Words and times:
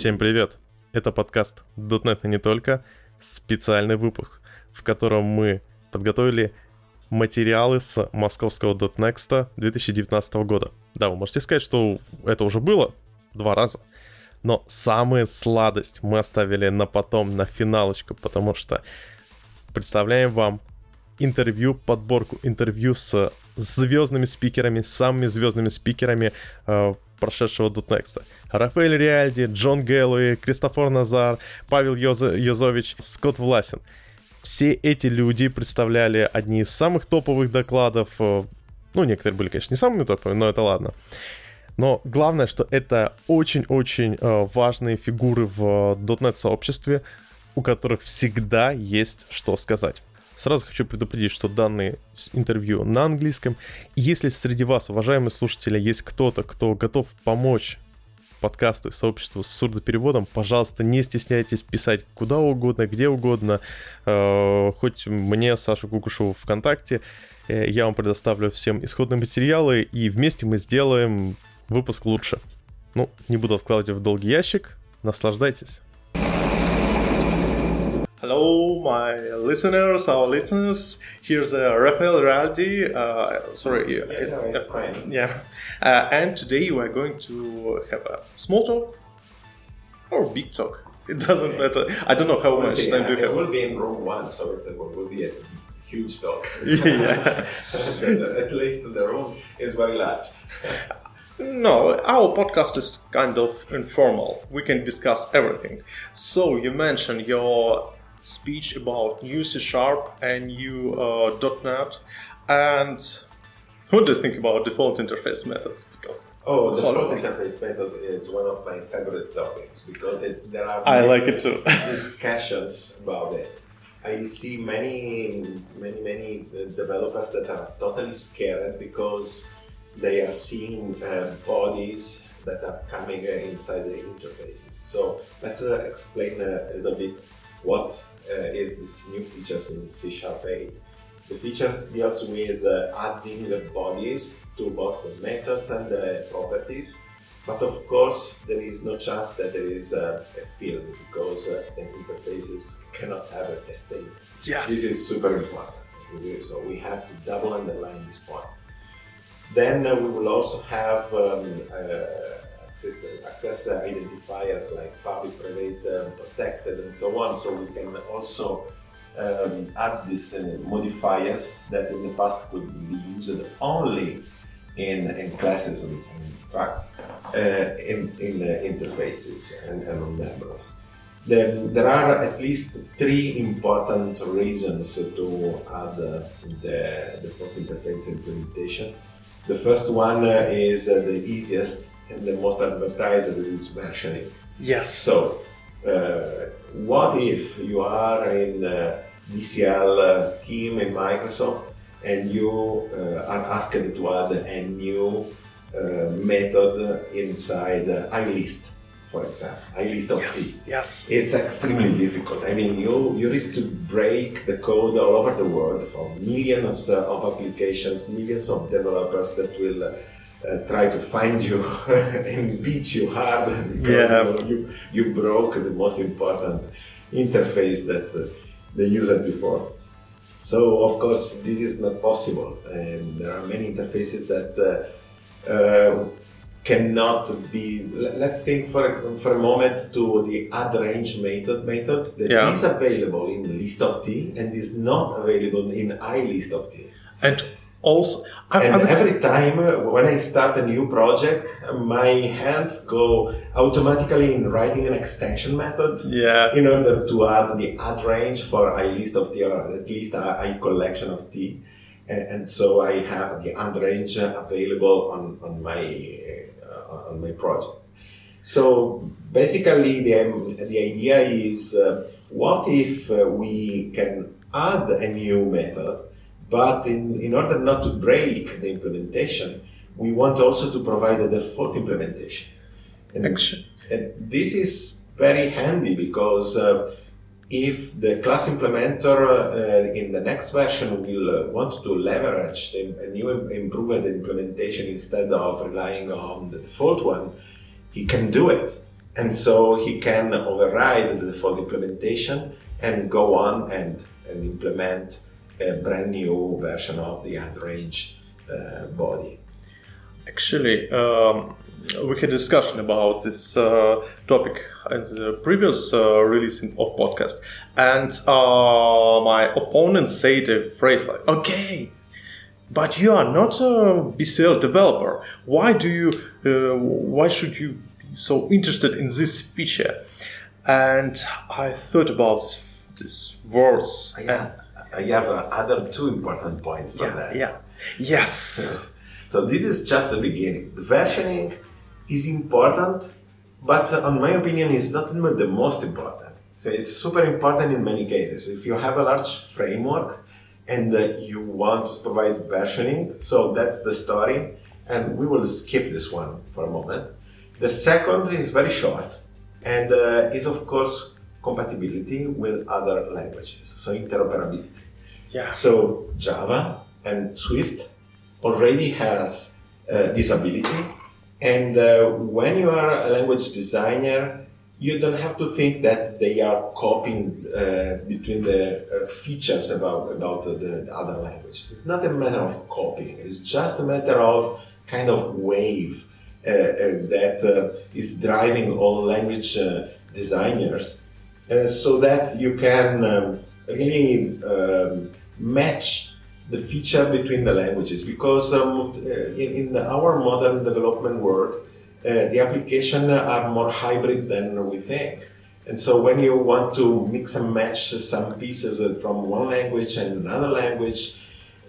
Всем 0.00 0.16
привет! 0.16 0.56
Это 0.92 1.12
подкаст 1.12 1.62
.NET 1.76 2.26
не 2.26 2.38
только, 2.38 2.82
специальный 3.20 3.96
выпуск, 3.96 4.40
в 4.72 4.82
котором 4.82 5.24
мы 5.24 5.60
подготовили 5.92 6.54
материалы 7.10 7.80
с 7.80 8.08
московского 8.14 8.72
.next 8.72 9.48
2019 9.58 10.34
года. 10.46 10.70
Да, 10.94 11.10
вы 11.10 11.16
можете 11.16 11.42
сказать, 11.42 11.60
что 11.60 11.98
это 12.24 12.44
уже 12.44 12.60
было 12.60 12.94
два 13.34 13.54
раза, 13.54 13.78
но 14.42 14.64
самую 14.68 15.26
сладость 15.26 16.02
мы 16.02 16.18
оставили 16.18 16.70
на 16.70 16.86
потом, 16.86 17.36
на 17.36 17.44
финалочку, 17.44 18.14
потому 18.14 18.54
что 18.54 18.82
представляем 19.74 20.30
вам 20.30 20.62
интервью, 21.18 21.74
подборку 21.74 22.38
интервью 22.42 22.94
с 22.94 23.34
звездными 23.56 24.24
спикерами, 24.24 24.80
самыми 24.80 25.26
звездными 25.26 25.68
спикерами 25.68 26.32
э, 26.66 26.94
прошедшего 27.20 27.68
Дутнекста. 27.68 28.24
Рафаэль 28.52 28.96
Риальди, 28.96 29.46
Джон 29.50 29.82
Гэллоуи, 29.82 30.36
Кристофор 30.36 30.90
Назар, 30.90 31.38
Павел 31.68 31.94
Йозо, 31.94 32.36
Йозович, 32.36 32.96
Скотт 32.98 33.38
Власин. 33.38 33.80
Все 34.42 34.72
эти 34.72 35.06
люди 35.06 35.48
представляли 35.48 36.28
одни 36.32 36.60
из 36.60 36.70
самых 36.70 37.06
топовых 37.06 37.50
докладов. 37.50 38.08
Э, 38.18 38.44
ну, 38.94 39.04
некоторые 39.04 39.36
были, 39.36 39.48
конечно, 39.48 39.74
не 39.74 39.78
самыми 39.78 40.04
топовыми, 40.04 40.38
но 40.38 40.48
это 40.48 40.62
ладно. 40.62 40.92
Но 41.76 42.00
главное, 42.04 42.46
что 42.46 42.66
это 42.70 43.14
очень-очень 43.26 44.16
э, 44.20 44.48
важные 44.54 44.96
фигуры 44.96 45.46
в 45.46 45.96
.NET 45.98 46.36
сообществе, 46.36 47.02
у 47.54 47.62
которых 47.62 48.02
всегда 48.02 48.70
есть 48.70 49.26
что 49.30 49.56
сказать. 49.56 50.02
Сразу 50.36 50.64
хочу 50.64 50.86
предупредить, 50.86 51.32
что 51.32 51.48
данные 51.48 51.98
интервью 52.32 52.82
на 52.84 53.04
английском. 53.04 53.56
Если 53.94 54.30
среди 54.30 54.64
вас, 54.64 54.88
уважаемые 54.88 55.30
слушатели, 55.30 55.78
есть 55.78 56.00
кто-то, 56.00 56.42
кто 56.42 56.74
готов 56.74 57.08
помочь 57.24 57.78
подкасту 58.40 58.88
и 58.88 58.92
сообществу 58.92 59.42
с 59.42 59.48
сурдопереводом, 59.48 60.26
пожалуйста, 60.26 60.82
не 60.82 61.02
стесняйтесь 61.02 61.62
писать 61.62 62.04
куда 62.14 62.38
угодно, 62.38 62.86
где 62.86 63.08
угодно, 63.08 63.60
э, 64.06 64.72
хоть 64.76 65.06
мне, 65.06 65.56
Сашу 65.56 65.88
Кукушеву 65.88 66.34
ВКонтакте, 66.34 67.00
э, 67.48 67.68
я 67.68 67.84
вам 67.84 67.94
предоставлю 67.94 68.50
всем 68.50 68.84
исходные 68.84 69.18
материалы, 69.18 69.82
и 69.82 70.08
вместе 70.08 70.46
мы 70.46 70.58
сделаем 70.58 71.36
выпуск 71.68 72.06
лучше. 72.06 72.38
Ну, 72.94 73.08
не 73.28 73.36
буду 73.36 73.54
откладывать 73.54 74.00
в 74.00 74.02
долгий 74.02 74.28
ящик, 74.28 74.76
наслаждайтесь. 75.02 75.80
Hello, 78.20 78.78
my 78.82 79.14
listeners, 79.16 80.06
our 80.06 80.26
listeners. 80.26 80.98
Here's 81.22 81.54
uh, 81.54 81.74
Raffaele 81.74 82.20
Rialdi. 82.20 82.94
Uh, 82.94 83.54
sorry, 83.56 83.96
yeah, 83.96 84.36
uh. 84.36 84.94
Yeah, 85.08 85.40
uh, 85.80 86.08
and 86.12 86.36
today 86.36 86.70
we 86.70 86.80
are 86.80 86.90
going 86.90 87.18
to 87.20 87.82
have 87.90 88.04
a 88.04 88.20
small 88.36 88.66
talk 88.66 88.98
or 90.10 90.26
big 90.26 90.52
talk. 90.52 90.84
It 91.08 91.18
doesn't 91.20 91.56
matter. 91.56 91.86
I 92.06 92.14
don't 92.14 92.28
know 92.28 92.42
how 92.42 92.50
we'll 92.50 92.64
much 92.64 92.74
see. 92.74 92.90
time 92.90 93.06
do 93.06 93.12
you 93.14 93.20
have. 93.20 93.30
It 93.30 93.34
will 93.34 93.50
be 93.50 93.62
in 93.62 93.78
room 93.78 94.04
one, 94.04 94.30
so 94.30 94.52
it's 94.52 94.66
a, 94.66 94.72
it 94.72 94.78
will 94.78 95.08
be 95.08 95.24
a 95.24 95.32
huge 95.86 96.20
talk. 96.20 96.46
yeah. 96.66 97.46
At 97.72 98.52
least 98.52 98.82
the 98.82 99.08
room 99.08 99.34
is 99.58 99.74
very 99.74 99.96
large. 99.96 100.26
No, 101.38 101.98
our 102.00 102.36
podcast 102.36 102.76
is 102.76 102.98
kind 103.12 103.38
of 103.38 103.64
informal. 103.72 104.44
We 104.50 104.62
can 104.62 104.84
discuss 104.84 105.26
everything. 105.32 105.80
So 106.12 106.56
you 106.56 106.70
mentioned 106.70 107.26
your 107.26 107.94
speech 108.22 108.76
about 108.76 109.22
new 109.22 109.44
C 109.44 109.58
Sharp 109.58 110.18
and 110.22 110.48
new 110.48 110.94
uh, 110.94 111.38
.NET. 111.64 111.98
And 112.48 113.00
what 113.90 114.06
do 114.06 114.12
you 114.12 114.22
think 114.22 114.38
about 114.38 114.64
default 114.64 114.98
interface 114.98 115.46
methods? 115.46 115.84
Because 116.00 116.28
oh, 116.46 116.76
default 116.76 117.10
interface 117.10 117.60
methods 117.60 117.94
is 117.94 118.30
one 118.30 118.46
of 118.46 118.64
my 118.64 118.80
favorite 118.80 119.34
topics 119.34 119.88
because 119.88 120.22
it, 120.22 120.50
there 120.52 120.66
are 120.66 120.82
I 120.86 121.00
like 121.00 121.24
it 121.24 121.40
too. 121.40 121.62
discussions 121.64 123.00
about 123.02 123.32
it. 123.34 123.62
I 124.04 124.24
see 124.24 124.56
many, 124.56 125.62
many, 125.76 126.00
many 126.00 126.46
developers 126.74 127.32
that 127.32 127.50
are 127.50 127.70
totally 127.78 128.12
scared 128.12 128.78
because 128.78 129.46
they 129.96 130.22
are 130.22 130.32
seeing 130.32 131.02
uh, 131.02 131.34
bodies 131.46 132.24
that 132.44 132.64
are 132.64 132.80
coming 132.88 133.26
uh, 133.26 133.32
inside 133.32 133.82
the 133.82 133.96
interfaces. 133.96 134.72
So 134.72 135.20
let's 135.42 135.60
uh, 135.62 135.80
explain 135.80 136.40
a 136.40 136.70
little 136.76 136.94
bit 136.94 137.22
what 137.62 137.90
uh, 137.92 138.09
is 138.30 138.78
this 138.78 139.06
new 139.08 139.22
features 139.22 139.70
in 139.70 139.90
C 139.92 140.10
Sharp 140.10 140.44
8. 140.44 140.72
The 141.28 141.36
features 141.36 141.90
deals 141.90 142.24
with 142.24 142.64
uh, 142.64 142.92
adding 142.96 143.48
the 143.48 143.58
bodies 143.72 144.40
to 144.56 144.70
both 144.70 145.02
the 145.04 145.22
methods 145.22 145.70
and 145.70 145.88
the 145.88 146.26
properties. 146.30 146.98
But 147.46 147.62
of 147.62 147.86
course, 147.86 148.38
there 148.46 148.60
is 148.60 148.84
no 148.84 148.96
chance 148.96 149.30
that 149.30 149.52
there 149.52 149.66
is 149.66 149.92
a, 149.92 150.24
a 150.40 150.46
field 150.58 150.84
because 151.06 151.48
uh, 151.48 151.62
the 151.76 151.82
interfaces 151.82 152.80
cannot 152.92 153.28
have 153.30 153.48
a 153.48 153.72
state. 153.72 154.16
Yes. 154.44 154.68
This 154.68 154.84
is 154.84 155.08
super 155.08 155.36
important. 155.36 155.76
So 156.42 156.60
we 156.66 156.76
have 156.78 157.08
to 157.08 157.14
double 157.24 157.54
underline 157.54 158.04
this 158.06 158.18
point. 158.18 158.44
Then 159.54 159.86
uh, 159.86 159.94
we 159.94 160.10
will 160.10 160.28
also 160.28 160.62
have 160.62 161.12
um, 161.14 161.60
uh, 161.72 162.04
access, 162.70 163.04
access 163.26 163.68
identifiers 163.68 164.76
like 164.76 164.92
public, 165.02 165.38
private, 165.38 165.82
um, 165.94 166.12
protected, 166.12 166.80
and 166.80 166.94
so 166.94 167.06
on. 167.22 167.40
So 167.40 167.54
we 167.54 167.66
can 167.66 167.96
also 168.12 168.66
um, 169.18 169.66
add 169.76 170.06
these 170.08 170.34
uh, 170.34 170.58
modifiers 170.64 171.60
that 171.70 171.90
in 171.90 172.02
the 172.02 172.14
past 172.14 172.50
could 172.50 172.68
be 172.88 172.96
used 173.14 173.40
only 173.60 174.22
in, 174.76 175.10
in 175.10 175.36
classes 175.36 175.84
and, 175.84 176.02
and 176.14 176.34
structs, 176.34 176.88
uh, 177.34 177.76
in, 177.92 178.08
in 178.18 178.42
uh, 178.42 178.62
interfaces 178.70 179.52
and, 179.68 179.82
and 179.82 180.18
members. 180.18 180.72
Then 181.26 181.74
there 181.74 181.86
are 181.86 182.22
at 182.22 182.40
least 182.40 182.78
three 182.96 183.38
important 183.38 184.20
reasons 184.26 184.94
to 184.94 185.60
add 185.68 185.98
uh, 185.98 186.22
the, 186.62 187.20
the 187.22 187.30
force 187.36 187.58
interface 187.58 188.08
implementation. 188.08 188.94
The 189.46 189.54
first 189.54 189.92
one 189.92 190.24
uh, 190.24 190.48
is 190.50 190.88
uh, 190.88 190.94
the 190.94 191.22
easiest 191.24 191.90
and 192.10 192.26
the 192.26 192.34
most 192.34 192.60
advertised 192.60 193.36
is 193.38 193.68
versioning. 193.70 194.30
Yes. 194.58 194.92
So, 194.94 195.40
uh, 195.86 196.50
what 196.74 197.16
if 197.18 197.58
you 197.58 197.80
are 197.80 198.28
in 198.30 198.64
uh, 198.64 199.02
BCL 199.32 199.98
uh, 199.98 200.42
team 200.42 200.78
in 200.80 200.92
Microsoft 200.92 201.72
and 202.04 202.30
you 202.30 202.90
uh, 202.92 203.24
are 203.32 203.44
asked 203.56 203.72
to 203.72 204.14
add 204.14 204.32
a 204.32 204.66
new 204.66 205.26
uh, 205.74 206.10
method 206.22 207.06
inside 207.14 207.86
iList, 207.86 208.72
for 209.10 209.24
example, 209.26 209.62
iList 209.78 210.10
of 210.10 210.20
yes. 210.20 210.64
T. 210.64 210.70
Yes. 210.70 211.10
It's 211.10 211.34
extremely 211.34 211.96
difficult. 211.96 212.44
I 212.44 212.54
mean, 212.54 212.78
you, 212.78 213.16
you 213.16 213.30
risk 213.30 213.54
to 213.54 213.62
break 213.62 214.46
the 214.46 214.58
code 214.58 214.98
all 214.98 215.14
over 215.16 215.34
the 215.34 215.44
world 215.44 215.86
for 215.88 216.14
millions 216.16 216.88
of 216.90 217.32
applications, 217.32 218.08
millions 218.08 218.48
of 218.48 218.70
developers 218.70 219.34
that 219.36 219.58
will 219.60 219.94
uh, 220.48 220.58
try 220.66 220.88
to 220.88 220.98
find 220.98 221.42
you 221.42 221.64
and 221.88 222.62
beat 222.62 222.94
you 222.94 223.10
hard 223.10 223.46
because 223.72 224.10
yeah. 224.10 224.24
you, 224.24 224.32
know, 224.32 224.48
you, 224.48 224.74
you 224.92 225.14
broke 225.14 225.54
the 225.54 225.70
most 225.70 226.00
important 226.00 226.62
interface 227.12 227.86
that 227.86 228.08
uh, 228.14 228.28
they 228.74 228.86
used 228.86 229.24
before. 229.24 229.72
So 230.40 230.82
of 230.82 230.98
course 231.00 231.40
this 231.40 231.58
is 231.60 231.80
not 231.80 232.00
possible, 232.00 232.58
and 232.70 233.18
there 233.18 233.36
are 233.36 233.46
many 233.46 233.74
interfaces 233.74 234.26
that 234.28 234.56
uh, 234.58 235.50
uh 235.50 236.08
cannot 236.64 237.52
be. 237.52 237.88
Let's 237.94 238.42
think 238.42 238.68
for 238.68 238.84
a, 238.86 239.18
for 239.18 239.36
a 239.36 239.38
moment 239.38 239.92
to 239.94 240.26
the 240.26 240.50
add 240.52 240.74
range 240.74 241.20
method 241.20 241.64
method 241.64 242.16
that 242.18 242.30
yeah. 242.30 242.52
is 242.52 242.64
available 242.64 243.28
in 243.28 243.58
list 243.58 243.80
of 243.82 244.04
t 244.04 244.32
and 244.36 244.54
is 244.54 244.76
not 244.76 245.18
available 245.20 245.70
in 245.70 245.98
i 246.00 246.18
list 246.20 246.52
of 246.52 246.70
t. 246.70 246.90
And 247.22 247.42
also 247.82 248.24
I, 248.50 248.64
and 248.64 248.82
I 248.82 248.90
every 248.90 249.20
time 249.20 249.58
uh, 249.60 249.90
when 249.90 250.06
I 250.06 250.16
start 250.16 250.56
a 250.58 250.66
new 250.66 250.88
project, 250.88 251.48
my 251.78 252.08
hands 252.08 252.84
go 252.84 253.32
automatically 253.54 254.34
in 254.34 254.50
writing 254.50 254.86
an 254.88 254.92
extension 254.92 255.56
method. 255.56 256.00
Yeah. 256.04 256.52
In 256.54 256.66
order 256.66 257.06
to 257.06 257.28
add 257.28 257.56
the 257.58 257.78
add 257.78 258.04
range 258.04 258.42
for 258.42 258.78
a 258.78 258.84
list 258.86 259.14
of 259.14 259.32
t 259.32 259.44
or 259.44 259.72
at 259.76 259.88
least 259.88 260.14
a, 260.14 260.42
a 260.42 260.58
collection 260.58 261.10
of 261.10 261.30
t, 261.30 261.62
and, 262.08 262.22
and, 262.22 262.50
so 262.50 262.80
I 262.80 263.04
have 263.06 263.44
the 263.44 263.54
add 263.54 263.76
range 263.76 264.16
available 264.16 265.12
on 265.12 265.38
on 265.42 265.62
my 265.62 265.82
uh, 266.60 267.10
on 267.10 267.20
my 267.20 267.30
project. 267.30 267.76
So 268.42 269.08
basically, 269.32 270.02
the 270.02 270.66
the 270.68 270.78
idea 270.90 271.20
is, 271.20 271.76
uh, 271.76 272.10
what 272.30 272.66
if 272.66 273.10
uh, 273.12 273.28
we 273.28 273.92
can 273.94 274.34
add 274.52 274.90
a 274.90 275.08
new 275.12 275.44
method 275.44 276.09
but 276.50 276.86
in, 276.86 277.20
in 277.20 277.32
order 277.32 277.58
not 277.58 277.84
to 277.84 277.90
break 277.90 278.60
the 278.60 278.70
implementation, 278.70 279.62
we 279.96 280.12
want 280.12 280.40
also 280.40 280.72
to 280.72 280.84
provide 280.84 281.20
a 281.20 281.28
default 281.28 281.76
implementation. 281.76 282.52
And, 283.14 283.24
and 283.24 284.14
this 284.18 284.54
is 284.54 285.02
very 285.16 285.50
handy 285.50 285.94
because 285.94 286.56
uh, 286.56 286.94
if 287.50 288.00
the 288.00 288.20
class 288.20 288.48
implementer 288.48 289.18
uh, 289.26 289.92
in 289.92 290.12
the 290.12 290.20
next 290.20 290.52
version 290.52 291.02
will 291.02 291.28
uh, 291.30 291.50
want 291.50 291.82
to 291.82 291.94
leverage 291.94 292.72
the, 292.72 292.96
a 293.04 293.10
new 293.10 293.28
improved 293.48 294.06
implementation 294.06 294.86
instead 294.86 295.32
of 295.32 295.66
relying 295.66 296.12
on 296.12 296.50
the 296.50 296.58
default 296.58 297.04
one, 297.04 297.32
he 297.90 298.04
can 298.04 298.30
do 298.30 298.50
it. 298.50 298.80
And 299.16 299.34
so 299.34 299.84
he 299.84 300.00
can 300.00 300.32
override 300.32 301.20
the 301.20 301.32
default 301.32 301.58
implementation 301.58 302.56
and 302.80 303.10
go 303.10 303.34
on 303.34 303.72
and, 303.72 304.02
and 304.28 304.44
implement 304.44 305.18
a 305.60 305.72
brand 305.72 306.10
new 306.12 306.58
version 306.60 306.98
of 306.98 307.24
the 307.24 307.36
add 307.36 307.60
range 307.60 308.18
uh, 308.52 308.86
body. 308.86 309.38
Actually, 310.26 310.90
um, 310.90 311.54
we 312.04 312.20
had 312.20 312.24
a 312.24 312.32
discussion 312.32 312.78
about 312.80 313.22
this 313.22 313.56
uh, 313.56 313.96
topic 314.28 314.62
in 314.90 315.02
the 315.02 315.38
previous 315.42 315.92
uh, 315.92 316.20
releasing 316.20 316.70
of 316.78 316.96
podcast, 316.96 317.34
and 317.76 318.10
uh, 318.26 319.20
my 319.24 319.52
opponent 319.56 320.08
said 320.08 320.48
a 320.48 320.70
phrase 320.72 321.06
like, 321.06 321.26
"Okay, 321.26 321.90
but 322.70 323.00
you 323.00 323.12
are 323.12 323.24
not 323.24 323.60
a 323.60 324.12
BCL 324.18 324.60
developer. 324.60 325.24
Why 325.46 325.72
do 325.72 325.88
you? 325.88 326.10
Uh, 326.44 326.76
why 326.78 327.28
should 327.28 327.58
you 327.58 327.72
be 327.98 328.14
so 328.14 328.50
interested 328.50 328.96
in 328.96 329.08
this 329.08 329.40
feature?" 329.40 330.00
And 330.66 331.18
I 331.48 331.72
thought 331.72 332.10
about 332.10 332.36
this, 332.36 332.84
this 332.98 333.36
words. 333.48 334.14
Have, 334.26 334.59
I 334.96 335.02
have 335.02 335.26
uh, 335.26 335.48
other 335.50 335.88
two 335.90 336.08
important 336.08 336.62
points 336.62 336.96
for 336.96 337.04
yeah, 337.04 337.14
that. 337.14 337.36
yeah, 337.36 337.56
yes. 337.98 338.88
So 339.28 339.46
this 339.46 339.62
is 339.62 339.88
just 339.88 340.10
the 340.10 340.20
beginning. 340.20 340.74
The 340.74 340.82
versioning 340.82 341.56
is 342.08 342.26
important, 342.26 343.14
but 343.62 343.92
uh, 343.92 344.04
on 344.04 344.20
my 344.20 344.30
opinion, 344.30 344.72
is 344.72 344.92
not 344.92 345.10
even 345.10 345.38
the 345.38 345.46
most 345.46 345.84
important. 345.84 346.34
So 346.56 346.68
it's 346.68 346.96
super 346.96 347.22
important 347.22 347.72
in 347.72 347.84
many 347.84 348.06
cases. 348.06 348.48
If 348.48 348.66
you 348.66 348.74
have 348.74 348.96
a 348.96 349.04
large 349.04 349.36
framework 349.54 350.26
and 350.66 350.92
uh, 350.92 351.18
you 351.18 351.40
want 351.42 351.92
to 351.92 352.02
provide 352.02 352.48
versioning, 352.48 353.22
so 353.22 353.52
that's 353.52 353.84
the 353.84 353.94
story, 353.94 354.56
and 354.88 355.16
we 355.16 355.28
will 355.28 355.46
skip 355.46 355.92
this 355.92 356.10
one 356.10 356.42
for 356.46 356.66
a 356.66 356.70
moment. 356.70 357.12
The 357.60 357.68
second 357.68 358.34
is 358.34 358.50
very 358.50 358.70
short 358.70 359.22
and 359.62 359.92
uh, 359.92 360.30
is 360.32 360.46
of 360.46 360.66
course 360.66 361.09
compatibility 361.42 362.26
with 362.26 362.66
other 362.68 363.10
languages, 363.10 363.66
so 363.66 363.92
interoperability. 363.94 364.68
Yeah. 365.30 365.50
So 365.52 366.12
Java 366.18 366.80
and 367.04 367.36
Swift 367.38 367.88
already 368.42 368.90
has 368.90 369.54
uh, 369.90 370.12
this 370.12 370.30
ability, 370.30 370.80
and 371.40 371.76
uh, 371.76 372.10
when 372.10 372.58
you 372.58 372.70
are 372.70 373.06
a 373.06 373.10
language 373.10 373.52
designer, 373.52 374.46
you 374.78 374.98
don't 374.98 375.20
have 375.20 375.36
to 375.36 375.46
think 375.46 375.82
that 375.82 376.18
they 376.18 376.40
are 376.40 376.72
copying 376.72 377.46
uh, 377.54 377.98
between 378.08 378.42
the 378.44 379.04
uh, 379.04 379.06
features 379.06 379.70
about 379.70 380.12
about 380.12 380.44
the, 380.44 380.54
the 380.54 380.94
other 380.94 381.18
languages. 381.20 381.70
It's 381.70 381.86
not 381.86 382.04
a 382.04 382.10
matter 382.10 382.40
of 382.40 382.68
copying. 382.68 383.18
It's 383.18 383.38
just 383.38 383.80
a 383.80 383.84
matter 383.84 384.18
of 384.18 384.60
kind 384.86 385.08
of 385.10 385.36
wave 385.36 386.04
uh, 386.46 386.50
uh, 386.50 386.54
that 387.12 387.82
is 387.94 388.18
driving 388.20 388.72
all 388.72 389.04
language 389.04 389.58
designers, 390.14 391.02
so 391.66 391.98
that 392.00 392.38
you 392.38 392.56
can 392.56 393.04
um, 393.04 393.40
really 393.66 394.40
um, 394.44 395.10
match 395.38 396.14
the 396.48 396.58
feature 396.58 397.10
between 397.10 397.44
the 397.44 397.52
languages. 397.52 398.02
Because 398.02 398.52
um, 398.54 398.90
uh, 398.90 399.10
in, 399.34 399.68
in 399.68 399.76
our 399.76 400.18
modern 400.18 400.64
development 400.64 401.20
world, 401.20 401.54
uh, 402.04 402.28
the 402.32 402.40
application 402.40 403.10
are 403.10 403.50
more 403.50 403.70
hybrid 403.70 404.28
than 404.28 404.68
we 404.68 404.78
think. 404.78 405.26
And 405.66 405.78
so 405.78 406.00
when 406.00 406.18
you 406.18 406.36
want 406.36 406.74
to 406.76 407.06
mix 407.08 407.34
and 407.34 407.52
match 407.52 407.90
some 407.90 408.34
pieces 408.34 408.80
from 409.02 409.28
one 409.28 409.50
language 409.50 409.96
and 409.96 410.24
another 410.24 410.48
language, 410.48 411.20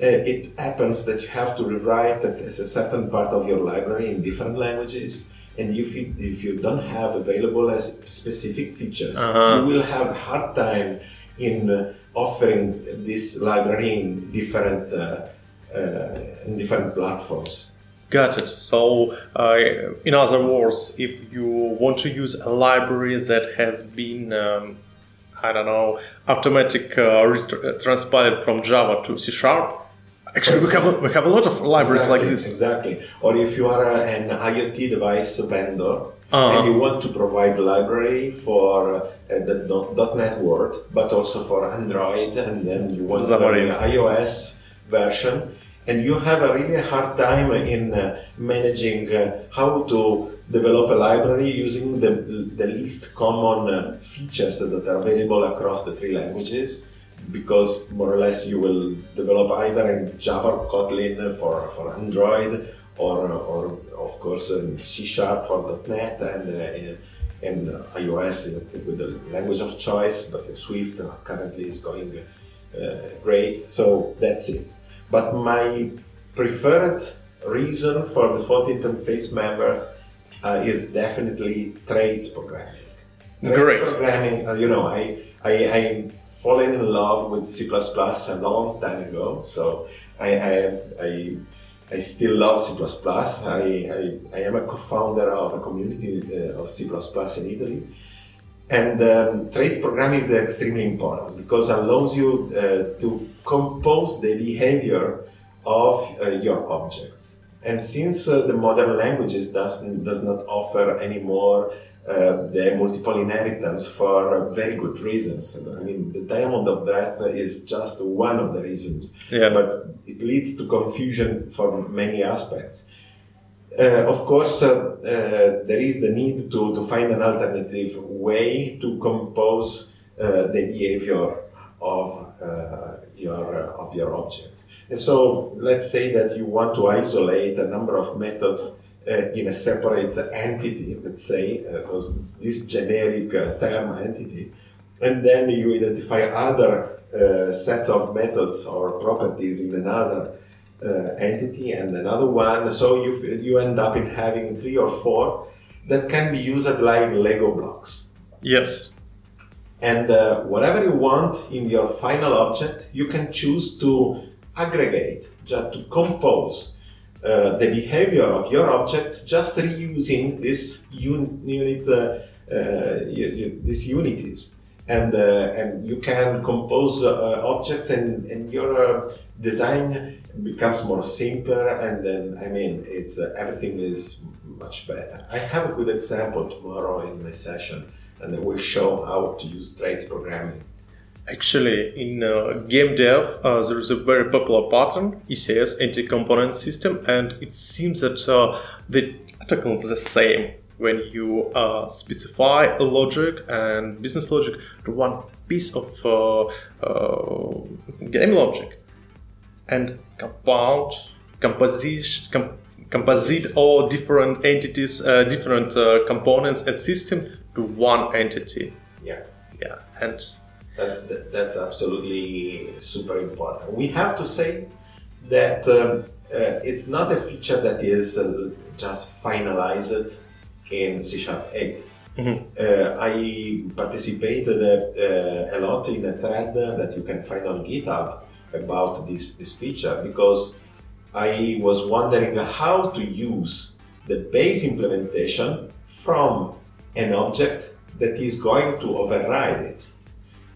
uh, 0.01 0.05
it 0.05 0.57
happens 0.57 1.05
that 1.05 1.21
you 1.21 1.27
have 1.27 1.55
to 1.57 1.63
rewrite 1.63 2.23
a 2.23 2.49
certain 2.49 3.09
part 3.09 3.27
of 3.29 3.47
your 3.47 3.59
library 3.59 4.09
in 4.09 4.21
different 4.21 4.57
languages. 4.57 5.30
And 5.57 5.75
if 5.75 5.93
you, 5.95 6.13
if 6.17 6.43
you 6.43 6.57
don't 6.59 6.83
have 6.83 7.15
available 7.15 7.69
as 7.69 7.99
specific 8.05 8.75
features, 8.75 9.17
Uh-huh. 9.17 9.57
you 9.57 9.73
will 9.73 9.83
have 9.83 10.07
a 10.07 10.13
hard 10.13 10.55
time 10.55 10.99
in 11.37 11.69
uh, 11.69 11.93
offering 12.13 12.83
this 13.05 13.39
library 13.41 13.99
in 13.99 14.31
different 14.31 14.91
uh, 14.93 15.27
uh, 15.75 16.45
in 16.45 16.57
different 16.57 16.93
platforms. 16.95 17.71
Got 18.09 18.37
it. 18.37 18.47
So, 18.49 19.15
uh, 19.35 19.55
in 20.03 20.13
other 20.13 20.45
words, 20.45 20.93
if 20.97 21.11
you 21.31 21.47
want 21.79 21.97
to 21.99 22.09
use 22.09 22.35
a 22.35 22.49
library 22.49 23.17
that 23.31 23.55
has 23.57 23.83
been, 23.83 24.33
um, 24.33 24.75
I 25.41 25.53
don't 25.53 25.65
know, 25.65 25.99
automatic 26.27 26.97
uh, 26.97 27.23
transpiled 27.79 28.43
from 28.43 28.61
Java 28.63 29.01
to 29.07 29.17
C 29.17 29.31
Sharp, 29.31 29.80
actually 30.35 30.59
we 30.65 30.69
have 30.77 30.85
a, 30.85 30.91
we 31.05 31.11
have 31.13 31.25
a 31.25 31.29
lot 31.37 31.45
of 31.51 31.55
libraries 31.61 32.07
like 32.07 32.21
this. 32.21 32.49
Exactly. 32.49 33.01
Or 33.21 33.35
if 33.35 33.57
you 33.57 33.67
are 33.67 33.85
an 34.15 34.29
IoT 34.29 34.77
device 34.95 35.39
vendor 35.53 35.97
Uh-huh. 36.31 36.51
and 36.55 36.59
you 36.67 36.73
want 36.85 36.97
to 37.05 37.09
provide 37.21 37.55
a 37.59 37.65
library 37.73 38.31
for 38.45 38.75
uh, 38.95 39.01
the 39.47 39.55
.NET 40.19 40.39
World, 40.47 40.73
but 40.97 41.11
also 41.17 41.43
for 41.49 41.59
Android, 41.79 42.33
and 42.45 42.55
then 42.67 42.81
you 42.95 43.03
want 43.11 43.23
Xamarin. 43.27 43.67
an 43.67 43.75
iOS 43.91 44.31
version, 44.87 45.35
and 45.87 45.95
you 46.07 46.15
have 46.29 46.41
a 46.49 46.51
really 46.57 46.81
hard 46.91 47.17
time 47.17 47.51
in 47.75 47.83
uh, 47.93 48.03
managing 48.37 49.11
uh, 49.13 49.43
how 49.57 49.83
to 49.91 49.99
develop 50.57 50.89
a 50.95 50.95
library 51.07 51.51
using 51.51 51.99
the, 51.99 52.11
the 52.55 52.67
least 52.77 53.01
common 53.23 53.59
uh, 53.73 53.97
features 53.99 54.59
that 54.59 54.87
are 54.87 54.99
available 55.03 55.43
across 55.43 55.83
the 55.83 55.93
three 55.99 56.13
languages 56.21 56.69
because 57.31 57.89
more 57.91 58.13
or 58.13 58.17
less 58.17 58.47
you 58.47 58.59
will 58.59 58.95
develop 59.15 59.51
either 59.59 59.89
in 59.97 60.17
Java 60.19 60.49
or 60.49 60.69
Kotlin 60.69 61.33
for, 61.39 61.67
for 61.75 61.93
Android 61.95 62.73
or, 62.97 63.31
or 63.31 63.65
of 63.97 64.19
course 64.19 64.51
in 64.51 64.77
C 64.79 65.05
Sharp 65.05 65.47
for 65.47 65.79
.NET 65.87 66.21
and, 66.21 66.55
uh, 66.55 67.47
and 67.47 67.67
iOS 67.95 68.53
with 68.85 68.97
the 68.97 69.19
language 69.31 69.61
of 69.61 69.79
choice, 69.79 70.23
but 70.23 70.55
Swift 70.55 71.01
currently 71.23 71.67
is 71.67 71.79
going 71.79 72.19
uh, 72.75 72.97
great. 73.23 73.57
So 73.57 74.15
that's 74.19 74.49
it. 74.49 74.71
But 75.09 75.33
my 75.35 75.91
preferred 76.35 77.01
reason 77.45 78.03
for 78.03 78.37
default 78.37 78.67
interface 78.69 79.33
members 79.33 79.87
uh, 80.43 80.63
is 80.65 80.91
definitely 80.93 81.75
traits 81.87 82.29
programming. 82.29 82.75
Traits 83.43 83.59
Great. 83.59 83.83
programming, 83.87 84.47
uh, 84.47 84.53
you 84.53 84.69
know, 84.69 84.87
I, 84.87 85.17
I, 85.43 85.51
I 85.51 86.11
fallen 86.41 86.73
in 86.73 86.85
love 86.85 87.29
with 87.29 87.45
C++ 87.45 87.69
a 87.69 88.35
long 88.35 88.81
time 88.81 89.03
ago, 89.03 89.41
so 89.41 89.87
I, 90.19 90.37
I, 90.37 90.79
I, 90.99 91.37
I 91.91 91.99
still 91.99 92.35
love 92.35 92.61
C++. 92.61 92.73
I, 93.05 93.59
I, 93.97 94.37
I 94.37 94.39
am 94.41 94.55
a 94.55 94.61
co-founder 94.61 95.29
of 95.29 95.53
a 95.53 95.59
community 95.59 96.21
uh, 96.33 96.61
of 96.61 96.69
C++ 96.69 96.85
in 96.85 97.49
Italy. 97.49 97.87
And 98.69 99.01
um, 99.03 99.51
traits 99.51 99.79
programming 99.79 100.21
is 100.21 100.31
extremely 100.31 100.85
important 100.85 101.37
because 101.37 101.69
it 101.69 101.77
allows 101.77 102.15
you 102.15 102.53
uh, 102.55 102.99
to 103.01 103.29
compose 103.45 104.21
the 104.21 104.37
behavior 104.37 105.25
of 105.65 106.17
uh, 106.21 106.29
your 106.29 106.71
objects. 106.71 107.41
And 107.63 107.79
since 107.81 108.27
uh, 108.27 108.47
the 108.47 108.53
modern 108.53 108.97
languages 108.97 109.51
does, 109.51 109.83
does 109.83 110.23
not 110.23 110.45
offer 110.47 110.97
any 110.99 111.17
anymore 111.17 111.73
uh, 112.07 112.47
the 112.47 112.75
multiple 112.77 113.19
inheritance 113.21 113.87
for 113.87 114.49
very 114.51 114.75
good 114.75 114.99
reasons. 114.99 115.59
I 115.79 115.83
mean, 115.83 116.11
the 116.11 116.21
diamond 116.21 116.67
of 116.67 116.85
death 116.87 117.21
is 117.21 117.63
just 117.63 118.03
one 118.03 118.37
of 118.39 118.53
the 118.55 118.61
reasons, 118.61 119.13
Yeah. 119.29 119.49
but 119.53 119.95
it 120.07 120.19
leads 120.21 120.57
to 120.57 120.67
confusion 120.67 121.49
for 121.51 121.87
many 121.87 122.23
aspects. 122.23 122.87
Uh, 123.77 124.03
of 124.13 124.25
course, 124.25 124.63
uh, 124.63 124.67
uh, 124.69 125.65
there 125.67 125.79
is 125.79 126.01
the 126.01 126.09
need 126.09 126.51
to, 126.51 126.73
to 126.75 126.85
find 126.85 127.09
an 127.11 127.21
alternative 127.21 127.95
way 128.03 128.77
to 128.81 128.97
compose 128.99 129.93
uh, 130.19 130.47
the 130.47 130.65
behavior 130.73 131.35
of 131.79 132.33
uh, 132.41 132.97
your 133.15 133.55
of 133.79 133.95
your 133.95 134.15
object. 134.15 134.55
And 134.89 134.99
so, 134.99 135.53
let's 135.55 135.89
say 135.89 136.11
that 136.11 136.35
you 136.35 136.45
want 136.45 136.75
to 136.75 136.87
isolate 136.87 137.57
a 137.59 137.67
number 137.67 137.95
of 137.95 138.19
methods 138.19 138.79
uh, 139.07 139.31
in 139.31 139.47
a 139.47 139.53
separate 139.53 140.17
entity. 140.33 140.97
Let's 141.03 141.23
say 141.23 141.65
uh, 141.65 141.81
so 141.81 142.15
this 142.39 142.65
generic 142.65 143.33
uh, 143.33 143.57
term 143.57 143.97
entity, 143.97 144.53
and 145.01 145.25
then 145.25 145.49
you 145.49 145.73
identify 145.73 146.21
other 146.21 146.99
uh, 147.13 147.51
sets 147.51 147.89
of 147.89 148.15
methods 148.15 148.65
or 148.65 148.99
properties 148.99 149.61
in 149.65 149.75
another 149.75 150.33
uh, 150.83 151.15
entity 151.17 151.71
and 151.71 151.95
another 151.95 152.27
one. 152.27 152.71
So 152.71 153.03
you 153.03 153.11
you 153.41 153.57
end 153.57 153.79
up 153.79 153.95
in 153.95 154.07
having 154.07 154.57
three 154.57 154.77
or 154.77 154.89
four 154.89 155.47
that 155.87 156.09
can 156.09 156.31
be 156.31 156.39
used 156.39 156.79
like 156.79 157.11
Lego 157.11 157.53
blocks. 157.53 158.13
Yes. 158.41 158.95
And 159.81 160.11
uh, 160.11 160.41
whatever 160.43 160.83
you 160.83 160.91
want 160.91 161.51
in 161.51 161.69
your 161.69 161.87
final 161.87 162.33
object, 162.33 162.87
you 162.93 163.07
can 163.07 163.31
choose 163.31 163.79
to 163.79 164.21
aggregate, 164.55 165.31
just 165.43 165.73
to 165.73 165.83
compose 165.85 166.77
uh, 167.23 167.57
the 167.57 167.67
behavior 167.67 168.23
of 168.23 168.51
your 168.51 168.69
object, 168.69 169.25
just 169.25 169.55
reusing 169.57 170.41
this 170.41 170.85
un- 170.93 171.41
unit, 171.45 171.87
uh, 171.87 172.19
uh, 172.51 172.99
these 173.63 173.87
unities. 173.87 174.55
And, 174.87 175.13
and 175.13 175.87
you 175.87 175.97
can 175.97 176.43
compose 176.43 177.03
objects 177.03 177.91
and, 177.91 178.25
and 178.25 178.51
your 178.51 179.11
design 179.39 180.21
becomes 180.43 180.83
more 180.85 181.03
simpler 181.03 181.67
and 181.67 182.05
then 182.05 182.37
I 182.43 182.47
mean 182.47 182.83
it's 182.87 183.19
uh, 183.19 183.33
everything 183.37 183.79
is 183.79 184.25
much 184.57 184.87
better. 184.87 185.25
I 185.29 185.37
have 185.37 185.69
a 185.69 185.73
good 185.73 185.89
example 185.89 186.49
tomorrow 186.49 187.11
in 187.11 187.23
my 187.23 187.31
session, 187.31 187.91
and 188.21 188.35
I 188.35 188.39
will 188.39 188.57
show 188.57 189.05
how 189.05 189.37
to 189.39 189.45
use 189.45 189.75
traits 189.75 190.05
programming. 190.05 190.63
Actually, 191.29 191.93
in 192.01 192.23
uh, 192.23 192.53
game 192.67 192.95
dev, 192.95 193.39
uh, 193.45 193.61
there 193.63 193.77
is 193.77 193.91
a 193.91 193.95
very 193.95 194.29
popular 194.31 194.69
pattern, 194.69 195.21
ECS, 195.29 195.79
entity-component 195.79 196.55
system, 196.55 197.05
and 197.07 197.33
it 197.41 197.53
seems 197.53 198.01
that 198.01 198.27
uh, 198.27 198.59
the 198.89 199.13
protocol 199.37 199.73
is 199.73 199.87
the 199.87 199.95
same 199.95 200.51
when 200.77 200.97
you 201.11 201.51
uh, 201.53 201.87
specify 201.87 202.65
a 202.65 202.81
logic 202.83 203.45
and 203.47 204.01
business 204.01 204.31
logic 204.31 204.55
to 204.83 204.91
one 204.91 205.21
piece 205.47 205.75
of 205.75 205.87
uh, 206.03 206.45
uh, 206.83 207.61
game 208.09 208.33
logic 208.33 208.81
and 209.69 209.99
compound, 210.17 210.91
composition, 211.39 212.31
com- 212.31 212.57
composite 212.89 213.51
all 213.55 213.87
different 213.87 214.43
entities, 214.43 215.01
different 215.29 215.71
components 216.07 216.63
and 216.63 216.77
system 216.77 217.31
to 217.53 217.61
one 217.61 218.15
entity. 218.15 218.73
Yeah. 219.03 219.21
Yeah, 219.61 219.75
and 219.99 220.19
that, 220.77 221.07
that, 221.09 221.31
that's 221.31 221.57
absolutely 221.57 222.79
super 222.79 223.19
important. 223.19 223.73
We 223.73 223.87
have 223.87 224.17
to 224.17 224.25
say 224.25 224.67
that 225.29 225.67
um, 225.67 226.05
uh, 226.33 226.59
it's 226.63 226.87
not 226.87 227.11
a 227.11 227.19
feature 227.19 227.59
that 227.61 227.83
is 227.83 228.17
uh, 228.17 228.51
just 228.77 229.21
finalized 229.21 230.17
in 230.71 231.03
C 231.03 231.19
Sharp 231.19 231.49
8. 231.53 231.87
Mm-hmm. 232.17 232.43
Uh, 232.59 232.97
I 232.99 233.71
participated 233.75 234.61
uh, 234.61 235.57
a 235.57 235.59
lot 235.59 235.87
in 235.87 236.05
a 236.05 236.13
thread 236.13 236.53
that 236.53 236.93
you 236.95 237.03
can 237.03 237.23
find 237.23 237.47
on 237.47 237.63
GitHub 237.65 238.23
about 238.53 239.07
this, 239.07 239.35
this 239.35 239.55
feature 239.55 240.01
because 240.03 240.57
I 241.13 241.59
was 241.61 241.85
wondering 241.85 242.35
how 242.37 242.89
to 242.89 243.01
use 243.01 243.75
the 244.07 244.27
base 244.31 244.63
implementation 244.63 245.71
from 245.83 246.55
an 246.95 247.13
object 247.13 247.73
that 247.99 248.15
is 248.17 248.41
going 248.41 248.79
to 248.79 248.97
override 248.97 249.61
it. 249.65 249.91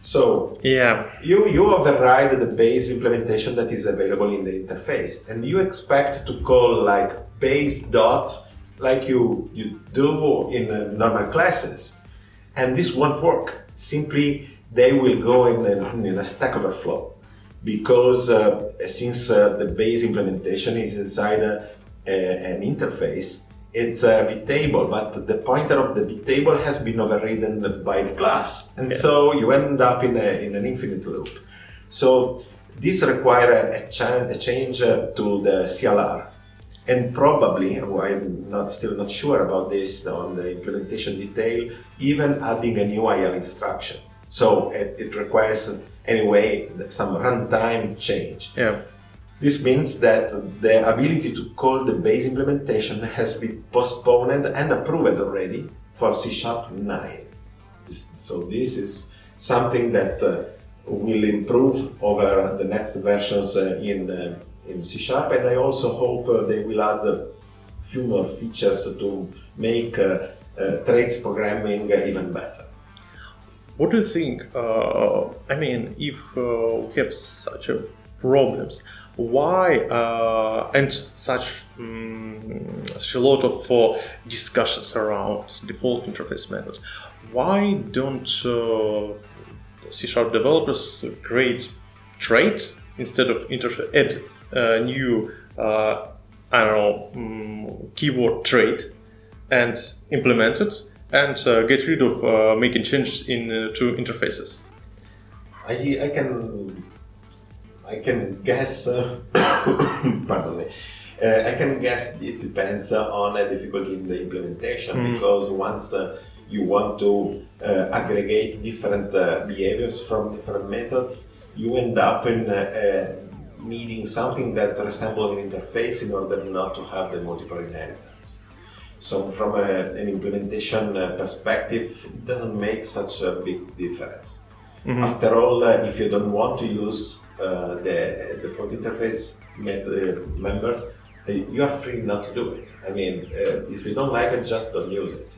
So 0.06 0.56
yeah, 0.62 1.10
you 1.24 1.48
you 1.50 1.66
override 1.74 2.40
the 2.40 2.46
base 2.46 2.92
implementation 2.92 3.56
that 3.56 3.72
is 3.72 3.88
available 3.88 4.32
in 4.32 4.44
the 4.44 4.54
interface, 4.62 5.28
and 5.28 5.44
you 5.44 5.58
expect 5.60 6.28
to 6.28 6.34
call 6.42 6.84
like 6.84 7.12
base 7.40 7.88
dot 7.90 8.30
like 8.78 9.10
you 9.10 9.50
you 9.52 9.82
do 9.94 10.48
in 10.52 10.70
uh, 10.70 10.94
normal 10.94 11.32
classes, 11.32 12.00
and 12.56 12.78
this 12.78 12.94
won't 12.94 13.24
work. 13.24 13.66
Simply, 13.74 14.48
they 14.72 14.94
will 14.94 15.24
go 15.24 15.48
in 15.48 15.66
a, 15.66 15.90
in 16.10 16.20
a 16.20 16.24
Stack 16.24 16.56
Overflow. 16.56 17.14
Because 17.64 18.30
uh, 18.30 18.78
since 18.86 19.32
uh, 19.32 19.58
the 19.58 19.66
base 19.66 20.04
implementation 20.04 20.78
is 20.78 21.00
inside 21.00 21.42
a, 21.42 21.68
a, 22.06 22.54
an 22.54 22.62
interface, 22.62 23.42
it's 23.76 24.04
a 24.04 24.26
vtable, 24.26 24.90
but 24.90 25.28
the 25.28 25.36
pointer 25.36 25.78
of 25.78 25.96
the 25.96 26.04
vtable 26.04 26.58
has 26.64 26.78
been 26.82 26.98
overridden 26.98 27.84
by 27.84 28.04
the 28.04 28.16
class, 28.16 28.72
and 28.78 28.90
yeah. 28.90 28.96
so 28.98 29.34
you 29.34 29.52
end 29.52 29.82
up 29.82 30.02
in, 30.02 30.16
a, 30.16 30.46
in 30.46 30.56
an 30.56 30.66
infinite 30.66 31.06
loop. 31.06 31.28
So 31.90 32.42
this 32.80 33.04
requires 33.04 34.00
a, 34.00 34.30
a 34.30 34.38
change 34.38 34.82
uh, 34.82 35.08
to 35.18 35.44
the 35.44 35.58
CLR, 35.76 36.26
and 36.88 37.14
probably 37.14 37.78
I'm 37.78 38.50
not 38.50 38.72
still 38.72 38.96
not 38.96 39.12
sure 39.12 39.46
about 39.46 39.72
this 39.72 40.08
on 40.08 40.38
the 40.38 40.56
implementation 40.56 41.18
detail, 41.18 41.76
even 42.00 42.42
adding 42.42 42.80
a 42.80 42.86
new 42.86 43.12
IL 43.12 43.34
instruction. 43.34 43.98
So 44.30 44.72
it, 44.72 44.96
it 44.98 45.16
requires 45.16 45.80
anyway 46.08 46.70
some 46.88 47.16
runtime 47.16 48.00
change. 48.00 48.54
Yeah. 48.56 48.84
This 49.40 49.62
means 49.64 50.00
that 50.00 50.30
the 50.62 50.88
ability 50.88 51.34
to 51.34 51.50
call 51.56 51.84
the 51.84 51.94
base 51.94 52.26
implementation 52.26 53.02
has 53.04 53.34
been 53.34 53.64
postponed 53.72 54.46
and 54.46 54.72
approved 54.72 55.20
already 55.20 55.70
for 55.92 56.14
C 56.14 56.30
Sharp 56.30 56.72
9. 56.72 57.28
This, 57.86 58.14
so 58.18 58.44
this 58.44 58.78
is 58.78 59.14
something 59.36 59.92
that 59.92 60.24
uh, 60.24 60.44
will 60.86 61.24
improve 61.26 62.02
over 62.02 62.56
the 62.58 62.64
next 62.64 62.96
versions 62.98 63.58
uh, 63.58 63.76
in, 63.82 64.10
uh, 64.10 64.40
in 64.68 64.82
C 64.84 64.98
Sharp 64.98 65.34
and 65.34 65.48
I 65.50 65.56
also 65.56 65.98
hope 65.98 66.30
uh, 66.30 66.46
they 66.48 66.64
will 66.64 66.82
add 66.82 67.06
a 67.06 67.28
few 67.78 68.06
more 68.06 68.26
features 68.26 68.96
to 68.98 69.32
make 69.58 70.00
uh, 70.00 70.28
uh, 70.58 70.78
programming 71.22 71.92
even 71.92 72.32
better. 72.32 72.64
What 73.76 73.92
do 73.92 73.98
you 73.98 74.08
think? 74.08 74.44
I 74.56 75.56
mean, 75.58 75.94
if 76.00 76.16
we 76.38 77.02
have 77.02 77.14
such 77.14 77.70
problems, 78.20 78.82
why 79.18 79.80
uh, 79.80 80.72
and 80.74 80.92
such 80.92 81.54
um, 81.80 82.84
such 82.86 83.16
a 83.16 83.20
lot 83.20 83.44
of 83.44 83.72
uh, 83.72 84.00
discussions 84.28 84.96
around 84.96 85.62
default 85.66 86.06
interface 86.06 86.52
method. 86.52 86.78
Why 87.32 87.74
don't 87.92 88.30
uh, 88.46 89.14
C 89.90 90.08
sharp 90.08 90.32
developers 90.32 91.06
create 91.24 91.72
trait 92.20 92.76
instead 92.98 93.30
of 93.30 93.48
interface 93.50 93.94
add 93.94 94.22
a 94.52 94.84
new 94.84 95.32
uh, 95.58 96.08
I 96.52 96.64
don't 96.64 96.76
know 96.76 97.12
um, 97.16 97.92
keyword 97.96 98.46
trait 98.46 98.92
and 99.52 99.78
implement 100.12 100.62
it 100.62 100.74
and 101.12 101.38
uh, 101.48 101.64
get 101.64 101.88
rid 101.88 102.02
of 102.02 102.24
uh, 102.24 102.56
making 102.56 102.84
changes 102.84 103.30
in 103.30 103.48
to 103.48 103.94
interfaces? 103.94 104.62
I, 105.68 106.00
I 106.04 106.10
can 106.10 106.75
I 107.88 107.98
can 108.00 108.42
guess. 108.42 108.88
Uh, 108.88 109.20
pardon 110.28 110.58
me. 110.58 110.66
Uh, 111.22 111.44
I 111.48 111.54
can 111.54 111.80
guess 111.80 112.20
it 112.22 112.42
depends 112.42 112.92
uh, 112.92 113.10
on 113.10 113.38
a 113.38 113.50
difficulty 113.50 113.94
in 113.94 114.08
the 114.08 114.22
implementation 114.22 114.98
mm. 114.98 115.14
because 115.14 115.50
once 115.50 115.94
uh, 115.94 116.20
you 116.50 116.64
want 116.64 117.00
to 117.00 117.46
uh, 117.64 117.90
aggregate 117.94 118.62
different 118.62 119.16
uh, 119.16 119.46
behaviors 119.48 120.06
from 120.06 120.36
different 120.36 120.70
methods, 120.70 121.34
you 121.56 121.76
end 121.78 121.98
up 121.98 122.26
in 122.26 122.46
needing 123.64 124.06
something 124.06 124.54
that 124.54 124.78
resembles 124.78 125.38
an 125.38 125.50
interface 125.50 126.04
in 126.04 126.14
order 126.14 126.44
not 126.44 126.76
to 126.76 126.84
have 126.84 127.12
the 127.12 127.22
multiple 127.22 127.60
inheritance. 127.60 128.44
So, 129.00 129.32
from 129.32 129.56
a, 129.56 129.92
an 129.94 130.10
implementation 130.10 130.94
perspective, 131.18 132.06
it 132.06 132.26
doesn't 132.26 132.60
make 132.60 132.84
such 132.86 133.22
a 133.22 133.42
big 133.44 133.76
difference. 133.78 134.42
Mm-hmm. 134.86 135.04
After 135.04 135.36
all, 135.36 135.64
if 135.64 135.98
you 136.00 136.10
don't 136.10 136.32
want 136.32 136.60
to 136.60 136.66
use 136.68 137.22
uh, 137.40 137.76
the 137.76 138.40
default 138.42 138.72
interface 138.72 139.40
uh, 139.60 140.40
members, 140.40 140.98
uh, 141.28 141.32
you 141.32 141.64
are 141.64 141.70
free 141.70 142.02
not 142.02 142.24
to 142.26 142.34
do 142.34 142.52
it. 142.52 142.68
I 142.88 142.92
mean, 142.92 143.28
if 143.32 143.86
you 143.86 143.94
don't 143.94 144.14
like 144.14 144.32
it, 144.32 144.46
just 144.46 144.74
don't 144.74 144.92
use 144.92 145.14
it. 145.14 145.38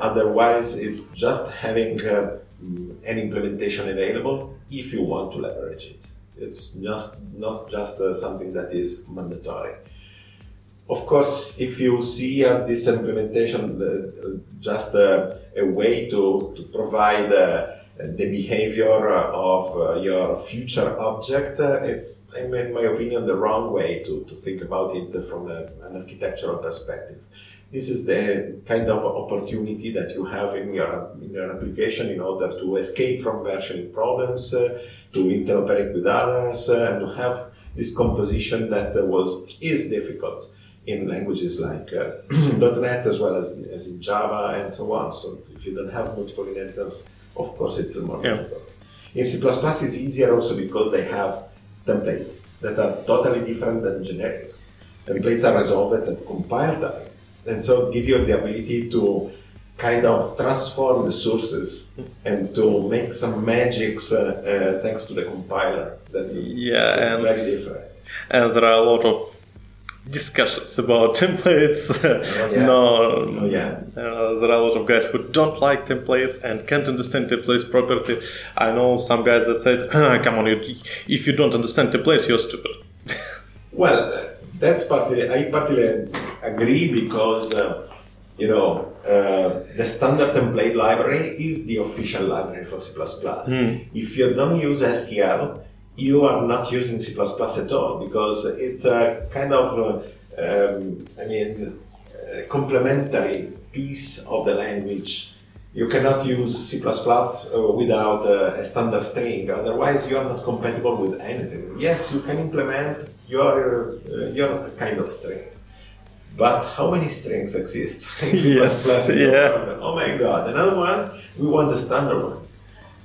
otherwise, 0.00 0.78
it's 0.78 1.08
just 1.10 1.50
having 1.52 2.00
an 2.00 3.18
implementation 3.18 3.88
available 3.88 4.54
if 4.70 4.92
you 4.92 5.02
want 5.02 5.32
to 5.32 5.38
leverage 5.38 5.86
it. 5.86 6.12
It's 6.38 6.70
just 6.70 7.22
not 7.34 7.70
just 7.70 8.00
uh, 8.00 8.12
something 8.12 8.52
that 8.52 8.72
is 8.72 9.08
mandatory. 9.08 9.74
Of 10.88 11.06
course, 11.06 11.56
if 11.58 11.80
you 11.80 12.02
see 12.02 12.44
uh, 12.44 12.58
this 12.66 12.86
implementation 12.86 13.82
uh, 13.82 14.38
just 14.60 14.94
a 14.94 15.40
way 15.56 16.08
to, 16.10 16.52
to 16.56 16.62
provide 16.64 17.32
the 17.98 18.30
behavior 18.30 19.08
of 19.08 19.76
uh, 19.76 20.00
your 20.00 20.36
future 20.36 20.98
object, 21.00 21.58
uh, 21.60 21.80
it's, 21.82 22.28
in 22.36 22.50
my 22.50 22.82
opinion, 22.82 23.26
the 23.26 23.34
wrong 23.34 23.72
way 23.72 24.02
to, 24.04 24.24
to 24.24 24.34
think 24.34 24.60
about 24.60 24.94
it 24.94 25.12
from 25.24 25.50
a, 25.50 25.66
an 25.82 25.96
architectural 25.96 26.58
perspective. 26.58 27.22
This 27.72 27.88
is 27.88 28.04
the 28.04 28.60
kind 28.66 28.88
of 28.88 29.04
opportunity 29.04 29.90
that 29.92 30.10
you 30.14 30.26
have 30.26 30.54
in 30.54 30.74
your, 30.74 31.10
in 31.20 31.32
your 31.32 31.50
application 31.52 32.10
in 32.10 32.20
order 32.20 32.48
to 32.60 32.76
escape 32.76 33.22
from 33.22 33.44
versioning 33.44 33.92
problems, 33.92 34.52
uh, 34.52 34.82
to 35.12 35.24
interoperate 35.24 35.94
with 35.94 36.06
others, 36.06 36.68
and 36.68 37.00
to 37.00 37.14
have 37.14 37.50
this 37.74 37.96
composition 37.96 38.70
that 38.70 38.94
was 39.06 39.58
is 39.60 39.88
difficult 39.90 40.50
in 40.86 41.08
languages 41.08 41.60
like 41.60 41.92
uh, 41.92 42.12
.NET 42.80 43.06
as 43.06 43.18
well 43.18 43.34
as, 43.36 43.50
as 43.72 43.86
in 43.86 44.00
Java 44.00 44.60
and 44.60 44.72
so 44.72 44.92
on. 44.92 45.12
So 45.12 45.42
if 45.52 45.66
you 45.66 45.74
don't 45.74 45.92
have 45.92 46.16
multiple 46.16 46.46
inheritance 46.46 47.04
of 47.38 47.56
course 47.56 47.78
it's 47.78 47.98
more 48.00 48.24
yeah. 48.24 48.36
difficult. 48.36 48.62
In 49.14 49.24
C++ 49.24 49.38
it's 49.38 49.96
easier 49.96 50.34
also 50.34 50.56
because 50.56 50.92
they 50.92 51.04
have 51.04 51.44
templates 51.86 52.46
that 52.60 52.78
are 52.78 53.04
totally 53.04 53.44
different 53.44 53.82
than 53.82 54.02
generics. 54.02 54.74
Templates 55.06 55.48
are 55.48 55.56
resolved 55.56 56.08
at 56.08 56.26
compile 56.26 56.80
time 56.80 57.08
and 57.46 57.62
so 57.62 57.90
give 57.90 58.06
you 58.06 58.24
the 58.24 58.38
ability 58.38 58.90
to 58.90 59.30
kind 59.76 60.04
of 60.06 60.36
transform 60.36 61.04
the 61.04 61.12
sources 61.12 61.94
and 62.24 62.54
to 62.54 62.88
make 62.88 63.12
some 63.12 63.44
magics 63.44 64.10
uh, 64.10 64.18
uh, 64.18 64.82
thanks 64.82 65.04
to 65.04 65.14
the 65.14 65.24
compiler. 65.24 65.98
That's 66.10 66.36
yeah, 66.36 67.14
and, 67.14 67.22
very 67.22 67.36
different. 67.36 67.84
And 68.30 68.52
there 68.54 68.64
are 68.64 68.80
a 68.82 68.82
lot 68.82 69.04
of 69.04 69.35
discussions 70.10 70.78
about 70.78 71.16
templates. 71.16 71.90
Oh, 72.04 72.50
yeah. 72.50 72.66
no, 72.70 73.38
oh, 73.40 73.44
yeah. 73.46 73.80
Uh, 73.96 74.38
there 74.38 74.50
are 74.50 74.60
a 74.60 74.64
lot 74.64 74.76
of 74.76 74.86
guys 74.86 75.06
who 75.06 75.22
don't 75.28 75.60
like 75.60 75.86
templates 75.86 76.42
and 76.42 76.66
can't 76.66 76.86
understand 76.86 77.30
templates 77.30 77.68
properly. 77.70 78.20
I 78.56 78.72
know 78.72 78.98
some 78.98 79.24
guys 79.24 79.46
that 79.46 79.56
said, 79.56 79.88
ah, 79.92 80.18
"Come 80.22 80.38
on, 80.38 80.46
you, 80.46 80.76
if 81.08 81.26
you 81.26 81.34
don't 81.34 81.54
understand 81.54 81.92
templates, 81.92 82.28
you're 82.28 82.38
stupid." 82.38 82.72
well, 83.72 84.12
uh, 84.12 84.24
that's 84.58 84.84
partly 84.84 85.28
I 85.30 85.50
partly 85.50 86.08
agree 86.42 86.92
because 86.92 87.52
uh, 87.52 87.88
you 88.38 88.48
know 88.48 88.92
uh, 89.04 89.64
the 89.76 89.84
standard 89.84 90.34
template 90.34 90.74
library 90.74 91.36
is 91.36 91.66
the 91.66 91.78
official 91.78 92.24
library 92.24 92.64
for 92.64 92.78
C++. 92.78 92.92
Hmm. 92.94 93.88
If 93.94 94.16
you 94.16 94.34
don't 94.34 94.60
use 94.60 94.82
STL, 94.82 95.65
you 95.96 96.24
are 96.26 96.46
not 96.46 96.70
using 96.70 96.98
C++ 97.00 97.12
at 97.18 97.72
all 97.72 97.98
because 98.06 98.44
it's 98.44 98.84
a 98.84 99.26
kind 99.32 99.52
of 99.52 99.78
uh, 99.78 99.92
um, 100.38 101.06
I 101.20 101.24
mean 101.24 101.80
complementary 102.48 103.52
piece 103.72 104.18
of 104.26 104.46
the 104.46 104.54
language. 104.54 105.32
You 105.74 105.88
cannot 105.88 106.24
use 106.24 106.56
C++ 106.68 106.82
uh, 106.82 107.72
without 107.72 108.24
uh, 108.24 108.54
a 108.56 108.64
standard 108.64 109.02
string. 109.02 109.50
Otherwise, 109.50 110.10
you 110.10 110.16
are 110.16 110.24
not 110.24 110.42
compatible 110.42 110.96
with 110.96 111.20
anything. 111.20 111.76
Yes, 111.78 112.12
you 112.14 112.20
can 112.20 112.38
implement 112.38 113.08
your 113.28 113.96
uh, 114.10 114.30
your 114.38 114.70
kind 114.78 114.98
of 114.98 115.12
string, 115.12 115.44
but 116.36 116.64
how 116.76 116.90
many 116.90 117.08
strings 117.08 117.54
exist 117.54 118.22
in 118.22 118.38
C++? 118.38 118.54
Yes, 118.54 119.10
yeah. 119.10 119.76
Oh 119.80 119.94
my 119.94 120.16
God! 120.16 120.48
Another 120.48 120.76
one. 120.76 121.10
We 121.38 121.46
want 121.46 121.68
the 121.68 121.76
standard 121.78 122.22
one. 122.22 122.45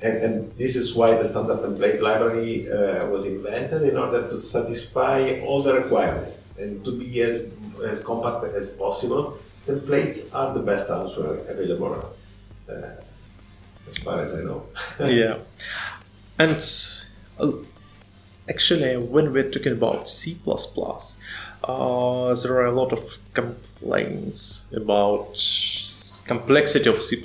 And, 0.04 0.18
and 0.24 0.58
this 0.58 0.76
is 0.76 0.96
why 0.96 1.14
the 1.14 1.24
standard 1.24 1.60
template 1.60 2.02
library 2.02 2.72
uh, 2.72 3.06
was 3.08 3.26
invented 3.26 3.84
in 3.84 3.98
order 3.98 4.28
to 4.28 4.38
satisfy 4.38 5.40
all 5.46 5.62
the 5.62 5.76
requirements 5.76 6.56
and 6.58 6.84
to 6.84 6.98
be 6.98 7.22
as, 7.22 7.48
as 7.86 8.00
compact 8.04 8.56
as 8.56 8.72
possible. 8.72 9.38
Templates 9.68 10.28
are 10.34 10.56
the 10.56 10.60
best 10.60 10.90
answer 10.90 11.40
available, 11.48 12.16
uh, 12.68 12.74
as 13.88 13.98
far 14.00 14.22
as 14.22 14.34
I 14.34 14.42
know. 14.42 14.66
yeah. 15.06 15.38
And 16.40 16.58
uh, 17.40 17.52
actually, 18.50 18.98
when 18.98 19.32
we're 19.32 19.52
talking 19.52 19.74
about 19.74 20.10
C, 20.10 20.36
uh, 21.64 22.34
there 22.34 22.56
are 22.56 22.66
a 22.66 22.72
lot 22.72 22.92
of 22.92 23.20
complaints 23.36 24.66
about 24.74 25.38
complexity 26.26 26.90
of 26.90 27.04
C. 27.04 27.18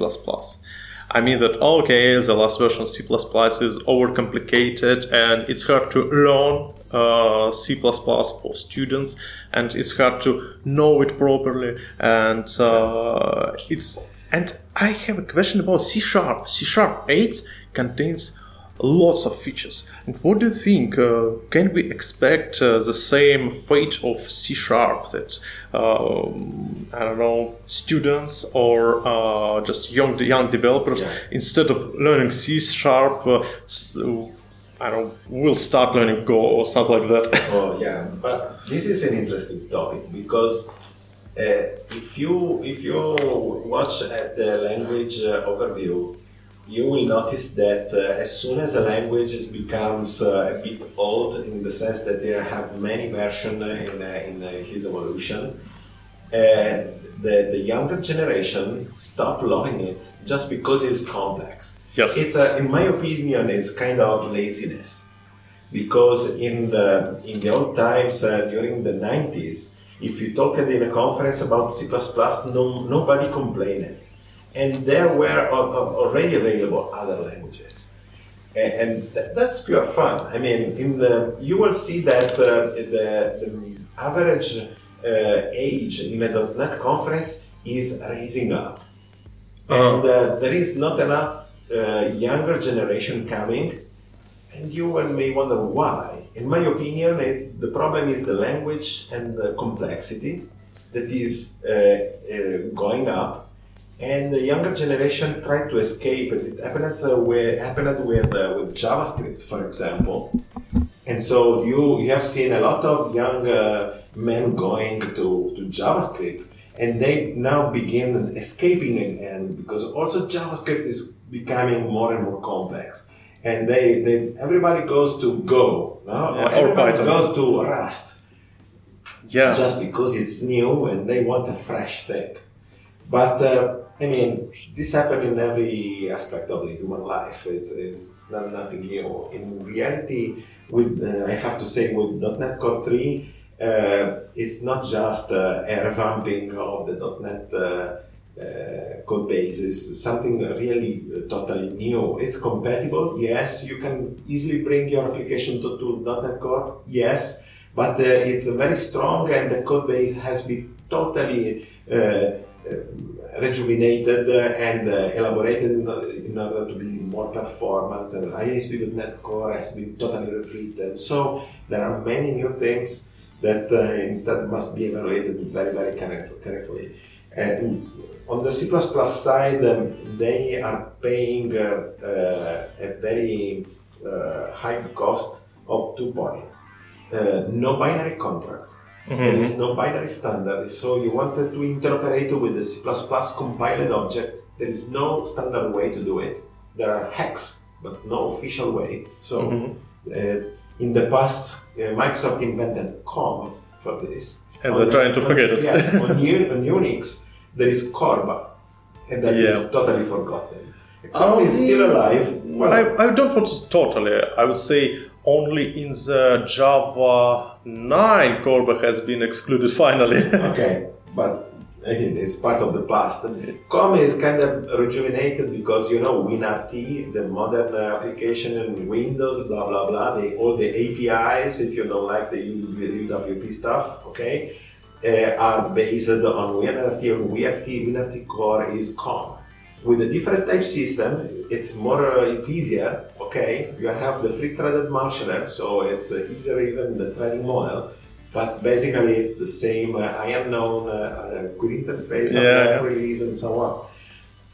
I 1.16 1.22
mean 1.22 1.38
that 1.40 1.58
okay, 1.62 2.20
the 2.20 2.34
last 2.34 2.58
version 2.58 2.84
C++ 2.84 3.02
is 3.02 3.78
overcomplicated 3.94 5.10
and 5.10 5.48
it's 5.48 5.64
hard 5.64 5.90
to 5.92 6.04
learn 6.10 6.74
uh, 6.90 7.52
C++ 7.52 7.74
for 7.80 8.52
students 8.52 9.16
and 9.54 9.74
it's 9.74 9.96
hard 9.96 10.20
to 10.24 10.52
know 10.66 11.00
it 11.00 11.16
properly 11.16 11.80
and 12.00 12.46
uh, 12.60 13.52
it's 13.70 13.98
and 14.30 14.58
I 14.74 14.88
have 14.88 15.16
a 15.16 15.22
question 15.22 15.60
about 15.60 15.78
C 15.78 16.00
sharp. 16.00 16.50
C 16.50 16.66
sharp 16.66 17.06
8 17.08 17.42
contains 17.72 18.38
lots 18.78 19.24
of 19.26 19.34
features. 19.40 19.88
And 20.06 20.16
what 20.22 20.38
do 20.38 20.46
you 20.46 20.54
think? 20.54 20.98
Uh, 20.98 21.30
can 21.50 21.72
we 21.72 21.90
expect 21.90 22.60
uh, 22.60 22.78
the 22.80 22.92
same 22.92 23.50
fate 23.68 23.98
of 24.04 24.20
C 24.20 24.54
sharp 24.54 25.10
that 25.12 25.38
um, 25.72 26.86
I 26.92 27.00
don't 27.00 27.18
know 27.18 27.56
students 27.66 28.44
or 28.54 29.06
uh, 29.06 29.60
just 29.62 29.92
young 29.92 30.18
young 30.18 30.50
developers 30.50 31.00
Yeah. 31.00 31.12
instead 31.30 31.70
of 31.70 31.94
learning 31.94 32.30
C 32.30 32.60
sharp, 32.60 33.26
uh, 33.26 33.40
s- 33.64 33.96
I 34.78 34.90
don't 34.90 35.12
will 35.28 35.54
start 35.54 35.94
learning 35.94 36.24
Go 36.26 36.38
or 36.38 36.64
something 36.66 36.96
like 36.98 37.08
that. 37.08 37.26
oh 37.52 37.78
yeah, 37.80 38.08
but 38.20 38.60
this 38.68 38.84
is 38.86 39.02
an 39.04 39.14
interesting 39.16 39.68
topic 39.70 40.12
because 40.12 40.68
uh, 41.38 41.42
if 42.00 42.18
you 42.18 42.62
if 42.62 42.82
you 42.82 42.98
watch 43.74 44.02
at 44.02 44.36
the 44.36 44.58
language 44.68 45.20
uh, 45.20 45.46
overview, 45.50 46.16
you 46.66 46.86
will 46.86 47.04
notice 47.04 47.50
that 47.50 47.92
uh, 47.92 48.20
as 48.20 48.40
soon 48.40 48.58
as 48.58 48.74
a 48.74 48.80
language 48.80 49.52
becomes 49.52 50.20
uh, 50.20 50.58
a 50.58 50.62
bit 50.62 50.82
old 50.96 51.36
in 51.44 51.62
the 51.62 51.70
sense 51.70 52.00
that 52.00 52.20
they 52.20 52.30
have 52.30 52.80
many 52.80 53.10
versions 53.10 53.62
in, 53.62 54.02
uh, 54.02 54.06
in 54.26 54.42
uh, 54.42 54.50
his 54.64 54.86
evolution, 54.86 55.60
uh, 56.32 56.90
the, 57.22 57.48
the 57.52 57.58
younger 57.58 58.00
generation 58.00 58.94
stop 58.94 59.42
loving 59.42 59.80
it 59.80 60.12
just 60.24 60.50
because 60.50 60.82
it's 60.82 61.08
complex. 61.08 61.78
Yes. 61.94 62.16
It's 62.16 62.34
a, 62.34 62.56
in 62.58 62.70
my 62.70 62.82
opinion, 62.82 63.48
it's 63.48 63.72
kind 63.72 64.00
of 64.00 64.30
laziness 64.32 65.06
because 65.72 66.38
in 66.38 66.70
the 66.70 67.20
in 67.24 67.40
the 67.40 67.48
old 67.48 67.74
times 67.76 68.22
uh, 68.22 68.46
during 68.46 68.84
the 68.84 68.92
90s 68.92 69.76
if 70.00 70.20
you 70.20 70.34
talked 70.34 70.60
in 70.60 70.82
a 70.82 70.92
conference 70.92 71.40
about 71.40 71.70
c++ 71.72 71.88
no, 71.88 72.86
nobody 72.86 73.26
complained 73.32 74.06
and 74.56 74.74
there 74.90 75.08
were 75.20 75.40
al- 75.56 75.72
al- 75.78 75.94
already 76.02 76.34
available 76.34 76.90
other 76.92 77.18
languages. 77.30 77.92
And, 78.56 79.02
that's 79.38 79.60
pure 79.62 79.86
fun. 79.86 80.16
I 80.34 80.38
mean 80.38 80.98
the, 80.98 81.36
you 81.40 81.58
will 81.58 81.74
see 81.74 82.00
that 82.00 82.32
uh, 82.32 82.72
the, 82.74 82.92
the 82.94 83.76
average 83.98 84.56
uh, 85.04 85.50
age 85.52 86.00
in 86.00 86.22
a 86.22 86.54
.NET 86.54 86.80
conference 86.80 87.46
is 87.66 88.02
raising 88.08 88.52
up. 88.52 88.82
And 89.68 90.02
uh, 90.04 90.36
there 90.36 90.54
is 90.54 90.76
not 90.76 90.98
enough 91.00 91.52
uh, 91.70 92.10
younger 92.14 92.58
generation 92.58 93.28
coming. 93.28 93.80
And 94.54 94.72
you 94.72 95.02
may 95.04 95.32
wonder 95.32 95.60
why. 95.60 96.22
In 96.34 96.48
my 96.48 96.58
opinion, 96.58 97.20
it's, 97.20 97.48
the 97.48 97.68
problem 97.68 98.08
is 98.08 98.24
the 98.24 98.34
language 98.34 99.08
and 99.12 99.36
the 99.36 99.54
complexity 99.58 100.48
that 100.92 101.10
is 101.10 101.58
uh, 101.64 101.70
uh, 101.70 102.74
going 102.74 103.08
up, 103.08 103.45
and 103.98 104.32
the 104.32 104.40
younger 104.40 104.74
generation 104.74 105.42
tried 105.42 105.70
to 105.70 105.78
escape 105.78 106.32
it. 106.32 106.46
It 106.46 106.64
happens 106.64 107.04
uh, 107.04 107.18
with, 107.18 107.60
happened 107.60 108.04
with, 108.04 108.34
uh, 108.34 108.54
with 108.58 108.74
JavaScript, 108.74 109.42
for 109.42 109.64
example. 109.64 110.42
And 111.06 111.20
so 111.20 111.64
you, 111.64 112.00
you 112.00 112.10
have 112.10 112.24
seen 112.24 112.52
a 112.52 112.60
lot 112.60 112.84
of 112.84 113.14
young 113.14 113.48
uh, 113.48 114.02
men 114.14 114.54
going 114.54 115.00
to, 115.00 115.52
to 115.56 115.68
JavaScript, 115.68 116.44
and 116.78 117.00
they 117.00 117.32
now 117.36 117.70
begin 117.70 118.36
escaping 118.36 118.98
again 118.98 119.54
because 119.54 119.84
also 119.84 120.26
JavaScript 120.26 120.80
is 120.80 121.12
becoming 121.30 121.90
more 121.90 122.14
and 122.14 122.24
more 122.24 122.40
complex. 122.40 123.06
And 123.44 123.68
they, 123.68 124.02
they 124.02 124.34
everybody 124.40 124.86
goes 124.86 125.20
to 125.20 125.38
Go, 125.44 126.02
no? 126.04 126.34
Yeah, 126.34 126.50
everybody 126.50 126.92
Python. 126.92 127.06
goes 127.06 127.34
to 127.36 127.62
Rust 127.62 128.22
yeah. 129.28 129.52
just 129.52 129.80
because 129.80 130.16
it's 130.16 130.42
new 130.42 130.86
and 130.86 131.08
they 131.08 131.24
want 131.24 131.48
a 131.48 131.54
fresh 131.54 132.06
thing. 132.06 132.36
But 133.08 133.40
uh, 133.40 133.78
I 133.98 134.06
mean, 134.06 134.52
this 134.74 134.92
happened 134.92 135.22
in 135.22 135.38
every 135.38 136.10
aspect 136.10 136.50
of 136.50 136.66
the 136.66 136.74
human 136.74 137.02
life. 137.02 137.46
It's, 137.46 137.72
it's 137.72 138.30
not 138.30 138.52
nothing 138.52 138.80
new. 138.80 139.28
In 139.32 139.64
reality, 139.64 140.44
with 140.68 141.02
uh, 141.02 141.24
I 141.26 141.30
have 141.32 141.58
to 141.58 141.66
say, 141.66 141.94
with 141.94 142.20
.NET 142.38 142.58
Core 142.60 142.84
3, 142.84 143.34
uh, 143.58 143.64
it's 144.34 144.62
not 144.62 144.84
just 144.84 145.30
uh, 145.30 145.64
a 145.66 145.76
revamping 145.76 146.54
of 146.56 146.86
the 146.86 146.96
.NET 147.22 147.54
uh, 147.54 148.38
uh, 148.38 149.00
code 149.06 149.30
base. 149.30 149.60
It's 149.62 150.02
something 150.02 150.40
really 150.40 151.04
uh, 151.10 151.28
totally 151.30 151.70
new. 151.70 152.18
It's 152.18 152.38
compatible, 152.38 153.18
yes. 153.18 153.64
You 153.64 153.78
can 153.78 154.22
easily 154.26 154.62
bring 154.62 154.90
your 154.90 155.04
application 155.10 155.62
to, 155.62 155.78
to 155.78 156.22
.NET 156.22 156.38
Core, 156.38 156.82
yes 156.86 157.44
but 157.74 158.00
uh, 158.00 158.04
it's 158.04 158.46
very 158.46 158.74
strong 158.74 159.30
and 159.30 159.52
the 159.52 159.60
code 159.60 159.86
base 159.86 160.16
has 160.16 160.40
been 160.42 160.74
totally 160.88 161.68
rejuvenated 163.40 164.28
uh, 164.28 164.54
and 164.56 164.88
uh, 164.88 165.10
elaborated 165.14 165.72
in, 165.72 165.88
order 166.38 166.66
to 166.66 166.74
be 166.74 167.00
more 167.00 167.28
performant. 167.32 168.12
And 168.12 168.34
ASP.NET 168.34 169.22
Core 169.22 169.52
has 169.52 169.72
been 169.72 169.96
totally 169.96 170.32
rewritten. 170.32 170.96
So 170.96 171.46
there 171.68 171.82
are 171.82 172.00
many 172.04 172.32
new 172.32 172.50
things 172.50 173.08
that 173.42 173.70
uh, 173.70 173.92
instead 173.94 174.48
must 174.48 174.74
be 174.74 174.86
evaluated 174.86 175.38
very, 175.48 175.72
very 175.72 175.98
carefully. 175.98 176.96
And 177.32 177.90
on 178.28 178.42
the 178.42 178.50
C++ 178.50 178.66
side, 178.68 179.64
um, 179.64 180.16
they 180.16 180.60
are 180.60 180.92
paying 181.02 181.56
uh, 181.56 181.90
uh, 182.02 182.68
a 182.78 183.00
very 183.00 183.66
uh, 184.04 184.52
high 184.52 184.82
cost 184.94 185.42
of 185.68 185.96
two 185.96 186.12
points. 186.12 186.62
No 187.12 187.76
binary 187.78 188.16
contract. 188.16 188.70
There 189.08 189.34
is 189.34 189.56
no 189.56 189.74
binary 189.74 190.08
standard. 190.08 190.72
So 190.72 191.02
you 191.02 191.10
wanted 191.10 191.52
to 191.52 191.58
interoperate 191.58 192.38
with 192.40 192.54
the 192.56 192.62
C++ 192.62 192.82
compiled 193.36 193.92
object. 193.92 194.42
There 194.58 194.68
is 194.68 194.90
no 194.90 195.22
standard 195.22 195.72
way 195.72 195.90
to 195.92 196.02
do 196.02 196.18
it. 196.20 196.42
There 196.76 196.90
are 196.90 197.10
hacks, 197.10 197.62
but 197.82 198.04
no 198.06 198.28
official 198.32 198.72
way. 198.72 199.06
So 199.20 199.76
uh, 200.10 200.18
in 200.78 200.92
the 200.92 201.06
past, 201.10 201.56
uh, 201.76 201.94
Microsoft 201.94 202.42
invented 202.42 203.04
COM 203.04 203.54
for 203.82 204.00
this. 204.00 204.42
And 204.64 204.72
On 204.74 204.80
they're 204.80 204.90
trying 204.90 205.14
to 205.14 205.20
on- 205.20 205.26
forget 205.26 205.50
it. 205.52 205.62
Yes, 205.62 205.94
on, 205.94 206.00
on 206.10 206.16
Unix, 206.18 207.26
there 207.54 207.68
is 207.68 207.90
CORBA, 207.92 208.48
and 209.10 209.22
that 209.22 209.34
is 209.34 209.60
Yeah. 209.62 209.68
totally 209.68 210.04
forgotten. 210.04 210.74
COM 211.12 211.40
is 211.40 211.52
still 211.52 211.90
alive. 211.90 212.42
Well, 212.44 212.72
I, 212.72 213.04
I 213.04 213.14
don't 213.14 213.34
want 213.34 213.48
to 213.48 213.68
totally. 213.68 214.12
I 214.38 214.44
would 214.44 214.56
say 214.56 215.06
only 215.24 215.82
in 215.82 215.90
the 215.90 216.44
Java 216.46 217.56
9 217.64 218.42
CORBA 218.44 218.82
has 218.82 219.00
been 219.00 219.22
excluded 219.22 219.70
finally. 219.70 220.22
okay, 220.50 220.90
but 221.14 221.52
again, 221.84 222.16
it's 222.16 222.36
part 222.36 222.62
of 222.62 222.74
the 222.74 222.82
past. 222.82 223.26
COM 223.68 223.94
is 223.98 224.20
kind 224.20 224.40
of 224.40 224.78
rejuvenated 224.78 225.50
because 225.52 225.90
you 225.90 226.00
know 226.00 226.22
WinRT, 226.22 227.12
the 227.12 227.28
modern 227.28 227.74
uh, 227.74 227.96
application 227.96 228.58
in 228.58 228.86
Windows, 228.86 229.46
blah 229.46 229.66
blah 229.66 229.88
blah. 229.88 230.14
They 230.14 230.36
all 230.36 230.56
the 230.56 230.68
APIs. 230.70 231.60
If 231.60 231.74
you 231.74 231.84
don't 231.84 232.06
like 232.06 232.30
the 232.30 232.38
UWP 232.38 233.52
stuff, 233.52 234.04
okay, 234.06 234.56
uh, 235.04 235.36
are 235.38 235.70
based 235.70 236.08
on 236.08 236.20
WinRT 236.20 237.02
or 237.04 237.26
WinRT, 237.34 237.86
WinRT 237.86 238.26
core 238.26 238.66
is 238.70 238.94
COM. 238.94 239.35
With 239.86 240.00
a 240.00 240.08
different 240.16 240.46
type 240.50 240.64
system, 240.64 241.10
it's 241.48 241.76
more, 241.76 242.04
uh, 242.04 242.24
it's 242.34 242.48
easier. 242.50 242.90
Okay, 243.20 243.72
you 243.78 243.86
have 243.86 244.22
the 244.24 244.30
free-threaded 244.30 244.86
marshaller, 244.90 245.48
so 245.48 245.82
it's 245.82 246.10
uh, 246.10 246.26
easier 246.34 246.60
even 246.60 246.98
the 246.98 247.14
threading 247.14 247.46
model. 247.46 247.92
But 248.32 248.62
basically, 248.62 249.14
it's 249.22 249.38
the 249.38 249.46
same 249.46 249.94
uh, 249.94 250.08
IUnknown 250.26 250.88
uh, 250.88 250.92
uh, 250.92 251.48
QueryInterface, 251.58 252.34
Yeah. 252.34 252.80
release, 252.82 253.20
and 253.22 253.34
so 253.36 253.60
on. 253.60 253.86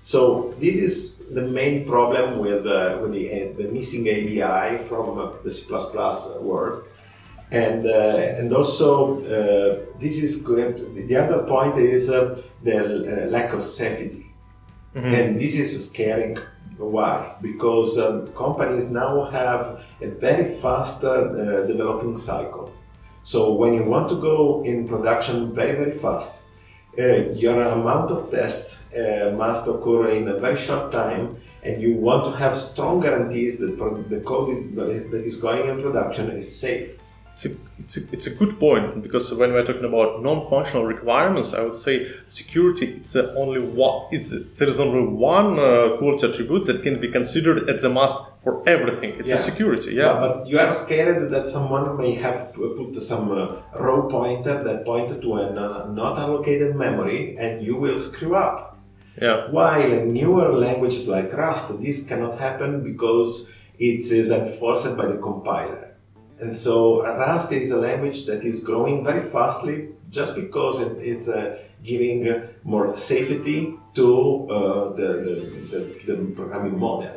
So 0.02 0.54
this 0.60 0.76
is 0.76 1.18
the 1.38 1.42
main 1.60 1.86
problem 1.86 2.38
with, 2.38 2.66
uh, 2.66 2.98
with 3.00 3.12
the, 3.12 3.24
uh, 3.32 3.56
the 3.56 3.68
missing 3.76 4.04
ABI 4.16 4.78
from 4.88 5.18
uh, 5.18 5.30
the 5.44 5.50
C++ 5.50 5.64
world. 6.40 6.84
And, 7.50 7.86
uh, 7.86 8.38
and 8.38 8.52
also, 8.52 9.20
uh, 9.24 9.98
this 9.98 10.22
is 10.22 10.42
good. 10.42 10.94
The 11.08 11.16
other 11.16 11.42
point 11.44 11.78
is 11.78 12.10
uh, 12.10 12.40
the 12.62 13.28
lack 13.30 13.52
of 13.52 13.62
safety. 13.62 14.21
And 14.94 15.38
this 15.38 15.54
is 15.56 15.88
scary. 15.88 16.36
Why? 16.76 17.36
Because 17.40 17.98
um, 17.98 18.28
companies 18.34 18.90
now 18.90 19.24
have 19.24 19.84
a 20.00 20.08
very 20.08 20.52
fast 20.52 21.04
uh, 21.04 21.08
uh, 21.08 21.66
developing 21.66 22.16
cycle. 22.16 22.72
So 23.22 23.54
when 23.54 23.74
you 23.74 23.84
want 23.84 24.08
to 24.08 24.16
go 24.16 24.62
in 24.64 24.88
production 24.88 25.54
very, 25.54 25.76
very 25.76 25.92
fast, 25.92 26.46
uh, 26.98 27.30
your 27.32 27.62
amount 27.62 28.10
of 28.10 28.30
tests 28.30 28.82
uh, 28.94 29.32
must 29.36 29.66
occur 29.66 30.10
in 30.10 30.28
a 30.28 30.38
very 30.38 30.56
short 30.56 30.92
time, 30.92 31.36
and 31.62 31.80
you 31.80 31.94
want 31.94 32.24
to 32.24 32.32
have 32.32 32.56
strong 32.56 33.00
guarantees 33.00 33.58
that 33.58 33.78
the 34.10 34.20
code 34.20 34.74
that 34.74 35.22
is 35.24 35.36
going 35.36 35.68
in 35.68 35.80
production 35.80 36.30
is 36.32 36.60
safe. 36.60 36.98
It's 37.34 37.46
a, 37.46 37.50
it's, 37.78 37.96
a, 37.96 38.00
it's 38.12 38.26
a 38.26 38.34
good 38.34 38.60
point 38.60 39.02
because 39.02 39.32
when 39.34 39.52
we're 39.52 39.64
talking 39.64 39.86
about 39.86 40.22
non-functional 40.22 40.84
requirements, 40.84 41.54
I 41.54 41.62
would 41.62 41.74
say 41.74 42.06
security. 42.28 42.86
It's 42.98 43.14
a 43.16 43.34
only 43.34 43.60
one. 43.60 44.08
It's 44.10 44.32
a, 44.32 44.40
there 44.40 44.68
is 44.68 44.78
only 44.78 45.02
one 45.06 45.58
uh, 45.58 45.96
quality 45.98 46.26
attribute 46.26 46.66
that 46.66 46.82
can 46.82 47.00
be 47.00 47.10
considered 47.10 47.70
as 47.70 47.84
a 47.84 47.88
must 47.88 48.18
for 48.44 48.62
everything. 48.68 49.14
It's 49.18 49.30
Yeah. 49.30 49.36
a 49.36 49.38
security. 49.38 49.94
Yeah. 49.94 50.12
But, 50.12 50.20
but 50.20 50.46
you 50.48 50.58
are 50.58 50.74
scared 50.74 51.30
that 51.30 51.46
someone 51.46 51.96
may 51.96 52.12
have 52.16 52.52
put 52.52 52.94
some 52.96 53.30
uh, 53.32 53.56
raw 53.80 54.02
pointer 54.08 54.62
that 54.62 54.84
pointed 54.84 55.22
to 55.22 55.34
a 55.36 55.52
not 56.00 56.18
allocated 56.18 56.76
memory, 56.76 57.36
and 57.38 57.62
you 57.66 57.76
will 57.76 57.96
screw 57.96 58.34
up. 58.36 58.76
yeah. 59.20 59.50
While 59.50 59.90
in 59.92 60.12
newer 60.12 60.52
languages 60.52 61.08
like 61.08 61.32
Rust, 61.32 61.80
this 61.80 62.06
cannot 62.06 62.34
happen 62.38 62.82
because 62.84 63.50
it 63.78 64.00
is 64.20 64.30
enforced 64.30 64.96
by 64.98 65.06
the 65.06 65.16
compiler. 65.16 65.91
And 66.42 66.52
so 66.52 67.02
Rust 67.02 67.52
is 67.52 67.70
a 67.70 67.78
language 67.78 68.26
that 68.26 68.42
is 68.42 68.64
growing 68.64 69.04
very 69.04 69.22
fastly 69.22 69.90
just 70.10 70.34
because 70.34 70.80
it, 70.80 70.98
it's 70.98 71.28
uh, 71.28 71.56
giving 71.84 72.20
more 72.64 72.94
safety 72.94 73.78
to 73.94 74.48
uh, 74.50 74.92
the, 74.98 75.08
the, 75.26 75.34
the, 75.70 75.80
the 76.06 76.34
programming 76.34 76.78
model. 76.78 77.14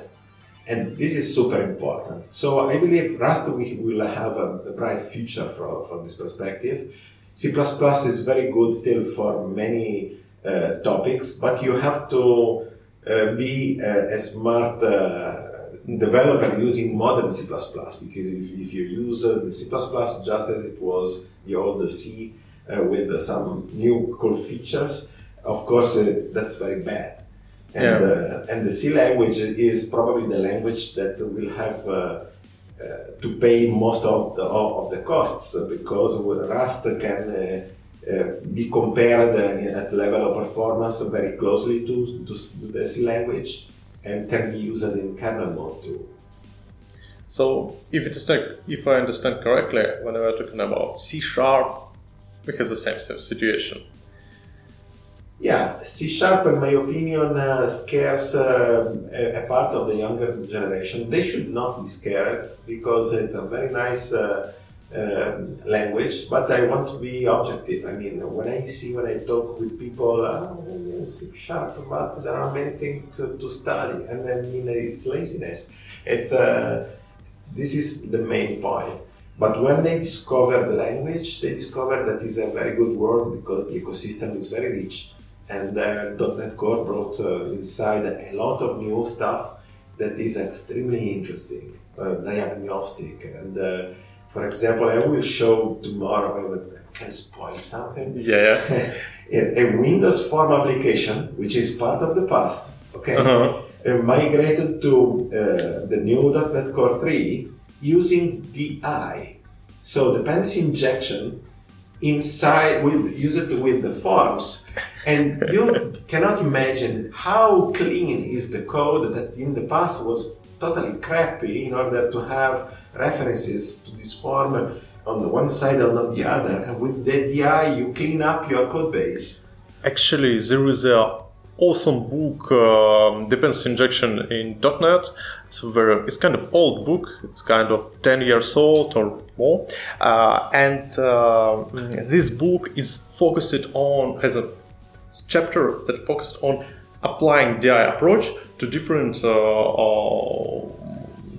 And 0.68 0.96
this 0.96 1.16
is 1.16 1.34
super 1.34 1.60
important. 1.62 2.34
So 2.34 2.70
I 2.70 2.78
believe 2.78 3.20
Rust 3.20 3.50
will 3.50 4.06
have 4.06 4.38
a, 4.38 4.50
a 4.70 4.74
bright 4.74 5.02
future 5.02 5.50
from, 5.50 5.88
from 5.88 6.04
this 6.04 6.16
perspective. 6.16 6.94
C++ 7.34 7.50
is 7.50 8.22
very 8.22 8.52
good 8.52 8.72
still 8.72 9.04
for 9.04 9.48
many 9.48 10.18
uh, 10.46 10.76
topics, 10.84 11.34
but 11.34 11.64
you 11.64 11.74
have 11.78 12.10
to 12.10 12.68
uh, 13.08 13.34
be 13.34 13.82
uh, 13.84 14.06
a 14.08 14.20
smart 14.20 14.82
uh, 14.84 15.45
developer 15.88 16.58
using 16.60 16.98
modern 16.98 17.30
C++ 17.32 17.46
because 17.48 18.02
if, 18.06 18.52
if 18.60 18.74
you 18.74 18.84
use 18.84 19.26
uh, 19.26 19.40
the 19.44 19.52
C++ 19.52 19.70
just 19.70 20.50
as 20.50 20.66
it 20.66 20.82
was 20.82 21.30
the 21.46 21.56
old 21.56 21.88
C 21.90 22.34
uh, 22.70 22.82
with 22.84 23.10
uh, 23.12 23.20
some 23.20 23.70
new 23.74 24.18
cool 24.20 24.36
features, 24.36 25.14
of 25.44 25.66
course 25.66 25.98
uh, 25.98 26.24
that's 26.34 26.56
very 26.58 26.82
bad. 26.82 27.22
And, 27.74 27.84
Yeah. 27.84 28.08
uh, 28.08 28.46
and 28.50 28.66
the 28.66 28.72
C 28.72 28.94
language 28.94 29.38
is 29.38 29.86
probably 29.86 30.28
the 30.28 30.40
language 30.40 30.96
that 30.96 31.20
will 31.20 31.50
have 31.62 31.88
uh, 31.88 31.92
uh, 31.92 33.22
to 33.22 33.36
pay 33.40 33.70
most 33.70 34.04
of 34.06 34.36
the 34.36 34.44
of 34.44 34.92
the 34.92 35.00
costs 35.00 35.56
because 35.70 36.12
Rust 36.50 36.84
can 37.00 37.22
uh, 37.30 37.62
uh, 38.12 38.24
be 38.54 38.70
compared 38.70 39.34
uh, 39.36 39.80
at 39.80 39.94
level 39.94 40.22
of 40.30 40.38
performance 40.38 41.02
very 41.18 41.38
closely 41.38 41.86
to, 41.88 41.96
to 42.28 42.34
the 42.76 42.86
C 42.86 43.06
language 43.06 43.68
and 44.06 44.30
can 44.30 44.52
be 44.52 44.60
used 44.60 44.84
in 44.84 45.18
kernel 45.18 45.52
mode 45.54 45.84
too. 45.84 46.08
So 47.28 47.76
if 47.92 48.04
it 48.04 48.16
is 48.16 48.30
like, 48.30 48.46
if 48.68 48.88
I 48.88 48.96
understand 48.96 49.44
correctly, 49.44 49.84
when 50.04 50.14
we 50.14 50.20
are 50.20 50.32
talking 50.32 50.60
about 50.60 51.00
C 51.00 51.20
sharp, 51.20 51.68
we 52.46 52.56
have 52.58 52.70
the 52.70 52.76
same 52.76 53.00
same 53.00 53.20
situation. 53.20 53.82
Yeah, 55.40 55.80
C 55.80 56.08
sharp, 56.08 56.46
in 56.46 56.62
my 56.62 56.70
opinion, 56.70 57.36
uh, 57.36 57.68
scares 57.68 58.36
uh, 58.36 58.96
a, 59.12 59.44
a 59.44 59.48
part 59.48 59.74
of 59.74 59.88
the 59.88 59.96
younger 59.96 60.46
generation. 60.46 61.10
They 61.10 61.24
should 61.24 61.50
not 61.50 61.82
be 61.82 61.88
scared 61.88 62.52
because 62.66 63.12
it's 63.12 63.34
a 63.34 63.42
very 63.42 63.72
nice 63.72 64.14
uh, 64.14 64.54
um 64.96 65.60
language. 65.66 66.30
But 66.30 66.52
I 66.52 66.66
want 66.68 66.88
to 66.90 66.98
be 66.98 67.26
objective. 67.26 67.86
I 67.86 67.94
mean, 67.94 68.16
when 68.38 68.48
I 68.48 68.66
see, 68.66 68.96
when 68.96 69.08
I 69.08 69.18
talk 69.26 69.60
with 69.60 69.80
people, 69.80 70.22
oh, 70.22 71.06
C 71.06 71.32
sharp, 71.36 71.78
but 71.90 72.24
there 72.24 72.34
are 72.34 72.52
many 72.54 72.72
things 72.72 73.16
to, 73.18 73.38
to 73.38 73.48
study, 73.50 74.06
and 74.06 74.30
I 74.30 74.42
mean, 74.42 74.68
it's 74.68 75.06
laziness. 75.06 75.72
It's 76.06 76.32
uh, 76.32 76.90
this 77.54 77.76
is 77.76 78.10
the 78.10 78.20
main 78.20 78.62
point. 78.62 79.02
But 79.38 79.62
when 79.62 79.84
they 79.84 80.00
discover 80.00 80.66
the 80.66 80.76
language, 80.76 81.42
they 81.42 81.54
discover 81.54 82.06
that 82.06 82.24
it's 82.24 82.38
a 82.38 82.48
very 82.48 82.76
good 82.76 82.96
world 82.96 83.36
because 83.36 83.68
the 83.68 83.80
ecosystem 83.80 84.38
is 84.38 84.48
very 84.48 84.72
rich. 84.84 85.12
And 85.50 85.78
uh, 85.78 86.12
.NET 86.38 86.58
Core 86.58 86.86
brought 86.86 87.20
uh, 87.20 87.52
inside 87.52 88.06
a 88.06 88.32
lot 88.34 88.62
of 88.62 88.80
new 88.80 89.06
stuff 89.06 89.60
that 89.98 90.14
is 90.14 90.38
extremely 90.38 91.10
interesting, 91.10 91.78
uh, 92.00 92.16
diagnostic. 92.16 93.26
And 93.26 93.58
uh, 93.58 93.90
for 94.28 94.48
example, 94.48 94.90
I 94.90 94.98
will 95.00 95.22
show 95.22 95.80
tomorrow, 95.84 96.32
I 96.56 96.98
can 96.98 97.10
spoil 97.10 97.58
something, 97.58 98.14
Yeah. 98.18 98.60
a, 99.32 99.60
a 99.62 99.78
Windows 99.78 100.30
Form 100.30 100.52
application, 100.52 101.18
which 101.38 101.56
is 101.56 101.76
part 101.76 102.02
of 102.02 102.16
the 102.16 102.24
past, 102.24 102.74
okay, 102.96 103.16
Uh-huh. 103.16 103.62
uh, 103.86 103.98
migrated 104.04 104.82
to 104.82 104.94
uh, 105.28 105.86
the 105.92 105.98
new 106.04 106.32
.NET 106.54 106.74
Core 106.74 106.98
3 107.00 107.48
using 107.82 108.42
DI. 108.54 109.38
So 109.82 110.18
dependency 110.18 110.62
injection 110.62 111.42
inside 112.02 112.84
with 112.84 113.18
use 113.18 113.36
it 113.38 113.50
with 113.60 113.82
the 113.82 113.90
forms 113.90 114.66
and 115.06 115.42
you 115.54 115.94
cannot 116.08 116.40
imagine 116.42 117.12
how 117.14 117.72
clean 117.72 118.24
is 118.24 118.52
the 118.52 118.64
code 118.64 119.14
that 119.16 119.34
in 119.36 119.54
the 119.54 119.62
past 119.62 120.04
was 120.04 120.36
totally 120.60 120.94
crappy 121.00 121.66
in 121.68 121.74
order 121.74 122.12
to 122.12 122.20
have 122.22 122.56
references 122.96 123.78
to 123.84 123.92
this 123.92 124.14
form 124.14 124.80
on 125.06 125.22
the 125.22 125.28
one 125.28 125.50
side 125.50 125.80
and 125.80 125.98
on 125.98 126.16
the 126.16 126.24
other 126.24 126.64
and 126.64 126.80
with 126.80 127.06
the 127.06 127.18
DI 127.28 127.76
you 127.78 127.94
clean 127.94 128.22
up 128.22 128.50
your 128.50 128.68
code 128.72 128.92
base 128.92 129.46
Actually, 129.86 130.40
there 130.40 130.68
is 130.68 130.84
a 130.84 131.20
awesome 131.58 132.08
book, 132.10 132.52
um, 132.52 133.30
Dependency 133.30 133.70
Injection 133.70 134.32
in 134.32 134.60
.NET. 134.60 135.06
It's 135.46 135.60
very, 135.60 136.04
it's 136.08 136.18
kind 136.18 136.34
of 136.34 136.54
old 136.56 136.88
book. 136.88 137.08
It's 137.24 137.44
kind 137.44 137.72
of 137.72 137.96
10 138.02 138.22
years 138.22 138.58
old 138.58 138.98
or 138.98 139.22
more. 139.38 139.68
Uh, 140.02 140.50
and 140.54 140.98
uh, 140.98 141.66
this 141.72 142.32
book 142.32 142.72
is 142.76 143.06
focused 143.20 143.68
on, 143.74 144.20
has 144.22 144.36
a 144.36 144.50
chapter 145.28 145.78
that 145.86 146.08
focused 146.08 146.38
on 146.42 146.66
applying 147.04 147.60
DI 147.60 147.84
approach 147.94 148.32
to 148.58 148.68
different 148.68 149.24
uh, 149.24 149.30
uh, 149.30 150.72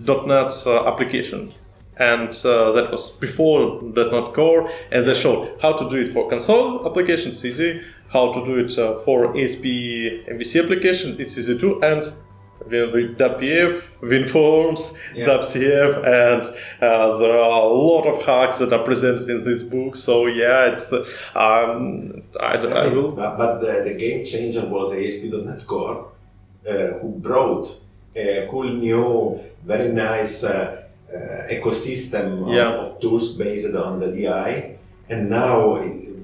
.NET 0.07 0.53
uh, 0.67 0.87
applications. 0.87 1.55
And 1.99 2.29
uh, 2.45 2.73
that 2.73 2.91
was 2.91 3.11
before 3.13 3.81
.NET 3.83 4.35
Core, 4.35 4.71
and 4.93 5.03
they 5.05 5.15
showed 5.15 5.59
how 5.63 5.73
to 5.73 5.89
do 5.89 5.97
it 5.97 6.13
for 6.13 6.29
console 6.29 6.87
applications, 6.87 7.43
easy, 7.45 7.81
how 8.13 8.33
to 8.35 8.45
do 8.45 8.59
it 8.59 8.79
uh, 8.79 8.99
for 9.05 9.37
ASP 9.37 9.65
MVC 9.65 10.63
application, 10.63 11.17
it's 11.19 11.39
easy 11.39 11.59
too, 11.59 11.81
and 11.83 12.13
with 12.69 13.17
WPF, 13.19 13.83
WinForms, 14.03 14.97
Yeah. 15.15 15.27
WCF, 15.27 15.97
and 16.05 16.43
uh, 16.83 17.17
there 17.19 17.39
are 17.39 17.63
a 17.63 17.73
lot 17.73 18.05
of 18.07 18.23
hacks 18.25 18.59
that 18.59 18.73
are 18.73 18.83
presented 18.85 19.29
in 19.31 19.39
this 19.45 19.63
book. 19.63 19.95
So 19.97 20.27
yeah, 20.27 20.73
it's 20.73 20.93
um, 20.93 22.23
I, 22.41 22.57
I 22.57 22.89
will 22.89 23.13
But, 23.13 23.39
but 23.39 23.61
the, 23.61 23.85
the 23.89 23.95
game 23.95 24.25
changer 24.25 24.67
was 24.69 24.93
ASP.NET 24.93 25.67
Core, 25.67 26.09
uh, 26.69 26.73
who 27.01 27.11
brought 27.19 27.67
a 28.17 28.49
cool 28.51 28.65
new, 28.73 29.41
very 29.65 29.93
nice 29.93 30.43
uh, 30.45 30.83
uh, 31.13 31.53
ecosystem 31.53 32.43
of, 32.49 32.55
Yeah. 32.55 32.73
of 32.81 32.99
tools 33.01 33.37
based 33.37 33.75
on 33.75 34.01
the 34.01 34.11
DI. 34.11 34.77
And 35.09 35.29
now, 35.31 35.77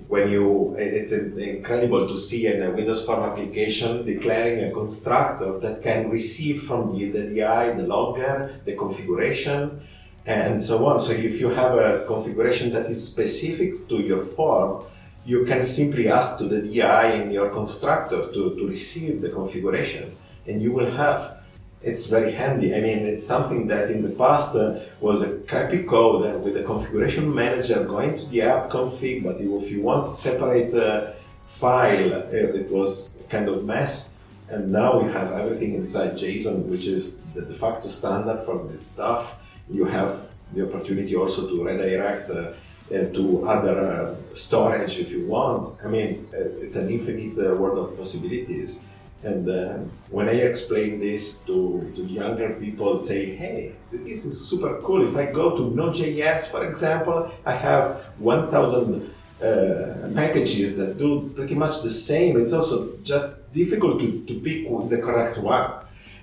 when 0.08 0.28
you, 0.28 0.74
it's 0.76 1.12
incredible 1.12 2.08
to 2.08 2.18
see 2.18 2.46
in 2.46 2.62
a 2.62 2.70
Windows 2.70 3.04
Form 3.04 3.22
application 3.30 4.04
declaring 4.04 4.64
a 4.64 4.70
constructor 4.72 5.58
that 5.60 5.82
can 5.82 6.10
receive 6.10 6.62
from 6.64 6.96
the, 6.96 7.10
the 7.10 7.22
DI 7.34 7.72
the 7.74 7.84
logger, 7.84 8.60
the 8.64 8.74
configuration, 8.74 9.80
and 10.26 10.60
so 10.60 10.86
on. 10.86 10.98
So 11.00 11.12
if 11.12 11.40
you 11.40 11.48
have 11.50 11.76
a 11.78 12.04
configuration 12.06 12.72
that 12.72 12.86
is 12.86 13.06
specific 13.06 13.88
to 13.88 13.96
your 13.96 14.22
form, 14.22 14.84
you 15.24 15.44
can 15.44 15.62
simply 15.62 16.08
ask 16.08 16.38
to 16.38 16.44
the 16.44 16.60
DI 16.62 17.12
in 17.22 17.30
your 17.30 17.48
constructor 17.50 18.26
to, 18.32 18.54
to 18.56 18.66
receive 18.66 19.20
the 19.20 19.30
configuration 19.30 20.16
and 20.46 20.60
you 20.60 20.72
will 20.72 20.90
have 20.90 21.38
it's 21.82 22.06
very 22.06 22.32
handy. 22.32 22.74
I 22.74 22.80
mean, 22.80 23.00
it's 23.06 23.26
something 23.26 23.66
that 23.68 23.90
in 23.90 24.02
the 24.02 24.10
past 24.10 24.54
uh, 24.54 24.80
was 25.00 25.22
a 25.22 25.38
crappy 25.40 25.82
code 25.84 26.24
and 26.24 26.42
with 26.44 26.54
the 26.54 26.62
configuration 26.62 27.34
manager 27.34 27.84
going 27.84 28.16
to 28.18 28.26
the 28.26 28.42
app 28.42 28.70
config, 28.70 29.24
but 29.24 29.40
if 29.40 29.70
you 29.70 29.82
want 29.82 30.06
to 30.06 30.12
separate 30.12 30.72
a 30.74 31.14
file, 31.46 32.14
uh, 32.14 32.26
it 32.30 32.70
was 32.70 33.16
kind 33.28 33.48
of 33.48 33.64
mess. 33.64 34.14
And 34.48 34.70
now 34.70 35.00
we 35.00 35.10
have 35.12 35.32
everything 35.32 35.74
inside 35.74 36.12
JSON, 36.12 36.66
which 36.66 36.86
is 36.86 37.20
the 37.34 37.42
de 37.42 37.54
facto 37.54 37.88
standard 37.88 38.44
for 38.44 38.66
this 38.68 38.86
stuff. 38.86 39.34
You 39.70 39.86
have 39.86 40.28
the 40.52 40.68
opportunity 40.68 41.16
also 41.16 41.48
to 41.48 41.64
redirect 41.64 42.30
uh, 42.30 42.52
to 42.90 43.44
other 43.46 43.78
uh, 43.78 44.34
storage 44.34 44.98
if 44.98 45.10
you 45.10 45.26
want. 45.26 45.82
I 45.82 45.88
mean, 45.88 46.28
uh, 46.34 46.64
it's 46.64 46.76
an 46.76 46.90
infinite 46.90 47.38
uh, 47.38 47.54
world 47.54 47.78
of 47.78 47.96
possibilities. 47.96 48.84
And 49.24 49.48
uh, 49.48 49.78
when 50.10 50.28
I 50.28 50.32
explain 50.32 50.98
this 50.98 51.40
to, 51.42 51.92
to 51.94 52.02
younger 52.02 52.54
people, 52.54 52.98
say, 52.98 53.36
hey, 53.36 53.72
this 53.92 54.24
is 54.24 54.48
super 54.48 54.80
cool. 54.82 55.06
If 55.06 55.16
I 55.16 55.30
go 55.30 55.56
to 55.56 55.70
Node.js, 55.74 56.50
for 56.50 56.66
example, 56.66 57.30
I 57.46 57.52
have 57.52 58.00
1,000 58.18 59.14
uh, 59.40 60.10
packages 60.14 60.76
that 60.76 60.98
do 60.98 61.30
pretty 61.36 61.54
much 61.54 61.82
the 61.82 61.90
same. 61.90 62.40
It's 62.40 62.52
also 62.52 62.96
just 63.02 63.52
difficult 63.52 64.00
to, 64.00 64.24
to 64.26 64.40
pick 64.40 64.68
the 64.90 64.98
correct 64.98 65.38
one. 65.38 65.70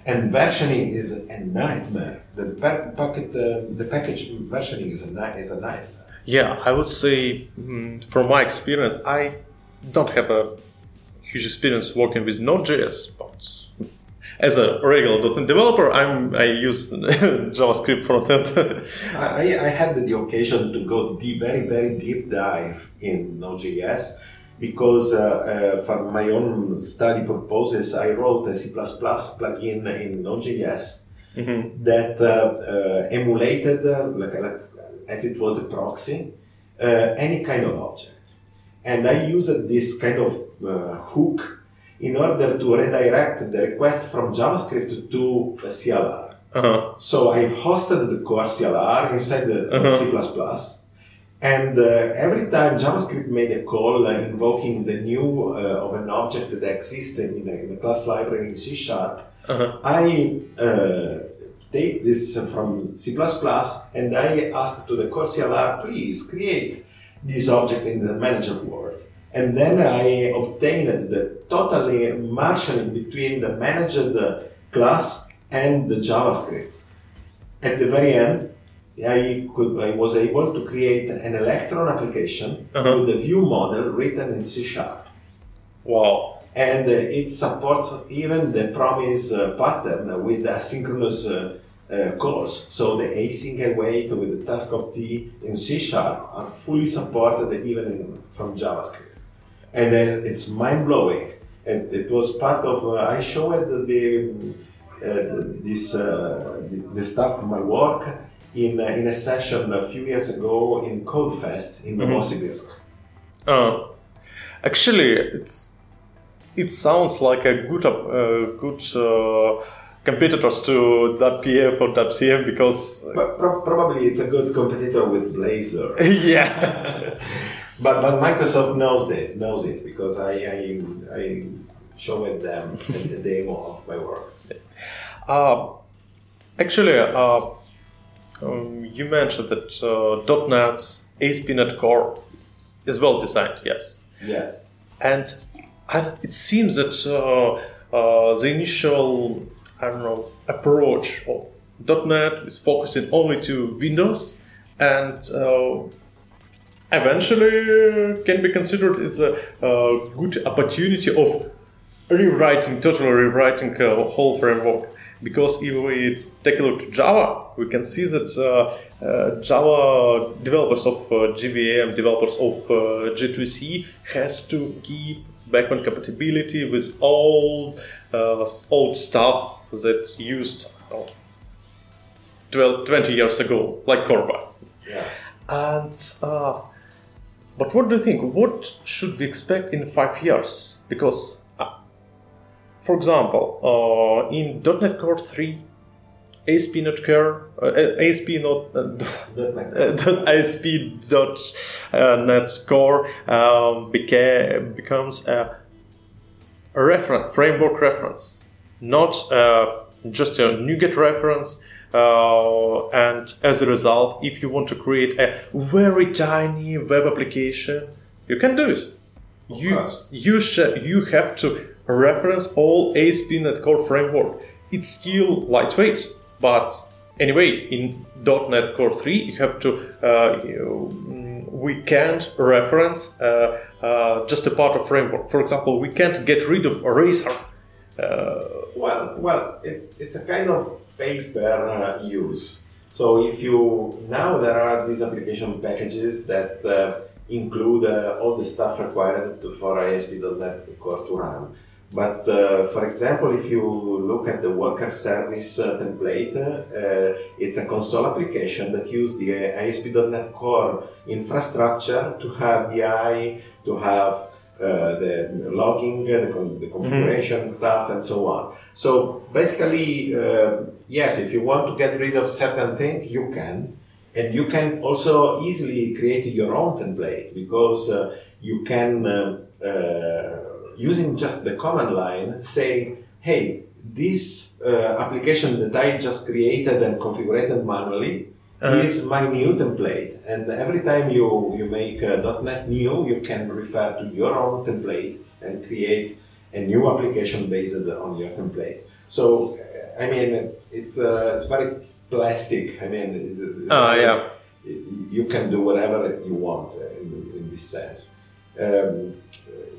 And 0.06 0.34
versioning 0.34 0.92
is 0.92 1.26
a 1.30 1.40
nightmare. 1.40 2.24
The 2.36 2.46
packet, 2.98 3.30
uh, 3.30 3.78
the 3.78 3.88
package 3.90 4.30
versioning 4.32 4.92
is 4.92 5.08
a, 5.08 5.38
is 5.38 5.52
a 5.52 5.62
nightmare. 5.62 5.88
Yeah, 6.26 6.62
I 6.66 6.72
would 6.72 6.86
say, 6.86 7.48
mm, 7.60 8.06
from 8.06 8.28
my 8.28 8.42
experience, 8.42 8.98
I 9.06 9.36
don't 9.92 10.10
have 10.12 10.30
a 10.30 10.58
huge 11.32 11.46
experience 11.46 11.96
working 11.96 12.26
with 12.26 12.39
Node.js, 12.39 13.18
but 13.18 13.39
as 14.39 14.58
a 14.58 14.80
regular 14.84 15.36
.NET 15.36 15.48
developer, 15.48 15.92
I'm 15.92 16.36
I 16.36 16.46
use 16.46 16.92
JavaScript 17.58 18.06
frontend. 18.06 18.48
I, 19.15 19.65
I 19.65 19.70
had 19.70 19.96
the 20.08 20.18
occasion 20.18 20.72
to 20.74 20.86
go 20.86 21.18
deep, 21.18 21.39
very 21.39 21.68
very 21.68 21.98
deep 21.98 22.30
dive 22.30 22.89
in 23.02 23.39
Node.js 23.39 24.22
because 24.60 25.13
uh, 25.13 25.20
uh, 25.20 25.82
for 25.84 26.12
my 26.12 26.30
own 26.30 26.78
study 26.78 27.26
purposes, 27.26 27.94
I 27.96 28.12
wrote 28.12 28.48
a 28.48 28.56
C++ 28.56 28.74
plugin 28.74 29.86
in 30.02 30.22
Node.js 30.22 31.04
mm-hmm. 31.36 31.84
that 31.84 32.20
uh, 32.20 32.26
uh 32.26 33.08
emulated, 33.10 33.86
uh, 33.86 34.08
like, 34.08 34.34
like, 34.34 34.60
as 35.08 35.24
it 35.24 35.39
was 35.39 35.65
a 35.65 35.70
proxy, 35.70 36.34
uh, 36.82 37.15
any 37.18 37.44
kind 37.44 37.63
of 37.63 37.80
object. 37.80 38.36
And 38.84 39.08
I 39.08 39.28
used 39.28 39.70
this 39.70 39.98
kind 39.98 40.20
of 40.20 40.49
hook 40.62 41.60
in 42.00 42.15
order 42.15 42.58
to 42.58 42.76
redirect 42.76 43.52
the 43.52 43.60
request 43.60 44.12
from 44.12 44.34
JavaScript 44.34 45.12
to 45.12 45.58
CLR. 45.63 46.36
Uh-huh. 46.54 46.93
So 46.98 47.32
I 47.32 47.45
hosted 47.45 48.10
the 48.10 48.24
core 48.24 48.45
CLR 48.45 49.13
inside 49.13 49.45
the 49.45 49.69
uh-huh. 49.69 50.76
C++. 50.76 50.86
And 51.41 51.78
uh, 51.78 51.84
every 52.15 52.50
time 52.50 52.78
JavaScript 52.78 53.28
made 53.28 53.52
a 53.52 53.63
call 53.63 54.08
uh, 54.08 54.12
invoking 54.12 54.84
the 54.84 55.02
new 55.02 55.54
uh, 55.54 55.86
of 55.86 55.93
an 55.93 56.10
object 56.10 56.52
that 56.52 56.76
existed 56.76 57.34
in 57.34 57.48
a, 57.48 57.52
in 57.52 57.74
a 57.74 57.78
class 57.78 58.08
library 58.08 58.50
in 58.50 58.56
C 58.56 58.76
Sharp, 58.76 59.22
uh-huh. 59.48 59.80
I 59.84 60.41
uh, 60.60 61.19
take 61.72 62.04
this 62.04 62.38
from 62.52 62.98
C++ 62.98 63.15
and 63.95 64.17
I 64.17 64.50
ask 64.50 64.88
to 64.88 64.95
the 64.95 65.08
core 65.08 65.24
CLR, 65.24 65.82
please 65.84 66.30
create 66.30 66.86
this 67.24 67.48
object 67.48 67.86
in 67.86 68.06
the 68.06 68.13
manager 68.13 68.56
world. 68.63 69.00
And 69.34 69.56
then 69.56 69.80
I 69.80 70.34
obtained 70.36 71.10
the 71.10 71.42
totally 71.50 72.12
marshalling 72.13 72.94
between 72.94 73.42
the 73.42 73.50
managed 73.50 74.15
class 74.72 75.28
and 75.52 75.89
the 75.89 75.96
JavaScript. 75.96 76.78
At 77.62 77.80
the 77.80 77.89
very 77.89 78.13
end, 78.13 78.54
I 79.08 79.48
could 79.56 79.80
I 79.80 79.92
was 79.92 80.15
able 80.15 80.54
to 80.54 80.65
create 80.65 81.10
an 81.10 81.36
Electron 81.36 81.88
application 81.88 82.70
uh-huh. 82.74 83.00
with 83.00 83.15
a 83.15 83.18
view 83.18 83.42
model 83.42 83.89
written 83.89 84.34
in 84.34 84.44
C 84.44 84.63
sharp. 84.63 85.08
Wow! 85.84 86.44
And 86.56 86.89
it 86.89 87.30
supports 87.30 87.94
even 88.10 88.52
the 88.52 88.70
promise 88.70 89.32
uh, 89.32 89.56
pattern 89.58 90.24
with 90.24 90.44
asynchronous 90.44 91.20
uh, 91.30 91.94
uh, 91.94 92.12
calls. 92.18 92.68
So 92.74 92.98
the 92.98 93.06
async 93.06 93.74
await 93.74 94.12
with 94.12 94.39
the 94.39 94.52
task 94.52 94.74
of 94.74 94.94
T 94.94 95.32
in 95.44 95.56
C 95.56 95.80
sharp 95.80 96.30
are 96.34 96.48
fully 96.48 96.86
supported 96.86 97.65
even 97.65 97.86
in, 97.86 98.24
from 98.30 98.58
JavaScript. 98.58 99.09
And 99.74 99.94
then 99.94 100.26
it's 100.26 100.50
mind 100.50 100.86
blowing. 100.88 101.34
And 101.66 101.94
it 101.94 102.10
was 102.10 102.36
part 102.38 102.66
of, 102.66 102.84
uh, 102.84 102.96
I 102.96 103.20
showed 103.22 103.88
the, 103.88 104.34
uh, 104.98 105.64
this, 105.64 105.94
uh, 105.94 106.62
the, 106.70 106.78
the, 106.94 107.04
stuff 107.04 107.44
my 107.44 107.60
work 107.60 108.18
in, 108.56 108.80
uh, 108.80 108.86
in 108.86 109.08
a 109.08 109.14
session 109.14 109.72
a 109.74 109.88
few 109.88 110.06
years 110.06 110.36
ago 110.36 110.84
in 110.84 111.06
CodeFest 111.06 111.86
in 111.86 111.98
mm-hmm. 111.98 112.12
Novosibirsk. 112.12 112.72
Uh, 113.46 113.88
actually, 114.64 115.12
it's, 115.12 115.70
it 116.56 116.72
sounds 116.72 117.22
like 117.22 117.46
a 117.46 117.68
good, 117.68 117.86
uh, 117.86 118.58
good 118.58 118.82
competitors 120.04 120.62
to 120.64 121.18
.pf 121.20 121.82
or 121.82 121.90
.cf 121.94 122.46
because 122.46 123.08
pro- 123.14 123.62
probably 123.62 124.06
it's 124.06 124.20
a 124.20 124.28
good 124.28 124.54
competitor 124.54 125.06
with 125.06 125.36
Blazor. 125.36 125.96
yeah. 126.26 127.20
but 127.82 128.02
but 128.02 128.22
Microsoft 128.22 128.78
knows 128.78 129.10
it 129.10 129.38
knows 129.38 129.65
it 129.65 129.84
because 129.84 130.20
I 130.20 130.34
I, 130.34 130.82
I 131.13 131.46
showed 131.96 132.42
them 132.42 132.78
the 132.78 133.20
demo 133.24 133.56
of 133.72 133.88
my 133.88 133.98
work. 133.98 134.34
Uh, 135.28 135.74
actually, 136.58 136.98
uh, 136.98 137.42
um, 138.42 138.84
you 138.84 139.06
mentioned 139.06 139.48
that 139.50 139.72
uh, 139.84 140.48
.NET 140.48 140.80
ASP.NET 141.22 141.78
Core 141.78 142.20
is 142.88 143.00
well 143.00 143.22
designed. 143.22 143.60
Yes. 143.63 144.04
Yes. 144.26 144.65
And, 145.02 145.32
and 145.94 146.18
it 146.24 146.34
seems 146.34 146.74
that 146.76 146.96
uh, 147.06 147.96
uh, 147.96 148.39
the 148.39 148.52
initial 148.52 149.46
I 149.82 149.89
don't 149.89 150.04
know, 150.04 150.30
approach 150.48 151.26
of 151.28 151.46
.NET 152.08 152.44
is 152.48 152.58
focusing 152.58 153.10
only 153.12 153.42
to 153.42 153.78
Windows 153.80 154.39
and 154.80 155.18
uh, 155.32 155.84
eventually 156.91 158.23
can 158.23 158.41
be 158.41 158.52
considered 158.52 158.99
as 158.99 159.19
a, 159.19 159.34
a, 159.62 160.10
good 160.15 160.45
opportunity 160.45 161.10
of 161.15 161.52
rewriting, 162.10 162.82
totally 162.82 163.10
rewriting 163.10 163.80
a 163.82 164.04
whole 164.04 164.39
framework. 164.39 164.89
Because 165.21 165.62
if 165.62 165.75
we 165.75 166.25
take 166.43 166.60
a 166.60 166.63
look 166.63 166.80
to 166.80 166.91
Java, 166.91 167.52
we 167.58 167.67
can 167.67 167.84
see 167.84 168.06
that 168.06 168.30
uh, 168.38 169.06
uh, 169.06 169.41
Java 169.41 170.34
developers 170.41 170.86
of 170.86 170.97
uh, 171.12 171.36
JVM, 171.36 171.95
developers 171.95 172.36
of 172.36 172.63
uh, 172.71 173.13
J2EE 173.17 173.86
has 174.13 174.47
to 174.47 174.80
keep 174.82 175.25
backbone 175.47 175.84
compatibility 175.84 176.69
with 176.69 176.97
all 177.02 177.78
uh, 178.13 178.45
old 178.71 178.95
stuff 178.95 179.58
that 179.71 180.15
used 180.17 180.71
oh, 180.91 181.08
12, 182.52 182.88
20 182.88 183.13
years 183.13 183.39
ago, 183.39 183.82
like 183.86 184.06
CORBA. 184.08 184.47
Yeah. 184.88 185.10
And 185.49 186.13
uh, 186.23 186.62
but 187.60 187.74
what 187.76 187.89
do 187.89 187.95
you 187.95 188.02
think? 188.02 188.34
What 188.34 188.78
should 188.86 189.19
we 189.19 189.26
expect 189.26 189.74
in 189.74 189.91
five 189.91 190.24
years? 190.24 190.80
Because, 190.88 191.43
uh, 191.60 191.78
for 192.82 192.95
example, 192.95 193.45
uh, 193.62 194.34
in 194.34 194.63
.NET 194.63 194.98
Core 194.98 195.17
3, 195.17 195.62
ASP.NET 196.48 197.06
Core, 197.06 197.50
uh, 197.62 197.67
ASP 198.00 198.30
not 198.41 198.76
uh, 198.76 198.95
uh, 201.93 202.15
net 202.15 202.52
core 202.67 203.08
um, 203.30 203.91
became 203.91 204.74
becomes 204.74 205.28
a, 205.28 205.60
a 206.74 206.84
reference 206.84 207.36
framework 207.36 207.80
reference 207.82 208.45
not 208.82 209.32
uh, 209.32 209.84
just 210.10 210.39
a 210.39 210.50
NuGet 210.50 210.95
reference. 210.95 211.62
Uh, 211.93 212.88
and 212.89 213.34
as 213.43 213.62
a 213.62 213.65
result, 213.65 214.23
if 214.23 214.41
you 214.41 214.49
want 214.49 214.67
to 214.69 214.75
create 214.75 215.19
a 215.19 215.41
very 215.54 216.12
tiny 216.13 216.78
web 216.78 217.08
application, 217.08 217.88
you 218.28 218.38
can 218.38 218.56
do 218.56 218.69
it. 218.69 218.93
Of 219.49 219.58
you 219.58 219.75
course. 219.75 220.06
you 220.12 220.39
sh- 220.39 220.78
you 220.84 221.06
have 221.06 221.36
to 221.38 221.67
reference 221.88 222.54
all 222.54 222.93
ASP.NET 222.95 223.63
Core 223.63 223.88
framework. 223.88 224.43
It's 224.71 224.88
still 224.88 225.41
lightweight, 225.47 226.08
but 226.39 226.71
anyway, 227.19 227.67
in 227.71 228.06
.NET 228.23 228.75
Core 228.75 228.93
3, 228.93 229.23
you 229.23 229.38
have 229.38 229.60
to 229.62 229.69
uh, 230.06 230.41
you, 230.45 231.45
we 231.52 231.82
can't 231.82 232.32
reference 232.38 233.19
uh, 233.19 233.60
uh, 233.82 234.28
just 234.28 234.45
a 234.45 234.52
part 234.52 234.80
of 234.80 234.88
framework. 234.88 235.32
For 235.32 235.41
example, 235.41 235.80
we 235.80 235.89
can't 235.89 236.23
get 236.25 236.47
rid 236.47 236.67
of 236.67 236.84
Razor 236.84 237.36
uh, 237.99 238.43
well, 238.75 239.15
well, 239.17 239.60
it's 239.63 239.91
it's 239.99 240.15
a 240.15 240.25
kind 240.25 240.49
of 240.49 240.80
pay 241.00 241.32
per 241.34 241.58
uh, 241.68 242.04
use. 242.04 242.62
So 242.94 243.26
if 243.26 243.42
you 243.42 244.06
now 244.10 244.38
there 244.38 244.60
are 244.60 244.88
these 244.88 245.02
application 245.02 245.62
packages 245.62 246.28
that 246.28 246.66
uh, 246.66 247.08
include 247.30 247.86
uh, 247.86 248.20
all 248.22 248.38
the 248.38 248.46
stuff 248.46 248.80
required 248.80 249.42
to, 249.42 249.52
for 249.52 249.80
ASP.NET 249.80 250.80
Core 250.80 251.06
to 251.08 251.16
run. 251.16 251.56
But 251.92 252.28
uh, 252.28 252.68
for 252.68 252.88
example, 252.88 253.34
if 253.34 253.50
you 253.50 253.64
look 253.64 254.28
at 254.28 254.44
the 254.44 254.52
worker 254.52 254.92
service 254.92 255.58
uh, 255.58 255.80
template, 255.80 256.36
uh, 256.36 257.18
it's 257.40 257.58
a 257.58 257.66
console 257.66 258.06
application 258.06 258.72
that 258.74 258.92
uses 258.92 259.18
the 259.18 259.34
ASP.NET 259.34 260.32
Core 260.34 260.84
infrastructure 261.08 262.16
to 262.20 262.30
have 262.34 262.70
the 262.72 262.82
DI, 262.82 263.42
to 263.66 263.78
have 263.78 264.14
uh, 264.62 265.00
the 265.00 265.50
logging, 265.52 266.06
the, 266.06 266.30
con- 266.32 266.60
the 266.60 266.68
configuration 266.68 267.40
mm-hmm. 267.42 267.50
stuff, 267.50 267.90
and 267.90 268.04
so 268.04 268.28
on. 268.28 268.56
So 268.74 269.24
basically, 269.34 270.16
uh, 270.16 270.64
yes, 270.89 271.17
if 271.17 271.32
you 271.32 271.41
want 271.41 271.67
to 271.67 271.78
get 271.78 271.97
rid 271.97 272.17
of 272.17 272.30
certain 272.30 272.75
things, 272.75 273.10
you 273.10 273.32
can. 273.34 273.78
And 274.13 274.34
you 274.34 274.47
can 274.47 274.82
also 274.82 275.41
easily 275.41 275.95
create 275.95 276.25
your 276.25 276.54
own 276.56 276.78
template 276.78 277.34
because 277.34 277.89
uh, 277.89 278.17
you 278.41 278.65
can 278.65 279.06
using 280.80 281.17
just 281.17 281.43
the 281.43 281.56
command 281.56 281.93
line, 281.93 282.41
say, 282.41 282.97
hey, 283.19 283.63
this 283.84 284.56
uh, 284.65 284.97
application 284.97 285.60
that 285.60 285.75
I 285.75 285.97
just 285.97 286.25
created 286.25 286.82
and 286.82 286.97
configured 286.99 287.49
manually 287.65 288.30
uh-huh. 288.62 288.78
is 288.78 289.06
my 289.06 289.28
new 289.28 289.54
template. 289.54 290.19
And 290.25 290.49
every 290.49 290.82
time 290.82 291.12
you, 291.12 291.56
you 291.58 291.65
make 291.65 292.02
a 292.02 292.41
.NET 292.43 292.69
new, 292.69 293.08
you 293.08 293.19
can 293.21 293.52
refer 293.52 293.97
to 293.99 294.06
your 294.15 294.34
own 294.36 294.65
template 294.65 295.19
and 295.41 295.65
create 295.65 296.17
a 296.54 296.62
new 296.62 296.89
application 296.91 297.49
based 297.49 297.75
on 297.75 298.17
your 298.17 298.30
template. 298.30 298.80
So, 299.08 299.60
I 300.00 300.10
mean, 300.10 300.52
it's, 300.72 301.00
uh, 301.00 301.34
it's 301.36 301.46
very 301.46 301.88
plastic. 302.10 302.82
I 302.82 302.88
mean, 302.88 303.10
it's, 303.16 303.40
it's 303.40 303.72
uh, 303.72 303.96
yeah. 303.98 304.30
you 305.12 305.26
can 305.26 305.50
do 305.50 305.62
whatever 305.62 306.22
you 306.26 306.36
want 306.36 306.74
in, 306.74 307.32
in 307.36 307.50
this 307.50 307.70
sense. 307.70 308.16
Um, 308.60 309.16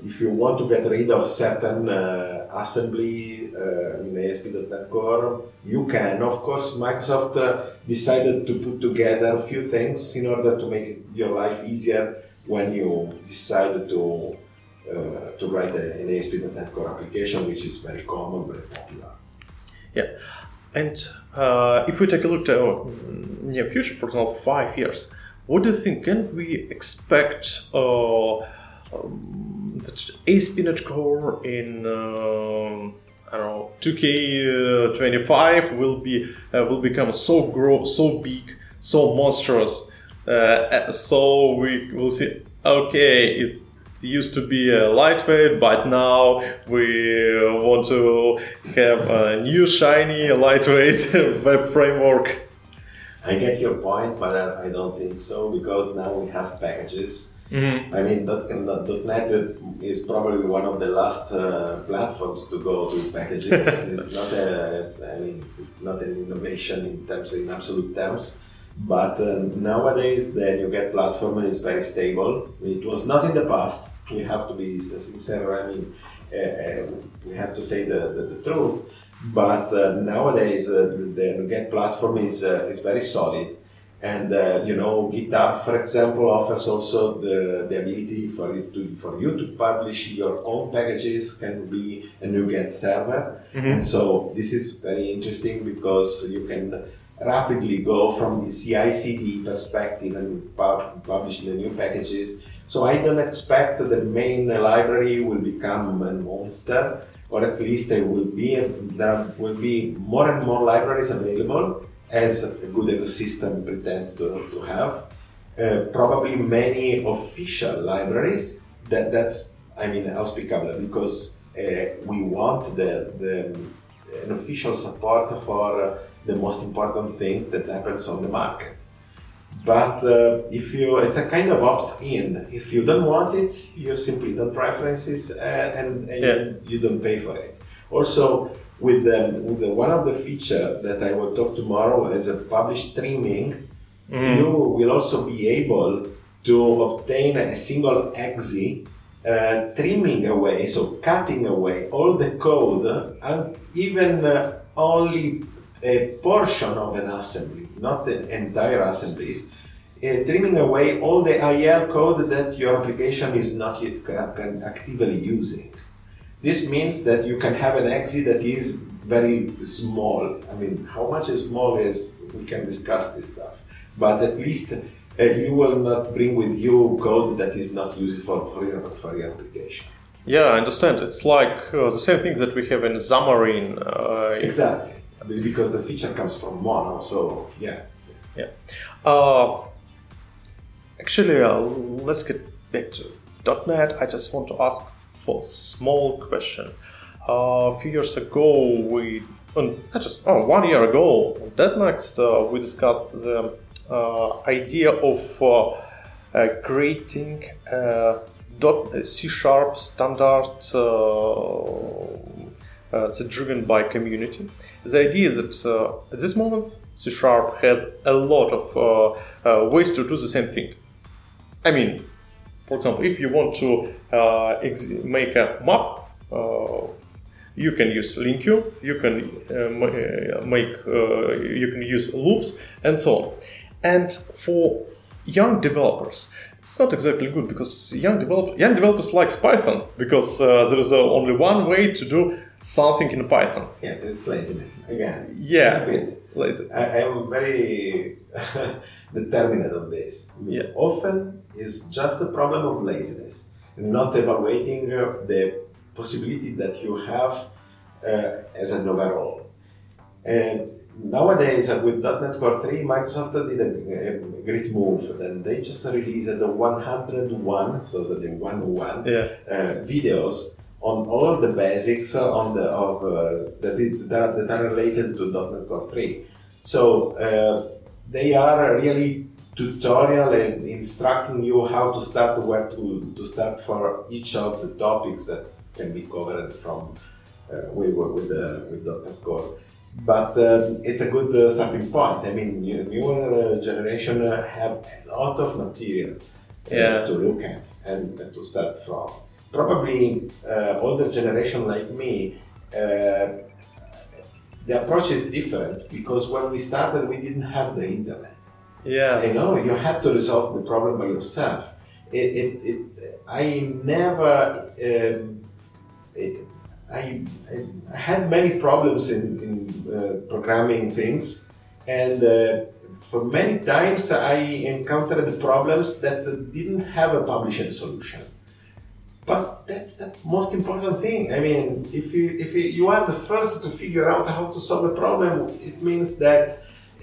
if 0.04 0.20
you 0.20 0.30
want 0.30 0.58
to 0.58 0.68
get 0.68 0.88
rid 0.88 1.10
of 1.10 1.26
certain 1.26 1.88
uh, 1.88 2.48
assembly 2.54 3.52
uh, 3.54 4.00
in 4.00 4.16
ASP.NET 4.16 4.90
Core, 4.90 5.42
you 5.64 5.86
can. 5.86 6.22
Of 6.22 6.40
course, 6.40 6.72
Microsoft 6.76 7.36
uh, 7.36 7.66
decided 7.86 8.46
to 8.46 8.54
put 8.60 8.80
together 8.80 9.36
a 9.36 9.42
few 9.42 9.62
things 9.62 10.16
in 10.16 10.26
order 10.26 10.58
to 10.58 10.66
make 10.68 11.04
your 11.14 11.30
life 11.30 11.64
easier 11.64 12.22
when 12.46 12.72
you 12.72 13.18
decide 13.28 13.88
to 13.88 14.36
uh, 14.90 15.30
to 15.38 15.46
write 15.48 15.74
a, 15.74 16.00
an 16.00 16.08
ASP.NET 16.16 16.72
Core 16.72 16.90
application, 16.90 17.46
which 17.46 17.64
is 17.64 17.78
very 17.78 18.02
common, 18.02 18.50
very 18.50 18.66
popular. 18.66 18.99
Yeah. 19.94 20.06
And 20.74 20.96
uh, 21.34 21.84
if 21.88 22.00
we 22.00 22.06
take 22.06 22.24
a 22.24 22.28
look 22.28 22.48
at 22.48 22.58
our 22.58 22.86
near 23.42 23.68
future, 23.70 23.94
for 23.94 24.06
example, 24.06 24.34
five 24.34 24.78
years, 24.78 25.12
what 25.46 25.62
do 25.64 25.70
you 25.70 25.76
think? 25.76 26.04
Can 26.04 26.34
we 26.36 26.68
expect 26.70 27.64
uh, 27.74 28.36
um, 28.38 29.82
the 29.84 30.12
ASP.NET 30.28 30.84
Core 30.84 31.44
in 31.44 31.84
uh, 31.86 32.92
I 33.32 33.36
don't 33.36 33.46
know 33.46 33.70
2K25 33.80 35.76
will 35.78 35.98
be 35.98 36.34
uh, 36.54 36.64
will 36.64 36.80
become 36.80 37.12
so 37.12 37.46
grow 37.48 37.84
so 37.84 38.18
big, 38.18 38.56
so 38.80 39.14
monstrous. 39.14 39.90
Uh, 40.26 40.92
so 40.92 41.54
we 41.54 41.92
will 41.92 42.10
see. 42.10 42.42
Okay, 42.64 43.40
it 43.40 43.62
used 44.00 44.34
to 44.34 44.46
be 44.46 44.74
a 44.74 44.90
lightweight, 44.90 45.60
but 45.60 45.86
now 45.86 46.42
we 46.66 46.84
want 47.62 47.86
to 47.86 48.38
have 48.74 49.08
a 49.10 49.40
new 49.42 49.66
shiny 49.66 50.28
lightweight 50.32 51.12
web 51.44 51.68
framework. 51.68 52.48
I 53.24 53.38
get 53.38 53.60
your 53.60 53.74
point, 53.74 54.18
but 54.18 54.34
I 54.64 54.70
don't 54.70 54.96
think 54.98 55.18
so 55.18 55.50
because 55.50 55.94
now 55.94 56.12
we 56.14 56.30
have 56.30 56.58
packages 56.60 57.34
Mm-hmm. 57.50 57.94
I 57.94 58.02
mean, 58.02 58.26
.NET 59.06 59.30
is 59.82 60.00
probably 60.06 60.46
one 60.46 60.64
of 60.64 60.78
the 60.78 60.86
last 60.86 61.32
uh, 61.32 61.80
platforms 61.80 62.48
to 62.48 62.62
go 62.62 62.88
to 62.88 63.12
packages. 63.12 63.50
it's 63.92 64.12
not 64.12 64.32
a, 64.32 64.94
I 65.16 65.18
mean, 65.18 65.44
it's 65.58 65.80
not 65.80 66.00
an 66.00 66.16
innovation 66.16 66.86
in 66.86 67.06
terms 67.06 67.34
in 67.34 67.50
absolute 67.50 67.94
terms. 67.94 68.38
But 68.76 69.20
uh, 69.20 69.42
nowadays, 69.56 70.34
the 70.34 70.40
NuGet 70.40 70.92
platform 70.92 71.38
is 71.38 71.60
very 71.60 71.82
stable. 71.82 72.54
It 72.62 72.84
was 72.84 73.06
not 73.06 73.24
in 73.24 73.34
the 73.34 73.44
past. 73.46 73.92
We 74.10 74.22
have 74.24 74.48
to 74.48 74.54
be 74.54 74.78
sincere. 74.78 75.62
I 75.62 75.66
mean, 75.68 75.94
uh, 76.32 76.36
uh, 76.36 76.86
we 77.24 77.34
have 77.34 77.54
to 77.54 77.62
say 77.62 77.84
the, 77.84 78.00
the, 78.14 78.22
the 78.34 78.42
truth. 78.42 78.90
But 79.22 79.72
uh, 79.72 80.00
nowadays, 80.00 80.68
uh, 80.70 80.96
the 81.14 81.36
NuGet 81.38 81.70
platform 81.70 82.18
is 82.18 82.42
is 82.42 82.80
very 82.80 83.02
solid 83.02 83.58
and 84.02 84.32
uh, 84.32 84.62
you 84.64 84.76
know, 84.76 85.10
GitHub, 85.12 85.62
for 85.62 85.78
example, 85.78 86.30
offers 86.30 86.66
also 86.66 87.20
the, 87.20 87.66
the 87.68 87.82
ability 87.82 88.28
for 88.28 88.54
you 88.54 88.70
to 88.72 88.94
for 88.96 89.20
you 89.20 89.36
to 89.36 89.52
publish 89.58 90.12
your 90.12 90.40
own 90.44 90.72
packages. 90.72 91.34
Can 91.34 91.66
be 91.66 92.10
a 92.22 92.26
NuGet 92.26 92.70
server, 92.70 93.42
mm-hmm. 93.52 93.66
and 93.66 93.84
so 93.84 94.32
this 94.34 94.54
is 94.54 94.78
very 94.78 95.12
interesting 95.12 95.64
because 95.64 96.30
you 96.30 96.46
can 96.46 96.82
rapidly 97.20 97.78
go 97.78 98.10
from 98.12 98.44
the 98.44 98.50
CI/CD 98.50 99.44
perspective 99.44 100.16
and 100.16 100.56
pub- 100.56 101.04
publish 101.04 101.40
the 101.40 101.54
new 101.54 101.70
packages. 101.70 102.42
So 102.66 102.84
I 102.84 102.96
don't 102.98 103.18
expect 103.18 103.78
the 103.78 104.02
main 104.02 104.48
library 104.48 105.20
will 105.20 105.38
become 105.40 106.02
a 106.02 106.12
monster, 106.12 107.02
or 107.28 107.44
at 107.44 107.60
least 107.60 107.88
there 107.88 108.04
will 108.04 108.24
be 108.24 108.56
there 108.56 109.34
will 109.38 109.54
be 109.54 109.96
more 109.98 110.30
and 110.30 110.46
more 110.46 110.62
libraries 110.62 111.10
available 111.10 111.84
as 112.10 112.44
a 112.44 112.66
good 112.66 112.88
ecosystem 112.88 113.64
pretends 113.64 114.14
to, 114.14 114.48
to 114.50 114.60
have. 114.62 115.04
Uh, 115.58 115.84
probably 115.92 116.36
many 116.36 117.04
official 117.04 117.82
libraries 117.82 118.60
that 118.88 119.12
that's 119.12 119.56
I 119.76 119.88
mean 119.88 120.06
unspeakable 120.06 120.78
because 120.80 121.36
uh, 121.58 121.96
we 122.04 122.22
want 122.22 122.76
the, 122.76 123.12
the 123.18 123.58
an 124.24 124.32
official 124.32 124.74
support 124.74 125.30
for 125.42 125.98
the 126.26 126.36
most 126.36 126.62
important 126.64 127.16
thing 127.16 127.50
that 127.50 127.66
happens 127.68 128.08
on 128.08 128.22
the 128.22 128.28
market. 128.28 128.82
But 129.64 130.02
uh, 130.04 130.42
if 130.50 130.72
you, 130.72 130.98
it's 130.98 131.16
a 131.16 131.28
kind 131.28 131.50
of 131.50 131.62
opt-in. 131.62 132.46
If 132.50 132.72
you 132.72 132.84
don't 132.84 133.04
want 133.04 133.34
it, 133.34 133.76
you 133.76 133.94
simply 133.96 134.34
don't 134.34 134.54
preferences 134.54 135.32
uh, 135.32 135.40
and, 135.76 136.08
and 136.08 136.22
yeah. 136.22 136.34
you, 136.34 136.60
you 136.66 136.78
don't 136.78 137.02
pay 137.02 137.18
for 137.20 137.36
it. 137.36 137.60
Also, 137.90 138.56
with, 138.78 139.04
the, 139.04 139.40
with 139.42 139.60
the, 139.60 139.68
one 139.68 139.90
of 139.90 140.06
the 140.06 140.14
feature 140.14 140.80
that 140.82 141.02
I 141.02 141.12
will 141.12 141.34
talk 141.34 141.56
tomorrow 141.56 142.10
as 142.10 142.28
a 142.28 142.36
published 142.36 142.94
trimming, 142.94 143.68
mm. 144.10 144.36
you 144.38 144.50
will 144.50 144.92
also 144.92 145.26
be 145.26 145.48
able 145.48 146.06
to 146.44 146.82
obtain 146.82 147.36
a 147.36 147.54
single 147.54 148.12
exe 148.14 148.86
uh, 149.26 149.74
trimming 149.76 150.26
away, 150.26 150.66
so 150.66 150.92
cutting 151.02 151.46
away 151.46 151.90
all 151.90 152.14
the 152.14 152.30
code 152.32 153.18
and 153.22 153.56
even 153.74 154.24
uh, 154.24 154.58
only 154.74 155.44
a 155.82 156.18
portion 156.22 156.70
of 156.70 156.96
an 156.96 157.08
assembly, 157.10 157.68
not 157.78 158.04
the 158.04 158.28
entire 158.28 158.82
assemblies, 158.82 159.50
uh, 160.02 160.24
trimming 160.24 160.56
away 160.58 161.00
all 161.00 161.22
the 161.22 161.36
IL 161.36 161.86
code 161.86 162.30
that 162.30 162.58
your 162.58 162.80
application 162.80 163.34
is 163.34 163.54
not 163.54 163.82
yet 163.82 164.08
actively 164.64 165.18
using. 165.18 165.74
This 166.42 166.68
means 166.68 167.04
that 167.04 167.26
you 167.26 167.36
can 167.36 167.54
have 167.54 167.76
an 167.76 167.86
exe 167.86 168.24
that 168.24 168.42
is 168.42 168.76
very 169.04 169.52
small. 169.62 170.40
I 170.50 170.54
mean, 170.54 170.88
how 170.90 171.06
much 171.10 171.28
is 171.28 171.48
small 171.48 171.76
is 171.76 172.16
we 172.32 172.44
can 172.44 172.64
discuss 172.64 173.12
this 173.12 173.32
stuff, 173.34 173.56
but 173.98 174.22
at 174.22 174.38
least 174.38 174.72
uh, 174.72 175.22
you 175.22 175.54
will 175.54 175.76
not 175.76 176.14
bring 176.14 176.34
with 176.34 176.58
you 176.58 176.98
code 177.02 177.36
that 177.38 177.54
is 177.56 177.74
not 177.74 177.98
useful 177.98 178.46
for 178.52 178.64
your 178.64 178.80
for 179.02 179.16
your 179.18 179.32
application. 179.32 179.86
Yeah, 180.24 180.46
I 180.54 180.58
understand. 180.58 180.98
It's 180.98 181.24
like 181.24 181.74
uh, 181.74 181.90
the 181.90 181.98
same 181.98 182.20
thing 182.20 182.38
that 182.38 182.54
we 182.54 182.68
have 182.68 182.84
in 182.84 182.94
Xamarin. 182.94 183.66
Uh, 183.84 184.32
exactly, 184.48 184.94
because 185.42 185.72
the 185.72 185.82
feature 185.82 186.12
comes 186.12 186.36
from 186.36 186.62
Mono. 186.62 187.00
So 187.00 187.48
yeah. 187.60 187.82
Yeah. 188.36 188.48
Uh, 189.04 189.62
actually, 191.00 191.42
uh, 191.42 191.58
let's 191.58 192.22
get 192.22 192.40
back 192.72 192.92
to 192.92 193.04
.NET. 193.66 194.00
I 194.00 194.06
just 194.06 194.32
want 194.34 194.48
to 194.48 194.62
ask 194.62 194.86
for 195.24 195.40
a 195.40 195.42
small 195.42 196.18
question. 196.28 196.70
Uh, 197.28 197.72
a 197.72 197.80
few 197.80 197.90
years 197.90 198.16
ago, 198.16 198.80
we 198.80 199.22
not 199.56 200.02
just 200.02 200.20
oh, 200.26 200.46
one 200.46 200.68
year 200.68 200.88
ago, 200.88 201.36
that 201.56 201.76
next 201.76 202.18
uh, 202.18 202.46
we 202.50 202.60
discussed 202.60 203.12
the 203.12 203.56
uh, 203.90 204.40
idea 204.46 204.90
of 204.90 205.42
uh, 205.42 206.48
creating 206.62 207.44
a 207.66 208.20
C 209.04 209.28
sharp 209.28 209.76
standard 209.76 210.62
that's 212.90 213.24
driven 213.26 213.64
by 213.64 213.82
community. 213.82 214.50
The 214.84 215.00
idea 215.08 215.30
is 215.30 215.62
that 215.62 216.02
at 216.12 216.18
this 216.18 216.36
moment 216.36 216.76
C 216.94 217.10
sharp 217.10 217.58
has 217.62 217.96
a 218.04 218.12
lot 218.12 218.50
of 218.50 219.72
ways 219.72 219.92
to 219.92 220.08
do 220.08 220.16
the 220.16 220.28
same 220.28 220.46
thing. 220.46 220.74
I 221.64 221.70
mean, 221.70 222.04
for 222.64 222.76
example, 222.76 223.04
if 223.04 223.18
you 223.20 223.28
want 223.28 223.56
to 223.56 223.92
uh, 224.12 224.58
ex- 224.62 224.86
make 225.04 225.34
a 225.36 225.60
map, 225.64 226.08
uh, 226.32 226.86
you 227.56 227.72
can 227.72 227.88
use 227.88 228.16
LINQ, 228.16 228.82
you 228.82 228.94
can 229.00 229.14
uh, 229.50 230.44
make, 230.46 230.76
you 230.86 231.68
can 231.72 231.82
use 231.82 232.14
loops, 232.14 232.56
and 232.84 232.98
so 232.98 233.16
on. 233.16 233.32
And 233.82 234.12
for 234.44 234.86
young 235.26 235.60
developers, 235.60 236.30
It's 236.62 236.78
not 236.78 236.92
exactly 236.92 237.30
good 237.30 237.48
because 237.48 237.94
young 237.96 238.18
developer, 238.18 238.56
young 238.56 238.74
developers 238.74 239.14
likes 239.14 239.34
Python 239.34 239.82
because 239.96 240.40
uh, 240.40 240.68
there 240.68 240.78
is 240.78 240.92
uh, 240.92 240.98
only 240.98 241.34
one 241.34 241.68
way 241.68 241.92
to 241.92 242.04
do 242.04 242.38
something 242.60 243.10
in 243.10 243.28
Python. 243.28 243.68
Yes, 243.82 244.04
it's 244.04 244.26
laziness 244.26 244.88
again. 244.88 245.36
Yeah, 245.40 245.82
A 245.82 245.86
bit. 245.86 246.36
lazy. 246.36 246.70
I, 246.72 247.02
I'm 247.02 247.28
very 247.30 248.18
determined 249.14 249.72
on 249.72 249.90
this. 249.90 250.30
Yeah. 250.46 250.64
Often 250.74 251.42
it's 251.56 251.84
just 251.86 252.22
a 252.22 252.26
problem 252.26 252.64
of 252.66 252.82
laziness, 252.82 253.48
not 253.76 254.14
evaluating 254.16 254.92
uh, 254.92 255.16
the 255.26 255.62
possibility 255.94 256.54
that 256.54 256.82
you 256.82 256.96
have 256.96 257.46
uh, 258.06 258.42
as 258.54 258.72
an 258.72 258.88
overall. 258.88 259.50
And 260.24 260.70
nowadays 261.02 261.70
uh, 261.70 261.80
with 261.84 262.02
.NET 262.02 262.38
Core 262.38 262.58
3, 262.60 262.82
Microsoft 262.82 263.32
did 263.48 263.60
a, 263.60 264.16
a 264.16 264.42
great 264.44 264.72
move. 264.72 265.18
Then 265.18 265.42
they 265.42 265.60
just 265.62 265.84
released 265.86 266.28
the 266.38 266.46
101, 266.46 267.84
so 267.84 268.04
the 268.04 268.30
101 268.30 269.06
Yeah. 269.06 269.28
uh, 269.50 269.54
videos 269.84 270.56
on 270.80 271.06
all 271.08 271.36
the 271.40 271.48
basics 271.48 272.14
uh, 272.14 272.32
on 272.32 272.54
the 272.56 272.62
of 272.64 273.04
uh, 273.04 273.50
that, 273.60 273.78
it, 273.78 274.08
that 274.08 274.36
that 274.36 274.50
are 274.50 274.64
related 274.70 275.16
to 275.16 275.30
.NET 275.30 275.68
Core 275.68 275.90
3. 275.90 276.24
So 276.62 277.12
uh, 277.16 277.68
they 278.08 278.34
are 278.34 278.76
really 278.80 279.26
tutorial 279.56 280.32
and 280.32 280.64
instructing 280.66 281.42
you 281.44 281.66
how 281.66 281.92
to 281.92 282.00
start 282.00 282.42
where 282.44 282.68
to, 282.70 283.12
to 283.16 283.24
start 283.24 283.60
for 283.60 284.04
each 284.10 284.34
of 284.36 284.62
the 284.62 284.68
topics 284.78 285.26
that 285.26 285.46
can 285.74 285.92
be 285.92 286.02
covered 286.02 286.54
from 286.56 286.96
uh, 287.52 287.70
with 287.72 287.94
with 287.94 288.28
the 288.28 288.66
with 288.70 288.86
.NET 288.86 289.22
Core. 289.24 289.58
But 290.06 290.38
um, 290.38 290.80
it's 290.84 291.00
a 291.00 291.10
good 291.10 291.34
uh, 291.34 291.50
starting 291.50 291.90
point. 291.90 292.24
I 292.24 292.32
mean, 292.32 292.60
new, 292.62 292.84
newer 292.84 293.56
uh, 293.56 293.60
generation 293.60 294.22
uh, 294.22 294.46
have 294.48 294.72
a 295.06 295.10
lot 295.18 295.38
of 295.40 295.56
material 295.56 296.16
uh, 296.70 296.74
Yeah. 296.76 297.04
to 297.04 297.12
look 297.14 297.42
at 297.42 297.72
and, 297.84 298.18
and 298.20 298.32
to 298.32 298.40
start 298.42 298.76
from. 298.86 299.10
Probably 299.52 300.30
uh, 300.48 300.78
older 300.80 301.10
generation 301.10 301.66
like 301.66 301.90
me, 301.90 302.40
uh, 302.74 303.28
the 304.66 304.82
approach 304.82 305.10
is 305.10 305.30
different 305.30 305.88
because 305.90 306.28
when 306.28 306.50
we 306.50 306.58
started, 306.58 307.08
we 307.08 307.16
didn't 307.16 307.42
have 307.42 307.74
the 307.76 307.86
internet. 307.86 308.36
Yes. 308.84 309.26
You 309.26 309.34
know, 309.34 309.56
you 309.56 309.74
had 309.74 310.02
to 310.02 310.12
resolve 310.12 310.54
the 310.54 310.62
problem 310.62 310.98
by 310.98 311.06
yourself. 311.06 311.72
It, 312.12 312.36
it, 312.36 312.60
it, 312.64 313.22
I 313.28 313.72
never, 313.84 314.70
um, 314.72 315.44
it, 316.14 316.46
I, 316.92 317.24
I 317.92 317.96
had 317.96 318.30
many 318.30 318.58
problems 318.58 319.10
in, 319.10 319.38
in 319.46 319.94
uh, 319.94 320.28
programming 320.28 320.94
things, 320.94 321.48
and 321.86 322.22
uh, 322.22 322.64
for 322.98 323.24
many 323.24 323.58
times 323.58 324.10
I 324.10 324.34
encountered 324.34 325.40
problems 325.40 326.00
that 326.00 326.52
didn't 326.52 326.80
have 326.80 327.14
a 327.14 327.22
published 327.22 327.72
solution. 327.72 328.22
But 329.30 329.66
that's 329.70 329.92
the 330.02 330.08
most 330.36 330.50
important 330.60 330.94
thing. 331.04 331.20
I 331.36 331.38
mean, 331.48 331.66
if 332.00 332.06
you 332.16 332.24
if 332.44 332.50
you, 332.56 332.64
you 332.78 332.86
are 332.94 333.02
the 333.12 333.18
first 333.30 333.52
to 333.64 333.68
figure 333.82 334.06
out 334.14 334.26
how 334.36 334.44
to 334.54 334.60
solve 334.68 334.84
a 334.92 334.94
problem, 335.04 335.32
it 335.68 335.76
means 335.88 336.08
that 336.26 336.46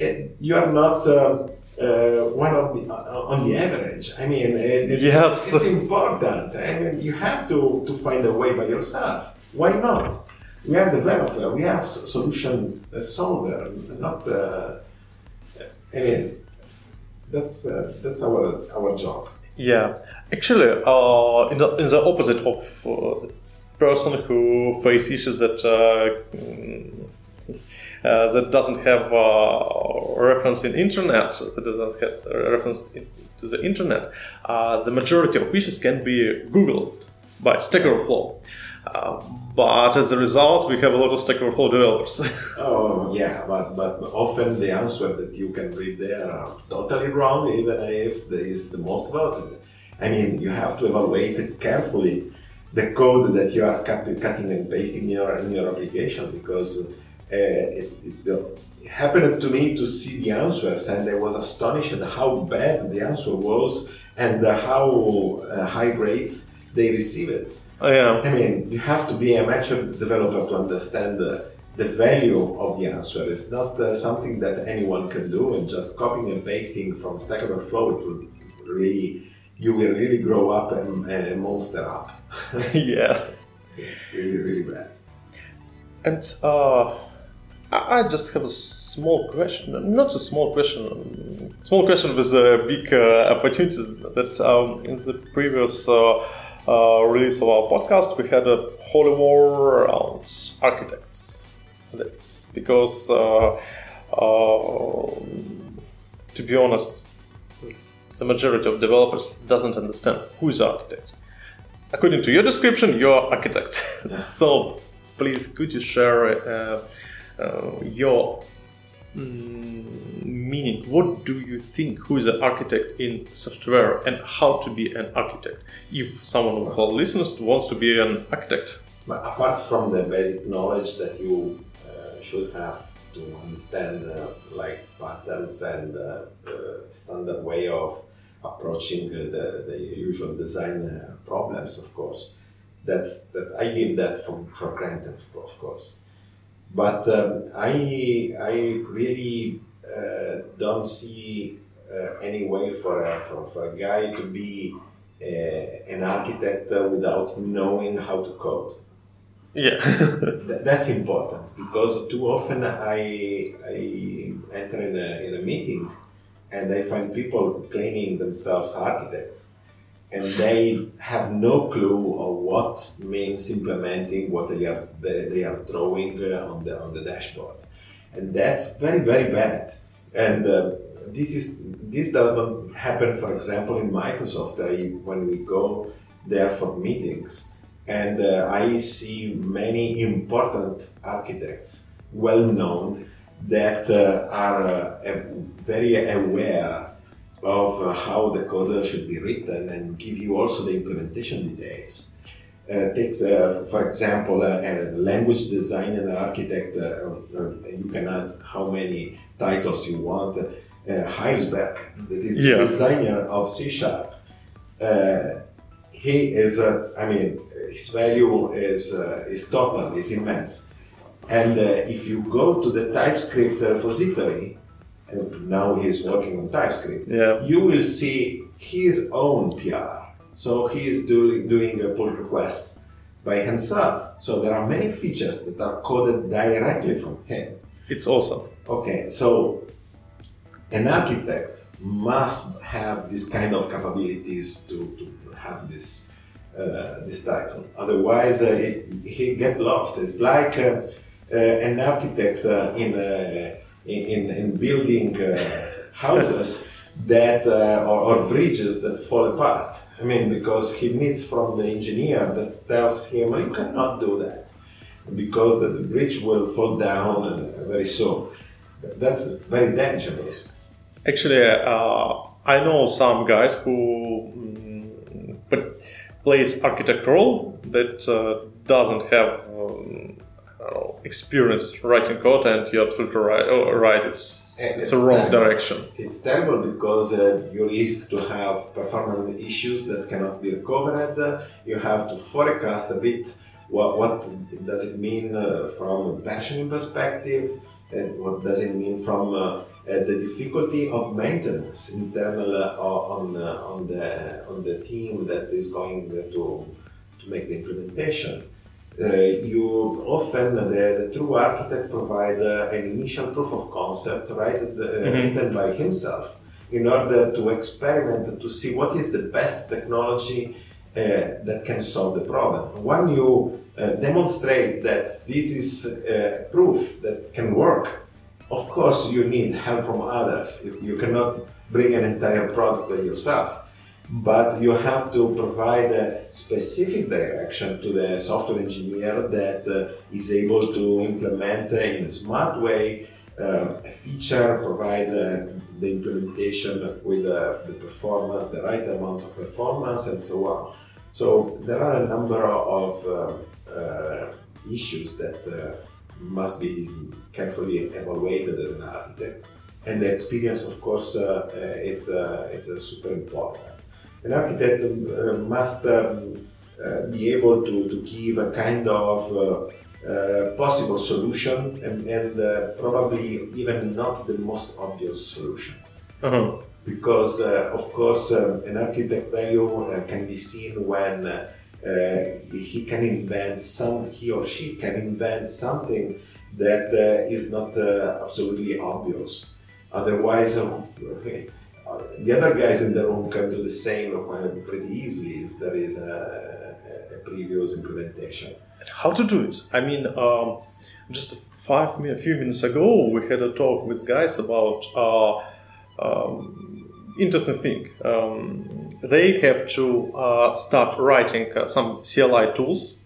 it, 0.06 0.16
you 0.48 0.54
are 0.62 0.72
not 0.82 1.00
uh, 1.08 1.16
uh, 1.16 2.46
one 2.46 2.54
of 2.62 2.68
the 2.76 2.84
uh, 2.94 3.32
on 3.34 3.40
the 3.48 3.54
average. 3.66 4.06
I 4.20 4.26
mean, 4.34 4.50
it, 4.58 4.92
it's, 4.94 5.04
Yes. 5.14 5.54
it's 5.54 5.66
important. 5.66 6.48
I 6.56 6.80
mean, 6.80 6.94
you 7.08 7.14
have 7.28 7.40
to 7.52 7.60
to 7.88 7.94
find 8.06 8.22
a 8.26 8.34
way 8.42 8.52
by 8.60 8.66
yourself. 8.74 9.20
Why 9.60 9.72
not? 9.88 10.10
We 10.70 10.76
are 10.82 10.90
developer. 11.00 11.56
We 11.60 11.64
are 11.74 11.82
s- 11.82 12.12
solution 12.16 12.56
uh, 12.94 13.02
solver, 13.02 13.60
not. 14.06 14.20
Uh, 14.28 14.80
I 15.96 16.00
mean, 16.00 16.22
that's 17.32 17.66
uh, 17.66 17.94
that's 18.04 18.22
our 18.24 18.46
our 18.76 18.96
job. 19.04 19.30
Yeah, 19.56 19.98
actually, 20.32 20.70
uh, 20.86 21.48
in 21.52 21.58
the 21.58 21.76
in 21.80 21.90
the 21.90 22.02
opposite 22.04 22.46
of 22.46 22.86
uh, 22.86 23.28
person 23.80 24.22
who 24.24 24.82
face 24.82 25.10
issues 25.10 25.40
that 25.40 25.60
uh, 25.64 26.36
mm, 26.36 27.10
uh, 28.04 28.32
that 28.34 28.52
doesn't 28.52 28.80
have 28.86 29.12
uh, 29.14 30.16
reference 30.18 30.64
in 30.64 30.76
internet, 30.76 31.34
that 31.38 31.64
doesn't 31.66 32.02
have 32.02 32.52
reference 32.52 32.84
to 33.40 33.48
the 33.48 33.64
internet, 33.64 34.12
uh, 34.46 34.82
the 34.84 34.92
majority 34.92 35.40
of 35.40 35.54
issues 35.56 35.80
can 35.80 36.04
be 36.04 36.44
googled 36.50 37.04
by 37.40 37.58
Stack 37.60 37.86
Overflow. 37.86 38.40
But 39.56 39.98
as 39.98 40.12
a 40.12 40.18
result, 40.18 40.70
we 40.70 40.80
have 40.82 40.94
a 40.94 40.98
lot 40.98 41.12
of 41.12 41.20
Stack 41.20 41.42
Overflow 41.42 41.72
developers. 41.72 42.22
Oh 42.60 43.16
yeah, 43.16 43.46
but 43.48 43.76
but 43.76 44.02
often 44.14 44.60
the 44.60 44.72
answer 44.72 45.10
that 45.14 45.34
you 45.36 45.50
can 45.50 45.76
read 45.76 46.00
there 46.00 46.30
are 46.30 46.58
totally 46.70 47.08
wrong, 47.08 47.54
even 47.54 47.78
if 48.08 48.28
there 48.30 48.46
is 48.56 48.72
the 48.72 48.78
most 48.78 49.12
voted. 49.14 49.60
I 50.00 50.10
mean, 50.10 50.42
you 50.42 50.50
have 50.50 50.78
to 50.80 50.86
evaluate 50.86 51.60
carefully 51.60 52.32
the 52.74 52.92
code 52.92 53.34
that 53.34 53.54
you 53.54 53.66
are 53.66 53.84
cut, 53.84 54.06
cutting 54.22 54.52
and 54.52 54.70
pasting 54.70 55.04
in 55.04 55.10
your 55.10 55.38
in 55.38 55.52
your 55.52 55.68
application 55.70 56.32
because 56.32 56.86
uh, 56.86 56.90
it, 57.32 57.92
it, 58.04 58.28
it 58.28 58.88
happened 58.88 59.42
to 59.42 59.50
me 59.50 59.76
to 59.76 59.86
see 59.86 60.22
the 60.22 60.32
answers 60.32 60.88
and 60.88 61.10
I 61.10 61.16
was 61.16 61.36
astonished 61.36 61.94
at 61.94 62.04
how 62.12 62.38
bad 62.42 62.92
the 62.92 63.02
answer 63.02 63.36
was 63.36 63.92
and 64.16 64.46
how 64.46 65.42
uh, 65.50 65.66
high 65.66 65.92
grades 65.92 66.52
they 66.74 66.92
receive 66.92 67.30
it. 67.30 67.58
Oh, 67.80 67.92
yeah. 67.92 68.22
I 68.28 68.34
mean, 68.34 68.72
you 68.72 68.80
have 68.80 69.08
to 69.10 69.16
be 69.16 69.36
a 69.36 69.46
mature 69.46 69.84
developer 69.84 70.50
to 70.50 70.56
understand 70.56 71.22
uh, 71.22 71.42
the 71.76 71.86
value 71.86 72.60
of 72.60 72.80
the 72.80 72.88
answer. 72.88 73.24
It's 73.30 73.52
not 73.52 73.80
uh, 73.80 73.94
something 73.94 74.40
that 74.40 74.68
anyone 74.68 75.08
can 75.10 75.30
do, 75.30 75.54
and 75.56 75.70
just 75.70 75.96
copying 75.96 76.32
and 76.32 76.44
pasting 76.44 76.96
from 76.96 77.20
Stack 77.20 77.44
Overflow, 77.44 78.00
it 78.00 78.06
will 78.06 78.24
really, 78.66 79.32
you 79.60 79.74
will 79.74 79.94
really 79.94 80.20
grow 80.20 80.50
up 80.50 80.72
and 80.72 81.10
a 81.10 81.36
monster 81.36 81.84
up. 81.84 82.12
yeah. 82.74 83.24
really, 84.14 84.38
really 84.38 84.64
bad. 84.64 84.96
And 86.06 86.24
uh, 86.44 86.96
I 87.72 88.08
just 88.08 88.34
have 88.34 88.44
a 88.44 88.50
small 88.50 89.30
question, 89.30 89.96
not 89.96 90.16
a 90.16 90.20
small 90.20 90.54
question, 90.54 91.56
small 91.64 91.86
question 91.86 92.16
with 92.16 92.34
uh, 92.34 92.58
big 92.68 92.94
uh, 92.94 93.36
opportunities. 93.36 93.88
That 94.16 94.40
um, 94.40 94.86
in 94.86 94.98
the 95.04 95.14
previous 95.34 95.88
uh, 95.88 96.20
uh, 96.68 97.04
release 97.04 97.38
of 97.38 97.50
our 97.50 97.70
podcast, 97.70 98.18
we 98.18 98.30
had 98.30 98.48
a 98.48 98.70
holy 98.82 99.16
war 99.16 99.84
around 99.84 100.30
architects. 100.62 101.46
That's 101.94 102.46
because, 102.54 103.10
uh, 103.10 103.56
uh, 104.14 105.16
to 106.36 106.44
be 106.44 106.56
honest, 106.56 107.07
the 108.20 108.26
majority 108.26 108.68
of 108.68 108.80
developers 108.80 109.36
doesn't 109.48 109.76
understand 109.76 110.20
who 110.40 110.50
is 110.50 110.62
architect. 110.62 111.14
According 111.94 112.24
to 112.24 112.32
your 112.32 112.44
description, 112.44 112.98
you're 113.00 113.22
architect. 113.34 113.74
so 114.22 114.82
please 115.18 115.48
could 115.48 115.74
you 115.74 115.80
share 115.80 116.28
uh, 116.28 116.88
uh, 117.40 117.72
your 117.84 118.44
mm, 119.16 120.24
meaning 120.24 120.90
what 120.90 121.26
do 121.26 121.40
you 121.40 121.60
think 121.60 122.00
who 122.00 122.18
is 122.18 122.26
an 122.28 122.42
architect 122.42 123.00
in 123.00 123.28
software 123.34 124.02
and 124.08 124.20
how 124.24 124.58
to 124.58 124.70
be 124.70 124.94
an 124.94 125.12
architect 125.16 125.64
if 125.92 126.24
someone 126.24 126.68
of 126.68 126.80
our 126.80 126.88
listeners 126.88 127.40
wants 127.40 127.68
to 127.68 127.76
be 127.76 128.00
an 128.00 128.26
architect 128.32 128.80
But 129.08 129.26
apart 129.26 129.58
from 129.70 129.92
the 129.92 130.04
basic 130.04 130.46
knowledge 130.46 130.98
that 130.98 131.20
you 131.20 131.64
uh, 131.88 132.22
should 132.22 132.54
have 132.54 132.90
to 133.18 133.38
understand, 133.44 134.10
uh, 134.12 134.28
like 134.52 134.80
patterns 135.00 135.62
and 135.62 135.96
uh, 135.98 136.26
uh, 136.48 136.90
standard 136.90 137.44
way 137.44 137.68
of 137.68 138.04
approaching 138.44 139.10
the, 139.10 139.66
the 139.68 139.78
usual 139.78 140.36
design 140.36 140.80
problems, 141.26 141.78
of 141.78 141.94
course, 141.94 142.36
that's 142.86 143.26
that 143.34 143.56
I 143.60 143.70
give 143.74 143.98
that 143.98 144.26
for, 144.26 144.46
for 144.54 144.72
granted, 144.76 145.18
of 145.36 145.60
course. 145.60 145.98
But 146.74 147.08
um, 147.08 147.52
I 147.56 148.36
I 148.40 148.84
really 148.88 149.62
uh, 149.86 150.44
don't 150.58 150.86
see 150.86 151.60
uh, 151.92 152.18
any 152.22 152.46
way 152.46 152.74
for 152.82 153.04
a, 153.04 153.20
for, 153.28 153.48
for 153.48 153.72
a 153.72 153.78
guy 153.78 154.14
to 154.14 154.24
be 154.24 154.76
uh, 155.22 155.26
an 155.26 156.04
architect 156.04 156.70
without 156.70 157.38
knowing 157.40 157.98
how 157.98 158.24
to 158.24 158.32
code. 158.32 158.74
Yeah. 159.58 159.78
Th- 160.48 160.62
that's 160.64 160.88
important 160.90 161.56
because 161.56 162.08
too 162.08 162.28
often 162.28 162.64
I, 162.64 163.56
I 163.66 164.34
enter 164.54 164.82
in 164.88 164.96
a, 164.96 165.28
in 165.28 165.34
a 165.36 165.42
meeting 165.42 165.92
and 166.52 166.72
I 166.74 166.84
find 166.84 167.14
people 167.14 167.68
claiming 167.72 168.20
themselves 168.20 168.76
architects 168.76 169.50
and 170.12 170.24
they 170.24 170.88
have 171.00 171.32
no 171.32 171.68
clue 171.68 172.20
of 172.20 172.36
what 172.36 172.94
means 173.00 173.50
implementing 173.50 174.32
what 174.32 174.48
they 174.48 174.66
are 174.66 174.88
they, 175.02 175.44
are 175.44 175.58
drawing 175.70 176.24
uh, 176.24 176.48
on 176.48 176.64
the 176.64 176.80
on 176.82 176.94
the 176.94 177.02
dashboard. 177.02 177.58
And 178.14 178.34
that's 178.34 178.76
very 178.76 179.00
very 179.00 179.32
bad. 179.32 179.74
And 180.14 180.46
uh, 180.46 180.76
this 181.08 181.36
is 181.36 181.62
this 181.64 182.12
doesn't 182.12 182.76
happen 182.76 183.18
for 183.18 183.34
example 183.34 183.80
in 183.80 183.90
Microsoft. 183.90 184.62
I, 184.62 184.92
when 185.04 185.28
we 185.28 185.38
go 185.40 185.92
there 186.26 186.50
for 186.50 186.78
meetings 186.78 187.54
and 187.88 188.20
uh, 188.22 188.50
I 188.52 188.78
see 188.78 189.34
many 189.36 190.02
important 190.02 190.90
architects, 191.04 191.88
well 192.12 192.46
known, 192.46 193.10
that 193.48 193.90
uh, 193.90 194.28
are 194.32 194.62
uh, 194.68 195.24
very 195.66 196.10
aware 196.10 196.92
of 197.44 197.82
uh, 197.88 197.94
how 197.94 198.30
the 198.32 198.44
code 198.44 198.86
should 198.86 199.08
be 199.08 199.20
written 199.20 199.70
and 199.70 199.98
give 199.98 200.18
you 200.18 200.38
also 200.38 200.64
the 200.64 200.76
implementation 200.76 201.56
details. 201.56 202.12
Uh, 202.70 202.94
takes, 202.94 203.22
uh, 203.22 203.66
for 203.72 203.88
example, 203.88 204.42
uh, 204.44 204.60
a 204.62 204.92
language 204.92 205.50
design 205.50 205.94
and 205.94 206.12
architect. 206.12 206.76
Uh, 206.76 207.12
uh, 207.40 207.52
you 207.70 207.90
can 207.94 208.08
add 208.10 208.30
how 208.44 208.70
many 208.70 209.18
titles 209.40 209.88
you 209.88 210.00
want. 210.00 210.38
Uh, 210.38 210.44
Hejlsberg, 210.88 211.78
that 212.10 212.18
is 212.18 212.40
Yeah. 212.40 212.58
the 212.58 212.66
designer 212.66 213.20
of 213.30 213.48
C 213.50 213.70
Sharp. 213.70 214.14
He 215.92 216.34
is, 216.34 216.60
uh, 216.60 216.90
I 216.98 217.08
mean, 217.08 217.40
his 217.68 217.90
value 217.90 218.54
is 218.54 218.94
uh, 218.94 219.26
is 219.30 219.50
total, 219.50 219.96
is 219.98 220.12
immense. 220.12 220.74
And 221.30 221.60
uh, 221.60 221.64
if 221.96 222.08
you 222.08 222.22
go 222.24 222.62
to 222.62 222.70
the 222.72 222.92
TypeScript 222.94 223.62
repository, 223.62 224.58
and 225.10 225.50
now 225.50 225.76
he's 225.76 226.04
working 226.04 226.40
on 226.40 226.50
TypeScript, 226.50 227.08
Yeah. 227.10 227.42
you 227.44 227.60
will 227.66 227.82
see 227.82 228.44
his 228.58 229.10
own 229.12 229.58
PR. 229.60 230.06
So 230.34 230.68
he 230.68 230.88
is 230.88 231.06
doing, 231.06 231.48
doing 231.48 231.82
a 231.82 231.90
pull 231.90 232.10
request 232.12 232.80
by 233.26 233.38
himself. 233.38 234.22
So 234.22 234.42
there 234.42 234.54
are 234.54 234.68
many 234.68 234.90
features 234.90 235.44
that 235.44 235.60
are 235.60 235.82
coded 235.82 236.30
directly 236.30 236.96
from 236.96 237.18
him. 237.26 237.56
It's 237.90 238.08
awesome. 238.08 238.44
Okay, 238.70 239.08
so 239.10 239.64
an 240.72 240.88
architect 240.88 241.66
must 241.80 242.62
have 242.62 243.10
this 243.12 243.28
kind 243.28 243.54
of 243.56 243.70
capabilities 243.72 244.60
to, 244.70 244.76
to 245.00 245.32
have 245.36 245.70
this 245.72 246.07
uh, 246.58 247.06
this 247.06 247.24
title. 247.24 247.66
Otherwise, 247.78 248.42
uh, 248.42 248.48
it, 248.48 248.92
he 249.06 249.36
get 249.36 249.60
lost. 249.60 249.98
It's 249.98 250.20
like 250.20 250.58
uh, 250.58 250.82
uh, 251.32 251.38
an 251.38 251.80
architect 251.80 252.46
uh, 252.46 252.74
in, 252.76 252.94
uh, 252.96 253.56
in 253.86 254.30
in 254.32 254.56
building 254.56 255.22
uh, 255.22 255.38
houses 255.94 256.68
that 257.06 257.46
uh, 257.46 257.86
or, 257.88 258.00
or 258.10 258.28
bridges 258.28 258.82
that 258.82 259.00
fall 259.00 259.26
apart. 259.34 259.76
I 260.02 260.04
mean, 260.04 260.30
because 260.30 260.78
he 260.80 260.94
needs 260.94 261.24
from 261.24 261.58
the 261.58 261.68
engineer 261.68 262.26
that 262.34 262.52
tells 262.68 263.10
him 263.12 263.34
you 263.36 263.52
cannot 263.52 264.00
do 264.00 264.20
that 264.20 264.52
because 265.16 265.62
the, 265.62 265.70
the 265.70 265.84
bridge 265.84 266.22
will 266.22 266.46
fall 266.46 266.78
down 266.78 267.54
very 267.68 267.86
soon. 267.86 268.28
That's 268.82 269.28
very 269.50 269.76
dangerous. 269.76 270.50
Actually, 271.08 271.44
uh, 271.48 272.14
I 272.46 272.60
know 272.64 272.88
some 272.88 273.26
guys 273.26 273.56
who 273.56 273.74
but 276.28 276.38
plays 276.38 276.62
architect 276.64 277.08
role 277.08 277.60
that 277.72 278.08
uh, 278.08 278.48
doesn't 278.66 279.12
have 279.14 279.30
um, 279.50 280.18
know, 280.60 281.00
experience 281.04 281.84
writing 281.84 282.18
code, 282.18 282.46
and 282.46 282.72
you're 282.72 282.88
absolutely 282.88 283.18
right. 283.18 283.46
Oh, 283.48 283.72
right, 283.72 284.04
it's 284.06 284.60
And 284.60 284.82
it's 284.82 284.92
it's 284.92 285.02
a 285.02 285.06
wrong 285.06 285.32
direction. 285.32 285.78
It's 285.96 286.20
terrible 286.20 286.60
because 286.72 287.14
uh, 287.14 287.50
you 287.54 287.68
risk 287.68 288.10
to 288.10 288.18
have 288.18 288.74
performance 288.74 289.42
issues 289.42 289.86
that 289.86 290.10
cannot 290.10 290.42
be 290.42 290.50
recovered. 290.54 291.42
You 291.66 291.80
have 291.80 292.10
to 292.10 292.18
forecast 292.18 292.92
a 292.92 292.96
bit 292.96 293.36
what, 293.70 293.98
what 293.98 294.66
does 294.66 294.86
it 294.86 294.98
mean 294.98 295.36
uh, 295.36 295.68
from 295.78 295.98
a 296.08 296.14
versioning 296.28 296.70
perspective 296.70 297.60
and 297.92 298.18
what 298.18 298.44
does 298.44 298.62
it 298.62 298.74
mean 298.74 299.04
from 299.04 299.34
uh, 299.34 299.64
uh, 299.88 300.00
the 300.04 300.18
difficulty 300.20 300.90
of 300.90 301.16
maintenance 301.16 301.90
internal 301.94 302.58
uh, 302.58 302.76
on, 302.78 303.38
uh, 303.38 303.64
on, 303.66 303.88
the, 303.88 304.46
on 304.48 304.64
the 304.64 304.80
team 304.80 305.26
that 305.26 305.50
is 305.54 305.68
going 305.72 306.10
to, 306.10 306.24
to 307.20 307.30
make 307.30 307.48
the 307.48 307.58
implementation. 307.60 308.44
You 309.00 310.04
often 310.08 310.56
the, 310.56 311.08
the 311.08 311.12
true 311.14 311.36
architect 311.36 311.92
provide 311.92 312.40
an 312.40 312.84
initial 312.86 313.28
proof 313.28 313.54
of 313.54 313.72
concept 313.72 314.32
right 314.32 314.62
uh, 314.62 315.12
written 315.12 315.54
by 315.54 315.72
himself 315.72 316.36
in 316.72 316.88
order 316.88 317.32
to 317.32 317.50
experiment 317.50 318.28
and 318.28 318.42
to 318.42 318.50
see 318.50 318.74
what 318.76 318.96
is 318.98 319.12
the 319.12 319.24
best 319.24 319.70
technology 319.70 320.58
uh, 320.96 321.00
that 321.44 321.64
can 321.64 321.82
solve 321.82 322.16
the 322.16 322.26
problem 322.26 322.84
when 322.84 323.08
you 323.08 323.64
uh, 323.78 323.92
demonstrate 323.92 324.84
that 324.84 325.26
this 325.28 325.56
is 325.56 325.86
uh, 325.86 326.46
proof 326.52 327.00
that 327.02 327.32
can 327.34 327.54
work 327.54 328.07
of 328.50 328.68
course 328.70 329.10
you 329.12 329.24
need 329.26 329.54
help 329.54 329.84
from 329.86 330.02
others 330.02 330.66
you, 330.82 330.98
cannot 330.98 331.40
bring 331.72 331.94
an 331.94 332.04
entire 332.04 332.52
product 332.54 332.90
by 332.90 332.96
yourself 332.96 333.64
but 334.10 334.62
you 334.62 334.72
have 334.72 335.12
to 335.12 335.36
provide 335.36 335.92
a 335.92 336.32
specific 336.32 337.10
direction 337.10 337.82
to 337.82 337.92
the 337.92 338.20
software 338.20 338.60
engineer 338.60 339.28
that 339.28 339.68
uh, 339.68 340.16
is 340.16 340.32
able 340.32 340.74
to 340.74 341.02
implement 341.02 341.72
in 341.74 342.06
a 342.06 342.12
smart 342.12 342.62
way 342.62 343.08
uh, 343.40 343.82
a 343.86 343.90
feature, 343.90 344.60
provide 344.64 345.10
uh, 345.10 345.46
the 345.80 345.92
implementation 345.92 347.00
with 347.04 347.26
uh, 347.26 347.58
the 347.68 347.74
performance, 347.74 348.48
the 348.48 348.64
right 348.64 348.84
amount 348.90 349.24
of 349.24 349.36
performance, 349.36 350.08
and 350.08 350.24
so 350.24 350.48
on. 350.48 350.76
So 351.12 351.60
there 351.62 351.84
are 351.84 352.02
a 352.02 352.08
number 352.08 352.44
of 352.44 353.06
uh, 353.06 353.72
uh, 353.72 354.34
issues 354.72 355.18
that 355.18 355.78
must 356.20 356.60
be 356.60 356.90
carefully 357.38 357.78
evaluated 358.00 358.56
as 358.66 358.72
an 358.78 358.84
architect, 358.98 359.40
and 359.88 359.96
the 360.02 360.10
experience, 360.18 360.62
of 360.70 360.76
course, 360.86 361.08
uh, 361.16 361.24
uh, 361.24 361.90
it's 361.92 362.06
uh, 362.10 362.54
it's 362.54 362.68
uh, 362.70 362.80
super 362.92 363.12
important 363.22 363.78
an 364.24 364.34
architect 364.34 364.84
uh, 364.84 365.34
must 365.56 365.86
um, 365.86 366.48
uh, 366.84 367.02
be 367.08 367.32
able 367.34 367.64
to, 367.64 367.90
to 367.90 368.02
give 368.04 368.38
a 368.38 368.52
kind 368.52 368.88
of 368.88 369.20
possible 370.58 370.98
solution 370.98 371.84
and, 371.84 372.08
and 372.08 372.78
probably 372.78 373.50
even 373.56 373.96
not 373.96 374.26
the 374.28 374.38
most 374.38 374.78
obvious 374.78 375.28
solution. 375.28 375.76
Uh-huh. 376.24 376.58
Because, 376.86 377.42
of 377.42 377.92
course, 377.94 378.32
um, 378.32 378.64
an 378.64 378.78
architect 378.78 379.32
value 379.32 379.68
can 380.08 380.26
be 380.26 380.38
seen 380.38 380.88
when 380.88 381.26
he 382.52 382.86
can 382.88 383.04
invent 383.04 383.62
some, 383.62 384.10
he 384.10 384.32
or 384.32 384.46
she 384.46 384.76
can 384.76 384.96
invent 384.96 385.50
something 385.50 386.20
that 386.58 386.88
uh, 386.94 387.34
is 387.34 387.52
not 387.52 387.78
uh, 387.78 388.20
absolutely 388.24 388.80
obvious. 388.80 389.54
Otherwise, 389.92 390.58
uh, 390.58 390.82
the 392.20 392.32
other 392.38 392.54
guys 392.56 392.82
in 392.82 392.94
the 392.94 393.06
room 393.06 393.30
can 393.32 393.50
do 393.50 393.64
the 393.64 393.70
same 393.70 394.16
uh, 394.30 394.48
pretty 394.68 394.88
easily 394.94 395.44
if 395.46 395.58
there 395.60 395.76
is 395.76 395.98
a, 395.98 396.04
a- 396.04 397.16
a 397.16 397.20
previous 397.20 397.76
implementation. 397.78 398.56
How 398.92 399.12
to 399.12 399.24
do 399.24 399.42
it? 399.50 399.62
I 399.74 399.82
mean, 399.82 400.08
um, 400.18 400.60
just 401.12 401.44
five 401.52 401.90
a 402.06 402.16
few 402.16 402.36
minutes 402.36 402.64
ago, 402.64 403.10
we 403.10 403.22
had 403.28 403.42
a 403.42 403.52
talk 403.54 403.86
with 403.86 404.06
guys 404.08 404.40
about 404.40 404.82
uh, 404.96 405.34
um, 406.00 406.90
interesting 407.20 407.56
thing. 407.56 407.90
Um, 408.06 408.90
they 409.04 409.40
have 409.42 409.68
to 409.72 410.14
uh, 410.16 410.56
start 410.56 410.98
writing 411.00 411.52
uh, 411.58 411.68
some 411.68 412.02
CLI 412.04 412.54
tools. 412.56 412.98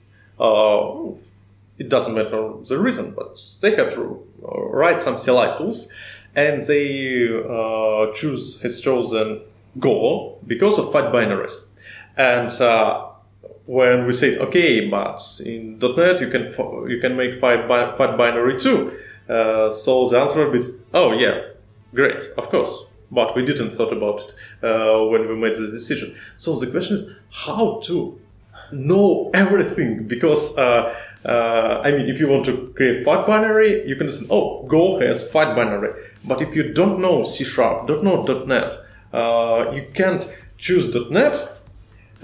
Uh, 1.82 1.86
it 1.86 1.90
doesn't 1.90 2.14
matter 2.14 2.54
the 2.68 2.78
reason, 2.78 3.12
but 3.12 3.40
they 3.62 3.76
have 3.76 3.94
to 3.94 4.24
uh, 4.44 4.62
write 4.70 5.00
some 5.00 5.18
CLI 5.18 5.58
tools, 5.58 5.90
and 6.36 6.62
they 6.62 7.28
uh, 7.28 8.14
choose 8.14 8.62
has 8.62 8.80
chosen 8.82 9.42
Go 9.80 10.38
because 10.48 10.80
of 10.80 10.92
fat 10.92 11.12
binaries, 11.14 11.66
and. 12.18 12.52
Uh, 12.62 13.08
when 13.68 14.06
we 14.06 14.12
said, 14.12 14.38
okay, 14.40 14.90
but 14.90 15.22
in 15.46 15.80
.NET 15.80 16.20
you 16.20 16.30
can 16.30 16.44
you 16.90 17.00
can 17.00 17.16
make 17.16 17.40
fat, 17.40 17.68
bi- 17.68 18.18
binary 18.18 18.60
too. 18.60 18.92
Uh, 19.30 19.72
so 19.72 20.08
the 20.10 20.20
answer 20.20 20.50
would 20.50 20.60
be, 20.60 20.68
oh 20.94 21.14
yeah, 21.14 21.42
great, 21.94 22.32
of 22.38 22.50
course. 22.50 22.86
But 23.12 23.36
we 23.36 23.46
didn't 23.46 23.70
thought 23.70 23.94
about 23.94 24.22
it 24.22 24.34
uh, 24.64 25.06
when 25.06 25.28
we 25.28 25.36
made 25.36 25.56
this 25.56 25.72
decision. 25.72 26.16
So 26.38 26.60
the 26.60 26.68
question 26.68 26.98
is 26.98 27.04
how 27.32 27.80
to 27.86 28.20
know 28.72 29.30
everything 29.34 30.08
because 30.08 30.58
uh, 31.26 31.82
I 31.84 31.92
mean, 31.92 32.10
if 32.10 32.20
you 32.20 32.28
want 32.28 32.46
to 32.46 32.74
create 32.76 33.06
fat 33.06 33.28
binary, 33.28 33.88
you 33.88 33.96
can 33.96 34.08
just 34.08 34.24
oh 34.30 34.64
Go 34.68 35.00
has 35.00 35.30
fat 35.32 35.56
binary. 35.56 35.94
But 36.24 36.42
if 36.42 36.56
you 36.56 36.74
don't 36.74 37.00
know 37.02 37.24
C 37.24 37.44
sharp, 37.44 37.88
don't 37.88 38.04
know 38.04 38.24
.NET, 38.24 38.78
uh, 39.14 39.72
you 39.74 39.88
can't 39.94 40.24
choose 40.58 40.94
.NET 41.10 41.36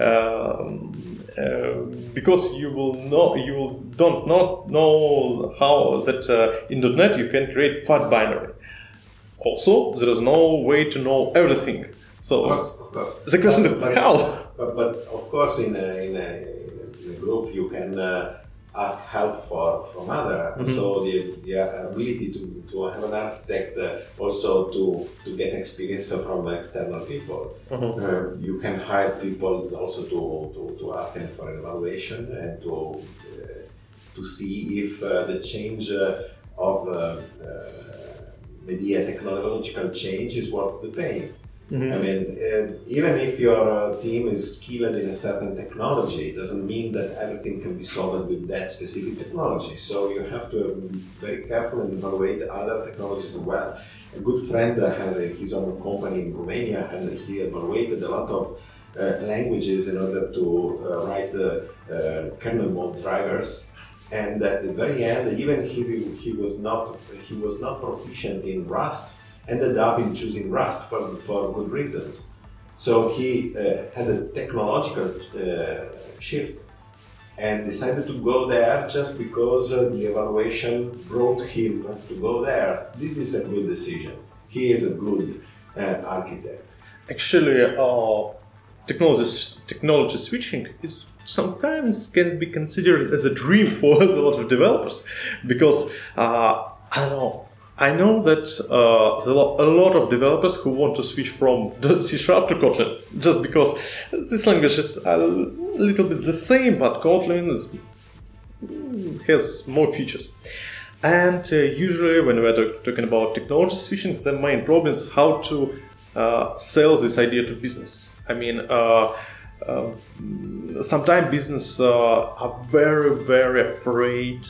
um, 0.00 0.92
uh, 1.36 1.72
because 2.14 2.52
you 2.54 2.70
will 2.72 2.94
not 2.94 3.36
you 3.38 3.54
will 3.54 3.74
don't 3.96 4.26
not 4.26 4.68
know 4.70 5.54
how 5.58 6.02
that 6.06 6.28
uh, 6.30 6.66
in 6.72 6.80
.NET 6.80 7.18
you 7.18 7.28
can 7.28 7.52
create 7.52 7.86
fat 7.86 8.08
binary. 8.10 8.52
Also, 9.38 9.94
there 9.94 10.08
is 10.10 10.20
no 10.20 10.56
way 10.56 10.84
to 10.90 10.98
know 10.98 11.30
everything. 11.32 11.86
So 12.20 12.50
of 12.50 12.58
course. 12.92 13.14
the 13.30 13.38
question 13.38 13.62
But- 13.62 13.72
is 13.72 13.84
but- 13.84 13.94
how. 13.96 14.44
But, 14.56 14.74
but 14.76 14.96
of 15.12 15.20
course, 15.30 15.60
in 15.60 15.76
a, 15.76 15.88
in 16.06 16.16
a, 16.16 16.28
in 17.04 17.14
a 17.14 17.16
group, 17.20 17.54
you 17.54 17.68
can 17.70 17.96
uh, 17.96 18.40
ask 18.74 19.04
help 19.06 19.44
for 19.48 19.82
from 19.92 20.10
other. 20.10 20.54
So 20.64 21.04
the, 21.04 21.34
the 21.44 21.88
ability 21.90 22.32
to, 22.34 22.62
to 22.70 22.84
have 22.86 23.02
an 23.04 23.14
architect 23.14 23.78
uh, 23.78 23.98
also 24.18 24.68
to, 24.70 25.08
to 25.24 25.36
get 25.36 25.54
experience 25.54 26.12
from 26.12 26.46
external 26.48 27.00
people. 27.06 27.56
Uh, 27.70 28.34
you 28.38 28.58
can 28.60 28.78
hire 28.78 29.10
people 29.20 29.74
also 29.74 30.02
to, 30.04 30.52
to, 30.54 30.76
to 30.78 30.94
ask 30.98 31.14
them 31.14 31.28
for 31.28 31.50
an 31.50 31.58
evaluation 31.58 32.30
and 32.36 32.62
to 32.62 33.02
uh, 33.32 33.58
to 34.14 34.24
see 34.24 34.80
if 34.80 35.02
uh, 35.02 35.24
the 35.24 35.38
change 35.40 35.90
uh, 35.92 36.22
of 36.58 36.88
uh, 36.88 36.92
uh, 36.92 37.20
maybe 38.66 38.94
a 38.94 39.06
technological 39.06 39.90
change 39.90 40.36
is 40.36 40.52
worth 40.52 40.82
the 40.82 40.88
pain. 40.88 41.34
I 41.70 41.98
mean, 41.98 42.38
even 42.86 43.18
if 43.18 43.38
your 43.38 43.58
uh, 43.58 44.00
team 44.00 44.28
is 44.28 44.56
skilled 44.56 44.96
in 44.96 45.06
a 45.06 45.12
certain 45.12 45.54
technology, 45.54 46.30
it 46.30 46.36
doesn't 46.36 46.66
mean 46.66 46.92
that 46.92 47.18
everything 47.20 47.60
can 47.60 47.76
be 47.76 47.84
solved 47.84 48.28
with 48.28 48.48
that 48.48 48.70
specific 48.70 49.18
technology. 49.18 49.76
So 49.76 50.08
you 50.08 50.22
have 50.22 50.50
to 50.50 50.88
be 50.90 50.98
very 51.20 51.42
careful 51.44 51.82
and 51.82 51.92
evaluate 51.92 52.40
other 52.48 52.86
technologies 52.86 53.36
as 53.36 53.42
well. 53.42 53.78
A 54.16 54.20
good 54.20 54.48
friend 54.48 54.82
uh, 54.82 54.94
has 54.94 55.18
a, 55.18 55.26
his 55.26 55.52
own 55.52 55.78
company 55.82 56.22
in 56.22 56.34
Romania, 56.34 56.88
and 56.90 57.18
he 57.18 57.40
evaluated 57.40 58.02
a 58.02 58.08
lot 58.08 58.30
of 58.30 58.58
uh, 58.98 59.18
languages 59.20 59.88
in 59.88 59.98
order 60.00 60.32
to 60.32 60.44
uh, 60.90 61.06
write 61.06 61.34
uh, 61.34 61.92
uh, 61.92 62.30
kernel 62.40 62.70
mode 62.70 63.02
drivers. 63.02 63.66
And 64.10 64.42
at 64.42 64.62
the 64.62 64.72
very 64.72 65.04
end, 65.04 65.38
even 65.38 65.62
he, 65.62 65.82
he 66.14 66.32
was 66.32 66.58
not 66.60 66.96
he 67.26 67.34
was 67.34 67.60
not 67.60 67.82
proficient 67.82 68.46
in 68.46 68.66
Rust 68.66 69.17
ended 69.48 69.78
up 69.78 69.98
in 69.98 70.14
choosing 70.14 70.50
Rust 70.50 70.88
for, 70.88 71.16
for 71.16 71.52
good 71.52 71.70
reasons. 71.70 72.26
So 72.76 73.08
he 73.08 73.56
uh, 73.56 73.90
had 73.94 74.08
a 74.08 74.28
technological 74.28 75.14
uh, 75.34 75.86
shift 76.20 76.64
and 77.36 77.64
decided 77.64 78.06
to 78.06 78.18
go 78.20 78.46
there 78.46 78.86
just 78.88 79.16
because 79.18 79.72
uh, 79.72 79.88
the 79.90 80.06
evaluation 80.06 80.90
brought 81.08 81.40
him 81.42 81.86
to 82.08 82.14
go 82.20 82.44
there. 82.44 82.86
This 82.96 83.16
is 83.16 83.34
a 83.34 83.44
good 83.48 83.66
decision. 83.66 84.16
He 84.48 84.72
is 84.72 84.90
a 84.90 84.94
good 84.94 85.42
uh, 85.76 86.02
architect. 86.06 86.74
Actually, 87.10 87.62
uh, 87.76 88.32
technology 88.86 89.24
technology 89.66 90.18
switching 90.18 90.68
is 90.82 91.06
sometimes 91.24 92.06
can 92.06 92.38
be 92.38 92.46
considered 92.46 93.12
as 93.12 93.24
a 93.24 93.32
dream 93.32 93.70
for 93.80 94.02
a 94.02 94.06
lot 94.06 94.40
of 94.40 94.48
developers 94.48 95.04
because 95.46 95.90
uh, 96.16 96.64
I 96.90 96.96
don't 96.96 97.10
know. 97.10 97.47
I 97.80 97.94
know 97.94 98.22
that 98.24 98.44
uh, 98.70 99.14
there's 99.14 99.26
a 99.28 99.34
lot, 99.34 99.60
a 99.60 99.64
lot 99.64 99.94
of 99.94 100.10
developers 100.10 100.56
who 100.56 100.70
want 100.70 100.96
to 100.96 101.02
switch 101.02 101.30
from 101.30 101.72
C 102.02 102.18
Sharp 102.18 102.48
to 102.48 102.56
Kotlin 102.56 102.98
just 103.18 103.40
because 103.40 103.78
this 104.10 104.46
language 104.46 104.78
is 104.78 104.96
a 105.04 105.16
little 105.16 106.08
bit 106.08 106.22
the 106.22 106.32
same, 106.32 106.78
but 106.78 107.00
Kotlin 107.02 107.50
is, 107.50 107.72
has 109.26 109.66
more 109.68 109.92
features. 109.92 110.32
And 111.02 111.48
uh, 111.52 111.56
usually, 111.56 112.20
when 112.20 112.36
we're 112.42 112.72
talking 112.82 113.04
about 113.04 113.36
technology 113.36 113.76
switching, 113.76 114.14
the 114.14 114.32
main 114.32 114.64
problem 114.64 114.92
is 114.92 115.08
how 115.12 115.38
to 115.42 115.80
uh, 116.16 116.58
sell 116.58 116.96
this 116.96 117.16
idea 117.16 117.46
to 117.46 117.54
business. 117.54 118.12
I 118.28 118.34
mean, 118.34 118.60
uh, 118.68 119.14
um, 119.68 120.82
sometimes 120.82 121.30
business 121.30 121.78
uh, 121.78 122.32
are 122.32 122.60
very, 122.64 123.14
very 123.24 123.76
afraid 123.76 124.48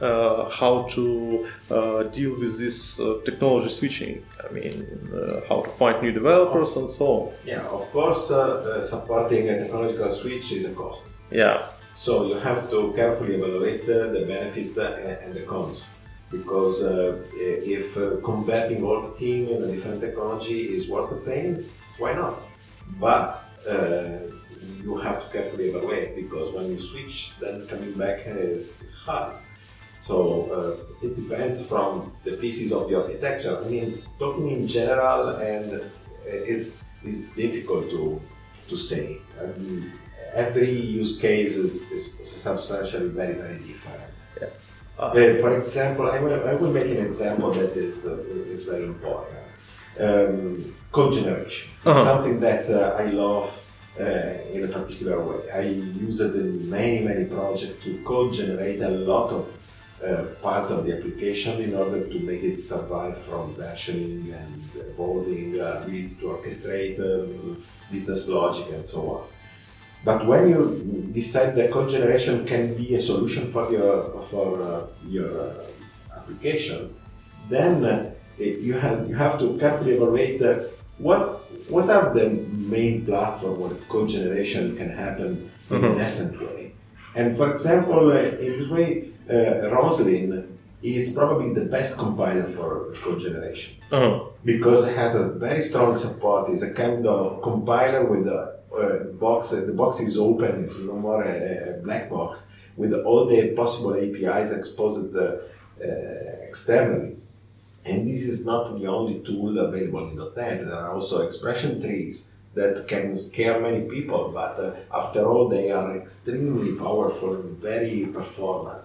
how 0.00 0.86
to 0.90 1.46
uh, 1.70 2.02
deal 2.04 2.38
with 2.38 2.58
this 2.58 2.98
uh, 3.00 3.20
technology 3.24 3.68
switching. 3.68 4.22
I 4.44 4.52
mean, 4.52 4.74
uh, 5.14 5.40
how 5.48 5.62
to 5.62 5.70
find 5.70 6.02
new 6.02 6.12
developers 6.12 6.76
and 6.76 6.88
so 6.88 7.06
on. 7.06 7.32
Yeah, 7.44 7.62
of 7.68 7.82
course, 7.92 8.30
uh, 8.30 8.38
uh, 8.38 8.80
supporting 8.80 9.48
a 9.48 9.58
technological 9.58 10.08
switch 10.08 10.52
is 10.52 10.64
a 10.70 10.74
cost. 10.74 11.16
Yeah, 11.30 11.62
So 11.94 12.12
you 12.26 12.36
have 12.40 12.70
to 12.70 12.92
carefully 12.96 13.34
evaluate 13.34 13.82
uh, 13.82 14.08
the 14.14 14.24
benefit 14.26 14.76
uh, 14.78 15.04
and 15.06 15.16
and 15.24 15.34
the 15.34 15.42
cons. 15.52 15.88
Because 16.30 16.76
uh, 16.84 17.18
if 17.34 17.96
uh, 17.96 18.02
converting 18.22 18.84
all 18.84 19.00
the 19.02 19.14
team 19.22 19.48
in 19.48 19.58
a 19.64 19.66
different 19.66 20.00
technology 20.00 20.60
is 20.76 20.88
worth 20.88 21.10
the 21.10 21.20
pain, 21.30 21.50
why 21.98 22.12
not? 22.14 22.36
But 23.06 23.28
uh, 23.68 24.18
you 24.84 24.96
have 24.98 25.16
to 25.22 25.26
carefully 25.32 25.66
evaluate 25.70 26.14
because 26.22 26.54
when 26.54 26.66
you 26.72 26.78
switch, 26.78 27.32
then 27.40 27.66
coming 27.66 27.92
back 27.94 28.18
is, 28.26 28.80
is 28.82 28.94
hard. 28.96 29.32
So 30.00 30.14
uh, 30.56 31.06
it 31.06 31.14
depends 31.16 31.62
from 31.62 32.12
the 32.24 32.32
pieces 32.32 32.72
of 32.72 32.88
the 32.88 32.96
architecture. 33.02 33.58
I 33.64 33.68
mean, 33.68 34.02
talking 34.18 34.48
in 34.50 34.66
general 34.66 35.28
and 35.36 35.72
uh, 35.74 35.84
is 36.54 36.80
is 37.04 37.26
difficult 37.36 37.90
to 37.90 38.20
to 38.68 38.76
say. 38.76 39.18
Um, 39.42 39.92
every 40.34 40.70
use 40.70 41.18
case 41.18 41.56
is, 41.56 41.72
is 41.90 42.02
substantially 42.22 43.08
very 43.08 43.34
very 43.34 43.58
different. 43.70 44.02
Uh, 44.40 44.46
Uh, 45.00 45.40
for 45.42 45.52
example, 45.60 46.06
I 46.14 46.18
will, 46.22 46.34
I 46.52 46.54
will 46.60 46.72
make 46.78 46.90
an 46.96 47.02
example 47.10 47.50
that 47.60 47.72
is 47.86 47.96
uh, 48.06 48.52
is 48.54 48.62
very 48.72 48.84
important. 48.94 49.44
Um, 50.06 50.74
code 50.92 51.12
generation, 51.18 51.68
Uh-huh. 51.86 52.04
something 52.04 52.36
that 52.40 52.64
uh, 52.68 53.02
I 53.02 53.06
love 53.24 53.48
uh, 53.98 54.54
in 54.54 54.60
a 54.64 54.68
particular 54.78 55.18
way. 55.28 55.40
I 55.62 55.62
use 56.06 56.18
it 56.26 56.34
in 56.42 56.68
many 56.78 56.98
many 57.10 57.24
projects 57.36 57.76
to 57.84 57.90
code 58.10 58.30
generate 58.40 58.80
a 58.82 58.92
lot 59.12 59.28
of 59.38 59.44
uh, 60.06 60.24
parts 60.42 60.70
of 60.70 60.84
the 60.86 60.96
application 60.96 61.60
in 61.60 61.74
order 61.74 62.00
to 62.06 62.18
make 62.20 62.42
it 62.42 62.56
survive 62.56 63.16
from 63.24 63.54
versioning 63.54 64.32
and 64.40 64.70
evolving, 64.92 65.60
uh, 65.60 65.82
ability 65.82 66.16
to 66.20 66.26
orchestrate 66.34 66.98
um, 67.00 67.62
business 67.90 68.28
logic 68.28 68.66
and 68.72 68.84
so 68.84 69.00
on. 69.14 69.22
But 70.04 70.26
when 70.26 70.48
you 70.48 70.60
decide 71.12 71.54
that 71.56 71.70
code 71.70 71.90
generation 71.90 72.46
can 72.46 72.74
be 72.74 72.94
a 72.94 73.00
solution 73.00 73.42
for 73.54 73.70
your 73.70 74.20
for 74.30 74.46
uh, 74.62 74.86
your 75.06 75.30
uh, 75.50 76.16
application, 76.18 76.94
then 77.48 77.84
uh, 77.84 78.10
it- 78.38 78.60
you 78.60 78.74
have 78.84 78.98
you 79.08 79.14
have 79.24 79.38
to 79.42 79.46
carefully 79.58 79.92
evaluate 79.98 80.40
uh, 80.40 80.54
what 80.98 81.22
what 81.74 81.86
are 81.90 82.06
the 82.14 82.26
main 82.74 83.04
platform 83.04 83.54
where 83.60 83.74
code 83.92 84.08
generation 84.08 84.64
can 84.76 84.90
happen 85.04 85.30
in 85.70 85.84
a 85.84 85.94
decent 86.00 86.32
way. 86.40 86.59
And 87.14 87.36
for 87.36 87.50
example, 87.50 88.12
uh, 88.12 88.16
in 88.16 88.58
this 88.58 88.68
way, 88.68 89.10
uh, 89.28 89.70
Roslyn 89.70 90.58
is 90.82 91.12
probably 91.12 91.52
the 91.52 91.66
best 91.66 91.98
compiler 91.98 92.44
for 92.44 92.92
code 92.94 93.20
generation 93.20 93.76
uh-huh. 93.92 94.20
because 94.44 94.88
it 94.88 94.96
has 94.96 95.14
a 95.14 95.32
very 95.32 95.60
strong 95.60 95.96
support. 95.96 96.50
It's 96.50 96.62
a 96.62 96.72
kind 96.72 97.06
of 97.06 97.42
compiler 97.42 98.06
with 98.06 98.26
a 98.26 98.60
uh, 98.76 99.04
box. 99.18 99.50
The 99.50 99.72
box 99.72 100.00
is 100.00 100.16
open. 100.16 100.60
It's 100.60 100.78
no 100.78 100.94
more 100.94 101.22
a, 101.22 101.78
a 101.78 101.82
black 101.82 102.08
box 102.08 102.46
with 102.76 102.94
all 102.94 103.26
the 103.26 103.52
possible 103.54 103.94
APIs 103.94 104.52
exposed 104.52 105.14
uh, 105.14 105.38
uh, 105.82 105.86
externally. 106.48 107.16
And 107.84 108.06
this 108.06 108.22
is 108.26 108.46
not 108.46 108.78
the 108.78 108.86
only 108.86 109.20
tool 109.20 109.58
available 109.58 110.08
in 110.10 110.16
.NET. 110.16 110.64
There 110.64 110.74
are 110.74 110.92
also 110.92 111.26
expression 111.26 111.80
trees 111.80 112.30
that 112.54 112.88
can 112.88 113.14
scare 113.16 113.60
many 113.60 113.88
people, 113.88 114.32
but 114.34 114.58
uh, 114.58 114.74
after 114.92 115.24
all, 115.24 115.48
they 115.48 115.70
are 115.70 115.96
extremely 115.96 116.72
powerful 116.76 117.34
and 117.34 117.56
very 117.58 118.06
performant. 118.12 118.82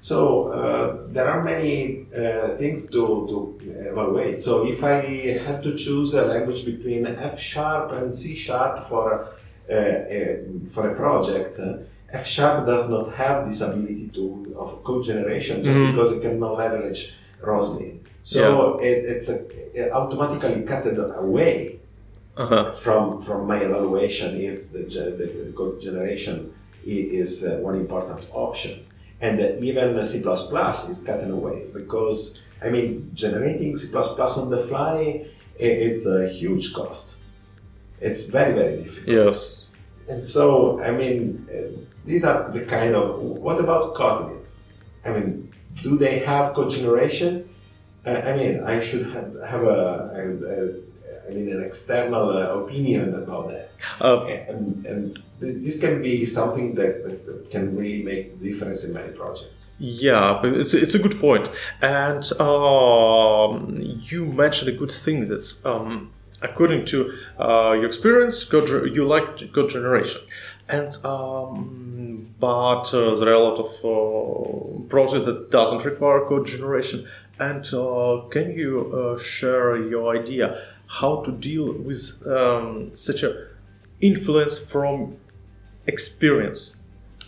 So 0.00 0.48
uh, 0.48 1.06
there 1.08 1.26
are 1.26 1.42
many 1.42 2.06
uh, 2.14 2.48
things 2.56 2.90
to, 2.90 3.26
to 3.30 3.58
evaluate. 3.88 4.38
So 4.38 4.66
if 4.66 4.84
I 4.84 5.00
had 5.46 5.62
to 5.62 5.74
choose 5.74 6.12
a 6.12 6.26
language 6.26 6.66
between 6.66 7.06
F 7.06 7.38
sharp 7.38 7.92
and 7.92 8.12
C 8.12 8.34
sharp 8.34 8.84
for 8.86 9.28
a, 9.70 9.74
a, 9.74 10.44
for 10.68 10.90
a 10.90 10.94
project, 10.94 11.58
uh, 11.58 11.78
F 12.10 12.26
sharp 12.26 12.66
does 12.66 12.90
not 12.90 13.14
have 13.14 13.46
this 13.46 13.60
ability 13.62 14.10
to 14.14 14.54
of 14.58 14.84
code 14.84 15.04
generation 15.04 15.62
just 15.62 15.80
because 15.90 16.12
it 16.12 16.20
cannot 16.20 16.58
leverage 16.58 17.14
Roslyn. 17.40 18.00
So 18.22 18.78
it, 18.78 19.04
it's 19.04 19.28
a, 19.30 19.46
it 19.72 19.90
automatically 19.90 20.62
cut 20.64 20.86
it 20.86 20.98
away 20.98 21.73
Uh-huh. 22.36 22.72
from 22.72 23.20
from 23.20 23.46
my 23.46 23.58
evaluation 23.58 24.40
if 24.40 24.72
the, 24.72 24.80
the, 24.80 25.44
the 25.46 25.52
code 25.52 25.80
generation 25.80 26.52
is 26.84 27.44
uh, 27.46 27.58
one 27.58 27.76
important 27.76 28.26
option. 28.32 28.84
And 29.20 29.40
uh, 29.40 29.52
even 29.60 30.04
C++ 30.04 30.18
is 30.18 31.04
cutting 31.06 31.30
away 31.30 31.66
because 31.72 32.42
I 32.60 32.70
mean 32.70 33.10
generating 33.14 33.76
C++ 33.76 33.94
on 33.94 34.50
the 34.50 34.58
fly 34.58 35.26
it's 35.56 36.06
a 36.06 36.28
huge 36.28 36.74
cost. 36.74 37.18
It's 38.00 38.24
very 38.24 38.52
very 38.52 38.76
difficult. 38.78 39.08
Yes. 39.08 39.66
and 40.08 40.26
so 40.26 40.82
I 40.82 40.90
mean 40.90 41.46
uh, 41.48 41.80
these 42.04 42.24
are 42.24 42.50
the 42.50 42.62
kind 42.62 42.94
of 42.96 43.20
what 43.20 43.60
about 43.60 43.94
Kotlin? 43.94 44.40
I 45.04 45.12
mean 45.12 45.52
do 45.82 45.96
they 45.96 46.18
have 46.20 46.52
code 46.52 46.70
generation? 46.70 47.48
Uh, 48.04 48.20
I 48.24 48.36
mean 48.36 48.64
I 48.64 48.80
should 48.80 49.06
have, 49.14 49.32
have 49.46 49.62
a, 49.62 50.10
a, 50.20 50.64
a 50.64 50.93
I 51.26 51.32
mean 51.32 51.48
an 51.50 51.62
external 51.64 52.30
uh, 52.30 52.62
opinion 52.62 53.14
about 53.14 53.48
that 53.48 53.70
Uh, 54.00 54.24
and, 54.26 54.86
and 54.86 55.22
th- 55.40 55.56
this 55.64 55.78
can 55.80 56.02
be 56.02 56.24
something 56.24 56.74
that, 56.74 57.02
that 57.04 57.50
can 57.50 57.76
really 57.76 58.02
make 58.02 58.38
the 58.38 58.50
difference 58.50 58.84
in 58.84 58.92
many 58.94 59.12
projects. 59.12 59.68
Yeah, 59.78 60.38
but 60.40 60.52
it's, 60.54 60.74
it's 60.74 60.94
a 60.94 60.98
good 60.98 61.20
point. 61.20 61.48
And 61.82 62.24
um, 62.40 63.76
you 64.10 64.26
mentioned 64.26 64.68
a 64.74 64.76
good 64.78 64.90
thing 64.90 65.28
that's 65.28 65.64
um, 65.66 66.12
according 66.42 66.84
to 66.86 67.12
uh, 67.38 67.72
your 67.72 67.86
experience, 67.86 68.44
code, 68.44 68.68
you 68.94 69.06
like 69.06 69.52
code 69.52 69.70
generation. 69.70 70.20
And 70.68 70.88
um, 71.04 72.34
but 72.40 72.92
uh, 72.94 73.14
there 73.16 73.28
are 73.28 73.40
a 73.42 73.44
lot 73.50 73.58
of 73.58 73.70
uh, 73.84 74.88
projects 74.88 75.26
that 75.26 75.50
doesn't 75.50 75.84
require 75.84 76.26
code 76.26 76.46
generation. 76.46 77.06
And 77.38 77.64
uh, 77.74 78.22
can 78.30 78.52
you 78.52 78.92
uh, 78.94 79.22
share 79.22 79.76
your 79.76 80.16
idea 80.16 80.62
how 81.00 81.22
to 81.22 81.32
deal 81.32 81.72
with 81.72 82.22
um, 82.26 82.94
such 82.94 83.22
a 83.22 83.48
influence 84.00 84.58
from 84.58 85.16
experience? 85.86 86.76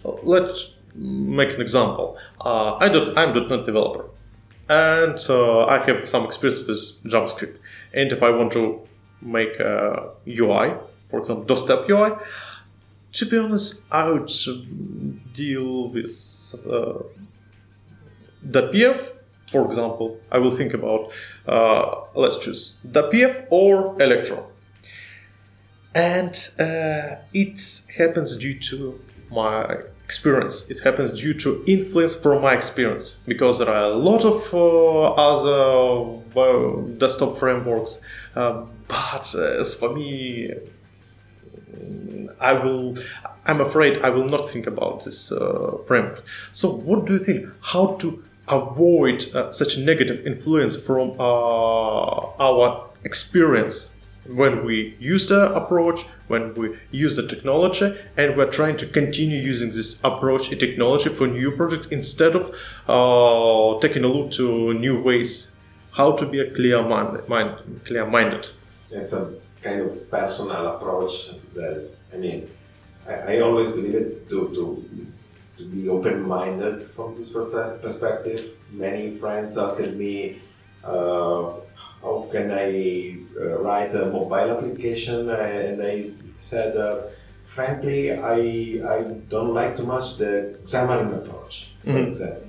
Let's 0.05 0.71
make 0.95 1.51
an 1.55 1.61
example. 1.61 2.17
Uh, 2.41 2.75
I 2.77 2.89
don't, 2.89 3.17
I'm 3.19 3.37
a 3.37 3.49
.NET 3.49 3.67
developer, 3.67 4.05
and 4.69 5.19
uh, 5.29 5.67
I 5.67 5.79
have 5.87 6.09
some 6.09 6.25
experience 6.25 6.67
with 6.67 6.81
JavaScript. 7.13 7.57
And 7.93 8.13
if 8.13 8.23
I 8.23 8.31
want 8.31 8.53
to 8.53 8.87
make 9.21 9.59
a 9.59 10.11
UI, 10.29 10.75
for 11.09 11.21
example, 11.21 11.45
desktop 11.45 11.89
UI. 11.89 12.13
To 13.13 13.27
be 13.27 13.39
honest, 13.39 13.83
I 13.91 14.11
would 14.11 14.31
deal 15.33 15.89
with 15.89 16.65
uh, 16.69 17.03
WPF. 18.47 19.13
For 19.51 19.65
example, 19.65 20.19
I 20.31 20.39
will 20.39 20.51
think 20.51 20.75
about 20.75 21.13
uh, 21.47 22.01
let's 22.15 22.39
choose 22.39 22.77
WPF 22.87 23.47
or 23.51 24.01
Electron, 24.03 24.45
and 25.95 26.35
uh, 26.59 27.17
it 27.33 27.61
happens 27.97 28.37
due 28.37 28.59
to 28.59 29.01
my 29.31 29.77
experience. 30.05 30.65
It 30.69 30.81
happens 30.81 31.13
due 31.21 31.35
to 31.35 31.63
influence 31.67 32.15
from 32.15 32.43
my 32.43 32.55
experience 32.55 33.17
because 33.27 33.59
there 33.59 33.71
are 33.71 33.91
a 33.93 33.95
lot 33.95 34.25
of 34.25 34.53
uh, 34.53 35.03
other 35.29 36.21
uh, 36.37 36.81
desktop 36.99 37.39
frameworks, 37.39 38.01
um, 38.35 38.71
but 38.89 39.35
as 39.35 39.75
for 39.75 39.95
me, 39.95 40.53
I 42.41 42.53
will. 42.53 42.97
I'm 43.49 43.61
afraid 43.61 43.99
I 44.03 44.11
will 44.11 44.29
not 44.29 44.51
think 44.51 44.67
about 44.67 45.05
this 45.05 45.31
uh, 45.31 45.79
framework. 45.87 46.25
So, 46.53 46.69
what 46.71 47.05
do 47.07 47.13
you 47.13 47.25
think? 47.25 47.49
How 47.61 47.95
to 48.01 48.23
avoid 48.49 49.35
uh, 49.35 49.51
such 49.51 49.79
negative 49.79 50.27
influence 50.27 50.81
from 50.81 51.13
uh, 51.19 52.43
our 52.43 52.89
experience 53.05 53.91
when 54.29 54.65
we 54.65 54.97
use 54.99 55.29
the 55.29 55.55
approach, 55.55 56.03
when 56.29 56.55
we 56.55 56.77
use 56.91 57.17
the 57.17 57.27
technology, 57.27 57.97
and 58.17 58.37
we're 58.37 58.51
trying 58.51 58.77
to 58.77 58.87
continue 58.87 59.39
using 59.41 59.71
this 59.71 60.01
approach 60.03 60.51
and 60.51 60.59
technology 60.59 61.09
for 61.09 61.27
new 61.27 61.53
projects 61.53 61.87
instead 61.89 62.35
of 62.35 62.55
uh, 62.89 63.81
taking 63.81 64.05
a 64.05 64.09
look 64.09 64.33
to 64.33 64.75
new 64.75 65.03
ways. 65.03 65.53
How 65.93 66.13
to 66.13 66.27
be 66.27 66.41
a 66.41 66.51
clear 66.55 66.83
mind, 66.83 67.27
mind 67.29 67.81
clear 67.87 68.05
minded. 68.05 68.49
It's 68.91 69.13
a 69.13 69.35
kind 69.63 69.81
of 69.81 70.11
personal 70.11 70.77
approach 70.77 71.31
that 71.55 71.91
I 72.13 72.17
mean 72.19 72.51
I, 73.09 73.15
I 73.15 73.41
always 73.41 73.71
believe 73.71 73.95
it 73.95 74.29
to, 74.29 74.49
to, 74.55 75.09
to 75.57 75.65
be 75.65 75.89
open-minded 75.89 76.91
from 76.91 77.17
this 77.17 77.31
perspective. 77.31 78.51
Many 78.73 79.17
friends 79.17 79.57
asked 79.57 79.91
me, 79.93 80.39
uh, 80.85 81.53
how 82.03 82.29
can 82.31 82.51
I 82.53 83.19
uh, 83.41 83.59
write 83.63 83.95
a 83.95 84.07
mobile 84.07 84.51
application? 84.57 85.29
And 85.31 85.83
I 85.83 86.11
said, 86.39 86.77
uh, 86.77 87.03
frankly, 87.45 88.13
I, 88.13 88.83
I 88.97 89.03
don't 89.29 89.55
like 89.55 89.77
too 89.77 89.87
much 89.87 90.17
the 90.19 90.59
Xamarin 90.63 91.17
approach, 91.17 91.75
for 91.83 91.91
mm-hmm. 91.91 92.09
example. 92.09 92.43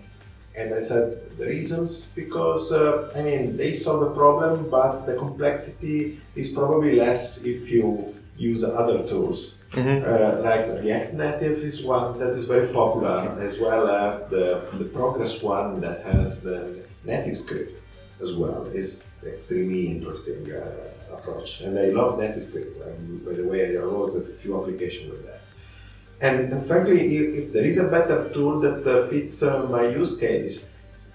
And 0.55 0.73
I 0.73 0.79
said 0.79 1.37
the 1.37 1.45
reasons 1.45 2.11
because 2.15 2.71
uh, 2.71 3.11
I 3.15 3.21
mean 3.21 3.57
they 3.57 3.73
solve 3.73 3.99
the 3.99 4.09
problem, 4.09 4.69
but 4.71 5.05
the 5.05 5.15
complexity 5.15 6.19
is 6.35 6.49
probably 6.49 6.95
less 6.95 7.43
if 7.43 7.69
you 7.69 8.15
use 8.35 8.63
other 8.63 9.07
tools. 9.07 9.56
Mm-hmm. 9.71 10.05
Uh, 10.07 10.41
like 10.41 10.81
React 10.81 11.13
Native 11.13 11.59
is 11.59 11.83
one 11.83 12.17
that 12.19 12.29
is 12.29 12.45
very 12.45 12.67
popular, 12.73 13.37
as 13.39 13.59
well 13.59 13.89
as 13.89 14.29
the, 14.29 14.69
the 14.73 14.85
Progress 14.85 15.43
one 15.43 15.81
that 15.81 16.05
has 16.05 16.41
the 16.41 16.83
NativeScript 17.05 17.79
as 18.21 18.33
well. 18.33 18.65
is 18.67 19.05
extremely 19.25 19.87
interesting 19.87 20.49
uh, 20.51 21.15
approach, 21.15 21.61
and 21.61 21.77
I 21.77 21.89
love 21.89 22.17
NativeScript. 22.17 22.75
Um, 22.87 23.21
by 23.25 23.33
the 23.33 23.45
way, 23.45 23.77
I 23.77 23.81
wrote 23.81 24.15
a 24.15 24.21
few 24.21 24.59
applications 24.59 25.11
with 25.11 25.25
that. 25.25 25.41
And, 26.19 26.51
and 26.51 26.65
frankly, 26.65 27.17
if, 27.17 27.35
if, 27.43 27.53
there 27.53 27.65
is 27.65 27.77
a 27.77 27.89
better 27.89 28.29
tool 28.33 28.59
that 28.61 28.87
uh, 28.87 29.05
fits 29.05 29.43
uh, 29.43 29.67
my 29.69 29.87
use 29.87 30.17
case, 30.17 30.71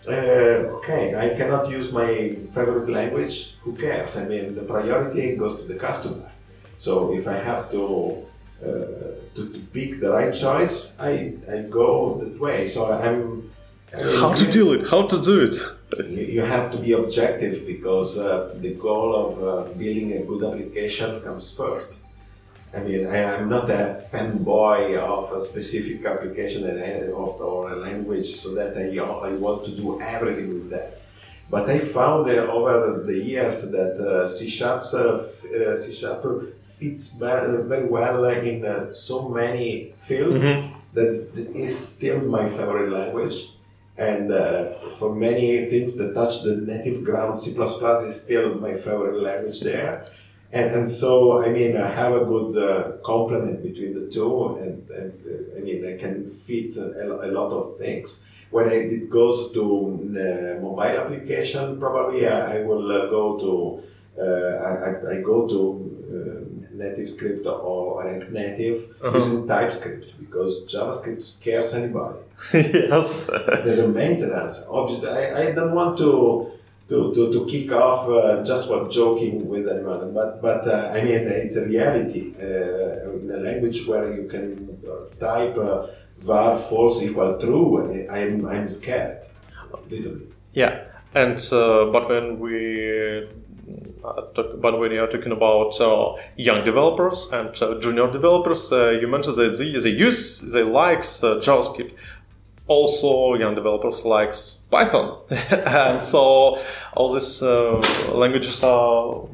uh, 0.09 0.77
okay, 0.79 1.15
I 1.17 1.37
cannot 1.37 1.69
use 1.71 1.91
my 1.91 2.37
favorite 2.55 2.89
language. 2.89 3.55
Who 3.63 3.75
cares? 3.75 4.17
I 4.17 4.27
mean, 4.27 4.55
the 4.55 4.63
priority 4.63 5.37
goes 5.37 5.57
to 5.61 5.65
the 5.65 5.75
customer. 5.75 6.31
So 6.77 7.15
if 7.15 7.27
I 7.27 7.35
have 7.35 7.71
to 7.71 8.27
to, 8.63 9.43
to, 9.53 9.59
pick 9.73 10.01
the 10.01 10.11
right 10.11 10.33
choice, 10.33 10.97
I, 10.99 11.35
I 11.51 11.63
go 11.63 12.21
that 12.23 12.39
way. 12.41 12.69
So 12.69 12.93
I'm. 12.93 13.51
I 13.95 14.03
mean, 14.03 14.21
how 14.21 14.33
to 14.35 14.51
do 14.51 14.73
it? 14.73 14.89
How 14.89 15.07
to 15.07 15.23
do 15.23 15.43
it? 15.43 15.57
you 16.09 16.43
have 16.43 16.73
to 16.73 16.79
be 16.79 16.93
objective 16.93 17.67
because 17.67 18.19
uh, 18.19 18.55
the 18.61 18.75
goal 18.75 19.15
of 19.15 19.43
uh, 19.43 19.73
building 19.75 20.13
a 20.13 20.23
good 20.23 20.45
application 20.45 21.21
comes 21.21 21.53
first. 21.55 22.01
I 22.75 22.81
mean, 22.81 23.07
I 23.07 23.19
am 23.19 23.51
not 23.51 23.69
a 23.69 24.01
fanboy 24.11 24.97
of 24.97 25.31
a 25.33 25.41
specific 25.43 26.07
application 26.07 26.67
and 26.67 27.13
of 27.13 27.39
or 27.41 27.73
a 27.73 27.77
language, 27.77 28.35
so 28.35 28.55
that 28.55 28.77
I, 28.79 28.97
I 29.29 29.33
want 29.35 29.65
to 29.67 29.73
do 29.73 30.01
everything 30.01 30.55
with 30.55 30.71
that. 30.71 31.02
But 31.53 31.69
I 31.69 31.81
found 31.81 32.31
uh, 32.31 32.51
over 32.51 33.03
the 33.07 33.19
years 33.33 33.71
that 33.73 33.95
uh, 34.01 34.27
C 34.27 34.49
Sharp 34.49 34.83
uh, 34.95 34.99
uh, 34.99 35.77
C 35.77 35.93
Sharp 35.93 36.23
fits 36.63 37.05
very 37.19 37.85
well 37.85 38.25
in 38.25 38.65
uh, 38.65 38.91
so 38.91 39.29
many 39.29 39.93
fields 39.99 40.45
mm-hmm. 40.45 40.75
that 40.95 41.13
is 41.55 41.75
still 41.95 42.21
my 42.23 42.49
favorite 42.49 42.91
language. 42.91 43.51
And 43.99 44.33
uh, 44.33 44.89
for 44.99 45.15
many 45.15 45.67
things 45.67 45.97
that 45.99 46.15
touch 46.15 46.43
the 46.43 46.57
native 46.57 47.05
ground, 47.05 47.37
C++ 47.37 47.51
is 47.51 48.23
still 48.23 48.55
my 48.55 48.73
favorite 48.73 49.21
language 49.21 49.61
there. 49.61 50.07
And, 50.51 50.71
and 50.75 50.91
so, 50.91 51.43
I 51.43 51.49
mean, 51.51 51.77
I 51.77 51.89
have 51.89 52.13
a 52.15 52.25
good 52.25 52.57
uh, 52.57 52.93
complement 53.05 53.63
between 53.63 53.95
the 53.95 54.11
two, 54.11 54.57
and, 54.57 54.89
and 54.91 55.13
uh, 55.27 55.59
I 55.59 55.61
mean, 55.61 55.87
I 55.87 55.97
can 55.99 56.27
fit 56.27 56.77
a, 56.77 57.27
a, 57.27 57.31
lot 57.39 57.53
of 57.53 57.79
things. 57.79 58.27
When 58.53 58.71
it 58.71 59.09
goes 59.09 59.51
to 59.53 59.63
uh, 59.63 60.63
mobile 60.63 60.97
application, 61.03 61.81
probably 61.81 62.29
I, 62.29 62.59
I 62.59 62.63
will 62.63 62.87
uh, 62.91 63.07
go 63.07 63.39
to 63.43 63.83
uh, 64.23 64.25
I, 64.25 65.17
I, 65.17 65.21
go 65.23 65.49
to 65.49 65.59
NativeScript 66.77 67.47
or 67.47 68.05
React 68.05 68.31
Native 68.33 68.95
uh-huh. 69.03 69.17
using 69.17 69.47
TypeScript 69.47 70.21
because 70.21 70.71
JavaScript 70.71 71.23
scares 71.23 71.73
anybody. 71.75 72.19
yes. 72.53 73.27
the, 73.27 73.75
the 73.77 73.89
maintenance, 73.89 74.67
obviously, 74.71 75.09
I, 75.09 75.49
I 75.49 75.53
don't 75.53 75.75
want 75.75 75.97
to 75.99 76.53
to, 76.89 77.15
to, 77.15 77.33
to 77.33 77.47
kick 77.47 77.73
off 77.73 78.09
uh, 78.09 78.45
just 78.45 78.67
for 78.67 78.89
joking 78.89 79.49
with 79.49 79.69
anyone, 79.69 80.13
but 80.13 80.43
but 80.43 80.67
uh, 80.67 80.93
I 80.93 81.03
mean 81.03 81.23
it's 81.27 81.57
a 81.57 81.65
reality 81.65 82.35
uh, 82.39 83.11
in 83.13 83.31
a 83.33 83.39
language 83.39 83.87
where 83.87 84.13
you 84.13 84.29
can 84.29 84.79
type 85.19 85.57
uh, 85.57 85.87
var 86.23 86.57
false 86.57 87.03
equal 87.03 87.39
true. 87.39 88.07
I'm 88.11 88.47
I'm 88.47 88.69
scared, 88.69 89.25
literally. 89.91 90.27
Yeah, 90.53 90.85
and 91.15 91.39
uh, 91.53 91.87
but 91.93 92.09
when 92.09 92.39
we 92.39 93.29
uh, 94.05 94.23
but 94.61 94.79
when 94.79 94.93
you're 94.93 95.11
talking 95.11 95.33
about 95.33 95.81
uh, 95.81 96.15
young 96.37 96.65
developers 96.65 97.31
and 97.33 97.51
uh, 97.63 97.79
junior 97.81 98.11
developers, 98.11 98.71
you 98.71 99.07
mentioned 99.09 99.37
that 99.37 99.57
they, 99.59 99.79
they 99.79 99.91
use, 99.91 100.41
they 100.41 100.63
likes 100.63 101.21
JavaScript. 101.21 101.93
Also, 102.69 103.35
young 103.35 103.55
developers 103.55 104.05
likes 104.05 104.61
Python, 104.71 105.19
and 105.31 106.01
so 106.01 106.59
all 106.95 107.13
these 107.13 107.43
languages 107.43 108.63
are 108.63 109.27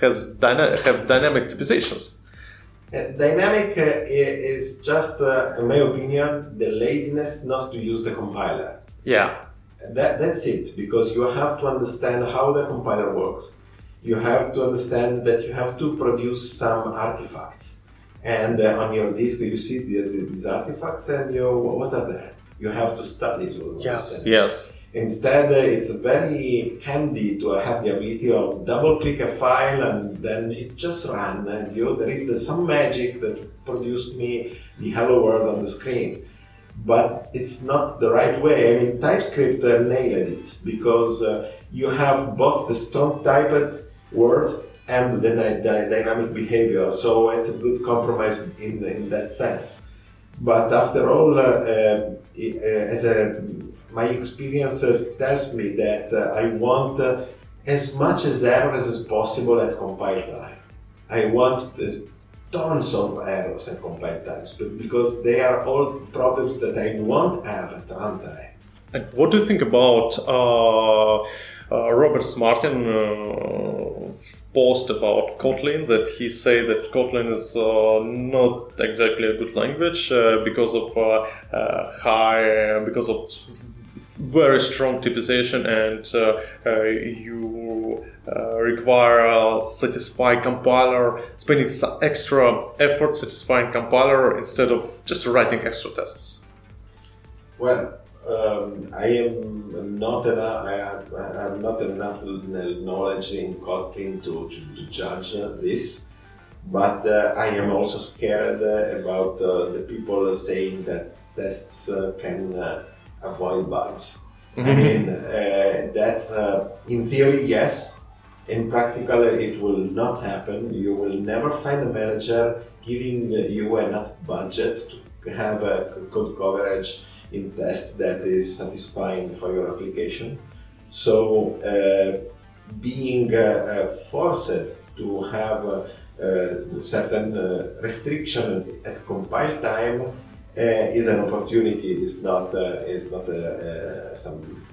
has 0.00 0.36
dyna- 0.36 0.80
have 0.82 1.06
dynamic 1.06 1.48
typizations. 1.48 2.18
Dynamic 2.90 3.76
uh, 3.76 4.04
is 4.06 4.80
just, 4.80 5.20
uh, 5.20 5.56
in 5.58 5.66
my 5.66 5.76
opinion, 5.76 6.56
the 6.58 6.70
laziness 6.70 7.44
not 7.44 7.72
to 7.72 7.78
use 7.78 8.04
the 8.04 8.14
compiler. 8.14 8.80
Yeah. 9.04 9.46
That, 9.90 10.18
that's 10.18 10.46
it, 10.46 10.76
because 10.76 11.14
you 11.14 11.22
have 11.22 11.60
to 11.60 11.66
understand 11.66 12.24
how 12.24 12.52
the 12.52 12.66
compiler 12.66 13.14
works 13.14 13.54
you 14.06 14.14
have 14.14 14.52
to 14.54 14.62
understand 14.62 15.26
that 15.26 15.44
you 15.44 15.52
have 15.52 15.76
to 15.78 15.96
produce 15.96 16.52
some 16.52 16.92
artifacts. 16.92 17.80
And 18.22 18.60
uh, 18.60 18.82
on 18.82 18.94
your 18.94 19.12
disk, 19.12 19.40
you 19.40 19.56
see 19.56 19.78
these, 19.84 20.12
these 20.12 20.46
artifacts, 20.46 21.08
and 21.08 21.34
you 21.34 21.58
what 21.58 21.92
are 21.92 22.06
they? 22.12 22.30
You 22.58 22.70
have 22.70 22.96
to 22.96 23.04
study 23.04 23.46
to 23.46 23.76
yes, 23.78 24.22
yes. 24.24 24.72
Instead, 24.92 25.52
uh, 25.52 25.56
it's 25.56 25.90
very 25.90 26.80
handy 26.82 27.38
to 27.38 27.50
have 27.50 27.84
the 27.84 27.90
ability 27.94 28.32
of 28.32 28.64
double 28.64 28.98
click 28.98 29.20
a 29.20 29.26
file 29.26 29.82
and 29.82 30.16
then 30.22 30.50
it 30.52 30.74
just 30.76 31.08
ran. 31.08 31.46
And 31.48 31.76
you, 31.76 31.96
there 31.96 32.08
is 32.08 32.26
the, 32.26 32.38
some 32.38 32.66
magic 32.66 33.20
that 33.20 33.64
produced 33.64 34.16
me 34.16 34.58
the 34.78 34.90
hello 34.90 35.22
world 35.22 35.56
on 35.56 35.62
the 35.62 35.68
screen. 35.68 36.28
But 36.84 37.30
it's 37.32 37.62
not 37.62 38.00
the 38.00 38.12
right 38.12 38.40
way. 38.40 38.76
I 38.76 38.82
mean, 38.82 39.00
TypeScript 39.00 39.64
uh, 39.64 39.78
nailed 39.80 40.28
it 40.28 40.58
because 40.64 41.22
uh, 41.22 41.50
you 41.72 41.90
have 41.90 42.36
both 42.36 42.68
the 42.68 42.74
strong 42.74 43.24
typed 43.24 43.82
word 44.12 44.62
and 44.88 45.20
the, 45.20 45.30
the 45.30 45.88
dynamic 45.90 46.32
behavior. 46.32 46.92
So 46.92 47.30
it's 47.30 47.50
a 47.50 47.58
good 47.58 47.84
compromise 47.84 48.40
in, 48.60 48.84
in 48.84 49.10
that 49.10 49.30
sense. 49.30 49.82
But 50.40 50.72
after 50.72 51.10
all, 51.10 51.38
uh, 51.38 51.42
uh, 51.42 52.16
as 52.36 53.04
a, 53.04 53.42
my 53.96 54.06
experience 54.20 54.84
uh, 54.84 54.92
tells 55.18 55.44
me 55.58 55.66
that 55.84 56.12
uh, 56.12 56.42
I 56.42 56.44
want 56.66 57.00
uh, 57.00 57.24
as 57.66 57.82
much 58.04 58.20
as 58.30 58.44
errors 58.44 58.86
as 58.86 59.00
possible 59.16 59.58
at 59.60 59.76
compile 59.84 60.22
time. 60.22 60.58
I 61.08 61.26
want 61.26 61.60
tons 62.52 62.94
of 62.94 63.08
errors 63.26 63.68
at 63.68 63.80
compile 63.80 64.20
times, 64.28 64.52
because 64.84 65.22
they 65.26 65.40
are 65.40 65.64
all 65.64 65.86
problems 66.18 66.60
that 66.60 66.74
I 66.86 67.00
won't 67.00 67.44
have 67.46 67.72
at 67.78 67.88
runtime. 67.88 68.50
And 68.92 69.04
what 69.14 69.30
do 69.30 69.38
you 69.38 69.46
think 69.50 69.62
about? 69.62 70.10
uh, 71.70 71.92
Robert 71.92 72.24
C. 72.24 72.38
Martin 72.38 72.86
uh, 72.86 74.12
post 74.54 74.90
about 74.90 75.38
Kotlin 75.38 75.86
that 75.86 76.06
he 76.16 76.28
say 76.28 76.64
that 76.64 76.92
Kotlin 76.92 77.32
is 77.32 77.56
uh, 77.56 78.00
not 78.04 78.72
exactly 78.78 79.26
a 79.28 79.36
good 79.36 79.54
language 79.54 80.12
uh, 80.12 80.44
because 80.44 80.74
of 80.74 80.96
uh, 80.96 81.26
uh, 81.52 81.92
high 82.00 82.78
because 82.84 83.08
of 83.08 83.30
very 84.18 84.60
strong 84.60 85.00
typization 85.00 85.66
and 85.66 86.14
uh, 86.14 86.40
uh, 86.64 86.82
you 86.84 88.04
uh, 88.34 88.56
require 88.56 89.26
a 89.26 89.60
satisfy 89.60 90.34
compiler 90.40 91.22
spending 91.36 91.68
some 91.68 91.98
extra 92.02 92.66
effort 92.80 93.14
satisfying 93.14 93.70
compiler 93.70 94.38
instead 94.38 94.72
of 94.72 94.90
just 95.04 95.26
writing 95.26 95.60
extra 95.66 95.90
tests 95.90 96.42
Well, 97.58 97.98
um, 98.28 98.92
I 98.92 99.06
am 99.06 99.98
not 99.98 100.26
enough. 100.26 100.66
I 100.66 100.76
I 101.16 101.42
have 101.42 101.60
not 101.60 101.80
enough 101.80 102.22
knowledge 102.24 103.32
in 103.32 103.54
Kotlin 103.54 104.22
to, 104.24 104.48
to, 104.48 104.60
to 104.76 104.82
judge 104.90 105.36
uh, 105.36 105.48
this, 105.60 106.06
but 106.66 107.06
uh, 107.06 107.34
I 107.36 107.46
am 107.46 107.70
also 107.70 107.98
scared 107.98 108.60
uh, 108.62 108.98
about 108.98 109.38
the 109.38 109.86
people 109.88 110.34
saying 110.34 110.84
that 110.84 111.16
tests 111.36 111.90
can 112.20 112.52
avoid 113.22 113.70
bugs. 113.70 114.20
I 114.56 114.74
mean, 114.74 115.08
uh, 115.08 115.90
that's 115.94 116.32
uh, 116.32 116.70
in 116.88 117.06
theory 117.06 117.44
yes. 117.44 117.98
In 118.48 118.70
practical, 118.70 119.24
it 119.24 119.60
will 119.60 119.78
not 119.78 120.22
happen. 120.22 120.72
You 120.72 120.94
will 120.94 121.18
never 121.18 121.50
find 121.50 121.80
a 121.88 121.92
manager 121.92 122.62
giving 122.80 123.30
you 123.32 123.76
enough 123.78 124.12
budget 124.24 124.78
to 125.24 125.30
have 125.30 125.62
a 125.62 126.06
code 126.10 126.38
coverage 126.38 127.04
in 127.32 127.50
test 127.52 127.98
that 127.98 128.20
is 128.20 128.56
satisfying 128.56 129.34
for 129.34 129.52
your 129.52 129.68
application. 129.72 130.38
So, 130.88 131.56
uh, 131.62 132.32
being 132.80 133.34
uh, 133.34 133.38
uh, 133.38 133.86
forced 133.88 134.52
to 134.96 135.22
have 135.24 135.64
uh, 135.64 135.82
uh, 136.22 136.80
certain 136.80 137.36
uh, 137.36 137.74
restriction 137.82 138.80
at 138.84 139.04
compile 139.06 139.60
time 139.60 140.02
uh, 140.02 140.10
is 140.62 141.08
an 141.08 141.20
opportunity. 141.20 142.00
Is 142.00 142.22
not 142.22 142.54
uh, 142.54 142.84
is 142.86 143.10
not 143.10 143.28
uh, 143.28 143.32
uh, 143.32 144.16
some 144.16 144.66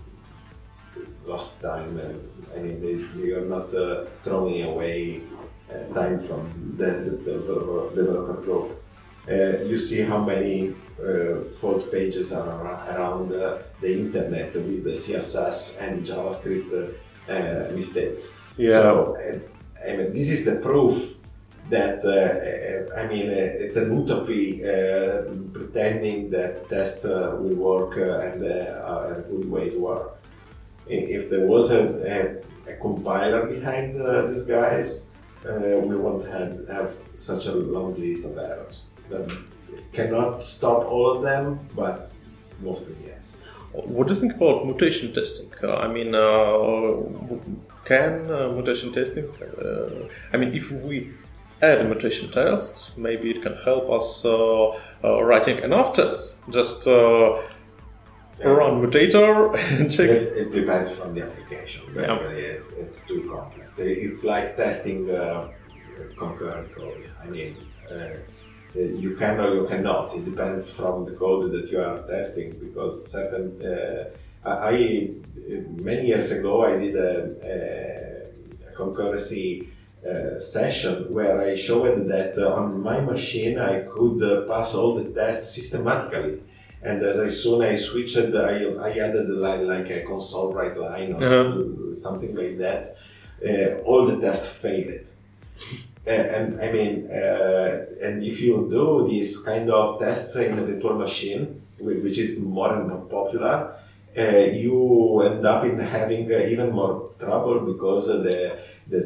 lost 1.26 1.62
time. 1.62 2.00
And, 2.00 2.30
I 2.56 2.60
mean, 2.60 2.82
this, 2.82 3.14
you 3.16 3.38
are 3.38 3.46
not 3.46 3.74
uh, 3.74 4.06
throwing 4.24 4.64
away 4.64 5.22
uh, 5.70 5.94
time 5.94 6.20
from 6.20 6.76
the, 6.78 6.86
the 6.86 7.32
developer, 7.32 7.96
developer 7.96 8.42
group. 8.42 8.84
Uh, 9.28 9.64
you 9.64 9.78
see 9.78 10.02
how 10.02 10.20
many 10.24 10.76
uh, 11.02 11.44
fault 11.44 11.90
pages 11.92 12.34
are 12.34 12.48
ar- 12.48 12.96
around 12.96 13.32
uh, 13.32 13.58
the 13.82 13.94
internet 13.94 14.54
with 14.54 14.84
the 14.84 14.92
CSS 14.92 15.82
and 15.82 16.06
JavaScript 16.06 16.94
uh, 17.30 17.74
mistakes. 17.74 18.38
Yeah. 18.58 18.70
So, 18.70 19.16
uh, 19.16 19.90
I 19.90 19.96
mean, 19.96 20.14
this 20.14 20.30
is 20.30 20.46
the 20.46 20.60
proof 20.60 21.16
that 21.74 22.00
uh, 22.06 22.12
uh, 22.12 23.02
I 23.02 23.08
mean, 23.08 23.28
uh, 23.30 23.64
it's 23.64 23.76
an 23.76 23.88
utopia 23.98 24.46
uh, 24.64 25.34
pretending 25.58 26.30
that 26.30 26.70
test 26.70 27.06
uh, 27.06 27.36
will 27.40 27.56
work 27.56 27.98
uh, 27.98 28.28
and 28.28 28.38
are 28.92 29.16
a 29.16 29.22
good 29.22 29.50
way 29.50 29.70
to 29.70 29.80
work. 29.80 30.10
If 30.88 31.30
there 31.32 31.46
was 31.48 31.72
a, 31.72 31.84
a, 32.16 32.72
a 32.72 32.76
compiler 32.88 33.48
behind 33.48 33.88
these 34.30 34.44
guys, 34.44 35.08
we 35.90 35.96
won't 35.96 36.26
have, 36.28 36.68
have 36.68 36.98
such 37.16 37.48
a 37.48 37.56
long 37.76 37.96
list 37.96 38.26
of 38.28 38.38
errors. 38.38 38.86
That 39.10 39.26
cannot 39.92 40.42
stop 40.42 40.86
all 40.86 41.08
of 41.16 41.24
them, 41.24 41.46
but 41.76 42.14
mostly 42.62 42.96
yes. 43.06 43.42
What 43.72 44.08
do 44.08 44.14
you 44.14 44.20
think 44.20 44.36
about 44.36 44.66
mutation 44.66 45.14
testing? 45.14 45.50
I 45.64 45.88
mean, 45.88 46.12
can 47.86 48.12
mutation 48.58 48.94
testing? 48.94 49.26
I 50.34 50.38
mean, 50.38 50.54
if 50.54 50.70
we 50.72 51.12
mutation 51.88 52.30
test, 52.32 52.98
maybe 52.98 53.30
it 53.32 53.42
can 53.42 53.56
help 53.64 53.90
us 53.90 54.26
uh, 54.26 54.68
uh, 55.04 55.24
writing 55.24 55.58
enough 55.60 55.94
tests. 55.94 56.40
Just 56.50 56.88
uh, 56.88 57.42
run 58.44 58.82
mutator 58.82 59.56
and 59.80 59.92
check. 59.92 60.10
It, 60.10 60.38
it 60.42 60.52
depends 60.52 60.90
from 60.92 61.14
the 61.16 61.24
application. 61.24 61.84
Basically, 61.94 62.42
it's, 62.56 62.72
it's 62.74 63.06
too 63.10 63.22
complex. 63.34 63.80
It- 63.80 63.98
It's 64.06 64.24
like 64.34 64.48
testing 64.58 65.10
uh, 65.10 65.50
concurrent 66.18 66.74
code. 66.76 67.10
I 67.24 67.28
mean, 67.28 67.56
uh, 67.92 68.18
you 68.76 69.16
can 69.20 69.40
or 69.40 69.50
you 69.60 69.66
cannot. 69.68 70.16
It 70.18 70.26
depends 70.26 70.70
from 70.78 71.06
the 71.06 71.12
code 71.24 71.52
that 71.56 71.66
you 71.72 71.80
are 71.80 72.00
testing 72.16 72.50
because 72.66 72.94
certain. 73.12 73.46
Uh, 73.62 74.10
I 74.46 75.12
many 75.92 76.08
years 76.08 76.32
ago 76.38 76.66
I 76.66 76.74
did 76.84 76.96
a, 76.98 77.12
a 78.68 78.76
concurrency 78.76 79.70
uh, 80.10 80.38
session 80.40 81.12
where 81.14 81.40
I 81.42 81.56
showed 81.56 82.08
that 82.10 82.38
uh, 82.38 82.54
on 82.56 82.82
my 82.82 83.00
machine 83.00 83.58
I 83.60 83.82
could 83.82 84.22
uh, 84.24 84.42
pass 84.52 84.76
all 84.76 84.96
the 84.96 85.06
tests 85.06 85.54
systematically. 85.56 86.42
And 86.82 87.02
as 87.02 87.18
I 87.18 87.30
soon 87.30 87.62
I 87.62 87.76
switched, 87.76 88.18
I, 88.18 88.66
I 88.88 88.90
added 88.92 89.30
like, 89.30 89.62
like 89.62 89.90
a 89.90 90.02
console 90.02 90.54
write 90.54 90.78
line 90.78 91.14
or 91.14 91.24
Uh-huh. 91.24 91.94
something 91.94 92.36
like 92.36 92.58
that. 92.58 92.98
Uh, 93.48 93.82
all 93.86 94.06
the 94.06 94.18
tests 94.20 94.48
failed. 94.62 95.08
and, 96.06 96.28
and 96.38 96.62
I 96.62 96.72
mean, 96.72 97.10
uh, 97.10 97.86
and 98.02 98.22
if 98.22 98.42
you 98.42 98.68
do 98.70 99.08
these 99.08 99.38
kind 99.40 99.70
of 99.72 100.00
tests 100.00 100.36
in 100.36 100.60
a 100.60 100.66
virtual 100.66 100.96
machine, 100.96 101.62
which 101.80 102.18
is 102.18 102.42
more 102.42 102.74
and 102.76 102.88
more 102.90 103.06
popular, 103.18 103.76
you 104.16 105.22
end 105.22 105.46
up 105.46 105.64
in 105.64 105.80
having 105.80 106.32
uh, 106.32 106.38
even 106.38 106.72
more 106.72 107.12
trouble 107.20 107.62
because 107.62 108.10
uh, 108.10 108.18
the, 108.18 108.60
the, 108.88 109.00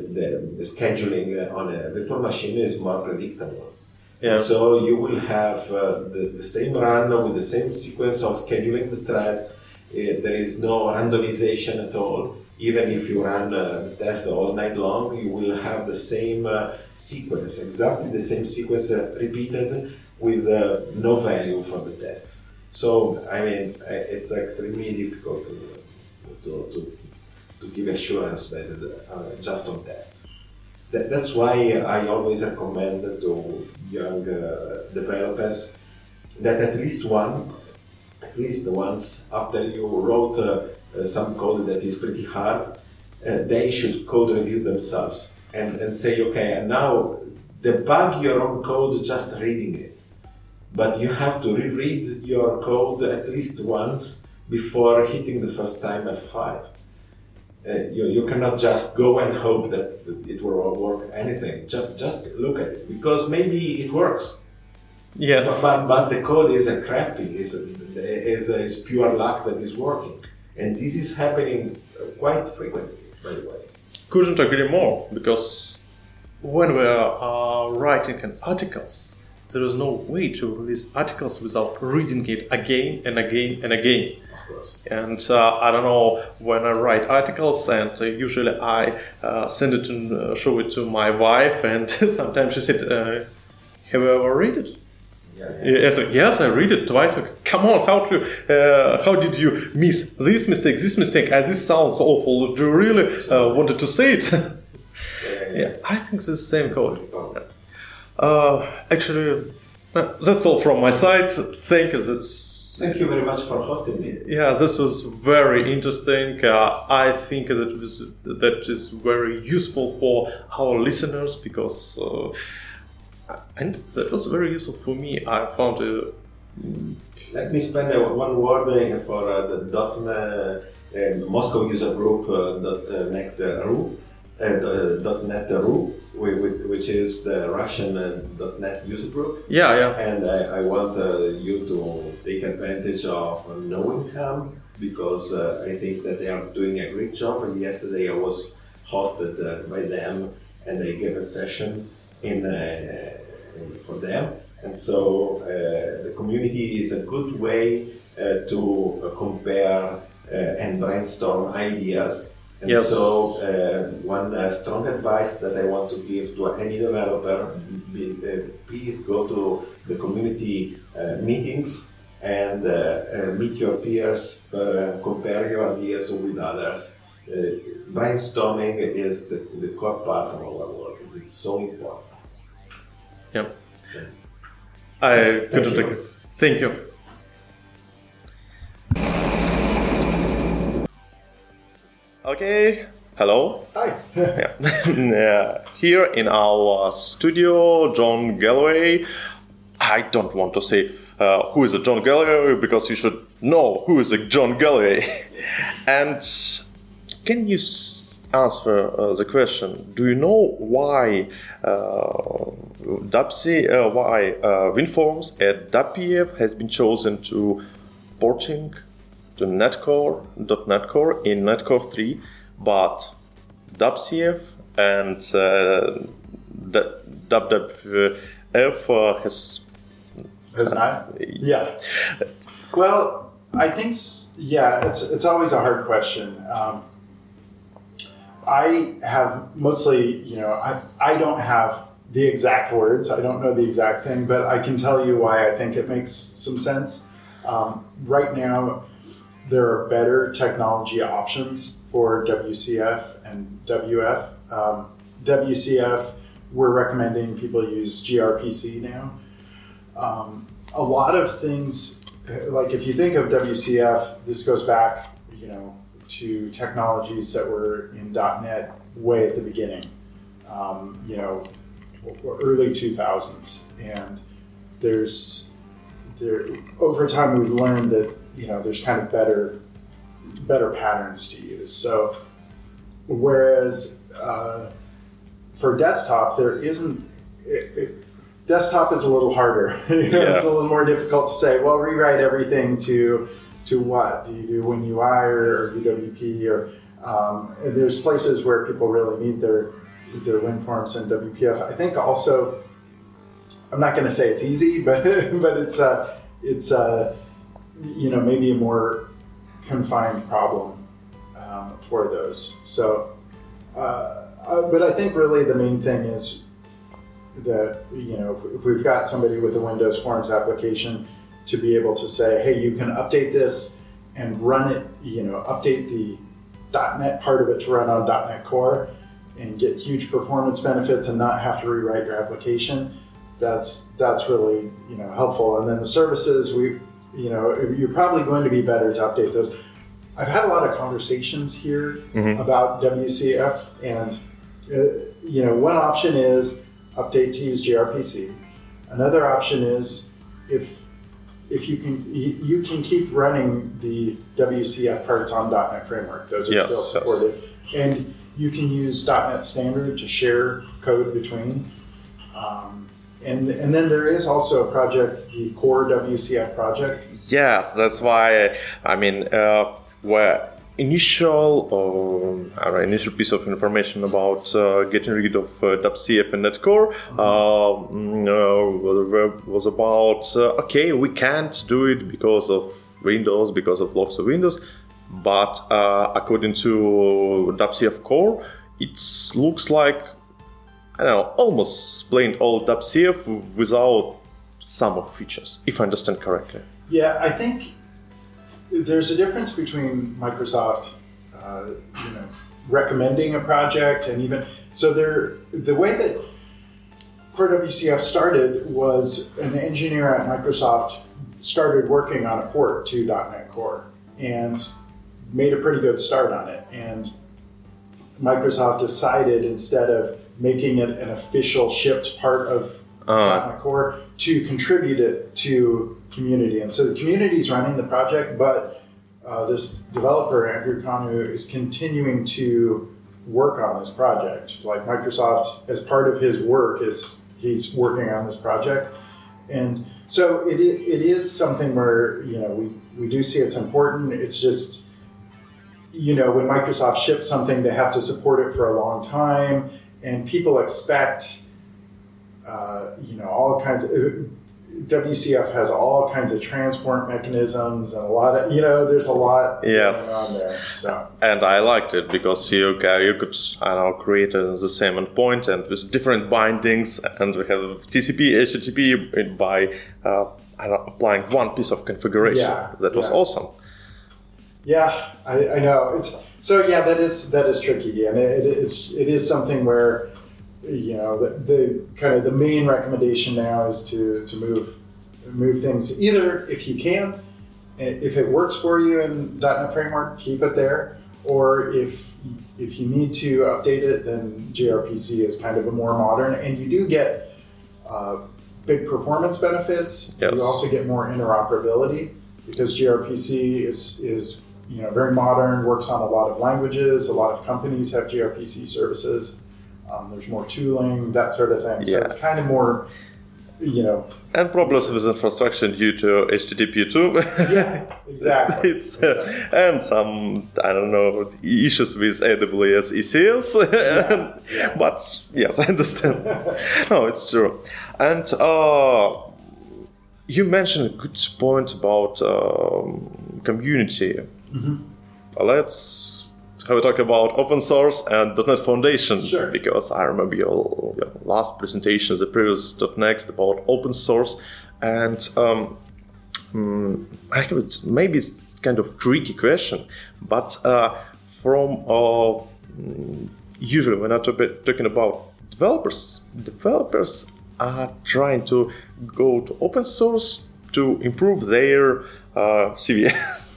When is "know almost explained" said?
391.18-392.38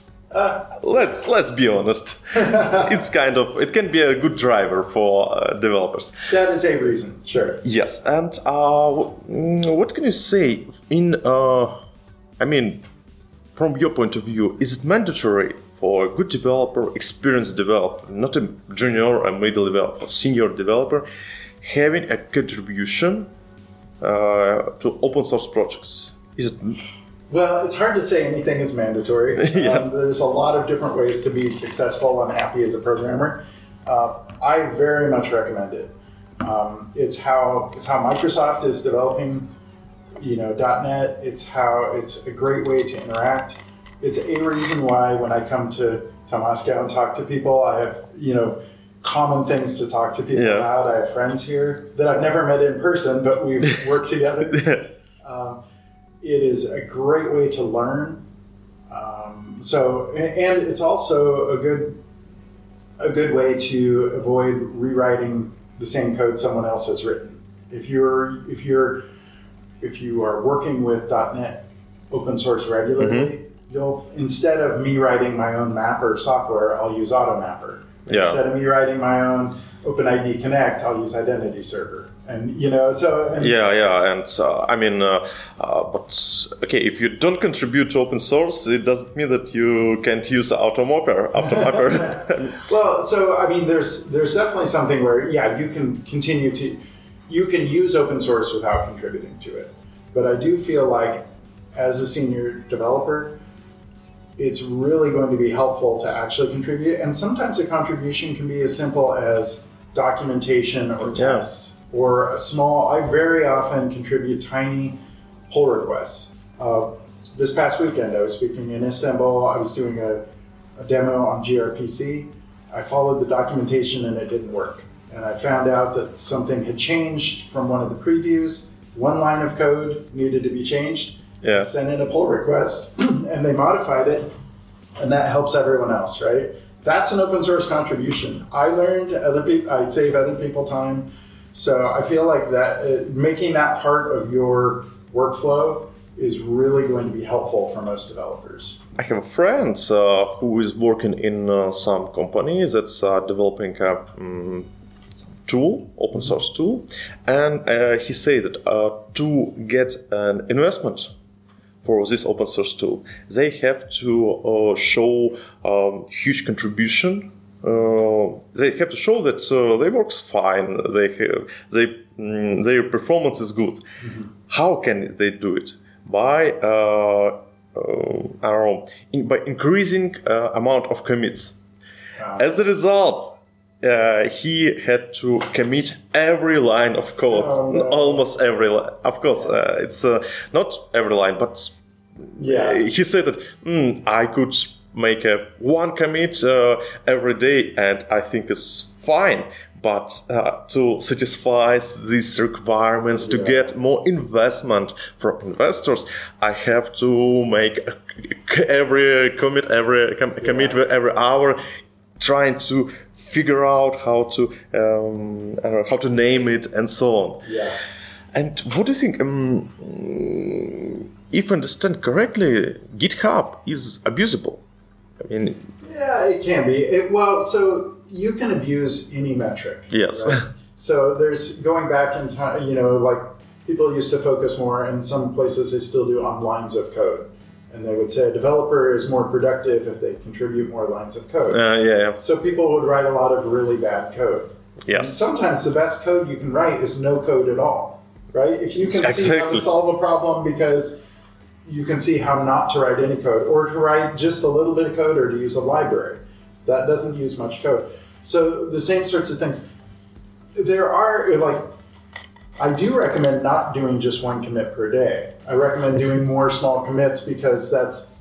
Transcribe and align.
let's 0.83 1.27
let's 1.27 1.51
be 1.51 1.67
honest. 1.67 2.19
it's 2.35 3.09
kind 3.09 3.37
of 3.37 3.59
it 3.61 3.73
can 3.73 3.91
be 3.91 4.01
a 4.01 4.15
good 4.15 4.37
driver 4.37 4.83
for 4.83 5.37
uh, 5.37 5.53
developers. 5.59 6.11
that 6.31 6.49
is 6.49 6.63
a 6.65 6.77
reason, 6.77 7.21
sure. 7.25 7.59
Yes, 7.63 8.03
and 8.05 8.37
uh, 8.45 8.91
what 8.91 9.93
can 9.95 10.03
you 10.03 10.11
say 10.11 10.65
in? 10.89 11.15
Uh, 11.23 11.77
I 12.39 12.45
mean, 12.45 12.83
from 13.53 13.77
your 13.77 13.91
point 13.91 14.15
of 14.15 14.23
view, 14.25 14.57
is 14.59 14.77
it 14.77 14.85
mandatory 14.85 15.53
for 15.79 16.05
a 16.05 16.09
good 16.09 16.29
developer, 16.29 16.95
experienced 16.95 17.57
developer, 17.57 18.11
not 18.11 18.35
a 18.35 18.47
junior 18.73 19.17
or 19.17 19.31
middle 19.31 19.65
developer, 19.65 20.07
senior 20.07 20.49
developer, 20.49 21.05
having 21.73 22.09
a 22.09 22.17
contribution 22.17 23.27
uh, 24.01 24.63
to 24.79 24.99
open 25.01 25.23
source 25.23 25.47
projects? 25.47 26.11
Is 26.37 26.53
it? 26.53 26.59
Well, 27.31 27.65
it's 27.65 27.75
hard 27.77 27.95
to 27.95 28.01
say 28.01 28.27
anything 28.27 28.59
is 28.59 28.75
mandatory. 28.75 29.35
Yeah. 29.55 29.71
um, 29.79 29.89
there's 29.91 30.19
a 30.19 30.25
lot 30.25 30.55
of 30.57 30.67
different 30.67 30.97
ways 30.97 31.21
to 31.23 31.29
be 31.29 31.49
successful 31.49 32.21
and 32.23 32.31
happy 32.31 32.63
as 32.63 32.73
a 32.73 32.79
programmer. 32.79 33.45
Uh, 33.87 34.15
I 34.41 34.63
very 34.71 35.09
much 35.09 35.31
recommend 35.31 35.73
it. 35.73 35.95
Um, 36.41 36.91
it's 36.95 37.17
how 37.19 37.71
it's 37.75 37.85
how 37.87 37.99
Microsoft 38.03 38.65
is 38.65 38.81
developing, 38.81 39.47
you 40.19 40.35
know, 40.37 40.53
.NET. 40.53 41.19
It's 41.23 41.47
how 41.47 41.93
it's 41.95 42.25
a 42.25 42.31
great 42.31 42.67
way 42.67 42.83
to 42.83 43.03
interact. 43.03 43.55
It's 44.01 44.17
a 44.19 44.39
reason 44.43 44.83
why 44.83 45.13
when 45.13 45.31
I 45.31 45.47
come 45.47 45.69
to, 45.71 46.01
to 46.27 46.37
Moscow 46.37 46.81
and 46.81 46.89
talk 46.89 47.13
to 47.15 47.23
people, 47.23 47.63
I 47.63 47.79
have 47.81 48.05
you 48.17 48.33
know 48.33 48.61
common 49.03 49.45
things 49.47 49.79
to 49.79 49.89
talk 49.89 50.13
to 50.13 50.23
people 50.23 50.43
Yeah. 50.43 50.57
about. 50.57 50.87
I 50.87 50.97
have 50.99 51.13
friends 51.13 51.43
here 51.47 51.89
that 51.97 52.07
I've 52.07 52.21
never 52.21 52.45
met 52.45 52.61
in 52.63 52.79
person, 52.81 53.23
but 53.23 53.45
we've 53.45 53.87
worked 53.87 54.09
together. 54.09 54.89
Um, 55.23 55.63
it 56.21 56.43
is 56.43 56.69
a 56.69 56.81
great 56.81 57.33
way 57.33 57.49
to 57.49 57.63
learn. 57.63 58.25
Um, 58.91 59.59
so, 59.61 60.11
and 60.15 60.61
it's 60.61 60.81
also 60.81 61.49
a 61.49 61.57
good 61.57 62.03
a 62.99 63.09
good 63.09 63.33
way 63.33 63.55
to 63.57 64.05
avoid 64.13 64.53
rewriting 64.55 65.53
the 65.79 65.85
same 65.85 66.15
code 66.15 66.37
someone 66.37 66.65
else 66.65 66.87
has 66.87 67.03
written. 67.03 67.41
If 67.71 67.89
you're 67.89 68.49
if 68.49 68.63
you're 68.65 69.03
if 69.81 70.01
you 70.01 70.23
are 70.23 70.41
working 70.43 70.83
with 70.83 71.09
.NET 71.09 71.65
open 72.11 72.37
source 72.37 72.67
regularly, 72.67 73.45
you'll 73.71 74.11
instead 74.15 74.59
of 74.59 74.81
me 74.81 74.97
writing 74.97 75.35
my 75.35 75.55
own 75.55 75.73
mapper 75.73 76.17
software, 76.17 76.79
I'll 76.79 76.95
use 76.95 77.11
AutoMapper. 77.11 77.83
Yeah. 78.07 78.25
Instead 78.25 78.47
of 78.47 78.55
me 78.55 78.65
writing 78.65 78.99
my 78.99 79.21
own 79.21 79.59
OpenID 79.83 80.41
Connect, 80.41 80.81
I'll 80.81 80.99
use 80.99 81.15
Identity 81.15 81.63
Server. 81.63 82.10
And 82.31 82.61
you 82.61 82.69
know, 82.69 82.93
so 82.93 83.33
and 83.33 83.45
Yeah, 83.45 83.73
yeah, 83.73 84.11
and 84.11 84.25
uh, 84.39 84.65
I 84.69 84.77
mean, 84.77 85.01
uh, 85.01 85.27
uh, 85.59 85.83
but 85.83 86.47
okay, 86.63 86.79
if 86.79 87.01
you 87.01 87.09
don't 87.09 87.41
contribute 87.41 87.91
to 87.91 87.99
open 87.99 88.19
source, 88.19 88.67
it 88.67 88.85
doesn't 88.85 89.15
mean 89.17 89.29
that 89.29 89.53
you 89.53 90.01
can't 90.05 90.29
use 90.31 90.49
Automapper. 90.51 91.31
Automapper. 91.33 91.91
Well, 92.71 93.03
so 93.03 93.37
I 93.37 93.49
mean, 93.49 93.67
there's 93.67 94.05
there's 94.05 94.33
definitely 94.33 94.67
something 94.67 95.03
where 95.03 95.29
yeah, 95.29 95.57
you 95.59 95.67
can 95.67 96.03
continue 96.03 96.51
to 96.55 96.77
you 97.29 97.45
can 97.47 97.67
use 97.67 97.95
open 97.95 98.21
source 98.21 98.53
without 98.53 98.87
contributing 98.87 99.37
to 99.39 99.57
it, 99.57 99.73
but 100.13 100.25
I 100.25 100.35
do 100.35 100.57
feel 100.57 100.87
like 100.87 101.25
as 101.75 101.99
a 101.99 102.07
senior 102.07 102.59
developer, 102.69 103.39
it's 104.37 104.61
really 104.61 105.11
going 105.11 105.31
to 105.31 105.37
be 105.37 105.51
helpful 105.51 105.99
to 105.99 106.09
actually 106.09 106.51
contribute, 106.53 107.01
and 107.01 107.13
sometimes 107.13 107.59
a 107.59 107.67
contribution 107.67 108.35
can 108.35 108.47
be 108.47 108.61
as 108.61 108.75
simple 108.75 109.13
as 109.13 109.65
documentation 109.93 110.91
or 110.91 111.13
Yeah. 111.13 111.80
Or 111.93 112.33
a 112.33 112.37
small. 112.37 112.89
I 112.89 113.09
very 113.09 113.45
often 113.45 113.91
contribute 113.91 114.41
tiny 114.41 114.97
pull 115.51 115.67
requests. 115.67 116.35
Uh, 116.59 116.91
this 117.37 117.53
past 117.53 117.79
weekend, 117.79 118.15
I 118.15 118.21
was 118.21 118.35
speaking 118.35 118.71
in 118.71 118.83
Istanbul. 118.83 119.47
I 119.47 119.57
was 119.57 119.73
doing 119.73 119.99
a, 119.99 120.25
a 120.79 120.83
demo 120.87 121.25
on 121.25 121.43
gRPC. 121.43 122.31
I 122.73 122.81
followed 122.81 123.19
the 123.19 123.27
documentation 123.27 124.05
and 124.05 124.17
it 124.17 124.29
didn't 124.29 124.51
work. 124.51 124.83
And 125.13 125.25
I 125.25 125.37
found 125.37 125.69
out 125.69 125.95
that 125.95 126.17
something 126.17 126.63
had 126.63 126.77
changed 126.77 127.49
from 127.49 127.67
one 127.67 127.81
of 127.81 127.89
the 127.89 127.95
previews. 127.95 128.69
One 128.95 129.19
line 129.19 129.41
of 129.41 129.55
code 129.55 130.13
needed 130.13 130.43
to 130.43 130.49
be 130.49 130.63
changed. 130.63 131.17
Yeah. 131.41 131.61
Sent 131.61 131.89
in 131.89 132.01
a 132.01 132.05
pull 132.05 132.27
request 132.27 132.93
and 132.99 133.45
they 133.45 133.51
modified 133.51 134.07
it. 134.07 134.31
And 134.97 135.11
that 135.11 135.29
helps 135.29 135.55
everyone 135.55 135.91
else, 135.91 136.21
right? 136.21 136.51
That's 136.83 137.11
an 137.11 137.19
open 137.19 137.43
source 137.43 137.67
contribution. 137.67 138.47
I 138.51 138.67
learned 138.67 139.13
other 139.13 139.43
people, 139.43 139.71
I 139.71 139.87
save 139.87 140.15
other 140.15 140.35
people 140.35 140.65
time. 140.65 141.11
So 141.53 141.91
I 141.91 142.07
feel 142.07 142.25
like 142.25 142.51
that 142.51 142.71
uh, 142.79 143.05
making 143.09 143.53
that 143.53 143.81
part 143.81 144.15
of 144.15 144.31
your 144.31 144.85
workflow 145.13 145.87
is 146.17 146.39
really 146.39 146.87
going 146.87 147.11
to 147.11 147.17
be 147.17 147.23
helpful 147.23 147.69
for 147.73 147.81
most 147.81 148.09
developers. 148.09 148.79
I 148.99 149.03
have 149.03 149.17
a 149.17 149.21
friend 149.21 149.75
uh, 149.89 150.25
who 150.35 150.59
is 150.59 150.75
working 150.75 151.17
in 151.17 151.49
uh, 151.49 151.71
some 151.71 152.07
company 152.09 152.65
that's 152.65 153.01
uh, 153.01 153.21
developing 153.21 153.75
a 153.81 154.05
um, 154.17 154.65
tool, 155.47 155.89
open 155.97 156.21
source 156.21 156.53
tool, 156.53 156.85
and 157.27 157.67
uh, 157.67 157.97
he 157.97 158.13
said 158.13 158.43
that 158.43 158.67
uh, 158.67 158.91
to 159.15 159.53
get 159.67 159.95
an 160.11 160.45
investment 160.49 161.09
for 161.83 162.05
this 162.05 162.25
open 162.25 162.45
source 162.45 162.73
tool, 162.73 163.03
they 163.29 163.49
have 163.49 163.89
to 163.89 164.35
uh, 164.35 164.75
show 164.75 165.35
um, 165.65 166.05
huge 166.09 166.45
contribution. 166.45 167.31
They 167.63 168.77
have 168.77 168.89
to 168.89 168.95
show 168.95 169.21
that 169.21 169.39
they 169.79 169.89
works 169.89 170.21
fine. 170.21 170.79
They 170.93 171.09
have, 171.17 171.49
they 171.71 171.85
mm, 172.17 172.63
their 172.63 172.83
performance 172.83 173.39
is 173.39 173.51
good. 173.51 173.75
Mm-hmm. 173.75 174.23
How 174.47 174.75
can 174.75 175.15
they 175.17 175.31
do 175.31 175.55
it? 175.55 175.75
By 176.05 176.51
uh, 176.51 177.37
uh, 177.75 178.27
I 178.43 178.51
don't 178.51 178.65
know, 178.65 178.87
in, 179.13 179.27
by 179.27 179.39
increasing 179.45 180.15
uh, 180.27 180.51
amount 180.53 180.87
of 180.87 181.03
commits. 181.03 181.55
Wow. 182.19 182.37
As 182.39 182.59
a 182.59 182.63
result, 182.63 183.39
uh, 183.83 184.29
he 184.29 184.79
had 184.79 185.13
to 185.15 185.39
commit 185.53 185.97
every 186.13 186.59
line 186.59 186.95
of 186.95 187.17
code, 187.17 187.45
oh, 187.45 187.71
no. 187.71 187.81
almost 187.89 188.41
every 188.41 188.69
line. 188.69 188.91
Of 189.03 189.21
course, 189.21 189.45
uh, 189.45 189.79
it's 189.81 190.05
uh, 190.05 190.23
not 190.53 190.73
every 190.93 191.15
line, 191.15 191.39
but 191.39 191.71
yeah. 192.39 192.73
he 192.73 193.03
said 193.03 193.25
that 193.25 193.39
mm, 193.63 194.03
I 194.05 194.25
could 194.25 194.53
make 194.93 195.25
a 195.25 195.47
one 195.59 195.95
commit 195.95 196.43
uh, 196.43 196.81
every 197.07 197.33
day, 197.33 197.73
and 197.77 198.05
I 198.11 198.21
think 198.21 198.49
it's 198.49 198.93
fine. 198.99 199.43
But 199.81 200.21
uh, 200.29 200.63
to 200.67 201.01
satisfy 201.01 201.79
these 202.07 202.39
requirements, 202.39 203.27
yeah. 203.27 203.37
to 203.37 203.43
get 203.43 203.77
more 203.77 204.07
investment 204.07 204.93
from 205.17 205.41
investors, 205.41 206.05
I 206.39 206.51
have 206.51 206.93
to 206.97 207.45
make 207.45 207.79
every 208.67 209.35
commit, 209.37 209.71
every 209.71 210.15
com- 210.17 210.35
commit 210.35 210.75
every 210.75 211.11
hour, 211.13 211.59
trying 212.19 212.59
to 212.59 212.91
figure 213.15 213.65
out 213.65 213.99
how 214.01 214.23
to 214.35 214.53
um, 214.73 215.55
know, 215.55 215.83
how 215.89 215.97
to 215.97 216.09
name 216.09 216.47
it 216.47 216.67
and 216.67 216.89
so 216.89 217.15
on. 217.15 217.43
Yeah. 217.47 217.75
And 218.35 218.59
what 218.75 218.85
do 218.85 218.91
you 218.91 218.97
think? 218.97 219.19
Um, 219.19 219.69
if 221.31 221.51
I 221.51 221.55
understand 221.55 222.01
correctly, 222.01 222.75
GitHub 222.97 223.57
is 223.65 223.99
abusable. 223.99 224.59
I 225.29 225.37
mean, 225.37 225.73
yeah, 225.91 226.25
it 226.25 226.43
can 226.43 226.67
be. 226.67 226.77
It, 226.77 227.11
well, 227.11 227.41
so 227.41 227.97
you 228.09 228.33
can 228.33 228.51
abuse 228.51 229.09
any 229.13 229.33
metric. 229.35 229.83
Yes. 229.89 230.25
Right? 230.25 230.49
so 230.75 231.15
there's 231.15 231.57
going 231.57 231.89
back 231.89 232.15
in 232.15 232.27
time. 232.27 232.67
You 232.67 232.75
know, 232.75 232.97
like 232.97 233.19
people 233.67 233.93
used 233.93 234.09
to 234.11 234.19
focus 234.19 234.57
more, 234.57 234.87
in 234.87 235.01
some 235.01 235.33
places 235.33 235.71
they 235.71 235.79
still 235.79 236.05
do 236.05 236.25
on 236.25 236.43
lines 236.43 236.75
of 236.75 236.93
code. 236.93 237.29
And 237.73 237.85
they 237.85 237.95
would 237.95 238.11
say 238.11 238.29
a 238.29 238.33
developer 238.33 238.93
is 238.93 239.09
more 239.09 239.23
productive 239.29 239.87
if 239.87 240.01
they 240.01 240.15
contribute 240.15 240.69
more 240.69 240.89
lines 240.89 241.15
of 241.15 241.29
code. 241.29 241.55
Uh, 241.55 241.81
yeah, 241.81 241.97
yeah. 241.99 242.15
So 242.15 242.37
people 242.37 242.73
would 242.73 242.83
write 242.83 243.05
a 243.05 243.11
lot 243.11 243.31
of 243.31 243.45
really 243.45 243.77
bad 243.77 244.13
code. 244.13 244.53
Yes. 244.85 245.07
And 245.07 245.07
sometimes 245.07 245.63
the 245.63 245.71
best 245.71 246.03
code 246.03 246.27
you 246.27 246.35
can 246.35 246.51
write 246.51 246.81
is 246.81 246.99
no 246.99 247.19
code 247.19 247.47
at 247.47 247.59
all, 247.59 248.03
right? 248.33 248.51
If 248.51 248.75
you 248.75 248.87
can 248.87 249.05
exactly. 249.05 249.23
see 249.23 249.37
how 249.37 249.49
to 249.51 249.61
solve 249.61 249.95
a 249.95 249.97
problem 249.99 250.43
because 250.43 251.01
you 251.69 251.85
can 251.85 251.99
see 251.99 252.17
how 252.17 252.43
not 252.43 252.69
to 252.71 252.79
write 252.79 253.03
any 253.03 253.21
code, 253.21 253.47
or 253.47 253.67
to 253.67 253.77
write 253.77 254.17
just 254.17 254.43
a 254.43 254.47
little 254.47 254.75
bit 254.75 254.87
of 254.87 254.95
code, 254.95 255.17
or 255.17 255.29
to 255.29 255.37
use 255.37 255.55
a 255.55 255.61
library 255.61 256.19
that 256.65 256.87
doesn't 256.87 257.19
use 257.19 257.37
much 257.37 257.61
code. 257.61 257.91
So 258.21 258.69
the 258.69 258.79
same 258.79 259.03
sorts 259.03 259.29
of 259.29 259.39
things. 259.39 259.67
There 260.53 260.91
are 260.91 261.35
like 261.37 261.61
I 262.59 262.73
do 262.73 262.97
recommend 262.97 263.41
not 263.41 263.73
doing 263.73 263.99
just 263.99 264.23
one 264.23 264.43
commit 264.43 264.75
per 264.75 264.91
day. 264.91 265.33
I 265.47 265.53
recommend 265.53 265.99
doing 265.99 266.25
more 266.25 266.49
small 266.49 266.85
commits 266.85 267.21
because 267.21 267.71
that's 267.71 268.11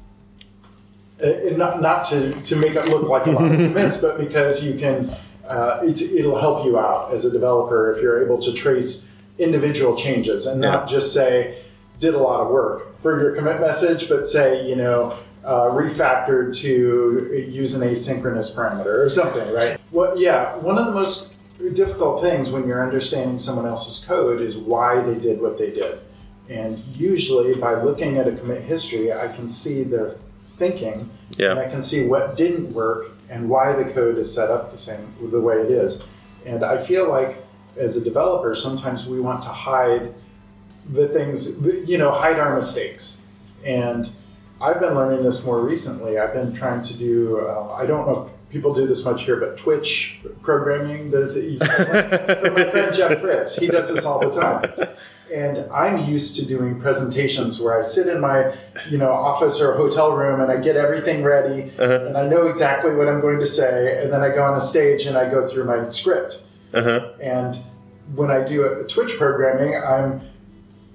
uh, 1.22 1.50
not, 1.56 1.82
not 1.82 2.06
to, 2.06 2.32
to 2.42 2.56
make 2.56 2.74
it 2.74 2.86
look 2.86 3.08
like 3.08 3.26
a 3.26 3.30
lot 3.30 3.50
of 3.50 3.56
commits, 3.72 3.98
but 3.98 4.18
because 4.18 4.64
you 4.64 4.78
can, 4.78 5.14
uh, 5.46 5.80
it, 5.82 6.00
it'll 6.00 6.40
help 6.40 6.64
you 6.64 6.78
out 6.78 7.12
as 7.12 7.26
a 7.26 7.30
developer 7.30 7.94
if 7.94 8.02
you're 8.02 8.24
able 8.24 8.38
to 8.38 8.54
trace 8.54 9.06
individual 9.38 9.94
changes 9.94 10.46
and 10.46 10.60
not 10.60 10.88
yeah. 10.88 10.94
just 10.94 11.12
say, 11.12 11.62
did 12.00 12.14
a 12.14 12.18
lot 12.18 12.40
of 12.40 12.48
work 12.48 13.00
for 13.00 13.20
your 13.22 13.36
commit 13.36 13.60
message, 13.60 14.08
but 14.08 14.26
say, 14.26 14.66
you 14.66 14.74
know, 14.74 15.16
uh, 15.44 15.68
refactored 15.70 16.56
to 16.56 17.46
use 17.48 17.74
an 17.74 17.82
asynchronous 17.82 18.54
parameter 18.54 19.04
or 19.04 19.08
something, 19.08 19.54
right? 19.54 19.78
Well, 19.92 20.20
yeah, 20.20 20.56
one 20.56 20.78
of 20.78 20.86
the 20.86 20.92
most 20.92 21.32
difficult 21.74 22.22
things 22.22 22.50
when 22.50 22.66
you're 22.66 22.82
understanding 22.82 23.38
someone 23.38 23.66
else's 23.66 24.04
code 24.04 24.40
is 24.40 24.56
why 24.56 25.00
they 25.02 25.18
did 25.18 25.40
what 25.40 25.58
they 25.58 25.70
did. 25.70 26.00
And 26.48 26.78
usually, 26.78 27.54
by 27.54 27.80
looking 27.80 28.18
at 28.18 28.26
a 28.26 28.32
commit 28.32 28.62
history, 28.62 29.12
I 29.12 29.28
can 29.28 29.48
see 29.48 29.84
their 29.84 30.16
thinking, 30.56 31.08
yeah. 31.38 31.52
and 31.52 31.60
I 31.60 31.68
can 31.68 31.80
see 31.80 32.04
what 32.06 32.36
didn't 32.36 32.72
work 32.72 33.12
and 33.28 33.48
why 33.48 33.72
the 33.72 33.90
code 33.92 34.18
is 34.18 34.34
set 34.34 34.50
up 34.50 34.72
the 34.72 34.78
same 34.78 35.14
the 35.22 35.40
way 35.40 35.56
it 35.56 35.70
is. 35.70 36.04
And 36.44 36.64
I 36.64 36.78
feel 36.78 37.08
like 37.08 37.38
as 37.76 37.96
a 37.96 38.02
developer, 38.02 38.54
sometimes 38.54 39.06
we 39.06 39.20
want 39.20 39.42
to 39.42 39.48
hide 39.48 40.12
the 40.92 41.08
things, 41.08 41.58
you 41.88 41.98
know, 41.98 42.10
hide 42.10 42.38
our 42.38 42.54
mistakes. 42.54 43.22
And 43.64 44.10
I've 44.60 44.80
been 44.80 44.94
learning 44.94 45.24
this 45.24 45.44
more 45.44 45.60
recently. 45.60 46.18
I've 46.18 46.34
been 46.34 46.52
trying 46.52 46.82
to 46.82 46.96
do. 46.96 47.38
Uh, 47.38 47.72
I 47.72 47.86
don't 47.86 48.06
know 48.06 48.30
people 48.50 48.74
do 48.74 48.86
this 48.86 49.04
much 49.04 49.24
here, 49.24 49.36
but 49.36 49.56
Twitch 49.56 50.18
programming 50.42 51.10
does 51.10 51.36
it. 51.36 51.44
you 51.52 51.58
know 51.58 52.54
my 52.54 52.68
friend 52.70 52.94
Jeff 52.94 53.20
Fritz, 53.20 53.56
he 53.56 53.68
does 53.68 53.92
this 53.92 54.04
all 54.04 54.18
the 54.18 54.30
time. 54.30 54.88
And 55.32 55.70
I'm 55.72 56.10
used 56.10 56.34
to 56.36 56.46
doing 56.46 56.80
presentations 56.80 57.60
where 57.60 57.78
I 57.78 57.82
sit 57.82 58.08
in 58.08 58.20
my, 58.20 58.52
you 58.88 58.98
know, 58.98 59.12
office 59.12 59.60
or 59.60 59.76
hotel 59.76 60.16
room 60.16 60.40
and 60.40 60.50
I 60.50 60.56
get 60.56 60.74
everything 60.74 61.22
ready 61.22 61.70
uh-huh. 61.78 62.06
and 62.06 62.16
I 62.16 62.26
know 62.26 62.46
exactly 62.46 62.96
what 62.96 63.06
I'm 63.06 63.20
going 63.20 63.38
to 63.38 63.46
say, 63.46 64.02
and 64.02 64.12
then 64.12 64.22
I 64.22 64.30
go 64.30 64.42
on 64.42 64.58
a 64.58 64.60
stage 64.60 65.06
and 65.06 65.16
I 65.16 65.30
go 65.30 65.46
through 65.46 65.64
my 65.64 65.84
script. 65.84 66.42
Uh-huh. 66.74 67.12
And 67.20 67.56
when 68.16 68.32
I 68.32 68.46
do 68.46 68.64
a 68.64 68.84
Twitch 68.84 69.16
programming, 69.18 69.76
I'm 69.76 70.20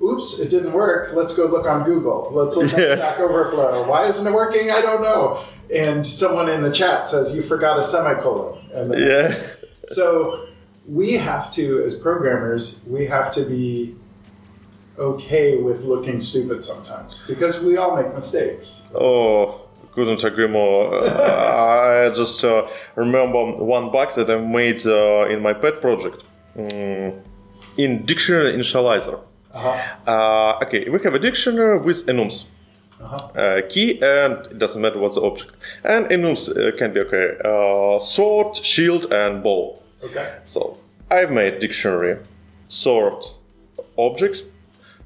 oops, 0.01 0.39
it 0.39 0.49
didn't 0.49 0.73
work. 0.73 1.13
Let's 1.13 1.34
go 1.35 1.45
look 1.45 1.65
on 1.65 1.84
Google. 1.84 2.30
Let's 2.31 2.57
look 2.57 2.73
at 2.73 2.97
Stack 2.97 3.19
Overflow. 3.19 3.88
Why 3.88 4.05
isn't 4.07 4.26
it 4.26 4.34
working? 4.34 4.72
I 4.72 4.81
don't 4.81 5.01
know 5.01 5.45
and 5.73 6.05
someone 6.05 6.49
in 6.49 6.61
the 6.61 6.72
chat 6.72 7.07
says 7.07 7.35
you 7.35 7.41
forgot 7.41 7.80
a 7.80 7.84
semicolon. 7.84 8.59
Then, 8.72 8.93
yeah. 8.93 9.38
So 9.84 10.47
we 10.88 11.13
have 11.13 11.51
to, 11.51 11.84
as 11.84 11.95
programmers, 11.95 12.81
we 12.85 13.05
have 13.07 13.31
to 13.34 13.43
be 13.45 13.95
okay 14.97 15.57
with 15.57 15.84
looking 15.84 16.19
stupid 16.19 16.63
sometimes 16.63 17.26
because 17.27 17.61
we 17.61 17.77
all 17.77 17.95
make 17.95 18.13
mistakes. 18.13 18.84
Oh, 18.93 19.61
couldn't 19.91 20.23
agree 20.23 20.47
more. 20.47 21.07
I 21.09 22.09
just 22.09 22.43
uh, 22.43 22.67
remember 22.95 23.53
one 23.53 23.91
bug 23.91 24.13
that 24.15 24.30
I 24.30 24.38
made 24.38 24.85
uh, 24.85 25.27
in 25.27 25.41
my 25.41 25.53
pet 25.53 25.81
project 25.81 26.23
mm, 26.55 27.22
in 27.77 28.05
dictionary 28.05 28.53
initializer. 28.53 29.19
Uh-huh. 29.56 30.11
Uh, 30.11 30.65
okay, 30.65 30.90
we 30.90 30.99
have 31.02 31.15
a 31.15 31.19
dictionary 31.19 31.80
with 31.80 32.06
enums 32.07 32.45
uh-huh. 33.02 33.40
Uh, 33.40 33.61
key 33.69 34.02
and 34.02 34.34
it 34.52 34.60
doesn't 34.60 34.82
matter 34.82 34.99
what's 34.99 35.15
the 35.15 35.22
object. 35.22 35.52
And 35.84 36.06
enums 36.07 36.49
uh, 36.49 36.76
can 36.77 36.94
be 36.94 37.02
okay. 37.02 37.38
Uh, 37.44 37.99
sword, 37.99 38.56
shield, 38.56 39.11
and 39.11 39.44
bow. 39.44 39.82
Okay. 40.03 40.40
So 40.44 40.77
I've 41.11 41.32
made 41.32 41.60
dictionary. 41.60 42.19
Sword, 42.68 43.23
object, 43.98 44.44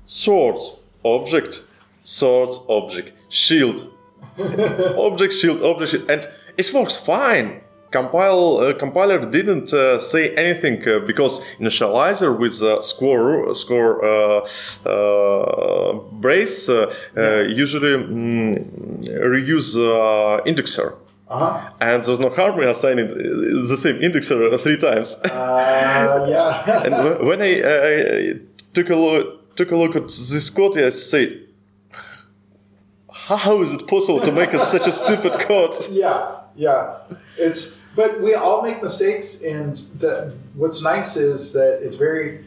sword, 0.05 0.57
object, 1.03 1.63
sword, 2.03 2.55
object, 2.69 3.11
shield, 3.29 3.91
object, 4.97 5.33
shield, 5.33 5.61
object, 5.61 6.09
and 6.09 6.27
it 6.57 6.73
works 6.73 6.97
fine 6.97 7.61
compile 7.91 8.57
uh, 8.57 8.73
compiler 8.73 9.25
didn't 9.25 9.73
uh, 9.73 9.99
say 9.99 10.33
anything 10.35 10.87
uh, 10.87 10.99
because 10.99 11.41
initializer 11.59 12.37
with 12.37 12.61
uh, 12.61 12.81
score 12.81 13.53
score 13.55 14.03
uh, 14.05 14.47
uh, 14.85 15.93
brace 16.11 16.69
yeah. 16.69 17.41
usually 17.41 17.93
mm, 17.97 19.03
reuse 19.23 19.75
indexer. 20.45 20.95
Uh-huh. 21.27 21.69
And 21.79 22.03
there's 22.03 22.19
no 22.19 22.29
harm 22.29 22.59
in 22.59 22.67
assigning 22.67 23.07
the 23.07 23.77
same 23.77 23.99
indexer 23.99 24.59
three 24.59 24.77
times. 24.77 25.19
yeah. 25.25 26.83
and 26.85 27.27
when 27.27 27.41
I, 27.41 27.61
I, 27.61 28.33
took 28.73 28.89
a 28.89 28.95
look 28.95 29.55
took 29.55 29.71
a 29.71 29.75
look 29.75 29.95
at 29.95 30.07
this 30.07 30.49
code, 30.49 30.77
I 30.77 30.89
say, 30.89 31.41
how 33.11 33.61
is 33.61 33.73
it 33.73 33.87
possible 33.87 34.21
to 34.21 34.31
make 34.31 34.53
a, 34.53 34.59
such 34.59 34.87
a 34.87 34.91
stupid 34.91 35.33
code? 35.33 35.75
Yeah, 35.91 36.37
yeah. 36.55 36.97
It's 37.37 37.75
but 37.95 38.21
we 38.21 38.33
all 38.33 38.61
make 38.61 38.81
mistakes, 38.81 39.41
and 39.41 39.75
the, 39.99 40.35
what's 40.53 40.81
nice 40.81 41.17
is 41.17 41.53
that 41.53 41.79
it's 41.81 41.95
very 41.95 42.45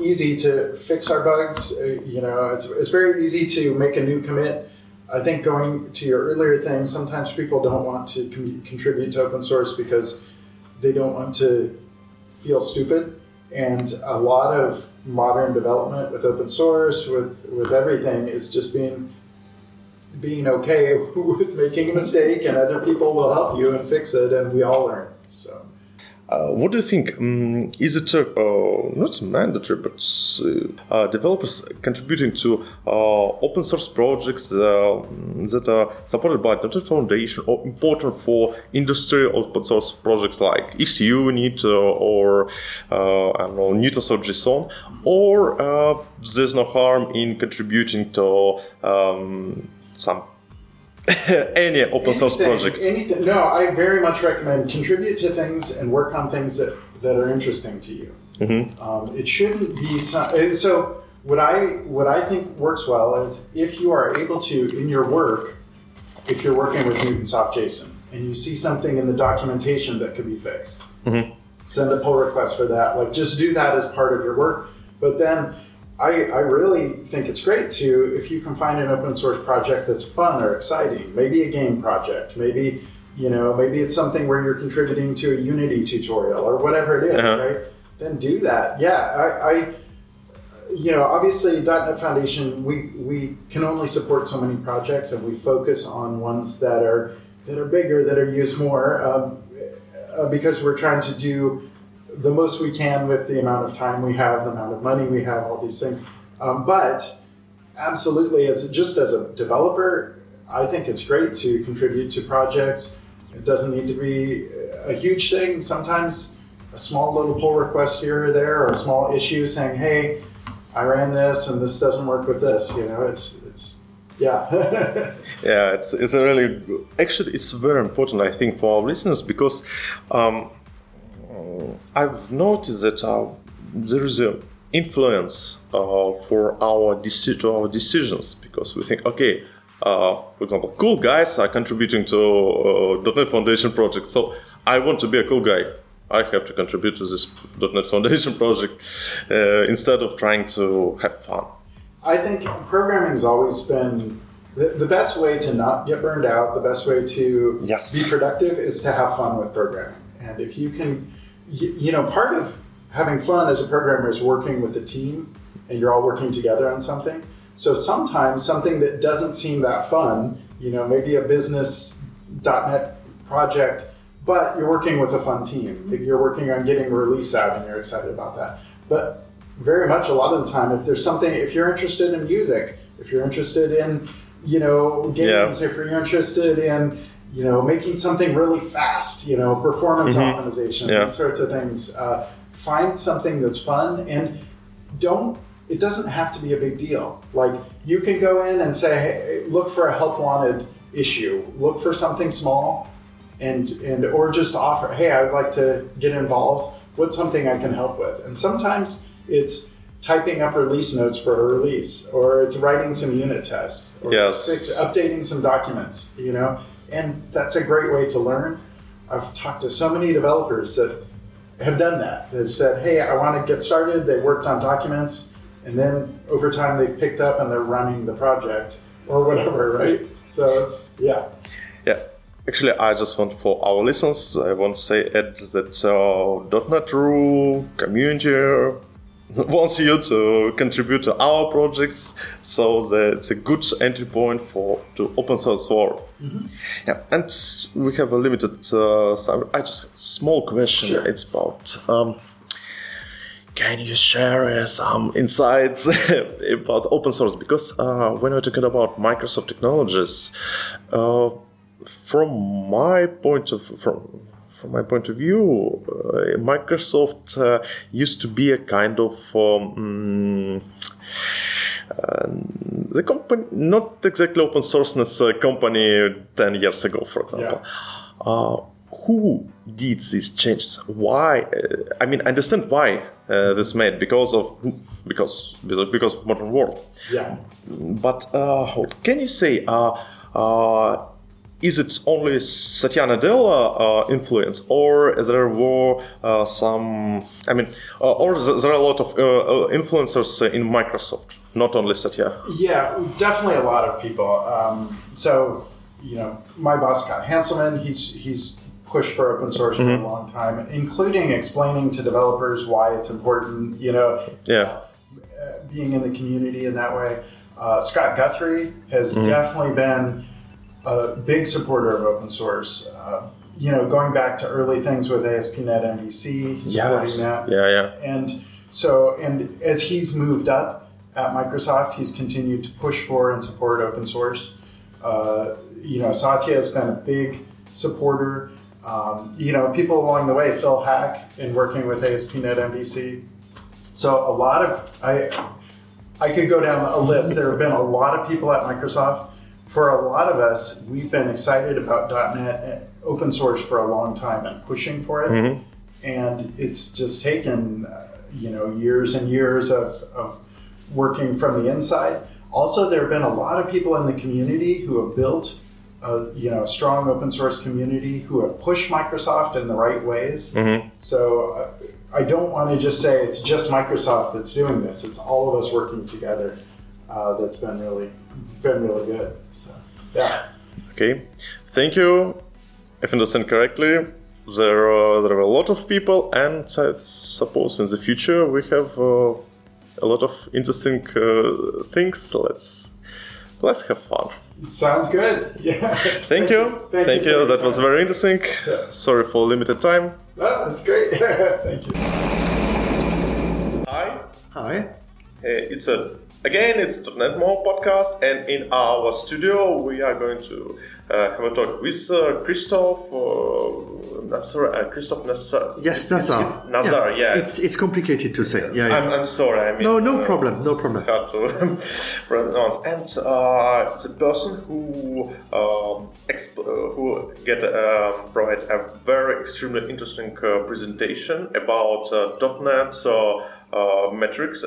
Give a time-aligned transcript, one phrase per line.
[0.00, 1.72] easy to fix our bugs.
[1.76, 4.70] Uh, you know, it's, it's very easy to make a new commit.
[5.12, 9.22] I think going to your earlier thing, sometimes people don't want to com- contribute to
[9.22, 10.22] open source because
[10.80, 11.80] they don't want to
[12.40, 13.20] feel stupid.
[13.50, 19.14] And a lot of modern development with open source, with with everything, is just being
[20.20, 24.32] being okay with making a mistake, and other people will help you and fix it,
[24.32, 25.12] and we all learn.
[25.28, 25.68] So.
[26.28, 27.16] Uh, what do you think?
[27.18, 28.22] Um, is it uh,
[28.94, 29.98] not mandatory, but
[30.90, 35.02] uh, developers contributing to uh, open source projects uh,
[35.52, 41.30] that are supported by .NET Foundation or important for industry open source projects like ECU,
[41.30, 42.50] uh, or
[42.90, 44.70] I don't know, Newtonsoft JSON?
[45.04, 46.04] Or
[46.36, 49.66] there's no harm in contributing to um,
[49.98, 50.22] some
[51.28, 52.78] any open source project.
[52.82, 53.24] Anything.
[53.24, 57.30] No, I very much recommend contribute to things and work on things that, that are
[57.30, 58.14] interesting to you.
[58.38, 58.80] Mm-hmm.
[58.80, 60.94] Um, it shouldn't be some, uh, so.
[61.24, 65.06] What I what I think works well is if you are able to in your
[65.06, 65.56] work,
[66.26, 70.26] if you're working with Newtonsoft JSON and you see something in the documentation that could
[70.26, 71.34] be fixed, mm-hmm.
[71.66, 72.96] send a pull request for that.
[72.96, 74.70] Like just do that as part of your work.
[75.00, 75.54] But then
[76.00, 79.88] I, I really think it's great to if you can find an open source project
[79.88, 84.42] that's fun or exciting, maybe a game project, maybe you know maybe it's something where
[84.42, 87.44] you're contributing to a Unity tutorial or whatever it is, uh-huh.
[87.44, 87.58] right?
[87.98, 88.80] Then do that.
[88.80, 89.74] Yeah, I, I
[90.72, 95.34] you know obviously .NET Foundation we we can only support so many projects and we
[95.34, 97.16] focus on ones that are
[97.46, 99.42] that are bigger that are used more um,
[100.16, 101.68] uh, because we're trying to do
[102.18, 105.06] the most we can with the amount of time we have, the amount of money
[105.06, 106.04] we have, all these things.
[106.40, 107.18] Um, but
[107.78, 110.20] absolutely, as just as a developer,
[110.50, 112.98] I think it's great to contribute to projects.
[113.34, 114.48] It doesn't need to be
[114.84, 115.62] a huge thing.
[115.62, 116.34] Sometimes
[116.72, 120.22] a small little pull request here or there, or a small issue saying, "Hey,
[120.74, 123.78] I ran this and this doesn't work with this." You know, it's it's
[124.18, 124.48] yeah.
[125.42, 126.60] yeah, it's it's a really
[126.98, 129.64] actually it's very important I think for our listeners because.
[130.10, 130.50] Um,
[131.94, 133.26] I've noticed that uh,
[133.74, 134.42] there is an
[134.72, 139.44] influence uh, for our deci- to our decisions because we think, okay,
[139.82, 144.34] uh, for example, cool guys are contributing to uh, .NET Foundation project, so
[144.66, 145.62] I want to be a cool guy.
[146.10, 147.26] I have to contribute to this
[147.60, 148.82] .NET Foundation project
[149.30, 151.44] uh, instead of trying to have fun.
[152.02, 154.20] I think programming has always been
[154.56, 156.54] the, the best way to not get burned out.
[156.54, 157.92] The best way to yes.
[157.92, 160.00] be productive is to have fun with programming.
[160.20, 161.12] And if you can
[161.50, 162.56] you, you know, part of
[162.90, 165.34] having fun as a programmer is working with a team
[165.68, 167.22] and you're all working together on something.
[167.54, 172.96] So sometimes something that doesn't seem that fun, you know, maybe a business.net
[173.26, 173.86] project,
[174.24, 175.90] but you're working with a fun team.
[175.90, 178.60] Maybe you're working on getting a release out and you're excited about that.
[178.88, 179.26] But
[179.58, 182.78] very much a lot of the time, if there's something, if you're interested in music,
[182.98, 184.08] if you're interested in,
[184.44, 185.68] you know, games, yeah.
[185.68, 190.40] if you're interested in, you know, making something really fast, you know, performance mm-hmm.
[190.40, 191.04] optimization, yeah.
[191.04, 191.94] these sorts of things.
[191.94, 194.38] Uh, find something that's fun and
[194.98, 195.38] don't,
[195.68, 197.22] it doesn't have to be a big deal.
[197.34, 201.80] Like you can go in and say, hey, look for a help wanted issue, look
[201.80, 202.90] for something small
[203.40, 206.76] and, and, or just offer, hey, I would like to get involved.
[206.96, 208.24] What's something I can help with?
[208.26, 209.68] And sometimes it's,
[210.00, 214.48] typing up release notes for a release, or it's writing some unit tests, or yes.
[214.48, 216.12] it's fix, updating some documents.
[216.16, 216.60] You know,
[216.90, 218.60] and that's a great way to learn.
[219.10, 221.04] I've talked to so many developers that
[221.60, 222.30] have done that.
[222.30, 224.06] They've said, hey, I want to get started.
[224.06, 225.32] They worked on documents,
[225.64, 230.00] and then over time they've picked up and they're running the project or whatever, right?
[230.32, 231.28] So it's, yeah.
[231.84, 232.00] Yeah.
[232.46, 236.92] Actually, I just want for our listeners, I want to say add that uh, .NET
[236.92, 238.30] RU community
[239.36, 244.80] wants you to contribute to our projects so that it's a good entry point for
[244.96, 246.46] to open source world mm-hmm.
[246.86, 247.30] yeah and
[247.74, 249.12] we have a limited uh,
[249.54, 251.06] i just have a small question sure.
[251.06, 252.14] it's about um,
[253.54, 255.86] can you share some insights
[256.52, 260.32] about open source because uh, when we're talking about microsoft technologies
[260.92, 261.28] uh,
[261.84, 264.27] from my point of from
[264.60, 270.60] from my point of view, uh, Microsoft uh, used to be a kind of um,
[271.90, 272.26] uh,
[272.90, 277.62] the company, not exactly open sourceness uh, company 10 years ago, for example.
[277.62, 278.32] Yeah.
[278.32, 278.56] Uh,
[279.06, 280.76] who did these changes?
[280.86, 281.42] Why?
[281.42, 284.56] Uh, I mean, I understand why this made because of
[285.06, 286.84] because because of modern world.
[287.12, 287.36] Yeah.
[287.68, 288.26] But
[289.04, 289.64] can you say?
[291.62, 297.24] Is it only Satya Nadella uh, influence, or there were uh, some?
[297.48, 297.68] I mean,
[298.00, 302.40] uh, or there are a lot of uh, uh, influencers in Microsoft, not only Satya.
[302.56, 304.30] Yeah, definitely a lot of people.
[304.46, 305.66] Um, so,
[306.02, 310.30] you know, my boss Scott Hanselman, he's he's pushed for open source for a long
[310.32, 313.80] time, including explaining to developers why it's important.
[313.80, 314.80] You know, Yeah.
[315.72, 317.22] being in the community in that way.
[317.58, 320.24] Uh, Scott Guthrie has definitely been
[320.88, 322.86] a big supporter of open source.
[322.88, 323.28] Uh,
[323.58, 327.48] you know, going back to early things with ASP.NET MVC, supporting that.
[327.48, 328.12] Yeah, yeah.
[328.14, 333.44] And so, and as he's moved up at Microsoft, he's continued to push for and
[333.44, 334.54] support open source.
[335.02, 338.52] Uh, you know, Satya has been a big supporter.
[338.84, 343.24] Um, you know, people along the way, Phil Haack in working with ASP.NET MVC.
[343.94, 345.28] So a lot of I,
[346.20, 347.34] I could go down a list.
[347.34, 349.27] There have been a lot of people at Microsoft.
[349.68, 354.14] For a lot of us, we've been excited about .NET open source for a long
[354.14, 355.30] time and pushing for it.
[356.02, 360.46] And it's just taken, uh, you know, years and years of, of
[360.94, 362.22] working from the inside.
[362.50, 365.60] Also, there have been a lot of people in the community who have built,
[366.02, 370.02] a, you know, a strong open source community who have pushed Microsoft in the right
[370.02, 370.54] ways.
[370.98, 375.04] So uh, I don't want to just say it's just Microsoft that's doing this.
[375.04, 376.56] It's all of us working together.
[377.10, 378.10] Uh, that's been really,
[378.62, 379.36] been really good.
[379.52, 379.70] So
[380.14, 380.48] yeah.
[380.92, 381.22] Okay,
[381.66, 382.40] thank you.
[383.02, 384.06] If I understand correctly,
[384.56, 388.62] there are, there are a lot of people, and I suppose in the future we
[388.62, 389.34] have uh,
[390.02, 392.34] a lot of interesting uh, things.
[392.34, 392.92] Let's
[393.62, 394.30] let's have fun.
[394.70, 395.60] Sounds good.
[395.60, 395.94] Yeah.
[395.94, 396.88] Thank, you.
[396.90, 397.20] Thank, you.
[397.22, 398.40] for your That was very interesting.
[398.90, 400.14] Sorry for limited time.
[400.38, 401.10] Oh, that's great.
[401.62, 401.92] Thank you.
[403.86, 404.18] Hi.
[404.50, 404.78] Hi.
[404.78, 404.92] Uh,
[405.42, 410.78] it's a again it's .NET More podcast, and in our studio we are going to
[411.10, 413.12] uh, have a talk with uh, Christophe.
[413.12, 415.82] Uh, I'm sorry, uh, Christophe Nasarre.
[415.82, 416.68] Yes, Nasarre.
[416.70, 417.34] Nasarre, yeah.
[417.38, 418.60] It's it's complicated to say.
[418.74, 418.96] Yeah, yeah.
[418.96, 419.60] I'm, I'm sorry.
[419.60, 421.04] I mean, No, no uh, problem, no it's problem.
[421.04, 421.48] hard to
[422.28, 422.76] pronounce.
[422.84, 429.40] And uh, it's a person who um, exp- uh, who get um, provide a very
[429.40, 433.36] extremely interesting uh, presentation about uh, .NET uh,
[433.72, 434.62] uh, metrics.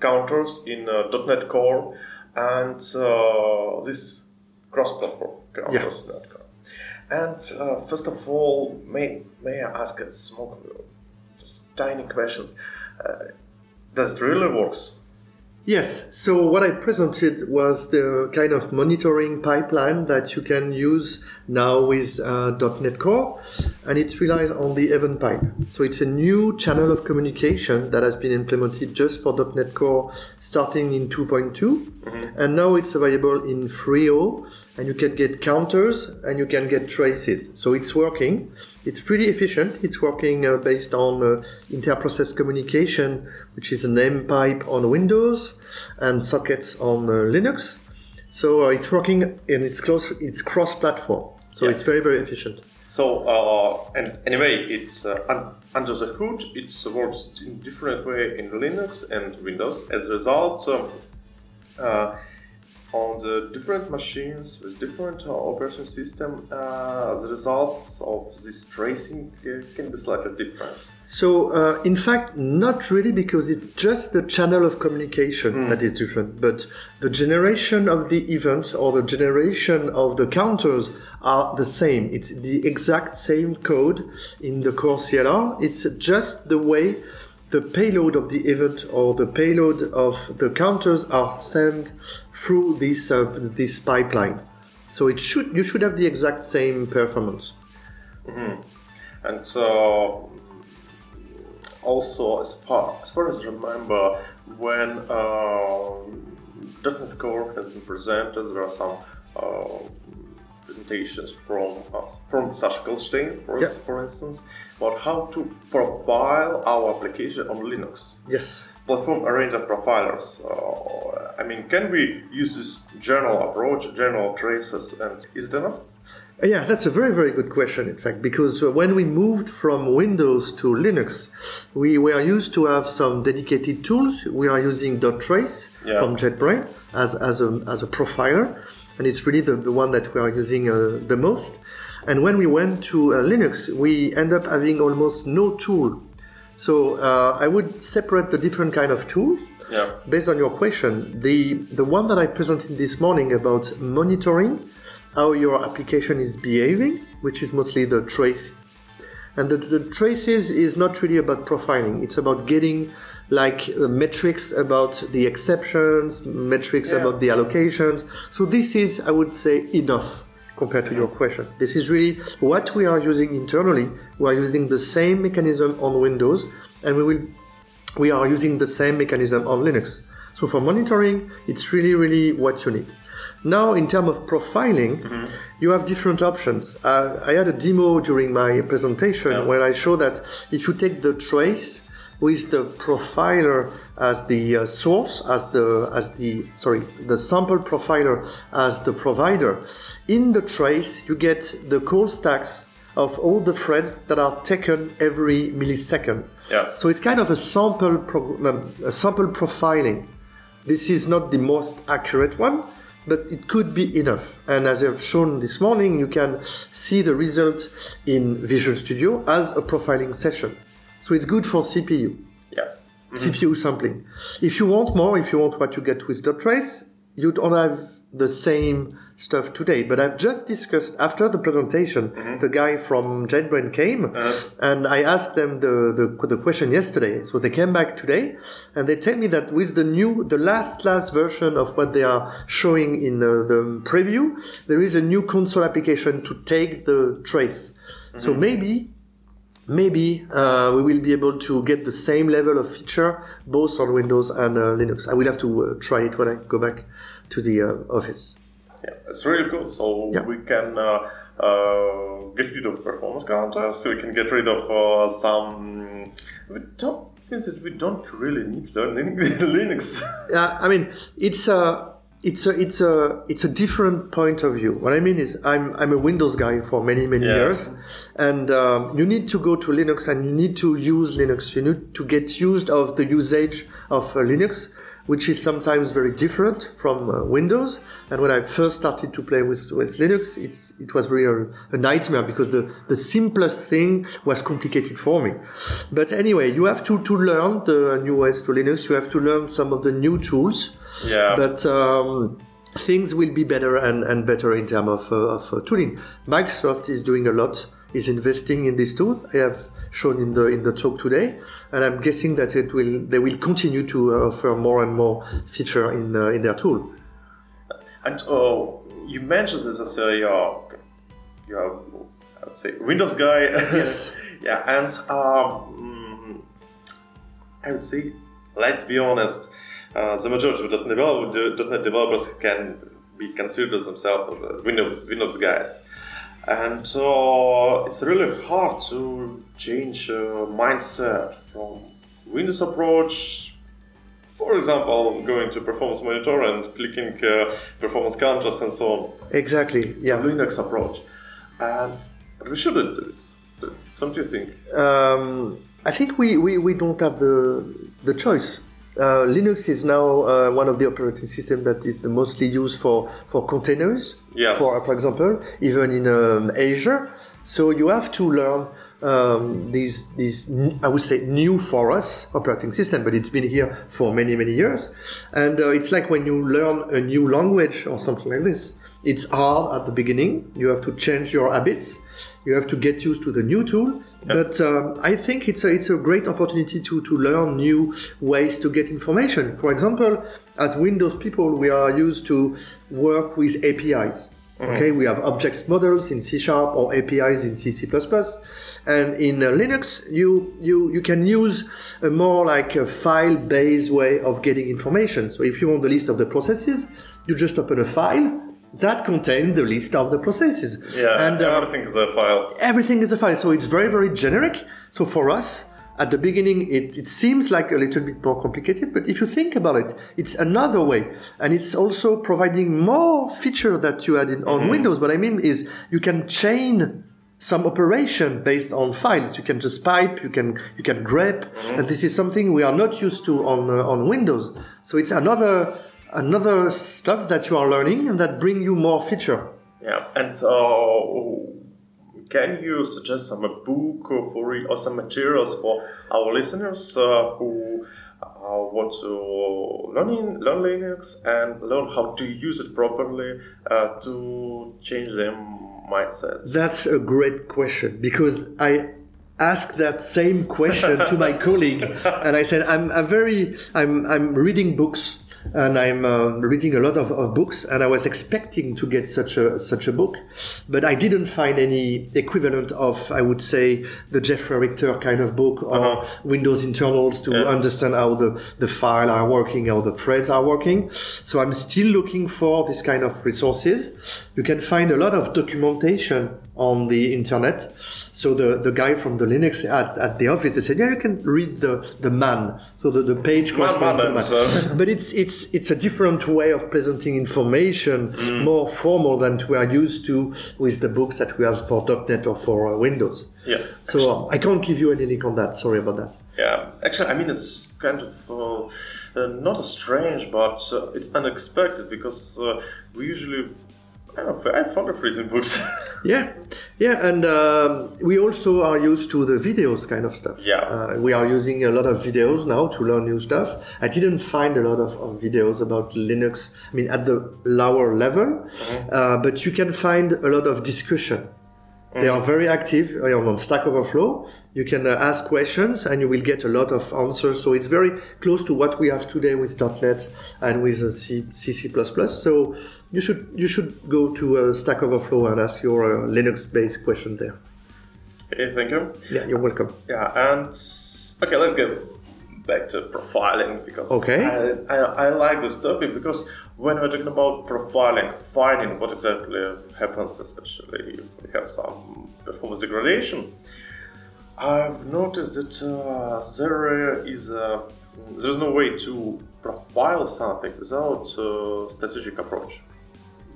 [0.00, 1.98] Counters in uh, .NET Core
[2.34, 4.24] and uh, this
[4.70, 6.08] cross-platform counters.
[6.08, 6.40] .NET Core.
[7.10, 10.58] And uh, first of all, may may I ask a small,
[11.38, 12.56] just tiny questions?
[13.04, 13.32] Uh,
[13.94, 14.99] does it really works?
[15.66, 16.16] Yes.
[16.16, 21.84] So what I presented was the kind of monitoring pipeline that you can use now
[21.84, 23.42] with uh, .NET Core,
[23.84, 25.42] and it relies on the event pipe.
[25.68, 30.12] So it's a new channel of communication that has been implemented just for .NET Core,
[30.38, 36.38] starting in 2.2, and now it's available in 3.0, and you can get counters and
[36.38, 37.50] you can get traces.
[37.54, 38.50] So it's working.
[38.84, 39.82] It's pretty efficient.
[39.84, 45.58] It's working uh, based on uh, inter-process communication, which is a named pipe on Windows
[45.98, 47.78] and sockets on uh, Linux.
[48.30, 50.12] So uh, it's working and it's close.
[50.20, 51.28] It's cross-platform.
[51.52, 51.72] So Yeah.
[51.72, 52.60] it's very very efficient.
[52.88, 56.42] So, uh, and anyway, it's uh, un- under the hood.
[56.56, 59.88] It works in different way in Linux and Windows.
[59.90, 60.88] As a result, um,
[62.92, 69.32] on the different machines with different uh, operation system, uh, the results of this tracing
[69.42, 70.88] uh, can be slightly different.
[71.06, 75.92] So uh, in fact, not really because it's just the channel of communication that is
[75.92, 76.66] different, but
[77.00, 80.90] the generation of the event or the generation of the counters
[81.22, 82.08] are the same.
[82.12, 84.08] It's the exact same code
[84.40, 85.62] in the core CLR.
[85.62, 86.96] It's just the way
[87.50, 91.92] the payload of the event or the payload of the counters are sent
[92.40, 93.24] through this uh,
[93.60, 94.40] this pipeline.
[94.88, 97.52] So it should you should have the exact same performance.
[99.22, 100.30] And so,
[101.82, 104.26] also, as far, as far as I remember,
[104.56, 105.96] when uh,
[106.84, 108.96] .NET Core has been presented, there are some
[109.36, 109.78] uh,
[110.64, 114.46] presentations from uh, from Sasha Goldshtein, for, for instance,
[114.78, 118.20] about how to profile our application on Linux.
[118.28, 118.68] Yes.
[118.90, 120.26] Platform-oriented profilers.
[120.44, 125.78] Uh, I mean, can we use this general approach, general traces, and is it enough?
[126.42, 129.94] Yeah, that's a very, very good question, in fact, because uh, when we moved from
[129.94, 131.28] Windows to Linux,
[131.72, 134.24] we were used to have some dedicated tools.
[134.24, 136.00] We are using dotTrace Yeah.
[136.00, 138.60] from JetBrains as, as, a, as a profiler,
[138.98, 141.58] and it's really the, the one that we are using uh, the most.
[142.08, 146.02] And when we went to uh, Linux, we end up having almost no tool.
[146.66, 149.38] So uh, I would separate the different kind of tools
[149.76, 149.86] Yeah.
[150.14, 150.92] based on your question,
[151.26, 151.36] the
[151.80, 153.64] the one that I presented this morning about
[153.98, 154.52] monitoring
[155.18, 158.44] how your application is behaving, which is mostly the trace.
[159.36, 162.02] And the, the traces is not really about profiling.
[162.06, 162.78] It's about getting
[163.40, 167.00] like uh, metrics about the exceptions, metrics Yeah.
[167.00, 167.98] about the allocations.
[168.36, 170.08] So this is, I would say, enough
[170.60, 171.44] compared to your question.
[171.58, 172.12] This is really
[172.50, 173.86] what we are using internally.
[174.20, 176.40] We are using the same mechanism on Windows,
[176.84, 177.22] and we will
[178.04, 179.86] we are using the same mechanism on Linux.
[180.38, 181.16] So for monitoring,
[181.50, 182.88] it's really really what you need.
[183.56, 184.92] Now, in terms of profiling,
[185.62, 186.62] you have different options.
[186.84, 189.46] Uh, I had a demo during my presentation Yeah.
[189.48, 190.14] where I show that
[190.56, 191.70] if you take the trace
[192.26, 193.58] with the profiler
[194.00, 199.64] as the uh, source, as the as the sorry, the sample profiler as the provider,
[200.08, 202.66] in the trace you get the call stacks
[202.96, 206.24] of all the threads that are taken every millisecond.
[206.50, 206.74] Yeah.
[206.74, 210.06] So it's kind of a sample pro- um, a sample profiling.
[210.66, 212.64] This is not the most accurate one,
[213.06, 214.36] but it could be enough.
[214.48, 216.40] And as I've shown this morning, you can
[216.72, 217.70] see the result
[218.06, 220.56] in Visual Studio as a profiling session.
[221.00, 222.16] So it's good for CPU.
[223.12, 223.28] Mm-hmm.
[223.28, 223.40] Yeah.
[223.40, 224.04] CPU sampling.
[224.40, 227.90] If you want more, if you want what you get with dotTrace, you don't have
[228.12, 229.82] the same stuff today.
[229.82, 232.38] But I've just discussed after the presentation, mm-hmm.
[232.38, 234.32] the guy from JetBrain came, uh-huh.
[234.60, 237.22] and I asked them the, the the question yesterday.
[237.24, 238.36] So they came back today,
[238.74, 242.02] and they tell me that with the new, the last last version of what they
[242.02, 247.20] are showing in uh, the preview, there is a new console application to take the
[247.24, 247.74] trace.
[248.16, 248.40] So mm-hmm.
[248.40, 248.90] maybe
[249.70, 253.92] maybe uh, we will be able to get the same level of feature both on
[253.94, 255.08] Windows and uh, Linux.
[255.08, 256.84] I will have to uh, try it when I go back
[257.30, 258.36] to the uh, office.
[258.84, 259.68] Yeah, it's really cool.
[259.70, 260.22] So Yeah.
[260.22, 263.76] we can uh, uh, get rid of performance counters.
[263.76, 266.10] So we can get rid of uh, some.
[266.48, 267.08] We don't.
[267.30, 269.16] Means that we don't really need learning
[269.56, 270.02] Linux.
[270.34, 271.89] Uh, I mean, it's a
[272.22, 274.72] it's a it's a it's a different point of view.
[274.74, 277.36] What I mean is, I'm I'm a Windows guy for many many Yeah.
[277.36, 277.70] years,
[278.16, 281.54] and um, you need to go to Linux and you need to use Linux.
[281.56, 284.72] You need to get used of the usage of uh, Linux,
[285.10, 287.80] which is sometimes very different from uh, Windows.
[288.10, 291.36] And when I first started to play with, with Linux, it's it was really a,
[291.76, 292.62] a nightmare because the
[292.92, 293.90] the simplest thing
[294.24, 295.32] was complicated for me.
[295.98, 298.88] But anyway, you have to to learn the new ways to Linux.
[298.88, 301.34] You have to learn some of the new tools yeah.
[301.36, 302.38] but um,
[302.78, 305.98] things will be better and, and better in terms of, uh, of uh, tooling.
[306.26, 309.24] Microsoft is doing a lot, is investing in these tools.
[309.34, 311.40] I have shown in the in the talk today,
[311.72, 315.26] and I'm guessing that it will they will continue to uh, offer more and more
[315.46, 316.90] feature in uh, in their tool.
[318.04, 318.66] And uh,
[319.06, 320.78] you mentioned this as a your,
[321.48, 321.82] your
[322.42, 323.40] I would say Windows guy.
[323.72, 324.12] Yes.
[324.42, 326.42] yeah, and um,
[327.64, 328.12] I would say,
[328.56, 329.48] let's be honest,
[329.94, 332.78] uh, the majority of .NET, develop, .NET developers can
[333.18, 335.84] be considered themselves as a Windows, Windows guys.
[336.50, 341.80] And uh, it's really hard to change uh, mindset from
[342.26, 343.50] Windows approach
[344.40, 349.12] for example, going to performance monitor and clicking uh, performance counters and so on.
[349.32, 349.94] Exactly.
[350.00, 350.18] Yeah.
[350.20, 350.96] Linux approach.
[351.58, 351.92] And
[352.38, 353.72] but we shouldn't do it.
[354.00, 354.48] Don't you think?
[354.74, 357.36] Um, I think we, we, we don't have the
[358.04, 358.60] the choice.
[359.00, 362.78] Uh, Linux is now uh, one of the operating systems that is the mostly used
[362.78, 364.16] for, for containers.
[364.34, 364.58] Yes.
[364.58, 367.10] For for example, even in um, Azure.
[367.42, 368.68] So you have to learn
[369.02, 370.50] um, these these
[370.82, 374.52] I would say new for us operating system, but it's been here for many many
[374.52, 374.90] years.
[375.32, 378.76] And uh, it's like when you learn a new language or something like this.
[379.02, 380.52] It's hard at the beginning.
[380.54, 381.96] You have to change your habits.
[382.46, 384.02] You have to get used to the new tool.
[384.26, 388.58] But um, I think it's a, it's a great opportunity to, to learn new ways
[388.60, 389.56] to get information.
[389.58, 390.22] For example,
[390.58, 392.56] as Windows people, we are used to
[392.90, 394.30] work with APIs.
[394.60, 397.86] Okay, we have objects models in C Sharp or APIs in C, C++.
[397.86, 401.70] And in uh, Linux, you, you, you can use
[402.02, 405.32] a more like a file-based way of getting information.
[405.32, 406.92] So if you want the list of the processes,
[407.26, 410.94] you just open a file that contains the list of the processes.
[410.96, 412.54] Yeah, and uh, everything is a file.
[412.60, 413.36] everything is a file.
[413.36, 414.64] So it's very, very generic.
[414.90, 418.94] So for us, at the beginning, it, it seems like a little bit more complicated,
[418.94, 421.12] but if you think about it, it's another way.
[421.38, 424.98] And it's also providing more feature that you had in, on Windows.
[424.98, 427.04] What I mean is you can chain
[427.36, 429.36] some operation based on files.
[429.36, 431.50] You can just pipe, you can, you can grep.
[431.76, 434.56] And this is something we are not used to on, uh, on Windows.
[434.82, 435.78] So it's another,
[436.12, 439.48] another stuff that you are learning and that bring you more feature.
[439.82, 441.00] Yeah, and uh,
[442.28, 447.86] can you suggest some a book for or some materials for our listeners uh, who
[448.22, 448.26] uh,
[448.76, 454.74] want to learn in, learn Linux and learn how to use it properly uh, to
[454.80, 456.52] change their mindset?
[456.52, 458.90] That's a great question because I
[459.38, 464.34] asked that same question to my colleague, and I said, "I'm, I'm very, I'm, I'm
[464.34, 465.18] reading books."
[465.54, 469.08] And I'm uh, reading a lot of, of books, and I was expecting to get
[469.08, 470.16] such a such a book,
[470.68, 475.34] but I didn't find any equivalent of, I would say, the Jeffrey Richter kind of
[475.36, 476.06] book or Uh-huh.
[476.24, 477.44] Windows internals to Yeah.
[477.44, 480.90] understand how the, the file are working, how the threads are working.
[481.24, 483.92] So I'm still looking for this kind of resources.
[484.36, 486.30] You can find a lot of documentation
[486.60, 487.72] on the internet.
[488.12, 490.96] So the, the guy from the Linux at, at the office, they said, yeah, you
[490.96, 492.60] can read the, the man.
[492.82, 494.24] So the, the page corresponds to man, man.
[494.24, 498.44] so- But it's, it's, it's a different way of presenting information, Mm.
[498.44, 501.78] more formal than we are used to with the books that we have for
[502.08, 503.30] .NET or for uh, Windows.
[503.46, 503.62] Yeah.
[503.84, 505.56] So I can't give you any link on that.
[505.56, 506.10] Sorry about that.
[506.38, 508.64] Yeah, actually, I mean, it's kind of uh,
[509.18, 512.60] uh, not a strange, but uh, it's unexpected because uh,
[512.94, 513.48] we usually,
[514.20, 515.62] I don't know, I fond of reading books.
[516.02, 516.32] Yeah,
[516.78, 520.38] yeah, and um, we also are used to the videos kind of stuff.
[520.40, 520.60] Yeah.
[520.60, 523.50] uh, we are using a lot of videos now to learn new stuff.
[523.82, 526.54] I didn't find a lot of, of videos about Linux.
[526.72, 528.48] I mean, at the lower level,
[528.90, 531.28] uh, but you can find a lot of discussion.
[531.92, 534.28] They are very active uh, on Stack Overflow.
[534.54, 537.42] You can uh, ask questions and you will get a lot of answers.
[537.42, 537.90] So it's very
[538.20, 540.08] close to what we have today with .NET
[540.40, 541.52] and with uh, C, C++.
[542.08, 542.56] So
[542.92, 547.16] you should you should go to uh, Stack Overflow and ask your uh, Linux-based question
[547.16, 547.36] there.
[548.32, 548.80] okay, thank you.
[549.10, 549.72] Yeah, you're welcome.
[549.88, 550.46] Yeah, and
[551.24, 551.70] okay, let's get
[552.46, 554.24] back to profiling because Okay.
[554.24, 559.40] I, I, I like this topic because when we're talking about profiling, finding what exactly
[559.78, 563.32] happens, especially if we have some performance degradation,
[564.38, 567.62] I've noticed that uh, there is a
[568.22, 572.62] there's no way to profile something without uh, strategic approach,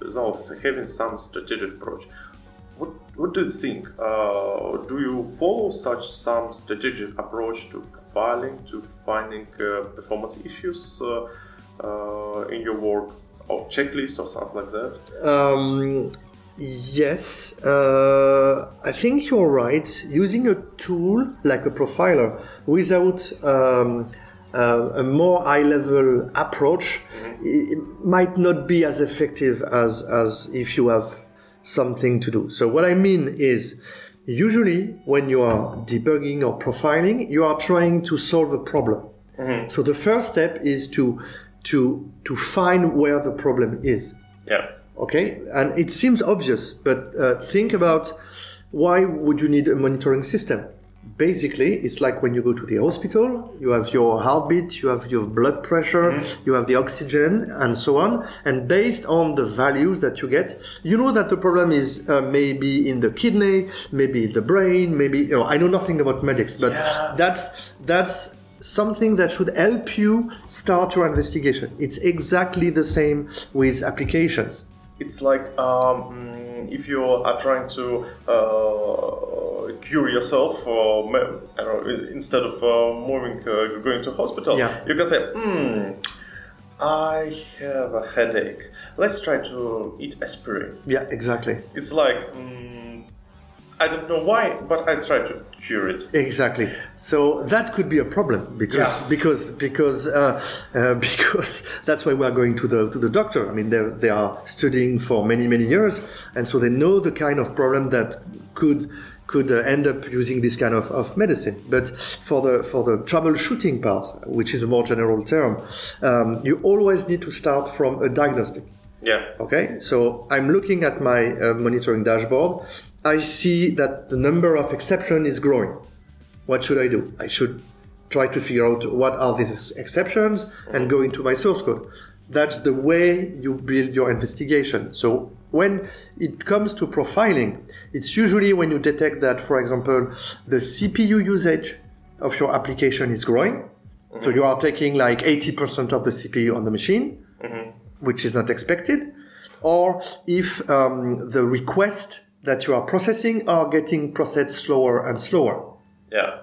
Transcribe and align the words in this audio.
without 0.05 0.39
having 0.63 0.87
some 0.87 1.19
strategic 1.19 1.71
approach. 1.75 2.05
What, 2.79 2.91
what 3.17 3.35
do 3.35 3.45
you 3.45 3.51
think? 3.51 3.89
Uh, 3.99 4.79
do 4.89 5.01
you 5.01 5.33
follow 5.39 5.71
such 5.71 6.09
some 6.11 6.53
strategic 6.53 7.19
approach 7.19 7.71
to 7.71 7.85
profiling, 7.95 8.69
to 8.71 8.83
finding 9.07 9.47
uh, 9.61 9.85
performance 9.95 10.39
issues 10.45 11.01
uh, 11.01 11.29
uh, 11.83 12.49
in 12.49 12.61
your 12.63 12.79
work, 12.79 13.11
or 13.49 13.67
checklist 13.69 14.19
or 14.19 14.27
something 14.27 14.57
like 14.57 14.71
that? 14.73 14.99
Um, 15.23 16.13
yes, 16.57 17.63
uh, 17.63 18.71
I 18.83 18.93
think 18.93 19.31
you're 19.31 19.49
right. 19.49 20.05
Using 20.09 20.49
a 20.49 20.57
tool 20.77 21.29
like 21.45 21.67
a 21.67 21.71
profiler 21.71 22.43
without 22.67 23.33
um, 23.45 24.11
uh, 24.55 24.91
a 24.95 25.03
more 25.03 25.43
high-level 25.43 26.31
approach 26.35 27.01
it 27.43 27.79
might 28.05 28.39
not 28.39 28.67
be 28.67 28.85
as 28.85 29.01
effective 29.01 29.63
as 29.63 30.05
as 30.05 30.51
if 30.55 30.77
you 30.77 30.89
have 30.89 31.09
something 31.63 32.21
to 32.21 32.31
do. 32.31 32.51
So 32.51 32.69
what 32.69 32.85
I 32.85 32.95
mean 32.95 33.35
is. 33.39 33.81
Usually, 34.27 34.87
when 35.05 35.29
you 35.29 35.43
are 35.43 35.77
debugging 35.85 36.41
or 36.47 36.59
profiling, 36.59 37.29
you 37.29 37.45
are 37.45 37.59
trying 37.59 38.01
to 38.05 38.17
solve 38.17 38.55
a 38.55 38.59
problem. 38.59 39.01
So 39.69 39.83
the 39.83 39.95
first 39.95 40.33
step 40.33 40.61
is 40.63 40.89
to 40.97 41.21
to 41.65 42.11
to 42.25 42.35
find 42.35 42.95
where 42.95 43.21
the 43.21 43.33
problem 43.33 43.81
is. 43.83 44.15
Yeah. 44.49 44.71
Okay, 44.97 45.43
and 45.53 45.79
it 45.79 45.91
seems 45.91 46.23
obvious, 46.23 46.73
but 46.73 47.15
uh, 47.17 47.35
think 47.53 47.75
about 47.75 48.13
why 48.71 49.05
would 49.05 49.43
you 49.43 49.49
need 49.49 49.69
a 49.69 49.75
monitoring 49.77 50.23
system? 50.23 50.59
Basically, 51.17 51.77
it's 51.77 52.01
like 52.01 52.23
when 52.23 52.35
you 52.35 52.43
go 52.43 52.53
to 52.53 52.67
the 52.67 52.77
hospital, 52.77 53.55
you 53.61 53.71
have 53.71 53.93
your 53.93 54.21
heartbeat, 54.21 54.83
you 54.83 54.89
have 54.89 55.11
your 55.11 55.27
blood 55.27 55.63
pressure, 55.63 56.21
you 56.45 56.55
have 56.55 56.67
the 56.67 56.75
oxygen, 56.75 57.51
and 57.53 57.77
so 57.77 57.99
on. 57.99 58.27
And 58.45 58.67
based 58.67 59.07
on 59.07 59.37
the 59.37 59.47
values 59.47 60.01
that 60.01 60.23
you 60.23 60.29
get, 60.29 60.61
you 60.83 60.97
know 60.97 61.13
that 61.13 61.29
the 61.29 61.37
problem 61.37 61.71
is 61.71 62.09
uh, 62.11 62.21
maybe 62.21 62.89
in 62.89 63.01
the 63.01 63.11
kidney, 63.11 63.69
maybe 63.93 64.25
in 64.25 64.33
the 64.33 64.43
brain, 64.43 64.97
maybe 64.99 65.21
you 65.21 65.37
know. 65.37 65.45
I 65.45 65.57
know 65.57 65.69
nothing 65.69 66.01
about 66.01 66.25
medics, 66.25 66.55
but 66.55 66.73
that's 67.17 67.73
that's 67.83 68.41
something 68.59 69.17
that 69.17 69.31
should 69.31 69.55
help 69.57 69.97
you 69.97 70.33
start 70.47 70.97
your 70.97 71.07
investigation. 71.07 71.71
It's 71.79 71.99
exactly 71.99 72.71
the 72.71 72.85
same 72.85 73.31
with 73.53 73.83
applications. 73.83 74.65
It's 75.01 75.21
like 75.23 75.43
um, 75.59 75.97
mm, 76.15 76.73
if 76.73 76.87
you 76.89 77.05
are 77.05 77.39
trying 77.41 77.69
to 77.71 78.07
uh, 78.29 79.73
cure 79.81 80.09
yourself, 80.09 80.65
or 80.67 81.09
I 81.59 81.65
don't 81.65 81.87
know, 81.87 82.09
instead 82.13 82.43
of 82.43 82.63
uh, 82.63 82.95
moving, 83.09 83.39
uh, 83.41 83.81
going 83.83 84.03
to 84.05 84.13
hospital, 84.13 84.57
Yeah. 84.59 84.71
you 84.87 84.95
can 84.95 85.07
say, 85.07 85.21
"Hmm, 85.35 85.93
I 86.81 87.33
have 87.61 87.95
a 87.95 88.05
headache. 88.15 88.63
Let's 88.97 89.21
try 89.21 89.39
to 89.39 89.97
eat 89.99 90.15
aspirin." 90.23 90.79
Yeah, 90.87 91.05
exactly. 91.11 91.57
It's 91.75 91.93
like 91.93 92.19
mm, 92.33 92.94
I 93.81 93.89
don't 93.89 94.09
know 94.09 94.23
why, 94.23 94.57
but 94.69 94.89
I 94.89 94.95
try 94.95 95.19
to 95.19 95.43
cure 95.61 95.89
it. 95.89 96.09
Exactly. 96.15 96.71
So 96.97 97.43
that 97.45 97.73
could 97.73 97.89
be 97.89 97.99
a 97.99 98.05
problem 98.05 98.57
because 98.57 98.79
Yes. 98.79 99.11
because 99.11 99.51
because 99.51 100.07
uh, 100.07 100.41
uh, 100.75 100.95
because 101.09 101.63
that's 101.85 102.07
why 102.07 102.15
we 102.15 102.25
are 102.25 102.31
going 102.31 102.57
to 102.57 102.69
the 102.69 102.91
to 102.91 102.99
the 102.99 103.11
doctor. 103.11 103.51
I 103.51 103.53
mean, 103.53 103.71
they 103.71 103.83
they 103.99 104.11
are 104.11 104.39
studying 104.45 104.99
for 105.01 105.25
many 105.25 105.47
many 105.49 105.65
years, 105.65 106.01
and 106.37 106.47
so 106.47 106.59
they 106.59 106.71
know 106.71 107.01
the 107.01 107.11
kind 107.13 107.39
of 107.41 107.55
problem 107.57 107.91
that 107.91 108.17
could 108.55 108.91
could 109.27 109.51
uh, 109.51 109.57
end 109.75 109.87
up 109.87 110.09
using 110.11 110.43
this 110.43 110.55
kind 110.55 110.75
of, 110.75 110.91
of 110.91 111.17
medicine. 111.17 111.57
But 111.69 111.89
for 111.89 112.43
the 112.43 112.63
for 112.63 112.85
the 112.85 112.99
troubleshooting 112.99 113.83
part, 113.83 114.07
which 114.29 114.55
is 114.55 114.63
a 114.63 114.67
more 114.67 114.85
general 114.87 115.25
term, 115.25 115.61
um, 116.03 116.41
you 116.45 116.61
always 116.63 117.09
need 117.09 117.23
to 117.23 117.31
start 117.31 117.75
from 117.75 118.03
a 118.03 118.09
diagnostic. 118.09 118.63
Yeah. 119.03 119.35
Okay, 119.41 119.79
so 119.81 120.27
I'm 120.31 120.49
looking 120.51 120.85
at 120.85 121.01
my 121.01 121.33
uh, 121.33 121.55
monitoring 121.55 122.05
dashboard. 122.05 122.67
I 123.05 123.21
see 123.21 123.71
that 123.71 124.09
the 124.09 124.17
number 124.17 124.57
of 124.57 124.73
exception 124.73 125.27
is 125.27 125.39
growing. 125.39 125.77
What 126.47 126.65
should 126.65 126.79
I 126.79 126.89
do? 126.89 127.13
I 127.19 127.27
should 127.27 127.63
try 128.11 128.27
to 128.29 128.41
figure 128.41 128.67
out 128.67 128.93
what 128.93 129.15
are 129.15 129.37
these 129.37 129.73
exceptions 129.73 130.53
and 130.71 130.89
go 130.89 131.03
into 131.03 131.23
my 131.23 131.35
source 131.35 131.63
code. 131.63 131.87
That's 132.31 132.61
the 132.61 132.73
way 132.73 133.35
you 133.41 133.55
build 133.55 133.95
your 133.95 134.11
investigation. 134.11 134.95
So 134.95 135.31
when 135.51 135.89
it 136.19 136.45
comes 136.45 136.73
to 136.75 136.87
profiling, 136.87 137.63
it's 137.93 138.17
usually 138.17 138.53
when 138.53 138.71
you 138.71 138.79
detect 138.79 139.21
that, 139.21 139.41
for 139.41 139.59
example, 139.59 140.13
the 140.47 140.57
CPU 140.57 141.25
usage 141.25 141.75
of 142.21 142.39
your 142.41 142.55
application 142.55 143.11
is 143.11 143.25
growing. 143.25 143.69
So 144.21 144.31
you 144.31 144.45
are 144.45 144.59
taking 144.59 144.95
like 144.95 145.21
80% 145.21 145.93
of 145.93 146.05
the 146.05 146.11
CPU 146.11 146.57
on 146.57 146.65
the 146.65 146.71
machine 146.71 147.25
which 148.05 148.25
is 148.25 148.35
not 148.35 148.51
expected, 148.51 149.13
or 149.63 150.03
if 150.27 150.69
um, 150.71 151.31
the 151.31 151.45
request 151.45 152.21
that 152.45 152.67
you 152.67 152.75
are 152.75 152.83
processing 152.83 153.49
are 153.49 153.69
getting 153.69 154.13
processed 154.13 154.57
slower 154.65 155.09
and 155.09 155.21
slower. 155.21 155.73
Yeah. 156.13 156.41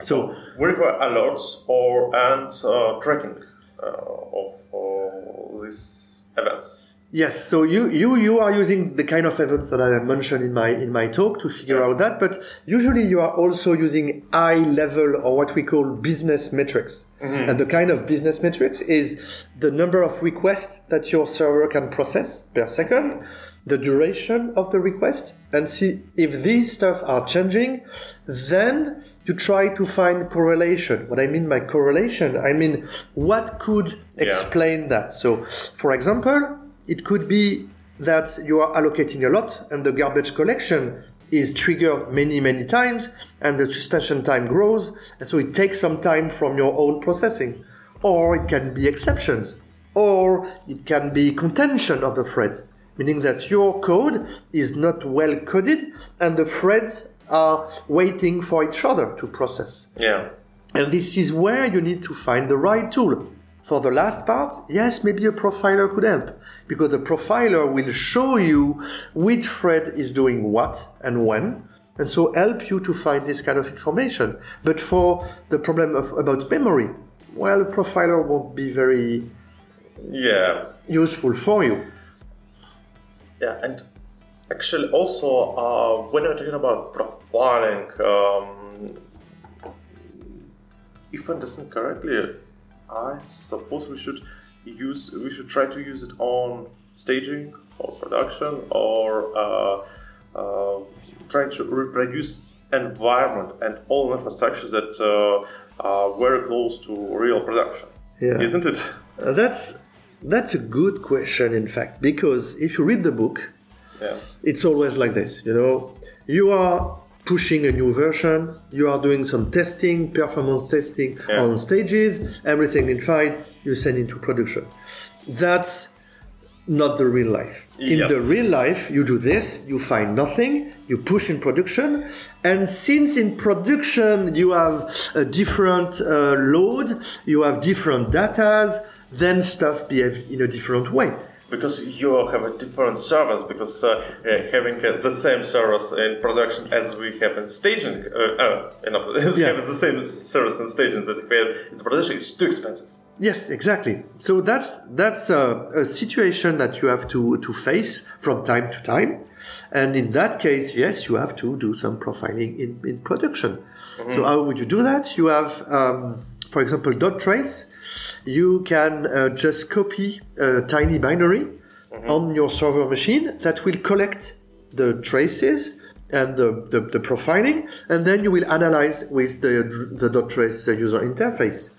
So 0.00 0.34
We 0.58 0.66
require 0.66 0.98
alerts 1.00 1.68
or 1.68 2.14
and 2.14 2.50
uh, 2.64 3.00
tracking 3.00 3.42
uh, 3.82 3.86
of 3.86 4.54
all 4.72 5.60
these 5.62 6.22
events. 6.36 6.84
Yes, 7.10 7.42
so 7.42 7.62
you, 7.62 7.88
you 7.88 8.16
you 8.16 8.38
are 8.38 8.52
using 8.52 8.96
the 8.96 9.02
kind 9.02 9.24
of 9.24 9.40
events 9.40 9.68
that 9.70 9.80
I 9.80 9.98
mentioned 10.04 10.44
in 10.44 10.52
my 10.52 10.68
in 10.68 10.92
my 10.92 11.06
talk 11.08 11.40
to 11.40 11.48
figure 11.48 11.82
out 11.82 11.96
that, 11.98 12.20
but 12.20 12.42
usually 12.66 13.02
you 13.02 13.20
are 13.20 13.34
also 13.34 13.72
using 13.72 14.26
high 14.30 14.56
level 14.56 15.16
or 15.16 15.34
what 15.34 15.54
we 15.54 15.62
call 15.62 15.84
business 15.94 16.52
metrics. 16.52 17.06
And 17.48 17.58
the 17.58 17.64
kind 17.64 17.90
of 17.90 18.06
business 18.06 18.42
metrics 18.42 18.82
is 18.82 19.18
the 19.58 19.70
number 19.70 20.02
of 20.02 20.22
requests 20.22 20.80
that 20.90 21.10
your 21.10 21.26
server 21.26 21.66
can 21.66 21.88
process 21.88 22.40
per 22.54 22.68
second, 22.68 23.24
the 23.68 23.78
duration 23.78 24.52
of 24.56 24.70
the 24.72 24.80
request, 24.80 25.34
and 25.52 25.68
see 25.68 26.02
if 26.16 26.42
these 26.42 26.72
stuff 26.72 27.02
are 27.04 27.26
changing. 27.26 27.80
Then 28.26 29.02
you 29.24 29.34
try 29.34 29.74
to 29.74 29.86
find 29.86 30.28
correlation. 30.28 31.08
What 31.08 31.20
I 31.20 31.26
mean 31.26 31.48
by 31.48 31.60
correlation, 31.60 32.36
I 32.36 32.52
mean 32.52 32.88
what 33.14 33.58
could 33.58 33.98
explain 34.16 34.88
that. 34.88 35.12
So, 35.12 35.44
for 35.76 35.92
example, 35.92 36.58
it 36.86 37.04
could 37.04 37.28
be 37.28 37.68
that 38.00 38.38
you 38.44 38.60
are 38.60 38.72
allocating 38.80 39.26
a 39.26 39.28
lot 39.28 39.66
and 39.70 39.84
the 39.84 39.92
garbage 39.92 40.34
collection 40.34 41.02
is 41.30 41.52
triggered 41.52 42.12
many, 42.12 42.40
many 42.40 42.64
times 42.64 43.14
and 43.40 43.58
the 43.58 43.70
suspension 43.70 44.22
time 44.22 44.46
grows. 44.46 44.92
And 45.20 45.28
so 45.28 45.38
it 45.38 45.54
takes 45.54 45.80
some 45.80 46.00
time 46.00 46.30
from 46.30 46.56
your 46.56 46.78
own 46.78 47.00
processing. 47.00 47.64
Or 48.02 48.36
it 48.36 48.48
can 48.48 48.72
be 48.72 48.86
exceptions. 48.86 49.60
Or 49.94 50.46
it 50.68 50.86
can 50.86 51.12
be 51.12 51.32
contention 51.32 52.04
of 52.04 52.14
the 52.14 52.22
threads, 52.22 52.62
meaning 52.98 53.20
that 53.20 53.50
your 53.50 53.80
code 53.80 54.26
is 54.52 54.76
not 54.76 55.04
well 55.04 55.36
coded 55.36 55.92
and 56.20 56.36
the 56.36 56.44
threads 56.44 57.12
are 57.30 57.68
waiting 57.88 58.42
for 58.42 58.64
each 58.68 58.84
other 58.84 59.16
to 59.18 59.26
process. 59.26 59.88
Yeah. 59.96 60.28
And 60.74 60.92
this 60.92 61.16
is 61.16 61.32
where 61.32 61.64
you 61.64 61.80
need 61.80 62.02
to 62.02 62.14
find 62.14 62.48
the 62.50 62.56
right 62.58 62.90
tool. 62.92 63.32
For 63.62 63.80
the 63.80 63.90
last 63.90 64.26
part, 64.26 64.52
yes, 64.68 65.04
maybe 65.04 65.26
a 65.26 65.32
profiler 65.32 65.94
could 65.94 66.04
help 66.04 66.38
because 66.66 66.90
the 66.90 66.98
profiler 66.98 67.70
will 67.70 67.92
show 67.92 68.36
you 68.36 68.82
which 69.14 69.46
thread 69.46 69.92
is 69.94 70.12
doing 70.12 70.42
what 70.52 70.88
and 71.02 71.26
when, 71.26 71.68
and 71.98 72.08
so 72.08 72.32
help 72.34 72.70
you 72.70 72.80
to 72.80 72.94
find 72.94 73.26
this 73.26 73.42
kind 73.42 73.58
of 73.58 73.66
information. 73.68 74.38
But 74.64 74.80
for 74.80 75.26
the 75.50 75.58
problem 75.58 75.96
of, 75.96 76.12
about 76.12 76.50
memory, 76.50 76.88
well, 77.34 77.60
a 77.60 77.64
profiler 77.66 78.24
won't 78.26 78.54
be 78.54 78.70
very 78.72 79.24
Yeah. 80.10 80.66
useful 80.88 81.34
for 81.34 81.62
you. 81.62 81.84
Yeah, 83.40 83.58
and 83.62 83.82
actually, 84.50 84.88
also 84.90 85.28
uh, 85.56 86.10
when 86.10 86.24
we're 86.24 86.36
talking 86.36 86.54
about 86.54 86.94
profiling, 86.94 87.88
um, 88.00 88.96
if 91.12 91.28
I 91.30 91.34
understand 91.34 91.70
correctly, 91.70 92.36
I 92.90 93.18
suppose 93.28 93.88
we 93.88 93.96
should 93.96 94.20
use 94.64 95.12
we 95.12 95.30
should 95.30 95.48
try 95.48 95.66
to 95.66 95.80
use 95.80 96.02
it 96.02 96.12
on 96.18 96.66
staging 96.96 97.54
or 97.78 97.92
production 97.96 98.60
or 98.70 99.36
uh, 99.36 99.84
uh, 100.34 100.80
trying 101.28 101.50
to 101.50 101.64
reproduce 101.64 102.46
environment 102.72 103.54
and 103.62 103.78
all 103.88 104.16
infrastructures 104.16 104.70
that 104.70 104.90
uh, 105.00 105.46
are 105.80 106.18
very 106.18 106.46
close 106.46 106.78
to 106.86 107.16
real 107.16 107.40
production. 107.40 107.88
Yeah. 108.20 108.40
Isn't 108.40 108.66
it? 108.66 108.94
Uh, 109.22 109.32
that's 109.32 109.82
that's 110.22 110.54
a 110.54 110.58
good 110.58 111.02
question, 111.02 111.52
in 111.54 111.68
fact, 111.68 112.00
because 112.00 112.60
if 112.60 112.78
you 112.78 112.84
read 112.84 113.02
the 113.04 113.12
book, 113.12 113.50
Yeah. 114.00 114.14
it's 114.44 114.64
always 114.64 114.96
like 114.96 115.14
this 115.14 115.42
you 115.44 115.52
know 115.52 115.74
you 116.28 116.52
are 116.52 116.78
pushing 117.24 117.66
a 117.66 117.72
new 117.72 117.92
version 117.92 118.54
you 118.70 118.84
are 118.92 119.00
doing 119.02 119.24
some 119.32 119.50
testing 119.50 119.98
performance 120.12 120.68
testing 120.68 121.10
Yeah. 121.28 121.42
on 121.42 121.58
stages 121.58 122.12
everything 122.44 122.84
is 122.94 123.00
fine 123.04 123.32
you 123.64 123.74
send 123.74 123.98
into 123.98 124.14
production 124.28 124.64
that's 125.42 125.72
not 126.68 126.92
the 126.98 127.06
real 127.06 127.30
life 127.40 127.66
in 127.92 127.98
Yes. 127.98 128.08
the 128.12 128.20
real 128.32 128.46
life 128.60 128.80
you 128.96 129.02
do 129.04 129.18
this 129.18 129.44
you 129.66 129.78
find 129.92 130.14
nothing 130.14 130.52
you 130.90 130.96
push 131.12 131.24
in 131.32 131.40
production 131.40 131.88
and 132.44 132.68
since 132.68 133.10
in 133.22 133.28
production 133.36 134.34
you 134.42 134.48
have 134.52 134.76
a 135.22 135.24
different 135.24 135.92
uh, 136.00 136.34
load 136.54 136.88
you 137.32 137.38
have 137.42 137.56
different 137.70 138.04
datas 138.18 138.70
then 139.10 139.42
stuff 139.42 139.88
behaves 139.88 140.30
in 140.30 140.40
a 140.42 140.48
different 140.48 140.92
way 140.92 141.12
because 141.50 142.00
you 142.00 142.26
have 142.26 142.42
a 142.44 142.56
different 142.58 142.98
service 142.98 143.42
because 143.42 143.82
uh, 143.82 143.88
uh, 143.88 144.42
having 144.52 144.76
uh, 144.84 144.92
the 144.92 145.10
same 145.10 145.42
service 145.42 145.92
in 145.92 146.20
production 146.20 146.70
as 146.72 146.94
we 146.96 147.18
have 147.18 147.38
in 147.38 147.46
staging 147.46 148.04
uh, 148.14 148.18
uh, 148.44 148.72
in, 148.86 148.92
Yeah. 149.36 149.46
having 149.48 149.64
the 149.64 149.74
same 149.74 150.02
service 150.02 150.60
in 150.60 150.68
staging 150.68 151.04
that 151.06 151.28
we 151.28 151.36
have 151.36 151.72
in 151.72 151.78
production 151.78 152.16
is 152.16 152.36
too 152.36 152.46
expensive 152.46 152.88
Yes, 153.20 153.50
exactly. 153.50 154.04
So 154.16 154.40
that's 154.40 154.78
that's 154.90 155.28
a, 155.28 155.66
a 155.74 155.84
situation 155.84 156.56
that 156.58 156.80
you 156.80 156.86
have 156.88 157.08
to 157.08 157.38
to 157.38 157.52
face 157.52 158.06
from 158.20 158.44
time 158.44 158.70
to 158.70 158.80
time, 158.82 159.24
and 159.72 159.96
in 159.96 160.12
that 160.12 160.38
case, 160.38 160.76
yes, 160.76 161.08
you 161.08 161.16
have 161.16 161.34
to 161.42 161.56
do 161.56 161.74
some 161.74 161.98
profiling 161.98 162.56
in 162.60 162.80
in 162.88 162.98
production. 163.00 163.58
So 164.14 164.22
how 164.24 164.44
would 164.44 164.60
you 164.60 164.66
do 164.66 164.84
that? 164.84 165.18
You 165.18 165.26
have, 165.26 165.52
um, 165.68 166.24
for 166.52 166.62
example, 166.62 166.92
dotTrace. 166.92 167.72
You 168.24 168.60
can 168.64 169.06
uh, 169.06 169.28
just 169.30 169.70
copy 169.70 170.20
a 170.38 170.62
tiny 170.62 170.98
binary 170.98 171.46
on 172.06 172.34
your 172.34 172.50
server 172.50 172.86
machine 172.88 173.38
that 173.38 173.64
will 173.64 173.76
collect 173.76 174.36
the 174.72 175.00
traces 175.02 175.80
and 176.10 176.36
the, 176.36 176.66
the, 176.70 176.80
the 176.80 176.98
profiling, 177.00 177.68
and 177.88 178.06
then 178.06 178.24
you 178.24 178.30
will 178.30 178.50
analyze 178.50 179.04
with 179.10 179.40
the, 179.42 179.64
the 179.92 180.08
dotTrace 180.08 180.66
user 180.78 181.00
interface. 181.00 181.70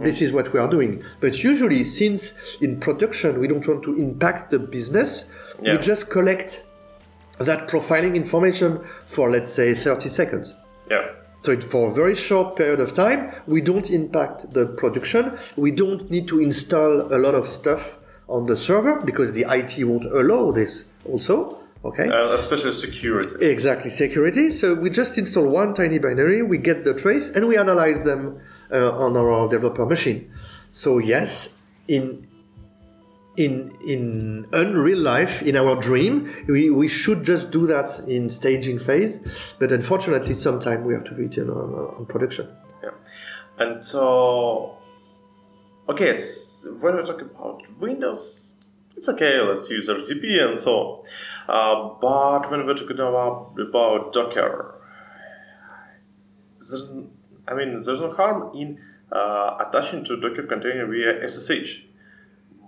This 0.00 0.20
is 0.20 0.32
what 0.32 0.52
we 0.52 0.60
are 0.60 0.68
doing. 0.68 1.02
But 1.20 1.42
usually, 1.42 1.82
since 1.84 2.36
in 2.60 2.78
production 2.78 3.40
we 3.40 3.48
don't 3.48 3.66
want 3.66 3.82
to 3.84 3.96
impact 3.98 4.50
the 4.50 4.58
business, 4.58 5.32
Yeah. 5.62 5.72
we 5.72 5.78
just 5.78 6.10
collect 6.10 6.62
that 7.38 7.68
profiling 7.68 8.14
information 8.14 8.80
for 9.06 9.30
let's 9.30 9.50
say 9.52 9.74
30 9.74 10.08
seconds. 10.08 10.56
yeah 10.90 11.06
So 11.40 11.52
it, 11.52 11.62
for 11.64 11.90
a 11.90 11.94
very 11.94 12.14
short 12.14 12.56
period 12.56 12.80
of 12.80 12.94
time, 12.94 13.32
we 13.46 13.60
don't 13.60 13.90
impact 13.90 14.52
the 14.52 14.66
production. 14.66 15.38
We 15.56 15.70
don't 15.70 16.10
need 16.10 16.28
to 16.28 16.40
install 16.40 17.12
a 17.14 17.18
lot 17.18 17.34
of 17.34 17.48
stuff 17.48 17.96
on 18.28 18.46
the 18.46 18.56
server 18.56 19.00
because 19.00 19.32
the 19.32 19.46
IT 19.48 19.84
won't 19.84 20.04
allow 20.04 20.50
this 20.52 20.88
also. 21.04 21.58
Okay. 21.84 22.08
uh, 22.08 22.32
especially 22.32 22.72
security 22.72 23.34
Exactly, 23.46 23.90
security. 23.90 24.50
So 24.50 24.74
we 24.74 24.90
just 24.90 25.16
install 25.16 25.46
one 25.46 25.74
tiny 25.74 25.98
binary, 25.98 26.42
we 26.42 26.58
get 26.58 26.84
the 26.84 26.92
trace, 26.92 27.28
and 27.28 27.46
we 27.46 27.56
analyze 27.56 28.02
them 28.02 28.40
uh, 28.72 28.98
on 28.98 29.16
our 29.16 29.48
developer 29.48 29.86
machine. 29.86 30.30
So 30.72 30.98
yes, 30.98 31.58
in 31.86 32.26
in 33.44 33.70
in 33.86 34.46
unreal 34.52 34.98
life, 34.98 35.42
in 35.42 35.54
our 35.56 35.74
dream, 35.80 36.14
we, 36.48 36.70
we 36.70 36.88
should 36.88 37.22
just 37.24 37.50
do 37.52 37.66
that 37.68 37.88
in 38.08 38.30
staging 38.30 38.78
phase, 38.80 39.20
but 39.60 39.70
unfortunately, 39.70 40.34
sometimes 40.34 40.84
we 40.84 40.92
have 40.94 41.04
to 41.04 41.14
do 41.14 41.22
it 41.22 41.38
in, 41.38 41.48
on, 41.48 41.70
on 41.98 42.06
production. 42.06 42.46
yeah. 42.82 42.90
And 43.58 43.84
so 43.84 44.76
okay 45.88 46.10
s- 46.10 46.66
when 46.80 46.96
we 46.96 47.02
talk 47.10 47.22
about 47.22 47.62
windows 47.80 48.60
it's 48.96 49.08
okay 49.08 49.40
let's 49.40 49.70
use 49.70 49.88
RDP 49.88 50.24
and 50.46 50.58
so 50.58 50.72
on. 50.76 51.02
Uh, 51.56 51.94
but 52.00 52.50
when 52.50 52.66
we're 52.66 52.74
talking 52.82 52.98
about, 52.98 53.54
about 53.68 54.12
docker 54.12 54.74
there's 56.58 56.92
I 57.50 57.54
mean 57.54 57.70
there's 57.84 58.00
no 58.00 58.12
harm 58.12 58.54
in 58.54 58.78
uh, 59.10 59.56
attaching 59.66 60.04
to 60.04 60.20
Docker 60.20 60.42
container 60.42 60.86
via 60.86 61.26
SSH 61.26 61.87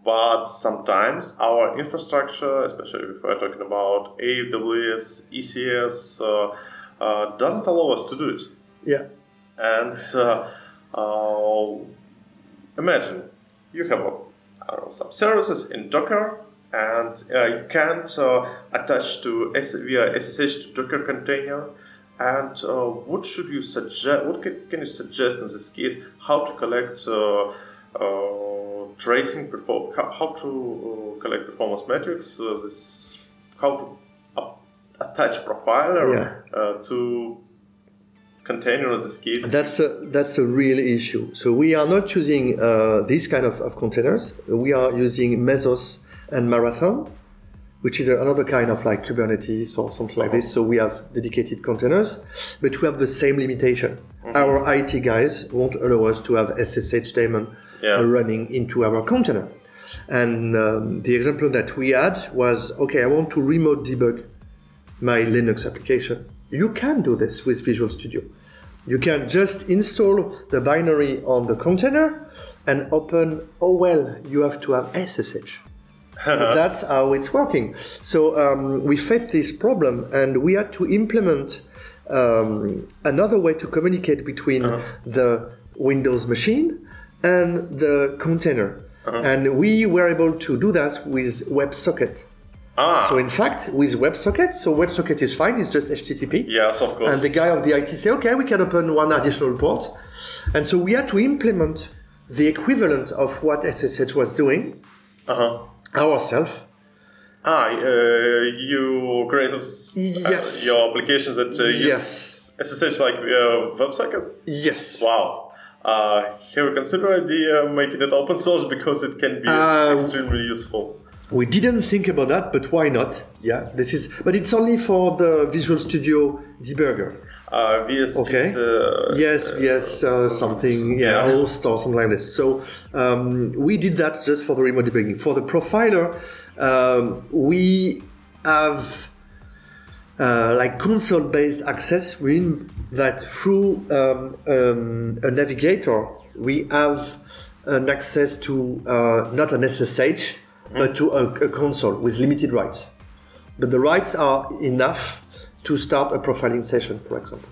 but 0.05 0.43
sometimes 0.45 1.37
our 1.41 1.79
infrastructure 1.79 2.63
especially 2.63 3.05
if 3.17 3.23
we're 3.23 3.39
talking 3.39 3.61
about 3.63 4.19
AWS 4.19 5.23
ECS 5.33 6.21
uh, 6.21 6.57
uh, 7.05 7.37
doesn't 7.37 7.67
allow 7.67 7.89
us 7.97 8.09
to 8.11 8.17
do 8.17 8.29
it 8.37 8.43
Yeah. 8.85 9.05
and 9.59 9.97
uh, 10.15 10.49
uh, 10.95 11.77
imagine 12.79 13.23
you 13.73 13.85
have 13.89 14.01
uh, 14.01 14.11
don't 14.69 14.85
know, 14.85 14.91
some 14.91 15.13
services 15.13 15.71
in 15.71 15.89
Docker, 15.91 16.41
and 16.73 17.15
uh, 17.35 17.47
you 17.47 17.67
can't 17.69 18.11
uh, 18.19 18.47
attach 18.73 19.23
to 19.23 19.53
S- 19.57 19.75
via 19.75 20.19
SSH 20.19 20.55
to 20.67 20.73
Docker 20.75 21.01
container. 21.01 21.69
And 22.19 22.55
uh, 22.65 22.85
what 23.11 23.25
should 23.25 23.49
you 23.49 23.63
suggest? 23.63 24.27
What 24.27 24.43
can, 24.43 24.67
can 24.69 24.81
you 24.81 24.87
suggest 24.87 25.39
in 25.39 25.47
this 25.47 25.69
case? 25.71 25.97
How 26.21 26.45
to 26.45 26.53
collect 26.55 26.99
uh, 27.09 27.45
uh, 27.99 28.50
tracing 28.97 29.51
perform? 29.51 29.93
How, 29.97 30.35
to 30.43 31.17
uh, 31.17 31.21
collect 31.21 31.47
performance 31.47 31.83
metrics? 31.89 32.39
Uh, 32.41 32.59
this 32.63 33.19
how 33.61 33.77
to 33.77 33.99
attach 35.01 35.45
profiler 35.45 36.43
uh, 36.55 36.83
to 36.83 37.39
container 38.45 38.93
in 38.93 39.01
this 39.01 39.19
case. 39.19 39.47
That's 39.49 39.81
a 39.81 39.89
that's 40.17 40.39
a 40.39 40.47
real 40.47 40.79
issue. 40.79 41.35
So 41.35 41.53
we 41.53 41.75
are 41.75 41.87
not 41.87 42.15
using 42.15 42.61
uh, 42.61 43.03
these 43.03 43.27
kind 43.27 43.47
of, 43.47 43.61
of 43.61 43.77
containers. 43.77 44.35
We 44.49 44.73
are 44.73 44.93
using 44.97 45.39
Mesos 45.41 45.99
and 46.31 46.49
Marathon, 46.51 47.11
which 47.83 48.01
is 48.01 48.09
another 48.09 48.45
kind 48.45 48.71
of 48.71 48.85
like 48.85 49.05
Kubernetes 49.05 49.79
or 49.79 49.91
something 49.91 50.19
like 50.19 50.33
this. 50.33 50.53
So 50.53 50.63
we 50.63 50.77
have 50.79 51.13
dedicated 51.13 51.63
containers, 51.63 52.23
but 52.61 52.81
we 52.81 52.87
have 52.87 52.99
the 52.99 53.07
same 53.07 53.37
limitation. 53.37 53.99
Our 54.35 54.75
IT 54.75 55.01
guys 55.01 55.51
won't 55.53 55.75
allow 55.75 56.05
us 56.05 56.21
to 56.23 56.35
have 56.35 56.49
SSH 56.59 57.13
daemon 57.13 57.57
Yeah. 57.83 58.01
running 58.01 58.53
into 58.53 58.85
our 58.85 59.03
container. 59.03 59.49
And 60.09 60.57
um, 60.57 61.03
the 61.03 61.15
example 61.15 61.51
that 61.51 61.77
we 61.77 61.91
had 61.91 62.19
was 62.33 62.79
okay, 62.79 63.03
I 63.03 63.07
want 63.07 63.31
to 63.31 63.43
remote 63.43 63.85
debug 63.85 64.25
my 65.01 65.21
Linux 65.21 65.67
application. 65.67 66.29
You 66.51 66.71
can 66.71 67.03
do 67.03 67.17
this 67.17 67.47
with 67.47 67.65
Visual 67.65 67.89
Studio. 67.89 68.23
You 68.87 68.99
can 68.99 69.29
just 69.29 69.69
install 69.69 70.37
the 70.51 70.61
binary 70.61 71.23
on 71.25 71.47
the 71.47 71.55
container 71.55 72.31
and 72.67 72.93
open. 72.93 73.49
Oh 73.61 73.73
well, 73.73 74.17
you 74.27 74.41
have 74.43 74.61
to 74.63 74.73
have 74.73 74.95
SSH. 74.95 75.59
That's 76.27 76.83
how 76.83 77.15
it's 77.15 77.33
working. 77.33 77.75
So 78.03 78.39
um, 78.39 78.85
we 78.85 78.97
faced 78.97 79.31
this 79.31 79.53
problem, 79.53 80.09
and 80.13 80.43
we 80.43 80.55
had 80.55 80.73
to 80.75 80.87
implement 80.87 81.63
um, 82.09 82.89
another 83.05 83.39
way 83.39 83.55
to 83.55 83.67
communicate 83.67 84.25
between 84.25 84.63
the 85.07 85.53
Windows 85.77 86.27
machine 86.27 86.87
and 87.23 87.79
the 87.79 88.17
container. 88.19 88.81
And 89.07 89.59
we 89.59 89.87
were 89.87 90.09
able 90.09 90.33
to 90.39 90.61
do 90.61 90.71
that 90.73 91.05
with 91.07 91.49
WebSocket. 91.51 92.23
Ah, 92.79 93.07
So 93.09 93.19
in 93.19 93.29
fact, 93.29 93.69
with 93.73 93.95
WebSocket, 94.01 94.55
so 94.55 94.73
WebSocket 94.75 95.21
is 95.21 95.35
fine; 95.35 95.59
it's 95.61 95.69
just 95.71 95.91
HTTP. 95.91 96.45
yes, 96.47 96.81
of 96.81 96.97
course. 96.97 97.11
And 97.13 97.21
the 97.21 97.29
guy 97.29 97.49
of 97.49 97.65
the 97.65 97.73
IT 97.77 97.89
say, 97.89 98.11
okay, 98.11 98.35
we 98.35 98.45
can 98.45 98.61
open 98.61 98.95
one 98.95 99.11
additional 99.13 99.57
port. 99.59 99.85
And 100.55 100.67
so 100.67 100.79
we 100.79 100.93
had 100.93 101.09
to 101.09 101.19
implement 101.19 101.89
the 102.29 102.47
equivalent 102.47 103.11
of 103.13 103.43
what 103.43 103.65
SSH 103.65 104.15
was 104.15 104.35
doing 104.37 104.85
uh-huh. 105.27 105.59
ourselves. 105.97 106.53
Ah, 107.45 107.67
uh, 107.67 107.73
you 108.71 109.27
created 109.29 109.57
uh, 109.61 110.31
Yes. 110.31 110.65
your 110.65 110.89
applications 110.91 111.37
that 111.37 111.59
uh, 111.59 111.65
use 111.65 111.87
Yes. 111.87 112.53
SSH 112.63 113.01
like 113.01 113.17
uh, 113.17 113.75
WebSocket. 113.81 114.35
Yes. 114.47 115.01
Wow. 115.01 115.50
Uh, 115.85 116.23
have 116.55 116.65
you 116.67 116.75
considered 116.75 117.27
the 117.27 117.63
uh, 117.65 117.73
making 117.73 118.03
it 118.03 118.13
open 118.13 118.39
source 118.39 118.65
because 118.65 119.03
it 119.03 119.19
can 119.19 119.41
be 119.43 119.49
Uh, 119.49 119.95
extremely 119.95 120.39
useful? 120.39 120.97
We 121.31 121.47
didn't 121.47 121.83
think 121.83 122.09
about 122.09 122.29
that, 122.29 122.53
but 122.53 122.73
why 122.73 122.89
not? 122.89 123.23
Yeah, 123.41 123.69
this 123.77 123.95
is, 123.95 124.09
but 124.25 124.35
it's 124.35 124.53
only 124.53 124.77
for 124.77 125.17
the 125.17 125.47
Visual 125.47 125.79
Studio 125.79 126.41
debugger. 126.61 127.15
Uh, 127.53 127.85
Okay. 128.19 128.53
uh, 128.55 129.15
Yes, 129.17 129.53
yes, 129.59 130.05
uh, 130.05 130.29
something, 130.29 130.99
yeah, 130.99 131.11
yeah. 131.11 131.23
host 131.31 131.65
or 131.67 131.79
something 131.79 132.01
like 132.01 132.11
this. 132.11 132.35
So 132.35 132.63
um, 132.95 133.53
we 133.57 133.77
did 133.77 133.97
that 133.97 134.19
just 134.27 134.45
for 134.45 134.55
the 134.55 134.63
remote 134.63 134.85
debugging. 134.87 135.21
For 135.21 135.35
the 135.35 135.43
profiler, 135.43 136.21
um, 136.59 137.23
we 137.33 138.03
have 138.45 139.09
uh, 140.21 140.55
like 140.57 140.79
console-based 140.79 141.63
access. 141.63 142.21
Mean 142.21 142.71
that 142.93 143.23
through 143.23 143.87
um, 143.91 144.37
um, 144.47 145.19
a 145.23 145.31
navigator, 145.31 146.09
we 146.37 146.69
have 146.71 147.17
an 147.65 147.89
access 147.89 148.37
to 148.37 148.83
uh, 148.87 149.31
not 149.33 149.53
an 149.53 149.67
SSH, 149.67 150.37
but 150.73 150.95
to 150.97 151.11
a, 151.11 151.25
a 151.47 151.49
console 151.49 151.95
with 151.95 152.19
limited 152.19 152.53
rights. 152.53 152.91
But 153.59 153.71
the 153.71 153.81
rights 153.81 154.15
are 154.15 154.49
enough 154.63 155.23
to 155.65 155.77
start 155.77 156.13
a 156.13 156.19
profiling 156.19 156.65
session, 156.65 157.01
for 157.09 157.19
example. 157.19 157.49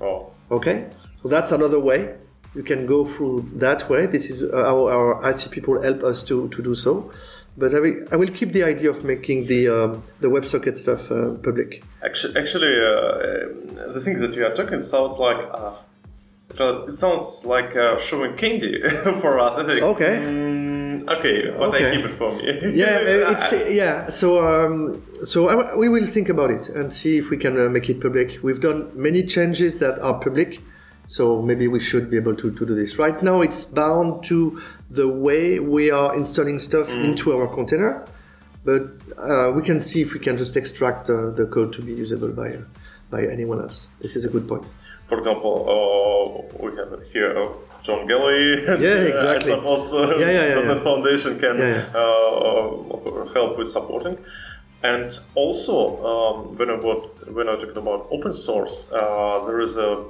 Oh. 0.00 0.30
Okay, 0.50 0.90
so 1.22 1.28
that's 1.28 1.52
another 1.52 1.80
way. 1.80 2.16
You 2.54 2.62
can 2.62 2.86
go 2.86 3.04
through 3.04 3.50
that 3.54 3.88
way. 3.88 4.06
This 4.06 4.30
is 4.30 4.48
how 4.52 4.88
our 4.88 5.28
IT 5.28 5.48
people 5.50 5.82
help 5.82 6.04
us 6.04 6.22
to, 6.24 6.48
to 6.48 6.62
do 6.62 6.74
so. 6.74 7.10
But 7.56 7.72
I 7.74 7.80
will, 7.80 7.96
I 8.10 8.16
will 8.16 8.28
keep 8.30 8.50
the 8.52 8.64
idea 8.64 8.90
of 8.90 9.04
making 9.04 9.46
the 9.46 9.68
um, 9.68 10.02
the 10.20 10.28
WebSocket 10.28 10.76
stuff 10.76 11.10
uh, 11.10 11.30
public. 11.42 11.84
Actually, 12.02 12.36
actually 12.40 12.74
uh, 12.74 13.92
the 13.92 14.00
thing 14.04 14.18
that 14.18 14.34
you 14.34 14.44
are 14.44 14.54
talking 14.54 14.80
sounds 14.80 15.18
like 15.20 15.38
uh, 15.54 15.72
it- 16.50 16.98
sounds 16.98 17.44
like 17.46 17.76
uh, 17.76 17.96
showing 17.98 18.34
candy 18.36 18.80
for 19.20 19.38
us. 19.38 19.56
I 19.56 19.64
think. 19.66 19.82
Okay. 19.82 20.16
Mm, 20.18 21.08
okay, 21.08 21.50
but 21.56 21.74
I 21.74 21.78
Okay. 21.78 21.96
keep 21.96 22.04
it 22.06 22.14
for 22.18 22.32
me. 22.34 22.44
Yeah, 22.74 22.96
uh, 23.28 23.32
it's 23.32 23.52
yeah. 23.70 24.10
So 24.10 24.42
um, 24.42 25.02
so 25.22 25.48
I, 25.48 25.76
we 25.76 25.88
will 25.88 26.06
think 26.06 26.28
about 26.28 26.50
it 26.50 26.68
and 26.70 26.92
see 26.92 27.18
if 27.18 27.30
we 27.30 27.36
can 27.36 27.56
uh, 27.58 27.68
make 27.68 27.88
it 27.88 28.00
public. 28.00 28.38
We've 28.42 28.60
done 28.60 28.90
many 28.94 29.22
changes 29.22 29.78
that 29.78 29.98
are 30.00 30.18
public, 30.18 30.60
so 31.06 31.40
maybe 31.40 31.68
we 31.68 31.78
should 31.78 32.10
be 32.10 32.16
able 32.16 32.34
to, 32.34 32.50
to 32.50 32.66
do 32.66 32.74
this. 32.74 32.98
Right 32.98 33.22
now, 33.22 33.42
it's 33.42 33.64
bound 33.64 34.24
to 34.24 34.60
the 34.94 35.08
way 35.08 35.58
we 35.58 35.90
are 35.90 36.14
installing 36.16 36.58
stuff 36.58 36.88
into 36.88 37.32
our 37.36 37.46
container, 37.48 38.04
but 38.64 38.82
uh, 39.18 39.52
we 39.54 39.62
can 39.62 39.80
see 39.80 40.00
if 40.02 40.12
we 40.14 40.20
can 40.20 40.36
just 40.38 40.56
extract 40.56 41.08
uh, 41.10 41.30
the 41.30 41.46
code 41.46 41.72
to 41.74 41.82
be 41.82 41.92
usable 41.92 42.28
by 42.28 42.48
uh, 42.50 42.62
by 43.10 43.22
anyone 43.26 43.60
else. 43.60 43.88
This 44.00 44.16
is 44.16 44.24
a 44.24 44.28
good 44.28 44.46
point. 44.48 44.64
For 45.08 45.18
example, 45.18 45.54
uh, 45.74 46.62
we 46.64 46.70
have 46.76 46.90
here 47.12 47.36
uh, 47.38 47.48
Jon 47.82 48.06
Galloway. 48.08 48.64
and, 48.66 48.82
Yeah, 48.82 48.94
exactly. 49.12 49.52
I 49.52 49.56
suppose 49.56 49.92
uh, 49.92 50.16
Yeah, 50.18 50.30
yeah, 50.30 50.46
yeah, 50.48 50.60
the 50.72 50.74
yeah. 50.76 50.84
foundation 50.88 51.38
can 51.38 51.56
Uh, 51.60 53.32
help 53.34 53.58
with 53.58 53.68
supporting. 53.70 54.16
And 54.84 55.18
also, 55.34 55.76
um, 56.10 56.56
when 56.58 56.68
I 56.68 56.74
about, 56.74 57.32
when 57.32 57.48
I'm 57.48 57.58
talking 57.58 57.78
about 57.78 58.06
open 58.10 58.34
source, 58.34 58.92
uh, 58.92 59.42
there 59.46 59.60
is 59.60 59.78
a 59.78 60.04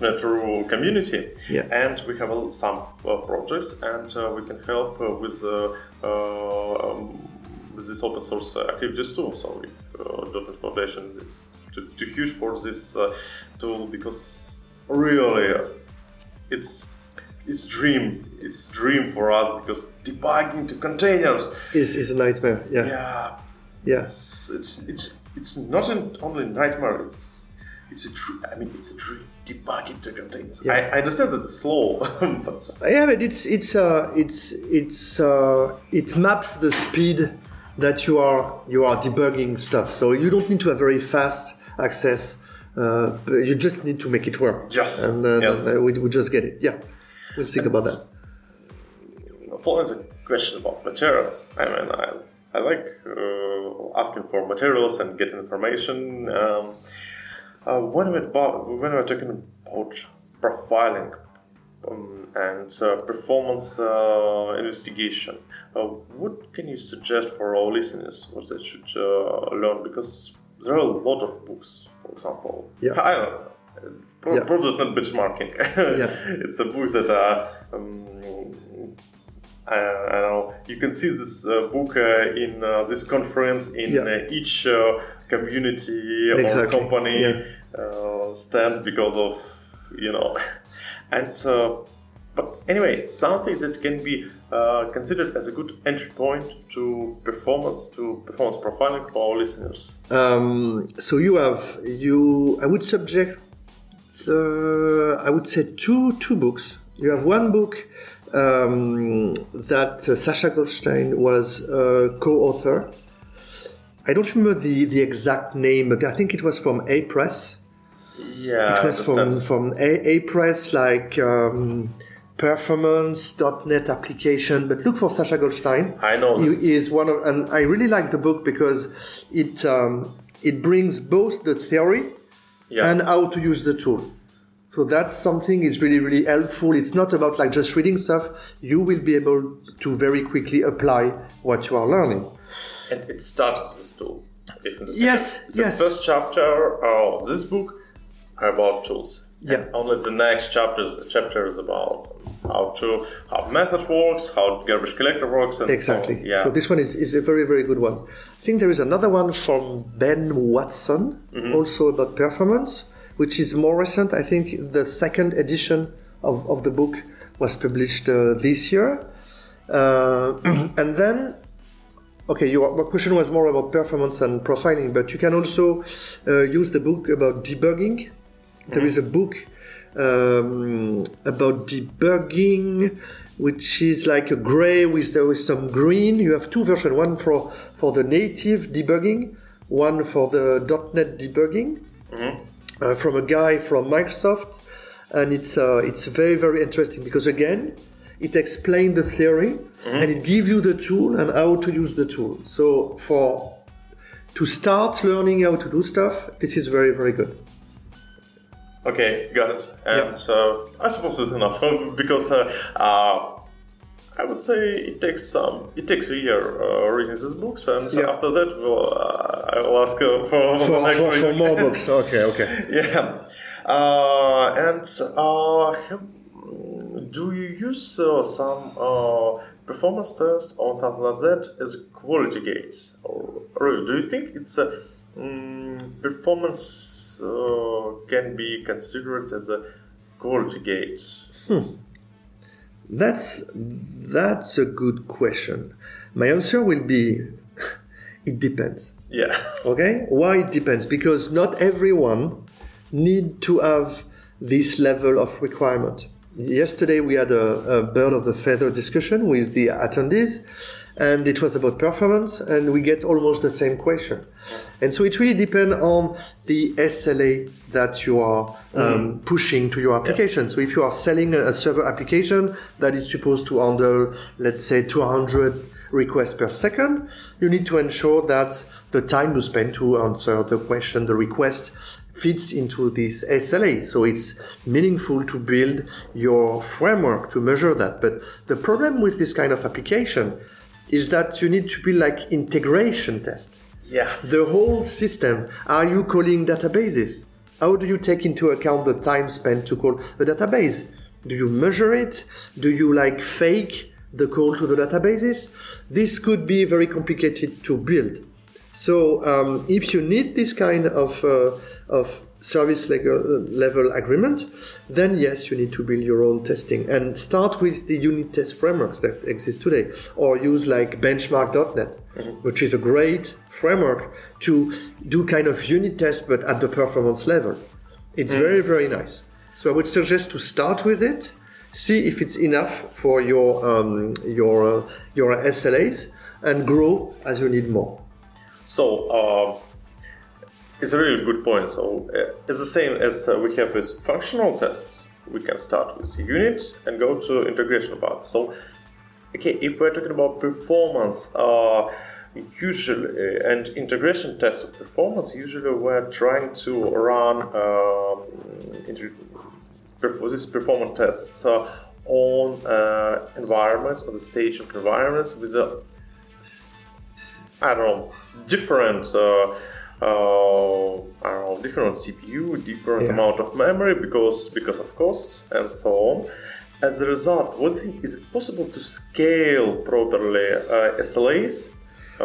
.NET 0.00 0.22
Ru 0.22 0.64
community, 0.68 1.30
Yeah. 1.50 1.66
and 1.72 2.00
we 2.06 2.16
have 2.18 2.30
uh, 2.30 2.48
some 2.50 2.78
uh, 3.04 3.16
projects, 3.16 3.80
and 3.82 4.16
uh, 4.16 4.32
we 4.36 4.42
can 4.46 4.62
help 4.62 5.00
uh, 5.00 5.10
with 5.22 5.42
uh, 5.42 5.72
um, 6.04 7.18
with 7.74 7.88
this 7.88 8.00
open 8.04 8.22
source 8.22 8.56
activities 8.56 9.10
too. 9.16 9.32
So, 9.34 9.60
uh, 9.98 10.40
.NET 10.40 10.56
Foundation 10.60 11.18
is 11.20 11.40
too, 11.74 11.88
too 11.98 12.06
huge 12.14 12.30
for 12.30 12.56
this 12.60 12.94
uh, 12.94 13.12
tool 13.58 13.88
because 13.88 14.60
really 14.86 15.48
it's 16.50 16.94
it's 17.46 17.66
dream 17.66 18.24
it's 18.40 18.66
dream 18.66 19.10
for 19.10 19.32
us 19.32 19.48
because 19.60 19.86
debugging 20.04 20.68
to 20.68 20.74
containers 20.76 21.44
Is 21.74 21.96
is 21.96 22.10
a 22.10 22.14
nightmare. 22.14 22.62
Yeah, 22.70 22.86
yeah 22.86 23.38
yeah. 23.84 24.00
it's 24.00 24.50
it's 24.50 25.22
it's, 25.36 25.56
not 25.56 25.88
an 25.90 26.16
only 26.22 26.46
nightmare 26.46 27.02
it's 27.02 27.46
it's 27.90 28.04
a 28.06 28.12
dream 28.12 28.44
i 28.50 28.54
mean 28.54 28.70
it's 28.74 28.90
a 28.90 28.96
dream 28.96 29.26
debugging 29.44 30.00
to 30.00 30.12
containers 30.12 30.60
Yeah. 30.64 30.72
I, 30.72 30.78
I 30.78 30.98
understand 30.98 31.30
that 31.30 31.36
it's 31.36 31.58
slow 31.58 31.98
but 32.44 32.62
Yeah, 32.88 33.06
but 33.06 33.20
it's 33.20 33.44
it's 33.46 33.74
uh, 33.74 34.12
it's 34.16 34.52
it's 34.52 35.18
uh, 35.20 35.76
it 35.90 36.16
maps 36.16 36.54
the 36.56 36.70
speed 36.70 37.18
that 37.78 38.06
you 38.06 38.18
are 38.18 38.60
you 38.68 38.84
are 38.84 38.96
debugging 38.96 39.58
stuff. 39.58 39.90
So 39.92 40.12
you 40.12 40.30
don't 40.30 40.48
need 40.48 40.60
to 40.60 40.68
have 40.68 40.78
very 40.78 41.00
fast 41.00 41.58
access. 41.78 42.38
Uh, 42.76 43.18
you 43.26 43.54
just 43.56 43.84
need 43.84 43.98
to 44.00 44.08
make 44.08 44.26
it 44.28 44.40
work. 44.40 44.72
Yes, 44.74 45.04
and 45.04 45.26
uh, 45.26 45.40
yes. 45.40 45.66
uh, 45.66 45.82
we, 45.82 45.92
we 45.92 46.08
just 46.08 46.30
get 46.30 46.44
it. 46.44 46.58
Yeah, 46.60 46.78
we'll 47.36 47.46
think 47.46 47.66
about 47.66 47.84
that. 47.84 48.06
following 49.62 49.86
the 49.86 50.04
question 50.24 50.58
about 50.58 50.84
materials 50.84 51.52
i 51.58 51.64
mean 51.64 51.90
i, 51.92 52.12
I 52.54 52.58
like 52.58 52.86
uh, 53.06 53.98
asking 53.98 54.24
for 54.24 54.46
materials 54.46 55.00
and 55.00 55.18
getting 55.18 55.38
information 55.38 56.28
um, 56.28 56.74
uh, 57.66 57.78
when 57.80 58.10
we're 58.12 58.26
about, 58.26 58.68
when 58.68 58.92
we're 58.92 59.06
talking 59.06 59.42
about 59.66 59.94
profiling 60.40 61.12
um, 61.88 62.28
and 62.34 62.70
uh, 62.82 62.96
performance 63.02 63.78
uh, 63.80 64.56
investigation 64.58 65.38
uh, 65.76 65.80
what 65.80 66.52
can 66.52 66.68
you 66.68 66.76
suggest 66.76 67.28
for 67.36 67.56
our 67.56 67.72
listeners 67.72 68.28
what 68.32 68.48
they 68.48 68.62
should 68.62 68.88
uh, 68.96 69.54
learn 69.54 69.82
because 69.82 70.36
there 70.60 70.74
are 70.74 70.78
a 70.78 70.84
lot 71.08 71.22
of 71.22 71.44
books 71.46 71.88
for 72.02 72.12
example 72.12 72.70
Yeah. 72.80 73.00
I 73.00 73.12
don't 73.14 73.30
know 73.32 73.48
Pro- 74.20 74.34
Yeah. 74.36 74.44
Pro 74.44 74.58
.NET 74.60 74.94
Benchmarking. 74.94 75.50
Yeah. 75.98 76.44
It's 76.44 76.60
a 76.60 76.64
book 76.66 76.88
that 76.92 77.10
uh, 77.10 77.44
um, 77.74 78.21
I, 79.74 79.76
I 80.14 80.20
don't 80.22 80.32
know. 80.36 80.54
You 80.70 80.76
can 80.82 80.92
see 80.92 81.08
this 81.20 81.34
uh, 81.46 81.68
book 81.74 81.96
uh, 81.96 82.42
in 82.44 82.52
uh, 82.64 82.84
this 82.90 83.02
conference 83.14 83.64
in 83.82 83.88
Yeah. 83.92 84.02
uh, 84.12 84.36
each 84.36 84.54
uh, 84.66 84.98
community 85.28 86.00
Exactly, 86.36 86.62
or 86.62 86.80
company 86.80 87.16
yeah. 87.22 87.80
uh, 87.82 88.34
stand 88.34 88.74
because 88.84 89.14
of 89.26 89.32
you 90.04 90.12
know, 90.16 90.36
and 91.16 91.34
uh, 91.46 91.76
but 92.34 92.50
anyway, 92.68 92.94
something 93.06 93.56
that 93.58 93.74
can 93.82 94.02
be 94.02 94.14
uh, 94.50 94.88
considered 94.96 95.36
as 95.36 95.48
a 95.48 95.52
good 95.52 95.70
entry 95.84 96.10
point 96.24 96.46
to 96.74 97.16
performance 97.24 97.88
to 97.96 98.22
performance 98.26 98.56
profiling 98.64 99.04
for 99.12 99.20
our 99.32 99.38
listeners. 99.38 99.80
Um, 100.10 100.86
so 100.98 101.18
you 101.18 101.34
have 101.36 101.62
you. 101.84 102.58
I 102.62 102.66
would 102.66 102.82
subject. 102.84 103.38
Uh, 104.28 105.14
I 105.26 105.30
would 105.30 105.46
say 105.46 105.62
two 105.76 106.12
two 106.24 106.36
books. 106.36 106.78
You 106.96 107.10
have 107.10 107.24
one 107.24 107.50
book 107.52 107.74
um, 108.34 109.34
that 109.54 110.08
uh, 110.08 110.16
Sasha 110.16 110.50
Goldshtein 110.50 111.16
was 111.16 111.68
a 111.68 112.16
co-author. 112.20 112.90
I 114.06 114.12
don't 114.14 114.34
remember 114.34 114.58
the, 114.60 114.84
the 114.86 115.00
exact 115.00 115.54
name, 115.54 115.90
but 115.90 116.02
I 116.04 116.12
think 116.14 116.34
it 116.34 116.42
was 116.42 116.58
from 116.58 116.80
Apress. 116.88 117.58
Yeah, 118.18 118.78
It 118.78 118.84
was 118.84 119.00
from 119.00 119.40
from 119.40 119.72
A, 119.78 119.98
Apress, 120.20 120.72
like 120.72 121.18
um, 121.18 121.94
performance.net 122.36 123.88
application. 123.88 124.68
But 124.68 124.78
look 124.80 124.96
for 124.98 125.10
Sasha 125.10 125.38
Goldshtein. 125.38 126.02
I 126.02 126.16
know 126.16 126.38
He 126.38 126.48
this. 126.48 126.62
is 126.62 126.90
one 126.90 127.08
of, 127.08 127.24
and 127.26 127.50
I 127.52 127.60
really 127.60 127.88
like 127.88 128.10
the 128.10 128.18
book 128.18 128.44
because 128.44 129.24
it 129.32 129.64
um, 129.64 130.14
it 130.42 130.62
brings 130.62 131.00
both 131.00 131.44
the 131.44 131.54
theory 131.54 132.10
Yeah. 132.68 132.90
and 132.90 133.02
how 133.02 133.28
to 133.28 133.40
use 133.40 133.64
the 133.64 133.74
tool. 133.74 134.10
So 134.74 134.84
that's 134.84 135.12
something 135.12 135.62
is 135.64 135.82
really 135.82 135.98
really 136.06 136.24
helpful. 136.24 136.72
It's 136.72 136.94
not 136.94 137.12
about 137.12 137.38
like 137.38 137.52
just 137.52 137.76
reading 137.76 137.98
stuff. 137.98 138.24
You 138.62 138.80
will 138.80 139.00
be 139.10 139.14
able 139.14 139.40
to 139.80 139.88
very 139.96 140.22
quickly 140.32 140.62
apply 140.62 141.02
what 141.42 141.68
you 141.68 141.76
are 141.76 141.86
learning. 141.86 142.22
And 142.90 143.00
it 143.10 143.20
starts 143.22 143.74
with 143.78 143.96
tool. 143.98 144.24
if 144.64 144.80
you. 144.80 144.86
Yes, 145.08 145.40
The 145.54 145.62
yes. 145.64 145.78
first 145.78 145.98
chapter 146.04 146.48
of 146.84 147.26
this 147.26 147.44
book 147.44 147.68
are 148.38 148.48
about 148.56 148.84
tools. 148.86 149.26
Yeah. 149.42 149.54
And 149.54 149.74
only 149.74 149.96
the 150.08 150.10
next 150.26 150.52
chapters 150.56 150.88
chapter 151.14 151.46
is 151.52 151.58
about 151.58 152.16
how 152.44 152.74
to 152.80 153.06
how 153.30 153.40
method 153.50 153.82
works, 153.88 154.24
how 154.34 154.46
garbage 154.66 154.94
collector 154.96 155.28
works, 155.38 155.60
and 155.60 155.68
Exactly. 155.70 156.16
So, 156.22 156.26
yeah. 156.32 156.42
So 156.44 156.50
this 156.50 156.70
one 156.70 156.78
is, 156.78 156.94
is 156.94 157.14
a 157.14 157.20
very, 157.20 157.44
very 157.46 157.64
good 157.70 157.78
one. 157.78 157.96
I 158.38 158.44
think 158.44 158.60
there 158.60 158.70
is 158.70 158.80
another 158.80 159.08
one 159.10 159.32
from 159.32 159.84
Ben 159.98 160.34
Watson, 160.34 161.02
Mm-hmm. 161.32 161.54
also 161.56 161.88
about 161.88 162.14
performance, 162.16 162.91
which 163.16 163.38
is 163.38 163.54
more 163.54 163.76
recent. 163.76 164.12
I 164.12 164.22
think 164.22 164.72
the 164.72 164.86
second 164.86 165.34
edition 165.34 165.92
of, 166.22 166.48
of 166.48 166.62
the 166.62 166.70
book 166.70 167.02
was 167.38 167.56
published 167.56 168.08
uh, 168.08 168.34
this 168.34 168.72
year. 168.72 169.04
Uh, 169.68 170.38
and 170.76 170.96
then, 170.96 171.34
okay, 172.28 172.50
your, 172.50 172.84
question 172.84 173.14
was 173.14 173.30
more 173.30 173.46
about 173.46 173.72
performance 173.72 174.20
and 174.20 174.40
profiling, 174.42 174.92
but 174.92 175.12
you 175.12 175.18
can 175.18 175.34
also 175.34 175.84
uh, 176.26 176.42
use 176.42 176.70
the 176.70 176.80
book 176.80 177.08
about 177.08 177.44
debugging. 177.44 178.10
There 178.68 178.86
is 178.86 178.96
a 178.96 179.02
book 179.02 179.34
um, 179.96 181.02
about 181.24 181.66
debugging, 181.66 182.98
which 183.38 183.82
is 183.82 184.06
like 184.06 184.30
a 184.30 184.36
gray 184.36 184.86
with, 184.86 185.14
there 185.14 185.30
is 185.32 185.44
some 185.44 185.70
green. 185.70 186.18
You 186.18 186.32
have 186.32 186.48
two 186.50 186.64
versions: 186.64 186.94
one 186.94 187.16
for 187.16 187.52
for 187.76 187.92
the 187.92 188.04
native 188.04 188.68
debugging, 188.68 189.34
one 189.68 190.04
for 190.04 190.30
the 190.30 190.60
.NET 190.94 191.18
debugging, 191.18 191.80
uh, 192.82 192.94
from 192.94 193.16
a 193.16 193.22
guy 193.22 193.58
from 193.58 193.84
Microsoft, 193.86 194.60
and 195.10 195.32
it's 195.32 195.56
uh, 195.58 195.76
it's 195.78 196.06
very 196.06 196.36
very 196.36 196.62
interesting 196.62 197.04
because 197.04 197.26
again, 197.26 197.76
it 198.20 198.36
explains 198.36 198.94
the 198.94 199.02
theory 199.02 199.58
and 199.86 200.10
it 200.10 200.22
gives 200.24 200.48
you 200.48 200.60
the 200.60 200.74
tool 200.74 201.18
and 201.20 201.30
how 201.30 201.56
to 201.56 201.72
use 201.72 201.94
the 201.94 202.06
tool. 202.06 202.38
So 202.44 202.96
for 202.98 203.54
to 204.34 204.46
start 204.46 205.04
learning 205.04 205.42
how 205.42 205.56
to 205.56 205.68
do 205.70 205.82
stuff, 205.82 206.14
this 206.40 206.56
is 206.56 206.66
very 206.68 206.90
very 206.96 207.12
good. 207.12 207.36
Okay, 208.84 209.30
got 209.34 209.50
it. 209.50 209.68
And 209.86 210.08
Yeah. 210.08 210.14
so 210.14 210.68
I 210.80 210.88
suppose 210.88 211.18
it's 211.20 211.32
enough 211.32 211.60
because 211.96 212.32
uh, 212.32 212.52
uh, 212.76 213.31
I 214.18 214.24
would 214.24 214.38
say 214.38 214.76
it 214.90 215.00
takes 215.00 215.26
some. 215.26 215.70
It 215.74 215.86
takes 215.88 216.10
a 216.10 216.16
year 216.16 216.62
uh, 216.62 216.88
reading 216.90 217.14
these 217.16 217.34
books, 217.34 217.66
and 217.68 217.90
Yeah. 217.92 218.10
after 218.10 218.30
that, 218.30 218.48
well, 218.60 218.92
uh, 218.92 219.56
I 219.56 219.60
will 219.62 219.78
ask 219.82 219.96
uh, 220.02 220.24
for, 220.24 220.58
for, 220.58 220.66
For, 220.66 220.94
for, 220.94 221.12
for 221.12 221.32
more 221.34 221.56
books, 221.64 221.88
okay, 221.88 222.22
okay. 222.24 222.66
yeah. 222.70 223.24
Uh, 223.64 224.54
and 224.68 224.84
uh, 225.16 225.72
do 227.10 227.32
you 227.34 227.48
use 227.68 227.98
uh, 228.00 228.22
some 228.22 228.76
uh, 228.78 229.38
performance 229.66 230.14
test 230.14 230.54
or 230.58 230.74
something 230.74 231.02
like 231.02 231.20
that 231.20 231.48
as 231.60 231.74
a 231.76 231.80
quality 231.92 232.40
gauge, 232.40 232.76
or, 233.04 233.42
or 233.56 233.76
do 233.86 233.92
you 233.96 234.02
think 234.02 234.30
it's 234.34 234.58
a 234.58 234.70
mm, 235.16 236.02
performance 236.02 237.20
uh, 237.22 237.92
can 238.08 238.36
be 238.36 238.62
considered 238.66 239.32
as 239.32 239.48
a 239.48 239.64
quality 240.18 240.58
gauge? 240.60 241.04
That's 242.88 243.44
that's 244.12 244.58
a 244.58 244.64
good 244.64 245.08
question. 245.08 245.74
My 246.14 246.28
answer 246.28 246.62
will 246.62 246.82
be 246.82 247.20
it 248.26 248.38
depends. 248.38 248.92
Yeah. 249.10 249.38
Okay? 249.64 250.06
Why 250.08 250.38
it 250.38 250.50
depends? 250.50 250.86
Because 250.86 251.30
not 251.30 251.62
everyone 251.62 252.44
need 252.90 253.40
to 253.42 253.60
have 253.60 254.02
this 254.40 254.80
level 254.80 255.20
of 255.20 255.40
requirement. 255.40 256.08
Yesterday 256.36 256.98
we 256.98 257.14
had 257.14 257.30
a, 257.30 257.78
a 257.78 257.82
bird 257.84 258.12
of 258.12 258.24
the 258.24 258.34
feather 258.34 258.70
discussion 258.70 259.28
with 259.28 259.54
the 259.54 259.68
attendees 259.68 260.44
and 260.96 261.28
it 261.28 261.40
was 261.40 261.54
about 261.54 261.78
performance 261.78 262.40
and 262.40 262.72
we 262.72 262.80
get 262.80 263.04
almost 263.04 263.42
the 263.42 263.50
same 263.50 263.76
question. 263.76 264.26
And 264.82 264.92
so 264.92 265.04
it 265.04 265.20
really 265.20 265.34
depends 265.34 265.74
on 265.74 266.16
the 266.46 266.74
SLA 266.74 267.48
that 267.70 268.04
you 268.04 268.20
are 268.20 268.58
um, 268.74 269.22
pushing 269.24 269.70
to 269.70 269.80
your 269.80 269.94
application. 269.94 270.50
So 270.50 270.60
if 270.60 270.74
you 270.74 270.82
are 270.82 270.90
selling 270.90 271.34
a, 271.34 271.46
a 271.46 271.52
server 271.52 271.86
application 271.86 272.56
that 272.80 272.96
is 272.96 273.08
supposed 273.08 273.46
to 273.46 273.60
handle, 273.60 274.12
let's 274.38 274.66
say, 274.66 274.82
200 274.82 275.64
requests 275.92 276.34
per 276.34 276.48
second, 276.48 277.08
you 277.40 277.48
need 277.48 277.64
to 277.66 277.78
ensure 277.78 278.26
that 278.26 278.68
the 278.90 279.00
time 279.00 279.36
you 279.36 279.42
spend 279.42 279.74
to 279.74 280.02
answer 280.02 280.42
the 280.42 280.58
question, 280.58 281.06
the 281.06 281.14
request, 281.14 281.70
fits 282.14 282.52
into 282.52 282.90
this 282.90 283.24
SLA. 283.24 283.86
So 283.86 284.02
it's 284.02 284.40
meaningful 284.66 285.24
to 285.26 285.38
build 285.38 285.84
your 286.12 286.60
framework 286.60 287.30
to 287.30 287.40
measure 287.40 287.74
that. 287.74 288.00
But 288.00 288.20
the 288.48 288.56
problem 288.56 289.00
with 289.00 289.20
this 289.20 289.32
kind 289.32 289.52
of 289.52 289.64
application 289.64 290.40
is 290.88 291.10
that 291.10 291.40
you 291.40 291.48
need 291.48 291.68
to 291.70 291.82
build 291.84 291.98
like 291.98 292.32
integration 292.32 293.22
test. 293.22 293.61
Yes. 293.92 294.30
The 294.30 294.46
whole 294.46 294.84
system. 294.84 295.48
Are 295.66 295.84
you 295.84 296.04
calling 296.04 296.46
databases? 296.46 297.26
How 297.60 297.76
do 297.76 297.86
you 297.86 297.98
take 297.98 298.24
into 298.24 298.48
account 298.48 298.86
the 298.86 298.94
time 298.94 299.28
spent 299.28 299.66
to 299.66 299.76
call 299.76 300.00
a 300.18 300.24
database? 300.24 300.88
Do 301.26 301.34
you 301.34 301.48
measure 301.48 301.92
it? 301.92 302.24
Do 302.58 302.70
you 302.70 302.94
like 302.94 303.20
fake 303.20 303.92
the 304.14 304.26
call 304.26 304.56
to 304.56 304.66
the 304.66 304.76
databases? 304.76 305.54
This 305.90 306.18
could 306.18 306.46
be 306.46 306.64
very 306.64 306.86
complicated 306.86 307.62
to 307.64 307.76
build. 307.76 308.24
So 308.72 309.24
um, 309.26 309.66
if 309.68 309.92
you 309.92 310.00
need 310.00 310.36
this 310.36 310.54
kind 310.54 310.86
of 310.86 311.22
uh, 311.22 311.50
of 311.90 312.22
service 312.42 312.88
level, 312.90 313.46
level 313.48 313.92
agreement, 313.92 314.52
then 314.90 315.18
yes, 315.18 315.50
you 315.50 315.56
need 315.56 315.72
to 315.72 315.82
build 315.82 316.02
your 316.02 316.22
own 316.24 316.44
testing 316.44 316.90
and 316.90 317.18
start 317.18 317.60
with 317.60 317.86
the 317.86 317.96
unit 317.96 318.32
test 318.32 318.58
frameworks 318.58 319.00
that 319.00 319.22
exist 319.24 319.62
today, 319.62 319.90
or 320.16 320.36
use 320.36 320.66
like 320.66 321.00
BenchmarkDotNet, 321.00 322.42
which 322.42 322.62
is 322.62 322.74
a 322.74 322.78
great 322.78 323.36
framework 323.48 324.12
to 324.40 324.74
do 325.08 325.24
kind 325.24 325.46
of 325.46 325.64
unit 325.64 325.98
test 325.98 326.28
but 326.28 326.42
at 326.44 326.60
the 326.60 326.68
performance 326.68 327.26
level. 327.26 327.56
It's 328.16 328.34
very 328.34 328.60
very 328.60 328.88
nice. 328.88 329.22
So 329.54 329.70
I 329.70 329.72
would 329.74 329.86
suggest 329.86 330.30
to 330.32 330.38
start 330.38 330.84
with 330.84 331.02
it, 331.02 331.30
see 331.72 332.06
if 332.06 332.20
it's 332.20 332.36
enough 332.36 332.74
for 332.94 333.20
your 333.20 333.64
um, 333.64 334.14
your 334.26 334.78
uh, 334.78 334.82
your 335.14 335.36
SLAs, 335.44 336.12
and 336.42 336.66
grow 336.66 337.14
as 337.24 337.40
you 337.40 337.48
need 337.48 337.68
more. 337.70 338.00
So 338.64 339.08
uh, 339.08 339.61
it's 340.82 340.92
a 340.92 340.98
really 340.98 341.24
good 341.24 341.44
point. 341.44 341.70
So 341.70 342.10
uh, 342.12 342.34
it's 342.48 342.58
the 342.58 342.66
same 342.66 343.00
as 343.00 343.28
uh, 343.28 343.38
we 343.38 343.54
have 343.56 343.74
with 343.74 344.00
functional 344.00 344.58
tests. 344.58 345.06
We 345.30 345.40
can 345.40 345.56
start 345.56 345.98
with 345.98 346.18
unit 346.18 346.60
and 346.84 346.98
go 346.98 347.16
to 347.16 347.46
integration 347.46 347.98
part. 347.98 348.24
So 348.24 348.52
okay, 349.36 349.52
if 349.62 349.80
we're 349.80 349.94
talking 349.94 350.10
about 350.10 350.40
performance, 350.40 351.34
uh, 351.36 351.88
usually 352.60 353.38
and 353.44 353.68
integration 353.68 354.38
tests 354.40 354.64
of 354.64 354.72
performance, 354.76 355.34
usually 355.34 355.72
we're 355.72 356.10
trying 356.10 356.52
to 356.64 356.72
run 356.90 357.42
um, 357.42 358.26
perf- 360.00 360.30
this 360.30 360.46
performance 360.46 360.98
tests 360.98 361.46
uh, 361.46 361.70
on 362.06 362.66
uh, 362.66 363.28
environments, 363.36 364.02
on 364.02 364.14
the 364.14 364.20
staging 364.20 364.66
environments 364.74 365.36
with 365.36 365.54
a 365.54 365.80
I 367.62 367.74
don't 367.74 367.86
know, 367.86 368.12
different, 368.48 369.06
uh, 370.02 370.94
uh, 371.28 371.54
different 371.64 371.94
CPU, 372.02 372.42
different 372.72 373.02
Yeah. 373.04 373.12
amount 373.14 373.36
of 373.44 373.48
memory 373.64 373.94
because 374.06 374.38
because 374.58 374.78
of 374.84 374.88
costs 375.02 375.34
and 375.56 375.66
so 375.82 375.90
on. 376.10 376.16
As 376.88 377.00
a 377.00 377.06
result, 377.16 377.48
what 377.60 377.78
think, 377.78 378.02
is 378.06 378.12
it 378.18 378.24
possible 378.32 378.64
to 378.76 378.80
scale 378.80 379.68
properly 379.90 380.48
uh, 380.76 380.98
SLAs 381.10 381.54
uh, 382.20 382.24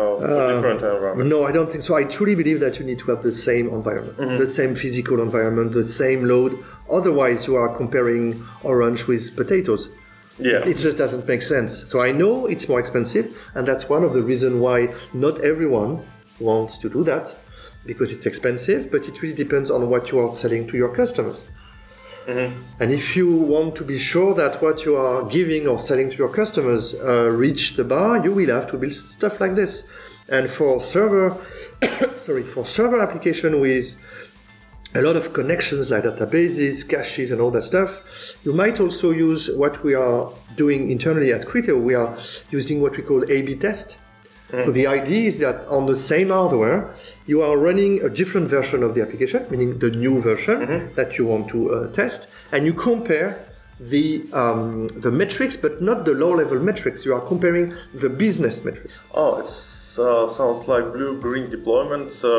environments? 0.74 1.30
No, 1.30 1.44
I 1.44 1.52
don't 1.52 1.72
think 1.72 1.84
so. 1.84 1.94
I 2.02 2.06
truly 2.16 2.34
believe 2.42 2.60
that 2.66 2.74
you 2.80 2.86
need 2.90 3.00
to 3.04 3.08
have 3.12 3.22
the 3.22 3.36
same 3.50 3.66
environment, 3.80 4.18
the 4.46 4.50
same 4.50 4.74
physical 4.84 5.18
environment, 5.22 5.74
the 5.74 5.86
same 6.04 6.20
load. 6.28 6.52
Otherwise, 6.90 7.40
you 7.48 7.56
are 7.56 7.70
comparing 7.82 8.44
orange 8.64 9.06
with 9.12 9.24
potatoes. 9.36 9.90
Yeah. 10.40 10.66
It 10.72 10.78
just 10.78 10.98
doesn't 10.98 11.28
make 11.28 11.44
sense. 11.44 11.72
So 11.92 12.02
I 12.02 12.12
know 12.12 12.34
it's 12.48 12.68
more 12.68 12.80
expensive, 12.80 13.26
and 13.56 13.68
that's 13.68 13.86
one 13.96 14.04
of 14.04 14.14
the 14.14 14.24
reasons 14.32 14.56
why 14.66 14.80
not 15.14 15.36
everyone 15.52 16.00
wants 16.40 16.78
to 16.80 16.90
do 16.90 17.04
that 17.04 17.36
because 17.88 18.12
it's 18.12 18.26
expensive, 18.26 18.92
but 18.92 19.08
it 19.08 19.22
really 19.22 19.36
depends 19.36 19.72
on 19.72 19.90
what 19.90 20.12
you 20.12 20.20
are 20.20 20.32
selling 20.32 20.68
to 20.68 20.78
your 20.78 20.94
customers. 20.94 21.42
And 22.80 22.92
if 22.92 23.16
you 23.16 23.32
want 23.32 23.78
to 23.78 23.86
be 23.86 23.98
sure 23.98 24.34
that 24.36 24.62
what 24.62 24.84
you 24.84 24.98
are 24.98 25.24
giving 25.24 25.66
or 25.66 25.80
selling 25.80 26.10
to 26.10 26.18
your 26.18 26.30
customers 26.30 26.94
uh, 26.96 27.30
reach 27.30 27.78
the 27.78 27.86
bar, 27.86 28.22
you 28.22 28.34
will 28.34 28.50
have 28.50 28.70
to 28.72 28.78
build 28.78 28.94
stuff 28.94 29.40
like 29.40 29.56
this. 29.56 29.90
And 30.28 30.50
for 30.50 30.82
server, 30.82 31.38
sorry, 32.16 32.44
for 32.44 32.66
server 32.66 33.00
application 33.00 33.62
with 33.62 33.98
a 34.94 35.02
lot 35.02 35.16
of 35.16 35.32
connections 35.32 35.90
like 35.90 36.04
databases, 36.04 36.88
caches, 36.88 37.32
and 37.32 37.40
all 37.40 37.52
that 37.52 37.64
stuff, 37.64 38.36
you 38.44 38.52
might 38.52 38.82
also 38.82 39.12
use 39.12 39.50
what 39.56 39.82
we 39.82 39.94
are 39.96 40.30
doing 40.58 40.92
internally 40.92 41.32
at 41.32 41.46
Criteo. 41.46 41.82
We 41.82 41.96
are 41.96 42.18
using 42.52 42.82
what 42.82 42.98
we 42.98 43.04
call 43.04 43.24
A/B 43.32 43.56
test 43.56 44.00
So 44.50 44.72
the 44.72 44.88
idea 44.88 45.28
is 45.28 45.40
that 45.40 45.66
on 45.68 45.88
the 45.88 45.96
same 45.96 46.30
hardware, 46.30 46.94
you 47.26 47.42
are 47.42 47.58
running 47.58 48.02
a 48.02 48.10
different 48.10 48.50
version 48.50 48.82
of 48.82 48.96
the 48.96 49.02
application, 49.02 49.46
meaning 49.50 49.80
the 49.80 49.90
new 49.90 50.22
version 50.22 50.92
that 50.96 51.18
you 51.18 51.26
want 51.26 51.50
to 51.50 51.74
uh, 51.74 51.92
test, 51.92 52.30
and 52.54 52.66
you 52.66 52.74
compare 52.74 53.40
the 53.80 54.24
um, 54.34 54.88
the 54.88 55.12
metrics, 55.12 55.56
but 55.56 55.82
not 55.82 56.06
the 56.06 56.14
low-level 56.14 56.60
metrics. 56.60 57.06
You 57.06 57.14
are 57.14 57.22
comparing 57.22 57.74
the 57.94 58.10
business 58.10 58.64
metrics. 58.66 59.08
Oh, 59.14 59.36
it 59.36 59.46
uh, 60.00 60.28
sounds 60.28 60.68
like 60.68 60.94
blue-green 60.94 61.50
deployment 61.50 62.12
uh, 62.24 62.30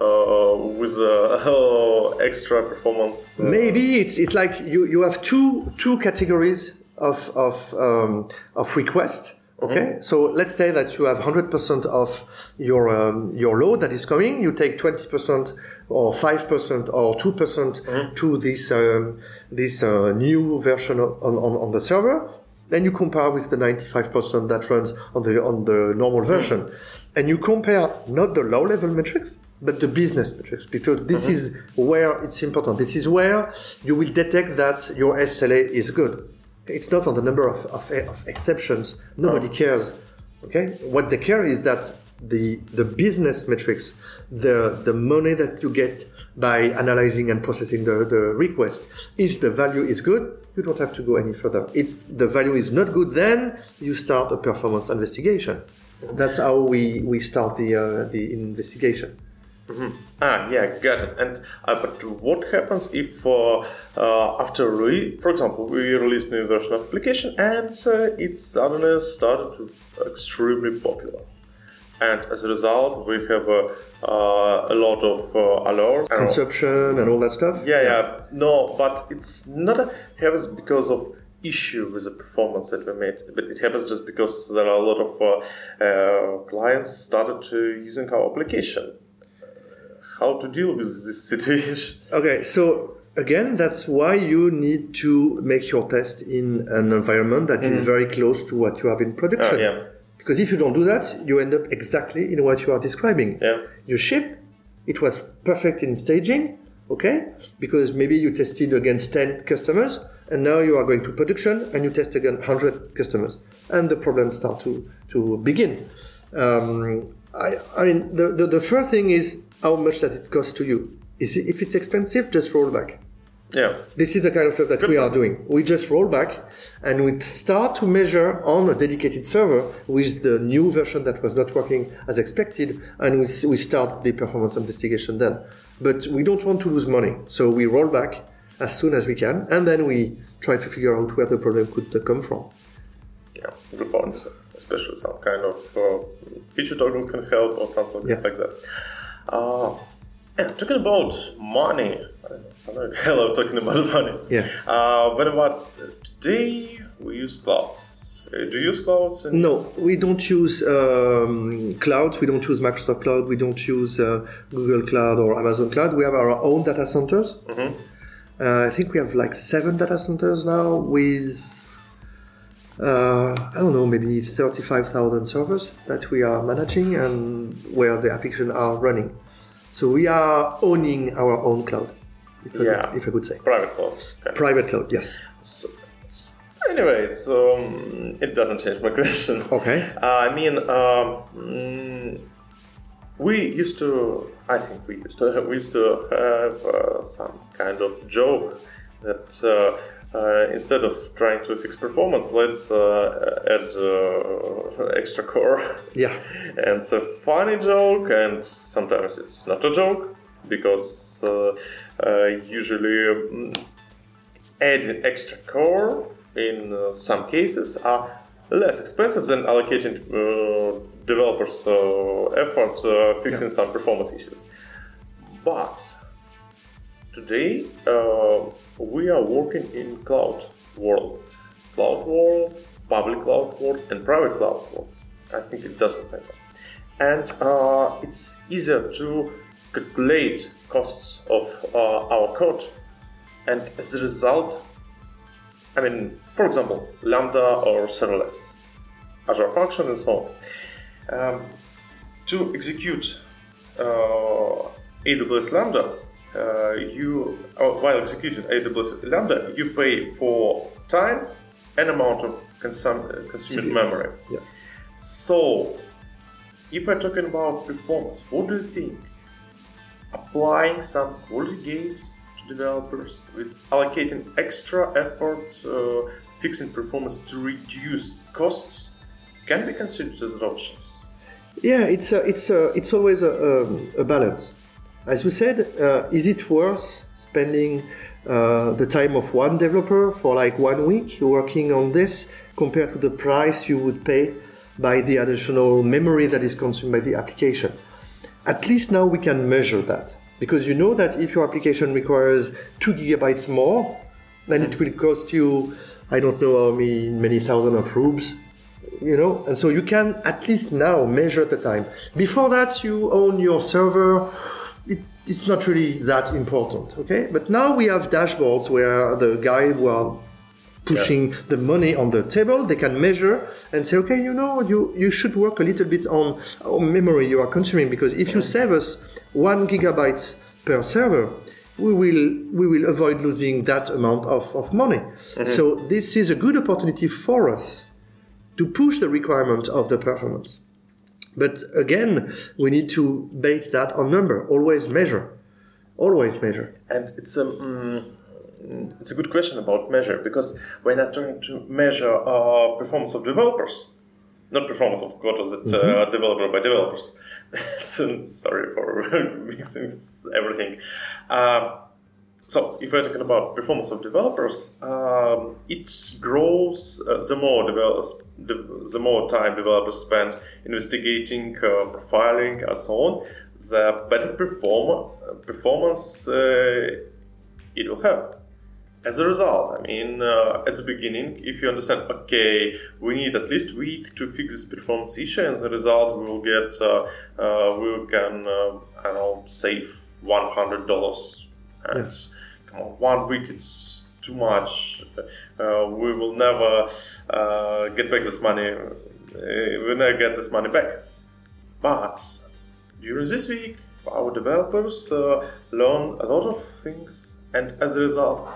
uh, 0.00 0.56
with 0.56 0.96
uh, 0.98 2.10
extra 2.20 2.62
performance. 2.62 3.40
uh, 3.40 3.44
Maybe 3.44 4.00
it's 4.00 4.18
it's 4.18 4.34
like 4.34 4.60
you, 4.60 4.86
you 4.86 5.02
have 5.02 5.22
two 5.22 5.72
two 5.78 5.98
categories 5.98 6.74
of 6.98 7.30
of 7.34 7.74
um, 7.74 8.28
of 8.54 8.76
request. 8.76 9.34
Okay, 9.62 9.98
so 10.00 10.24
let's 10.24 10.54
say 10.54 10.70
that 10.72 10.98
you 10.98 11.04
have 11.04 11.20
hundred 11.20 11.50
percent 11.50 11.86
of 11.86 12.24
your 12.58 12.88
um, 12.88 13.34
your 13.36 13.58
load 13.58 13.80
that 13.80 13.92
is 13.92 14.04
coming. 14.04 14.42
You 14.42 14.52
take 14.52 14.78
twenty 14.78 15.06
percent 15.08 15.52
or 15.88 16.12
five 16.12 16.48
percent 16.48 16.88
or 16.92 17.14
two 17.20 17.32
percent 17.32 17.80
to 18.16 18.36
this 18.38 18.70
um, 18.72 19.20
this 19.52 19.82
uh, 19.82 20.12
new 20.12 20.60
version 20.60 20.98
of- 21.00 21.22
on, 21.22 21.36
on 21.36 21.56
on 21.56 21.70
the 21.70 21.80
server. 21.80 22.28
Then 22.68 22.84
you 22.84 22.90
compare 22.90 23.30
with 23.30 23.48
the 23.50 23.56
ninety 23.56 23.86
five 23.86 24.12
percent 24.12 24.48
that 24.48 24.68
runs 24.68 24.92
on 25.14 25.22
the 25.22 25.42
on 25.42 25.64
the 25.64 25.94
normal 25.96 26.24
version, 26.24 26.70
and 27.14 27.28
you 27.28 27.38
compare 27.38 27.90
not 28.08 28.34
the 28.34 28.42
low 28.42 28.62
level 28.62 28.88
metrics 28.88 29.38
but 29.62 29.80
the 29.80 29.88
business 29.88 30.36
metrics 30.36 30.66
because 30.66 31.06
this 31.06 31.26
is 31.28 31.56
where 31.76 32.22
it's 32.24 32.42
important. 32.42 32.76
This 32.76 32.96
is 32.96 33.08
where 33.08 33.54
you 33.84 33.94
will 33.94 34.12
detect 34.12 34.56
that 34.56 34.90
your 34.96 35.16
SLA 35.16 35.68
is 35.70 35.90
good. 35.90 36.28
It's 36.66 36.90
not 36.90 37.06
on 37.06 37.14
the 37.14 37.22
number 37.22 37.46
of, 37.46 37.66
of, 37.66 37.90
of 37.90 38.26
exceptions. 38.26 38.96
Nobody 39.16 39.48
cares. 39.48 39.92
Okay, 40.44 40.76
what 40.82 41.10
they 41.10 41.16
care 41.16 41.44
is 41.44 41.62
that 41.62 41.92
the 42.20 42.56
the 42.72 42.84
business 42.84 43.48
metrics, 43.48 43.94
the 44.30 44.80
the 44.84 44.92
money 44.92 45.34
that 45.34 45.62
you 45.62 45.70
get 45.70 46.06
by 46.36 46.70
analyzing 46.70 47.30
and 47.30 47.42
processing 47.42 47.84
the, 47.84 48.04
the 48.04 48.16
request, 48.16 48.88
is 49.18 49.40
the 49.40 49.50
value 49.50 49.82
is 49.82 50.00
good. 50.00 50.38
You 50.56 50.62
don't 50.62 50.78
have 50.78 50.92
to 50.94 51.02
go 51.02 51.16
any 51.16 51.32
further. 51.32 51.68
It's 51.74 51.94
the 51.94 52.28
value 52.28 52.54
is 52.54 52.72
not 52.72 52.92
good. 52.92 53.12
Then 53.12 53.58
you 53.80 53.94
start 53.94 54.32
a 54.32 54.36
performance 54.36 54.88
investigation. 54.88 55.62
That's 56.12 56.38
how 56.38 56.60
we, 56.60 57.00
we 57.02 57.20
start 57.20 57.56
the 57.56 57.74
uh, 57.74 58.04
the 58.04 58.32
investigation. 58.32 59.18
Ah, 60.20 60.48
yeah, 60.50 60.78
got 60.78 61.00
it. 61.00 61.18
And 61.18 61.40
uh, 61.64 61.80
but 61.80 62.02
what 62.04 62.44
happens 62.52 62.92
if, 62.92 63.26
uh, 63.26 63.60
uh, 63.96 64.36
after 64.38 64.70
re- 64.70 65.16
for 65.18 65.30
example, 65.30 65.66
we 65.66 65.80
release 65.94 66.30
new 66.30 66.46
version 66.46 66.74
of 66.74 66.82
application 66.82 67.34
and 67.38 67.70
uh, 67.86 68.14
it 68.18 68.36
suddenly 68.36 69.00
started 69.00 69.56
to 69.56 69.70
extremely 70.06 70.78
popular, 70.80 71.20
and 72.00 72.20
as 72.30 72.44
a 72.44 72.48
result, 72.48 73.06
we 73.06 73.16
have 73.26 73.48
uh, 73.48 73.68
uh, 74.06 74.66
a 74.68 74.74
lot 74.74 75.02
of 75.02 75.34
uh, 75.34 75.70
alerts. 75.70 76.08
consumption 76.10 76.98
and 76.98 77.08
all 77.08 77.20
that 77.20 77.32
stuff. 77.32 77.62
Yeah, 77.66 77.82
yeah. 77.82 78.20
No, 78.32 78.74
but 78.76 79.06
it's 79.10 79.46
not 79.46 79.80
a, 79.80 79.90
happens 80.20 80.46
because 80.46 80.90
of 80.90 81.16
issue 81.42 81.90
with 81.92 82.04
the 82.04 82.10
performance 82.10 82.70
that 82.70 82.86
we 82.86 82.92
made, 83.00 83.16
but 83.34 83.44
it 83.44 83.58
happens 83.60 83.88
just 83.88 84.04
because 84.06 84.50
there 84.54 84.66
are 84.66 84.76
a 84.76 84.82
lot 84.82 84.98
of 85.00 85.10
uh, 85.22 85.84
uh, 85.84 86.38
clients 86.44 86.90
started 86.96 87.42
to 87.50 87.56
using 87.82 88.10
our 88.10 88.30
application. 88.30 88.92
How 90.24 90.38
to 90.38 90.48
deal 90.48 90.74
with 90.74 90.88
this 91.06 91.28
situation? 91.32 92.00
Okay, 92.12 92.42
so 92.42 92.96
again, 93.16 93.56
that's 93.56 93.86
why 93.86 94.14
you 94.14 94.50
need 94.50 94.94
to 95.04 95.40
make 95.42 95.70
your 95.70 95.88
test 95.88 96.22
in 96.22 96.66
an 96.70 96.92
environment 96.92 97.48
that 97.48 97.62
is 97.62 97.80
very 97.80 98.06
close 98.06 98.44
to 98.48 98.56
what 98.56 98.82
you 98.82 98.88
have 98.88 99.00
in 99.00 99.14
production. 99.14 99.56
Ah, 99.56 99.66
yeah. 99.68 99.84
Because 100.18 100.40
if 100.40 100.50
you 100.50 100.56
don't 100.56 100.72
do 100.72 100.84
that, 100.84 101.04
you 101.26 101.38
end 101.38 101.52
up 101.52 101.70
exactly 101.70 102.32
in 102.32 102.42
what 102.42 102.62
you 102.62 102.72
are 102.72 102.80
describing. 102.80 103.38
Yeah. 103.42 103.58
You 103.86 103.98
ship, 103.98 104.38
it 104.86 105.02
was 105.02 105.22
perfect 105.44 105.82
in 105.82 105.94
staging, 105.96 106.58
okay? 106.90 107.26
Because 107.58 107.92
maybe 107.92 108.16
you 108.16 108.30
tested 108.32 108.72
against 108.72 109.12
10 109.12 109.44
customers, 109.44 110.00
and 110.30 110.42
now 110.42 110.60
you 110.60 110.78
are 110.78 110.84
going 110.84 111.04
to 111.04 111.12
production 111.12 111.68
and 111.74 111.84
you 111.84 111.90
test 111.90 112.14
against 112.14 112.48
100 112.48 112.94
customers. 112.94 113.36
And 113.68 113.90
the 113.90 113.96
problems 113.96 114.36
start 114.36 114.60
to, 114.60 114.90
to 115.08 115.36
begin. 115.38 115.90
Um, 116.34 117.14
I, 117.34 117.56
I 117.76 117.84
mean, 117.84 118.14
the, 118.16 118.28
the, 118.32 118.46
the 118.46 118.60
first 118.60 118.90
thing 118.90 119.10
is 119.10 119.42
how 119.64 119.74
much 119.76 120.00
does 120.02 120.14
it 120.20 120.30
cost 120.30 120.56
to 120.58 120.64
you? 120.64 120.78
Is 121.18 121.36
it, 121.38 121.46
if 121.52 121.62
it's 121.62 121.74
expensive, 121.74 122.30
just 122.30 122.52
roll 122.54 122.70
back. 122.70 123.00
Yeah. 123.54 123.72
This 123.96 124.14
is 124.16 124.22
the 124.24 124.30
kind 124.30 124.46
of 124.48 124.54
stuff 124.54 124.68
that 124.68 124.86
we 124.88 124.96
are 124.98 125.08
doing. 125.08 125.32
We 125.48 125.62
just 125.62 125.88
roll 125.88 126.06
back 126.18 126.30
and 126.82 127.04
we 127.06 127.20
start 127.20 127.76
to 127.76 127.86
measure 127.86 128.42
on 128.44 128.68
a 128.68 128.74
dedicated 128.74 129.24
server 129.24 129.62
with 129.86 130.22
the 130.22 130.38
new 130.38 130.70
version 130.70 131.04
that 131.04 131.22
was 131.22 131.34
not 131.34 131.54
working 131.54 131.90
as 132.08 132.18
expected, 132.18 132.68
and 132.98 133.12
we, 133.20 133.26
we 133.48 133.56
start 133.56 134.02
the 134.02 134.12
performance 134.12 134.56
investigation 134.56 135.16
then. 135.18 135.38
But 135.80 136.06
we 136.08 136.22
don't 136.28 136.44
want 136.44 136.60
to 136.62 136.68
lose 136.68 136.86
money, 136.86 137.14
so 137.26 137.48
we 137.48 137.64
roll 137.66 137.88
back 137.88 138.22
as 138.60 138.76
soon 138.78 138.92
as 138.92 139.06
we 139.06 139.14
can, 139.14 139.46
and 139.50 139.66
then 139.66 139.86
we 139.86 140.18
try 140.40 140.56
to 140.58 140.68
figure 140.74 140.94
out 140.98 141.16
where 141.16 141.26
the 141.26 141.38
problem 141.38 141.66
could 141.74 141.88
come 142.04 142.22
from. 142.22 142.44
Yeah, 143.36 143.50
good 143.78 143.90
point. 143.90 144.16
Especially 144.56 144.96
some 144.96 145.16
kind 145.28 145.42
of 145.52 145.56
uh, 145.76 145.98
feature 146.54 146.76
toggles 146.76 147.10
can 147.10 147.22
help 147.34 147.56
or 147.58 147.66
something 147.68 148.02
Yeah. 148.06 148.20
like 148.26 148.36
that. 148.42 148.52
Uh, 149.28 149.74
yeah, 150.38 150.48
talking 150.52 150.76
about 150.80 151.14
money. 151.38 152.00
I 153.06 153.10
love 153.10 153.36
talking 153.36 153.58
about 153.58 153.86
money. 153.92 154.18
Yeah. 154.30 154.48
Uh, 154.66 155.10
what 155.14 155.28
about 155.28 155.70
today? 156.02 156.80
We 157.00 157.16
use 157.18 157.38
clouds. 157.38 158.22
Uh, 158.28 158.38
do 158.50 158.58
you 158.58 158.66
use 158.70 158.80
clouds? 158.80 159.24
in- 159.26 159.40
No, 159.42 159.72
we 159.76 159.96
don't 159.96 160.28
use 160.28 160.62
um, 160.66 161.74
clouds. 161.80 162.20
We 162.20 162.26
don't 162.26 162.46
use 162.48 162.60
Microsoft 162.60 163.02
Cloud. 163.02 163.26
We 163.28 163.36
don't 163.36 163.66
use 163.68 164.00
uh, 164.00 164.26
Google 164.50 164.86
Cloud 164.88 165.18
or 165.18 165.38
Amazon 165.38 165.70
Cloud. 165.70 165.94
We 165.94 166.04
have 166.04 166.14
our 166.14 166.30
own 166.42 166.64
data 166.64 166.86
centers. 166.86 167.36
Uh, 168.40 168.66
I 168.66 168.70
think 168.70 168.92
we 168.92 168.98
have 168.98 169.14
like 169.14 169.34
seven 169.34 169.76
data 169.76 169.96
centers 169.98 170.44
now 170.44 170.74
with, 170.74 171.63
uh, 172.80 173.32
I 173.32 173.58
don't 173.58 173.72
know, 173.72 173.86
maybe 173.86 174.20
35,000 174.20 175.26
servers 175.26 175.72
that 175.86 176.10
we 176.10 176.22
are 176.22 176.42
managing 176.42 176.96
and 176.96 177.54
where 177.74 177.96
the 178.00 178.10
applications 178.10 178.50
are 178.50 178.76
running. 178.76 179.16
So 179.70 179.88
we 179.88 180.06
are 180.06 180.58
owning 180.62 181.16
our 181.16 181.36
own 181.42 181.64
cloud, 181.66 181.90
if, 182.44 182.60
I, 182.60 182.64
Yeah. 182.64 182.86
could, 182.86 182.96
if 183.02 183.08
I 183.08 183.10
could 183.10 183.26
say. 183.26 183.38
Private 183.38 183.74
clouds. 183.76 184.18
Okay. 184.26 184.34
Private 184.34 184.68
cloud, 184.68 184.92
yes. 184.92 185.16
So, 185.42 185.68
anyway, 186.70 187.12
so 187.12 187.56
um, 187.56 188.18
it 188.20 188.34
doesn't 188.34 188.60
change 188.60 188.80
my 188.82 188.90
question. 189.00 189.42
Okay. 189.52 189.92
Uh, 190.02 190.28
I 190.30 190.34
mean, 190.34 190.58
um, 190.58 191.22
mm, 191.36 192.20
we 193.18 193.54
used 193.54 193.78
to, 193.78 194.30
I 194.48 194.58
think 194.58 194.86
we 194.88 194.96
used 194.96 195.18
to, 195.18 195.40
we 195.48 195.54
used 195.56 195.72
to 195.72 196.08
have 196.10 196.66
uh, 196.66 197.02
some 197.02 197.38
kind 197.56 197.80
of 197.80 198.06
joke 198.08 198.60
that 199.02 199.26
uh, 200.14 200.48
instead 200.52 200.84
of 200.84 200.96
trying 201.16 201.44
to 201.44 201.56
fix 201.56 201.76
performance, 201.76 202.32
let's 202.32 202.70
uh, 202.70 203.42
add 203.50 203.68
uh, 203.76 204.84
extra 204.96 205.24
core. 205.24 205.76
Yeah. 205.94 206.16
And 206.56 206.80
it's 206.80 206.92
a 206.92 207.00
funny 207.00 207.58
joke, 207.58 208.10
and 208.10 208.44
sometimes 208.44 209.18
it's 209.18 209.46
not 209.46 209.64
a 209.64 209.72
joke 209.72 210.16
because 210.48 211.24
uh, 211.24 211.56
uh, 212.06 212.26
usually 212.46 213.08
um, 213.08 213.52
adding 214.60 215.04
extra 215.04 215.38
core 215.38 216.06
in 216.36 216.72
uh, 216.72 216.92
some 216.92 217.28
cases 217.28 217.76
are 217.78 218.10
less 218.50 218.80
expensive 218.80 219.26
than 219.26 219.42
allocating 219.44 219.96
uh, 220.12 220.78
developers' 221.06 221.66
uh, 221.66 222.26
efforts 222.36 222.84
uh, 222.84 223.14
fixing 223.22 223.50
some 223.50 223.72
performance 223.72 224.12
issues. 224.12 224.44
But 225.44 225.96
today 227.12 227.64
uh, 227.86 228.50
we 228.78 229.08
are 229.08 229.22
working 229.22 229.70
in 229.72 229.96
cloud 230.04 230.42
world, 230.76 231.22
cloud 231.74 232.06
world, 232.06 232.58
public 232.88 233.22
cloud 233.22 233.58
world, 233.60 233.80
and 233.90 234.04
private 234.04 234.36
cloud 234.36 234.66
world. 234.72 234.92
I 235.32 235.40
think 235.40 235.64
it 235.64 235.78
doesn't 235.78 236.10
matter, 236.12 236.34
and 237.00 237.32
uh, 237.40 237.96
it's 238.02 238.40
easier 238.50 238.92
to 238.92 239.32
calculate 239.72 240.50
costs 240.68 241.22
of 241.28 241.48
uh, 241.74 242.06
our 242.08 242.36
code, 242.36 242.62
and 243.46 243.70
as 243.78 243.94
a 243.94 244.00
result, 244.02 244.64
I 245.76 245.80
mean, 245.80 246.20
for 246.34 246.46
example, 246.46 246.88
Lambda 247.02 247.44
or 247.66 247.86
serverless, 247.86 248.52
Azure 249.28 249.50
Function, 249.52 249.88
and 249.88 249.98
so 249.98 250.30
on. 251.10 251.34
Um, 251.34 251.42
to 252.26 252.54
execute 252.54 253.18
uh, 253.78 254.68
AWS 255.04 255.52
Lambda, 255.52 255.92
you 256.34 257.38
uh, 257.56 257.70
while 257.70 257.98
executing 257.98 258.44
AWS 258.44 259.08
Lambda, 259.10 259.52
you 259.56 259.70
pay 259.70 260.14
for 260.14 260.70
time 260.88 261.26
and 261.76 261.90
amount 261.90 262.24
of 262.24 262.40
consum- 262.60 263.08
uh, 263.10 263.30
consumed 263.30 263.70
CPU. 263.70 263.74
memory. 263.74 264.10
Yeah. 264.30 264.38
So, 264.96 265.76
if 266.70 266.86
we're 266.86 267.00
talking 267.00 267.26
about 267.26 267.66
performance, 267.66 268.22
what 268.30 268.48
do 268.48 268.54
you 268.54 268.62
think? 268.62 268.98
Applying 270.12 270.80
some 270.82 271.14
quality 271.26 271.60
gates 271.62 272.18
to 272.38 272.48
developers 272.48 273.26
with 273.36 273.60
allocating 273.70 274.22
extra 274.38 274.90
effort, 274.96 275.44
uh, 275.66 276.10
fixing 276.40 276.70
performance 276.70 277.18
to 277.30 277.38
reduce 277.38 278.22
costs 278.32 278.92
can 279.46 279.66
be 279.66 279.72
considered 279.72 280.22
as 280.22 280.40
options. 280.40 280.98
Yeah, 281.62 281.84
it's 281.84 282.12
a, 282.12 282.20
it's 282.26 282.50
a, 282.50 282.66
it's 282.72 282.92
always 282.92 283.22
a, 283.22 283.30
a, 283.30 284.00
a 284.02 284.04
balance. 284.04 284.53
As 285.06 285.22
you 285.22 285.30
said, 285.30 285.66
uh, 285.78 286.08
is 286.10 286.26
it 286.26 286.48
worth 286.48 287.04
spending 287.14 287.82
uh, 288.26 288.70
the 288.72 288.86
time 288.86 289.16
of 289.16 289.34
one 289.34 289.58
developer 289.58 290.12
for 290.12 290.34
like 290.34 290.58
one 290.58 290.86
week 290.86 291.18
working 291.20 291.72
on 291.72 291.92
this 291.92 292.32
compared 292.56 292.90
to 292.92 292.98
the 292.98 293.10
price 293.10 293.68
you 293.68 293.76
would 293.76 294.02
pay 294.04 294.32
by 294.78 295.02
the 295.02 295.18
additional 295.18 295.82
memory 295.82 296.26
that 296.26 296.42
is 296.42 296.54
consumed 296.54 296.92
by 296.92 297.00
the 297.00 297.14
application? 297.14 297.70
At 298.46 298.66
least 298.66 298.90
now 298.90 299.04
we 299.04 299.18
can 299.18 299.46
measure 299.46 299.82
that. 299.82 300.16
Because 300.40 300.66
you 300.66 300.74
know 300.74 300.94
that 300.94 301.20
if 301.20 301.34
your 301.34 301.46
application 301.46 301.92
requires 301.92 302.52
two 302.80 302.94
gigabytes 302.94 303.46
more, 303.46 304.00
then 304.48 304.62
it 304.62 304.78
will 304.78 304.90
cost 304.92 305.34
you, 305.34 305.76
I 306.10 306.18
don't 306.20 306.40
know 306.40 306.70
how 306.70 306.76
many, 306.76 307.10
many 307.10 307.40
thousand 307.40 307.76
of 307.76 307.94
rubles 307.94 308.32
you 309.02 309.16
know? 309.16 309.44
And 309.46 309.58
so 309.58 309.68
you 309.68 309.82
can 309.82 310.14
at 310.24 310.48
least 310.48 310.72
now 310.72 311.04
measure 311.04 311.44
the 311.44 311.56
time. 311.56 311.84
Before 312.16 312.48
that 312.50 312.82
you 312.84 313.10
own 313.12 313.38
your 313.38 313.60
server 313.60 314.30
it's 315.26 315.46
not 315.46 315.66
really 315.66 315.98
that 315.98 316.34
important 316.34 316.98
okay? 316.98 317.28
But 317.30 317.48
now 317.48 317.76
we 317.76 317.86
have 317.86 318.10
dashboards 318.10 318.70
where 318.70 319.16
the 319.16 319.36
guy 319.36 319.72
who 319.72 319.88
are 319.88 320.16
pushing 320.84 321.34
the 321.48 321.56
money 321.56 321.94
on 321.94 322.10
the 322.10 322.22
table 322.22 322.64
they 322.64 322.76
can 322.76 323.00
measure 323.00 323.48
and 323.72 323.86
say 323.86 323.96
okay 323.96 324.20
you 324.20 324.34
know 324.34 324.60
you, 324.60 324.92
you 324.96 325.10
should 325.10 325.34
work 325.34 325.58
a 325.60 325.64
little 325.64 325.86
bit 325.86 326.06
on, 326.06 326.38
on 326.64 326.92
memory 326.92 327.26
you 327.26 327.40
are 327.40 327.46
consuming 327.46 327.88
because 327.88 328.12
if 328.12 328.34
you 328.34 328.42
save 328.42 328.70
us 328.70 329.02
one 329.32 329.66
gigabyte 329.66 330.36
per 330.66 330.82
server 330.82 331.30
we 331.78 331.92
will 331.92 332.36
we 332.52 332.66
will 332.66 332.88
avoid 332.88 333.20
losing 333.20 333.64
that 333.64 333.90
amount 333.90 334.26
of, 334.26 334.54
of 334.54 334.72
money. 334.72 334.98
Mm-hmm. 334.98 335.46
So 335.46 335.74
this 335.88 336.16
is 336.16 336.30
a 336.30 336.34
good 336.34 336.56
opportunity 336.56 337.08
for 337.08 337.48
us 337.50 337.86
to 338.56 338.66
push 338.66 338.98
the 339.00 339.08
requirement 339.08 339.68
of 339.68 339.88
the 339.88 339.98
performance. 339.98 340.60
But 341.36 341.62
again, 341.74 342.34
we 342.58 342.70
need 342.70 342.88
to 342.90 343.28
base 343.40 343.68
that 343.70 343.92
on 343.94 344.10
number. 344.10 344.46
Always 344.48 344.88
measure. 344.88 345.36
Always 345.96 346.40
measure. 346.40 346.74
And 346.88 347.10
it's 347.16 347.36
a 347.36 347.44
mm, 347.44 348.04
it's 349.00 349.10
a 349.10 349.14
good 349.14 349.30
question 349.30 349.58
about 349.58 349.90
measure 349.90 350.18
because 350.18 350.58
we're 350.82 350.94
not 350.94 351.14
trying 351.14 351.40
to 351.42 351.60
measure 351.68 352.14
uh, 352.14 352.76
performance 352.76 353.14
of 353.14 353.24
developers, 353.24 353.90
not 354.50 354.66
performance 354.66 355.02
of 355.02 355.20
code 355.20 355.50
that 355.50 355.82
uh, 355.82 356.10
developer 356.10 356.48
by 356.48 356.60
developers. 356.60 357.16
so, 357.78 358.22
sorry 358.22 358.74
for 358.74 359.02
mixing 359.46 359.92
everything. 360.36 360.80
Uh, 361.28 361.76
so, 362.46 362.78
if 362.80 362.92
we're 362.92 363.02
talking 363.02 363.22
about 363.22 363.56
performance 363.56 363.90
of 363.90 364.02
developers, 364.02 364.76
um, 364.82 365.56
it 365.68 365.88
grows 366.20 367.02
uh, 367.08 367.24
the 367.26 367.36
more 367.36 367.66
developers, 367.66 368.14
the, 368.38 368.88
the 368.92 368.98
more 368.98 369.28
time 369.28 369.56
developers 369.56 369.96
spend 369.96 370.36
investigating, 370.64 371.56
uh, 371.58 371.92
profiling, 371.92 372.66
and 372.66 372.76
so 372.76 372.94
on. 372.94 373.26
The 373.56 374.06
better 374.10 374.32
perform 374.32 375.12
performance 375.46 376.26
uh, 376.28 377.04
it 377.76 377.88
will 377.88 378.02
have. 378.02 378.36
As 379.04 379.18
a 379.18 379.26
result, 379.26 379.78
I 379.78 379.82
mean, 379.86 380.22
uh, 380.22 380.64
at 380.66 380.76
the 380.76 380.82
beginning, 380.82 381.38
if 381.44 381.60
you 381.60 381.68
understand, 381.68 382.10
okay, 382.10 382.74
we 383.00 383.14
need 383.14 383.34
at 383.34 383.50
least 383.50 383.74
a 383.74 383.76
week 383.76 384.16
to 384.16 384.32
fix 384.32 384.54
this 384.54 384.64
performance 384.64 385.18
issue, 385.18 385.42
and 385.42 385.58
the 385.58 385.68
result 385.68 386.18
we 386.18 386.24
will 386.24 386.40
get, 386.40 386.74
uh, 386.80 387.06
uh, 387.38 387.78
we 387.78 388.06
can, 388.10 388.46
uh, 388.46 388.78
I 388.98 389.02
don't 389.02 389.14
know, 389.14 389.44
save 389.46 390.00
one 390.22 390.52
hundred 390.52 390.86
dollars. 390.86 391.46
And 391.84 392.10
come 392.66 392.80
on, 392.80 392.88
one 392.98 393.28
week 393.28 393.50
it's 393.50 394.04
too 394.22 394.34
much. 394.34 394.93
Uh, 395.18 395.86
we 395.90 396.12
will 396.14 396.34
never 396.34 396.88
uh, 397.30 397.88
get 397.90 398.10
back 398.10 398.22
this 398.22 398.40
money. 398.40 398.70
Uh, 398.70 398.90
we'll 399.34 399.96
never 399.96 400.16
get 400.18 400.34
this 400.36 400.50
money 400.50 400.68
back. 400.68 401.04
But 401.80 402.20
during 403.00 403.28
this 403.28 403.48
week, 403.48 403.76
our 404.10 404.30
developers 404.32 405.10
learn 405.10 406.18
a 406.20 406.26
lot 406.26 406.46
of 406.46 406.62
things, 406.64 407.36
and 407.52 407.72
as 407.80 407.96
a 407.96 408.00
result, 408.00 408.48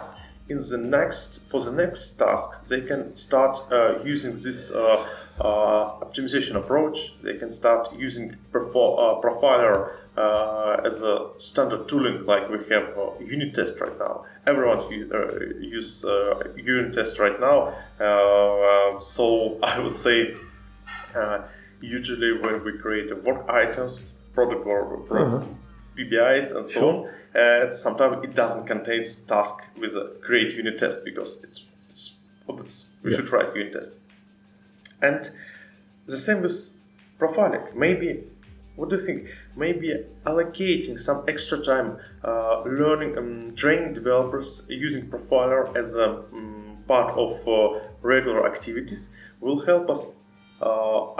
in 0.48 0.58
the 0.58 0.78
next 0.78 1.48
for 1.50 1.60
the 1.60 1.72
next 1.72 2.12
task, 2.12 2.64
they 2.68 2.80
can 2.80 3.14
start 3.16 3.60
uh, 3.70 4.02
using 4.02 4.32
this 4.32 4.70
uh, 4.70 5.06
uh, 5.40 5.98
optimization 6.00 6.56
approach. 6.56 7.14
They 7.22 7.36
can 7.36 7.50
start 7.50 7.88
using 7.96 8.36
Profiler 8.52 9.92
uh, 10.18 10.80
as 10.84 11.00
a 11.02 11.28
standard 11.36 11.88
tooling, 11.88 12.26
like 12.26 12.48
we 12.50 12.58
have 12.74 12.86
uh, 12.98 13.10
unit 13.20 13.54
test 13.54 13.80
right 13.80 13.98
now. 13.98 14.24
Everyone 14.46 14.78
uh, 14.80 15.38
use 15.60 16.04
uh, 16.04 16.42
unit 16.56 16.92
test 16.94 17.18
right 17.18 17.38
now. 17.40 17.72
Uh, 18.00 18.04
uh, 18.06 19.00
so 19.00 19.58
I 19.62 19.78
would 19.78 19.92
say 19.92 20.34
uh, 21.14 21.42
usually 21.80 22.32
when 22.40 22.64
we 22.64 22.72
create 22.78 23.10
a 23.12 23.16
work 23.16 23.48
items, 23.48 24.00
product 24.34 24.66
or 24.66 24.98
pro- 25.08 25.46
PBIs 25.96 26.54
and 26.56 26.66
so 26.66 26.88
on, 27.34 27.40
uh, 27.40 27.70
sometimes 27.70 28.24
it 28.24 28.34
doesn't 28.34 28.66
contain 28.66 29.02
task 29.26 29.54
with 29.78 29.94
a 29.94 30.14
create 30.20 30.54
unit 30.56 30.78
test 30.78 31.04
because 31.04 31.42
it's, 31.44 31.64
it's 31.88 32.18
obvious. 32.48 32.86
We 33.02 33.10
should 33.14 33.30
write 33.32 33.54
unit 33.54 33.72
test. 33.72 33.98
And 35.00 35.28
the 36.06 36.18
same 36.18 36.42
with 36.42 36.72
profiling. 37.18 37.74
Maybe, 37.74 38.24
what 38.76 38.88
do 38.90 38.96
you 38.96 39.02
think? 39.02 39.28
Maybe 39.58 39.92
allocating 40.24 40.98
some 40.98 41.24
extra 41.26 41.58
time 41.58 41.98
uh, 42.24 42.62
learning 42.62 43.18
and 43.18 43.56
training 43.58 43.94
developers 43.94 44.64
using 44.68 45.10
Profiler 45.10 45.76
as 45.76 45.94
a 45.96 46.22
mm, 46.32 46.86
part 46.86 47.18
of 47.18 47.46
uh, 47.48 47.80
regular 48.02 48.46
activities 48.46 49.10
will 49.40 49.60
help 49.66 49.90
us 49.90 50.06
uh, 50.62 50.64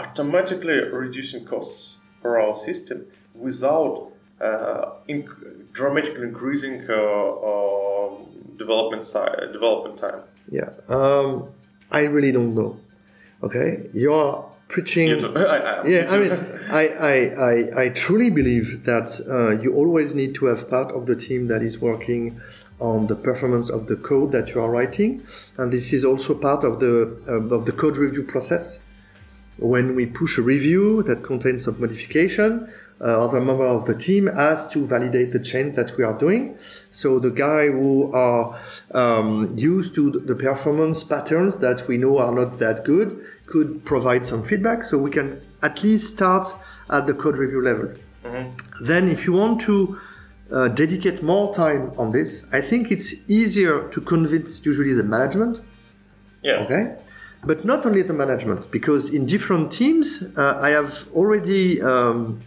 automatically 0.03 0.79
reducing 1.03 1.45
costs 1.45 1.97
for 2.23 2.41
our 2.41 2.55
system 2.55 3.07
without 3.35 4.13
uh, 4.41 4.93
inc- 5.09 5.73
dramatically 5.73 6.29
increasing 6.29 6.87
uh, 6.89 6.95
uh, 6.95 8.11
development 8.57 9.03
si- 9.05 9.53
development 9.53 9.99
time. 9.99 10.23
Yeah. 10.51 10.71
Um, 10.89 11.49
I 11.91 12.03
really 12.05 12.33
don't 12.33 12.55
know. 12.55 12.79
Okay. 13.43 13.89
You're 13.93 14.48
preaching. 14.69 15.09
You 15.09 15.21
too. 15.21 15.35
I, 15.37 15.57
I, 15.57 15.87
Yeah, 15.87 16.07
I 16.11 16.19
mean, 16.19 16.33
I, 16.71 16.89
I, 16.89 17.15
I, 17.51 17.85
I 17.85 17.89
truly 17.91 18.31
believe 18.31 18.85
that 18.85 19.21
uh, 19.29 19.61
you 19.61 19.75
always 19.75 20.15
need 20.15 20.35
to 20.37 20.47
have 20.47 20.71
part 20.71 20.93
of 20.93 21.07
the 21.07 21.17
team 21.17 21.49
that 21.49 21.63
is 21.63 21.81
working 21.81 22.41
on 22.81 23.09
the 23.09 23.17
performance 23.17 23.71
of 23.71 23.87
the 23.87 23.97
code 23.97 24.31
that 24.33 24.55
you 24.55 24.61
are 24.61 24.71
writing, 24.71 25.27
and 25.57 25.73
this 25.73 25.93
is 25.93 26.05
also 26.05 26.35
part 26.35 26.63
of 26.63 26.79
the 26.79 27.19
uh, 27.27 27.55
of 27.57 27.67
the 27.67 27.73
code 27.73 27.97
review 27.97 28.23
process. 28.23 28.83
When 29.57 29.97
we 29.97 30.07
push 30.07 30.39
a 30.39 30.43
review 30.43 31.03
that 31.03 31.25
contains 31.25 31.65
some 31.65 31.81
modification, 31.81 32.73
uh, 33.01 33.25
other 33.25 33.41
member 33.41 33.67
of 33.67 33.87
the 33.87 33.95
team 33.95 34.27
has 34.27 34.69
to 34.69 34.87
validate 34.87 35.33
the 35.33 35.39
change 35.41 35.77
that 35.77 35.97
we 35.97 36.05
are 36.05 36.17
doing. 36.19 36.57
So 36.91 37.19
the 37.19 37.31
guy 37.31 37.67
who 37.67 38.13
are 38.13 38.61
um, 38.93 39.57
used 39.57 39.95
to 39.97 40.11
the 40.11 40.35
performance 40.35 41.03
patterns 41.05 41.57
that 41.57 41.87
we 41.89 41.97
know 41.97 42.19
are 42.19 42.33
not 42.33 42.59
that 42.59 42.85
good 42.85 43.25
could 43.51 43.85
provide 43.85 44.27
some 44.27 44.45
feedback. 44.45 44.85
So 44.85 44.99
we 44.99 45.11
can 45.11 45.41
at 45.63 45.83
least 45.83 46.15
start 46.15 46.47
at 46.91 47.07
the 47.07 47.15
code 47.15 47.37
review 47.37 47.63
level. 47.63 47.93
Then, 48.81 49.09
if 49.09 49.27
you 49.27 49.33
want 49.33 49.61
to 49.63 49.99
uh, 50.53 50.69
dedicate 50.69 51.23
more 51.23 51.55
time 51.55 51.93
on 51.97 52.13
this, 52.13 52.47
I 52.53 52.61
think 52.61 52.91
it's 52.91 53.15
easier 53.29 53.89
to 53.89 54.01
convince 54.01 54.65
usually 54.67 54.93
the 54.93 55.03
management 55.03 55.63
yeah. 56.43 56.65
okay 56.65 56.97
but 57.45 57.65
not 57.65 57.87
only 57.87 58.03
the 58.03 58.13
management 58.13 58.71
because 58.71 59.13
in 59.13 59.27
different 59.27 59.71
teams 59.71 60.25
uh, 60.37 60.59
i 60.61 60.71
have 60.71 61.07
already 61.15 61.81
um, 61.83 62.41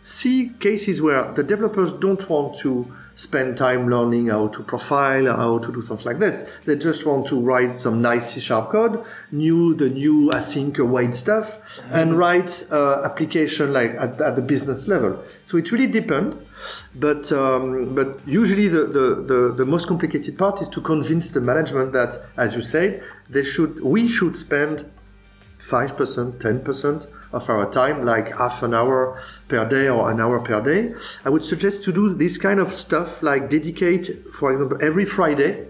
see 0.00 0.52
cases 0.60 1.00
where 1.02 1.32
the 1.32 1.42
developers 1.42 1.92
don't 1.94 2.28
want 2.28 2.58
to 2.58 2.92
spend 3.16 3.56
time 3.56 3.90
learning 3.90 4.28
how 4.28 4.46
to 4.48 4.62
profile 4.62 5.26
how 5.36 5.58
to 5.58 5.72
do 5.72 5.82
something 5.82 6.06
like 6.06 6.20
this. 6.20 6.48
They 6.64 6.76
just 6.76 7.04
want 7.04 7.26
to 7.28 7.40
write 7.40 7.80
some 7.80 8.00
nice 8.00 8.34
c 8.34 8.40
sharp 8.40 8.70
code 8.70 9.04
new 9.32 9.74
the 9.74 9.88
new 9.88 10.30
async 10.30 10.78
await 10.78 11.14
stuff 11.14 11.60
and 11.92 12.16
write 12.16 12.66
uh, 12.70 13.02
application 13.04 13.72
like 13.72 13.92
at, 13.94 14.20
at 14.20 14.36
the 14.36 14.42
business 14.42 14.86
level. 14.86 15.24
So 15.44 15.56
it 15.56 15.72
really 15.72 15.88
depends 15.88 16.36
but 16.94 17.30
um, 17.32 17.94
but 17.94 18.26
usually 18.26 18.68
the, 18.68 18.84
the, 18.86 19.14
the, 19.26 19.54
the 19.56 19.66
most 19.66 19.86
complicated 19.86 20.38
part 20.38 20.60
is 20.60 20.68
to 20.70 20.80
convince 20.80 21.30
the 21.30 21.40
management 21.40 21.92
that, 21.92 22.18
as 22.36 22.54
you 22.54 22.62
said, 22.62 23.02
they 23.28 23.42
should 23.42 23.82
we 23.82 24.08
should 24.08 24.36
spend 24.36 24.90
five 25.58 25.96
percent, 25.96 26.40
ten 26.40 26.60
percent 26.60 27.06
of 27.36 27.48
our 27.50 27.70
time, 27.70 28.04
like 28.04 28.34
half 28.36 28.62
an 28.62 28.74
hour 28.74 29.22
per 29.48 29.68
day 29.68 29.88
or 29.88 30.10
an 30.10 30.20
hour 30.20 30.40
per 30.40 30.60
day. 30.60 30.94
I 31.24 31.28
would 31.30 31.44
suggest 31.44 31.84
to 31.84 31.92
do 31.92 32.12
this 32.14 32.38
kind 32.38 32.58
of 32.58 32.72
stuff, 32.72 33.22
like 33.22 33.50
dedicate, 33.50 34.10
for 34.34 34.52
example, 34.52 34.78
every 34.80 35.04
Friday. 35.04 35.66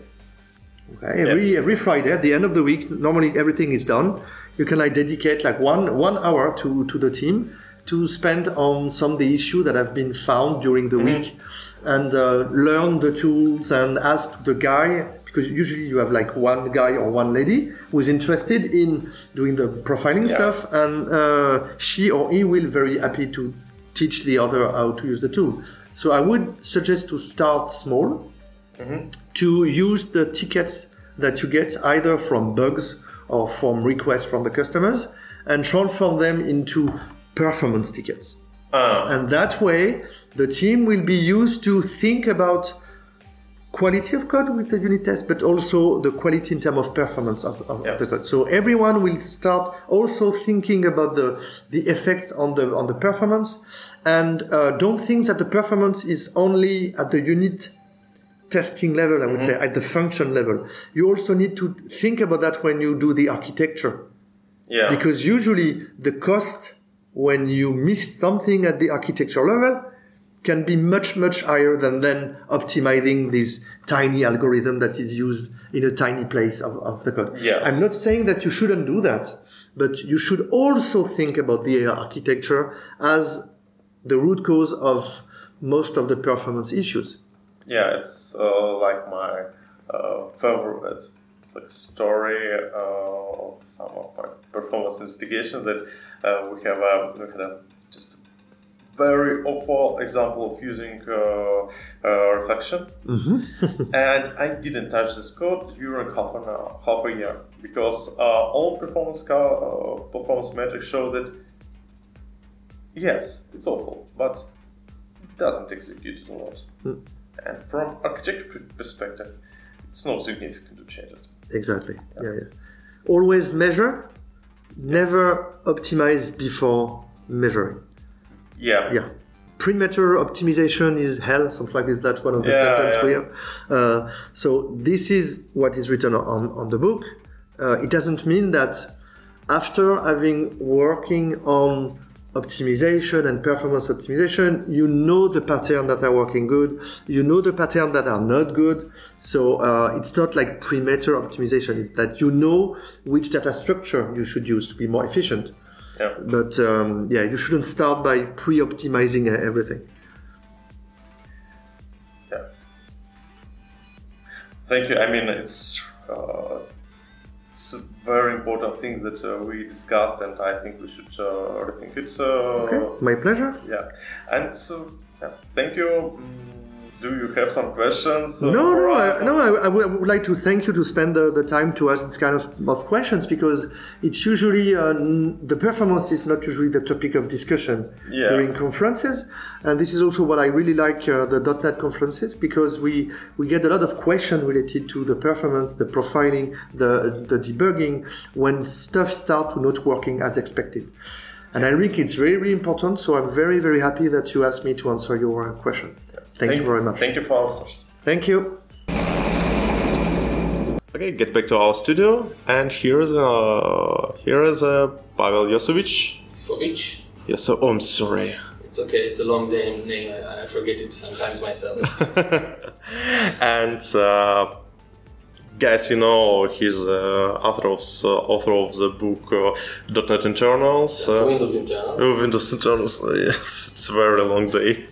Okay, 1.02 1.28
every 1.28 1.56
every 1.56 1.76
Friday 1.76 2.12
at 2.12 2.22
the 2.22 2.32
end 2.32 2.44
of 2.44 2.54
the 2.54 2.62
week, 2.62 2.90
normally 2.90 3.36
everything 3.36 3.72
is 3.72 3.84
done. 3.84 4.22
You 4.56 4.64
can 4.64 4.78
like 4.78 4.94
dedicate 4.94 5.44
like 5.44 5.58
one 5.58 5.96
one 5.96 6.16
hour 6.18 6.56
to 6.58 6.86
to 6.86 6.98
the 6.98 7.10
team 7.10 7.58
to 7.86 8.06
spend 8.06 8.48
on 8.48 8.90
some 8.90 9.12
of 9.12 9.18
the 9.18 9.34
issue 9.34 9.62
that 9.62 9.74
have 9.74 9.94
been 9.94 10.12
found 10.12 10.62
during 10.62 10.88
the 10.88 10.98
week 10.98 11.38
and 11.84 12.12
uh, 12.14 12.48
learn 12.50 12.98
the 12.98 13.12
tools 13.12 13.70
and 13.70 13.96
ask 13.98 14.44
the 14.44 14.54
guy 14.54 15.06
because 15.36 15.50
usually 15.50 15.86
you 15.86 15.98
have 15.98 16.10
like 16.10 16.34
one 16.34 16.72
guy 16.72 16.92
or 16.92 17.10
one 17.10 17.32
lady 17.34 17.70
who 17.90 18.00
is 18.00 18.08
interested 18.08 18.64
in 18.64 19.12
doing 19.34 19.54
the 19.56 19.68
profiling 19.68 20.26
Yeah. 20.28 20.34
stuff, 20.38 20.72
and 20.72 21.08
uh, 21.12 21.64
she 21.76 22.10
or 22.10 22.30
he 22.32 22.42
will 22.44 22.66
very 22.66 22.98
happy 22.98 23.26
to 23.32 23.52
teach 23.94 24.24
the 24.24 24.38
other 24.38 24.68
how 24.72 24.92
to 24.92 25.06
use 25.06 25.20
the 25.20 25.28
tool. 25.28 25.62
So 25.94 26.12
I 26.12 26.20
would 26.20 26.64
suggest 26.64 27.08
to 27.10 27.18
start 27.18 27.70
small, 27.72 28.32
to 29.34 29.64
use 29.64 30.06
the 30.06 30.26
tickets 30.32 30.86
that 31.18 31.42
you 31.42 31.48
get 31.48 31.76
either 31.84 32.18
from 32.18 32.54
bugs 32.54 33.02
or 33.28 33.48
from 33.48 33.82
requests 33.82 34.26
from 34.26 34.42
the 34.44 34.50
customers 34.50 35.08
and 35.46 35.64
transform 35.64 36.18
them 36.18 36.40
into 36.46 36.80
performance 37.34 37.90
tickets. 37.90 38.36
Ah, 38.72 39.08
And 39.08 39.30
that 39.30 39.60
way, 39.62 40.02
the 40.34 40.46
team 40.46 40.84
will 40.84 41.02
be 41.02 41.14
used 41.16 41.64
to 41.64 41.80
think 41.82 42.26
about 42.26 42.74
quality 43.80 44.12
of 44.16 44.22
code 44.32 44.48
with 44.56 44.68
the 44.72 44.78
unit 44.88 45.04
test, 45.04 45.22
but 45.28 45.42
also 45.42 46.00
the 46.06 46.12
quality 46.22 46.50
in 46.56 46.60
terms 46.60 46.78
of 46.78 46.94
performance 47.02 47.44
of, 47.50 47.56
of 47.70 47.84
Yes. 47.84 47.98
the 48.00 48.06
code. 48.10 48.24
So 48.32 48.38
everyone 48.60 48.96
will 49.04 49.20
start 49.20 49.64
also 49.96 50.24
thinking 50.46 50.80
about 50.92 51.10
the 51.20 51.28
the 51.74 51.80
effects 51.94 52.28
on 52.42 52.48
the 52.58 52.66
on 52.80 52.84
the 52.92 52.94
performance, 53.06 53.50
and 54.18 54.36
uh, 54.58 54.70
don't 54.84 55.00
think 55.08 55.20
that 55.28 55.38
the 55.42 55.48
performance 55.58 55.98
is 56.14 56.22
only 56.44 56.76
at 57.00 57.08
the 57.14 57.20
unit 57.34 57.58
testing 58.56 58.92
level. 58.94 59.22
I 59.24 59.26
would 59.32 59.42
say 59.48 59.54
at 59.66 59.72
the 59.78 59.84
function 59.96 60.28
level. 60.38 60.56
You 60.96 61.04
also 61.12 61.32
need 61.42 61.52
to 61.60 61.74
think 62.02 62.16
about 62.26 62.40
that 62.46 62.56
when 62.64 62.76
you 62.80 62.90
do 62.98 63.12
the 63.20 63.28
architecture 63.28 63.94
yeah. 64.68 64.88
because 64.88 65.24
usually 65.26 65.82
the 65.98 66.12
cost 66.12 66.74
when 67.12 67.48
you 67.48 67.72
miss 67.72 68.18
something 68.18 68.64
at 68.70 68.78
the 68.78 68.90
architecture 68.90 69.44
level 69.52 69.74
can 70.48 70.64
be 70.70 70.76
much 70.94 71.08
much 71.24 71.36
higher 71.50 71.74
than 71.84 72.00
then 72.06 72.36
optimizing 72.58 73.18
this 73.36 73.50
tiny 73.86 74.24
algorithm 74.30 74.78
that 74.84 74.94
is 75.04 75.10
used 75.26 75.52
in 75.72 75.82
a 75.84 75.90
tiny 76.04 76.24
place 76.34 76.60
of, 76.68 76.72
of 76.90 76.96
the 77.04 77.12
code 77.16 77.32
Yes. 77.50 77.60
i'm 77.66 77.78
not 77.86 77.94
saying 78.04 78.22
that 78.30 78.44
you 78.44 78.50
shouldn't 78.58 78.86
do 78.94 79.00
that 79.10 79.24
but 79.82 79.92
you 80.12 80.18
should 80.26 80.42
also 80.62 81.06
think 81.18 81.34
about 81.44 81.64
the 81.68 81.86
architecture 82.04 82.62
as 83.00 83.50
the 84.10 84.18
root 84.24 84.40
cause 84.50 84.72
of 84.72 85.22
most 85.60 85.96
of 86.00 86.04
the 86.10 86.16
performance 86.30 86.70
issues 86.82 87.08
Yeah, 87.76 87.98
it's 87.98 88.14
uh, 88.38 88.78
like 88.86 89.00
my 89.20 89.32
uh, 89.96 90.20
favorite. 90.42 90.92
It's, 90.94 91.10
like 91.56 91.70
story 91.70 92.42
uh, 92.54 93.44
of 93.44 93.54
some 93.76 93.90
of 94.02 94.08
my 94.18 94.28
performance 94.56 94.96
investigations 95.00 95.62
that 95.68 95.80
uh, 96.28 96.50
we 96.50 96.56
have. 96.68 96.80
Um, 96.92 97.02
we 97.18 97.24
had 97.34 97.42
a 97.48 97.52
very 98.96 99.42
awful 99.44 99.98
example 99.98 100.54
of 100.54 100.62
using 100.62 101.02
uh, 101.08 101.66
uh, 102.04 102.32
reflection, 102.38 102.86
and 103.94 104.24
I 104.38 104.56
didn't 104.60 104.90
touch 104.90 105.16
this 105.16 105.30
code 105.30 105.76
during 105.76 106.08
half 106.14 106.34
an 106.34 106.44
hour, 106.44 106.80
half 106.84 107.04
a 107.04 107.10
year 107.10 107.40
because 107.62 108.16
uh, 108.18 108.22
all 108.56 108.78
performance 108.78 109.28
uh, 109.30 109.98
performance 110.12 110.54
metrics 110.54 110.86
show 110.86 111.10
that 111.12 111.32
yes, 112.94 113.42
it's 113.52 113.66
awful, 113.66 114.08
but 114.16 114.44
it 115.22 115.36
doesn't 115.36 115.70
execute 115.72 116.20
it 116.20 116.28
a 116.28 116.32
lot. 116.32 116.62
And 116.84 117.62
from 117.70 117.98
architecture 118.02 118.66
perspective, 118.76 119.38
it's 119.88 120.04
not 120.06 120.22
significant 120.22 120.78
to 120.78 120.84
change 120.84 121.12
it. 121.12 121.26
exactly. 121.50 121.96
Yeah 122.22 122.32
yeah. 122.34 122.48
Always 123.08 123.52
measure 123.52 124.10
never 124.76 125.58
optimize 125.64 126.36
before 126.36 127.04
measuring 127.28 127.80
Yeah. 128.58 128.92
yeah. 128.92 129.08
Premature 129.58 130.16
optimization 130.16 130.98
is 130.98 131.18
hell 131.18 131.50
something 131.50 131.74
like 131.74 131.86
this. 131.86 131.98
That's 132.00 132.22
one 132.22 132.34
of 132.34 132.42
the 132.44 132.50
Yeah, 132.50 132.76
sentences 132.76 133.00
yeah. 133.00 133.06
we 133.06 133.12
have. 133.12 133.26
Uh, 133.70 134.12
so 134.34 134.74
this 134.76 135.10
is 135.10 135.44
what 135.54 135.76
is 135.76 135.88
written 135.88 136.14
on, 136.14 136.50
on 136.50 136.68
the 136.68 136.78
book. 136.78 137.04
Uh, 137.58 137.80
it 137.80 137.90
doesn't 137.90 138.26
mean 138.26 138.50
that 138.50 138.76
after 139.48 140.00
having 140.02 140.58
working 140.58 141.36
on 141.44 141.98
optimization 142.34 143.26
and 143.26 143.42
performance 143.42 143.88
optimization 143.88 144.70
you 144.70 144.86
know 144.86 145.26
the 145.26 145.40
pattern 145.40 145.86
that 145.86 146.04
are 146.04 146.12
working 146.12 146.46
good. 146.46 146.78
You 147.06 147.22
know 147.22 147.40
the 147.40 147.52
pattern 147.52 147.92
that 147.92 148.06
are 148.06 148.20
not 148.20 148.52
good. 148.52 148.90
So 149.18 149.56
uh, 149.56 149.96
it's 149.96 150.16
not 150.16 150.36
like 150.36 150.60
premature 150.60 151.20
optimization. 151.20 151.78
It's 151.78 151.96
that 151.96 152.20
you 152.20 152.30
know 152.30 152.76
which 153.04 153.30
data 153.30 153.54
structure 153.54 154.12
you 154.14 154.24
should 154.24 154.46
use 154.46 154.68
to 154.68 154.74
be 154.74 154.86
more 154.86 155.06
efficient 155.06 155.54
Yeah. 155.98 156.14
but 156.18 156.58
um, 156.58 157.08
yeah, 157.10 157.22
you 157.22 157.36
shouldn't 157.38 157.64
start 157.64 158.04
by 158.04 158.24
pre-optimizing 158.24 159.28
everything. 159.28 159.80
Yeah. 162.30 162.44
Thank 164.66 164.90
you. 164.90 164.96
I 164.96 165.10
mean, 165.10 165.28
it's 165.28 165.82
uh, 166.10 166.58
it's 167.50 167.72
a 167.72 167.78
very 168.04 168.34
important 168.34 168.74
thing 168.76 169.00
that 169.02 169.24
uh, 169.24 169.42
we 169.42 169.64
discussed, 169.66 170.20
and 170.20 170.38
I 170.38 170.58
think 170.62 170.80
we 170.80 170.88
should 170.88 171.08
uh, 171.18 171.64
rethink 171.64 171.96
it. 171.96 172.14
Uh, 172.20 172.24
Okay, 172.66 173.04
my 173.04 173.14
pleasure. 173.14 173.58
Yeah. 173.66 173.88
And 174.30 174.54
so, 174.54 174.92
yeah. 175.22 175.30
Thank 175.54 175.76
you. 175.76 176.18
Do 177.02 177.14
you 177.14 177.28
have 177.34 177.52
some 177.52 177.72
questions? 177.74 178.40
No, 178.40 178.72
no. 178.74 178.94
I, 178.94 179.22
no. 179.22 179.38
I, 179.38 179.64
I 179.66 179.68
would 179.68 180.08
like 180.08 180.24
to 180.24 180.34
thank 180.34 180.66
you 180.66 180.72
to 180.72 180.82
spend 180.82 181.14
the, 181.14 181.30
the 181.30 181.44
time 181.44 181.74
to 181.74 181.90
ask 181.90 182.06
this 182.06 182.16
kind 182.16 182.34
of, 182.34 182.68
of 182.68 182.86
questions 182.86 183.26
because 183.26 183.70
it's 184.02 184.24
usually 184.24 184.74
uh, 184.74 184.88
n- 184.90 185.38
the 185.46 185.56
performance 185.56 186.10
is 186.10 186.26
not 186.26 186.42
usually 186.46 186.68
the 186.68 186.80
topic 186.80 187.14
of 187.14 187.28
discussion 187.28 187.88
Yeah. 188.10 188.30
during 188.30 188.54
conferences, 188.54 189.28
and 189.62 189.78
this 189.78 189.92
is 189.92 190.00
also 190.00 190.22
what 190.24 190.38
I 190.38 190.46
really 190.46 190.72
like 190.74 191.06
uh, 191.06 191.26
the 191.26 191.38
.NET 191.62 191.78
conferences 191.78 192.34
because 192.34 192.80
we 192.80 193.10
we 193.36 193.46
get 193.46 193.64
a 193.66 193.68
lot 193.68 193.82
of 193.82 193.98
questions 193.98 194.42
related 194.42 194.88
to 194.88 195.04
the 195.04 195.14
performance, 195.14 195.74
the 195.74 195.84
profiling, 195.84 196.56
the 196.72 197.24
the 197.28 197.38
debugging 197.38 198.06
when 198.34 198.64
stuff 198.64 199.12
start 199.12 199.52
to 199.52 199.60
not 199.60 199.84
working 199.84 200.22
as 200.22 200.38
expected. 200.38 200.90
And 201.54 201.64
I 201.64 201.70
think 201.78 201.98
it's 201.98 202.16
very, 202.16 202.36
very 202.36 202.52
important. 202.52 202.98
So 202.98 203.16
I'm 203.16 203.30
very, 203.30 203.58
very 203.60 203.80
happy 203.80 204.08
that 204.08 204.34
you 204.34 204.44
asked 204.44 204.64
me 204.64 204.74
to 204.74 204.90
answer 204.90 205.16
your 205.16 205.52
question. 205.54 205.96
Thank, 206.38 206.52
you 206.54 206.64
very 206.64 206.82
much. 206.82 206.98
Thank 206.98 207.14
you 207.16 207.22
for 207.22 207.44
answers. 207.44 207.84
Thank 208.04 208.28
you. 208.28 208.60
Okay, 210.94 211.12
get 211.12 211.34
back 211.34 211.46
to 211.48 211.56
our 211.56 211.74
studio, 211.74 212.30
and 212.46 212.72
here 212.72 213.00
is 213.00 213.12
uh, 213.12 214.12
here 214.24 214.42
is 214.44 214.62
uh, 214.62 214.88
Pavel 215.16 215.46
Yosovich. 215.46 216.24
Sifovich. 216.24 217.00
Yes, 217.26 217.44
so, 217.44 217.58
oh, 217.60 217.68
I'm 217.68 217.80
sorry. 217.80 218.36
It's 218.64 218.78
okay. 218.78 218.98
It's 218.98 219.20
a 219.20 219.24
long 219.24 219.50
name. 219.50 219.86
name. 219.86 220.12
I, 220.12 220.42
I 220.42 220.46
forget 220.46 220.80
it 220.80 220.92
sometimes 220.92 221.42
myself. 221.42 221.78
and 223.40 223.80
uh, 223.94 224.56
guys, 225.58 225.90
you 225.90 225.96
know 225.96 226.48
he's 226.48 226.80
uh, 226.80 227.38
author 227.42 227.68
of 227.68 227.80
uh, 228.04 228.08
author 228.34 228.52
of 228.52 228.76
the 228.76 228.90
book 228.90 229.32
uh, 229.32 230.00
.NET 230.08 230.24
Internals. 230.24 231.08
It's 231.08 231.18
uh, 231.18 231.26
Windows 231.26 231.54
internal. 231.54 231.96
Oh, 231.98 232.20
Windows 232.20 232.52
Internals. 232.52 233.02
Yes, 233.14 233.68
it's 233.72 233.88
a 233.88 233.92
very 233.92 234.22
long 234.22 234.50
day. 234.50 234.86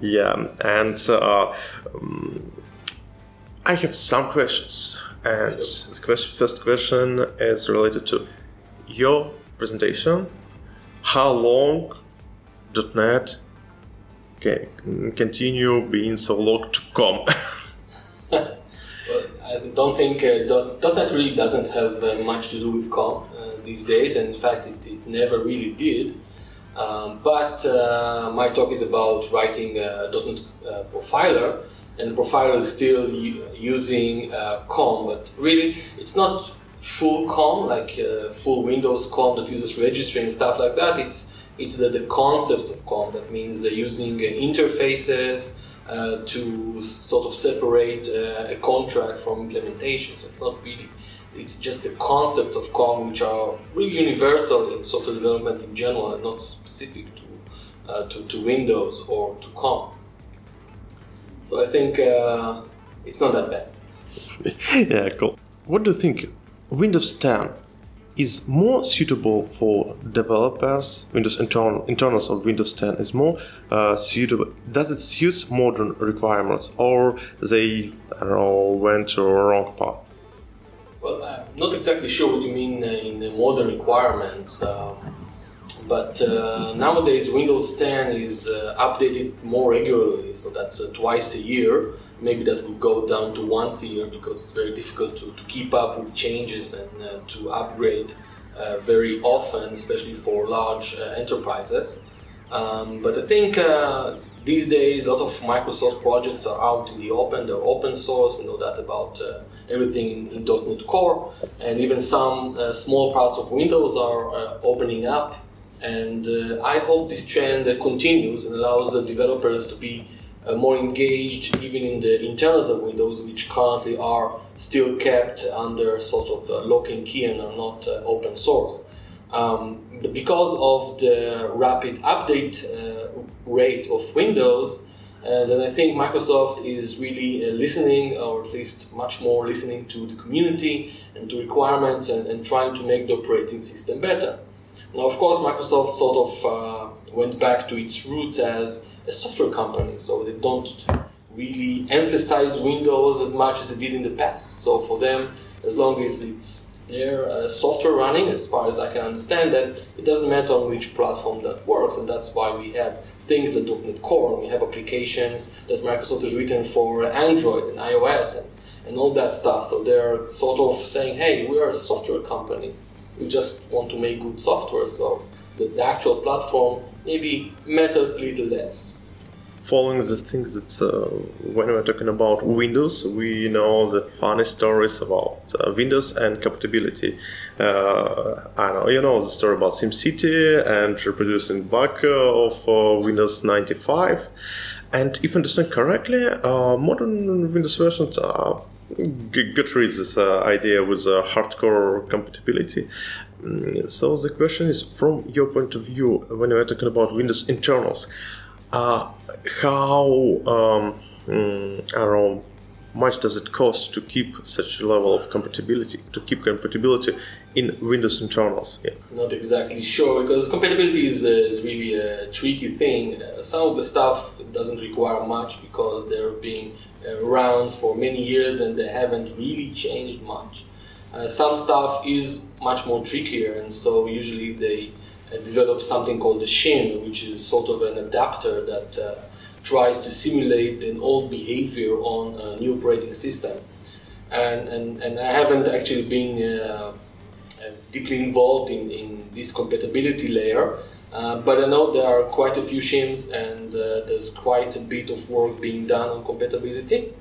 Yeah, 0.00 0.48
and 0.60 0.98
uh, 1.08 1.52
um, 1.94 2.52
I 3.66 3.74
have 3.74 3.94
some 3.94 4.30
questions. 4.30 5.02
And 5.24 5.58
the 5.58 6.00
quest- 6.02 6.36
first 6.36 6.62
question 6.62 7.18
is 7.38 7.68
related 7.68 8.06
to 8.08 8.26
your 8.86 9.30
presentation. 9.58 10.26
How 11.02 11.30
long 11.32 11.92
.NET 12.94 13.38
can 14.40 15.12
continue 15.16 15.86
being 15.88 16.16
so 16.16 16.36
long 16.36 16.70
to 16.72 16.80
come? 16.94 17.24
Well, 19.08 19.22
I 19.42 19.58
don't 19.74 19.96
think 19.96 20.22
uh, 20.22 20.92
.NET 20.94 21.10
really 21.12 21.34
doesn't 21.34 21.68
have 21.68 22.02
uh, 22.04 22.22
much 22.24 22.50
to 22.50 22.58
do 22.58 22.70
with 22.72 22.90
COM 22.90 23.22
uh, 23.22 23.64
these 23.64 23.82
days. 23.82 24.16
And 24.16 24.28
in 24.28 24.34
fact, 24.34 24.66
it, 24.66 24.86
it 24.86 25.06
never 25.06 25.38
really 25.38 25.72
did. 25.72 26.14
Um, 26.78 27.18
but 27.24 27.66
uh, 27.66 28.30
my 28.34 28.48
talk 28.48 28.70
is 28.70 28.82
about 28.82 29.30
writing 29.32 29.78
a 29.78 30.08
.NET 30.12 30.40
uh, 30.64 30.84
profiler, 30.92 31.64
and 31.98 32.12
the 32.12 32.22
profiler 32.22 32.56
is 32.56 32.70
still 32.72 33.10
using 33.10 34.32
uh, 34.32 34.62
COM, 34.68 35.06
but 35.06 35.32
really 35.36 35.76
it's 35.98 36.14
not 36.14 36.54
full 36.76 37.26
COM, 37.28 37.66
like 37.66 37.98
uh, 37.98 38.30
full 38.30 38.62
Windows 38.62 39.08
COM 39.08 39.36
that 39.36 39.50
uses 39.50 39.76
registry 39.76 40.22
and 40.22 40.30
stuff 40.30 40.60
like 40.60 40.76
that. 40.76 40.98
It's 41.00 41.34
it's 41.58 41.76
the, 41.76 41.88
the 41.88 42.06
concepts 42.06 42.70
of 42.70 42.86
COM 42.86 43.12
that 43.14 43.32
means 43.32 43.64
uh, 43.64 43.68
using 43.68 44.14
uh, 44.20 44.30
interfaces 44.48 45.64
to 46.26 46.82
sort 46.82 47.26
of 47.26 47.32
separate 47.32 48.08
a 48.08 48.56
contract 48.60 49.18
from 49.18 49.40
implementation. 49.40 50.16
So 50.16 50.28
it's 50.28 50.40
not 50.40 50.62
really, 50.62 50.88
it's 51.38 51.56
just 51.56 51.82
the 51.82 51.90
concepts 51.90 52.56
of 52.56 52.72
COM 52.72 53.08
which 53.08 53.22
are 53.22 53.54
really 53.74 53.98
universal 53.98 54.74
in 54.74 54.82
software 54.82 55.14
development 55.14 55.62
in 55.62 55.74
general 55.74 56.14
and 56.14 56.22
not 56.22 56.40
specific 56.40 57.14
to, 57.14 57.24
uh, 57.88 58.08
to, 58.08 58.24
to 58.24 58.44
Windows 58.44 59.06
or 59.08 59.36
to 59.36 59.48
COM. 59.50 59.92
So 61.42 61.62
I 61.62 61.66
think 61.66 61.98
uh, 61.98 62.62
it's 63.06 63.20
not 63.20 63.32
that 63.32 63.50
bad. 63.50 63.68
yeah, 64.90 65.08
cool. 65.10 65.38
What 65.66 65.84
do 65.84 65.90
you 65.90 65.96
think? 65.96 66.30
Windows 66.70 67.14
10 67.14 67.50
is 68.18 68.46
more 68.48 68.84
suitable 68.84 69.46
for 69.46 69.96
developers. 70.12 71.06
Windows 71.12 71.38
internal 71.38 71.86
internals 71.86 72.28
of 72.28 72.44
Windows 72.44 72.74
10 72.74 72.96
is 72.96 73.14
more 73.14 73.38
uh, 73.70 73.96
suitable. 73.96 74.52
Does 74.70 74.90
it 74.90 74.96
suit 74.96 75.50
modern 75.50 75.92
requirements, 75.94 76.72
or 76.76 77.18
they 77.40 77.92
I 78.16 78.20
don't 78.20 78.30
know 78.30 78.70
went 78.72 79.08
to 79.10 79.22
a 79.22 79.32
wrong 79.32 79.74
path? 79.78 80.07
Well, 81.00 81.22
I'm 81.22 81.56
not 81.56 81.74
exactly 81.74 82.08
sure 82.08 82.32
what 82.32 82.42
you 82.42 82.52
mean 82.52 82.82
uh, 82.82 82.86
in 82.86 83.20
the 83.20 83.30
modern 83.30 83.68
requirements, 83.68 84.60
um, 84.62 84.96
but 85.86 86.20
uh, 86.20 86.74
nowadays 86.74 87.30
Windows 87.30 87.76
10 87.76 88.08
is 88.10 88.48
uh, 88.48 88.74
updated 88.78 89.40
more 89.44 89.70
regularly, 89.70 90.34
so 90.34 90.50
that's 90.50 90.80
uh, 90.80 90.90
twice 90.92 91.36
a 91.36 91.38
year. 91.38 91.92
Maybe 92.20 92.42
that 92.44 92.64
will 92.64 92.78
go 92.78 93.06
down 93.06 93.32
to 93.34 93.46
once 93.46 93.82
a 93.84 93.86
year 93.86 94.08
because 94.08 94.42
it's 94.42 94.52
very 94.52 94.74
difficult 94.74 95.14
to, 95.18 95.32
to 95.32 95.44
keep 95.44 95.72
up 95.72 95.98
with 96.00 96.16
changes 96.16 96.74
and 96.74 96.90
uh, 97.00 97.20
to 97.28 97.50
upgrade 97.50 98.14
uh, 98.58 98.78
very 98.78 99.20
often, 99.20 99.72
especially 99.72 100.14
for 100.14 100.48
large 100.48 100.96
enterprises. 101.16 102.00
Um, 102.50 103.02
but 103.02 103.16
I 103.16 103.20
think 103.20 103.56
these 104.48 104.66
days 104.66 105.06
a 105.06 105.12
lot 105.12 105.20
of 105.20 105.30
Microsoft 105.54 106.00
projects 106.00 106.46
are 106.46 106.60
out 106.70 106.88
in 106.90 106.98
the 106.98 107.10
open, 107.10 107.46
they're 107.46 107.66
open 107.74 107.94
source, 107.94 108.32
we 108.38 108.46
know 108.46 108.56
that 108.56 108.78
about 108.78 109.20
everything 109.68 110.26
in, 110.26 110.44
.NET 110.44 110.86
Core, 110.86 111.32
and 111.60 111.78
even 111.78 112.00
some 112.00 112.56
uh, 112.56 112.72
small 112.72 113.12
parts 113.12 113.36
of 113.38 113.52
Windows 113.52 113.94
are 113.96 114.34
uh, 114.34 114.58
opening 114.62 115.06
up. 115.06 115.44
And 115.82 116.26
uh, 116.26 116.62
I 116.62 116.78
hope 116.78 117.10
this 117.10 117.26
trend 117.26 117.64
continues 117.80 118.44
and 118.46 118.54
allows 118.54 118.92
the 118.92 119.02
developers 119.02 119.66
to 119.68 119.76
be 119.76 120.08
uh, 120.46 120.54
more 120.54 120.76
engaged 120.78 121.56
even 121.62 121.82
in 121.82 122.00
the 122.00 122.14
internals 122.26 122.68
of 122.70 122.82
Windows, 122.82 123.20
which 123.20 123.50
currently 123.50 123.96
are 123.98 124.40
still 124.56 124.96
kept 124.96 125.44
under 125.54 126.00
sort 126.00 126.28
of 126.30 126.50
uh, 126.50 126.64
lock 126.64 126.88
and 126.88 127.06
key 127.06 127.26
and 127.26 127.40
are 127.40 127.56
not 127.56 127.86
uh, 127.86 128.02
open 128.04 128.34
source. 128.34 128.82
Um, 129.32 129.84
because 130.12 130.56
of 130.58 130.98
the 130.98 131.50
rapid 131.54 132.02
update 132.02 132.64
rate 133.46 133.88
of 133.90 134.14
Windows, 134.14 134.86
and 135.24 135.50
then 135.50 135.60
I 135.60 135.68
think 135.68 135.96
Microsoft 135.96 136.64
is 136.64 136.98
really 136.98 137.44
uh, 137.44 137.52
listening, 137.52 138.16
or 138.16 138.42
at 138.42 138.52
least 138.52 138.92
much 138.92 139.20
more 139.20 139.46
listening 139.46 139.86
to 139.86 140.06
the 140.06 140.14
community 140.14 140.94
and 141.16 141.28
to 141.30 141.40
requirements 141.40 142.08
and, 142.08 142.26
and 142.26 142.44
trying 142.44 142.74
to 142.74 142.84
make 142.84 143.08
the 143.08 143.14
operating 143.14 143.60
system 143.60 144.00
better. 144.00 144.38
Now, 144.94 145.06
of 145.06 145.18
course, 145.18 145.38
Microsoft 145.38 145.90
sort 145.90 146.16
of 146.24 146.44
uh, 146.46 147.12
went 147.12 147.38
back 147.40 147.68
to 147.68 147.76
its 147.76 148.06
roots 148.06 148.38
as 148.38 148.84
a 149.06 149.12
software 149.12 149.50
company, 149.50 149.98
so 149.98 150.22
they 150.22 150.32
don't 150.32 150.86
really 151.34 151.86
emphasize 151.90 152.58
Windows 152.58 153.20
as 153.20 153.34
much 153.34 153.60
as 153.60 153.74
they 153.74 153.86
did 153.86 153.94
in 153.94 154.02
the 154.02 154.10
past. 154.10 154.52
So 154.52 154.78
for 154.78 154.98
them, 154.98 155.34
as 155.64 155.76
long 155.76 156.02
as 156.02 156.22
it's 156.22 156.67
their 156.88 157.28
uh, 157.28 157.48
software 157.48 157.92
running, 157.92 158.28
as 158.28 158.46
far 158.46 158.66
as 158.66 158.78
I 158.78 158.92
can 158.92 159.02
understand, 159.02 159.52
that 159.52 159.82
it 159.96 160.04
doesn't 160.04 160.28
matter 160.28 160.54
on 160.54 160.70
which 160.70 160.94
platform 160.94 161.42
that 161.42 161.66
works, 161.66 161.96
and 161.98 162.08
that's 162.08 162.34
why 162.34 162.54
we 162.54 162.72
have 162.72 163.04
things 163.26 163.54
like 163.54 163.64
.NET 163.84 164.02
Core. 164.02 164.34
and 164.34 164.42
We 164.42 164.48
have 164.48 164.62
applications 164.62 165.54
that 165.66 165.82
Microsoft 165.82 166.22
has 166.22 166.34
written 166.34 166.64
for 166.64 167.04
Android 167.10 167.70
and 167.70 167.78
iOS 167.78 168.38
and, 168.38 168.48
and 168.86 168.96
all 168.96 169.12
that 169.14 169.32
stuff. 169.32 169.66
So 169.66 169.84
they're 169.84 170.26
sort 170.28 170.58
of 170.60 170.76
saying, 170.76 171.16
hey, 171.16 171.46
we 171.46 171.60
are 171.60 171.68
a 171.68 171.74
software 171.74 172.20
company. 172.20 172.74
We 173.20 173.28
just 173.28 173.70
want 173.70 173.90
to 173.90 173.98
make 173.98 174.20
good 174.20 174.40
software. 174.40 174.86
So 174.86 175.22
the, 175.58 175.68
the 175.68 175.84
actual 175.84 176.16
platform 176.16 176.82
maybe 177.04 177.52
matters 177.66 178.12
a 178.12 178.18
little 178.18 178.46
less 178.46 178.97
following 179.68 179.98
the 179.98 180.16
things 180.16 180.54
that 180.54 180.72
uh, 180.82 181.08
when 181.52 181.66
we're 181.66 181.82
talking 181.82 182.08
about 182.08 182.42
Windows, 182.42 183.06
we 183.06 183.48
know 183.50 183.90
the 183.90 184.00
funny 184.00 184.44
stories 184.44 185.02
about 185.02 185.52
uh, 185.60 185.72
Windows 185.76 186.16
and 186.16 186.40
compatibility. 186.40 187.18
Uh, 187.60 188.48
I 188.56 188.72
know 188.72 188.88
you 188.88 189.02
know 189.02 189.20
the 189.20 189.28
story 189.28 189.56
about 189.56 189.72
SimCity 189.72 190.66
and 190.66 190.94
reproducing 191.04 191.64
bug 191.64 192.02
of 192.02 192.66
uh, 192.66 192.98
Windows 193.00 193.44
95. 193.44 194.28
And 194.94 195.20
if 195.22 195.34
I 195.34 195.36
understand 195.36 195.70
correctly, 195.70 196.24
uh, 196.26 196.78
modern 196.78 197.52
Windows 197.52 197.76
versions 197.76 198.16
are 198.16 198.62
get 199.32 199.74
rid 199.74 199.90
this 199.90 200.16
uh, 200.16 200.40
idea 200.44 200.82
with 200.82 201.04
hardcore 201.04 202.08
compatibility. 202.08 202.88
Mm, 203.42 203.90
so 203.90 204.16
the 204.16 204.30
question 204.30 204.66
is, 204.66 204.82
from 204.82 205.28
your 205.28 205.46
point 205.46 205.74
of 205.74 205.82
view, 205.84 206.24
when 206.30 206.50
we're 206.50 206.64
talking 206.64 206.88
about 206.88 207.14
Windows 207.14 207.46
internals, 207.50 208.08
uh, 208.72 209.10
how 209.62 210.06
um, 210.46 211.00
mm, 211.26 211.94
I 211.94 211.98
don't 211.98 212.12
know 212.12 212.44
much 212.94 213.20
does 213.20 213.36
it 213.36 213.52
cost 213.52 213.94
to 213.94 214.00
keep 214.00 214.34
such 214.44 214.80
a 214.80 214.86
level 214.86 215.14
of 215.14 215.30
compatibility 215.30 216.00
to 216.12 216.20
keep 216.20 216.42
compatibility 216.42 217.16
in 217.54 217.76
Windows 217.80 218.20
internals? 218.20 218.80
Yeah. 218.82 218.94
Not 219.12 219.32
exactly 219.32 219.80
sure 219.80 220.22
because 220.22 220.48
compatibility 220.48 221.06
is, 221.06 221.24
uh, 221.24 221.28
is 221.28 221.62
really 221.62 221.94
a 221.94 222.26
tricky 222.32 222.76
thing. 222.76 223.22
Uh, 223.22 223.42
some 223.42 223.68
of 223.68 223.76
the 223.76 223.84
stuff 223.84 224.40
doesn't 224.52 224.80
require 224.80 225.24
much 225.26 225.60
because 225.60 226.08
they're 226.08 226.32
being 226.32 226.76
around 227.22 227.70
for 227.70 227.94
many 227.94 228.22
years 228.22 228.60
and 228.60 228.76
they 228.76 228.88
haven't 228.88 229.36
really 229.36 229.70
changed 229.70 230.22
much. 230.22 230.64
Uh, 231.12 231.28
some 231.28 231.56
stuff 231.56 232.04
is 232.06 232.46
much 232.60 232.86
more 232.86 233.04
trickier 233.04 233.52
and 233.60 233.72
so 233.72 234.06
usually 234.06 234.52
they 234.52 234.90
developed 235.30 235.82
something 235.82 236.18
called 236.18 236.40
the 236.40 236.46
shim, 236.46 237.04
which 237.04 237.22
is 237.22 237.46
sort 237.46 237.68
of 237.68 237.82
an 237.82 237.98
adapter 237.98 238.64
that 238.64 238.98
uh, 238.98 239.14
tries 239.62 239.98
to 240.00 240.10
simulate 240.10 240.82
an 240.84 241.00
old 241.00 241.30
behavior 241.30 241.94
on 242.00 242.34
a 242.40 242.56
new 242.60 242.76
operating 242.76 243.14
system. 243.14 243.58
And, 244.30 244.68
and, 244.68 245.02
and 245.02 245.18
I 245.18 245.32
haven't 245.32 245.68
actually 245.68 246.08
been 246.08 246.60
uh, 246.60 246.92
uh 247.60 247.70
deeply 247.90 248.18
involved 248.18 248.70
in, 248.70 248.90
in 248.90 249.28
this 249.32 249.50
compatibility 249.52 250.28
layer, 250.28 250.78
uh, 251.12 251.40
but 251.40 251.62
I 251.64 251.66
know 251.66 251.90
there 251.90 252.06
are 252.06 252.24
quite 252.24 252.56
a 252.56 252.62
few 252.62 252.80
shims 252.80 253.32
and 253.32 253.74
uh, 253.74 254.06
there's 254.06 254.30
quite 254.30 254.76
a 254.76 254.80
bit 254.80 255.10
of 255.10 255.30
work 255.30 255.60
being 255.60 255.86
done 255.86 256.10
on 256.10 256.24
compatibility. 256.24 257.14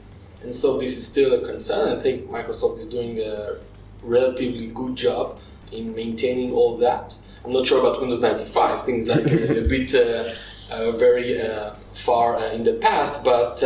And 0.44 0.54
so 0.54 0.78
this 0.78 0.98
is 0.98 1.08
still 1.08 1.34
a 1.34 1.44
concern. 1.44 1.98
I 1.98 2.00
think 2.00 2.30
Microsoft 2.30 2.78
is 2.80 2.86
doing 2.86 3.20
a 3.20 3.56
relatively 4.04 4.68
good 4.68 4.96
job 4.96 5.40
in 5.72 5.96
maintaining 5.96 6.54
all 6.54 6.78
that. 6.78 7.18
I'm 7.48 7.54
not 7.54 7.66
sure 7.66 7.80
about 7.80 8.02
Windows 8.02 8.20
95. 8.20 8.82
Things 8.84 9.08
like 9.08 9.26
a, 9.28 9.62
a 9.62 9.68
bit 9.70 9.96
uh, 9.96 10.34
uh, 10.70 10.92
very 10.92 11.42
uh, 11.42 11.76
far 11.94 12.38
in 12.48 12.64
the 12.64 12.74
past, 12.74 13.24
but 13.24 13.60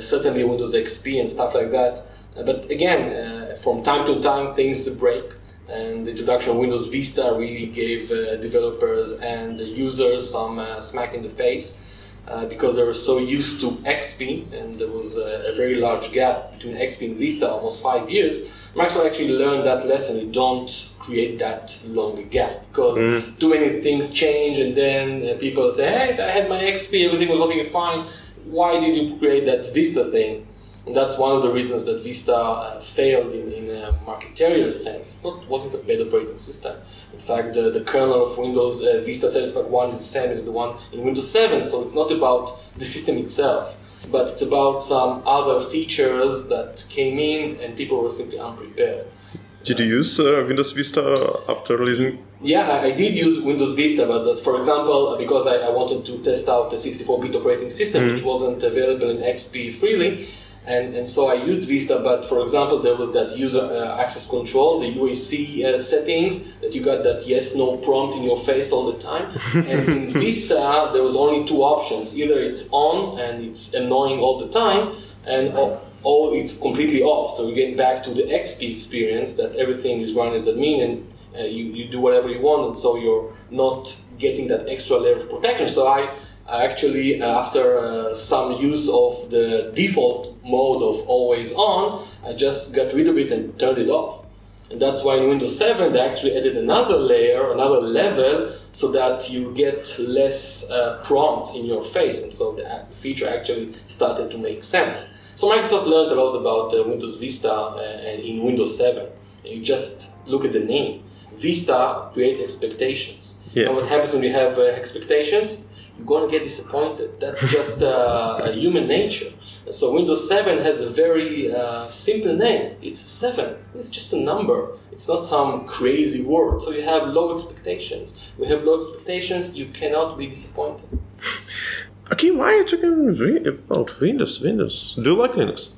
certainly 0.00 0.44
Windows 0.44 0.74
XP 0.74 1.18
and 1.18 1.30
stuff 1.30 1.54
like 1.54 1.70
that. 1.70 2.02
but 2.34 2.70
again, 2.70 3.56
from 3.56 3.80
time 3.80 4.06
to 4.06 4.20
time, 4.20 4.48
things 4.54 4.86
break 4.90 5.24
and 5.68 6.04
the 6.04 6.10
introduction 6.10 6.52
of 6.52 6.58
Windows 6.58 6.88
Vista 6.88 7.34
really 7.36 7.66
gave 7.66 8.10
uh, 8.10 8.36
developers 8.36 9.12
and 9.14 9.58
users 9.60 10.30
some 10.30 10.58
uh, 10.58 10.78
smack 10.78 11.14
in 11.14 11.22
the 11.22 11.28
face 11.28 11.78
uh, 12.26 12.46
because 12.46 12.76
they 12.76 12.82
were 12.82 12.94
so 12.94 13.18
used 13.18 13.60
to 13.60 13.72
XP 13.84 14.50
and 14.52 14.78
there 14.78 14.88
was 14.88 15.16
a, 15.16 15.50
a, 15.50 15.54
very 15.54 15.74
large 15.74 16.10
gap 16.12 16.52
between 16.52 16.74
XP 16.74 17.08
and 17.08 17.18
Vista, 17.18 17.50
almost 17.50 17.82
five 17.82 18.10
years. 18.10 18.38
Microsoft 18.74 19.06
actually 19.06 19.36
learned 19.36 19.64
that 19.66 19.86
lesson. 19.86 20.18
You 20.18 20.32
don't 20.32 20.92
create 20.98 21.38
that 21.38 21.78
long 21.86 22.26
gap 22.30 22.66
because 22.70 22.98
mm. 22.98 23.38
too 23.38 23.50
many 23.50 23.80
things 23.80 24.10
change 24.10 24.58
and 24.58 24.74
then 24.74 25.36
uh, 25.36 25.38
people 25.38 25.70
say, 25.70 25.86
hey, 25.90 26.22
I 26.22 26.30
had 26.30 26.48
my 26.48 26.60
XP, 26.60 27.04
everything 27.06 27.28
was 27.28 27.40
working 27.40 27.62
fine. 27.64 28.06
Why 28.44 28.80
did 28.80 28.96
you 28.96 29.16
create 29.18 29.44
that 29.44 29.72
Vista 29.74 30.04
thing? 30.06 30.46
And 30.86 30.94
that's 30.94 31.16
one 31.16 31.34
of 31.34 31.42
the 31.42 31.50
reasons 31.50 31.84
that 31.86 32.02
Vista 32.02 32.36
uh, 32.36 32.80
failed 32.80 33.32
in, 33.32 33.52
in 33.52 33.63
a 33.84 33.92
marketerial 34.04 34.68
sense. 34.68 35.18
It 35.24 35.48
wasn't 35.48 35.74
a 35.74 35.86
bad 35.86 36.00
operating 36.06 36.38
system. 36.38 36.76
In 37.12 37.18
fact, 37.18 37.54
the, 37.54 37.70
the 37.70 37.82
kernel 37.82 38.24
of 38.24 38.38
Windows 38.38 38.82
uh, 38.82 39.00
Vista 39.04 39.28
Service 39.30 39.52
Pack 39.52 39.68
1 39.68 39.88
is 39.88 39.98
the 39.98 40.04
same 40.04 40.30
as 40.30 40.44
the 40.44 40.52
one 40.52 40.76
in 40.92 41.04
Windows 41.04 41.30
7, 41.30 41.62
so 41.62 41.82
it's 41.82 41.94
not 41.94 42.10
about 42.10 42.50
the 42.76 42.84
system 42.84 43.16
itself, 43.18 43.76
but 44.10 44.30
it's 44.30 44.42
about 44.42 44.82
some 44.82 45.22
other 45.26 45.60
features 45.60 46.46
that 46.48 46.84
came 46.88 47.18
in 47.18 47.60
and 47.60 47.76
people 47.76 48.02
were 48.02 48.10
simply 48.10 48.38
unprepared. 48.38 49.06
Did 49.64 49.80
you 49.80 49.86
use 49.86 50.20
uh, 50.20 50.44
Windows 50.46 50.72
Vista 50.72 51.40
after 51.48 51.78
releasing? 51.78 52.18
Yeah, 52.42 52.70
I 52.82 52.90
did 52.90 53.14
use 53.14 53.40
Windows 53.40 53.72
Vista, 53.72 54.04
but 54.04 54.26
uh, 54.26 54.36
for 54.36 54.58
example, 54.58 55.16
because 55.18 55.46
I, 55.46 55.56
I 55.56 55.70
wanted 55.70 56.04
to 56.04 56.18
test 56.22 56.50
out 56.50 56.68
the 56.70 56.76
64-bit 56.76 57.34
operating 57.34 57.70
system, 57.70 58.02
mm-hmm. 58.02 58.12
which 58.12 58.22
wasn't 58.22 58.62
available 58.62 59.08
in 59.08 59.18
XP 59.18 59.72
freely, 59.72 60.26
and, 60.66 60.94
and 60.94 61.06
so 61.06 61.28
I 61.28 61.34
used 61.34 61.68
Vista, 61.68 62.00
but 62.02 62.24
for 62.24 62.40
example, 62.40 62.78
there 62.78 62.96
was 62.96 63.12
that 63.12 63.36
user 63.36 63.60
uh, 63.60 64.00
access 64.00 64.26
control, 64.26 64.80
the 64.80 64.94
UAC 64.94 65.62
uh, 65.62 65.78
settings, 65.78 66.52
that 66.60 66.74
you 66.74 66.82
got 66.82 67.02
that 67.02 67.26
yes 67.26 67.54
no 67.54 67.76
prompt 67.76 68.16
in 68.16 68.22
your 68.22 68.38
face 68.38 68.72
all 68.72 68.90
the 68.90 68.98
time. 68.98 69.30
and 69.54 69.88
in 69.88 70.08
Vista, 70.08 70.90
there 70.94 71.02
was 71.02 71.16
only 71.16 71.44
two 71.44 71.62
options 71.62 72.18
either 72.18 72.38
it's 72.38 72.66
on 72.70 73.20
and 73.20 73.44
it's 73.44 73.74
annoying 73.74 74.20
all 74.20 74.38
the 74.38 74.48
time, 74.48 74.94
and 75.26 75.52
or, 75.54 75.78
or 76.02 76.34
it's 76.34 76.58
completely 76.58 77.02
off. 77.02 77.36
So 77.36 77.46
you 77.46 77.54
get 77.54 77.76
back 77.76 78.02
to 78.04 78.14
the 78.14 78.22
XP 78.22 78.72
experience 78.72 79.34
that 79.34 79.54
everything 79.56 80.00
is 80.00 80.14
run 80.14 80.32
as 80.32 80.48
admin 80.48 80.82
and 80.82 81.12
uh, 81.36 81.42
you, 81.42 81.64
you 81.64 81.90
do 81.90 82.00
whatever 82.00 82.30
you 82.30 82.40
want, 82.40 82.64
and 82.68 82.76
so 82.76 82.96
you're 82.96 83.36
not 83.50 83.94
getting 84.16 84.46
that 84.46 84.66
extra 84.68 84.96
layer 84.96 85.16
of 85.16 85.28
protection. 85.28 85.68
So 85.68 85.86
I 85.86 86.08
actually 86.48 87.22
after 87.22 87.76
uh, 87.76 88.14
some 88.14 88.52
use 88.52 88.88
of 88.88 89.30
the 89.30 89.70
default 89.74 90.33
mode 90.44 90.82
of 90.82 90.96
always 91.08 91.52
on 91.54 92.04
i 92.26 92.32
just 92.32 92.74
got 92.74 92.92
rid 92.92 93.08
of 93.08 93.16
it 93.16 93.30
and 93.32 93.58
turned 93.58 93.78
it 93.78 93.88
off 93.88 94.24
And 94.70 94.80
that's 94.80 95.04
why 95.04 95.16
in 95.16 95.28
Windows 95.28 95.56
7 95.58 95.92
they 95.92 96.00
actually 96.00 96.36
added 96.36 96.56
another 96.56 96.96
layer, 96.96 97.52
another 97.52 97.80
level, 97.80 98.50
so 98.72 98.90
that 98.92 99.30
you 99.30 99.52
get 99.54 99.96
less 99.98 100.68
uh, 100.70 101.00
prompt 101.04 101.54
in 101.54 101.64
your 101.64 101.82
face. 101.82 102.22
And 102.22 102.30
so 102.30 102.44
the 102.58 102.66
feature 102.90 103.28
actually 103.28 103.72
started 103.86 104.30
to 104.30 104.38
make 104.38 104.62
sense. 104.64 104.98
So 105.36 105.50
Microsoft 105.52 105.86
learned 105.86 106.10
a 106.12 106.14
lot 106.14 106.34
about 106.42 106.74
uh, 106.74 106.82
Windows 106.88 107.16
Vista 107.16 107.52
uh, 107.52 107.80
in 108.30 108.42
Windows 108.42 108.76
7. 108.76 109.06
You 109.44 109.62
just 109.62 110.10
look 110.26 110.44
at 110.44 110.52
the 110.52 110.60
name. 110.60 111.04
Vista 111.34 112.08
creates 112.12 112.40
expectations. 112.40 113.40
Yeah. 113.52 113.66
And 113.66 113.76
what 113.76 113.86
happens 113.86 114.12
when 114.14 114.22
you 114.22 114.32
have 114.32 114.58
uh, 114.58 114.62
expectations? 114.62 115.64
You're 115.96 116.06
going 116.06 116.28
to 116.28 116.32
get 116.32 116.42
disappointed. 116.42 117.20
That's 117.20 117.40
just 117.50 117.82
uh, 117.82 118.50
human 118.50 118.86
nature. 118.88 119.30
So 119.70 119.92
Windows 119.94 120.28
7 120.28 120.58
has 120.58 120.80
a 120.80 120.88
very 120.88 121.54
uh, 121.54 121.88
simple 121.88 122.34
name. 122.34 122.76
It's 122.82 123.00
7. 123.00 123.56
It's 123.74 123.90
just 123.90 124.12
a 124.12 124.18
number. 124.18 124.70
It's 124.90 125.06
not 125.06 125.24
some 125.24 125.66
crazy 125.66 126.22
word. 126.22 126.62
So 126.62 126.70
you 126.72 126.82
have 126.82 127.06
low 127.08 127.32
expectations. 127.32 128.32
We 128.38 128.48
have 128.48 128.64
low 128.64 128.76
expectations. 128.78 129.54
You 129.54 129.66
cannot 129.66 130.18
be 130.18 130.26
disappointed. 130.26 130.88
Okay, 132.12 132.30
why 132.32 132.46
are 132.46 132.56
you 132.58 132.64
talking 132.64 133.48
about 133.48 134.00
Windows? 134.00 134.40
Windows. 134.40 134.94
Do 134.94 135.10
you 135.10 135.16
like 135.16 135.32
Linux? 135.32 135.72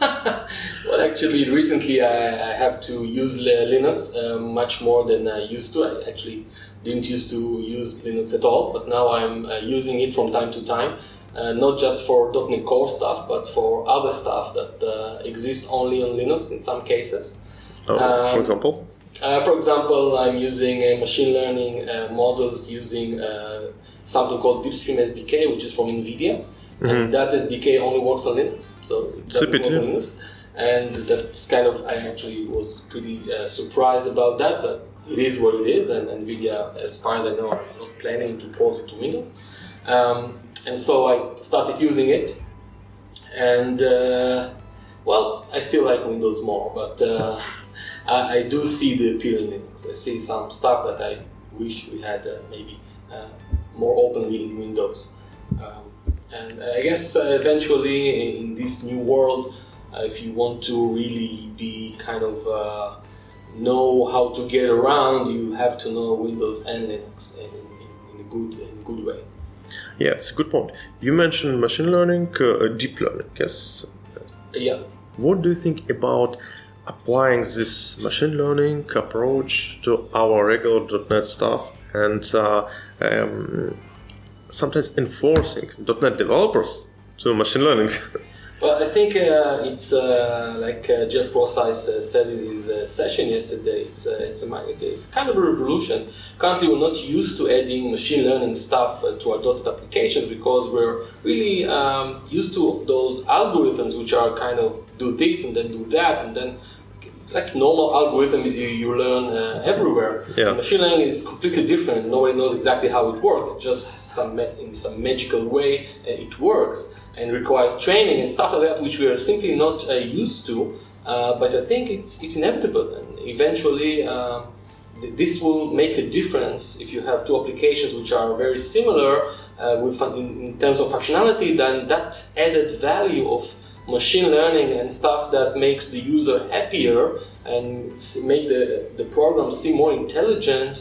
Well, 0.86 1.10
actually, 1.10 1.50
recently 1.50 2.00
I, 2.02 2.50
I 2.50 2.52
have 2.52 2.80
to 2.82 3.04
use 3.04 3.44
Linux 3.44 4.14
uh, 4.14 4.38
much 4.38 4.80
more 4.80 5.04
than 5.04 5.26
I 5.26 5.42
used 5.44 5.72
to. 5.72 5.82
I 5.82 6.08
actually 6.08 6.46
didn't 6.84 7.08
used 7.08 7.30
to 7.30 7.40
use 7.78 7.88
Linux 8.06 8.34
at 8.38 8.44
all, 8.44 8.72
but 8.72 8.88
now 8.88 9.04
I'm 9.10 9.46
uh, 9.46 9.56
using 9.76 10.00
it 10.00 10.12
from 10.12 10.30
time 10.30 10.50
to 10.52 10.62
time. 10.64 10.92
Uh, 11.36 11.52
not 11.52 11.80
just 11.80 12.06
for 12.06 12.30
.NET 12.48 12.64
Core 12.64 12.88
stuff, 12.88 13.26
but 13.26 13.44
for 13.48 13.68
other 13.88 14.12
stuff 14.12 14.54
that 14.54 14.74
uh, 14.86 15.22
exists 15.24 15.66
only 15.70 16.00
on 16.02 16.10
Linux 16.16 16.52
in 16.52 16.60
some 16.60 16.82
cases. 16.82 17.36
Oh, 17.88 17.98
for 17.98 18.34
Um, 18.36 18.40
example? 18.40 18.86
Uh, 19.22 19.40
for 19.40 19.54
example, 19.54 20.16
I'm 20.18 20.36
using 20.36 20.76
uh, 20.82 20.98
machine 21.00 21.34
learning 21.34 21.88
uh, 21.88 22.08
models 22.12 22.70
using 22.70 23.20
uh, 23.20 23.62
something 24.04 24.38
called 24.38 24.64
DeepStream 24.64 24.96
SDK, 24.98 25.50
which 25.52 25.64
is 25.64 25.74
from 25.74 25.86
NVIDIA. 25.86 26.44
And 26.80 27.10
that 27.12 27.30
SDK 27.32 27.80
only 27.80 28.00
works 28.00 28.26
on 28.26 28.36
Linux, 28.36 28.72
so 28.82 28.94
it 29.16 29.28
doesn't 29.28 29.50
work 29.52 29.66
on 29.66 29.72
Linux. 29.72 30.20
And 30.56 30.94
that's 31.08 31.46
kind 31.46 31.66
of, 31.66 31.84
I 31.86 31.94
actually 31.94 32.46
was 32.46 32.82
pretty 32.92 33.16
uh, 33.32 33.46
surprised 33.46 34.06
about 34.06 34.38
that, 34.38 34.62
but 34.62 34.86
it 35.08 35.18
is 35.18 35.38
what 35.38 35.54
it 35.54 35.66
is. 35.66 35.88
And 35.88 36.08
NVIDIA, 36.08 36.76
as 36.76 36.98
far 36.98 37.16
as 37.16 37.26
I 37.26 37.30
know, 37.30 37.50
are 37.50 37.64
not 37.78 37.98
planning 37.98 38.38
to 38.38 38.48
port 38.48 38.80
it 38.80 38.88
to 38.88 38.96
Windows. 38.96 39.32
Um, 39.86 40.40
and 40.66 40.78
so 40.78 41.06
I 41.06 41.40
started 41.42 41.80
using 41.80 42.08
it. 42.08 42.36
And 43.36 43.82
uh, 43.82 44.50
well, 45.04 45.46
I 45.52 45.60
still 45.60 45.84
like 45.84 46.04
Windows 46.04 46.42
more, 46.42 46.72
but 46.74 47.00
uh, 47.02 47.40
I, 48.06 48.38
I 48.38 48.42
do 48.48 48.64
see 48.64 48.96
the 48.96 49.16
appeal 49.16 49.44
in 49.44 49.50
Linux. 49.50 49.88
I 49.88 49.92
see 49.92 50.18
some 50.18 50.50
stuff 50.50 50.84
that 50.86 51.04
I 51.04 51.22
wish 51.52 51.88
we 51.88 52.00
had 52.00 52.20
uh, 52.26 52.38
maybe 52.50 52.80
uh, 53.12 53.28
more 53.76 53.94
openly 53.96 54.44
in 54.44 54.58
Windows. 54.58 55.12
Um, 55.52 55.92
and 56.32 56.62
I 56.62 56.82
guess 56.82 57.16
uh, 57.16 57.36
eventually 57.40 58.38
in 58.38 58.54
this 58.54 58.82
new 58.82 58.98
world, 58.98 59.54
uh, 59.94 60.02
if 60.02 60.22
you 60.22 60.32
want 60.32 60.62
to 60.64 60.94
really 60.94 61.50
be 61.56 61.96
kind 61.98 62.22
of 62.22 63.03
know 63.56 64.06
how 64.06 64.30
to 64.30 64.46
get 64.48 64.68
around, 64.68 65.26
you 65.30 65.54
have 65.54 65.78
to 65.78 65.90
know 65.90 66.14
Windows 66.14 66.60
and 66.62 66.88
Linux 66.88 67.38
in, 67.38 67.44
in, 67.44 68.14
in 68.14 68.20
a 68.20 68.28
good 68.28 68.54
in 68.54 68.78
a 68.78 68.82
good 68.82 69.04
way. 69.04 69.20
Yes, 69.98 70.30
good 70.30 70.50
point. 70.50 70.72
You 71.00 71.12
mentioned 71.12 71.60
machine 71.60 71.90
learning, 71.90 72.34
uh, 72.40 72.68
deep 72.68 73.00
learning, 73.00 73.30
yes? 73.38 73.86
Yeah. 74.52 74.82
What 75.16 75.42
do 75.42 75.48
you 75.50 75.54
think 75.54 75.88
about 75.88 76.36
applying 76.86 77.40
this 77.42 77.98
machine 77.98 78.36
learning 78.36 78.90
approach 78.94 79.80
to 79.82 80.08
our 80.14 80.44
regular 80.44 80.86
.NET 81.08 81.24
stuff 81.24 81.70
and 81.92 82.24
uh, 82.34 82.68
um, 83.00 83.78
sometimes 84.50 84.96
enforcing 84.98 85.70
.NET 85.78 86.18
developers 86.18 86.88
to 87.18 87.34
machine 87.34 87.62
learning? 87.62 87.90
Well, 88.60 88.82
I 88.82 88.86
think 88.86 89.16
uh, 89.16 89.58
it's 89.62 89.92
uh, 89.92 90.56
like 90.58 90.88
uh, 90.88 91.06
Jeff 91.06 91.32
Prosise 91.32 91.88
uh, 91.88 92.00
said 92.00 92.28
in 92.28 92.38
his 92.38 92.68
uh, 92.68 92.86
session 92.86 93.28
yesterday. 93.28 93.82
It's 93.82 94.06
uh, 94.06 94.16
it's, 94.20 94.42
a, 94.44 94.68
it's 94.68 95.06
kind 95.08 95.28
of 95.28 95.36
a 95.36 95.40
revolution. 95.40 96.08
Currently, 96.38 96.68
we're 96.68 96.78
not 96.78 96.96
used 97.04 97.36
to 97.38 97.50
adding 97.50 97.90
machine 97.90 98.24
learning 98.24 98.54
stuff 98.54 99.02
uh, 99.02 99.18
to 99.18 99.32
our 99.32 99.38
.NET 99.42 99.66
applications 99.66 100.26
because 100.26 100.70
we're 100.70 101.04
really 101.24 101.66
um, 101.66 102.22
used 102.30 102.54
to 102.54 102.84
those 102.86 103.24
algorithms 103.24 103.98
which 103.98 104.12
are 104.14 104.36
kind 104.36 104.60
of 104.60 104.80
do 104.98 105.16
this 105.16 105.44
and 105.44 105.54
then 105.56 105.72
do 105.72 105.84
that 105.86 106.24
and 106.24 106.36
then 106.36 106.56
like 107.32 107.54
normal 107.56 107.90
algorithms 107.90 108.56
you, 108.56 108.68
you 108.68 108.96
learn 108.96 109.24
uh, 109.36 109.62
everywhere. 109.64 110.24
Yeah. 110.36 110.52
Machine 110.52 110.80
learning 110.80 111.08
is 111.08 111.22
completely 111.22 111.66
different. 111.66 112.06
Nobody 112.08 112.38
knows 112.38 112.54
exactly 112.54 112.88
how 112.88 113.08
it 113.08 113.20
works. 113.20 113.56
Just 113.62 113.98
some 113.98 114.36
ma- 114.36 114.54
in 114.60 114.72
some 114.74 115.02
magical 115.02 115.44
way 115.48 115.86
uh, 116.06 116.22
it 116.24 116.38
works 116.38 116.94
and 117.18 117.32
requires 117.32 117.76
training 117.78 118.20
and 118.20 118.30
stuff 118.30 118.52
like 118.52 118.62
that, 118.68 118.82
which 118.82 118.98
we 118.98 119.06
are 119.06 119.16
simply 119.16 119.54
not 119.54 119.88
uh, 119.88 119.94
used 119.94 120.46
to. 120.46 120.74
Uh, 121.06 121.38
but 121.38 121.54
I 121.54 121.62
think 121.70 121.90
it's 121.90 122.22
it's 122.22 122.36
inevitable, 122.36 122.86
and 122.98 123.08
eventually. 123.34 124.06
um 124.06 124.42
th- 125.00 125.14
this 125.22 125.40
will 125.44 125.64
make 125.82 125.94
a 126.04 126.06
difference 126.18 126.62
if 126.84 126.88
you 126.94 127.00
have 127.10 127.18
two 127.26 127.34
applications 127.40 127.90
which 127.98 128.12
are 128.12 128.28
very 128.44 128.60
similar 128.74 129.12
uh, 129.58 129.76
with 129.82 129.94
fun- 130.00 130.14
in, 130.20 130.26
in 130.48 130.58
terms 130.62 130.78
of 130.80 130.86
functionality. 130.96 131.48
Then 131.62 131.74
that 131.88 132.10
added 132.46 132.68
value 132.92 133.26
of 133.36 133.42
machine 133.88 134.26
learning 134.36 134.68
and 134.78 134.86
stuff 135.00 135.30
that 135.36 135.48
makes 135.66 135.84
the 135.94 136.00
user 136.16 136.38
happier 136.56 137.00
and 137.54 137.68
make 138.32 138.44
the, 138.54 138.90
the 139.00 139.04
program 139.18 139.50
seem 139.50 139.74
more 139.76 139.92
intelligent 139.92 140.74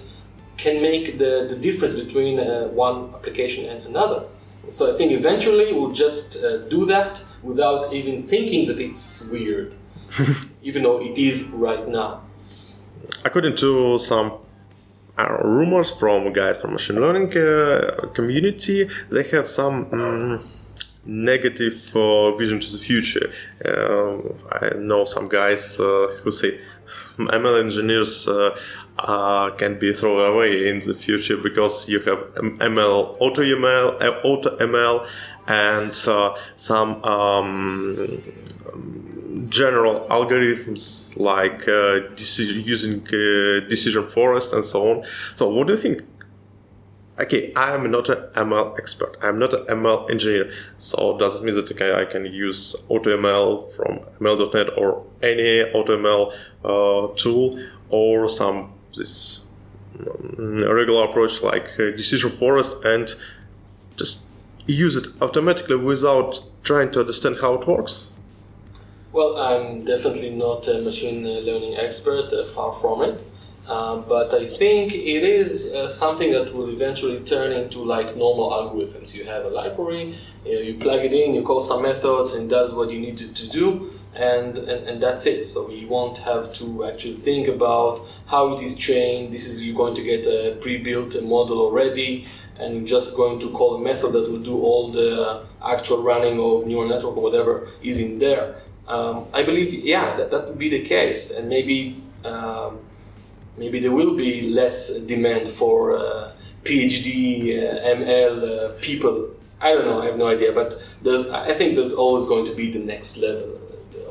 can 0.57 0.75
make 0.81 1.05
the, 1.17 1.33
the 1.49 1.57
difference 1.67 1.93
between 2.03 2.39
uh, 2.39 2.67
one 2.85 2.97
application 3.17 3.65
and 3.71 3.79
another. 3.85 4.19
So 4.67 4.91
I 4.91 4.95
think 4.95 5.11
eventually 5.11 5.73
we'll 5.73 5.91
just 5.91 6.43
uh, 6.43 6.57
do 6.69 6.85
that 6.85 7.23
without 7.41 7.93
even 7.93 8.23
thinking 8.27 8.67
that 8.67 8.79
it's 8.79 9.27
weird, 9.29 9.75
even 10.61 10.83
though 10.83 11.01
it 11.01 11.17
is 11.17 11.43
right 11.49 11.87
now. 11.87 12.21
According 13.25 13.55
to 13.57 13.97
some 13.99 14.33
uh, 15.17 15.37
rumors 15.43 15.91
from 15.91 16.31
guys 16.33 16.57
from 16.57 16.73
machine 16.73 16.99
learning 16.99 17.37
uh, 17.37 18.07
community, 18.13 18.87
they 19.09 19.23
have 19.23 19.47
some 19.47 19.85
mm, 19.87 20.41
negative 21.05 21.91
uh, 21.95 22.35
vision 22.37 22.59
to 22.59 22.71
the 22.71 22.77
future. 22.77 23.29
Um, 23.65 24.33
I 24.51 24.75
know 24.77 25.03
some 25.03 25.27
guys 25.27 25.79
uh, 25.79 26.07
who 26.23 26.31
say 26.31 26.59
ML 27.17 27.59
engineers 27.59 28.27
uh, 29.03 29.51
can 29.51 29.77
be 29.77 29.93
thrown 29.93 30.33
away 30.33 30.69
in 30.69 30.79
the 30.79 30.95
future 30.95 31.37
because 31.37 31.89
you 31.89 31.99
have 31.99 32.19
ML, 32.59 33.17
auto 33.19 33.41
ML, 33.41 34.01
uh, 34.01 34.19
auto 34.23 34.57
ML, 34.57 35.07
and 35.47 36.07
uh, 36.07 36.35
some 36.55 37.03
um, 37.03 38.21
general 39.49 40.07
algorithms 40.09 41.17
like 41.17 41.67
uh, 41.67 42.09
using 42.17 43.01
uh, 43.07 43.67
decision 43.67 44.07
forest 44.07 44.53
and 44.53 44.63
so 44.63 44.91
on. 44.91 45.03
So, 45.35 45.49
what 45.49 45.67
do 45.67 45.73
you 45.73 45.77
think? 45.77 46.01
Okay, 47.19 47.53
I 47.55 47.75
am 47.75 47.91
not 47.91 48.09
an 48.09 48.17
ML 48.33 48.79
expert. 48.79 49.17
I'm 49.21 49.37
not 49.37 49.53
an 49.53 49.65
ML 49.65 50.09
engineer. 50.09 50.51
So, 50.77 51.17
does 51.19 51.35
it 51.39 51.43
mean 51.43 51.55
that 51.55 51.71
okay, 51.71 51.93
I 51.93 52.05
can 52.05 52.25
use 52.25 52.75
AutoML 52.89 53.71
from 53.75 53.99
ML.NET 54.19 54.77
or 54.77 55.05
any 55.21 55.63
AutoML 55.71 56.33
uh, 56.63 57.13
tool 57.15 57.63
or 57.89 58.27
some 58.27 58.72
this 58.95 59.41
mm, 59.97 60.73
regular 60.73 61.05
approach 61.05 61.41
like 61.41 61.67
uh, 61.79 61.91
decision 61.91 62.31
forest 62.31 62.77
and 62.83 63.15
just 63.97 64.27
use 64.65 64.95
it 64.95 65.07
automatically 65.21 65.75
without 65.75 66.43
trying 66.63 66.91
to 66.91 66.99
understand 67.01 67.37
how 67.41 67.53
it 67.55 67.67
works? 67.67 68.09
Well, 69.11 69.37
I'm 69.37 69.85
definitely 69.85 70.31
not 70.31 70.67
a 70.67 70.81
machine 70.81 71.23
learning 71.23 71.75
expert, 71.75 72.33
uh, 72.33 72.45
far 72.45 72.71
from 72.71 73.03
it. 73.03 73.23
Uh, 73.67 73.97
but 73.97 74.33
I 74.33 74.45
think 74.45 74.93
it 74.93 75.23
is 75.23 75.71
uh, 75.71 75.87
something 75.87 76.31
that 76.31 76.53
will 76.53 76.69
eventually 76.69 77.19
turn 77.21 77.53
into 77.53 77.79
like 77.79 78.17
normal 78.17 78.51
algorithms. 78.51 79.15
You 79.15 79.23
have 79.25 79.45
a 79.45 79.49
library, 79.49 80.15
you, 80.45 80.57
you 80.57 80.73
plug 80.73 81.05
it 81.05 81.13
in, 81.13 81.33
you 81.33 81.43
call 81.43 81.61
some 81.61 81.83
methods, 81.83 82.33
and 82.33 82.45
it 82.45 82.53
does 82.53 82.73
what 82.73 82.91
you 82.91 82.99
need 82.99 83.21
it 83.21 83.35
to 83.35 83.47
do, 83.47 83.91
and, 84.15 84.57
and, 84.57 84.87
and 84.87 85.01
that's 85.01 85.25
it. 85.25 85.45
So 85.45 85.69
you 85.69 85.87
won't 85.87 86.19
have 86.19 86.53
to 86.55 86.85
actually 86.85 87.15
think 87.15 87.47
about 87.47 88.01
how 88.27 88.53
it 88.53 88.61
is 88.61 88.75
trained. 88.75 89.33
This 89.33 89.47
is 89.47 89.61
you're 89.63 89.75
going 89.75 89.95
to 89.95 90.03
get 90.03 90.25
a 90.25 90.57
pre-built 90.61 91.21
model 91.23 91.59
already, 91.59 92.25
and 92.59 92.75
you're 92.75 92.85
just 92.85 93.15
going 93.15 93.39
to 93.39 93.49
call 93.51 93.75
a 93.75 93.81
method 93.81 94.13
that 94.13 94.29
will 94.29 94.39
do 94.39 94.61
all 94.61 94.91
the 94.91 95.43
actual 95.65 96.03
running 96.03 96.39
of 96.39 96.67
neural 96.67 96.87
network 96.87 97.17
or 97.17 97.23
whatever 97.23 97.67
is 97.81 97.99
in 97.99 98.19
there. 98.19 98.55
Um, 98.87 99.27
I 99.33 99.43
believe, 99.43 99.73
yeah, 99.73 100.15
that, 100.17 100.29
that 100.31 100.47
would 100.47 100.59
be 100.59 100.69
the 100.69 100.81
case, 100.81 101.31
and 101.31 101.47
maybe 101.47 101.95
um, 102.25 102.79
maybe 103.57 103.79
there 103.79 103.91
will 103.91 104.15
be 104.15 104.49
less 104.49 104.99
demand 104.99 105.47
for 105.47 105.95
uh, 105.95 106.31
PhD, 106.63 107.57
uh, 107.57 107.95
ML 107.95 108.35
uh, 108.43 108.73
people. 108.81 109.29
I 109.61 109.71
don't 109.71 109.85
know, 109.85 110.01
I 110.01 110.05
have 110.05 110.17
no 110.17 110.27
idea, 110.27 110.51
but 110.51 110.75
there's, 111.01 111.29
I 111.29 111.53
think 111.53 111.75
there's 111.75 111.93
always 111.93 112.25
going 112.25 112.45
to 112.45 112.53
be 112.53 112.69
the 112.69 112.79
next 112.79 113.17
level. 113.17 113.62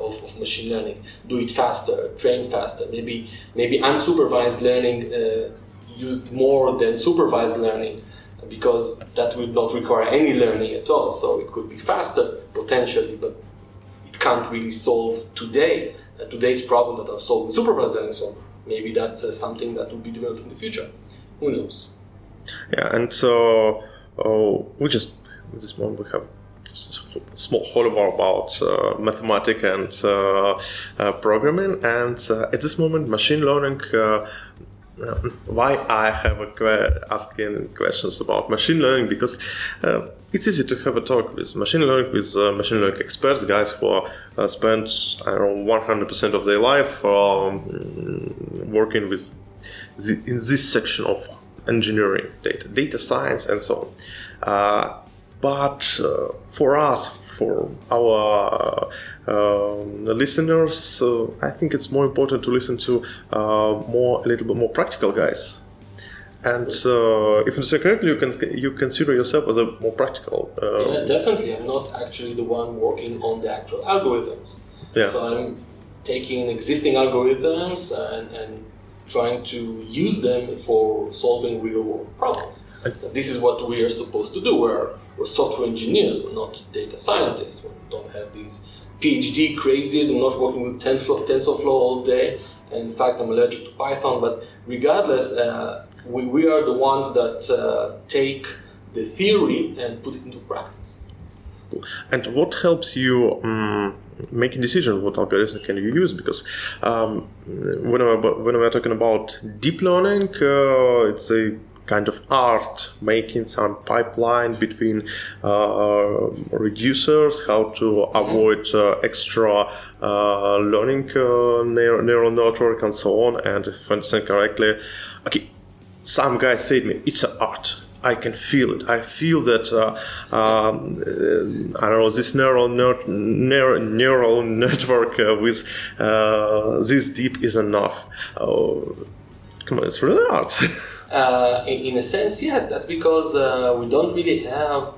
Of, 0.03 0.21
of 0.23 0.39
machine 0.39 0.71
learning. 0.73 1.01
Do 1.27 1.39
it 1.39 1.51
faster, 1.51 2.09
train 2.17 2.43
faster. 2.49 2.85
Maybe 2.91 3.29
maybe 3.55 3.79
unsupervised 3.79 4.61
learning 4.61 5.13
uh, 5.13 5.49
used 5.95 6.31
more 6.33 6.77
than 6.77 6.97
supervised 6.97 7.57
learning 7.57 8.01
because 8.49 8.99
that 9.15 9.35
would 9.37 9.53
not 9.53 9.73
require 9.73 10.07
any 10.07 10.33
learning 10.33 10.73
at 10.73 10.89
all. 10.89 11.11
So 11.11 11.39
it 11.39 11.47
could 11.51 11.69
be 11.69 11.77
faster 11.77 12.39
potentially, 12.53 13.15
but 13.15 13.35
it 14.07 14.19
can't 14.19 14.49
really 14.49 14.71
solve 14.71 15.33
today 15.35 15.95
uh, 16.19 16.25
today's 16.25 16.61
problem 16.61 17.05
that 17.05 17.11
are 17.11 17.19
solved 17.19 17.47
with 17.47 17.55
supervised 17.55 17.95
learning. 17.95 18.13
So 18.13 18.37
maybe 18.67 18.91
that's 18.93 19.23
uh, 19.23 19.31
something 19.31 19.73
that 19.75 19.91
will 19.91 19.99
be 19.99 20.11
developed 20.11 20.41
in 20.41 20.49
the 20.49 20.55
future. 20.55 20.89
Who 21.39 21.51
knows? 21.51 21.89
Yeah, 22.71 22.95
and 22.95 23.11
so 23.11 23.83
uh, 24.23 24.63
we 24.79 24.89
just 24.89 25.15
at 25.53 25.61
this 25.61 25.77
moment 25.77 25.99
we 25.99 26.11
have 26.11 26.25
small 26.73 27.65
holobar 27.73 28.13
about 28.13 28.61
uh, 28.61 28.99
mathematics 28.99 29.63
and 29.63 30.01
uh, 30.03 30.59
uh, 30.99 31.11
programming, 31.13 31.83
and 31.83 32.27
uh, 32.29 32.49
at 32.53 32.61
this 32.61 32.77
moment, 32.77 33.07
machine 33.07 33.41
learning. 33.41 33.81
Why 35.47 35.75
I 35.89 36.11
have 36.11 36.39
a 36.39 36.47
que- 36.47 36.99
asking 37.09 37.69
questions 37.75 38.21
about 38.21 38.49
machine 38.49 38.79
learning 38.79 39.09
because 39.09 39.39
it's 40.33 40.47
easy 40.47 40.63
to 40.63 40.75
have 40.83 40.97
a 40.97 41.01
talk 41.01 41.35
with 41.35 41.55
machine 41.55 41.81
learning 41.81 42.11
with 42.11 42.35
uh, 42.35 42.51
machine 42.51 42.79
learning 42.81 42.99
experts, 42.99 43.43
guys 43.45 43.71
who 43.71 43.87
uh, 43.87 44.47
spend 44.47 44.87
I 45.25 45.31
don't 45.31 45.65
know 45.65 45.79
100% 45.79 46.33
of 46.33 46.45
their 46.45 46.57
life 46.57 47.05
um, 47.05 48.71
working 48.71 49.09
with 49.09 49.33
the, 49.97 50.13
in 50.25 50.37
this 50.37 50.71
section 50.71 51.05
of 51.05 51.29
engineering, 51.67 52.31
data, 52.43 52.67
data 52.67 52.97
science, 52.97 53.45
and 53.45 53.61
so 53.61 53.93
on. 54.43 54.49
Uh, 54.51 54.97
but 55.43 55.99
uh, 55.99 56.29
for 56.49 56.77
us, 56.77 57.01
for 57.37 57.69
our 57.91 58.87
um, 59.27 60.05
listeners, 60.05 61.01
uh, 61.01 61.25
I 61.41 61.49
think 61.57 61.73
it's 61.73 61.91
more 61.91 62.05
important 62.05 62.43
to 62.45 62.49
listen 62.49 62.77
to 62.87 63.03
uh, 63.31 63.73
more 63.95 64.23
a 64.23 64.27
little 64.27 64.47
bit 64.47 64.55
more 64.55 64.69
practical 64.69 65.11
guys. 65.11 65.59
And 66.45 66.71
uh, 66.85 67.49
if 67.49 67.57
you 67.57 67.63
say 67.63 67.77
correctly, 67.79 68.09
you 68.13 68.17
can 68.23 68.31
you 68.63 68.71
consider 68.71 69.13
yourself 69.13 69.43
as 69.51 69.57
a 69.57 69.65
more 69.83 69.95
practical. 70.01 70.39
Uh, 70.61 70.91
Yeah, 70.91 71.05
definitely. 71.15 71.49
I'm 71.55 71.67
not 71.75 71.85
actually 72.03 72.33
the 72.41 72.47
one 72.59 72.69
working 72.79 73.21
on 73.21 73.35
the 73.43 73.49
actual 73.59 73.81
algorithms. 73.95 74.59
Yeah. 74.95 75.07
So 75.07 75.17
I'm 75.29 75.47
taking 76.03 76.49
existing 76.57 76.93
algorithms 77.03 77.81
and, 77.91 78.25
and 78.41 78.51
trying 79.07 79.43
to 79.53 79.59
use 80.05 80.21
them 80.21 80.43
for 80.55 81.11
solving 81.11 81.61
real 81.61 81.83
world 81.89 82.09
problems. 82.17 82.65
This 83.13 83.29
is 83.29 83.39
what 83.39 83.67
we 83.67 83.83
are 83.83 83.89
supposed 83.89 84.33
to 84.33 84.41
do. 84.41 84.59
We're, 84.59 84.93
we're 85.17 85.25
software 85.25 85.67
engineers, 85.67 86.21
we're 86.21 86.33
not 86.33 86.63
data 86.71 86.97
scientists. 86.97 87.63
We 87.63 87.69
don't 87.89 88.11
have 88.11 88.33
these 88.33 88.65
PhD 88.99 89.57
crazies. 89.57 90.09
I'm 90.09 90.19
not 90.19 90.39
working 90.39 90.61
with 90.61 90.81
TensorFlow, 90.81 91.65
all 91.65 92.03
day. 92.03 92.39
In 92.71 92.89
fact, 92.89 93.19
I'm 93.19 93.29
allergic 93.29 93.65
to 93.65 93.71
Python. 93.71 94.21
But 94.21 94.45
regardless, 94.65 95.33
uh, 95.33 95.87
we, 96.05 96.25
we 96.25 96.47
are 96.47 96.63
the 96.63 96.73
ones 96.73 97.13
that 97.13 97.49
uh, 97.49 97.99
take 98.07 98.47
the 98.93 99.05
theory 99.05 99.75
and 99.79 100.01
put 100.03 100.15
it 100.15 100.23
into 100.23 100.39
practice. 100.39 100.99
And 102.11 102.27
what 102.35 102.53
helps 102.61 102.95
you 102.95 103.41
um, 103.43 103.95
making 104.31 104.61
decision 104.61 105.01
what 105.01 105.17
algorithm 105.17 105.59
can 105.63 105.77
you 105.77 105.93
use? 105.93 106.13
Because 106.13 106.43
um, 106.83 107.27
when 107.47 108.01
I'm 108.01 108.21
when 108.21 108.55
we're 108.57 108.69
talking 108.69 108.91
about 108.91 109.39
deep 109.59 109.81
learning, 109.81 110.29
uh, 110.41 111.09
it's 111.11 111.31
a 111.31 111.57
kind 111.85 112.07
of 112.07 112.21
art 112.29 112.91
making 113.01 113.45
some 113.45 113.75
pipeline 113.85 114.53
between 114.53 115.07
uh, 115.43 116.29
reducers, 116.51 117.45
how 117.47 117.65
to 117.71 118.03
avoid 118.03 118.67
uh, 118.73 118.91
extra 118.99 119.69
uh, 120.01 120.57
learning 120.57 121.09
uh, 121.11 121.63
neural, 121.63 122.31
network 122.31 122.81
and 122.83 122.93
so 122.93 123.23
on. 123.23 123.45
And 123.45 123.67
if 123.67 123.89
I 123.89 123.95
understand 123.95 124.27
correctly, 124.27 124.77
okay, 125.27 125.49
some 126.03 126.37
guy 126.37 126.57
said 126.57 126.85
me 126.85 127.01
it's 127.05 127.23
an 127.23 127.35
art. 127.39 127.81
I 128.05 128.15
can 128.15 128.33
feel 128.33 128.73
it. 128.73 128.89
I 128.89 128.99
feel 129.01 129.39
that 129.41 129.71
uh, 129.71 129.95
um, 130.35 131.01
uh, 131.07 131.85
I 131.85 131.89
don't 131.89 131.99
know 131.99 132.09
this 132.09 132.35
neural 132.35 132.67
ner- 132.67 133.07
neural, 133.07 133.81
neural 133.81 134.41
network 134.65 135.17
uh, 135.19 135.37
with 135.39 135.65
uh, 135.99 136.83
this 136.83 137.07
deep 137.07 137.41
is 137.41 137.55
enough. 137.55 138.05
Oh, 138.35 138.97
come 139.65 139.79
on, 139.79 139.85
it's 139.85 140.03
really 140.03 140.25
art. 140.29 140.61
Uh, 141.13 141.63
in, 141.67 141.79
in 141.93 141.97
a 141.97 142.01
sense, 142.01 142.41
yes. 142.41 142.65
That's 142.65 142.87
because 142.87 143.35
uh, 143.35 143.75
we 143.79 143.87
don't 143.87 144.15
really 144.15 144.39
have 144.39 144.95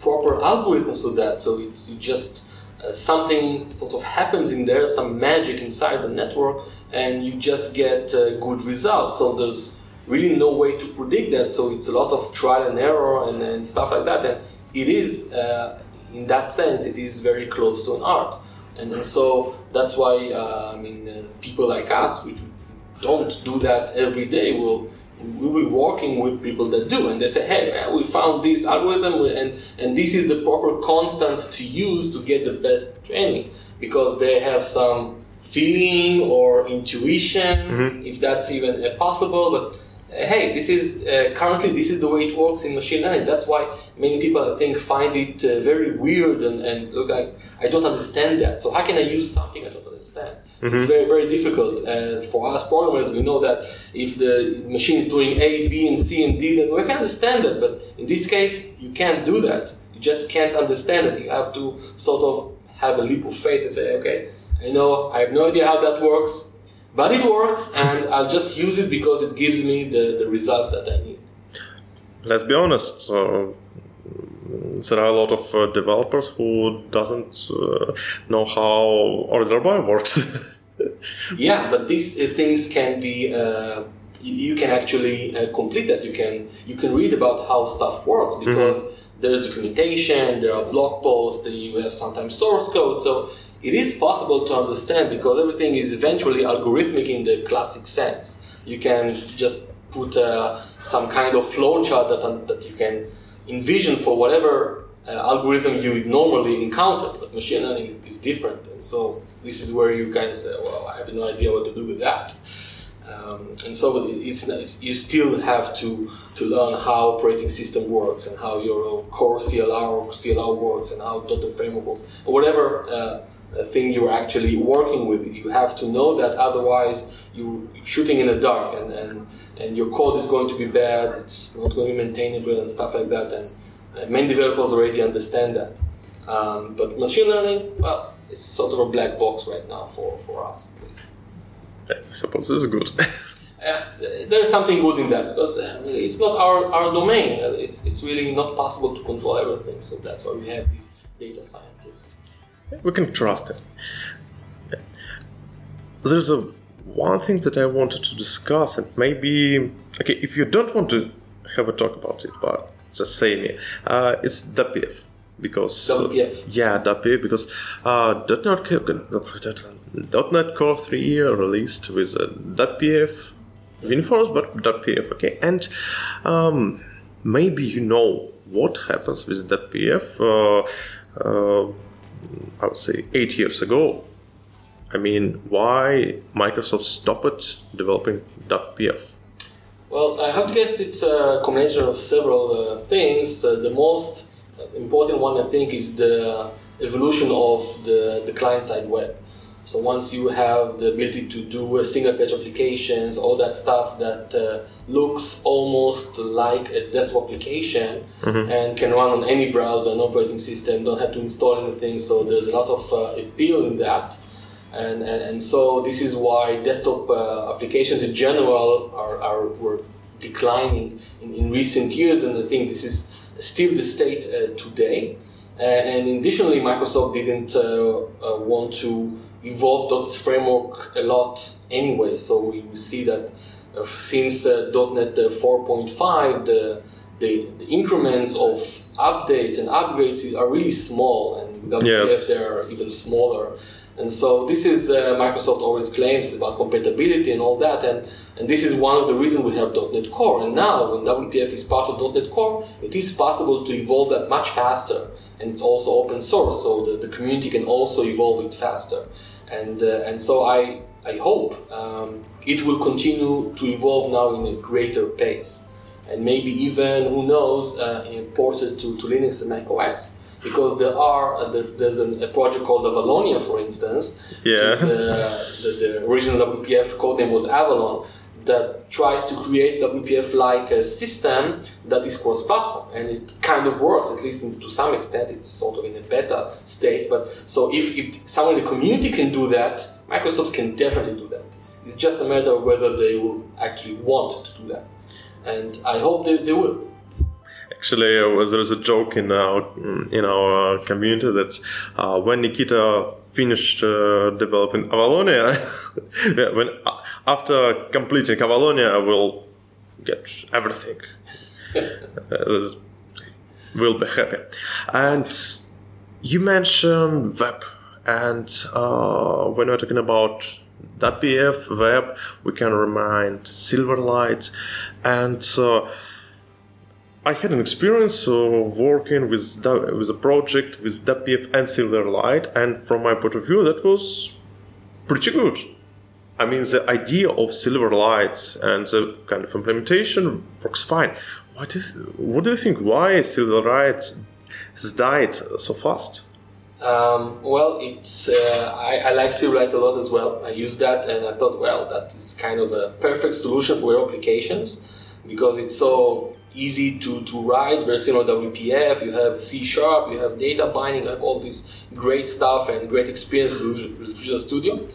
proper 0.00 0.40
algorithms 0.40 1.02
for 1.02 1.10
that. 1.10 1.40
So 1.42 1.60
it's 1.60 1.88
just 1.98 2.46
uh, 2.82 2.90
something 2.90 3.66
sort 3.66 3.92
of 3.94 4.02
happens 4.02 4.50
in 4.50 4.64
there, 4.64 4.86
some 4.86 5.20
magic 5.20 5.60
inside 5.60 6.02
the 6.02 6.08
network, 6.08 6.66
and 6.92 7.24
you 7.24 7.34
just 7.36 7.74
get 7.74 8.14
uh, 8.14 8.38
good 8.38 8.62
results. 8.62 9.18
So 9.18 9.34
there's 9.34 9.78
really 10.06 10.34
no 10.36 10.56
way 10.56 10.76
to 10.78 10.86
predict 10.88 11.30
that. 11.32 11.52
So 11.52 11.70
it's 11.70 11.88
a 11.88 11.92
lot 11.92 12.12
of 12.12 12.32
trial 12.32 12.68
and 12.68 12.78
error 12.78 13.28
and, 13.28 13.42
and 13.42 13.64
stuff 13.64 13.90
like 13.90 14.04
that. 14.06 14.24
And 14.24 14.40
it 14.74 14.88
is, 14.88 15.32
uh, 15.32 15.80
in 16.14 16.26
that 16.28 16.50
sense, 16.50 16.86
it 16.86 16.98
is 16.98 17.20
very 17.20 17.46
close 17.46 17.84
to 17.84 17.96
an 17.96 18.02
art. 18.02 18.34
And, 18.78 18.90
and 18.92 19.04
so 19.04 19.54
that's 19.72 19.98
why 19.98 20.14
I 20.74 20.76
mean, 20.76 21.28
people 21.42 21.68
like 21.68 21.90
us, 21.90 22.24
which 22.24 22.40
don't 23.02 23.38
do 23.44 23.58
that 23.58 23.94
every 23.94 24.24
day, 24.24 24.58
will 24.58 24.90
we'll 25.24 25.54
be 25.64 25.70
working 25.70 26.18
with 26.20 26.42
people 26.42 26.68
that 26.68 26.88
do 26.88 27.08
and 27.10 27.20
they 27.20 27.28
say 27.28 27.46
hey 27.46 27.92
we 27.94 28.04
found 28.04 28.42
this 28.42 28.64
algorithm 28.66 29.14
and, 29.26 29.54
and 29.78 29.96
this 29.96 30.14
is 30.14 30.28
the 30.28 30.42
proper 30.42 30.78
constants 30.80 31.46
to 31.56 31.64
use 31.64 32.12
to 32.14 32.22
get 32.24 32.44
the 32.44 32.52
best 32.52 33.04
training 33.04 33.50
because 33.80 34.18
they 34.20 34.40
have 34.40 34.62
some 34.62 35.16
feeling 35.40 36.28
or 36.30 36.66
intuition 36.68 37.58
Mm-hmm. 37.72 38.02
if 38.06 38.20
that's 38.20 38.50
even 38.50 38.74
possible 38.98 39.50
but 39.50 39.78
hey 40.12 40.52
this 40.52 40.68
is 40.68 41.06
uh, 41.06 41.32
currently 41.34 41.70
this 41.72 41.90
is 41.90 42.00
the 42.00 42.08
way 42.08 42.28
it 42.28 42.36
works 42.36 42.64
in 42.64 42.74
machine 42.74 43.02
learning. 43.02 43.24
That's 43.26 43.46
why 43.46 43.62
many 43.96 44.20
people 44.20 44.54
i 44.54 44.58
think 44.58 44.76
find 44.78 45.14
it 45.16 45.44
uh, 45.44 45.60
very 45.60 45.96
weird 45.96 46.42
and, 46.42 46.60
and 46.60 46.92
look 46.92 47.10
I, 47.10 47.30
I 47.60 47.68
don't 47.68 47.84
understand 47.84 48.40
that. 48.40 48.62
So 48.62 48.70
how 48.70 48.84
can 48.84 48.96
i 48.96 49.00
use 49.00 49.30
something 49.32 49.66
i 49.66 49.70
don't 49.70 49.86
understand? 49.86 50.36
It's 50.60 50.84
very 50.84 51.06
very 51.06 51.28
difficult 51.28 51.86
uh, 51.86 52.20
for 52.22 52.52
us 52.52 52.66
programmers. 52.68 53.10
We 53.10 53.22
know 53.22 53.40
that 53.40 53.58
if 53.94 54.18
the 54.18 54.64
machine 54.68 54.98
is 54.98 55.06
doing 55.06 55.38
a 55.40 55.68
b 55.68 55.88
and 55.88 55.98
c 55.98 56.24
and 56.24 56.38
d 56.38 56.56
then 56.56 56.74
we 56.74 56.82
can 56.82 56.98
understand 56.98 57.44
that. 57.44 57.60
But 57.60 57.72
in 57.98 58.06
this 58.06 58.26
case 58.26 58.64
you 58.78 58.90
can't 58.90 59.24
do 59.24 59.40
that. 59.48 59.74
You 59.94 60.00
just 60.00 60.30
can't 60.30 60.54
understand 60.54 61.06
it. 61.06 61.22
You 61.22 61.30
have 61.30 61.52
to 61.54 61.78
sort 61.96 62.22
of 62.22 62.52
have 62.82 62.98
a 62.98 63.02
leap 63.02 63.24
of 63.24 63.34
faith 63.34 63.62
and 63.64 63.72
say 63.72 63.96
okay 63.96 64.28
i 64.60 64.68
know 64.70 65.10
i 65.12 65.20
have 65.20 65.32
no 65.32 65.46
idea 65.48 65.64
how 65.64 65.80
that 65.80 66.00
works 66.02 66.51
but 66.94 67.12
it 67.12 67.24
works 67.24 67.72
and 67.76 68.06
i'll 68.14 68.28
just 68.28 68.58
use 68.58 68.78
it 68.78 68.88
because 68.90 69.22
it 69.22 69.34
gives 69.36 69.64
me 69.64 69.88
the, 69.88 70.16
the 70.18 70.26
results 70.28 70.70
that 70.70 70.88
i 70.88 71.02
need 71.04 71.18
Let's 72.24 72.44
be 72.44 72.54
honest. 72.54 73.10
Uh, 73.10 73.46
there 74.88 74.98
are 75.00 75.06
a 75.06 75.12
lot 75.12 75.32
of 75.32 75.54
uh, 75.54 75.66
developers 75.72 76.28
who 76.28 76.82
doesn't 76.90 77.48
uh, 77.50 77.92
know 78.28 78.44
how 78.44 78.80
order 79.28 79.60
by 79.60 79.78
works. 79.78 80.20
yeah 81.36 81.70
but 81.70 81.86
these 81.88 82.18
uh, 82.18 82.32
things 82.34 82.66
can 82.68 82.98
be 83.00 83.32
uh, 83.34 83.82
you, 84.20 84.34
you 84.34 84.54
can 84.54 84.70
actually 84.70 85.36
uh, 85.36 85.52
complete 85.52 85.86
that 85.86 86.04
you 86.04 86.12
can 86.12 86.48
you 86.66 86.74
can 86.74 86.94
read 86.94 87.12
about 87.12 87.46
how 87.46 87.64
stuff 87.66 88.06
works 88.06 88.34
because 88.36 89.01
there's 89.22 89.46
documentation 89.46 90.40
there 90.40 90.54
are 90.54 90.64
blog 90.70 91.02
posts 91.02 91.48
you 91.48 91.76
have 91.78 91.92
sometimes 91.92 92.34
source 92.34 92.68
code 92.70 93.02
so 93.02 93.30
it 93.62 93.74
is 93.74 93.94
possible 93.94 94.44
to 94.44 94.54
understand 94.54 95.08
because 95.08 95.38
everything 95.38 95.74
is 95.76 95.92
eventually 95.92 96.42
algorithmic 96.42 97.08
in 97.08 97.22
the 97.24 97.42
classic 97.42 97.86
sense 97.86 98.24
you 98.66 98.78
can 98.78 99.14
just 99.14 99.72
put 99.90 100.16
uh, 100.16 100.60
some 100.82 101.08
kind 101.08 101.36
of 101.36 101.44
flowchart 101.44 102.08
that, 102.08 102.48
that 102.48 102.68
you 102.68 102.74
can 102.74 103.06
envision 103.48 103.96
for 103.96 104.16
whatever 104.16 104.84
uh, 105.06 105.12
algorithm 105.12 105.76
you 105.78 105.92
would 105.94 106.06
normally 106.06 106.62
encounter. 106.62 107.08
But 107.18 107.34
machine 107.34 107.62
learning 107.62 107.86
is, 107.86 108.04
is 108.06 108.18
different, 108.18 108.66
and 108.68 108.82
so 108.82 109.22
this 109.42 109.60
is 109.60 109.72
where 109.72 109.92
you 109.92 110.12
kind 110.12 110.30
of 110.30 110.36
say, 110.36 110.54
"Well, 110.62 110.86
I 110.86 110.98
have 110.98 111.12
no 111.12 111.28
idea 111.28 111.50
what 111.52 111.64
to 111.66 111.74
do 111.74 111.84
with 111.84 112.00
that." 112.00 112.36
Um, 113.06 113.56
and 113.64 113.76
so 113.76 114.08
it's, 114.08 114.48
it's 114.48 114.82
you 114.82 114.94
still 114.94 115.40
have 115.40 115.74
to 115.76 116.10
to 116.36 116.44
learn 116.44 116.74
how 116.74 117.16
operating 117.16 117.48
system 117.48 117.90
works 117.90 118.26
and 118.26 118.38
how 118.38 118.60
your 118.60 118.84
own 118.84 119.04
core 119.10 119.38
CLR 119.38 119.88
or 119.90 120.10
CLR 120.10 120.56
works 120.56 120.92
and 120.92 121.02
how 121.02 121.20
Dotnet 121.20 121.56
framework 121.56 121.84
works 121.84 122.22
or 122.24 122.32
whatever 122.32 122.86
uh, 122.88 123.22
thing 123.64 123.92
you're 123.92 124.12
actually 124.12 124.56
working 124.56 125.06
with. 125.06 125.26
You 125.26 125.50
have 125.50 125.74
to 125.76 125.88
know 125.88 126.16
that, 126.16 126.38
otherwise 126.38 127.26
you're 127.34 127.62
shooting 127.84 128.18
in 128.18 128.26
the 128.26 128.38
dark 128.38 128.80
and, 128.80 128.92
and 128.92 129.26
and 129.58 129.76
your 129.76 129.90
code 129.90 130.18
is 130.18 130.26
going 130.26 130.48
to 130.48 130.56
be 130.56 130.66
bad. 130.66 131.14
It's 131.16 131.56
not 131.56 131.74
going 131.74 131.88
to 131.88 131.92
be 131.92 131.98
maintainable 132.04 132.60
and 132.60 132.70
stuff 132.70 132.94
like 132.94 133.08
that. 133.10 133.32
And 133.32 133.50
uh, 133.96 134.06
many 134.08 134.28
developers 134.28 134.72
already 134.72 135.02
understand 135.02 135.56
that. 135.56 135.80
Um, 136.26 136.74
but 136.74 136.98
machine 136.98 137.28
learning, 137.28 137.78
well, 137.78 138.14
it's 138.30 138.44
sort 138.44 138.72
of 138.72 138.78
a 138.78 138.86
black 138.86 139.18
box 139.18 139.46
right 139.46 139.68
now 139.68 139.84
for, 139.84 140.18
for 140.18 140.46
us 140.46 140.70
at 140.74 140.88
least. 140.88 141.11
I 141.90 142.12
suppose 142.12 142.48
this 142.48 142.62
is 142.62 142.66
good. 142.66 142.90
Uh, 143.64 143.80
there's 144.28 144.48
something 144.50 144.80
good 144.80 144.98
in 144.98 145.08
that 145.08 145.24
because 145.28 145.56
uh, 145.56 145.80
it's 145.86 146.18
not 146.18 146.36
our, 146.36 146.66
our 146.72 146.92
domain. 146.92 147.38
Uh, 147.44 147.52
It's, 147.52 147.84
it's 147.86 148.02
really 148.02 148.34
not 148.34 148.56
possible 148.56 148.92
to 148.92 149.04
control 149.04 149.38
everything. 149.38 149.80
So 149.80 149.94
that's 149.98 150.24
why 150.24 150.32
we 150.32 150.48
have 150.48 150.68
these 150.72 150.90
data 151.16 151.44
scientists. 151.44 152.16
we 152.82 152.90
can 152.90 153.12
trust 153.12 153.50
him. 153.50 153.56
There's 156.02 156.28
a 156.28 156.38
one 156.84 157.20
thing 157.20 157.36
that 157.42 157.56
I 157.56 157.66
wanted 157.66 158.02
to 158.04 158.16
discuss, 158.16 158.76
and 158.78 158.86
maybe 158.96 159.70
okay, 160.00 160.14
if 160.14 160.36
you 160.36 160.44
don't 160.44 160.74
want 160.74 160.90
to 160.90 161.10
have 161.56 161.68
a 161.68 161.72
talk 161.72 161.94
about 161.96 162.24
it, 162.24 162.32
but 162.40 162.68
just 162.92 163.16
say 163.16 163.40
me, 163.40 163.58
uh, 163.86 164.16
it's 164.24 164.40
WPF 164.44 165.02
because 165.40 165.88
WPF. 165.88 166.44
yeah, 166.48 166.78
WPF 166.82 167.22
because 167.22 167.48
uh, 167.84 168.24
.NET, 168.28 168.64
.NET 169.94 170.54
Core 170.54 170.76
3 170.76 171.20
released 171.20 171.90
with 171.90 172.16
uh, 172.16 172.26
WPF 172.26 173.32
WinForms, 173.82 174.32
but 174.32 174.56
WPF 174.56 175.12
okay, 175.12 175.38
and 175.42 175.68
um, 176.24 176.84
maybe 177.24 177.64
you 177.64 177.80
know 177.80 178.30
what 178.46 178.78
happens 178.88 179.26
with 179.26 179.48
WPF. 179.48 180.20
Uh, 180.20 180.66
uh, 181.20 181.72
I 182.60 182.66
would 182.66 182.76
say 182.76 183.04
eight 183.12 183.36
years 183.38 183.60
ago. 183.62 184.04
I 184.94 184.98
mean, 184.98 185.40
why 185.48 186.18
Microsoft 186.34 186.82
stopped 186.82 187.58
developing 187.74 188.20
WPF? 188.48 189.00
Well, 189.88 190.20
I 190.20 190.30
have 190.30 190.48
to 190.48 190.54
guess 190.54 190.78
it's 190.80 191.02
a 191.02 191.40
combination 191.44 191.84
of 191.84 191.96
several 191.96 192.44
uh, 192.52 192.78
things. 192.78 193.44
Uh, 193.44 193.56
the 193.56 193.70
most 193.70 194.30
important 194.76 195.18
one, 195.18 195.40
I 195.40 195.44
think, 195.44 195.72
is 195.74 195.96
the 195.96 196.50
evolution 196.80 197.30
of 197.30 197.62
the, 197.84 198.22
the 198.24 198.32
client-side 198.32 198.88
web. 198.88 199.16
So 199.64 199.78
once 199.78 200.12
you 200.12 200.28
have 200.28 200.78
the 200.80 200.92
ability 200.92 201.28
to 201.28 201.44
do 201.44 201.78
uh, 201.78 201.84
single-page 201.84 202.32
applications, 202.32 203.16
all 203.16 203.36
that 203.36 203.54
stuff 203.54 203.98
that 204.00 204.34
uh, 204.34 204.68
looks 204.88 205.40
almost 205.44 206.18
like 206.18 206.68
a 206.70 206.90
desktop 206.90 207.24
application 207.24 208.04
and 208.50 208.76
can 208.76 208.90
run 208.90 209.10
on 209.10 209.28
any 209.28 209.52
browser 209.52 209.90
and 209.90 210.00
operating 210.00 210.38
system, 210.38 210.82
don't 210.82 211.00
have 211.00 211.12
to 211.12 211.20
install 211.20 211.64
anything. 211.64 212.00
So 212.00 212.24
there's 212.24 212.48
a 212.48 212.56
lot 212.56 212.68
of 212.68 212.92
uh, 212.92 213.20
appeal 213.20 213.64
in 213.64 213.76
that. 213.76 214.16
And, 214.72 215.02
and, 215.02 215.22
and 215.22 215.42
so 215.42 215.80
this 215.82 216.00
is 216.00 216.16
why 216.16 216.56
desktop 216.62 217.08
uh, 217.08 217.54
applications 217.54 218.02
in 218.02 218.14
general 218.14 218.90
are, 218.96 219.22
are 219.22 219.46
were 219.46 219.82
declining 220.18 220.98
in, 221.20 221.34
in 221.34 221.50
recent 221.50 221.94
years, 221.94 222.22
and 222.24 222.36
I 222.36 222.48
think 222.48 222.68
this 222.68 222.82
is 222.82 223.14
still 223.38 223.74
the 223.74 223.82
state 223.82 224.26
uh, 224.26 224.54
today. 224.56 225.16
Uh, 225.58 225.62
and 225.62 226.08
additionally, 226.08 226.58
Microsoft 226.60 227.12
didn't 227.12 227.54
uh, 227.54 228.38
want 228.40 228.72
to 228.74 229.18
evolve 229.44 230.08
.NET 230.08 230.14
framework 230.16 230.94
a 230.96 231.02
lot 231.02 231.50
anyway. 231.70 232.16
So 232.16 232.40
we, 232.50 232.60
we 232.60 232.76
see 232.76 233.04
that 233.04 233.32
uh, 233.76 233.84
since 233.84 234.46
uh, 234.46 234.70
.NET 234.94 235.18
uh, 235.18 235.28
4.5, 235.28 236.44
the, 236.44 236.82
the 237.18 237.48
the 237.58 237.66
increments 237.66 238.34
of 238.36 238.56
updates 238.98 239.58
and 239.58 239.68
upgrades 239.68 240.36
are 240.36 240.50
really 240.50 240.70
small, 240.70 241.40
and 241.40 241.62
with 241.62 241.72
WPF 241.72 242.08
Yes. 242.08 242.28
they're 242.28 242.68
even 242.70 242.90
smaller. 242.90 243.56
And 243.98 244.10
so 244.10 244.46
this 244.46 244.64
is 244.64 244.90
uh, 244.90 245.14
Microsoft 245.18 245.60
always 245.60 245.90
claims 245.90 246.34
about 246.34 246.56
compatibility 246.56 247.30
and 247.30 247.42
all 247.42 247.58
that, 247.58 247.84
and, 247.84 248.08
and 248.38 248.48
this 248.48 248.64
is 248.64 248.74
one 248.74 248.96
of 248.96 249.06
the 249.06 249.14
reasons 249.14 249.44
we 249.44 249.54
have 249.56 249.72
.NET 249.92 250.10
Core. 250.10 250.42
And 250.44 250.54
now, 250.54 250.92
when 250.94 251.04
WPF 251.04 251.52
is 251.52 251.62
part 251.62 251.90
of 251.90 252.14
.NET 252.14 252.30
Core, 252.30 252.64
it 252.82 252.96
is 252.96 253.12
possible 253.12 253.64
to 253.64 253.72
evolve 253.72 254.08
that 254.10 254.28
much 254.30 254.48
faster, 254.50 255.08
and 255.38 255.50
it's 255.50 255.62
also 255.62 255.90
open 255.90 256.20
source, 256.22 256.62
so 256.62 256.84
the, 256.86 257.06
the 257.06 257.08
community 257.14 257.50
can 257.50 257.64
also 257.64 258.02
evolve 258.02 258.44
it 258.46 258.54
faster. 258.54 259.04
And 259.52 259.82
uh, 259.82 260.08
and 260.08 260.20
so 260.20 260.44
I 260.44 260.80
I 261.06 261.18
hope 261.18 261.70
um, 261.70 262.24
it 262.46 262.62
will 262.62 262.78
continue 262.78 263.52
to 263.54 263.66
evolve 263.66 264.10
now 264.10 264.34
in 264.34 264.54
a 264.54 264.58
greater 264.60 265.06
pace, 265.06 265.64
and 266.08 266.24
maybe 266.24 266.50
even 266.50 267.12
who 267.12 267.26
knows 267.26 267.78
uh, 267.78 268.24
ported 268.34 268.78
to, 268.78 268.96
to 268.96 269.06
Linux 269.06 269.40
and 269.40 269.50
Mac 269.50 269.70
OS 269.70 270.12
because 270.42 270.78
there 270.78 270.96
are 270.96 271.36
uh, 271.36 271.48
there, 271.50 271.62
there's 271.62 271.98
an, 271.98 272.22
a 272.22 272.28
project 272.28 272.64
called 272.64 272.84
Avalonia, 272.84 273.40
for 273.40 273.60
instance. 273.60 274.34
Yeah. 274.44 274.72
is, 274.72 274.82
uh, 274.82 275.44
the, 275.62 275.70
the 275.80 276.06
original 276.06 276.38
WPF 276.46 276.98
code 276.98 277.20
name 277.20 277.30
was 277.30 277.46
Avalon. 277.46 278.06
That 278.44 278.90
tries 278.90 279.24
to 279.26 279.36
create 279.36 279.80
WPF-like 279.80 280.70
a 280.72 280.82
system 280.82 281.62
that 281.86 282.04
is 282.04 282.16
cross-platform, 282.16 282.88
and 282.94 283.08
it 283.08 283.34
kind 283.40 283.66
of 283.66 283.80
works 283.80 284.10
at 284.10 284.22
least 284.24 284.42
to 284.60 284.68
some 284.68 284.94
extent. 284.94 285.30
It's 285.30 285.46
sort 285.46 285.78
of 285.78 285.84
in 285.84 285.96
a 285.96 286.00
beta 286.00 286.50
state, 286.64 287.08
but 287.08 287.26
so 287.46 287.72
if, 287.72 287.96
if 287.96 288.28
someone 288.28 288.58
in 288.58 288.64
the 288.64 288.68
community 288.68 289.10
can 289.10 289.30
do 289.32 289.46
that, 289.48 289.86
Microsoft 290.08 290.54
can 290.54 290.74
definitely 290.74 291.14
do 291.14 291.28
that. 291.28 291.44
It's 291.86 291.94
just 291.94 292.20
a 292.20 292.24
matter 292.24 292.52
of 292.54 292.64
whether 292.64 292.96
they 292.96 293.16
will 293.16 293.48
actually 293.60 293.94
want 293.94 294.44
to 294.46 294.60
do 294.60 294.68
that, 294.68 294.84
and 295.46 295.80
I 295.86 295.98
hope 296.00 296.24
they, 296.24 296.38
they 296.38 296.52
will. 296.52 296.91
Actually, 297.82 298.16
uh, 298.16 298.44
there 298.44 298.60
is 298.60 298.70
a 298.70 298.80
joke 298.80 299.16
in 299.16 299.32
our 299.32 299.60
in 300.12 300.24
our 300.24 300.78
community 300.84 301.32
that 301.32 301.58
uh, 301.96 302.16
when 302.20 302.40
Nikita 302.40 303.12
finished 303.32 303.82
uh, 303.82 304.30
developing 304.30 304.84
Avalonia, 304.90 305.56
when 306.54 306.68
uh, 306.86 307.02
after 307.26 307.74
completing 307.90 308.38
Avalonia, 308.38 308.92
I 308.92 308.98
will 308.98 309.48
get 310.04 310.44
everything. 310.52 311.00
uh, 311.74 312.68
will 313.74 313.98
be 313.98 314.06
happy. 314.06 314.36
And 314.94 315.26
you 316.22 316.38
mentioned 316.38 317.40
web, 317.40 317.64
and 318.06 318.48
uh, 318.72 319.46
when 319.46 319.66
we're 319.66 319.76
talking 319.76 319.98
about 319.98 320.44
WPF 321.00 321.76
web, 321.76 322.16
we 322.44 322.52
can 322.52 322.72
remind 322.72 323.42
Silverlight, 323.42 324.52
and 325.02 325.42
uh, 325.58 325.90
I 327.24 327.34
had 327.34 327.52
an 327.52 327.60
experience 327.60 328.26
uh, 328.26 328.34
working 328.34 329.28
with 329.30 329.62
da- 329.62 329.94
with 329.96 330.10
a 330.10 330.14
project 330.14 330.80
with 330.80 331.04
WPF 331.04 331.44
and 331.54 331.68
Silverlight, 331.68 332.54
and 332.56 332.84
from 332.84 333.04
my 333.04 333.14
point 333.14 333.36
of 333.36 333.46
view, 333.46 333.62
that 333.62 333.84
was 333.84 334.34
pretty 335.06 335.30
good. 335.30 335.56
I 336.40 336.46
mean, 336.46 336.64
the 336.64 336.84
idea 336.90 337.28
of 337.28 337.50
Silverlight 337.50 338.60
and 338.60 338.88
the 338.88 339.16
kind 339.26 339.44
of 339.44 339.54
implementation 339.54 340.42
works 340.64 340.82
fine. 340.82 341.12
What 341.54 341.76
is? 341.76 341.92
What 342.16 342.42
do 342.42 342.50
you 342.50 342.56
think? 342.56 342.78
Why 342.78 343.20
Silverlight 343.20 344.16
has 344.74 344.92
died 344.92 345.36
so 345.36 345.74
fast? 345.74 346.22
Um, 346.80 347.40
well, 347.42 347.78
it's 347.80 348.28
uh, 348.28 348.74
I, 348.76 349.10
I 349.10 349.12
like 349.12 349.30
Silverlight 349.30 349.72
a 349.72 349.78
lot 349.78 349.96
as 349.96 350.10
well. 350.10 350.44
I 350.44 350.50
use 350.50 350.76
that, 350.78 351.08
and 351.08 351.24
I 351.24 351.34
thought, 351.34 351.60
well, 351.60 351.88
that 351.88 352.12
is 352.16 352.34
kind 352.36 352.58
of 352.58 352.72
a 352.72 352.88
perfect 353.00 353.36
solution 353.36 353.78
for 353.80 353.92
your 353.92 354.08
applications 354.08 354.84
because 355.24 355.56
it's 355.58 355.78
so 355.78 356.34
easy 356.54 356.98
to, 356.98 357.22
to 357.22 357.48
write. 357.48 357.82
Very 357.84 357.98
similar 357.98 358.24
WPF. 358.24 359.04
You 359.04 359.12
have 359.12 359.40
C 359.40 359.64
sharp, 359.64 360.10
you 360.12 360.18
have 360.18 360.36
data 360.36 360.66
binding, 360.66 361.04
you 361.04 361.10
have 361.10 361.22
all 361.22 361.40
this 361.40 361.72
great 361.94 362.28
stuff 362.28 362.68
and 362.68 362.88
great 362.88 363.08
experience 363.08 363.54
with 363.54 364.16
Visual 364.18 364.38
Studio. 364.38 364.88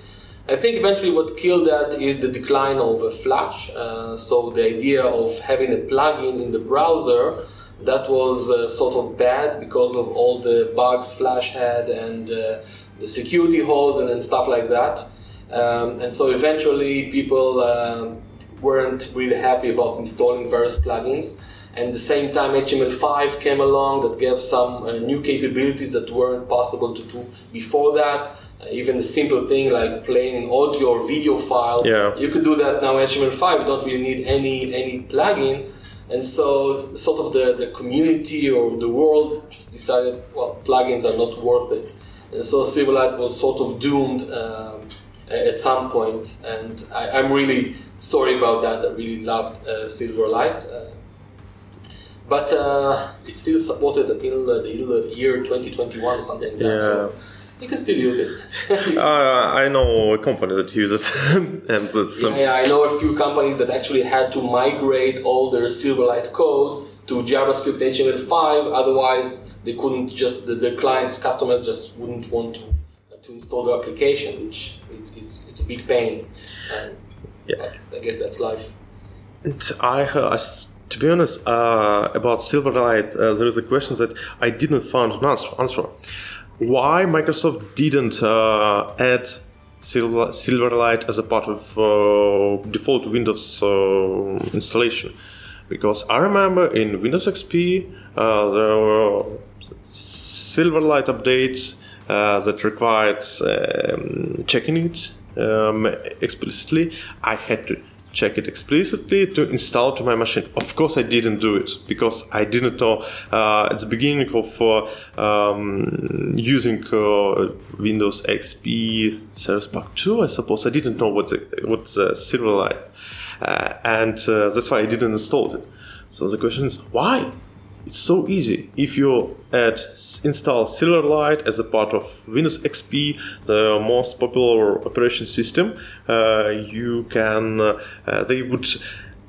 I 0.49 0.55
think 0.55 0.77
eventually 0.77 1.11
what 1.11 1.35
killed 1.35 1.67
that 1.67 2.01
is 2.01 2.19
the 2.19 2.29
decline 2.29 2.77
of 2.77 3.01
Flash. 3.21 3.69
Uh, 3.75 4.15
so 4.15 4.49
the 4.49 4.65
idea 4.65 5.03
of 5.03 5.37
having 5.39 5.73
a 5.73 5.77
plugin 5.77 6.41
in 6.41 6.51
the 6.51 6.59
browser 6.59 7.43
that 7.81 8.09
was 8.09 8.49
uh, 8.49 8.69
sort 8.69 8.95
of 8.95 9.17
bad 9.17 9.59
because 9.59 9.95
of 9.95 10.07
all 10.07 10.39
the 10.39 10.71
bugs 10.75 11.11
Flash 11.11 11.51
had 11.51 11.89
and 11.89 12.31
uh, 12.31 12.59
the 12.99 13.07
security 13.07 13.61
holes 13.61 13.99
and, 13.99 14.09
and 14.09 14.23
stuff 14.23 14.47
like 14.47 14.69
that. 14.69 15.05
Um, 15.51 15.99
and 16.01 16.11
so 16.11 16.29
eventually 16.31 17.09
people 17.09 17.63
um 17.63 18.21
weren't 18.61 19.11
really 19.15 19.35
happy 19.37 19.69
about 19.69 19.97
installing 19.99 20.49
various 20.49 20.77
plugins. 20.79 21.39
And 21.75 21.87
at 21.87 21.93
the 21.93 21.99
same 21.99 22.31
time, 22.33 22.51
HTML5 22.51 23.39
came 23.39 23.59
along 23.59 24.01
that 24.01 24.17
gave 24.19 24.39
some 24.39 24.83
uh, 24.83 24.93
new 24.93 25.21
capabilities 25.21 25.93
that 25.93 26.09
weren't 26.11 26.49
possible 26.49 26.93
to 26.95 27.03
do 27.03 27.25
before 27.53 27.93
that. 27.95 28.31
Uh, 28.59 28.65
even 28.71 28.97
a 28.97 29.01
simple 29.03 29.47
thing 29.47 29.71
like 29.71 30.03
playing 30.03 30.43
an 30.43 30.49
audio 30.49 30.87
or 30.87 31.07
video 31.07 31.37
file, 31.37 31.83
Yeah. 31.85 32.15
you 32.17 32.29
could 32.29 32.43
do 32.43 32.55
that 32.55 32.81
now 32.81 32.97
in 32.97 33.05
HTML5. 33.05 33.59
You 33.59 33.65
don't 33.65 33.85
really 33.85 34.01
need 34.01 34.25
any 34.25 34.73
any 34.73 34.99
plugin. 35.01 35.69
And 36.09 36.25
so, 36.25 36.95
sort 36.95 37.19
of 37.19 37.33
the, 37.33 37.53
the 37.53 37.67
community 37.67 38.49
or 38.49 38.77
the 38.79 38.87
world 38.87 39.45
just 39.51 39.71
decided, 39.73 40.23
well, 40.33 40.57
plugins 40.63 41.03
are 41.05 41.17
not 41.17 41.37
worth 41.43 41.73
it. 41.73 41.91
And 42.31 42.43
so 42.45 42.63
Silverlight 42.63 43.17
was 43.17 43.37
sort 43.39 43.59
of 43.59 43.79
doomed 43.79 44.21
um, 44.31 44.87
at 45.29 45.59
some 45.59 45.89
point. 45.91 46.37
And 46.45 46.83
I, 46.93 47.09
I'm 47.11 47.31
really 47.31 47.75
sorry 47.97 48.37
about 48.37 48.61
that. 48.61 48.85
I 48.85 48.93
really 48.93 49.23
loved 49.23 49.67
uh, 49.67 49.85
Silverlight. 49.85 50.65
Uh, 50.71 50.91
but 52.29 52.51
uh, 52.51 53.11
it's 53.25 53.41
still 53.41 53.59
supported 53.59 54.09
until 54.09 54.49
uh, 54.49 54.61
the 54.61 55.13
year 55.15 55.37
2021 55.37 56.19
or 56.19 56.21
something 56.21 56.49
like 56.51 56.59
that. 56.59 56.81
So 56.81 57.15
you 57.61 57.67
can 57.67 57.77
still 57.77 57.97
use 57.97 58.19
it. 58.19 58.97
Uh, 58.97 59.53
I 59.55 59.69
know 59.69 60.13
a 60.13 60.17
company 60.17 60.53
that 60.55 60.75
uses 60.75 61.09
and 61.35 61.63
it's 61.69 62.23
um, 62.23 62.35
Yeah, 62.35 62.53
I 62.53 62.65
know 62.65 62.83
a 62.83 62.99
few 62.99 63.15
companies 63.15 63.57
that 63.59 63.69
actually 63.69 64.03
had 64.03 64.31
to 64.33 64.41
migrate 64.41 65.21
all 65.23 65.49
their 65.49 65.67
Silverlight 65.67 66.33
code 66.33 66.85
to 67.07 67.23
JavaScript 67.23 67.79
HTML5. 67.79 68.73
Otherwise, 68.73 69.37
they 69.63 69.73
couldn't 69.73 70.09
just 70.09 70.45
the, 70.45 70.55
the 70.55 70.75
clients, 70.75 71.17
customers 71.17 71.65
just 71.65 71.97
wouldn't 71.97 72.29
want 72.29 72.55
to 72.55 72.63
to 73.27 73.33
install 73.33 73.63
the 73.63 73.77
application, 73.77 74.47
which 74.47 74.79
it's, 74.91 75.11
it's, 75.15 75.47
it's 75.49 75.59
a 75.59 75.65
big 75.65 75.87
pain. 75.87 76.27
And 76.73 76.95
Yeah. 77.47 77.73
I 77.93 77.99
guess 77.99 78.17
that's 78.17 78.39
life. 78.39 78.73
And 79.43 79.61
I, 79.79 80.03
uh, 80.03 80.37
to 80.89 80.99
be 80.99 81.09
honest, 81.09 81.47
uh, 81.47 82.09
about 82.13 82.39
Silverlight, 82.39 83.15
uh, 83.15 83.33
there 83.33 83.47
is 83.47 83.57
a 83.57 83.61
question 83.61 83.95
that 83.97 84.17
I 84.41 84.49
didn't 84.49 84.81
find 84.81 85.11
an 85.13 85.25
answer. 85.25 85.85
why 86.59 87.05
Microsoft 87.05 87.75
didn't 87.75 88.21
uh, 88.23 88.93
add 88.99 89.29
Silver, 89.81 90.27
Silverlight 90.27 91.07
as 91.07 91.17
a 91.17 91.23
part 91.23 91.47
of 91.47 91.77
uh, 91.77 92.61
default 92.69 93.07
Windows 93.07 93.61
uh, 93.61 94.37
installation. 94.53 95.13
Because 95.69 96.03
I 96.09 96.17
remember 96.17 96.67
in 96.67 97.01
Windows 97.01 97.27
XP 97.27 97.91
uh, 98.15 98.49
there 98.51 98.77
were 98.77 99.25
Silverlight 99.81 101.05
updates 101.05 101.75
uh, 102.09 102.39
that 102.39 102.63
required 102.63 103.23
um, 103.41 104.43
checking 104.47 104.77
it 104.77 105.13
um, 105.37 105.85
explicitly. 106.21 106.93
I 107.23 107.35
had 107.35 107.67
to 107.67 107.81
check 108.17 108.37
it 108.37 108.47
explicitly 108.47 109.27
to 109.27 109.47
install 109.49 109.93
to 109.93 110.03
my 110.03 110.15
machine. 110.15 110.49
Of 110.55 110.75
course, 110.75 110.97
I 110.97 111.03
didn't 111.03 111.39
do 111.39 111.55
it 111.55 111.69
because 111.87 112.23
I 112.31 112.45
didn't 112.45 112.79
know 112.79 113.05
uh, 113.31 113.69
at 113.71 113.79
the 113.79 113.85
beginning 113.85 114.29
of 114.33 114.61
uh, 114.61 114.87
um, 115.21 116.31
using 116.35 116.83
uh, 116.85 117.53
Windows 117.77 118.23
XP 118.23 119.21
Service 119.33 119.67
Pack 119.67 119.93
2. 119.95 120.23
I 120.23 120.27
suppose 120.27 120.65
I 120.65 120.71
didn't 120.71 120.97
know 120.97 121.09
what's 121.09 121.33
what's 121.63 121.95
Silverlight, 121.95 122.81
uh, 123.41 123.73
and 123.83 124.17
uh, 124.27 124.49
that's 124.49 124.71
why 124.71 124.79
I 124.79 124.85
didn't 124.85 125.11
install 125.11 125.55
it. 125.55 125.67
So 126.09 126.27
the 126.27 126.37
question 126.37 126.65
is 126.65 126.79
why? 126.91 127.31
It's 127.87 127.99
so 127.99 128.27
easy. 128.27 128.69
If 128.75 128.97
you 128.97 129.37
add 129.53 129.79
install 130.25 130.65
Silverlight 130.65 131.47
as 131.47 131.57
a 131.57 131.63
part 131.63 131.93
of 131.93 132.03
Windows 132.27 132.57
XP, 132.57 133.17
the 133.45 133.79
most 133.79 134.19
popular 134.19 134.85
operation 134.85 135.25
system, 135.25 135.73
uh, 136.09 136.49
you 136.49 137.05
can. 137.09 137.61
Uh, 137.61 138.23
they 138.27 138.41
would, 138.41 138.67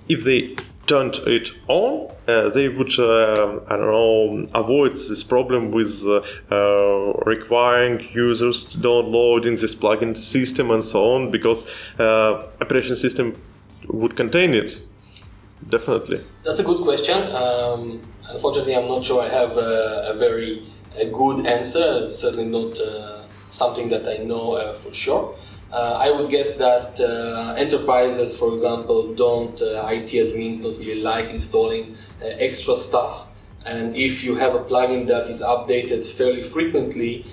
if 0.09 0.25
they 0.25 0.57
turned 0.89 1.19
it 1.29 1.51
on, 1.69 2.11
uh, 2.27 2.49
they 2.49 2.69
would, 2.69 2.99
uh, 2.99 3.61
I 3.69 3.77
don't 3.77 3.93
know, 3.93 4.45
avoid 4.55 4.95
this 4.95 5.23
problem 5.23 5.71
with 5.71 6.05
uh, 6.09 6.23
uh 6.51 7.13
requiring 7.35 8.09
users 8.13 8.65
to 8.71 8.79
download 8.79 9.47
in 9.47 9.55
this 9.55 9.77
plugin 9.77 10.17
system 10.17 10.73
and 10.73 10.83
so 10.83 11.13
on, 11.15 11.31
because 11.31 11.61
uh, 12.01 12.49
operation 12.61 12.97
system 12.97 13.41
would 13.87 14.17
contain 14.17 14.53
it. 14.53 14.83
Definitely. 15.67 16.21
That's 16.45 16.61
a 16.61 16.65
good 16.65 16.83
question. 16.83 17.17
Um, 17.35 18.01
Unfortunately, 18.31 18.77
I'm 18.77 18.87
not 18.87 19.05
sure 19.05 19.23
I 19.23 19.29
have 19.29 19.57
a, 19.57 20.09
a 20.11 20.15
very 20.15 20.63
a 20.99 21.07
good 21.07 21.47
answer. 21.47 22.13
certainly 22.13 22.45
not 22.45 22.79
uh, 22.79 23.23
something 23.51 23.89
that 23.89 24.07
I 24.07 24.23
know 24.23 24.53
uh, 24.53 24.73
for 24.73 24.93
sure. 24.93 25.35
Uh, 25.73 25.97
I 25.99 26.11
would 26.11 26.31
guess 26.31 26.55
that 26.55 27.01
uh, 27.01 27.55
enterprises, 27.57 28.37
for 28.37 28.53
example, 28.53 29.15
don't 29.15 29.61
uh, 29.63 29.87
IT 29.91 30.09
admins 30.11 30.63
don't 30.63 30.79
really 30.79 31.01
like 31.01 31.31
installing 31.31 31.97
uh, 32.23 32.27
extra 32.27 32.77
stuff. 32.77 33.29
And 33.65 33.97
if 33.97 34.23
you 34.25 34.37
have 34.37 34.55
a 34.55 34.61
plugin 34.61 35.07
that 35.09 35.29
is 35.29 35.43
updated 35.43 36.07
fairly 36.07 36.43
frequently, 36.43 37.25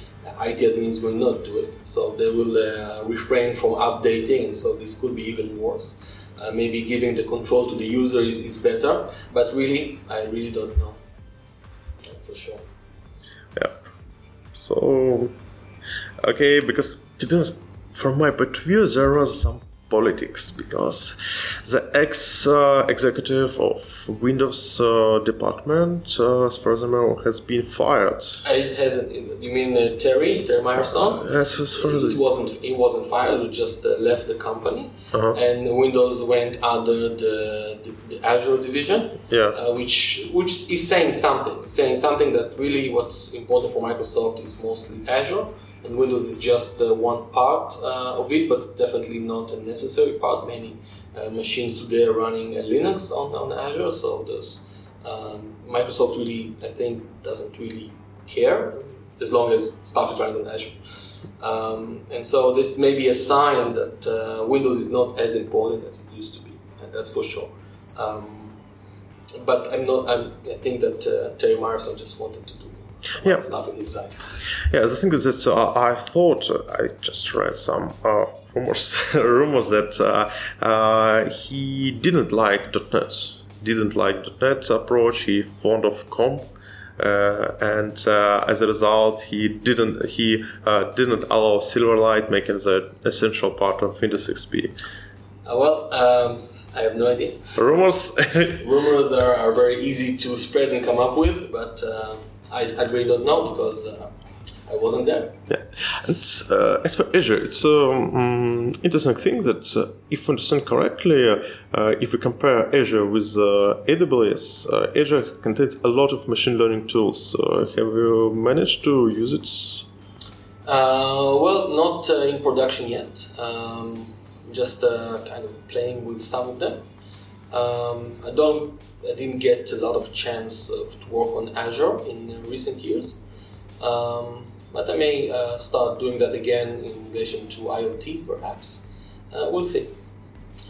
IT 0.42 0.60
admins 0.60 1.02
will 1.04 1.14
not 1.14 1.44
do 1.44 1.58
it. 1.58 1.74
So 1.84 2.16
they 2.16 2.28
will 2.28 3.06
refrain 3.06 3.54
from 3.54 3.72
updating, 3.72 4.45
and 4.45 4.56
so 4.56 4.76
this 4.76 5.00
could 5.00 5.16
be 5.16 5.24
even 5.24 5.60
worse. 5.60 5.95
Uh, 6.39 6.51
maybe 6.51 6.81
giving 6.81 7.15
the 7.15 7.23
control 7.23 7.69
to 7.69 7.75
the 7.75 7.85
user 7.85 8.19
is, 8.19 8.39
is 8.39 8.57
better, 8.57 9.07
but 9.33 9.53
really, 9.55 9.99
I 10.09 10.25
really 10.25 10.51
don't 10.51 10.77
know 10.77 10.93
yeah, 12.03 12.11
for 12.19 12.35
sure. 12.35 12.59
Yeah. 13.61 13.72
So, 14.53 15.30
okay, 16.25 16.59
because 16.59 16.97
to 17.19 17.27
be 17.27 17.35
honest, 17.35 17.57
from 17.93 18.17
my 18.17 18.31
point 18.31 18.57
of 18.57 18.64
view, 18.64 18.85
there 18.88 19.14
was 19.14 19.41
some 19.41 19.61
politics 19.95 20.51
because 20.51 20.99
the 21.74 21.82
ex 22.03 22.48
uh, 22.48 22.85
executive 22.93 23.51
of 23.59 23.82
Windows 24.27 24.61
uh, 24.80 25.19
department, 25.32 26.01
uh, 26.19 26.45
as 26.49 26.56
far 26.61 26.72
as 26.77 26.82
I 26.88 26.90
know, 26.95 27.09
has 27.27 27.38
been 27.51 27.64
fired. 27.80 28.22
Uh, 28.48 28.64
it 28.64 28.72
hasn't. 28.83 29.07
You 29.43 29.51
mean 29.57 29.72
uh, 29.77 29.83
Terry 30.03 30.33
Terry 30.48 30.64
Myerson? 30.69 31.11
Yes, 31.38 31.59
as 31.65 31.72
far 31.80 31.91
as 31.98 32.03
it 32.03 32.17
wasn't. 32.25 32.49
He 32.69 32.74
wasn't 32.85 33.06
fired. 33.14 33.40
He 33.45 33.49
just 33.64 33.80
uh, 33.85 33.91
left 34.09 34.25
the 34.32 34.38
company, 34.49 34.83
uh-huh. 35.14 35.45
and 35.45 35.59
Windows 35.83 36.17
went 36.33 36.53
under 36.75 36.95
the, 37.22 37.80
the, 37.83 37.91
the 38.09 38.17
Azure 38.33 38.59
division. 38.67 39.01
Yeah. 39.30 39.49
which 39.80 39.98
which 40.38 40.53
is 40.75 40.82
saying 40.91 41.14
something. 41.25 41.57
saying 41.80 41.95
something 42.06 42.30
that 42.38 42.48
really 42.64 42.85
what's 42.95 43.19
important 43.41 43.69
for 43.74 43.82
Microsoft 43.90 44.38
is 44.48 44.53
mostly 44.67 44.98
Azure 45.19 45.45
and 45.85 45.97
Windows 45.97 46.25
is 46.25 46.38
just 46.38 46.81
uh, 46.81 46.93
one 46.93 47.30
part 47.31 47.75
uh, 47.81 48.19
of 48.19 48.31
it, 48.31 48.49
but 48.49 48.75
definitely 48.75 49.19
not 49.19 49.51
a 49.51 49.61
necessary 49.61 50.14
part. 50.14 50.47
Many 50.47 50.77
uh, 51.15 51.30
machines 51.30 51.81
today 51.81 52.03
are 52.05 52.14
running 52.14 52.53
Linux 52.53 53.11
on, 53.11 53.33
on 53.35 53.51
Azure, 53.57 53.91
so 53.91 54.25
um, 55.05 55.55
Microsoft 55.67 56.17
really, 56.17 56.55
I 56.64 56.67
think, 56.67 57.03
doesn't 57.22 57.59
really 57.59 57.91
care 58.25 58.73
as 59.22 59.31
long 59.31 59.51
as 59.51 59.77
stuff 59.83 60.14
is 60.14 60.19
running 60.19 60.45
on 60.45 60.53
Azure. 60.53 60.72
Um, 61.41 62.05
and 62.11 62.25
so 62.25 62.53
this 62.53 62.77
may 62.77 62.95
be 62.95 63.07
a 63.07 63.15
sign 63.15 63.73
that 63.73 64.07
uh, 64.07 64.45
Windows 64.45 64.81
is 64.81 64.89
not 64.89 65.19
as 65.19 65.35
important 65.35 65.85
as 65.85 65.99
it 65.99 66.11
used 66.11 66.33
to 66.35 66.41
be, 66.41 66.51
and 66.81 66.91
that's 66.93 67.09
for 67.09 67.23
sure. 67.23 67.49
Um, 67.97 68.53
but 69.45 69.72
I'm 69.73 69.83
not. 69.83 70.07
I'm, 70.09 70.31
i 70.49 70.55
think 70.55 70.81
that 70.81 71.05
uh, 71.07 71.38
Terry 71.38 71.55
Myerson 71.55 71.97
just 71.97 72.19
wanted 72.19 72.47
to 72.47 72.57
do 72.57 72.65
yeah. 73.24 73.42
stuff 73.42 73.69
in 73.69 73.75
his 73.75 73.95
life. 73.95 74.69
Yeah, 74.74 74.82
the 74.82 74.95
thing 74.95 75.14
is 75.14 75.24
that 75.24 75.48
uh, 75.48 75.74
I 75.74 75.95
thought 75.95 76.50
uh, 76.50 76.64
I 76.72 76.88
just 77.01 77.34
read 77.34 77.56
some 77.56 77.93
uh, 78.03 78.25
rumors 78.53 79.03
rumors 79.14 79.69
that 79.69 80.00
uh, 80.00 80.66
uh, 80.66 81.30
he 81.30 81.92
didn't 81.92 82.32
like 82.32 82.74
.NET, 82.93 83.14
didn't 83.64 83.95
like 83.95 84.42
.NET 84.42 84.69
approach. 84.69 85.24
He 85.24 85.43
fond 85.43 85.85
of 85.85 86.09
COM. 86.09 86.42
Uh, 86.98 87.51
and 87.59 87.92
as 88.08 88.61
a 88.61 88.67
result, 88.67 89.24
he 89.24 89.50
didn't 89.50 90.06
he 90.06 90.45
didn't 90.95 91.25
allow 91.25 91.59
Silverlight 91.59 92.30
making 92.30 92.56
the 92.56 92.90
essential 93.03 93.51
part 93.51 93.82
of 93.84 94.00
Windows 94.01 94.30
XP. 94.30 94.82
well, 95.45 95.93
um, 95.93 96.42
I 96.74 96.84
have 96.84 96.95
no 96.95 97.08
idea. 97.08 97.34
Rumors. 97.58 98.16
Rumors 98.35 99.11
are, 99.11 99.35
are 99.35 99.51
very 99.51 99.84
easy 99.84 100.16
to 100.16 100.38
spread 100.38 100.69
and 100.69 100.85
come 100.85 100.98
up 100.98 101.17
with, 101.17 101.51
but 101.51 101.84
I, 102.51 102.61
I 102.77 102.83
really 102.83 103.06
don't 103.06 103.25
know 103.25 103.49
because 103.49 103.85
uh, 103.85 104.09
I 104.69 104.75
wasn't 104.75 105.06
there. 105.06 105.33
Yeah, 105.49 105.61
and 106.07 106.15
uh, 106.49 106.82
as 106.83 106.95
for 106.95 107.15
Azure, 107.15 107.38
it's 107.38 107.64
an 107.64 108.15
um, 108.15 108.74
interesting 108.82 109.15
thing 109.15 109.43
that, 109.43 109.77
uh, 109.77 109.91
if 110.09 110.27
I 110.27 110.32
understand 110.32 110.65
correctly, 110.65 111.30
uh, 111.30 111.38
uh, 111.74 111.95
if 112.01 112.14
we 112.14 112.19
compare 112.19 112.75
Azure 112.75 113.06
with 113.06 113.38
uh, 113.38 113.83
AWS, 113.88 114.98
Azure 114.99 115.22
contains 115.41 115.75
a 115.83 115.88
lot 115.88 116.14
of 116.14 116.27
machine 116.27 116.57
learning 116.57 116.88
tools. 116.88 117.35
have 117.75 117.77
you 117.77 118.33
managed 118.33 118.83
to 118.85 119.09
use 119.09 119.33
it? 119.33 119.85
well, 120.67 121.69
not 121.69 122.09
in 122.09 122.41
production 122.41 122.88
yet. 122.90 123.30
Um, 123.38 124.07
just 124.51 124.82
kind 124.82 125.43
of 125.43 125.67
playing 125.67 126.06
with 126.06 126.22
some 126.22 126.49
of 126.49 126.59
them. 126.59 126.82
Um, 127.53 128.17
I 128.25 128.32
don't 128.32 128.80
I 129.09 129.16
didn't 129.16 129.40
get 129.40 129.72
a 129.72 129.75
lot 129.77 129.95
of 129.95 130.14
chance 130.14 130.69
of, 130.69 131.00
to 131.01 131.09
work 131.09 131.35
on 131.35 131.56
Azure 131.58 132.00
in 132.09 132.43
recent 132.50 132.84
years. 132.84 133.17
Um, 133.82 134.45
but 134.74 134.90
I 134.90 134.98
may 134.98 135.32
uh, 135.32 135.58
start 135.58 136.00
doing 136.00 136.19
that 136.19 136.34
again 136.34 136.84
in 136.84 137.11
relation 137.11 137.48
to 137.48 137.61
IoT, 137.61 138.27
perhaps. 138.27 138.82
Uh, 139.34 139.48
we'll 139.51 139.64
see. 139.64 139.88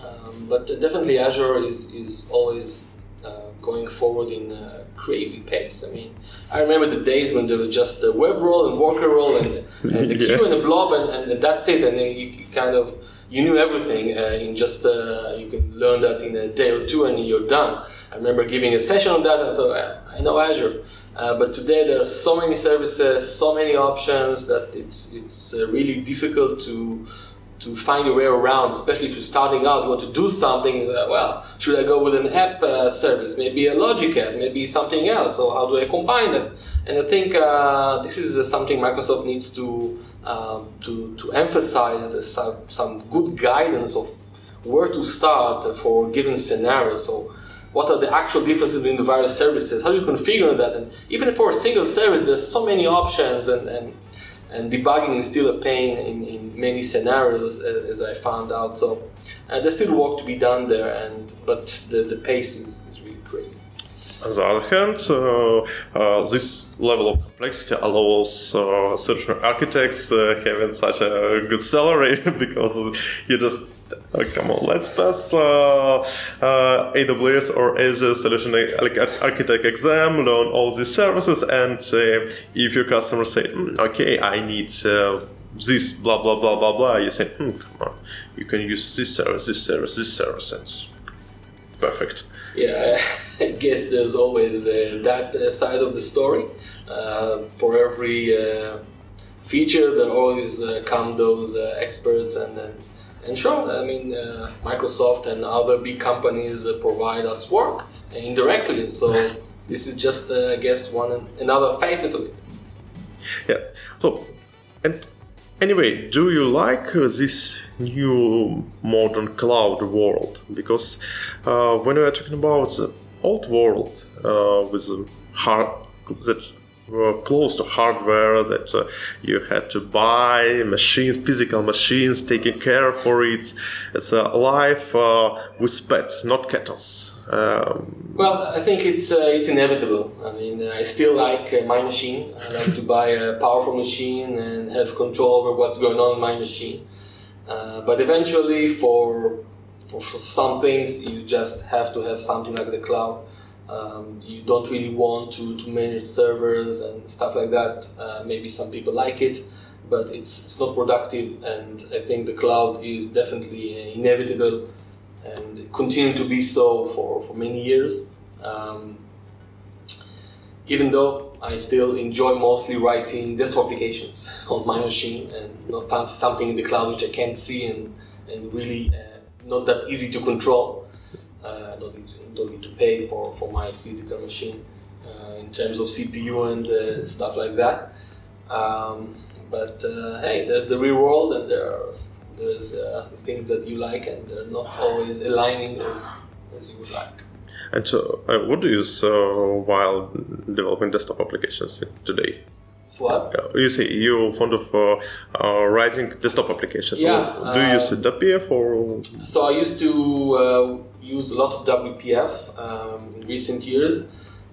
Um, 0.06 0.46
but 0.48 0.68
definitely, 0.68 1.18
Azure 1.18 1.58
is, 1.58 1.92
is 1.92 2.30
always 2.30 2.86
uh, 3.24 3.50
going 3.62 3.88
forward 3.88 4.30
in 4.30 4.52
a 4.52 4.86
crazy 4.96 5.42
pace. 5.42 5.84
I 5.88 5.92
mean, 5.92 6.14
I 6.54 6.62
remember 6.62 6.88
the 6.88 7.04
days 7.04 7.34
when 7.34 7.48
there 7.48 7.58
was 7.58 7.74
just 7.74 8.04
a 8.04 8.12
web 8.12 8.38
role 8.38 8.70
and 8.70 8.80
worker 8.80 9.08
role 9.08 9.38
and, 9.38 9.48
and 9.84 10.10
the 10.10 10.18
queue 10.26 10.44
and 10.44 10.54
the 10.54 10.60
blob, 10.60 10.94
and, 10.94 11.32
and 11.32 11.42
that's 11.42 11.68
it. 11.68 11.84
And 11.84 11.98
then 11.98 12.16
you 12.16 12.46
kind 12.52 12.76
of 12.76 12.96
you 13.30 13.44
knew 13.44 13.58
everything 13.58 14.18
uh, 14.18 14.22
in 14.40 14.56
just 14.56 14.86
uh, 14.86 15.34
you 15.38 15.48
can 15.50 15.78
learn 15.78 16.02
that 16.02 16.22
in 16.22 16.36
a 16.36 16.48
day 16.48 16.70
or 16.70 16.86
two 16.86 17.06
and 17.06 17.20
you're 17.26 17.48
done. 17.48 17.84
I 18.12 18.18
remember 18.18 18.46
giving 18.46 18.74
a 18.74 18.80
session 18.80 19.12
on 19.12 19.24
that 19.24 19.40
and 19.40 19.50
I 19.50 19.56
thought 19.56 19.98
I 20.16 20.22
know 20.22 20.40
Azure, 20.40 20.84
uh, 21.16 21.38
but 21.38 21.52
today 21.52 21.86
there 21.88 22.00
are 22.02 22.06
so 22.06 22.36
many 22.36 22.56
services, 22.56 23.36
so 23.36 23.56
many 23.56 23.76
options 23.76 24.46
that 24.48 24.76
it's 24.76 25.14
it's 25.14 25.54
uh, 25.54 25.68
really 25.70 26.02
difficult 26.02 26.60
to 26.62 27.08
to 27.58 27.76
find 27.76 28.06
your 28.06 28.16
way 28.16 28.26
around, 28.26 28.72
especially 28.72 29.08
if 29.08 29.14
you're 29.14 29.24
starting 29.24 29.66
out, 29.66 29.84
you 29.84 29.90
want 29.90 30.02
to 30.02 30.12
do 30.12 30.30
something. 30.30 30.88
Uh, 30.88 31.08
well, 31.10 31.44
should 31.58 31.80
I 31.80 31.84
go 31.84 32.04
with 32.04 32.14
an 32.14 32.28
app 32.28 32.62
uh, 32.62 32.90
service, 32.92 33.38
maybe 33.38 33.68
a 33.68 33.74
logic 33.74 34.16
app, 34.18 34.36
maybe 34.36 34.68
something 34.68 35.08
else, 35.08 35.40
or 35.40 35.52
how 35.54 35.66
do 35.68 35.80
I 35.80 35.86
combine 35.86 36.32
them? 36.32 36.56
And 36.86 37.00
I 37.00 37.04
think 37.04 37.32
this 38.04 38.18
is 38.20 38.48
something 38.48 38.78
Microsoft 38.80 39.26
needs 39.26 39.50
to 39.52 40.05
um, 40.26 40.74
to, 40.82 41.16
to 41.18 41.32
emphasize 41.34 42.14
the, 42.14 42.24
some, 42.24 42.58
some 42.68 43.00
good 43.10 43.38
guidance 43.38 43.96
of 43.96 44.10
where 44.64 44.88
to 44.88 45.04
start 45.04 45.78
for 45.78 46.10
given 46.10 46.36
scenarios. 46.36 47.06
So, 47.06 47.34
what 47.72 47.90
are 47.90 48.00
the 48.00 48.14
actual 48.14 48.44
differences 48.44 48.82
between 48.82 48.98
the 48.98 49.04
various 49.04 49.38
services? 49.38 49.84
How 49.84 49.92
do 49.92 49.98
you 49.98 50.06
configure 50.06 50.56
that? 50.58 50.76
And 50.76 50.92
even 51.10 51.34
for 51.34 51.50
a 51.50 51.54
single 51.54 51.86
service, 51.86 52.24
there's 52.24 52.48
so 52.48 52.66
many 52.66 52.88
options, 52.88 53.50
and, 53.50 53.68
and, 53.68 53.94
and 54.50 54.72
debugging 54.72 55.18
is 55.18 55.28
still 55.28 55.50
a 55.58 55.62
pain 55.62 55.98
in, 55.98 56.24
in 56.24 56.60
many 56.60 56.82
scenarios, 56.82 57.62
as 57.62 58.02
I 58.02 58.14
found 58.14 58.52
out. 58.52 58.80
So, 58.80 59.04
uh, 59.50 59.60
there's 59.60 59.76
still 59.76 59.96
work 59.96 60.20
to 60.20 60.26
be 60.26 60.36
done 60.36 60.68
there, 60.68 60.94
and 61.06 61.34
but 61.46 61.68
the, 61.90 62.04
the 62.04 62.16
pace 62.16 62.56
is. 62.56 62.82
On 64.26 64.32
the 64.32 64.44
other 64.44 64.68
hand, 64.70 64.98
this 66.32 66.74
level 66.80 67.10
of 67.10 67.22
complexity 67.22 67.76
allows 67.80 68.56
uh, 68.56 68.98
certain 68.98 69.38
architects 69.44 70.12
uh, 70.12 70.42
having 70.44 70.74
such 70.74 71.00
a 71.02 71.46
good 71.48 71.62
salary 71.62 72.20
because 72.40 72.76
you 73.28 73.38
just 73.38 73.76
uh, 74.16 74.24
come 74.34 74.50
on, 74.50 74.66
let's 74.66 74.90
pass 74.90 75.32
AWS 75.32 77.56
or 77.56 77.80
Azure 77.80 78.16
Solution 78.16 78.56
Architect 79.22 79.64
exam, 79.64 80.18
learn 80.18 80.48
all 80.48 80.76
these 80.76 80.96
services, 80.96 81.44
and 81.44 81.80
if 82.56 82.76
your 82.76 82.86
customer 82.86 83.26
say, 83.26 83.48
"Hmm, 83.52 83.76
"Okay, 83.78 84.20
I 84.20 84.44
need." 84.44 84.72
This 85.56 85.94
blah 85.94 86.22
blah 86.22 86.36
blah 86.42 86.58
blah 86.58 86.76
blah. 86.76 86.98
You 86.98 87.12
say, 87.12 87.30
hmm, 87.30 87.52
come 87.52 87.78
on, 87.80 87.94
you 88.36 88.44
can 88.44 88.60
use 88.60 88.94
this 88.98 89.16
service, 89.16 89.46
this 89.46 89.64
service, 89.64 89.96
this 89.96 90.12
service, 90.12 90.90
perfect. 91.80 92.26
Yeah, 92.56 92.98
I 93.40 93.52
guess 93.60 93.90
there's 93.90 94.16
always 94.16 94.66
uh, 94.66 95.00
that 95.04 95.36
uh, 95.36 95.50
side 95.50 95.82
of 95.82 95.94
the 95.94 96.02
story. 96.02 96.46
Uh, 96.88 97.40
for 97.60 97.78
every 97.78 98.38
uh, 98.38 98.78
feature, 99.42 99.94
there 99.96 100.10
always 100.10 100.62
uh, 100.62 100.84
come 100.86 101.18
those 101.18 101.56
uh, 101.56 101.76
experts, 101.80 102.36
and 102.36 102.58
and, 102.58 102.84
and 103.26 103.38
sure, 103.38 103.72
I 103.72 103.84
mean, 103.84 104.14
uh, 104.14 104.52
Microsoft 104.64 105.26
and 105.26 105.44
other 105.44 105.78
big 105.78 106.00
companies 106.00 106.66
uh, 106.66 106.78
provide 106.80 107.26
us 107.26 107.50
work 107.50 107.86
indirectly, 108.14 108.88
so 108.88 109.12
this 109.68 109.88
is 109.88 109.96
just, 109.96 110.32
uh, 110.32 110.54
I 110.54 110.58
guess, 110.58 110.92
one 110.92 111.28
another 111.40 111.78
facet 111.80 112.14
of 112.14 112.22
it. 112.22 112.36
Yeah. 113.48 113.58
So, 114.00 114.26
and 114.84 115.06
anyway, 115.62 116.10
do 116.10 116.32
you 116.32 116.48
like 116.50 116.96
uh, 116.96 117.08
this 117.08 117.62
new 117.80 118.66
modern 118.84 119.36
cloud 119.36 119.82
world? 119.82 120.42
Because 120.54 121.00
uh, 121.46 121.78
when 121.78 121.96
we 121.96 122.04
are 122.04 122.12
talking 122.12 122.34
about 122.34 122.70
the 122.70 122.94
old 123.24 123.50
world 123.50 124.06
uh, 124.24 124.68
with 124.72 124.88
the 124.88 125.08
hard 125.34 125.68
that 126.08 126.44
were 126.88 127.14
close 127.22 127.56
to 127.58 127.64
hardware 127.64 128.44
that 128.44 128.74
uh, 128.76 128.88
you 129.24 129.40
had 129.40 129.70
to 129.72 129.80
buy 129.80 130.62
machines, 130.64 131.18
physical 131.18 131.64
machines, 131.64 132.22
taking 132.22 132.60
care 132.60 132.92
for 132.92 133.24
it. 133.24 133.54
It's 133.94 134.12
a 134.12 134.24
life 134.24 134.96
uh, 134.96 135.36
with 135.60 135.90
pets, 135.90 136.24
not 136.24 136.50
kettles. 136.50 137.15
Um, 137.30 138.14
Well, 138.16 138.44
I 138.56 138.60
think 138.60 138.86
it's 138.86 139.12
uh, 139.12 139.18
it's 139.38 139.50
inevitable. 139.50 140.14
I 140.24 140.32
mean, 140.32 140.62
I 140.80 140.84
still 140.84 141.14
like 141.16 141.52
uh, 141.54 141.66
my 141.66 141.82
machine. 141.82 142.34
I 142.34 142.54
like 142.54 142.74
to 142.76 142.82
buy 142.82 143.08
a 143.10 143.34
powerful 143.40 143.76
machine 143.76 144.38
and 144.38 144.72
have 144.72 144.96
control 144.96 145.34
over 145.42 145.52
what's 145.54 145.80
going 145.80 146.00
on 146.00 146.16
in 146.16 146.22
my 146.22 146.36
machine. 146.40 146.88
Uh, 147.48 147.82
but 147.82 148.00
eventually, 148.00 148.68
for, 148.70 149.40
for 149.86 150.00
for 150.00 150.20
some 150.20 150.62
things, 150.62 151.04
you 151.10 151.24
just 151.24 151.66
have 151.66 151.94
to 151.94 152.02
have 152.02 152.20
something 152.22 152.56
like 152.56 152.72
the 152.72 152.80
cloud. 152.80 153.26
Um, 153.68 154.22
you 154.24 154.44
don't 154.44 154.70
really 154.70 154.94
want 154.94 155.32
to, 155.34 155.58
to 155.58 155.70
manage 155.70 156.04
servers 156.04 156.82
and 156.82 157.10
stuff 157.10 157.36
like 157.36 157.50
that. 157.52 157.90
Uh, 158.00 158.24
maybe 158.26 158.48
some 158.48 158.70
people 158.72 158.94
like 158.94 159.22
it, 159.22 159.44
but 159.90 160.10
it's 160.10 160.40
it's 160.44 160.60
not 160.60 160.76
productive. 160.76 161.44
And 161.44 161.84
I 161.94 162.00
think 162.00 162.28
the 162.28 162.34
cloud 162.34 162.84
is 162.84 163.08
definitely 163.08 163.66
uh, 163.76 163.96
inevitable 164.00 164.70
and 165.26 165.72
continue 165.74 166.14
to 166.14 166.26
be 166.26 166.42
so 166.42 166.86
for, 166.86 167.22
for 167.22 167.34
many 167.34 167.64
years. 167.64 168.10
Um, 168.44 168.98
even 170.68 170.92
though 170.92 171.38
I 171.42 171.58
still 171.58 171.96
enjoy 171.96 172.36
mostly 172.36 172.76
writing 172.76 173.36
desktop 173.36 173.66
applications 173.66 174.34
on 174.50 174.66
my 174.66 174.80
machine 174.80 175.30
and 175.36 175.70
not 175.70 176.10
something 176.10 176.50
in 176.50 176.56
the 176.56 176.64
cloud 176.64 176.88
which 176.90 177.04
I 177.04 177.10
can't 177.10 177.38
see 177.38 177.68
and, 177.68 177.94
and 178.32 178.54
really 178.54 178.90
uh, 178.90 179.20
not 179.46 179.66
that 179.68 179.88
easy 179.90 180.10
to 180.12 180.20
control. 180.20 180.88
Uh, 181.44 181.76
don't 181.76 181.96
need, 181.96 182.06
to, 182.06 182.18
don't 182.34 182.52
need 182.52 182.64
to 182.64 182.70
pay 182.70 183.06
for, 183.06 183.32
for 183.32 183.52
my 183.52 183.72
physical 183.72 184.20
machine 184.20 184.66
uh, 185.08 185.36
in 185.36 185.52
terms 185.52 185.80
of 185.80 185.86
CPU 185.86 186.52
and 186.52 186.66
uh, 186.66 187.06
stuff 187.06 187.38
like 187.38 187.56
that. 187.56 187.94
Um, 188.50 189.16
but 189.52 189.84
uh, 189.86 190.20
hey, 190.22 190.46
there's 190.48 190.68
the 190.68 190.80
real 190.80 190.96
world 190.96 191.34
and 191.34 191.50
there 191.50 191.72
are 191.72 191.94
there's 192.38 192.74
uh, 192.74 193.10
things 193.16 193.50
that 193.50 193.68
you 193.68 193.78
like 193.78 194.06
and 194.08 194.28
they're 194.30 194.48
not 194.48 194.68
always 194.80 195.22
aligning 195.22 195.80
as, 195.80 196.24
as 196.56 196.72
you 196.72 196.80
would 196.80 196.92
like. 196.92 197.24
and 197.74 197.88
so, 197.88 198.22
uh, 198.28 198.40
what 198.48 198.62
do 198.62 198.68
you 198.70 198.78
use 198.78 199.04
uh, 199.04 199.10
while 199.10 200.12
developing 200.54 200.92
desktop 200.92 201.20
applications 201.20 201.84
today? 202.06 202.44
So 202.90 203.06
what? 203.06 203.36
Uh, 203.38 203.50
you 203.58 203.70
see, 203.70 203.92
you're 203.94 204.32
fond 204.34 204.54
of 204.54 204.74
uh, 204.74 204.96
uh, 205.44 205.66
writing 205.66 206.14
desktop 206.22 206.50
applications. 206.50 207.02
Yeah, 207.02 207.34
do 207.54 207.60
you 207.60 207.66
uh, 207.66 207.74
use 207.74 207.90
WPF 207.90 208.50
or 208.52 209.04
So 209.04 209.42
I 209.46 209.52
used 209.52 209.80
to 209.80 209.92
uh, 210.40 210.78
use 211.02 211.32
a 211.32 211.38
lot 211.38 211.54
of 211.54 211.66
WPF 211.66 212.58
um, 212.58 213.16
in 213.16 213.28
recent 213.28 213.66
years. 213.66 214.06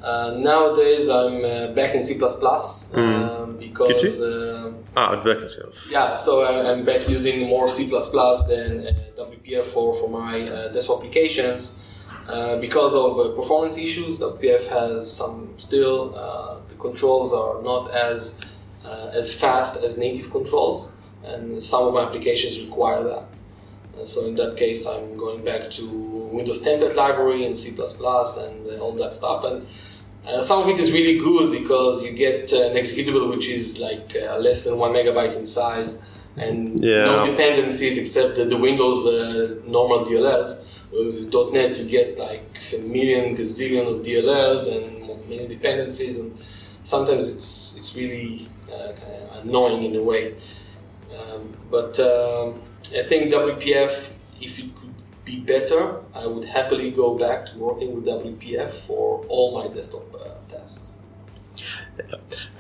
Uh, 0.03 0.35
nowadays 0.37 1.09
I'm 1.09 1.45
uh, 1.45 1.69
back 1.75 1.95
in 1.95 2.03
C++ 2.03 2.15
um, 2.21 3.57
because 3.59 4.21
uh, 4.21 4.73
ah 4.97 5.11
WPF? 5.23 5.91
yeah, 5.91 6.17
so 6.17 6.43
I- 6.43 6.73
I'm 6.73 6.85
back 6.85 7.09
using 7.09 7.47
more 7.49 7.69
C++ 7.69 7.85
than 7.87 8.87
uh, 8.87 8.93
WPF 9.17 9.65
for, 9.65 9.95
for 9.95 10.09
my 10.11 10.41
uh, 10.49 10.73
desktop 10.73 10.99
applications. 10.99 11.79
Uh, 12.29 12.57
because 12.61 12.95
of 12.95 13.19
uh, 13.19 13.35
performance 13.35 13.77
issues, 13.79 14.19
WPF 14.19 14.67
has 14.69 15.11
some 15.13 15.53
still, 15.57 16.15
uh, 16.17 16.57
the 16.69 16.75
controls 16.77 17.33
are 17.33 17.63
not 17.63 17.91
as, 17.93 18.41
uh, 18.85 19.11
as 19.15 19.33
fast 19.35 19.83
as 19.85 19.99
native 19.99 20.31
controls, 20.31 20.93
and 21.25 21.63
some 21.63 21.87
of 21.87 21.95
my 21.95 22.03
applications 22.03 22.61
require 22.61 23.03
that. 23.05 23.25
So 24.05 24.27
in 24.27 24.35
that 24.37 24.57
case, 24.57 24.85
I'm 24.87 25.17
going 25.17 25.45
back 25.45 25.71
to 25.73 25.87
Windows 26.33 26.61
template 26.61 26.97
library 26.97 27.45
and 27.45 27.57
C++ 27.57 27.71
and 27.71 28.81
all 28.81 28.93
that 28.95 29.13
stuff. 29.15 29.45
And 29.45 29.67
uh, 30.27 30.41
some 30.41 30.63
of 30.63 30.69
it 30.69 30.79
is 30.79 30.93
really 30.93 31.19
good 31.19 31.51
because 31.53 32.05
you 32.05 32.13
get 32.13 32.53
uh, 32.53 32.63
an 32.71 32.75
executable 32.77 33.29
which 33.29 33.49
is 33.49 33.79
like 33.81 34.15
uh, 34.17 34.37
less 34.39 34.63
than 34.65 34.77
one 34.79 34.93
megabyte 34.93 35.37
in 35.37 35.47
size 35.47 35.99
and 36.37 36.79
Yeah. 36.83 37.05
no 37.05 37.27
dependencies 37.27 37.99
except 37.99 38.37
the, 38.37 38.45
the 38.45 38.57
Windows 38.57 39.07
uh, 39.07 39.57
normal 39.67 40.01
DLLs. 40.01 40.59
With 40.93 41.33
.NET, 41.55 41.79
you 41.79 41.85
get 41.87 42.19
like 42.19 42.45
a 42.75 42.79
million 42.79 43.35
gazillion 43.35 43.87
of 43.91 44.03
DLLs 44.07 44.63
and 44.75 45.29
many 45.29 45.49
dependencies, 45.49 46.19
and 46.19 46.37
sometimes 46.85 47.35
it's 47.35 47.75
it's 47.79 47.97
really 47.97 48.47
uh, 48.71 48.93
annoying 49.43 49.83
in 49.85 49.97
a 49.97 50.03
way. 50.03 50.35
Um, 51.19 51.57
but 51.71 51.99
um, 52.01 52.61
I 52.95 53.03
think 53.05 53.33
WPF, 53.33 54.11
if 54.41 54.59
it 54.59 54.71
be 55.25 55.41
better, 55.41 56.01
I 56.15 56.27
would 56.27 56.45
happily 56.45 56.91
go 56.91 57.17
back 57.17 57.47
to 57.47 57.59
working 57.59 57.95
with 57.95 58.05
WPF 58.07 58.71
for 58.71 59.25
all 59.29 59.59
my 59.59 59.73
desktop 59.73 60.15
uh, 60.15 60.31
tasks. 60.49 60.97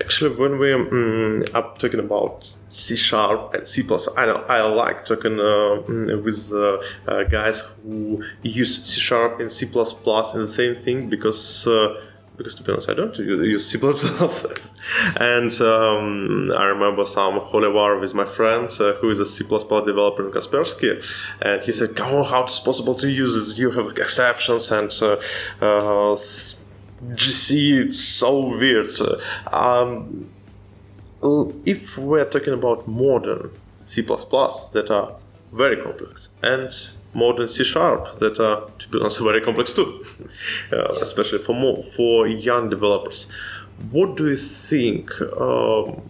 Actually, 0.01 0.37
when 0.37 0.59
we 0.59 0.73
um, 0.73 1.43
are 1.55 1.75
talking 1.79 2.01
about 2.01 2.55
C 2.69 2.95
sharp 2.97 3.55
and 3.55 3.67
C++, 3.67 3.83
plus 3.83 4.09
I 4.17 4.27
know 4.27 4.45
I 4.49 4.61
like 4.63 5.07
talking 5.07 5.41
uh, 5.41 5.83
mm, 5.89 6.23
with 6.23 6.53
uh, 6.53 7.11
uh, 7.11 7.25
guys 7.25 7.63
who 7.83 8.23
use 8.43 8.85
C 8.85 9.01
sharp 9.01 9.41
and 9.41 9.51
C++ 9.51 9.67
and 9.67 9.75
the 9.75 10.47
same 10.47 10.75
thing 10.75 11.09
because. 11.09 11.67
Uh, 11.67 12.01
because 12.35 12.55
to 12.55 12.63
be 12.63 12.73
honest, 12.73 12.89
I 12.89 12.95
don't 12.95 13.17
use 13.19 13.69
C++, 13.69 13.79
and 15.17 15.53
um, 15.61 16.53
I 16.57 16.65
remember 16.65 17.05
some 17.05 17.39
holy 17.39 17.69
war 17.71 17.99
with 17.99 18.15
my 18.15 18.25
friend 18.25 18.71
uh, 18.81 18.95
who 18.95 19.11
is 19.11 19.21
a 19.21 19.27
C++ 19.27 19.45
developer 19.45 20.27
in 20.27 20.33
Kaspersky, 20.33 21.05
and 21.41 21.63
he 21.63 21.73
said, 21.73 21.97
"Come 21.97 22.15
on, 22.15 22.25
how 22.25 22.45
it's 22.45 22.61
possible 22.61 22.95
to 22.97 23.11
use 23.11 23.35
this? 23.35 23.59
You 23.59 23.71
have 23.73 23.97
exceptions 23.97 24.71
and 24.71 24.93
uh, 25.03 25.13
uh, 25.61 26.17
GC, 27.15 27.87
it's 27.87 28.01
so 28.01 28.49
weird." 28.49 28.91
Um, 29.53 30.29
if 31.65 31.97
we're 31.99 32.25
talking 32.25 32.55
about 32.55 32.89
modern 32.89 33.51
C++ 33.85 34.03
that 34.03 34.89
are 34.91 35.15
very 35.53 35.77
complex 35.77 36.31
and 36.43 36.73
modern 37.15 37.47
C 37.47 37.63
sharp 37.63 38.19
that 38.19 38.41
are, 38.41 38.69
to 38.79 38.89
be 38.89 38.99
honest, 38.99 39.21
very 39.31 39.41
complex 39.41 39.75
too, 39.75 40.05
uh, 40.73 40.95
especially 41.01 41.39
for 41.39 41.55
more 41.55 41.83
for 41.83 42.27
young 42.27 42.71
developers, 42.71 43.29
what 43.91 44.17
do 44.17 44.29
you 44.29 44.37
think? 44.37 45.11
Um, 45.21 46.03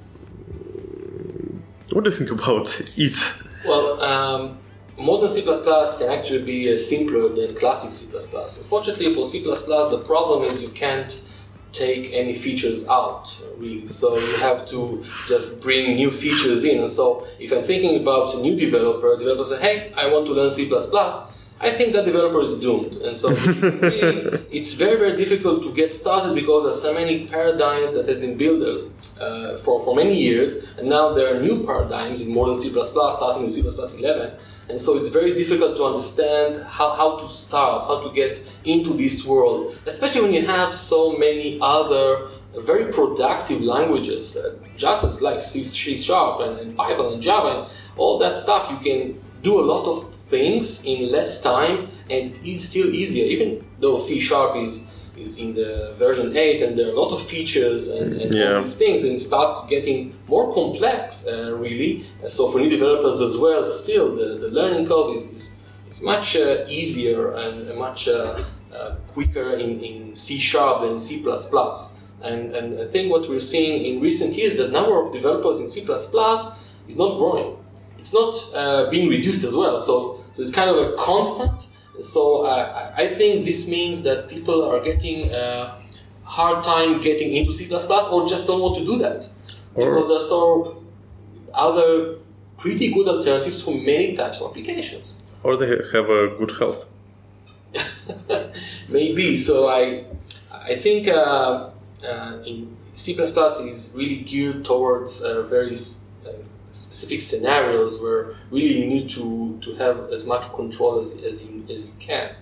what 1.92 2.04
do 2.04 2.10
you 2.10 2.16
think 2.16 2.30
about 2.30 2.80
it? 2.96 3.34
Well, 3.64 4.00
um, 4.02 4.58
modern 4.98 5.28
C++ 5.28 5.42
can 5.42 6.10
actually 6.10 6.42
be 6.42 6.74
uh, 6.74 6.78
simpler 6.78 7.28
than 7.28 7.54
classic 7.54 7.92
C++. 7.92 8.06
Unfortunately, 8.06 9.10
for 9.10 9.24
C++, 9.24 9.42
the 9.42 10.02
problem 10.04 10.44
is 10.44 10.62
you 10.62 10.68
can't 10.68 11.20
take 11.72 12.12
any 12.12 12.32
features 12.32 12.86
out, 12.88 13.40
really. 13.56 13.88
So 13.88 14.16
you 14.16 14.36
have 14.38 14.64
to 14.66 15.02
just 15.26 15.62
bring 15.62 15.94
new 15.94 16.10
features 16.10 16.64
in. 16.64 16.80
And 16.80 16.88
so 16.88 17.26
if 17.38 17.52
I'm 17.52 17.62
thinking 17.62 18.00
about 18.00 18.34
a 18.34 18.38
new 18.38 18.56
developer, 18.56 19.16
developer 19.16 19.44
say, 19.44 19.60
hey, 19.60 19.92
I 19.96 20.08
want 20.08 20.26
to 20.26 20.32
learn 20.32 20.50
C++, 20.50 20.70
I 21.64 21.70
think 21.70 21.92
that 21.92 22.04
developer 22.04 22.40
is 22.40 22.56
doomed, 22.56 22.96
and 22.96 23.16
so 23.16 23.28
it's 24.50 24.74
very 24.74 24.96
very 24.98 25.16
difficult 25.16 25.62
to 25.62 25.72
get 25.72 25.92
started 25.92 26.34
because 26.34 26.64
there's 26.64 26.82
so 26.82 26.92
many 26.92 27.28
paradigms 27.28 27.92
that 27.92 28.08
have 28.08 28.20
been 28.20 28.36
built 28.36 28.90
uh, 29.20 29.56
for 29.56 29.78
for 29.78 29.94
many 29.94 30.20
years, 30.20 30.76
and 30.76 30.88
now 30.88 31.12
there 31.12 31.32
are 31.32 31.40
new 31.40 31.64
paradigms 31.64 32.20
in 32.20 32.34
modern 32.34 32.56
C++, 32.56 32.68
starting 32.68 33.44
with 33.44 33.52
C++ 33.52 33.62
11, 33.62 34.32
and 34.68 34.80
so 34.80 34.96
it's 34.96 35.08
very 35.08 35.34
difficult 35.34 35.76
to 35.76 35.84
understand 35.84 36.56
how, 36.68 36.90
how 36.94 37.16
to 37.18 37.28
start, 37.28 37.84
how 37.84 38.00
to 38.00 38.10
get 38.12 38.42
into 38.64 38.94
this 38.94 39.24
world, 39.24 39.76
especially 39.86 40.22
when 40.22 40.32
you 40.32 40.44
have 40.44 40.74
so 40.74 41.16
many 41.16 41.58
other 41.60 42.28
very 42.58 42.92
productive 42.92 43.60
languages, 43.60 44.36
uh, 44.36 44.56
just 44.76 45.04
as 45.04 45.22
like 45.22 45.40
C, 45.42 45.62
C 45.62 45.96
Sharp 45.96 46.40
and, 46.40 46.58
and 46.58 46.76
Python 46.76 47.12
and 47.12 47.22
Java, 47.22 47.60
and 47.60 47.72
all 47.96 48.18
that 48.18 48.36
stuff 48.36 48.68
you 48.68 48.78
can 48.78 49.22
do 49.42 49.60
a 49.60 49.64
lot 49.64 49.86
of 49.86 50.14
things 50.34 50.64
in 50.92 50.98
less 51.16 51.32
time 51.52 51.76
and 52.14 52.22
it 52.36 52.36
is 52.52 52.60
still 52.70 52.88
easier 53.00 53.26
even 53.34 53.48
though 53.82 53.96
c 54.06 54.08
sharp 54.28 54.52
is 54.66 54.72
is 55.22 55.30
in 55.44 55.50
the 55.60 55.70
version 56.04 56.28
8 56.34 56.62
and 56.64 56.70
there 56.76 56.86
are 56.88 56.94
a 56.96 57.00
lot 57.02 57.12
of 57.16 57.20
features 57.34 57.82
and, 57.98 58.08
and 58.22 58.30
Yeah. 58.34 58.54
all 58.56 58.62
these 58.66 58.78
things 58.84 58.98
and 59.04 59.12
it 59.18 59.22
starts 59.30 59.58
getting 59.74 59.98
more 60.34 60.46
complex 60.60 61.02
uh, 61.26 61.32
really 61.64 61.92
Uh, 62.24 62.28
so 62.36 62.42
for 62.50 62.58
new 62.64 62.70
developers 62.78 63.18
as 63.28 63.34
well 63.44 63.62
still 63.84 64.06
the, 64.20 64.28
the 64.44 64.50
learning 64.58 64.84
curve 64.90 65.08
is, 65.18 65.24
is, 65.36 65.44
is 65.90 65.98
much 66.12 66.28
uh, 66.36 66.78
easier 66.78 67.20
and 67.44 67.56
uh, 67.70 67.74
much 67.86 68.00
uh, 68.08 68.18
uh, 68.76 68.94
quicker 69.14 69.48
in, 69.64 69.70
in 69.88 69.96
c 70.24 70.26
sharp 70.50 70.76
than 70.84 70.94
c++ 71.06 71.08
and, 72.30 72.54
and 72.54 72.80
I 72.80 72.86
think 72.86 73.10
what 73.14 73.28
we're 73.28 73.40
seeing 73.54 73.82
in 73.88 74.00
recent 74.00 74.34
years, 74.36 74.56
the 74.56 74.68
number 74.68 74.94
of 75.02 75.12
developers 75.12 75.58
in 75.58 75.66
C++ 75.66 75.80
is 75.80 76.96
not 77.02 77.18
growing. 77.18 77.56
It's 77.98 78.14
not 78.14 78.34
uh, 78.54 78.90
being 78.90 79.08
reduced 79.08 79.44
as 79.44 79.54
well. 79.56 79.80
So, 79.80 80.21
so 80.32 80.42
it's 80.42 80.50
kind 80.50 80.70
of 80.70 80.76
a 80.76 80.94
constant. 80.96 81.68
So 82.00 82.46
uh, 82.46 82.92
I 82.96 83.02
I 83.02 83.06
think 83.06 83.44
this 83.44 83.68
means 83.68 84.02
that 84.02 84.28
people 84.28 84.64
are 84.64 84.80
getting 84.80 85.30
a 85.32 85.82
hard 86.24 86.62
time 86.64 86.98
getting 86.98 87.32
into 87.34 87.52
C++ 87.52 87.68
or 87.70 88.26
just 88.26 88.46
don't 88.46 88.60
want 88.60 88.76
to 88.78 88.84
do 88.84 88.98
that. 88.98 89.28
Because 89.76 90.08
there's 90.08 90.28
so 90.28 90.82
other 91.54 92.16
pretty 92.56 92.92
good 92.92 93.08
alternatives 93.08 93.62
for 93.62 93.74
many 93.74 94.14
types 94.14 94.40
of 94.40 94.50
applications. 94.50 95.24
Or 95.42 95.56
they 95.56 95.68
have 95.68 96.08
a 96.08 96.28
good 96.38 96.52
health. 96.58 96.86
Maybe. 98.88 99.36
So 99.36 99.68
I, 99.68 100.04
I 100.52 100.76
think 100.76 101.08
uh, 101.08 101.70
uh, 102.06 102.38
in 102.46 102.76
C++ 102.94 103.12
is 103.12 103.90
really 103.94 104.18
geared 104.18 104.64
towards 104.64 105.22
uh, 105.22 105.42
very 105.42 105.74
uh, 105.74 106.01
specific 106.72 107.20
scenarios 107.20 108.00
where 108.02 108.34
really 108.50 108.78
you 108.80 108.86
need 108.86 109.08
to, 109.10 109.58
to 109.60 109.74
have 109.76 110.08
as 110.10 110.26
much 110.26 110.50
control 110.52 110.98
as, 110.98 111.14
as, 111.22 111.44
you, 111.44 111.64
as 111.70 111.84
you 111.84 111.92
can. 111.98 112.34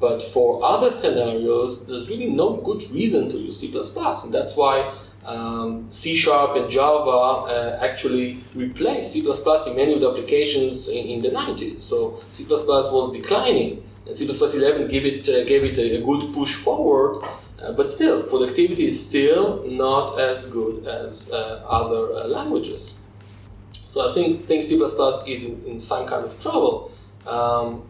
But 0.00 0.22
for 0.22 0.62
other 0.64 0.90
scenarios, 0.90 1.86
there's 1.86 2.08
really 2.08 2.26
no 2.26 2.56
good 2.56 2.82
reason 2.90 3.28
to 3.30 3.38
use 3.38 3.60
C++, 3.60 3.72
and 3.72 4.34
that's 4.34 4.56
why 4.56 4.92
um, 5.24 5.90
C 5.90 6.14
Sharp 6.14 6.54
and 6.56 6.70
Java 6.70 7.10
uh, 7.10 7.78
actually 7.82 8.44
replaced 8.54 9.12
C++ 9.12 9.20
in 9.20 9.76
many 9.76 9.94
of 9.94 10.00
the 10.00 10.10
applications 10.10 10.88
in, 10.88 11.06
in 11.06 11.20
the 11.20 11.30
90s. 11.30 11.80
So 11.80 12.20
C++ 12.30 12.44
was 12.48 13.16
declining, 13.16 13.82
and 14.06 14.16
C++ 14.16 14.26
11 14.26 14.88
gave 14.88 15.04
it 15.04 15.28
uh, 15.28 15.44
gave 15.44 15.64
it 15.64 15.78
a, 15.78 15.98
a 15.98 16.02
good 16.02 16.32
push 16.32 16.54
forward. 16.54 17.24
Uh, 17.60 17.72
but 17.72 17.88
still, 17.88 18.22
productivity 18.22 18.86
is 18.86 19.08
still 19.08 19.64
not 19.66 20.20
as 20.20 20.44
good 20.46 20.86
as 20.86 21.30
uh, 21.30 21.64
other 21.66 22.12
uh, 22.12 22.26
languages. 22.28 22.98
So 23.88 24.06
I 24.08 24.12
think, 24.12 24.46
think 24.46 24.62
C++ 24.64 24.74
is 24.74 25.44
in, 25.44 25.64
in 25.64 25.78
some 25.78 26.06
kind 26.06 26.24
of 26.24 26.38
trouble. 26.40 26.90
Um, 27.26 27.82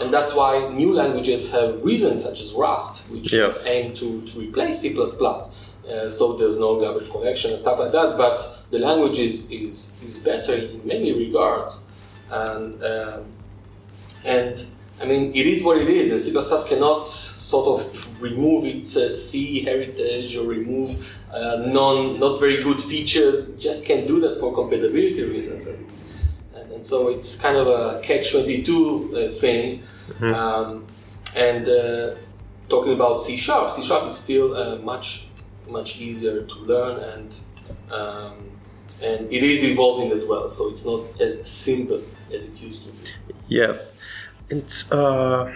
and 0.00 0.12
that's 0.12 0.34
why 0.34 0.68
new 0.68 0.92
languages 0.92 1.50
have 1.52 1.82
reasons 1.84 2.24
such 2.24 2.40
as 2.40 2.52
Rust, 2.52 3.08
which 3.10 3.32
Yes. 3.32 3.66
aim 3.66 3.92
to, 3.94 4.20
to 4.22 4.38
replace 4.40 4.80
C++. 4.80 4.96
Uh, 4.98 6.08
so 6.08 6.32
there's 6.32 6.58
no 6.58 6.78
garbage 6.80 7.10
collection 7.10 7.50
and 7.50 7.58
stuff 7.58 7.78
like 7.78 7.92
that. 7.92 8.16
But 8.16 8.64
the 8.70 8.78
language 8.78 9.18
is, 9.18 9.50
is, 9.50 9.96
is 10.02 10.18
better 10.18 10.54
in 10.54 10.84
many 10.86 11.12
regards. 11.12 11.84
And, 12.30 12.82
um, 12.82 13.24
and 14.24 14.66
I 15.00 15.04
mean, 15.04 15.32
it 15.34 15.46
is 15.46 15.62
what 15.62 15.76
it 15.76 15.88
is, 15.88 16.10
and 16.10 16.20
C++ 16.20 16.32
cannot 16.68 17.06
sort 17.08 17.66
of 17.68 18.22
remove 18.22 18.64
its 18.64 18.96
uh, 18.96 19.10
C 19.10 19.60
heritage 19.60 20.36
or 20.36 20.46
remove 20.46 21.20
uh, 21.34 21.64
non 21.66 22.20
not 22.20 22.38
very 22.38 22.62
good 22.62 22.80
features. 22.80 23.56
Just 23.56 23.84
can't 23.84 24.06
do 24.06 24.20
that 24.20 24.38
for 24.38 24.54
compatibility 24.54 25.24
reasons, 25.24 25.66
and, 25.66 25.84
and, 26.54 26.86
so 26.86 27.08
it's 27.08 27.36
kind 27.36 27.56
of 27.56 27.66
a 27.66 28.00
catch 28.00 28.30
twenty 28.30 28.62
two 28.62 29.12
uh, 29.16 29.28
thing. 29.28 29.82
Um, 30.20 30.86
and 31.34 31.68
uh, 31.68 32.14
talking 32.68 32.92
about 32.92 33.20
C 33.20 33.36
sharp, 33.36 33.70
C 33.70 33.82
sharp 33.82 34.06
is 34.06 34.16
still 34.16 34.54
uh, 34.54 34.76
much 34.76 35.26
much 35.68 35.98
easier 36.00 36.42
to 36.42 36.58
learn, 36.60 37.02
and 37.02 37.40
um, 37.90 38.50
and 39.02 39.32
it 39.32 39.42
is 39.42 39.64
evolving 39.64 40.12
as 40.12 40.24
well. 40.24 40.48
So 40.48 40.70
it's 40.70 40.84
not 40.84 41.20
as 41.20 41.48
simple 41.48 42.02
as 42.32 42.46
it 42.46 42.62
used 42.62 42.84
to 42.84 42.92
be. 42.92 43.10
Yes, 43.48 43.94
and 44.50 44.84
uh, 44.92 45.52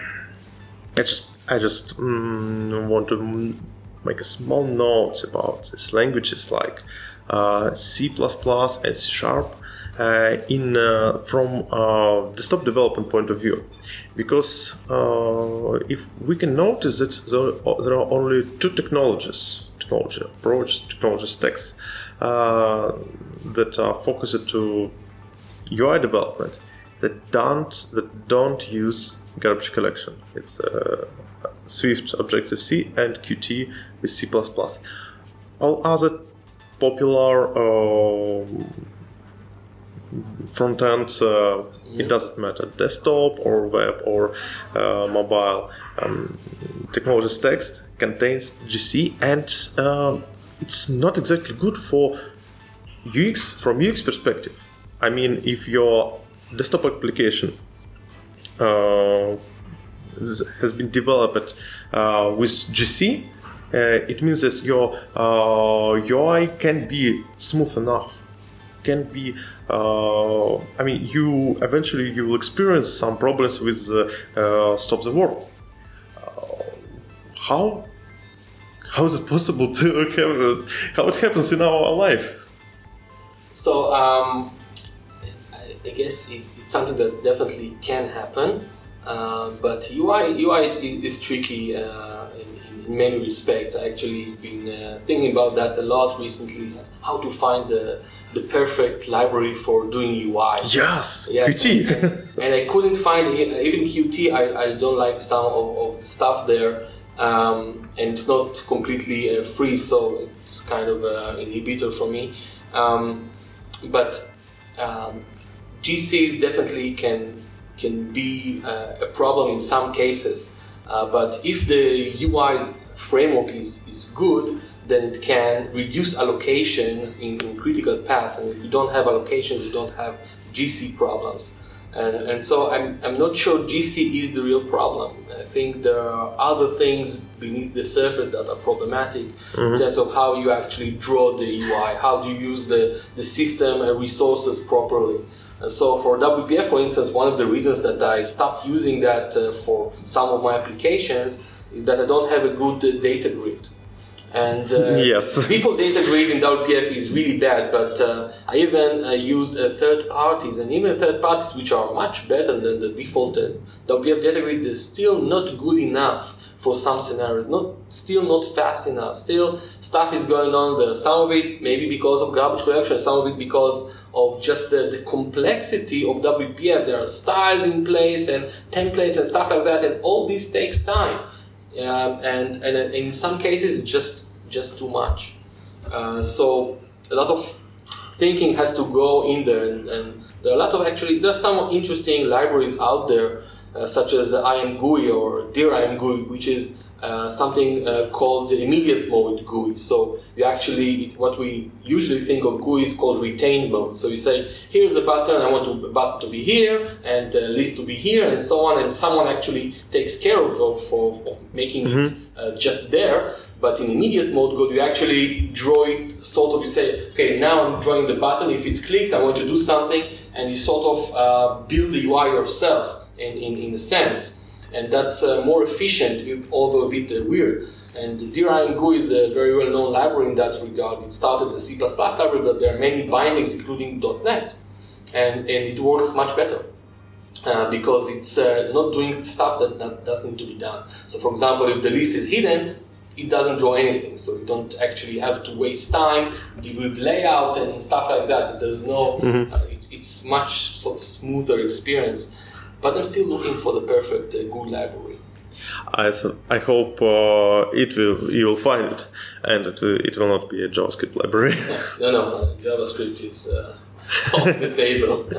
I 0.97 1.01
just 1.01 1.37
I 1.47 1.57
just 1.57 1.97
mm, 1.97 2.87
want 2.87 3.07
to 3.09 3.55
make 4.03 4.19
a 4.19 4.23
small 4.23 4.63
note 4.63 5.23
about 5.23 5.71
these 5.71 5.93
languages 5.93 6.51
like 6.51 6.81
uh, 7.29 7.73
C++ 7.75 8.09
and 8.17 8.95
C 8.95 9.09
Sharp. 9.09 9.55
Uh, 9.97 10.37
in 10.47 10.77
uh, 10.77 11.17
from 11.25 11.65
uh, 11.73 12.21
desktop 12.33 12.63
development 12.63 13.09
point 13.09 13.29
of 13.29 13.41
view, 13.41 13.65
because 14.15 14.77
uh, 14.89 15.73
if 15.89 16.05
we 16.25 16.37
can 16.37 16.55
notice 16.55 16.99
that 16.99 17.11
there, 17.83 17.93
are 17.93 18.09
only 18.09 18.45
two 18.59 18.69
technologies, 18.69 19.67
technology 19.77 20.21
approach, 20.21 20.87
technology 20.87 21.27
stacks 21.27 21.73
uh, 22.21 22.93
that 23.43 23.77
are 23.77 23.93
focused 23.95 24.47
to 24.47 24.89
UI 25.69 25.99
development 25.99 26.59
that 27.01 27.31
don't 27.31 27.85
that 27.91 28.27
don't 28.27 28.71
use 28.71 29.15
garbage 29.39 29.71
collection. 29.71 30.13
It's 30.35 30.59
uh, 30.59 31.07
Swift 31.65 32.13
Objective 32.17 32.61
C 32.61 32.91
and 32.97 33.15
Qt 33.21 33.71
with 34.01 34.11
C++. 34.11 34.27
All 35.59 35.81
other 35.85 36.19
popular 36.79 37.35
um, 37.57 38.89
front 40.47 40.81
ends, 40.81 41.21
uh, 41.21 41.63
it 41.95 42.07
doesn't 42.07 42.37
matter, 42.37 42.65
desktop 42.77 43.39
or 43.39 43.67
web 43.67 44.01
or 44.05 44.33
uh, 44.75 45.07
mobile. 45.11 45.69
Um, 45.99 46.37
technology 46.93 47.29
stacks 47.29 47.83
contains 47.97 48.51
GC 48.67 49.21
and 49.21 49.45
uh, 49.77 50.17
it's 50.59 50.89
not 50.89 51.17
exactly 51.17 51.55
good 51.55 51.77
for 51.77 52.19
UX 53.05 53.53
from 53.53 53.79
UX 53.81 54.01
perspective. 54.01 54.63
I 55.01 55.09
mean, 55.09 55.41
if 55.45 55.67
your 55.67 56.19
desktop 56.55 56.85
application 56.85 57.57
uh, 58.59 59.35
has 60.59 60.73
been 60.73 60.89
developed 60.89 61.55
uh, 61.93 62.33
with 62.35 62.49
GC, 62.49 63.23
uh, 63.23 63.27
it 63.71 64.21
means 64.21 64.41
that 64.41 64.63
your 64.63 64.99
uh, 65.15 65.99
UI 66.09 66.47
can 66.59 66.87
be 66.87 67.23
smooth 67.37 67.77
enough. 67.77 68.17
Can 68.83 69.03
be, 69.03 69.35
uh, 69.69 70.55
I 70.57 70.83
mean, 70.83 71.05
you 71.05 71.57
eventually 71.61 72.09
you 72.11 72.27
will 72.27 72.35
experience 72.35 72.91
some 72.91 73.17
problems 73.17 73.59
with 73.59 73.89
uh, 73.89 74.09
uh, 74.39 74.77
stop 74.77 75.03
the 75.03 75.11
world. 75.11 75.49
Uh, 76.17 76.63
how 77.47 77.85
how 78.95 79.05
is 79.05 79.13
it 79.13 79.27
possible 79.27 79.73
to 79.75 80.05
have 80.17 80.71
how 80.95 81.07
it 81.07 81.15
happens 81.17 81.51
in 81.51 81.61
our 81.61 81.91
life? 81.91 82.47
So 83.53 83.93
um, 83.93 84.51
I, 85.85 85.89
guess 85.89 86.29
it, 86.29 86.41
it's 86.57 86.71
something 86.71 86.95
that 86.97 87.23
definitely 87.23 87.75
can 87.81 88.07
happen, 88.07 88.67
uh, 89.05 89.51
but 89.61 89.89
UI 89.91 90.41
UI 90.43 90.65
is, 90.65 90.75
is 91.03 91.19
tricky 91.19 91.75
uh, 91.75 92.08
many 92.89 93.19
respects. 93.19 93.75
I 93.75 93.89
actually 93.89 94.31
been 94.41 94.67
uh, 94.69 94.99
thinking 95.05 95.31
about 95.31 95.55
that 95.55 95.77
a 95.77 95.81
lot 95.81 96.19
recently. 96.19 96.71
How 97.01 97.17
to 97.19 97.29
find 97.29 97.67
the 97.69 98.01
the 98.33 98.41
perfect 98.41 99.07
library 99.07 99.55
for 99.55 99.85
doing 99.89 100.13
UI. 100.29 100.57
Yes, 100.65 101.27
Yes, 101.31 101.63
Qt. 101.63 101.87
and, 102.03 102.39
and 102.43 102.53
I 102.53 102.65
couldn't 102.65 102.95
find 102.95 103.27
e- 103.33 103.59
even 103.67 103.81
Qt. 103.85 104.31
I, 104.33 104.63
I 104.65 104.73
don't 104.77 104.97
like 104.97 105.19
some 105.21 105.45
of, 105.45 105.77
of 105.77 105.99
the 105.99 106.05
stuff 106.05 106.45
there, 106.45 106.83
um, 107.17 107.89
and 107.97 108.11
it's 108.11 108.27
not 108.27 108.61
completely 108.67 109.35
uh, 109.37 109.41
free, 109.43 109.77
so 109.77 110.27
it's 110.43 110.61
kind 110.61 110.87
of 110.89 111.03
an 111.03 111.37
inhibitor 111.45 111.91
for 111.91 112.07
me. 112.09 112.33
Um, 112.73 113.29
but 113.89 114.29
um, 114.77 115.23
GCs 115.81 116.39
definitely 116.41 116.91
can 116.93 117.41
can 117.77 118.11
be 118.11 118.61
uh, 118.65 118.93
a 119.01 119.05
problem 119.07 119.51
in 119.53 119.61
some 119.61 119.91
cases. 119.93 120.51
Uh, 120.85 121.05
but 121.05 121.39
if 121.43 121.65
the 121.67 122.13
UI 122.25 122.59
framework 122.99 123.49
is, 123.55 123.87
is 123.87 124.11
good, 124.13 124.61
then 124.87 125.03
it 125.03 125.21
can 125.21 125.71
reduce 125.71 126.15
allocations 126.15 127.19
in, 127.21 127.39
in 127.45 127.57
critical 127.57 127.97
path. 127.97 128.37
And 128.37 128.49
if 128.49 128.61
you 128.63 128.69
don't 128.69 128.91
have 128.91 129.05
allocations, 129.05 129.63
you 129.63 129.71
don't 129.71 129.93
have 129.93 130.19
GC 130.53 130.97
problems. 130.97 131.53
And, 131.93 132.15
and 132.29 132.45
so 132.45 132.71
I'm, 132.71 132.99
I'm 133.03 133.17
not 133.17 133.35
sure 133.35 133.59
GC 133.59 134.13
is 134.13 134.33
the 134.33 134.43
real 134.43 134.63
problem. 134.63 135.15
I 135.39 135.43
think 135.43 135.81
there 135.81 135.99
are 135.99 136.35
other 136.37 136.67
things 136.77 137.15
beneath 137.15 137.73
the 137.73 137.85
surface 137.85 138.29
that 138.29 138.47
are 138.47 138.57
problematic 138.57 139.27
in 139.57 139.79
terms 139.79 139.97
of 139.97 140.13
how 140.13 140.35
you 140.35 140.51
actually 140.51 140.91
draw 140.91 141.35
the 141.37 141.61
UI, 141.61 141.95
how 141.95 142.21
do 142.21 142.29
you 142.29 142.37
use 142.37 142.67
the, 142.67 143.01
the 143.15 143.23
system 143.23 143.81
and 143.81 143.99
resources 143.99 144.59
properly. 144.59 145.19
And 145.61 145.71
so 145.71 145.97
for 145.97 146.17
WPF, 146.17 146.65
for 146.65 146.79
instance, 146.79 147.11
one 147.11 147.27
of 147.27 147.37
the 147.37 147.45
reasons 147.45 147.81
that 147.81 148.01
I 148.03 148.23
stopped 148.23 148.65
using 148.65 148.99
that 149.01 149.35
uh, 149.35 149.51
for 149.51 149.91
some 150.03 150.29
of 150.29 150.43
my 150.43 150.55
applications 150.55 151.43
is 151.73 151.85
that 151.85 151.99
I 151.99 152.05
don't 152.05 152.29
have 152.31 152.45
a 152.45 152.53
good 152.53 152.83
uh, 152.83 152.99
data 152.99 153.29
grid. 153.29 153.67
And 154.33 154.71
uh, 154.71 154.95
Yes. 155.13 155.35
default 155.47 155.77
data 155.77 156.03
grid 156.03 156.29
in 156.29 156.39
WPF 156.39 156.91
is 156.91 157.11
really 157.11 157.39
bad, 157.39 157.71
but 157.71 157.99
uh, 157.99 158.31
I 158.47 158.57
even 158.57 159.03
uh, 159.03 159.11
use 159.11 159.57
uh, 159.57 159.75
third 159.79 160.07
parties, 160.09 160.59
and 160.59 160.71
even 160.71 160.97
third 160.99 161.21
parties 161.21 161.53
which 161.55 161.71
are 161.71 161.93
much 161.93 162.27
better 162.27 162.59
than 162.59 162.79
the 162.79 162.89
default 162.89 163.37
WPF 163.87 164.21
data 164.21 164.41
grid 164.41 164.65
is 164.65 164.83
still 164.85 165.21
not 165.21 165.57
good 165.57 165.79
enough 165.79 166.35
for 166.57 166.75
some 166.75 166.99
scenarios. 166.99 167.47
Not 167.47 167.73
still 167.89 168.23
not 168.23 168.43
fast 168.55 168.87
enough. 168.87 169.17
Still 169.17 169.57
stuff 169.57 170.13
is 170.13 170.25
going 170.25 170.53
on 170.53 170.77
there. 170.79 170.93
Some 170.93 171.21
of 171.21 171.31
it 171.31 171.61
maybe 171.61 171.89
because 171.89 172.21
of 172.21 172.35
garbage 172.35 172.63
collection, 172.63 172.99
some 172.99 173.19
of 173.19 173.27
it 173.27 173.37
because 173.37 173.95
of 174.13 174.41
just 174.41 174.69
the, 174.71 174.89
the 174.91 175.01
complexity 175.03 176.03
of 176.03 176.17
WPF. 176.17 176.85
There 176.85 176.99
are 176.99 177.05
styles 177.05 177.63
in 177.63 177.85
place 177.85 178.27
and 178.27 178.45
templates 178.71 179.17
and 179.17 179.25
stuff 179.25 179.49
like 179.49 179.63
that, 179.63 179.83
and 179.83 180.01
all 180.01 180.27
this 180.27 180.51
takes 180.51 180.83
time. 180.83 181.27
Um, 181.77 182.19
and 182.23 182.55
and 182.63 182.93
in 182.95 183.11
some 183.11 183.37
cases 183.37 183.83
just 183.83 184.25
just 184.49 184.79
too 184.79 184.89
much. 184.89 185.35
Uh, 185.91 186.23
so 186.23 186.79
a 187.11 187.15
lot 187.15 187.29
of 187.29 187.39
thinking 188.13 188.55
has 188.55 188.75
to 188.75 188.85
go 188.85 189.29
in 189.29 189.43
there, 189.43 189.69
and, 189.69 189.87
and 189.87 190.23
there 190.41 190.53
are 190.53 190.55
a 190.55 190.59
lot 190.59 190.73
of 190.73 190.85
actually 190.87 191.19
there 191.19 191.31
are 191.31 191.41
some 191.47 191.69
interesting 191.69 192.27
libraries 192.27 192.79
out 192.79 193.07
there, 193.07 193.43
uh, 193.75 193.85
such 193.85 194.13
as 194.13 194.33
IMGUI 194.33 195.13
or 195.13 195.51
Dear 195.51 195.71
IMGUI, 195.71 196.27
which 196.27 196.47
is 196.47 196.78
uh, 197.01 197.29
something 197.29 197.87
uh, 197.87 198.09
called 198.11 198.49
the 198.49 198.63
immediate 198.63 199.09
mode 199.09 199.45
GUI. 199.45 199.75
So 199.75 200.19
you 200.35 200.43
actually, 200.43 201.09
what 201.11 201.39
we 201.39 201.71
usually 201.83 202.19
think 202.19 202.43
of 202.43 202.59
GUI 202.59 202.83
is 202.83 202.93
called 202.93 203.21
retained 203.21 203.71
mode. 203.71 203.97
So 203.97 204.07
you 204.07 204.17
say, 204.17 204.51
here's 204.69 204.95
a 204.95 205.01
button, 205.01 205.41
I 205.41 205.49
want 205.49 205.65
to, 205.65 205.85
a 205.85 205.91
button 205.91 206.21
to 206.21 206.29
be 206.29 206.43
here, 206.43 206.97
and 207.03 207.33
a 207.33 207.47
list 207.47 207.77
to 207.77 207.85
be 207.85 207.95
here, 207.95 208.27
and 208.27 208.41
so 208.43 208.65
on, 208.65 208.83
and 208.83 208.93
someone 208.93 209.27
actually 209.27 209.73
takes 209.91 210.17
care 210.17 210.43
of, 210.43 210.53
of, 210.59 210.93
of, 210.93 211.27
of 211.27 211.53
making 211.53 211.87
it 211.87 212.13
uh, 212.35 212.51
just 212.55 212.91
there. 212.91 213.35
But 213.61 213.79
in 213.79 213.89
immediate 213.89 214.33
mode 214.33 214.55
GUI, 214.57 214.75
you 214.75 214.81
actually 214.81 215.47
draw 215.53 215.85
it, 215.85 216.23
sort 216.23 216.55
of, 216.55 216.61
you 216.61 216.67
say, 216.67 217.09
okay, 217.09 217.39
now 217.39 217.61
I'm 217.61 217.81
drawing 217.81 218.07
the 218.07 218.15
button, 218.15 218.49
if 218.49 218.65
it's 218.65 218.85
clicked, 218.85 219.13
I 219.13 219.21
want 219.21 219.37
to 219.37 219.47
do 219.47 219.57
something, 219.57 220.03
and 220.35 220.49
you 220.49 220.55
sort 220.55 220.85
of 220.85 221.15
uh, 221.15 221.61
build 221.67 221.91
the 221.93 222.05
UI 222.05 222.31
yourself 222.31 223.07
in, 223.17 223.37
in, 223.37 223.57
in 223.57 223.73
a 223.73 223.77
sense 223.77 224.38
and 224.73 224.91
that's 224.91 225.23
uh, 225.23 225.41
more 225.45 225.63
efficient, 225.63 226.47
although 226.51 226.87
a 226.87 226.89
bit 226.89 227.11
uh, 227.11 227.23
weird. 227.25 227.67
And 227.95 228.33
Dear 228.33 228.49
IMGUI 228.49 228.95
is 228.95 229.11
a 229.11 229.33
very 229.33 229.55
well 229.55 229.69
known 229.69 229.91
library 229.91 230.29
in 230.29 230.35
that 230.35 230.61
regard. 230.61 231.03
It 231.03 231.11
started 231.11 231.51
as 231.53 231.67
C 231.67 231.77
library, 231.77 232.41
but 232.41 232.59
there 232.59 232.75
are 232.75 232.79
many 232.79 233.07
bindings, 233.07 233.53
including 233.53 233.99
.NET, 234.23 234.55
and, 235.13 235.39
and 235.39 235.49
it 235.49 235.79
works 235.79 236.13
much 236.13 236.35
better. 236.35 236.65
Uh, 237.45 237.69
because 237.69 238.09
it's 238.09 238.37
uh, 238.37 238.69
not 238.73 238.91
doing 238.91 239.23
stuff 239.23 239.59
that, 239.59 239.79
that 239.79 240.03
doesn't 240.03 240.31
need 240.31 240.37
to 240.39 240.45
be 240.45 240.57
done. 240.57 240.83
So, 241.05 241.19
for 241.19 241.31
example, 241.31 241.67
if 241.67 241.81
the 241.81 241.89
list 241.89 242.13
is 242.15 242.27
hidden, 242.27 242.75
it 243.15 243.29
doesn't 243.29 243.59
draw 243.59 243.73
anything. 243.73 244.17
So 244.17 244.37
you 244.37 244.45
don't 244.45 244.75
actually 244.81 245.19
have 245.19 245.43
to 245.43 245.55
waste 245.55 245.91
time 245.91 246.33
with 246.57 246.97
layout 246.97 247.57
and 247.57 247.81
stuff 247.81 248.09
like 248.09 248.27
that. 248.27 248.59
There's 248.59 248.85
no, 248.85 249.19
uh, 249.19 249.65
it's, 249.69 249.89
it's 249.91 250.25
much 250.25 250.77
sort 250.77 250.97
of 250.97 251.03
smoother 251.03 251.59
experience. 251.59 252.35
But 252.81 252.95
I'm 252.97 253.03
still 253.03 253.27
looking 253.27 253.57
for 253.57 253.73
the 253.73 253.81
perfect 253.81 254.35
uh, 254.35 254.43
GUI 254.43 254.69
library. 254.69 255.19
I 255.93 256.59
hope 256.59 257.01
uh, 257.01 257.69
it 257.73 257.95
will 257.97 258.31
you 258.31 258.45
will 258.45 258.55
find 258.55 258.91
it, 258.91 259.07
and 259.43 259.65
it 259.67 259.81
will, 259.81 259.97
it 259.97 260.17
will 260.17 260.27
not 260.27 260.49
be 260.49 260.63
a 260.63 260.69
JavaScript 260.69 261.15
library. 261.15 261.55
No, 261.99 262.11
no, 262.11 262.21
uh, 262.31 262.55
JavaScript 262.55 263.19
is 263.21 263.47
uh, 263.47 263.77
off 264.33 264.59
the 264.59 264.71
table. 264.73 265.29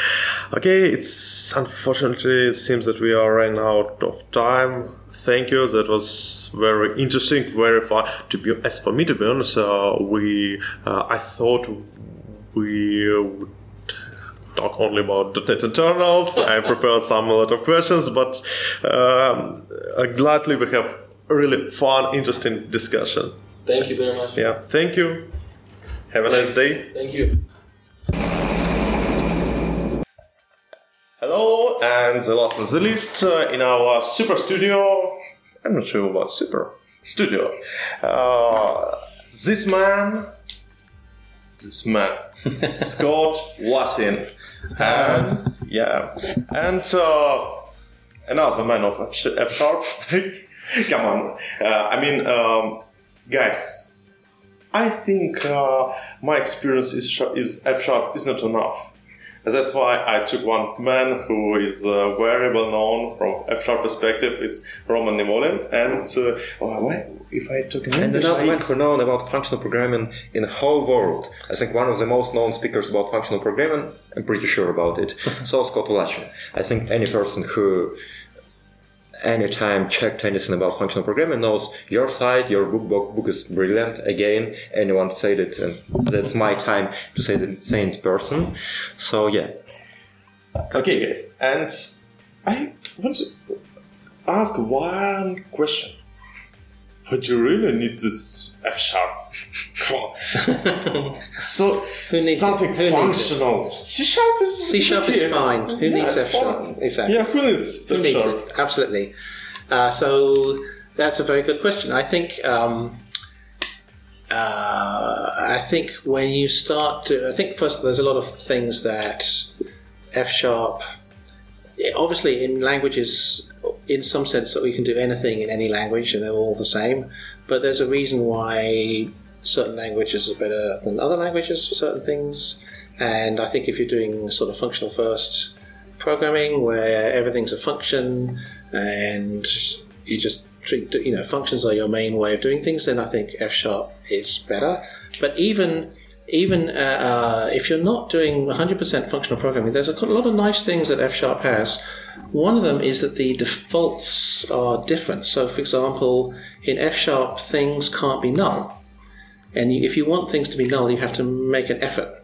okay, 0.56 0.90
it's 0.90 1.54
unfortunately 1.56 2.48
it 2.48 2.54
seems 2.54 2.86
that 2.86 3.00
we 3.00 3.14
are 3.14 3.34
running 3.34 3.58
out 3.58 4.02
of 4.02 4.28
time. 4.30 4.88
Thank 5.10 5.50
you. 5.50 5.68
That 5.68 5.88
was 5.88 6.50
very 6.54 7.00
interesting, 7.00 7.54
very 7.54 7.86
fun. 7.86 8.06
To 8.30 8.38
be 8.38 8.54
as 8.64 8.78
for 8.78 8.92
me, 8.92 9.04
to 9.04 9.14
be 9.14 9.26
honest, 9.26 9.56
uh, 9.56 9.96
we 10.00 10.60
uh, 10.86 11.06
I 11.08 11.18
thought 11.18 11.68
we 12.54 13.18
would 13.18 13.50
talk 14.58 14.80
only 14.80 15.02
about 15.02 15.36
.NET 15.46 15.62
internals. 15.62 16.38
I 16.38 16.60
prepared 16.60 17.02
some 17.02 17.28
a 17.28 17.34
lot 17.34 17.52
of 17.52 17.62
questions, 17.62 18.10
but 18.10 18.42
um, 18.84 19.66
uh, 19.96 20.06
gladly 20.16 20.56
we 20.56 20.66
have 20.70 20.96
a 21.28 21.34
really 21.34 21.70
fun, 21.70 22.14
interesting 22.14 22.68
discussion. 22.70 23.32
Thank 23.66 23.88
you 23.90 23.96
very 23.96 24.16
much. 24.16 24.36
Yeah, 24.36 24.54
thank 24.54 24.96
you. 24.96 25.30
Have 26.12 26.24
a 26.24 26.30
nice 26.30 26.54
day. 26.54 26.90
Thank 26.92 27.12
you. 27.12 27.44
Hello, 31.20 31.78
and 31.82 32.22
the 32.22 32.34
last 32.34 32.56
but 32.56 32.62
not 32.64 32.70
the 32.70 32.80
least, 32.80 33.22
uh, 33.22 33.48
in 33.52 33.60
our 33.60 34.02
super 34.02 34.36
studio, 34.36 35.18
I'm 35.64 35.74
not 35.74 35.86
sure 35.86 36.10
about 36.10 36.32
super 36.32 36.72
studio, 37.04 37.52
uh, 38.02 38.96
this 39.44 39.66
man, 39.66 40.26
this 41.60 41.84
man, 41.84 42.16
Scott 42.74 43.36
Wlaschin, 43.60 44.28
and 44.78 45.54
yeah, 45.66 46.14
and 46.54 46.82
uh, 46.94 47.60
another 48.28 48.64
man 48.64 48.84
of 48.84 49.00
F, 49.00 49.52
sharp. 49.52 49.84
Come 50.88 51.00
on, 51.00 51.38
uh, 51.62 51.88
I 51.90 52.00
mean, 52.00 52.26
um, 52.26 52.82
guys, 53.30 53.92
I 54.72 54.90
think 54.90 55.44
uh, 55.44 55.94
my 56.22 56.36
experience 56.36 56.92
is, 56.92 57.10
sh- 57.10 57.22
is 57.36 57.62
F 57.64 57.82
sharp 57.82 58.14
is 58.16 58.26
not 58.26 58.42
enough. 58.42 58.92
That's 59.44 59.72
why 59.72 60.04
I 60.06 60.24
took 60.26 60.44
one 60.44 60.82
man 60.82 61.24
who 61.26 61.56
is 61.56 61.84
uh, 61.84 62.16
very 62.16 62.52
well 62.52 62.70
known 62.70 63.16
from 63.16 63.44
F 63.48 63.64
sharp 63.64 63.82
perspective. 63.82 64.42
It's 64.42 64.62
Roman 64.86 65.16
Nivolin, 65.16 65.72
and 65.72 66.04
uh, 66.18 66.38
why, 66.58 67.06
if 67.30 67.50
I 67.50 67.62
talk 67.68 67.86
in 67.86 67.94
And 67.94 68.04
English, 68.04 68.24
another 68.24 68.42
I- 68.42 68.46
man 68.46 68.60
who 68.60 68.74
known 68.74 69.00
about 69.00 69.30
functional 69.30 69.60
programming 69.60 70.12
in 70.34 70.42
the 70.42 70.48
whole 70.48 70.86
world. 70.86 71.28
I 71.50 71.54
think 71.54 71.74
one 71.74 71.88
of 71.88 71.98
the 71.98 72.06
most 72.06 72.34
known 72.34 72.52
speakers 72.52 72.88
about 72.90 73.10
functional 73.10 73.40
programming. 73.40 73.92
I'm 74.16 74.24
pretty 74.24 74.46
sure 74.46 74.70
about 74.70 74.98
it. 74.98 75.14
so 75.44 75.62
Scott 75.64 75.86
Wlaschin. 75.86 76.28
I 76.54 76.62
think 76.62 76.90
any 76.90 77.06
person 77.06 77.42
who 77.44 77.96
anytime 79.24 79.88
checked 79.88 80.24
anything 80.24 80.54
about 80.54 80.78
functional 80.78 81.04
programming 81.04 81.40
knows 81.40 81.70
your 81.88 82.08
site, 82.08 82.48
your 82.50 82.64
book, 82.66 82.88
book, 82.88 83.16
book 83.16 83.28
is 83.28 83.44
brilliant. 83.44 83.98
Again, 84.06 84.54
anyone 84.72 85.10
said 85.12 85.40
it, 85.40 85.58
and 85.58 85.74
that's 86.06 86.34
my 86.34 86.54
time 86.54 86.92
to 87.16 87.22
say 87.22 87.36
the 87.36 87.56
same 87.62 88.00
person. 88.00 88.54
So 88.96 89.26
yeah, 89.26 89.48
Okay, 90.74 91.04
guys, 91.06 91.30
and 91.40 91.70
I 92.46 92.72
want 92.98 93.16
to 93.16 93.26
ask 94.26 94.56
one 94.58 95.44
question. 95.52 95.97
But 97.10 97.26
you 97.28 97.42
really 97.42 97.72
need 97.72 97.98
this 97.98 98.50
F 98.64 98.78
sharp? 98.78 99.10
So 101.40 101.80
Who 102.10 102.20
needs 102.22 102.40
something? 102.40 102.74
Who 102.74 102.82
needs 102.82 102.92
functional. 102.92 103.72
C 103.72 104.04
sharp 104.04 104.42
is 104.42 104.70
C 104.70 104.80
sharp 104.82 105.08
is 105.08 105.30
fine. 105.32 105.68
Who 105.78 105.86
Yeah, 105.86 105.94
needs 105.94 106.16
F 106.18 106.30
sharp? 106.30 106.76
Exactly. 106.80 107.14
Yeah, 107.16 107.24
who 107.24 107.42
needs 107.42 107.88
Who 107.88 107.96
F 107.96 108.02
needs 108.02 108.22
sharp? 108.22 108.46
it? 108.48 108.52
Absolutely. 108.58 109.14
Uh, 109.70 109.90
so 109.90 110.62
that's 110.96 111.20
a 111.20 111.24
very 111.24 111.42
good 111.42 111.60
question. 111.60 111.92
I 111.92 112.02
think. 112.02 112.44
Um, 112.44 112.96
uh, 114.30 115.34
I 115.38 115.58
think 115.58 115.90
when 116.04 116.28
you 116.30 116.48
start 116.48 117.06
to, 117.06 117.28
I 117.28 117.32
think 117.32 117.56
first 117.56 117.82
there's 117.82 117.98
a 117.98 118.02
lot 118.04 118.16
of 118.16 118.26
things 118.26 118.82
that 118.82 119.24
F 120.12 120.28
sharp. 120.28 120.82
Obviously, 121.96 122.44
in 122.44 122.60
languages, 122.60 123.47
in 123.86 124.02
some 124.02 124.26
sense, 124.26 124.54
that 124.54 124.62
we 124.62 124.72
can 124.72 124.84
do 124.84 124.96
anything 124.96 125.40
in 125.40 125.50
any 125.50 125.68
language, 125.68 126.14
and 126.14 126.22
they're 126.22 126.32
all 126.32 126.54
the 126.54 126.64
same. 126.64 127.10
But 127.46 127.62
there's 127.62 127.80
a 127.80 127.88
reason 127.88 128.20
why 128.20 129.08
certain 129.42 129.76
languages 129.76 130.30
are 130.30 130.38
better 130.38 130.80
than 130.84 131.00
other 131.00 131.16
languages 131.16 131.66
for 131.66 131.74
certain 131.74 132.04
things. 132.04 132.62
And 132.98 133.40
I 133.40 133.48
think 133.48 133.68
if 133.68 133.78
you're 133.78 133.88
doing 133.88 134.30
sort 134.30 134.50
of 134.50 134.56
functional 134.56 134.92
first 134.92 135.54
programming, 135.98 136.62
where 136.62 137.12
everything's 137.12 137.52
a 137.52 137.58
function 137.58 138.40
and 138.72 139.46
you 140.04 140.18
just 140.18 140.44
treat 140.62 140.92
you 140.94 141.14
know 141.14 141.22
functions 141.22 141.64
are 141.64 141.72
your 141.72 141.88
main 141.88 142.16
way 142.16 142.34
of 142.34 142.40
doing 142.40 142.62
things, 142.62 142.86
then 142.86 142.98
I 142.98 143.06
think 143.06 143.30
F 143.38 143.52
sharp 143.52 143.92
is 144.10 144.38
better. 144.38 144.82
But 145.20 145.38
even 145.38 145.92
even 146.28 146.68
uh, 146.68 146.72
uh, 146.72 147.50
if 147.52 147.70
you're 147.70 147.82
not 147.82 148.10
doing 148.10 148.46
100% 148.46 149.10
functional 149.10 149.40
programming, 149.40 149.72
there's 149.72 149.88
a 149.88 150.06
lot 150.06 150.26
of 150.26 150.34
nice 150.34 150.62
things 150.62 150.88
that 150.88 151.00
F 151.00 151.14
sharp 151.14 151.40
has. 151.40 151.82
One 152.32 152.56
of 152.56 152.62
them 152.62 152.80
is 152.80 153.00
that 153.00 153.16
the 153.16 153.36
defaults 153.36 154.50
are 154.50 154.84
different. 154.84 155.26
So, 155.26 155.48
for 155.48 155.60
example, 155.60 156.34
in 156.62 156.78
F 156.78 156.94
sharp, 156.94 157.38
things 157.38 157.88
can't 157.88 158.20
be 158.20 158.30
null. 158.30 158.82
And 159.54 159.72
if 159.72 159.96
you 159.96 160.04
want 160.04 160.30
things 160.30 160.48
to 160.50 160.56
be 160.56 160.66
null, 160.66 160.90
you 160.90 160.98
have 160.98 161.14
to 161.14 161.22
make 161.22 161.70
an 161.70 161.82
effort. 161.82 162.14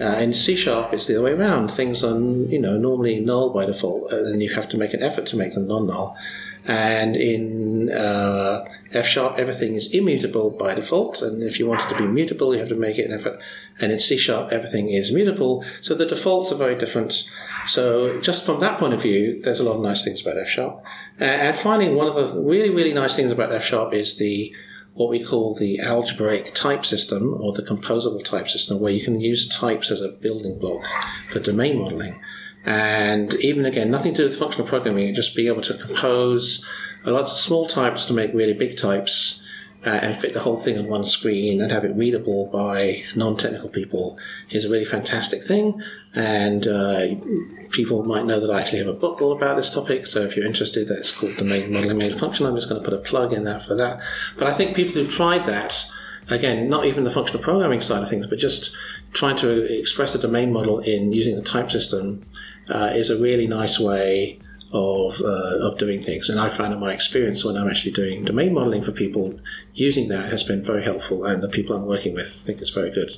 Uh, 0.00 0.16
in 0.20 0.32
C 0.32 0.54
sharp, 0.54 0.92
it's 0.92 1.08
the 1.08 1.16
other 1.16 1.24
way 1.24 1.32
around. 1.32 1.72
Things 1.72 2.04
are, 2.04 2.16
you 2.16 2.60
know, 2.60 2.78
normally 2.78 3.18
null 3.18 3.50
by 3.50 3.64
default, 3.66 4.12
and 4.12 4.40
you 4.40 4.54
have 4.54 4.68
to 4.68 4.78
make 4.78 4.94
an 4.94 5.02
effort 5.02 5.26
to 5.26 5.36
make 5.36 5.54
them 5.54 5.66
non-null. 5.66 6.16
And 6.64 7.16
in 7.16 7.90
uh, 7.90 8.64
F 8.92 9.06
sharp, 9.06 9.38
everything 9.38 9.74
is 9.74 9.92
immutable 9.92 10.50
by 10.50 10.74
default. 10.74 11.22
And 11.22 11.42
if 11.42 11.58
you 11.58 11.66
want 11.66 11.80
it 11.80 11.88
to 11.88 11.96
be 11.96 12.06
mutable, 12.06 12.52
you 12.52 12.60
have 12.60 12.68
to 12.68 12.74
make 12.74 12.98
it 12.98 13.06
an 13.06 13.12
effort. 13.12 13.40
And 13.80 13.90
in 13.90 13.98
C 13.98 14.18
sharp, 14.18 14.52
everything 14.52 14.90
is 14.90 15.10
mutable. 15.10 15.64
So 15.80 15.94
the 15.94 16.06
defaults 16.06 16.52
are 16.52 16.56
very 16.56 16.76
different. 16.76 17.28
So 17.66 18.20
just 18.20 18.44
from 18.46 18.60
that 18.60 18.78
point 18.78 18.94
of 18.94 19.02
view, 19.02 19.40
there's 19.42 19.60
a 19.60 19.64
lot 19.64 19.76
of 19.76 19.82
nice 19.82 20.04
things 20.04 20.22
about 20.22 20.38
F 20.38 20.48
sharp. 20.48 20.84
Uh, 21.20 21.24
and 21.24 21.56
finally, 21.56 21.92
one 21.92 22.06
of 22.06 22.14
the 22.14 22.40
really, 22.40 22.70
really 22.70 22.92
nice 22.92 23.16
things 23.16 23.30
about 23.30 23.52
F 23.52 23.64
sharp 23.64 23.92
is 23.94 24.18
the 24.18 24.54
what 24.94 25.10
we 25.10 25.22
call 25.24 25.54
the 25.54 25.78
algebraic 25.78 26.52
type 26.54 26.84
system 26.84 27.34
or 27.40 27.52
the 27.52 27.62
composable 27.62 28.24
type 28.24 28.48
system, 28.48 28.80
where 28.80 28.92
you 28.92 29.04
can 29.04 29.20
use 29.20 29.48
types 29.48 29.90
as 29.90 30.02
a 30.02 30.08
building 30.08 30.58
block 30.58 30.84
for 31.28 31.38
domain 31.38 31.78
modeling. 31.78 32.20
And 32.64 33.34
even 33.34 33.64
again, 33.64 33.90
nothing 33.90 34.12
to 34.14 34.22
do 34.22 34.24
with 34.24 34.38
functional 34.38 34.66
programming, 34.66 35.14
just 35.14 35.36
be 35.36 35.46
able 35.46 35.62
to 35.62 35.74
compose 35.74 36.66
a 37.04 37.12
lot 37.12 37.22
of 37.22 37.28
small 37.30 37.68
types 37.68 38.04
to 38.06 38.12
make 38.12 38.34
really 38.34 38.54
big 38.54 38.76
types 38.76 39.42
uh, 39.88 40.00
and 40.02 40.14
fit 40.14 40.34
the 40.34 40.40
whole 40.40 40.56
thing 40.56 40.76
on 40.78 40.86
one 40.86 41.04
screen 41.04 41.62
and 41.62 41.72
have 41.72 41.82
it 41.82 41.96
readable 41.96 42.44
by 42.52 43.02
non-technical 43.16 43.70
people 43.70 44.18
is 44.50 44.66
a 44.66 44.68
really 44.68 44.84
fantastic 44.84 45.42
thing. 45.42 45.80
And 46.14 46.66
uh, 46.66 47.06
people 47.70 48.04
might 48.04 48.26
know 48.26 48.38
that 48.38 48.50
I 48.50 48.60
actually 48.60 48.80
have 48.80 48.88
a 48.88 48.92
book 48.92 49.22
all 49.22 49.32
about 49.32 49.56
this 49.56 49.70
topic. 49.70 50.06
So 50.06 50.20
if 50.24 50.36
you're 50.36 50.44
interested, 50.44 50.88
that's 50.88 51.10
called 51.10 51.38
Domain 51.38 51.72
Modeling 51.72 51.96
Made 51.96 52.18
Functional. 52.18 52.50
I'm 52.50 52.58
just 52.58 52.68
going 52.68 52.82
to 52.82 52.84
put 52.84 52.98
a 52.98 53.02
plug 53.02 53.32
in 53.32 53.44
there 53.44 53.60
for 53.60 53.74
that. 53.76 54.02
But 54.36 54.46
I 54.46 54.52
think 54.52 54.76
people 54.76 54.92
who've 54.92 55.10
tried 55.10 55.46
that, 55.46 55.86
again, 56.28 56.68
not 56.68 56.84
even 56.84 57.04
the 57.04 57.10
functional 57.10 57.42
programming 57.42 57.80
side 57.80 58.02
of 58.02 58.10
things, 58.10 58.26
but 58.26 58.38
just 58.38 58.76
trying 59.14 59.36
to 59.36 59.78
express 59.78 60.14
a 60.14 60.18
domain 60.18 60.52
model 60.52 60.80
in 60.80 61.14
using 61.14 61.34
the 61.34 61.42
type 61.42 61.70
system 61.70 62.26
uh, 62.68 62.90
is 62.92 63.08
a 63.08 63.18
really 63.18 63.46
nice 63.46 63.80
way 63.80 64.38
of, 64.72 65.20
uh, 65.22 65.66
of 65.66 65.78
doing 65.78 66.02
things. 66.02 66.28
And 66.28 66.38
I 66.38 66.48
find 66.48 66.72
in 66.72 66.80
my 66.80 66.92
experience 66.92 67.44
when 67.44 67.56
I'm 67.56 67.68
actually 67.68 67.92
doing 67.92 68.24
domain 68.24 68.54
modeling 68.54 68.82
for 68.82 68.92
people, 68.92 69.40
using 69.74 70.08
that 70.08 70.30
has 70.30 70.42
been 70.44 70.62
very 70.62 70.82
helpful, 70.82 71.24
and 71.24 71.42
the 71.42 71.48
people 71.48 71.74
I'm 71.76 71.86
working 71.86 72.14
with 72.14 72.28
think 72.28 72.60
it's 72.60 72.70
very 72.70 72.90
good. 72.90 73.12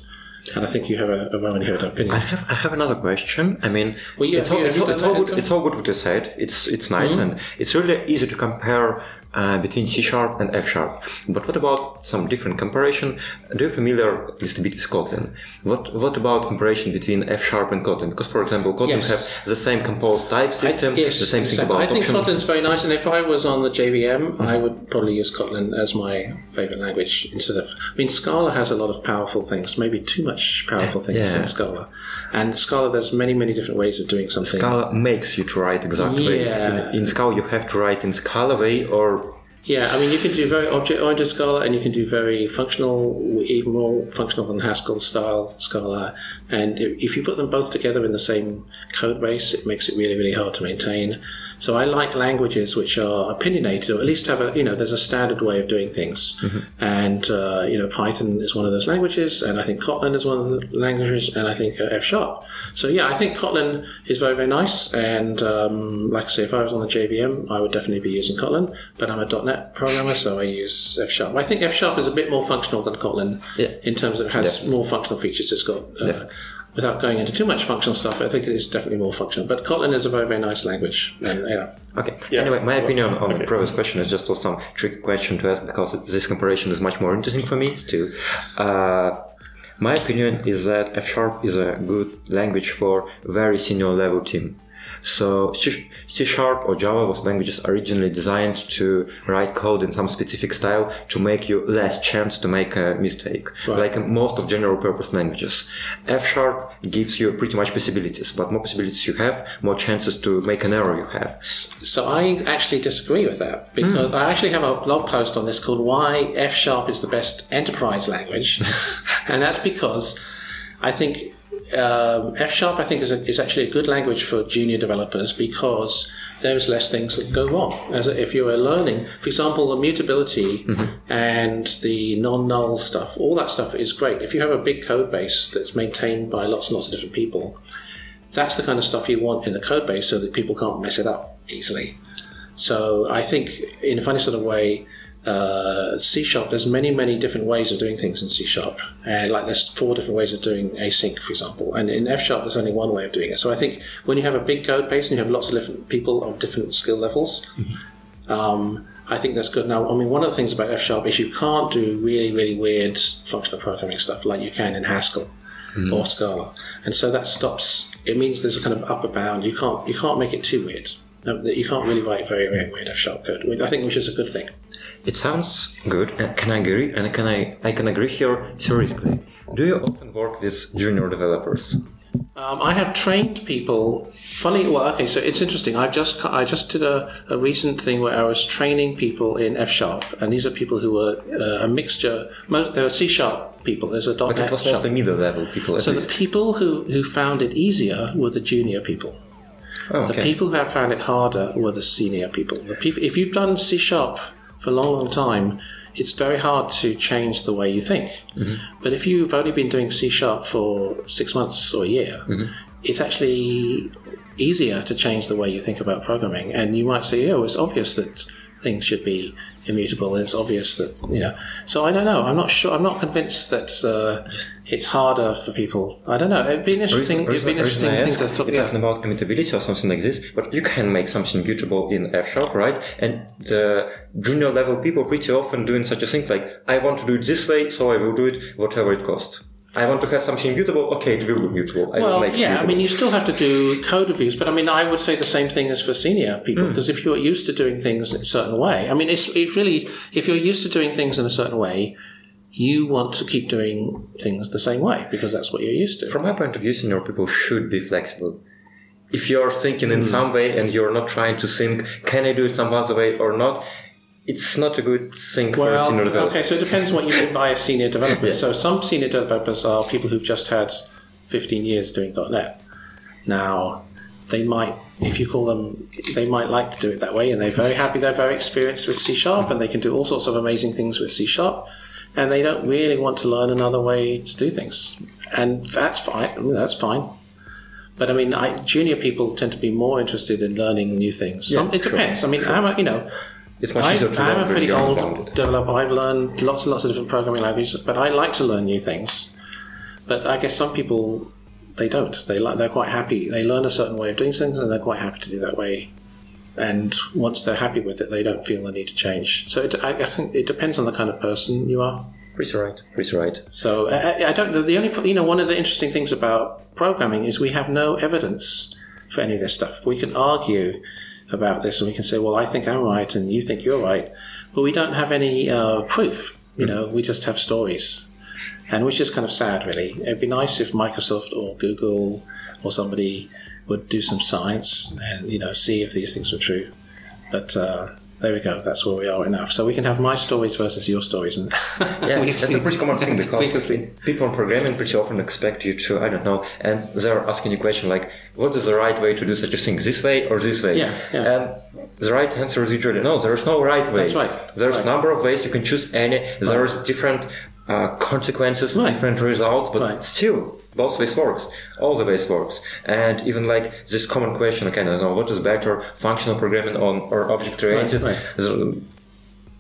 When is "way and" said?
260.33-260.71, 277.13-277.41, 305.57-306.95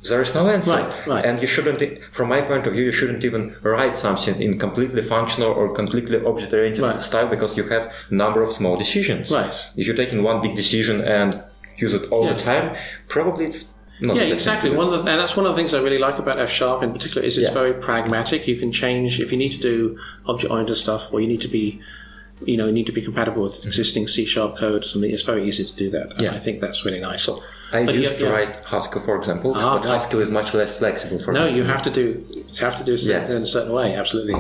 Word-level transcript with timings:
There 0.08 0.22
is 0.22 0.34
no 0.34 0.48
answer. 0.48 0.70
Right, 0.70 0.92
right. 1.06 1.24
And 1.26 1.42
you 1.42 1.46
shouldn't, 1.54 1.80
from 2.16 2.28
my 2.34 2.40
point 2.40 2.66
of 2.66 2.72
view, 2.72 2.84
you 2.84 2.92
shouldn't 2.98 3.22
even 3.28 3.42
write 3.62 3.96
something 3.98 4.40
in 4.40 4.58
completely 4.58 5.02
functional 5.02 5.50
or 5.52 5.74
completely 5.74 6.18
object-oriented 6.30 6.82
Right. 6.82 7.02
style 7.02 7.28
because 7.34 7.54
you 7.58 7.64
have 7.74 7.84
number 8.22 8.40
of 8.42 8.50
small 8.52 8.76
decisions. 8.84 9.30
Right. 9.30 9.52
If 9.76 9.86
you're 9.86 10.00
taking 10.04 10.22
one 10.22 10.40
big 10.40 10.54
decision 10.56 10.96
and 11.02 11.28
use 11.76 11.92
it 11.98 12.04
all 12.10 12.24
Yeah. 12.24 12.32
the 12.32 12.40
time, 12.50 12.66
probably 13.08 13.44
it's 13.50 13.66
not 14.00 14.16
Yeah, 14.16 14.24
the 14.24 14.30
best 14.30 14.44
thing 14.44 14.54
exactly. 14.54 14.70
One 14.70 14.86
of 14.86 14.92
the, 14.92 15.10
and 15.10 15.20
that's 15.20 15.36
one 15.36 15.46
of 15.46 15.52
the 15.52 15.56
things 15.56 15.74
I 15.74 15.80
really 15.80 15.98
like 15.98 16.18
about 16.18 16.38
F 16.38 16.50
Sharp 16.50 16.82
in 16.82 16.92
particular 16.92 17.22
is 17.26 17.36
it's 17.38 17.48
Yeah. 17.48 17.54
very 17.54 17.74
pragmatic. 17.74 18.46
You 18.48 18.56
can 18.56 18.72
change 18.72 19.20
if 19.20 19.30
you 19.32 19.38
need 19.38 19.52
to 19.52 19.60
do 19.60 19.98
object-oriented 20.26 20.76
stuff, 20.76 21.12
or 21.12 21.20
you 21.20 21.26
need 21.26 21.40
to 21.42 21.48
be, 21.48 21.80
you 22.44 22.56
know, 22.56 22.66
you 22.66 22.72
need 22.72 22.86
to 22.86 22.92
be 22.92 23.02
compatible 23.02 23.42
with 23.42 23.54
mm-hmm. 23.58 23.68
existing 23.68 24.08
C 24.08 24.24
Sharp 24.24 24.56
code 24.56 24.84
something. 24.84 25.10
It's 25.10 25.22
very 25.22 25.46
easy 25.46 25.64
to 25.64 25.74
do 25.74 25.90
that. 25.90 26.12
And 26.12 26.20
Yeah. 26.22 26.34
I 26.34 26.38
think 26.38 26.60
that's 26.60 26.84
really 26.84 27.00
nice. 27.00 27.28
I 27.72 27.86
But 27.86 27.94
used 27.94 28.18
to 28.18 28.28
write 28.30 28.56
Haskell, 28.66 29.00
for 29.00 29.16
example, 29.16 29.52
Ah, 29.56 29.78
but. 29.78 29.88
Haskell 29.88 30.20
is 30.20 30.30
much 30.30 30.52
less 30.54 30.76
flexible 30.78 31.18
for 31.20 31.32
No, 31.32 31.46
me. 31.48 31.56
you 31.56 31.64
have 31.64 31.82
to 31.84 31.90
do 31.90 32.24
you 32.34 32.44
have 32.66 32.76
to 32.76 32.84
do 32.84 32.94
Yeah. 32.96 33.22
it 33.22 33.30
in 33.30 33.42
a 33.42 33.46
certain 33.46 33.72
way. 33.72 33.94
Absolutely. 33.94 34.34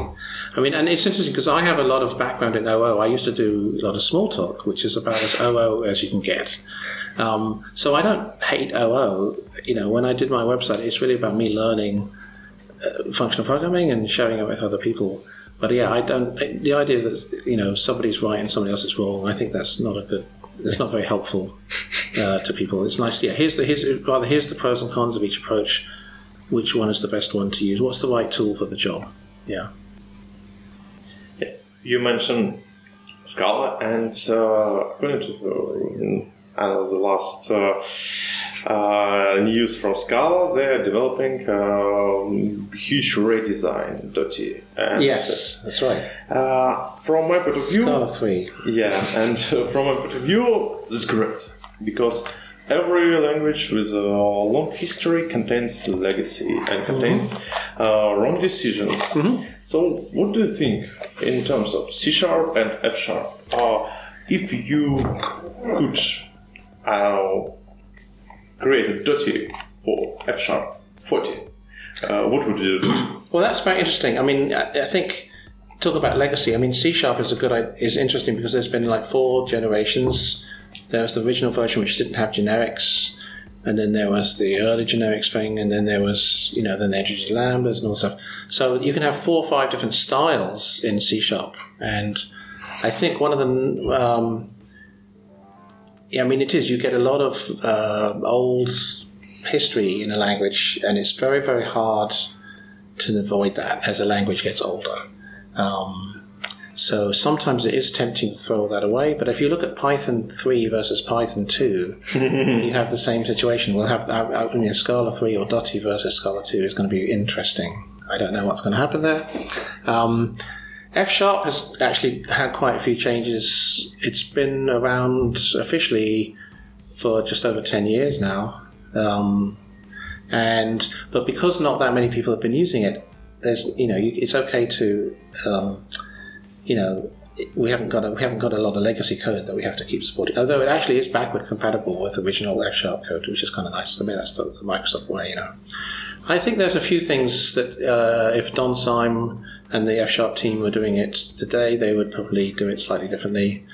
I 0.56 0.60
mean, 0.60 0.74
and 0.74 0.88
it's 0.88 1.06
interesting 1.06 1.32
because 1.32 1.46
I 1.46 1.60
have 1.62 1.78
a 1.78 1.84
lot 1.84 2.02
of 2.02 2.18
background 2.18 2.56
in 2.56 2.66
OO. 2.66 2.98
I 2.98 3.06
used 3.06 3.24
to 3.26 3.32
do 3.32 3.78
a 3.80 3.86
lot 3.86 3.94
of 3.94 4.02
Smalltalk, 4.02 4.66
which 4.66 4.84
is 4.84 4.96
about 4.96 5.22
as 5.22 5.34
OO 5.40 5.84
as 5.84 6.02
you 6.02 6.10
can 6.10 6.20
get. 6.20 6.58
Um, 7.18 7.64
so 7.74 7.94
I 7.94 8.02
don't 8.02 8.26
hate 8.42 8.72
OO. 8.74 9.36
You 9.64 9.74
know, 9.76 9.88
when 9.88 10.04
I 10.04 10.12
did 10.12 10.28
my 10.30 10.42
website, 10.42 10.78
it's 10.80 11.00
really 11.00 11.14
about 11.14 11.36
me 11.36 11.54
learning 11.54 12.10
uh, 12.84 13.12
functional 13.12 13.46
programming 13.46 13.90
and 13.92 14.08
sharing 14.10 14.38
it 14.38 14.46
with 14.48 14.60
other 14.60 14.78
people. 14.78 15.22
But 15.60 15.70
yeah, 15.72 15.92
I 15.92 16.00
don't. 16.00 16.34
The 16.36 16.72
idea 16.72 17.00
that 17.02 17.42
you 17.46 17.56
know 17.56 17.74
somebody's 17.74 18.22
right 18.22 18.40
and 18.40 18.50
somebody 18.50 18.72
else 18.72 18.84
is 18.84 18.98
wrong, 18.98 19.28
I 19.28 19.34
think 19.34 19.52
that's 19.52 19.78
not 19.78 19.96
a 19.96 20.02
good. 20.02 20.24
It's 20.64 20.78
not 20.78 20.90
very 20.90 21.04
helpful 21.04 21.58
uh, 22.18 22.40
to 22.40 22.52
people. 22.52 22.84
It's 22.84 22.98
nice. 22.98 23.22
Yeah, 23.22 23.32
here's 23.32 23.56
the 23.56 23.64
here's 23.64 23.84
rather 24.06 24.26
here's 24.26 24.48
the 24.48 24.54
pros 24.54 24.82
and 24.82 24.90
cons 24.90 25.16
of 25.16 25.24
each 25.24 25.38
approach. 25.38 25.86
Which 26.48 26.74
one 26.74 26.90
is 26.90 27.00
the 27.00 27.08
best 27.08 27.32
one 27.32 27.50
to 27.52 27.64
use? 27.64 27.80
What's 27.80 28.00
the 28.00 28.08
right 28.08 28.30
tool 28.30 28.56
for 28.56 28.66
the 28.66 28.76
job? 28.76 29.08
Yeah. 29.46 29.68
You 31.82 31.98
mentioned 31.98 32.62
Scala, 33.24 33.78
and 33.78 34.12
uh, 34.28 34.98
to 35.00 36.28
the, 36.58 36.96
last 36.98 37.50
uh, 37.50 37.80
news 38.68 39.78
from 39.78 39.94
Scala, 39.96 40.54
they 40.54 40.66
are 40.66 40.84
developing 40.84 41.48
um, 41.48 42.70
huge 42.74 43.16
redesign 43.16 44.12
Dotty. 44.12 44.62
And, 44.76 45.02
Yes, 45.02 45.60
that's 45.64 45.82
right. 45.82 46.02
Uh, 46.28 46.94
from 46.96 47.28
my 47.28 47.38
point 47.38 47.56
of 47.56 47.68
view, 47.70 47.82
Scala 47.82 48.06
three. 48.08 48.50
yeah, 48.66 48.92
and 49.16 49.36
uh, 49.36 49.66
from 49.72 49.86
my 49.86 49.94
point 49.96 50.12
of 50.14 50.22
view, 50.22 50.78
this 50.90 51.02
is 51.02 51.08
great 51.08 51.54
because 51.82 52.24
every 52.68 53.18
language 53.18 53.70
with 53.70 53.90
a 53.92 54.00
long 54.00 54.70
history 54.72 55.28
contains 55.28 55.88
legacy 55.88 56.52
and 56.70 56.84
contains 56.86 57.34
uh, 57.78 58.14
wrong 58.16 58.38
decisions. 58.40 59.00
So, 59.64 59.78
what 60.12 60.32
do 60.34 60.40
you 60.40 60.54
think 60.54 60.86
in 61.22 61.44
terms 61.44 61.74
of 61.74 61.92
C 61.92 62.10
sharp 62.10 62.56
and 62.56 62.70
F 62.82 62.96
sharp? 62.96 63.26
Uh, 63.52 63.88
if 64.28 64.52
you 64.52 64.96
could 65.20 65.98
uh, 66.86 67.42
create 68.60 68.88
a 68.88 69.02
Dotty 69.02 69.50
for 69.84 70.22
F 70.26 70.38
sharp 70.38 70.80
40, 71.00 71.32
uh, 72.04 72.24
what 72.24 72.46
would 72.46 72.58
you 72.58 72.80
do? 72.80 73.22
Well, 73.32 73.42
that's 73.42 73.60
very 73.60 73.78
interesting. 73.78 74.18
I 74.18 74.22
mean, 74.22 74.52
I, 74.52 74.70
I 74.70 74.86
think 74.86 75.30
talk 75.80 75.94
about 75.94 76.18
legacy. 76.18 76.54
I 76.54 76.58
mean, 76.58 76.74
C 76.74 76.92
sharp 76.92 77.18
is 77.20 77.32
a 77.32 77.36
good 77.36 77.74
is 77.78 77.96
interesting 77.96 78.36
because 78.36 78.52
there's 78.52 78.68
been 78.68 78.86
like 78.86 79.04
four 79.04 79.46
generations. 79.46 80.44
There 80.88 81.02
was 81.02 81.14
the 81.14 81.24
original 81.24 81.52
version 81.52 81.80
which 81.80 81.96
didn't 81.96 82.14
have 82.14 82.30
generics, 82.30 83.16
and 83.64 83.78
then 83.78 83.92
there 83.92 84.10
was 84.10 84.38
the 84.38 84.60
early 84.60 84.84
generics 84.84 85.32
thing, 85.32 85.58
and 85.58 85.70
then 85.70 85.84
there 85.84 86.00
was 86.00 86.52
you 86.54 86.62
know 86.62 86.78
then 86.78 86.90
they 86.90 87.00
introduced 87.00 87.30
lambdas 87.30 87.78
and 87.78 87.86
all 87.86 87.94
stuff. 87.94 88.20
So 88.48 88.80
you 88.80 88.92
can 88.92 89.02
have 89.02 89.16
four 89.16 89.42
or 89.42 89.48
five 89.48 89.70
different 89.70 89.94
styles 89.94 90.82
in 90.82 91.00
C 91.00 91.20
sharp, 91.20 91.56
and 91.78 92.18
I 92.82 92.90
think 92.90 93.20
one 93.20 93.32
of 93.32 93.38
the 93.38 93.46
Um, 93.94 94.50
yeah, 96.10 96.22
I 96.22 96.26
mean, 96.26 96.40
it 96.42 96.54
is. 96.54 96.68
You 96.68 96.78
get 96.78 96.92
a 96.92 96.98
lot 96.98 97.20
of 97.20 97.64
uh, 97.64 98.18
old 98.24 98.70
history 99.46 100.02
in 100.02 100.10
a 100.10 100.16
language, 100.16 100.78
and 100.86 100.98
it's 100.98 101.12
very, 101.12 101.40
very 101.40 101.64
hard 101.64 102.14
to 102.98 103.18
avoid 103.18 103.54
that 103.54 103.88
as 103.88 104.00
a 104.00 104.04
language 104.04 104.42
gets 104.42 104.60
older. 104.60 105.08
Um, 105.54 106.16
So 106.74 107.12
sometimes 107.12 107.66
it 107.66 107.74
is 107.74 107.90
tempting 107.90 108.32
to 108.32 108.38
throw 108.38 108.66
that 108.68 108.82
away. 108.82 109.12
But 109.12 109.28
if 109.28 109.38
you 109.40 109.50
look 109.50 109.62
at 109.62 109.76
Python 109.76 110.30
3 110.30 110.68
versus 110.68 111.02
Python 111.02 111.44
2, 111.44 111.96
you 112.14 112.72
have 112.72 112.90
the 112.90 112.96
same 112.96 113.24
situation. 113.26 113.74
We'll 113.74 113.86
have 113.86 114.08
I 114.08 114.20
I 114.46 114.54
mean, 114.54 114.72
Scala 114.72 115.12
3 115.12 115.36
or 115.36 115.44
Dotty 115.44 115.78
versus 115.78 116.14
Scala 116.16 116.42
2 116.42 116.64
is 116.64 116.72
going 116.72 116.88
to 116.88 116.94
be 116.94 117.10
interesting. 117.10 117.72
I 118.10 118.16
don't 118.16 118.32
know 118.32 118.46
what's 118.46 118.62
going 118.62 118.72
to 118.72 118.78
happen 118.78 119.02
there. 119.02 119.28
Um, 119.84 120.34
F 120.94 121.10
Sharp 121.10 121.44
has 121.44 121.74
actually 121.80 122.24
had 122.28 122.52
quite 122.52 122.74
a 122.74 122.80
few 122.80 122.96
changes. 122.96 123.94
It's 124.00 124.22
been 124.22 124.68
around 124.68 125.38
officially 125.56 126.36
for 126.96 127.22
just 127.22 127.44
over 127.44 127.62
10 127.62 127.86
years 127.86 128.20
now. 128.20 128.62
Um, 128.94 129.56
and 130.30 130.88
but 131.10 131.26
because 131.26 131.60
not 131.60 131.78
that 131.80 131.94
many 131.94 132.08
people 132.08 132.32
have 132.32 132.40
been 132.40 132.54
using 132.54 132.82
it, 132.82 133.06
there's 133.40 133.72
you 133.76 133.86
know 133.86 133.96
it's 133.98 134.34
okay 134.34 134.66
to 134.66 135.16
um, 135.46 135.84
you 136.64 136.76
know 136.76 137.10
we 137.56 137.70
haven't 137.70 137.88
got 137.88 138.04
a, 138.04 138.10
we 138.10 138.20
haven't 138.20 138.38
got 138.38 138.52
a 138.52 138.58
lot 138.58 138.76
of 138.76 138.82
legacy 138.82 139.16
code 139.16 139.46
that 139.46 139.56
we 139.56 139.62
have 139.62 139.76
to 139.76 139.84
keep 139.84 140.04
supporting. 140.04 140.36
Although 140.36 140.60
it 140.60 140.68
actually 140.68 140.98
is 140.98 141.08
backward 141.08 141.46
compatible 141.46 142.00
with 142.00 142.18
original 142.18 142.62
F 142.62 142.74
sharp 142.74 143.04
code, 143.08 143.26
which 143.26 143.42
is 143.42 143.50
kind 143.50 143.66
of 143.66 143.72
nice. 143.72 144.00
I 144.00 144.04
mean 144.04 144.16
that's 144.16 144.36
the, 144.36 144.44
the 144.44 144.62
Microsoft 144.62 145.08
way, 145.08 145.30
you 145.30 145.36
know. 145.36 145.52
I 146.28 146.38
think 146.38 146.58
there's 146.58 146.76
a 146.76 146.80
few 146.80 147.00
things 147.00 147.54
that 147.54 147.78
uh, 147.82 148.36
if 148.36 148.54
Don 148.54 148.74
Syme 148.74 149.44
and 149.70 149.86
the 149.86 149.98
F 150.00 150.10
sharp 150.10 150.36
team 150.36 150.60
were 150.60 150.70
doing 150.70 150.96
it 150.96 151.14
today, 151.14 151.76
they 151.76 151.94
would 151.94 152.10
probably 152.10 152.52
do 152.52 152.68
it 152.68 152.80
slightly 152.80 153.08
differently. 153.08 153.66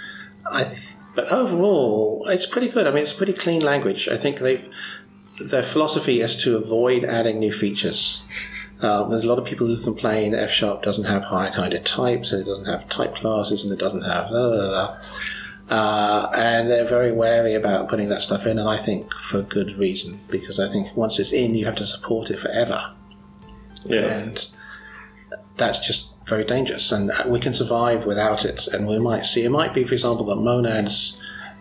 I 0.50 0.64
th- 0.64 0.96
but 1.14 1.32
overall, 1.32 2.26
it's 2.28 2.46
pretty 2.46 2.68
good. 2.68 2.86
I 2.86 2.90
mean, 2.90 3.02
it's 3.02 3.12
a 3.12 3.16
pretty 3.16 3.32
clean 3.32 3.62
language. 3.62 4.08
I 4.08 4.16
think 4.16 4.38
they've 4.38 4.68
their 5.50 5.62
philosophy 5.62 6.20
is 6.20 6.36
to 6.36 6.56
avoid 6.56 7.04
adding 7.04 7.38
new 7.38 7.52
features. 7.52 8.24
Uh, 8.80 9.04
there's 9.08 9.24
a 9.24 9.28
lot 9.28 9.38
of 9.38 9.44
people 9.44 9.66
who 9.66 9.82
complain 9.82 10.32
that 10.32 10.42
F 10.42 10.50
Sharp 10.50 10.82
doesn't 10.82 11.04
have 11.04 11.24
higher-kinded 11.24 11.84
types, 11.86 12.32
and 12.32 12.42
it 12.42 12.44
doesn't 12.44 12.66
have 12.66 12.88
type 12.88 13.14
classes, 13.14 13.64
and 13.64 13.72
it 13.72 13.78
doesn't 13.78 14.02
have 14.02 14.28
blah, 14.28 14.50
blah, 14.50 14.68
blah. 14.68 14.98
Uh, 15.68 16.30
and 16.34 16.70
they're 16.70 16.84
very 16.84 17.10
wary 17.10 17.54
about 17.54 17.88
putting 17.88 18.08
that 18.08 18.22
stuff 18.22 18.46
in, 18.46 18.58
and 18.58 18.68
I 18.68 18.76
think 18.76 19.12
for 19.14 19.42
good 19.42 19.72
reason, 19.78 20.20
because 20.28 20.60
I 20.60 20.68
think 20.68 20.94
once 20.96 21.18
it's 21.18 21.32
in, 21.32 21.54
you 21.54 21.64
have 21.64 21.76
to 21.76 21.84
support 21.84 22.30
it 22.30 22.38
forever. 22.38 22.92
Yes. 23.84 24.52
That's 25.56 25.78
just 25.78 26.26
very 26.26 26.44
dangerous, 26.44 26.92
and 26.92 27.10
we 27.26 27.40
can 27.40 27.54
survive 27.54 28.04
without 28.04 28.44
it. 28.44 28.66
And 28.66 28.86
we 28.86 28.98
might 28.98 29.24
see, 29.24 29.44
it 29.44 29.50
might 29.50 29.72
be, 29.72 29.84
for 29.84 29.94
example, 29.94 30.26
that 30.26 30.36
monads 30.36 31.18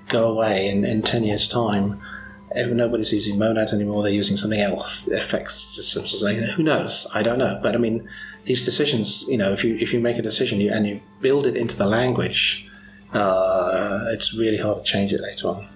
go 0.07 0.31
away 0.31 0.67
in, 0.67 0.83
in 0.83 1.01
10 1.01 1.23
years' 1.23 1.47
time. 1.47 2.01
If 2.51 2.71
nobody's 2.71 3.11
using 3.11 3.37
monads 3.37 3.73
anymore, 3.73 4.03
they're 4.03 4.11
using 4.11 4.37
something 4.37 4.59
else, 4.59 5.07
effect 5.07 5.51
systems 5.51 6.13
or 6.13 6.17
something. 6.17 6.43
Who 6.43 6.63
knows? 6.63 7.07
I 7.13 7.21
don't 7.21 7.37
know. 7.37 7.59
But 7.61 7.75
I 7.75 7.77
mean, 7.77 8.07
these 8.45 8.63
decisions, 8.63 9.23
you 9.27 9.37
know, 9.37 9.51
if 9.51 9.63
you 9.63 9.75
if 9.75 9.93
you 9.93 9.99
make 9.99 10.17
a 10.17 10.21
decision 10.21 10.61
you, 10.61 10.71
and 10.71 10.87
you 10.87 11.01
build 11.19 11.47
it 11.47 11.57
into 11.57 11.75
the 11.75 11.87
language, 11.87 12.65
uh, 13.13 14.05
it's 14.09 14.33
really 14.37 14.57
hard 14.57 14.77
to 14.77 14.83
change 14.83 15.11
it 15.11 15.19
later 15.21 15.49
on. 15.49 15.67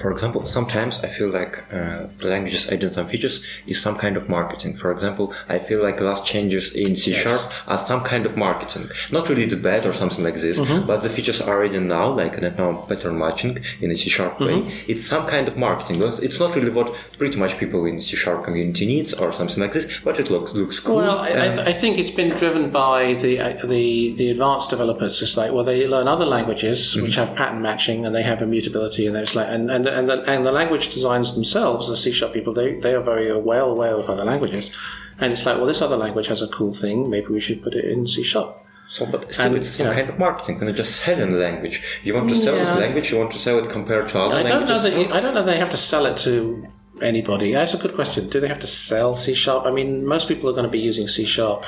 For 0.00 0.10
example, 0.12 0.46
sometimes 0.46 1.00
I 1.02 1.08
feel 1.08 1.30
like 1.30 1.64
uh, 1.72 2.06
languages 2.22 2.68
identity 2.70 3.00
and 3.00 3.10
features 3.10 3.44
is 3.66 3.80
some 3.82 3.96
kind 3.96 4.16
of 4.16 4.28
marketing. 4.28 4.76
For 4.76 4.92
example, 4.92 5.34
I 5.48 5.58
feel 5.58 5.82
like 5.82 6.00
last 6.00 6.24
changes 6.24 6.72
in 6.72 6.94
C 6.96 7.12
sharp 7.14 7.42
are 7.66 7.78
some 7.78 8.02
kind 8.02 8.24
of 8.24 8.36
marketing. 8.36 8.88
Not 9.10 9.28
really 9.28 9.46
the 9.46 9.56
bad 9.56 9.84
or 9.84 9.92
something 9.92 10.22
like 10.24 10.36
this, 10.36 10.58
but 10.86 11.02
the 11.02 11.10
features 11.10 11.40
are 11.40 11.50
already 11.56 11.80
now, 11.80 12.06
like 12.12 12.36
I 12.40 12.48
know, 12.50 12.84
pattern 12.88 13.18
matching 13.18 13.58
in 13.80 13.90
a 13.90 13.96
C 13.96 14.08
sharp 14.08 14.38
way. 14.38 14.58
It's 14.86 15.06
some 15.06 15.26
kind 15.26 15.48
of 15.48 15.56
marketing. 15.56 15.96
It's- 15.96 16.20
It's 16.20 16.38
not 16.38 16.54
really 16.54 16.70
what 16.70 16.88
pretty 17.18 17.36
much 17.36 17.58
people 17.58 17.84
in 17.84 18.00
C 18.00 18.16
sharp 18.16 18.44
community 18.44 18.86
needs 18.86 19.12
or 19.12 19.32
something 19.32 19.60
like 19.64 19.72
this, 19.72 19.86
but 20.04 20.20
it 20.20 20.30
looks 20.30 20.52
looks 20.52 20.78
cool. 20.80 20.96
Well, 20.96 21.18
I, 21.18 21.28
I, 21.46 21.48
th- 21.54 21.66
I 21.66 21.72
think 21.72 21.98
it's 21.98 22.10
been 22.20 22.30
driven 22.42 22.70
by 22.70 23.14
the 23.14 23.32
uh, 23.40 23.66
the 23.66 24.12
the 24.20 24.30
advanced 24.30 24.70
developers. 24.70 25.20
It's 25.20 25.36
like, 25.36 25.50
well, 25.52 25.64
they 25.64 25.86
learn 25.88 26.06
other 26.06 26.26
languages 26.26 26.94
which 27.02 27.16
have 27.16 27.34
pattern 27.34 27.60
matching 27.60 28.06
and 28.06 28.14
they 28.14 28.22
have 28.22 28.40
immutability, 28.40 29.06
and 29.06 29.14
there's 29.16 29.34
like, 29.34 29.48
and 29.54 29.63
and 29.70 29.86
and 29.86 30.08
the, 30.08 30.22
and 30.30 30.44
the 30.46 30.52
language 30.52 30.88
designs 30.94 31.34
themselves, 31.34 31.88
the 31.88 31.96
C 31.96 32.12
sharp 32.12 32.32
people, 32.32 32.52
they 32.52 32.74
they 32.74 32.94
are 32.94 33.00
very 33.00 33.36
well 33.38 33.70
aware 33.70 33.94
of 33.96 34.08
other 34.10 34.24
languages, 34.24 34.70
and 35.20 35.32
it's 35.32 35.44
like, 35.46 35.56
well, 35.56 35.66
this 35.66 35.82
other 35.82 35.96
language 35.96 36.28
has 36.28 36.42
a 36.42 36.48
cool 36.48 36.72
thing. 36.72 37.08
Maybe 37.10 37.28
we 37.28 37.40
should 37.40 37.62
put 37.62 37.74
it 37.74 37.84
in 37.84 38.06
C 38.08 38.22
sharp. 38.22 38.60
So, 38.88 39.06
but 39.06 39.32
still, 39.32 39.46
And, 39.46 39.56
it's 39.56 39.66
you 39.68 39.72
some 39.74 39.86
know- 39.86 39.94
kind 39.94 40.10
of 40.10 40.18
marketing. 40.18 40.62
You 40.62 40.72
just 40.72 40.96
sell 41.02 41.18
in 41.18 41.30
the 41.30 41.38
language, 41.38 41.82
you 42.04 42.14
want 42.14 42.28
to 42.28 42.36
sell 42.36 42.54
Yeah. 42.54 42.64
this 42.66 42.76
language, 42.78 43.10
you 43.10 43.18
want 43.18 43.32
to 43.32 43.38
sell 43.38 43.58
it 43.58 43.70
compared 43.70 44.08
to 44.10 44.20
other 44.20 44.36
I 44.36 44.42
don't 44.42 44.66
know 44.66 44.76
languages. 44.76 45.08
that 45.08 45.16
I 45.16 45.20
don't 45.20 45.34
know 45.34 45.42
they 45.42 45.56
have 45.56 45.70
to 45.70 45.76
sell 45.78 46.04
it 46.06 46.16
to 46.18 46.66
anybody. 47.02 47.52
That's 47.52 47.74
a 47.74 47.78
good 47.78 47.94
question. 47.94 48.28
Do 48.28 48.40
they 48.40 48.48
have 48.48 48.60
to 48.60 48.66
sell 48.66 49.16
C 49.16 49.34
sharp? 49.34 49.64
I 49.66 49.70
mean, 49.70 50.04
most 50.06 50.28
people 50.28 50.48
are 50.50 50.52
going 50.52 50.64
to 50.70 50.70
be 50.70 50.78
using 50.90 51.08
C 51.08 51.24
sharp. 51.24 51.64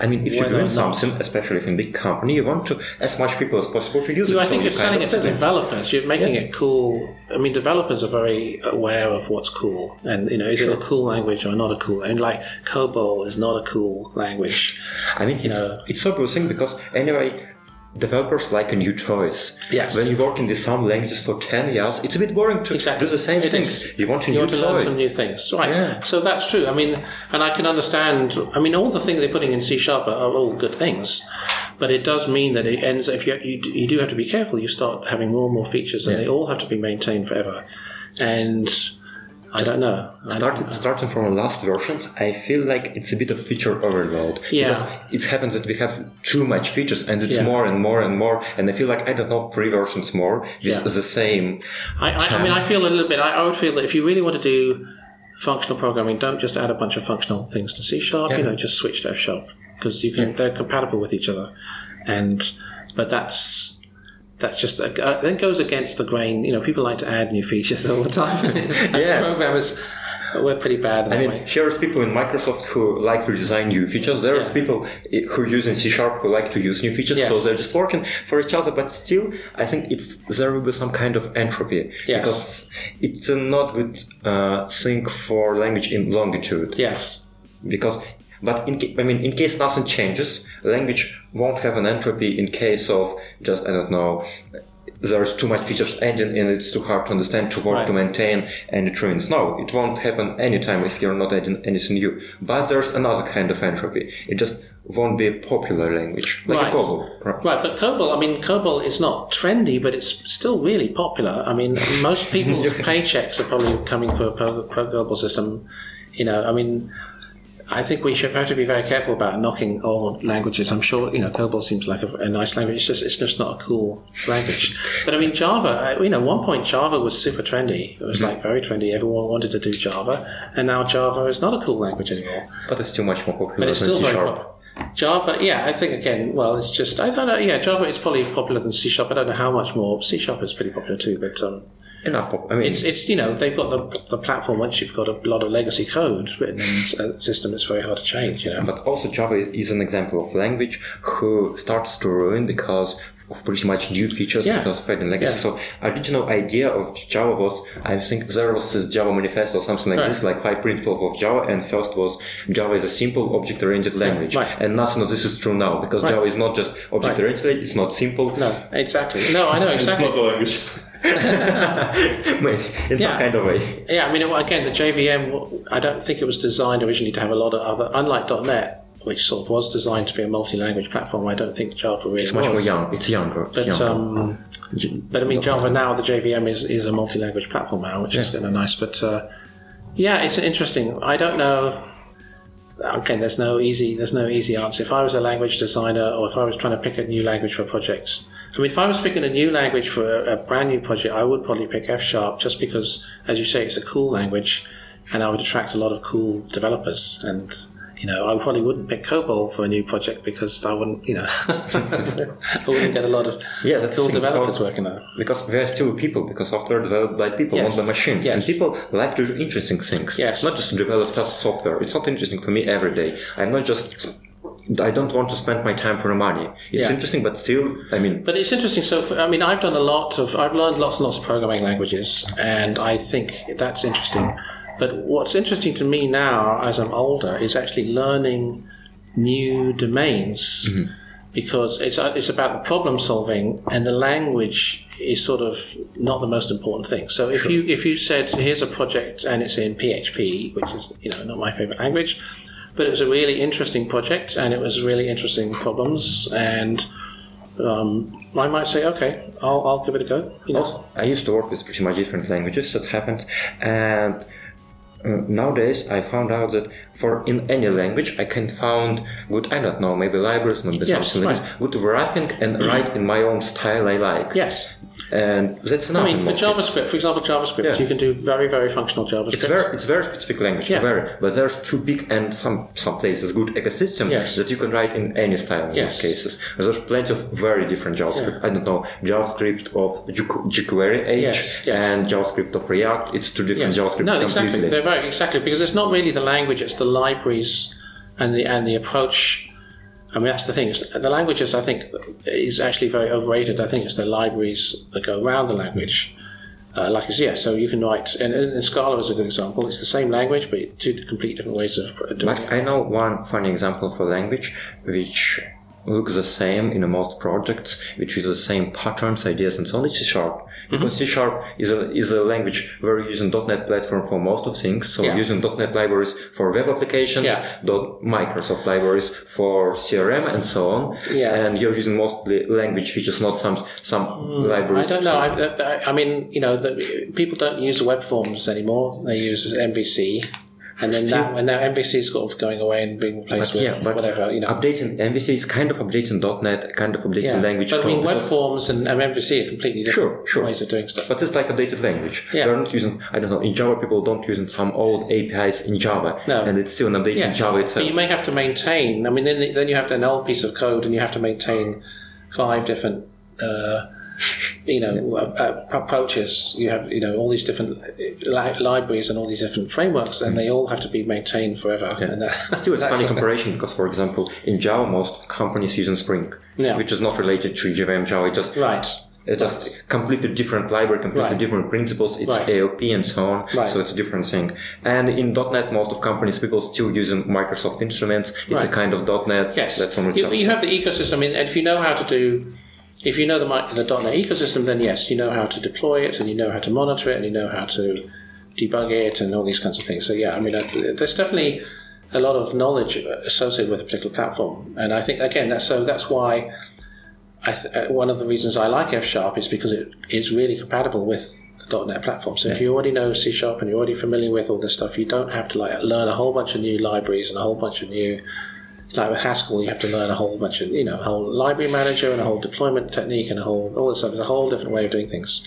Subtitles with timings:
[0.00, 0.96] I mean, if you're doing not.
[0.96, 4.12] something, especially if in big company, you want to as much people as possible to
[4.12, 4.32] use it.
[4.32, 5.92] You, I so think you you're selling it to developers.
[5.92, 7.16] You're making it cool.
[7.32, 10.76] I mean, developers are very aware of what's cool, and you know, is it a
[10.78, 12.02] cool language or not a cool?
[12.02, 14.80] And like COBOL is not a cool language.
[15.16, 15.80] I mean, it's, know.
[15.86, 17.53] it's so thing because anyway,
[17.96, 19.56] developers like a new choice.
[19.70, 19.94] Yes.
[19.96, 22.74] When you work in the some languages for ten years, it's a bit boring to
[22.74, 23.06] Exactly.
[23.06, 23.82] do the same It things.
[23.82, 23.98] is.
[23.98, 25.70] You want a You new want to learn some new things, right?
[25.70, 26.00] Yeah.
[26.00, 26.66] So that's true.
[26.66, 28.36] I mean, and I can understand.
[28.52, 31.22] I mean, all the things they're putting in C sharp are, are all good things,
[31.78, 33.08] but it does mean that it ends.
[33.08, 35.66] If you, you you do have to be careful, you start having more and more
[35.66, 36.24] features, and Yeah.
[36.24, 37.64] they all have to be maintained forever.
[38.18, 38.68] And
[39.56, 40.10] I don't know.
[40.28, 43.74] I- Starting, starting from the last versions, I feel like it's a bit of feature
[43.88, 44.40] overload.
[44.50, 44.68] Yeah.
[44.68, 44.84] Because
[45.16, 47.44] it happens that we have too much features and it's Yeah.
[47.44, 48.42] more and more and more.
[48.56, 50.80] And I feel like, I don't know, three versions more with Yeah.
[50.80, 51.60] the same.
[52.00, 53.20] I, I, I mean, I feel a little bit.
[53.20, 54.86] I, I would feel that if you really want to do
[55.38, 58.30] functional programming, don't just add a bunch of functional things to C sharp.
[58.30, 58.38] yeah.
[58.38, 60.34] You know, just switch to F sharp because you can.
[60.34, 61.52] They're compatible with each other,
[62.06, 62.42] and
[62.96, 63.73] but that's
[64.44, 64.88] that's just uh,
[65.24, 66.34] that goes against the grain.
[66.46, 68.44] You know, people like to add new features all the time.
[68.98, 69.20] As Yeah.
[69.26, 69.66] programmers,
[70.44, 71.40] we're pretty bad I mean, way.
[71.54, 74.18] there's people in Microsoft who like to design new features.
[74.28, 74.58] There's Yeah.
[74.60, 74.78] people
[75.32, 77.18] who use in C Sharp who like to use new features.
[77.30, 78.72] So they're just working for each other.
[78.80, 79.24] But still,
[79.62, 80.08] I think it's
[80.38, 81.80] there will be some kind of entropy
[82.12, 82.20] Yes.
[82.20, 82.40] because
[83.06, 83.92] it's a not good
[84.30, 86.70] uh, thing for language in longitude.
[86.88, 87.02] Yes.
[87.74, 87.96] because
[88.48, 91.02] but in ca- I mean in case nothing changes, language
[91.40, 93.06] won't have an entropy in case of
[93.48, 94.10] just I don't know
[95.00, 97.86] there's too much features added and it's too hard to understand to work Right.
[97.86, 98.38] to maintain
[98.74, 99.28] and it ruins.
[99.28, 102.12] No, it won't happen anytime if you're not adding anything new.
[102.40, 104.02] But there's another kind of entropy.
[104.28, 104.56] It just
[104.96, 106.72] won't be a popular language like Right.
[106.72, 107.24] a COBOL.
[107.24, 107.44] Right.
[107.44, 111.42] Right, but COBOL, I mean, COBOL is not trendy, but it's still really popular.
[111.46, 115.66] I mean, most people's paychecks are probably coming through a COBOL system.
[116.14, 116.92] You know, I mean,
[117.70, 120.70] I think we should have to be very careful about knocking old languages.
[120.70, 122.76] I'm sure, you know, COBOL seems like a, a nice language.
[122.76, 124.76] It's just, it's just not a cool language.
[125.06, 127.98] But I mean, Java, uh, you know, one point Java was super trendy.
[128.00, 128.92] It was like very trendy.
[128.92, 130.26] Everyone wanted to do Java.
[130.56, 132.48] And now Java is not a cool language anymore.
[132.68, 134.36] But it's still much more popular But it's than still C very Sharp.
[134.36, 134.50] popular.
[134.94, 137.38] Java, yeah, I think again, well, it's just I don't know.
[137.38, 139.10] Yeah, Java is probably popular than C sharp.
[139.10, 140.02] I don't know how much more.
[140.02, 141.62] C sharp is pretty popular too, but um,
[142.06, 142.30] enough.
[142.30, 144.58] pop- I mean, It's it's you know they've got the the platform.
[144.58, 147.98] Once you've got a lot of legacy code written in a system, it's very hard
[147.98, 148.44] to change.
[148.44, 148.62] You know.
[148.64, 152.96] But also Java is an example of language who starts to ruin because
[153.30, 154.58] of pretty much new features Yeah.
[154.58, 155.32] because of adding legacy.
[155.34, 155.40] Yeah.
[155.40, 159.88] So original idea of Java was I think there was this Java manifesto or something
[159.92, 160.08] like Right.
[160.10, 162.18] this, like five principles of Java, and first was
[162.50, 164.36] Java is a simple object-oriented language.
[164.36, 164.54] right.
[164.60, 166.12] And nothing of this is true now because Right.
[166.12, 168.26] Java is not just object-oriented, it's not simple.
[168.36, 169.22] No, exactly.
[169.32, 170.08] No, I know It's exactly.
[170.08, 170.60] not a language.
[171.04, 173.10] in Yeah.
[173.10, 173.84] some kind of way.
[173.88, 177.30] Yeah, I mean, again, the JVM, I don't think it was designed originally to have
[177.30, 180.90] a lot of other, unlike .NET, which sort of was designed to be a multi-language
[180.90, 181.26] platform.
[181.26, 182.52] I don't think Java really It's much was.
[182.52, 182.94] more young.
[182.94, 183.44] It's younger.
[183.44, 183.84] It's But, younger.
[183.86, 184.38] um,
[185.10, 188.30] but I mean, Java now, the JVM is, is a multi-language platform now, which is
[188.30, 188.74] kind of nice.
[188.74, 189.26] But uh,
[189.94, 190.98] yeah, it's interesting.
[191.02, 191.82] I don't know.
[192.82, 194.82] Again, there's no easy there's no easy answer.
[194.82, 197.22] If I was a language designer, or if I was trying to pick a new
[197.22, 198.24] language for a project,
[198.56, 201.14] I mean, if I was picking a new language for a, a brand new project,
[201.14, 204.64] I would probably pick F sharp, just because, as you say, it's a cool language,
[205.12, 207.24] and I would attract a lot of cool developers.
[207.26, 207.52] And
[207.98, 211.14] you know, I probably wouldn't pick COBOL for a new project because I wouldn't, you
[211.14, 215.02] know, I wouldn't get a lot of Yeah, that's cool developers working on.
[215.16, 217.76] Because we are still people, because software developed by people, Yes.
[217.76, 218.26] not by machines.
[218.26, 220.18] And people like to do interesting things.
[220.18, 220.42] Yes.
[220.44, 221.80] Not just to develop software.
[221.80, 223.18] It's not interesting for me every day.
[223.36, 224.18] I'm not just.
[224.80, 226.48] I don't want to spend my time for the money.
[226.72, 226.94] It's Yeah.
[226.94, 228.82] interesting, but still, I mean, But it's interesting.
[228.82, 231.22] So, for, I mean, I've done a lot of, I've learned lots and lots of
[231.24, 234.34] programming languages, and I think that's interesting.
[234.78, 238.66] But what's interesting to me now, as I'm older, is actually learning
[239.16, 240.68] new domains
[241.32, 246.20] because it's uh, it's about the problem solving, and the language is sort of not
[246.20, 247.08] the most important thing.
[247.08, 250.92] So, if you if you said here's a project and it's in PHP, which is
[251.02, 252.18] you know not my favorite language,
[252.76, 256.86] but it was a really interesting project and it was really interesting problems and
[257.60, 260.32] um, I might say, okay, I'll, I'll give it a go.
[260.46, 262.72] You know, Also, I used to work with pretty much different languages.
[262.72, 263.24] That happened,
[263.60, 264.26] and
[265.04, 269.52] uh, nowadays I found out that for in any language I can find good.
[269.52, 271.52] I don't know, maybe libraries, maybe Yes, something like this.
[271.60, 274.34] Good wrapping and write in my own style I like.
[274.34, 274.66] yes.
[275.10, 276.02] And that's enough.
[276.04, 276.32] I mean, for.
[276.32, 277.78] JavaScript, for example, JavaScript, Yeah.
[277.82, 279.34] you can do very, very functional JavaScript.
[279.34, 280.80] It's very, it's very specific language, Yeah.
[280.80, 281.02] very.
[281.20, 284.36] But there's too big and some some places good ecosystem Yes.
[284.36, 285.86] that you can write in any style in Yes.
[285.92, 286.38] most cases.
[286.58, 288.38] There's plenty of very different JavaScript.
[288.46, 289.90] I don't know JavaScript of
[290.56, 293.14] jQuery age Yes, and JavaScript of React.
[293.16, 293.78] It's two different Yes.
[293.78, 294.42] JavaScripts No, completely.
[294.42, 294.68] exactly.
[294.68, 297.74] They're very exactly because it's not really the language; it's the libraries
[298.20, 299.48] and the and the approach.
[300.14, 300.68] I mean, that's the thing.
[300.68, 301.84] It's, the languages, I think,
[302.26, 303.60] is actually very overrated.
[303.60, 306.14] I think it's the libraries that go around the language.
[306.76, 309.66] Uh, like, it's- yeah, so you can write, and, and Scala is a good example.
[309.68, 312.52] It's the same language, but two completely different ways of doing But it.
[312.52, 315.40] I know one funny example a language which
[315.86, 319.84] looks the same in most projects, which uses the same patterns, ideas, and so on.
[319.84, 320.34] It's C Sharp.
[320.40, 320.70] Mm-hmm.
[320.70, 324.46] Because C Sharp is a is a language very using dot .NET platform for most
[324.46, 324.88] of things.
[324.94, 325.16] So Yeah.
[325.16, 327.44] using .NET libraries for web applications, Yeah.
[327.64, 330.98] dot Microsoft libraries for CRM, and so on.
[331.10, 331.34] Yeah.
[331.34, 334.90] And you're using mostly language features, not some some I libraries.
[334.90, 335.18] I don't know.
[335.26, 335.28] I,
[335.70, 336.70] I, I mean, you know, the,
[337.14, 338.92] people don't use web forms anymore.
[339.06, 340.24] They use MVC,
[340.80, 343.54] and then Still- that when that MVC is sort of going away and being replaced
[343.54, 344.48] with yeah, whatever, you know.
[344.48, 347.40] updating MVC is kind of updating .NET, kind of updating yeah.
[347.40, 347.70] language.
[347.70, 350.44] but I mean, web forms and, and MVC are completely different Sure, sure.
[350.44, 351.06] ways of doing stuff.
[351.08, 352.26] But it's like updated language.
[352.32, 352.46] Yeah.
[352.46, 355.78] They're not using, I don't know, in Java people don't use some old APIs in
[355.78, 356.20] Java.
[356.26, 356.44] No.
[356.44, 359.06] And it's still an update in Yes, Java but you may have to maintain.
[359.06, 361.18] I mean, then then you have an old piece of code, and you have to
[361.20, 361.82] maintain
[362.34, 363.06] five different,
[363.40, 363.86] uh,
[364.66, 366.54] you know, uh, uh, approaches.
[366.58, 370.36] You have you know all these different li- libraries and all these different frameworks, and
[370.38, 371.96] they all have to be maintained forever.
[372.00, 375.88] And that, Still, it's that's funny comparison because, for example, in Java, most companies use
[376.00, 376.76] Spring, Yeah.
[376.76, 378.26] which is not related to JVM Java.
[378.28, 378.86] It's just Right.
[379.26, 381.38] It's just completely different library, completely Right.
[381.38, 382.18] different principles.
[382.20, 382.46] It's Right.
[382.46, 383.46] AOP and so on.
[383.54, 383.70] Right.
[383.72, 384.50] So it's a different thing.
[384.84, 388.32] And in .NET, most of companies, people still using Microsoft instruments.
[388.48, 391.14] It's a kind of .NET Yes, platform you, you have the ecosystem.
[391.14, 392.52] I mean, if you know how to do,
[393.04, 396.18] if you know the the .NET ecosystem, then yes, you know how to deploy it,
[396.20, 397.96] and you know how to monitor it, and you know how to
[398.56, 400.06] debug it, and all these kinds of things.
[400.06, 401.62] So yeah, I mean, there's definitely
[402.12, 405.84] a lot of knowledge associated with a particular platform, and I think again that's so
[405.84, 406.52] that's why.
[407.46, 410.32] I th- uh, one of the reasons I like F Sharp is because it is
[410.32, 412.38] really compatible with the .NET platform.
[412.38, 414.96] So if you already know C Sharp and you're already familiar with all this stuff,
[414.96, 417.54] you don't have to like learn a whole bunch of new libraries and a whole
[417.54, 418.22] bunch of new
[418.96, 421.26] like with Haskell, you have to learn a whole bunch of, you know, a whole
[421.32, 424.12] library manager and a whole deployment technique and a whole, all this stuff.
[424.12, 425.46] It's a whole different way of doing things.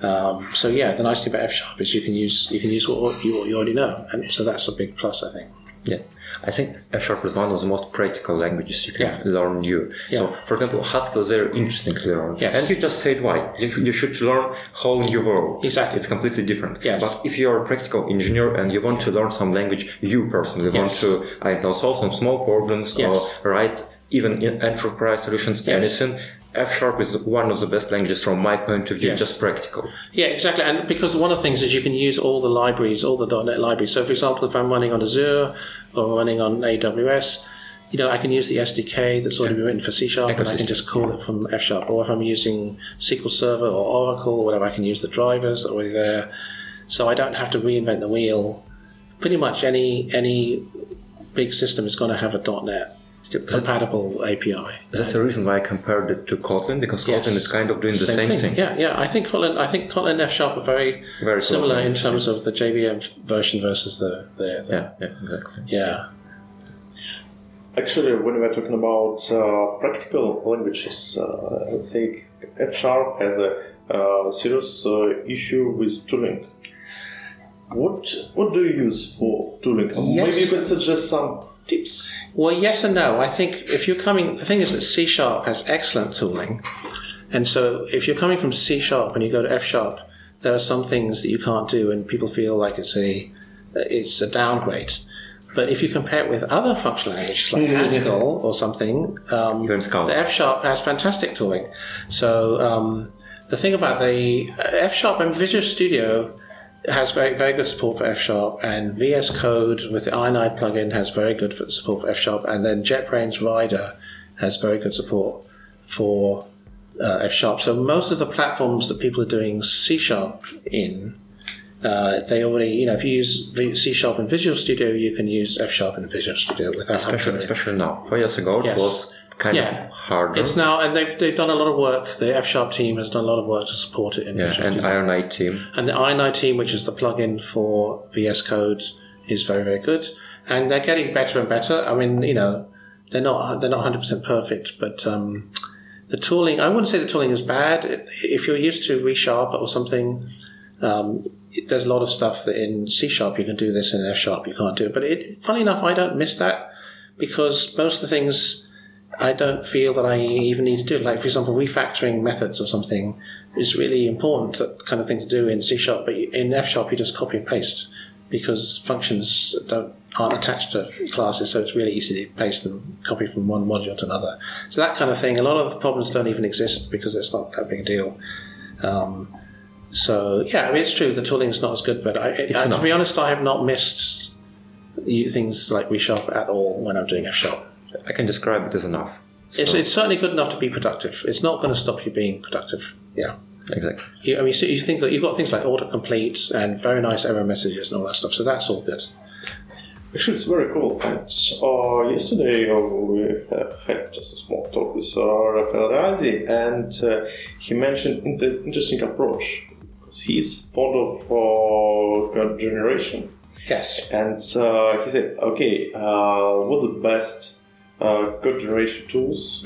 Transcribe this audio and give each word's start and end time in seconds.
Um, 0.00 0.48
so 0.52 0.68
yeah, 0.68 0.92
the 0.92 1.04
nice 1.04 1.22
thing 1.22 1.32
about 1.32 1.44
F 1.44 1.52
Sharp 1.52 1.80
is 1.80 1.94
you 1.94 2.00
can 2.00 2.14
use, 2.14 2.48
you 2.50 2.58
can 2.58 2.70
use 2.70 2.88
what, 2.88 3.00
what, 3.00 3.24
you, 3.24 3.38
what 3.38 3.48
you 3.48 3.56
already 3.56 3.74
know. 3.74 4.06
And 4.10 4.32
so 4.32 4.42
that's 4.42 4.66
a 4.66 4.72
big 4.72 4.96
plus, 4.96 5.22
I 5.22 5.32
think. 5.32 5.50
Yeah, 5.84 5.98
I 6.44 6.50
think 6.50 6.76
F 6.92 7.02
Sharp 7.04 7.24
is 7.24 7.34
one 7.34 7.50
of 7.52 7.60
the 7.60 7.66
most 7.66 7.92
practical 7.92 8.36
languages 8.36 8.86
you 8.86 8.92
can 8.92 9.06
Yeah. 9.06 9.20
learn 9.24 9.60
new. 9.60 9.92
So, 10.12 10.34
for 10.46 10.54
example, 10.54 10.82
Haskell 10.82 11.22
is 11.22 11.28
very 11.28 11.50
interesting 11.56 11.94
to 11.94 12.06
learn. 12.16 12.36
Yes. 12.38 12.52
And 12.56 12.70
you 12.70 12.76
just 12.76 12.98
said 13.04 13.20
why. 13.22 13.36
You, 13.58 13.68
you 13.88 13.92
should 13.92 14.20
learn 14.20 14.54
whole 14.72 15.00
new 15.02 15.20
world. 15.24 15.64
Exactly. 15.64 15.96
It's 15.98 16.06
completely 16.06 16.44
different. 16.44 16.74
Yes. 16.82 17.00
But 17.04 17.20
if 17.24 17.38
you 17.38 17.50
are 17.50 17.58
a 17.62 17.66
practical 17.66 18.08
engineer 18.10 18.54
and 18.54 18.72
you 18.72 18.80
want 18.80 19.00
to 19.06 19.10
learn 19.10 19.30
some 19.30 19.50
language, 19.52 19.98
you 20.00 20.28
personally 20.30 20.70
want 20.78 20.92
to, 21.02 21.24
I 21.42 21.52
don't 21.54 21.62
know, 21.62 21.72
solve 21.72 21.98
some 21.98 22.12
small 22.12 22.44
problems 22.44 22.94
Yes. 22.96 23.08
or 23.44 23.50
write 23.50 23.84
even 24.10 24.42
in 24.42 24.60
enterprise 24.60 25.22
solutions, 25.22 25.58
Yes. 25.66 25.76
anything, 26.00 26.12
F 26.54 26.74
Sharp 26.78 27.00
is 27.00 27.16
one 27.16 27.50
of 27.50 27.60
the 27.60 27.66
best 27.66 27.90
languages 27.90 28.22
from 28.22 28.38
my 28.40 28.56
point 28.56 28.90
of 28.90 28.98
view, 28.98 29.10
Yes. 29.10 29.18
just 29.18 29.38
practical. 29.38 29.88
Yeah, 30.12 30.26
exactly. 30.26 30.62
And 30.64 30.86
because 30.86 31.16
one 31.16 31.30
of 31.30 31.38
the 31.38 31.42
things 31.42 31.62
is 31.62 31.72
you 31.72 31.80
can 31.80 31.94
use 31.94 32.18
all 32.18 32.40
the 32.40 32.50
libraries, 32.50 33.02
all 33.04 33.16
the 33.16 33.26
.NET 33.42 33.58
libraries. 33.58 33.92
So, 33.92 34.04
for 34.04 34.12
example, 34.12 34.46
if 34.46 34.54
I'm 34.54 34.70
running 34.70 34.92
on 34.92 35.02
Azure 35.02 35.54
or 35.94 36.16
running 36.18 36.40
on 36.40 36.60
AWS, 36.60 37.44
you 37.90 37.98
know, 37.98 38.10
I 38.10 38.18
can 38.18 38.30
use 38.32 38.48
the 38.48 38.56
SDK 38.58 39.22
that's 39.22 39.38
already 39.38 39.54
been 39.54 39.64
written 39.64 39.80
for 39.80 39.92
C 39.92 40.08
Sharp, 40.08 40.38
and 40.38 40.48
I 40.48 40.56
can 40.56 40.66
just 40.66 40.86
call 40.88 41.10
it 41.12 41.20
from 41.20 41.46
F 41.52 41.60
Sharp. 41.62 41.88
Or 41.90 42.02
if 42.02 42.10
I'm 42.10 42.22
using 42.22 42.78
SQL 42.98 43.30
Server 43.30 43.66
or 43.66 43.84
Oracle 43.84 44.34
or 44.40 44.44
whatever, 44.44 44.64
I 44.64 44.74
can 44.74 44.84
use 44.84 45.00
the 45.00 45.08
drivers 45.08 45.62
that 45.62 45.70
are 45.70 45.72
already 45.72 45.90
there. 45.90 46.30
So 46.86 47.08
I 47.08 47.14
don't 47.14 47.34
have 47.34 47.50
to 47.50 47.58
reinvent 47.58 48.00
the 48.00 48.08
wheel. 48.08 48.64
Pretty 49.20 49.36
much 49.36 49.62
any 49.64 50.12
any 50.12 50.66
big 51.34 51.54
system 51.54 51.86
is 51.86 51.96
going 51.96 52.10
to 52.10 52.16
have 52.18 52.34
a 52.34 52.62
.NET 52.62 52.96
compatible 53.30 54.24
API. 54.24 54.54
That's 54.90 55.12
the 55.12 55.22
reason 55.22 55.44
why 55.44 55.56
I 55.56 55.60
compared 55.60 56.10
it 56.10 56.26
to 56.28 56.36
Kotlin, 56.36 56.80
because 56.80 57.06
Yes. 57.06 57.26
Kotlin 57.26 57.36
is 57.36 57.48
kind 57.48 57.70
of 57.70 57.80
doing 57.80 57.94
the 57.94 57.98
same, 58.00 58.28
thing. 58.28 58.56
Yeah, 58.56 58.76
yeah. 58.76 59.00
I 59.00 59.06
think 59.06 59.28
Kotlin, 59.28 59.56
I 59.56 59.66
think 59.66 59.90
Kotlin 59.90 60.12
and 60.12 60.20
F 60.22 60.32
Sharp 60.32 60.56
are 60.56 60.62
very, 60.62 61.04
Very 61.22 61.40
close 61.40 61.48
similar 61.48 61.74
in 61.78 61.92
languages, 61.94 62.02
terms 62.02 62.26
of 62.28 62.44
the 62.44 62.52
JVM 62.52 62.98
version 63.24 63.60
versus 63.60 63.98
the 63.98 64.28
the, 64.36 64.64
the 64.66 64.72
Yeah, 64.72 64.90
yeah, 65.00 65.14
exactly. 65.22 65.64
yeah. 65.66 66.08
Actually, 67.76 68.14
when 68.16 68.34
we're 68.40 68.52
talking 68.52 68.74
about 68.74 69.18
uh, 69.32 69.78
practical 69.78 70.42
languages, 70.44 71.16
uh, 71.18 71.24
I 71.68 71.72
would 71.72 71.86
say 71.86 72.24
F 72.58 72.74
Sharp 72.74 73.20
has 73.22 73.38
a 73.38 73.50
uh, 73.90 74.30
serious 74.32 74.84
uh, 74.84 75.24
issue 75.24 75.70
with 75.70 76.06
tooling. 76.06 76.46
What 77.70 78.06
what 78.34 78.52
do 78.52 78.60
you 78.64 78.84
use 78.84 79.14
for 79.16 79.58
tooling? 79.62 79.88
Yes. 79.88 80.26
Maybe 80.34 80.40
you 80.44 80.48
can 80.48 80.62
suggest 80.64 81.08
some 81.08 81.40
tips. 81.76 82.24
Well, 82.34 82.52
yes 82.52 82.84
and 82.84 82.94
no. 82.94 83.20
I 83.20 83.28
think 83.28 83.56
if 83.76 83.86
you're 83.86 84.02
coming, 84.08 84.36
the 84.36 84.44
thing 84.44 84.60
is 84.60 84.72
that 84.72 84.82
C 84.82 85.06
Sharp 85.06 85.44
has 85.46 85.68
excellent 85.68 86.14
tooling, 86.14 86.62
and 87.30 87.46
so 87.46 87.86
if 87.92 88.06
you're 88.06 88.16
coming 88.16 88.38
from 88.38 88.52
C 88.52 88.80
Sharp 88.80 89.14
and 89.14 89.24
you 89.24 89.30
go 89.30 89.42
to 89.42 89.52
F 89.52 89.64
Sharp, 89.64 90.00
there 90.40 90.54
are 90.54 90.58
some 90.58 90.84
things 90.84 91.22
that 91.22 91.28
you 91.28 91.38
can't 91.38 91.68
do, 91.68 91.90
and 91.90 92.06
people 92.06 92.28
feel 92.28 92.56
like 92.56 92.78
it's 92.78 92.96
a 92.96 93.30
it's 93.74 94.20
a 94.20 94.26
downgrade. 94.26 94.92
But 95.54 95.68
if 95.68 95.82
you 95.82 95.88
compare 95.90 96.24
it 96.24 96.30
with 96.30 96.44
other 96.44 96.74
functional 96.74 97.16
languages 97.18 97.52
like 97.52 97.68
Haskell 97.68 98.40
or 98.42 98.54
something, 98.54 99.18
um, 99.30 99.66
the 100.06 100.16
F 100.16 100.30
Sharp 100.30 100.64
has 100.64 100.80
fantastic 100.80 101.34
tooling. 101.34 101.66
So 102.08 102.58
um, 102.60 103.12
the 103.50 103.58
thing 103.58 103.74
about 103.74 103.98
the 104.00 104.50
uh, 104.58 104.62
F 104.90 104.94
Sharp 104.94 105.20
and 105.20 105.34
Visual 105.34 105.62
Studio 105.62 106.38
has 106.88 107.12
very 107.12 107.34
very 107.34 107.52
good 107.52 107.66
support 107.66 107.98
for 107.98 108.06
F 108.06 108.18
Sharp, 108.18 108.58
and 108.62 108.94
VS 108.94 109.30
Code 109.38 109.82
with 109.92 110.04
the 110.06 110.10
Ionide 110.10 110.58
plugin 110.58 110.92
has 110.92 111.10
very 111.10 111.34
good 111.34 111.52
support 111.72 112.02
for 112.02 112.10
F 112.10 112.16
Sharp, 112.18 112.44
and 112.44 112.64
then 112.64 112.82
JetBrains 112.82 113.44
Rider 113.44 113.96
has 114.36 114.56
very 114.56 114.78
good 114.78 114.94
support 114.94 115.44
for 115.80 116.46
uh, 117.00 117.18
F 117.22 117.32
Sharp. 117.32 117.60
So 117.60 117.74
most 117.74 118.10
of 118.12 118.18
the 118.18 118.26
platforms 118.26 118.88
that 118.88 118.98
people 119.00 119.22
are 119.22 119.26
doing 119.26 119.62
C 119.62 119.96
Sharp 119.98 120.44
in, 120.66 121.18
uh, 121.84 122.20
they 122.22 122.44
already 122.44 122.70
you 122.70 122.86
know 122.86 122.94
if 122.94 123.04
you 123.04 123.12
use 123.12 123.46
V- 123.46 123.74
C 123.74 123.92
Sharp 123.92 124.18
in 124.18 124.26
Visual 124.26 124.56
Studio, 124.56 124.88
you 124.90 125.14
can 125.14 125.26
use 125.28 125.58
F 125.58 125.70
Sharp 125.70 125.96
in 125.98 126.08
Visual 126.08 126.36
Studio 126.36 126.70
without 126.76 126.96
Especially, 126.96 127.38
especially 127.38 127.76
now. 127.76 127.96
Four 128.08 128.18
years 128.18 128.38
ago, 128.38 128.62
Yes. 128.64 128.76
it 128.76 128.80
was 128.80 129.12
kind 129.42 129.56
Yeah. 129.56 129.86
of 129.86 129.90
harder. 129.90 130.40
It's 130.40 130.56
now, 130.56 130.80
and 130.80 130.94
they've, 130.96 131.18
they've 131.18 131.34
done 131.34 131.50
a 131.50 131.54
lot 131.54 131.68
of 131.68 131.76
work. 131.76 132.16
The 132.16 132.34
F 132.34 132.46
Sharp 132.46 132.70
team 132.72 132.96
has 132.96 133.10
done 133.10 133.24
a 133.24 133.26
lot 133.26 133.38
of 133.38 133.46
work 133.46 133.66
to 133.66 133.74
support 133.74 134.16
it 134.18 134.26
in 134.28 134.36
yeah, 134.36 134.46
Visual 134.48 134.66
and 134.68 134.74
Studio. 134.80 135.28
Team. 135.28 135.66
And 135.74 135.88
the 135.88 135.92
Ionide 135.92 136.34
team, 136.34 136.56
which 136.56 136.72
is 136.72 136.84
the 136.84 136.92
plugin 136.92 137.40
for 137.42 138.06
VS 138.12 138.42
Code, 138.42 138.82
is 139.28 139.42
very 139.44 139.62
very 139.64 139.78
good, 139.78 140.08
and 140.48 140.70
they're 140.70 140.80
getting 140.80 141.12
better 141.12 141.38
and 141.40 141.48
better. 141.48 141.84
I 141.84 141.94
mean, 141.94 142.22
you 142.22 142.34
know, 142.34 142.66
they're 143.10 143.20
not 143.20 143.60
they're 143.60 143.70
not 143.70 143.78
100 143.78 143.98
percent 143.98 144.24
perfect, 144.24 144.78
but 144.80 145.06
um, 145.06 145.50
the 146.08 146.16
tooling 146.16 146.60
I 146.60 146.68
wouldn't 146.68 146.88
say 146.88 146.98
the 146.98 147.06
tooling 147.06 147.30
is 147.30 147.42
bad. 147.42 147.84
If 148.22 148.46
you're 148.46 148.56
used 148.56 148.84
to 148.88 149.00
ReSharper 149.00 149.60
or 149.60 149.68
something, 149.68 150.24
um, 150.80 151.26
there's 151.68 151.84
a 151.86 151.88
lot 151.92 152.02
of 152.02 152.08
stuff 152.08 152.44
that 152.44 152.56
in 152.56 152.88
C 152.88 153.08
Sharp 153.08 153.38
you 153.38 153.44
can 153.44 153.56
do 153.56 153.72
this, 153.72 153.92
and 153.92 154.04
in 154.04 154.10
F 154.10 154.16
Sharp 154.16 154.46
you 154.46 154.54
can't 154.54 154.76
do 154.76 154.86
it. 154.86 154.94
But 154.94 155.04
it, 155.04 155.42
funny 155.42 155.60
enough, 155.60 155.82
I 155.82 155.94
don't 155.94 156.16
miss 156.16 156.34
that 156.36 156.70
because 157.18 157.76
most 157.78 157.96
of 157.96 158.00
the 158.02 158.08
things 158.16 158.61
I 159.22 159.32
don't 159.32 159.64
feel 159.64 159.94
that 159.94 160.04
I 160.04 160.18
even 160.18 160.64
need 160.64 160.78
to 160.78 160.84
do. 160.84 160.98
Like, 160.98 161.20
for 161.20 161.26
example, 161.26 161.54
refactoring 161.54 162.22
methods 162.22 162.60
or 162.60 162.66
something 162.66 163.20
is 163.56 163.76
really 163.76 164.06
important, 164.06 164.58
that 164.58 164.84
kind 164.86 165.00
of 165.00 165.06
thing 165.06 165.20
to 165.20 165.26
do 165.26 165.48
in 165.48 165.62
C 165.62 165.76
Sharp. 165.76 166.06
But 166.06 166.16
in 166.16 166.52
F 166.52 166.66
Sharp, 166.66 166.90
you 166.90 166.96
just 166.96 167.16
copy 167.16 167.38
and 167.38 167.46
paste 167.46 167.88
because 168.28 168.78
functions 168.78 169.54
don't 169.68 169.94
aren't 170.16 170.34
attached 170.34 170.72
to 170.72 170.86
classes, 171.10 171.50
so 171.50 171.60
it's 171.60 171.74
really 171.74 171.92
easy 171.92 172.24
to 172.24 172.30
paste 172.32 172.64
them, 172.64 172.98
copy 173.04 173.26
from 173.26 173.46
one 173.48 173.66
module 173.66 173.96
to 173.96 174.04
another. 174.04 174.38
So 174.68 174.80
that 174.80 174.94
kind 174.96 175.10
of 175.10 175.18
thing. 175.18 175.38
A 175.38 175.42
lot 175.42 175.56
of 175.56 175.80
problems 175.80 176.10
don't 176.10 176.28
even 176.28 176.44
exist 176.44 176.90
because 176.90 177.14
it's 177.14 177.32
not 177.32 177.52
that 177.52 177.68
big 177.68 177.80
a 177.80 177.84
deal. 177.84 178.18
Um, 178.82 179.34
so 179.90 180.42
yeah, 180.42 180.68
I 180.68 180.72
mean, 180.72 180.82
it's 180.82 180.94
true 180.94 181.12
the 181.12 181.22
tooling 181.22 181.48
is 181.48 181.62
not 181.62 181.72
as 181.72 181.82
good, 181.82 182.02
but 182.02 182.18
I, 182.18 182.32
I, 182.32 182.68
to 182.68 182.82
be 182.82 182.92
honest, 182.92 183.18
I 183.18 183.28
have 183.28 183.42
not 183.42 183.64
missed 183.64 184.32
things 185.04 185.70
like 185.70 185.88
ReSharper 185.88 186.34
at 186.36 186.48
all 186.48 186.82
when 186.82 186.96
I'm 186.96 187.06
doing 187.06 187.26
F 187.26 187.34
Sharp. 187.34 187.71
I 188.06 188.12
can 188.12 188.26
describe 188.26 188.66
it 188.66 188.74
as 188.74 188.84
enough. 188.84 189.22
It's, 189.54 189.74
it's 189.74 189.92
certainly 189.92 190.16
good 190.16 190.30
enough 190.30 190.48
to 190.50 190.56
be 190.56 190.68
productive. 190.70 191.24
It's 191.28 191.42
not 191.42 191.58
going 191.60 191.74
to 191.74 191.78
stop 191.78 192.04
you 192.06 192.12
being 192.12 192.40
productive. 192.42 192.94
Yeah. 193.14 193.36
Exactly. 193.70 194.04
You, 194.22 194.38
I 194.40 194.42
mean, 194.42 194.52
so 194.54 194.66
you 194.66 194.76
think 194.78 195.00
that 195.00 195.12
you've 195.12 195.22
got 195.22 195.36
things 195.36 195.52
like 195.52 195.62
autocomplete 195.62 196.50
and 196.50 196.80
very 196.80 197.00
nice 197.00 197.24
error 197.24 197.44
messages 197.44 197.92
and 197.92 198.00
all 198.00 198.06
that 198.08 198.16
stuff, 198.16 198.32
so 198.32 198.42
that's 198.42 198.68
all 198.68 198.82
good. 198.82 199.00
Actually, 200.14 200.34
it's 200.34 200.44
very 200.44 200.72
cool. 200.72 201.00
And 201.02 201.20
uh, 201.62 202.10
yesterday 202.10 202.68
uh, 202.70 202.78
we 202.80 203.22
uh, 203.50 203.76
had 203.86 204.12
just 204.12 204.32
a 204.34 204.36
small 204.36 204.68
talk 204.72 204.94
with 204.96 205.10
uh, 205.16 205.22
Raffaele 205.52 205.90
Rialdi, 205.90 206.48
and 206.50 206.92
uh, 207.04 207.24
he 207.60 207.72
mentioned 207.74 208.24
an 208.26 208.36
the 208.36 208.62
interesting 208.64 209.00
approach 209.00 209.64
because 210.00 210.22
he's 210.22 210.62
fond 210.74 210.96
of 210.96 211.22
uh, 211.26 212.34
code 212.34 212.58
generation, 212.58 213.32
Yes. 213.68 214.00
and 214.10 214.34
uh, 214.56 215.02
he 215.04 215.10
said, 215.10 215.38
"Okay, 215.38 215.92
uh, 215.94 216.56
what's 216.66 216.82
the 216.82 217.00
best 217.00 217.58
uh, 218.02 218.32
code 218.42 218.60
generation 218.60 219.06
tools 219.08 219.62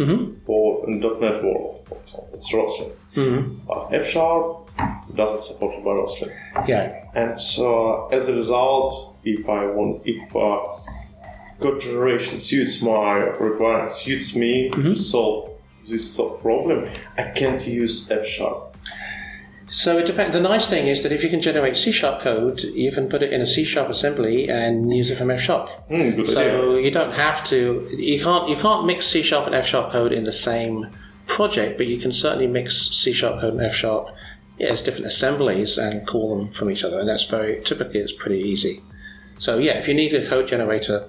for 0.46 0.86
in 0.86 1.00
.NET 1.00 1.42
world? 1.42 1.86
For 1.88 1.98
example, 1.98 2.30
it's 2.34 2.52
Roslyn. 2.52 2.90
Mm-hmm. 3.14 3.70
Uh, 3.70 3.86
F 3.88 4.06
Sharp 4.06 4.70
doesn't 5.14 5.42
support 5.42 5.82
by 5.84 5.92
Roslyn." 5.92 6.32
Yeah. 6.68 7.04
And 7.14 7.40
so, 7.40 8.08
as 8.08 8.28
a 8.28 8.34
result, 8.34 9.16
if 9.24 9.48
I 9.48 9.64
want, 9.66 10.02
if 10.04 10.36
uh, 10.36 10.58
code 11.60 11.80
generation 11.80 12.38
suits 12.38 12.82
my 12.82 13.14
requirements, 13.48 13.96
suits 13.96 14.36
me 14.36 14.70
to 14.70 14.94
solve 14.94 15.50
this 15.88 16.04
sort 16.14 16.34
of 16.34 16.42
problem, 16.42 16.90
I 17.16 17.22
can't 17.22 17.64
use 17.66 18.10
F 18.10 18.26
sharp. 18.26 18.65
So 19.68 19.98
it 19.98 20.06
depends. 20.06 20.32
The 20.32 20.40
nice 20.40 20.66
thing 20.66 20.86
is 20.86 21.02
that 21.02 21.10
if 21.10 21.24
you 21.24 21.30
can 21.30 21.40
generate 21.40 21.76
C 21.76 21.90
sharp 21.90 22.20
code, 22.20 22.62
you 22.62 22.92
can 22.92 23.08
put 23.08 23.22
it 23.22 23.32
in 23.32 23.40
a 23.40 23.46
C 23.46 23.64
sharp 23.64 23.88
assembly 23.88 24.48
and 24.48 24.94
use 24.94 25.10
it 25.10 25.16
from 25.16 25.30
F 25.30 25.40
sharp. 25.40 25.68
Hmm, 25.88 26.10
good 26.10 26.20
idea. 26.20 26.26
So 26.26 26.76
you 26.76 26.90
don't 26.90 27.14
have 27.14 27.44
to. 27.46 27.88
You 27.96 28.20
can't. 28.20 28.48
You 28.48 28.56
can't 28.56 28.86
mix 28.86 29.06
C 29.06 29.22
sharp 29.22 29.46
and 29.46 29.54
F 29.54 29.66
sharp 29.66 29.90
code 29.90 30.12
in 30.12 30.24
the 30.24 30.32
same 30.32 30.88
project, 31.26 31.78
but 31.78 31.86
you 31.88 31.98
can 31.98 32.12
certainly 32.12 32.46
mix 32.46 32.88
C 32.96 33.12
sharp 33.12 33.40
code 33.40 33.54
and 33.54 33.62
F 33.62 33.74
sharp 33.74 34.08
yeah, 34.58 34.68
as 34.68 34.82
different 34.82 35.06
assemblies 35.06 35.76
and 35.76 36.06
call 36.06 36.36
them 36.36 36.52
from 36.52 36.70
each 36.70 36.84
other, 36.84 37.00
and 37.00 37.08
that's 37.08 37.24
very 37.24 37.60
typically 37.62 38.00
it's 38.00 38.12
pretty 38.12 38.40
easy. 38.40 38.82
So 39.38 39.58
yeah, 39.58 39.78
if 39.78 39.88
you 39.88 39.94
need 39.94 40.14
a 40.14 40.26
code 40.26 40.48
generator, 40.48 41.08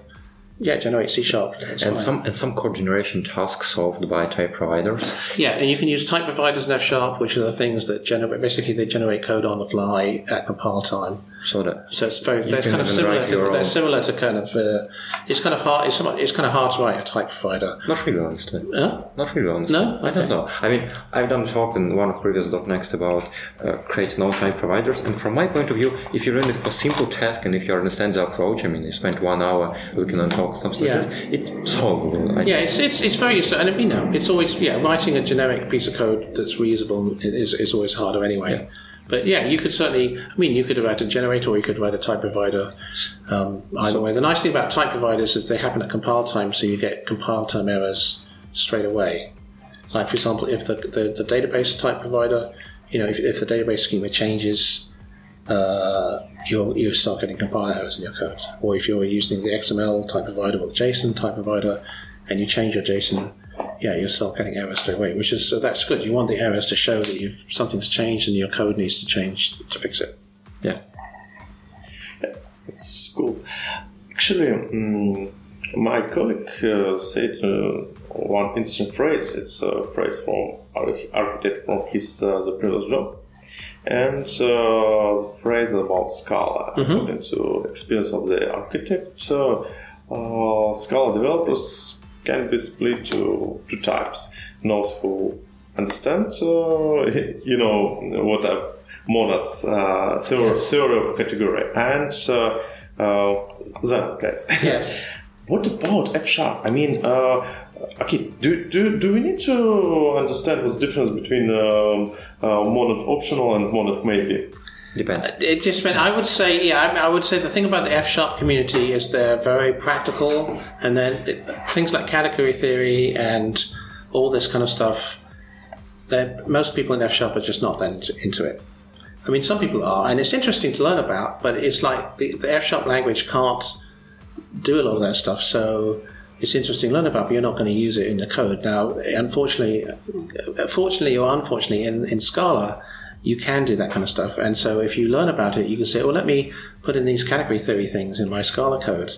yeah, 0.59 0.77
generate 0.77 1.09
C 1.09 1.21
sharp. 1.21 1.55
And 1.61 1.79
fine. 1.79 1.97
some 1.97 2.25
and 2.25 2.35
some 2.35 2.55
code 2.55 2.75
generation 2.75 3.23
tasks 3.23 3.67
solved 3.73 4.09
by 4.09 4.25
type 4.25 4.53
providers. 4.53 5.13
Yeah, 5.37 5.51
and 5.51 5.69
you 5.69 5.77
can 5.77 5.87
use 5.87 6.03
type 6.05 6.25
providers 6.25 6.65
in 6.65 6.71
F 6.71 6.81
sharp, 6.81 7.19
which 7.19 7.37
are 7.37 7.41
the 7.41 7.53
things 7.53 7.85
that 7.87 8.03
generate. 8.03 8.41
Basically, 8.41 8.73
they 8.73 8.85
generate 8.85 9.21
code 9.21 9.45
on 9.45 9.59
the 9.59 9.67
fly 9.67 10.23
at 10.29 10.47
compile 10.47 10.81
time. 10.81 11.23
So 11.43 11.63
that 11.63 11.87
So 11.91 12.07
it's 12.07 12.19
very. 12.19 12.43
Can 12.43 12.61
kind 12.63 12.81
of 12.81 12.89
similar. 12.89 13.23
To, 13.25 13.29
they're 13.35 13.51
own. 13.57 13.65
similar 13.65 14.01
to 14.03 14.13
kind 14.13 14.37
of. 14.37 14.55
Uh, 14.55 14.87
it's 15.27 15.39
kind 15.39 15.53
of 15.53 15.61
hard. 15.61 15.87
It's, 15.87 15.95
somewhat- 15.97 16.19
it's 16.19 16.31
kind 16.31 16.45
of 16.45 16.51
hard 16.51 16.71
to 16.73 16.81
write 16.83 16.99
a 16.99 17.03
type 17.03 17.29
provider. 17.29 17.77
not 17.87 18.05
really 18.05 18.19
honestly. 18.19 18.63
Huh? 18.73 19.03
Not 19.15 19.33
really 19.35 19.49
honestly. 19.49 19.77
No? 19.79 19.99
I 20.03 20.11
don't 20.11 20.29
know. 20.29 20.49
I 20.61 20.67
mean, 20.69 20.91
I've 21.13 21.29
done 21.29 21.43
a 21.43 21.47
talk 21.47 21.75
in 21.75 21.95
one 21.95 22.09
of 22.09 22.21
previous 22.21 22.47
DotNext 22.47 22.93
about 22.93 23.29
uh, 23.63 23.77
create 23.87 24.17
no 24.17 24.31
time 24.31 24.53
providers, 24.55 24.99
and 24.99 25.19
from 25.19 25.33
my 25.35 25.47
point 25.47 25.69
of 25.69 25.77
view, 25.77 25.91
if 26.13 26.25
you 26.25 26.35
run 26.37 26.49
it 26.49 26.55
for 26.55 26.71
simple 26.71 27.05
task 27.07 27.45
and 27.45 27.53
if 27.55 27.67
you 27.67 27.73
understand 27.75 28.15
the 28.15 28.25
approach, 28.27 28.65
I 28.65 28.67
mean, 28.67 28.83
you 28.83 28.91
spend 28.91 29.19
one 29.19 29.41
hour 29.41 29.75
looking 29.93 30.19
on 30.19 30.29
talk 30.29 30.55
something 30.55 30.83
Yeah. 30.85 31.01
like 31.01 31.09
this, 31.31 31.49
it's 31.51 31.71
solvable. 31.71 32.37
I, 32.37 32.43
Yeah, 32.43 32.57
it's 32.57 32.77
it's 32.79 32.99
it's 33.01 33.15
very 33.15 33.35
useful, 33.37 33.59
and 33.59 33.79
you 33.79 33.87
know, 33.87 34.11
it's 34.13 34.29
always 34.29 34.55
yeah. 34.55 34.75
Writing 34.81 35.15
a 35.17 35.21
generic 35.23 35.69
piece 35.69 35.87
of 35.87 35.93
code 35.95 36.33
that's 36.35 36.55
reusable 36.55 37.23
is 37.23 37.53
is 37.53 37.73
always 37.73 37.93
harder 37.93 38.23
anyway. 38.23 38.67
But 39.07 39.25
yeah, 39.25 39.45
you 39.45 39.57
could 39.57 39.73
certainly. 39.73 40.19
I 40.19 40.37
mean, 40.37 40.53
you 40.53 40.63
could 40.63 40.77
write 40.77 41.01
a 41.01 41.05
generator, 41.05 41.49
or 41.49 41.57
you 41.57 41.63
could 41.63 41.79
write 41.79 41.93
a 41.93 41.97
type 41.97 42.21
provider. 42.21 42.73
Um, 43.29 43.63
either 43.79 44.01
way, 44.01 44.11
the 44.11 44.21
nice 44.21 44.41
thing 44.41 44.51
about 44.51 44.69
type 44.69 44.91
providers 44.91 45.35
is 45.35 45.47
they 45.47 45.57
happen 45.57 45.81
at 45.81 45.89
compile 45.89 46.25
time, 46.25 46.51
so 46.53 46.65
you 46.65 46.77
get 46.77 47.05
compile 47.05 47.45
time 47.45 47.69
errors 47.69 48.21
straight 48.53 48.85
away. 48.85 49.33
Like 49.93 50.07
for 50.07 50.15
example, 50.15 50.47
if 50.47 50.65
the 50.65 50.75
the, 50.75 51.13
the 51.15 51.23
database 51.23 51.79
type 51.79 52.01
provider, 52.01 52.53
you 52.89 52.99
know, 52.99 53.07
if, 53.07 53.19
if 53.19 53.39
the 53.39 53.45
database 53.45 53.79
schema 53.79 54.09
changes, 54.09 54.89
uh, 55.47 56.19
you'll 56.47 56.77
you 56.77 56.93
start 56.93 57.21
getting 57.21 57.37
compile 57.37 57.71
errors 57.73 57.97
in 57.97 58.03
your 58.03 58.13
code. 58.13 58.39
Or 58.61 58.75
if 58.75 58.87
you're 58.87 59.05
using 59.05 59.43
the 59.43 59.51
XML 59.51 60.07
type 60.09 60.25
provider 60.25 60.59
or 60.59 60.67
the 60.67 60.73
JSON 60.73 61.15
type 61.15 61.35
provider, 61.35 61.83
and 62.29 62.39
you 62.39 62.45
change 62.45 62.75
your 62.75 62.83
JSON, 62.83 63.31
yeah, 63.79 63.95
you're 63.95 64.09
still 64.09 64.33
getting 64.33 64.55
errors 64.55 64.79
straight 64.79 64.97
away. 64.97 65.15
Which 65.15 65.33
is 65.33 65.47
so 65.47 65.59
that's 65.59 65.83
good. 65.83 66.03
You 66.03 66.13
want 66.13 66.27
the 66.27 66.39
errors 66.39 66.67
to 66.67 66.75
show 66.75 67.01
that 67.01 67.19
you've 67.19 67.45
something's 67.49 67.89
changed 67.89 68.27
and 68.27 68.37
your 68.37 68.49
code 68.49 68.77
needs 68.77 68.99
to 68.99 69.05
change 69.05 69.57
to 69.69 69.79
fix 69.79 70.01
it. 70.01 70.17
Yeah. 70.61 70.81
It's 72.67 73.13
cool. 73.15 73.39
Actually, 74.11 74.47
mm 74.47 75.31
my 75.75 76.01
colleague 76.01 76.49
uh, 76.63 76.97
said 76.97 77.37
uh, 77.43 77.81
one 78.09 78.49
interesting 78.57 78.91
phrase. 78.91 79.35
It's 79.35 79.61
a 79.61 79.83
phrase 79.93 80.19
from 80.19 80.59
arch- 80.75 81.07
architect 81.13 81.65
from 81.65 81.87
his 81.87 82.21
uh, 82.23 82.41
the 82.41 82.53
previous 82.53 82.89
job, 82.89 83.17
and 83.85 84.25
uh, 84.25 85.21
the 85.21 85.37
phrase 85.41 85.73
about 85.73 86.07
Scala. 86.07 86.73
According 86.77 87.21
to 87.21 87.65
experience 87.69 88.11
of 88.11 88.27
the 88.27 88.49
architect, 88.51 89.29
uh, 89.31 89.63
uh, 90.09 90.73
Scala 90.73 91.13
developers 91.13 91.99
can 92.27 92.49
be 92.51 92.57
split 92.59 93.05
to 93.05 93.59
two 93.69 93.81
types: 93.81 94.27
those 94.63 94.93
who 95.01 95.39
understand, 95.77 96.25
uh, 96.41 97.05
you 97.51 97.57
know, 97.57 97.99
what 98.29 98.43
a 98.43 98.55
monads 99.07 99.65
uh, 99.65 100.21
theory, 100.23 100.59
theory 100.59 100.97
of 100.99 101.17
category, 101.17 101.63
and 101.75 102.11
uh, 102.29 102.59
uh, 102.99 103.35
that 103.83 104.17
guys. 104.21 104.45
Yes. 104.63 105.03
What 105.47 105.65
about 105.65 106.13
F 106.13 106.27
sharp? 106.27 106.65
I 106.65 106.69
mean, 106.69 107.05
uh, 107.05 107.47
okay, 108.01 108.29
do, 108.41 108.65
do, 108.65 108.99
do 108.99 109.13
we 109.13 109.21
need 109.21 109.39
to 109.41 110.17
understand 110.17 110.63
what's 110.63 110.75
the 110.77 110.85
difference 110.85 111.09
between 111.09 111.49
um, 111.49 112.11
uh, 112.41 112.63
monad 112.65 113.05
optional 113.07 113.55
and 113.55 113.71
monad 113.71 114.03
maybe? 114.03 114.51
Depends. 114.97 115.27
Uh, 115.27 115.35
it 115.39 115.61
just 115.61 115.83
meant 115.83 115.97
I 115.97 116.15
would 116.15 116.27
say 116.27 116.67
yeah 116.67 116.81
I, 116.81 117.07
would 117.07 117.23
say 117.23 117.39
the 117.39 117.49
thing 117.49 117.65
about 117.65 117.83
the 117.83 117.91
F 117.91 118.07
sharp 118.07 118.37
community 118.37 118.91
is 118.91 119.11
they're 119.11 119.37
very 119.37 119.73
practical 119.73 120.61
and 120.81 120.97
then 120.97 121.27
it, 121.27 121.43
things 121.69 121.93
like 121.93 122.07
category 122.07 122.53
theory 122.53 123.15
and 123.15 123.63
all 124.11 124.29
this 124.29 124.47
kind 124.47 124.63
of 124.63 124.69
stuff 124.69 125.23
that 126.09 126.47
most 126.47 126.75
people 126.75 126.95
in 126.95 127.01
F 127.01 127.13
sharp 127.13 127.35
are 127.35 127.41
just 127.41 127.61
not 127.61 127.79
that 127.79 127.91
into, 127.91 128.17
into 128.23 128.43
it. 128.45 128.61
I 129.25 129.29
mean 129.29 129.43
some 129.43 129.59
people 129.59 129.83
are 129.83 130.09
and 130.09 130.19
it's 130.19 130.33
interesting 130.33 130.73
to 130.73 130.83
learn 130.83 130.97
about 130.97 131.43
but 131.43 131.57
it's 131.57 131.83
like 131.83 132.17
the, 132.17 132.33
the 132.33 132.51
F 132.51 132.63
sharp 132.63 132.85
language 132.85 133.29
can't 133.29 133.63
do 134.61 134.79
a 134.79 134.83
lot 134.83 134.95
of 134.95 135.01
that 135.01 135.15
stuff 135.15 135.41
so 135.41 136.01
it's 136.39 136.55
interesting 136.55 136.89
to 136.89 136.95
learn 136.95 137.07
about 137.07 137.25
but 137.25 137.33
you're 137.33 137.41
not 137.41 137.53
going 137.53 137.65
to 137.65 137.71
use 137.71 137.97
it 137.97 138.07
in 138.07 138.17
the 138.17 138.27
code 138.27 138.63
now 138.63 138.91
unfortunately 138.97 139.85
fortunately 140.69 141.17
or 141.17 141.33
unfortunately 141.33 141.83
in, 141.83 142.05
in 142.05 142.21
Scala 142.21 142.81
you 143.27 143.35
can 143.35 143.65
do 143.65 143.75
that 143.75 143.91
kind 143.91 144.03
of 144.03 144.09
stuff. 144.09 144.37
And 144.37 144.57
so 144.57 144.79
if 144.79 144.97
you 144.97 145.09
learn 145.09 145.27
about 145.27 145.57
it, 145.57 145.67
you 145.67 145.75
can 145.75 145.85
say, 145.85 146.01
well, 146.01 146.13
let 146.13 146.25
me 146.25 146.53
put 146.81 146.95
in 146.95 147.03
these 147.03 147.25
category 147.25 147.59
theory 147.59 147.85
things 147.85 148.21
in 148.21 148.29
my 148.29 148.41
Scala 148.41 148.79
code. 148.81 149.17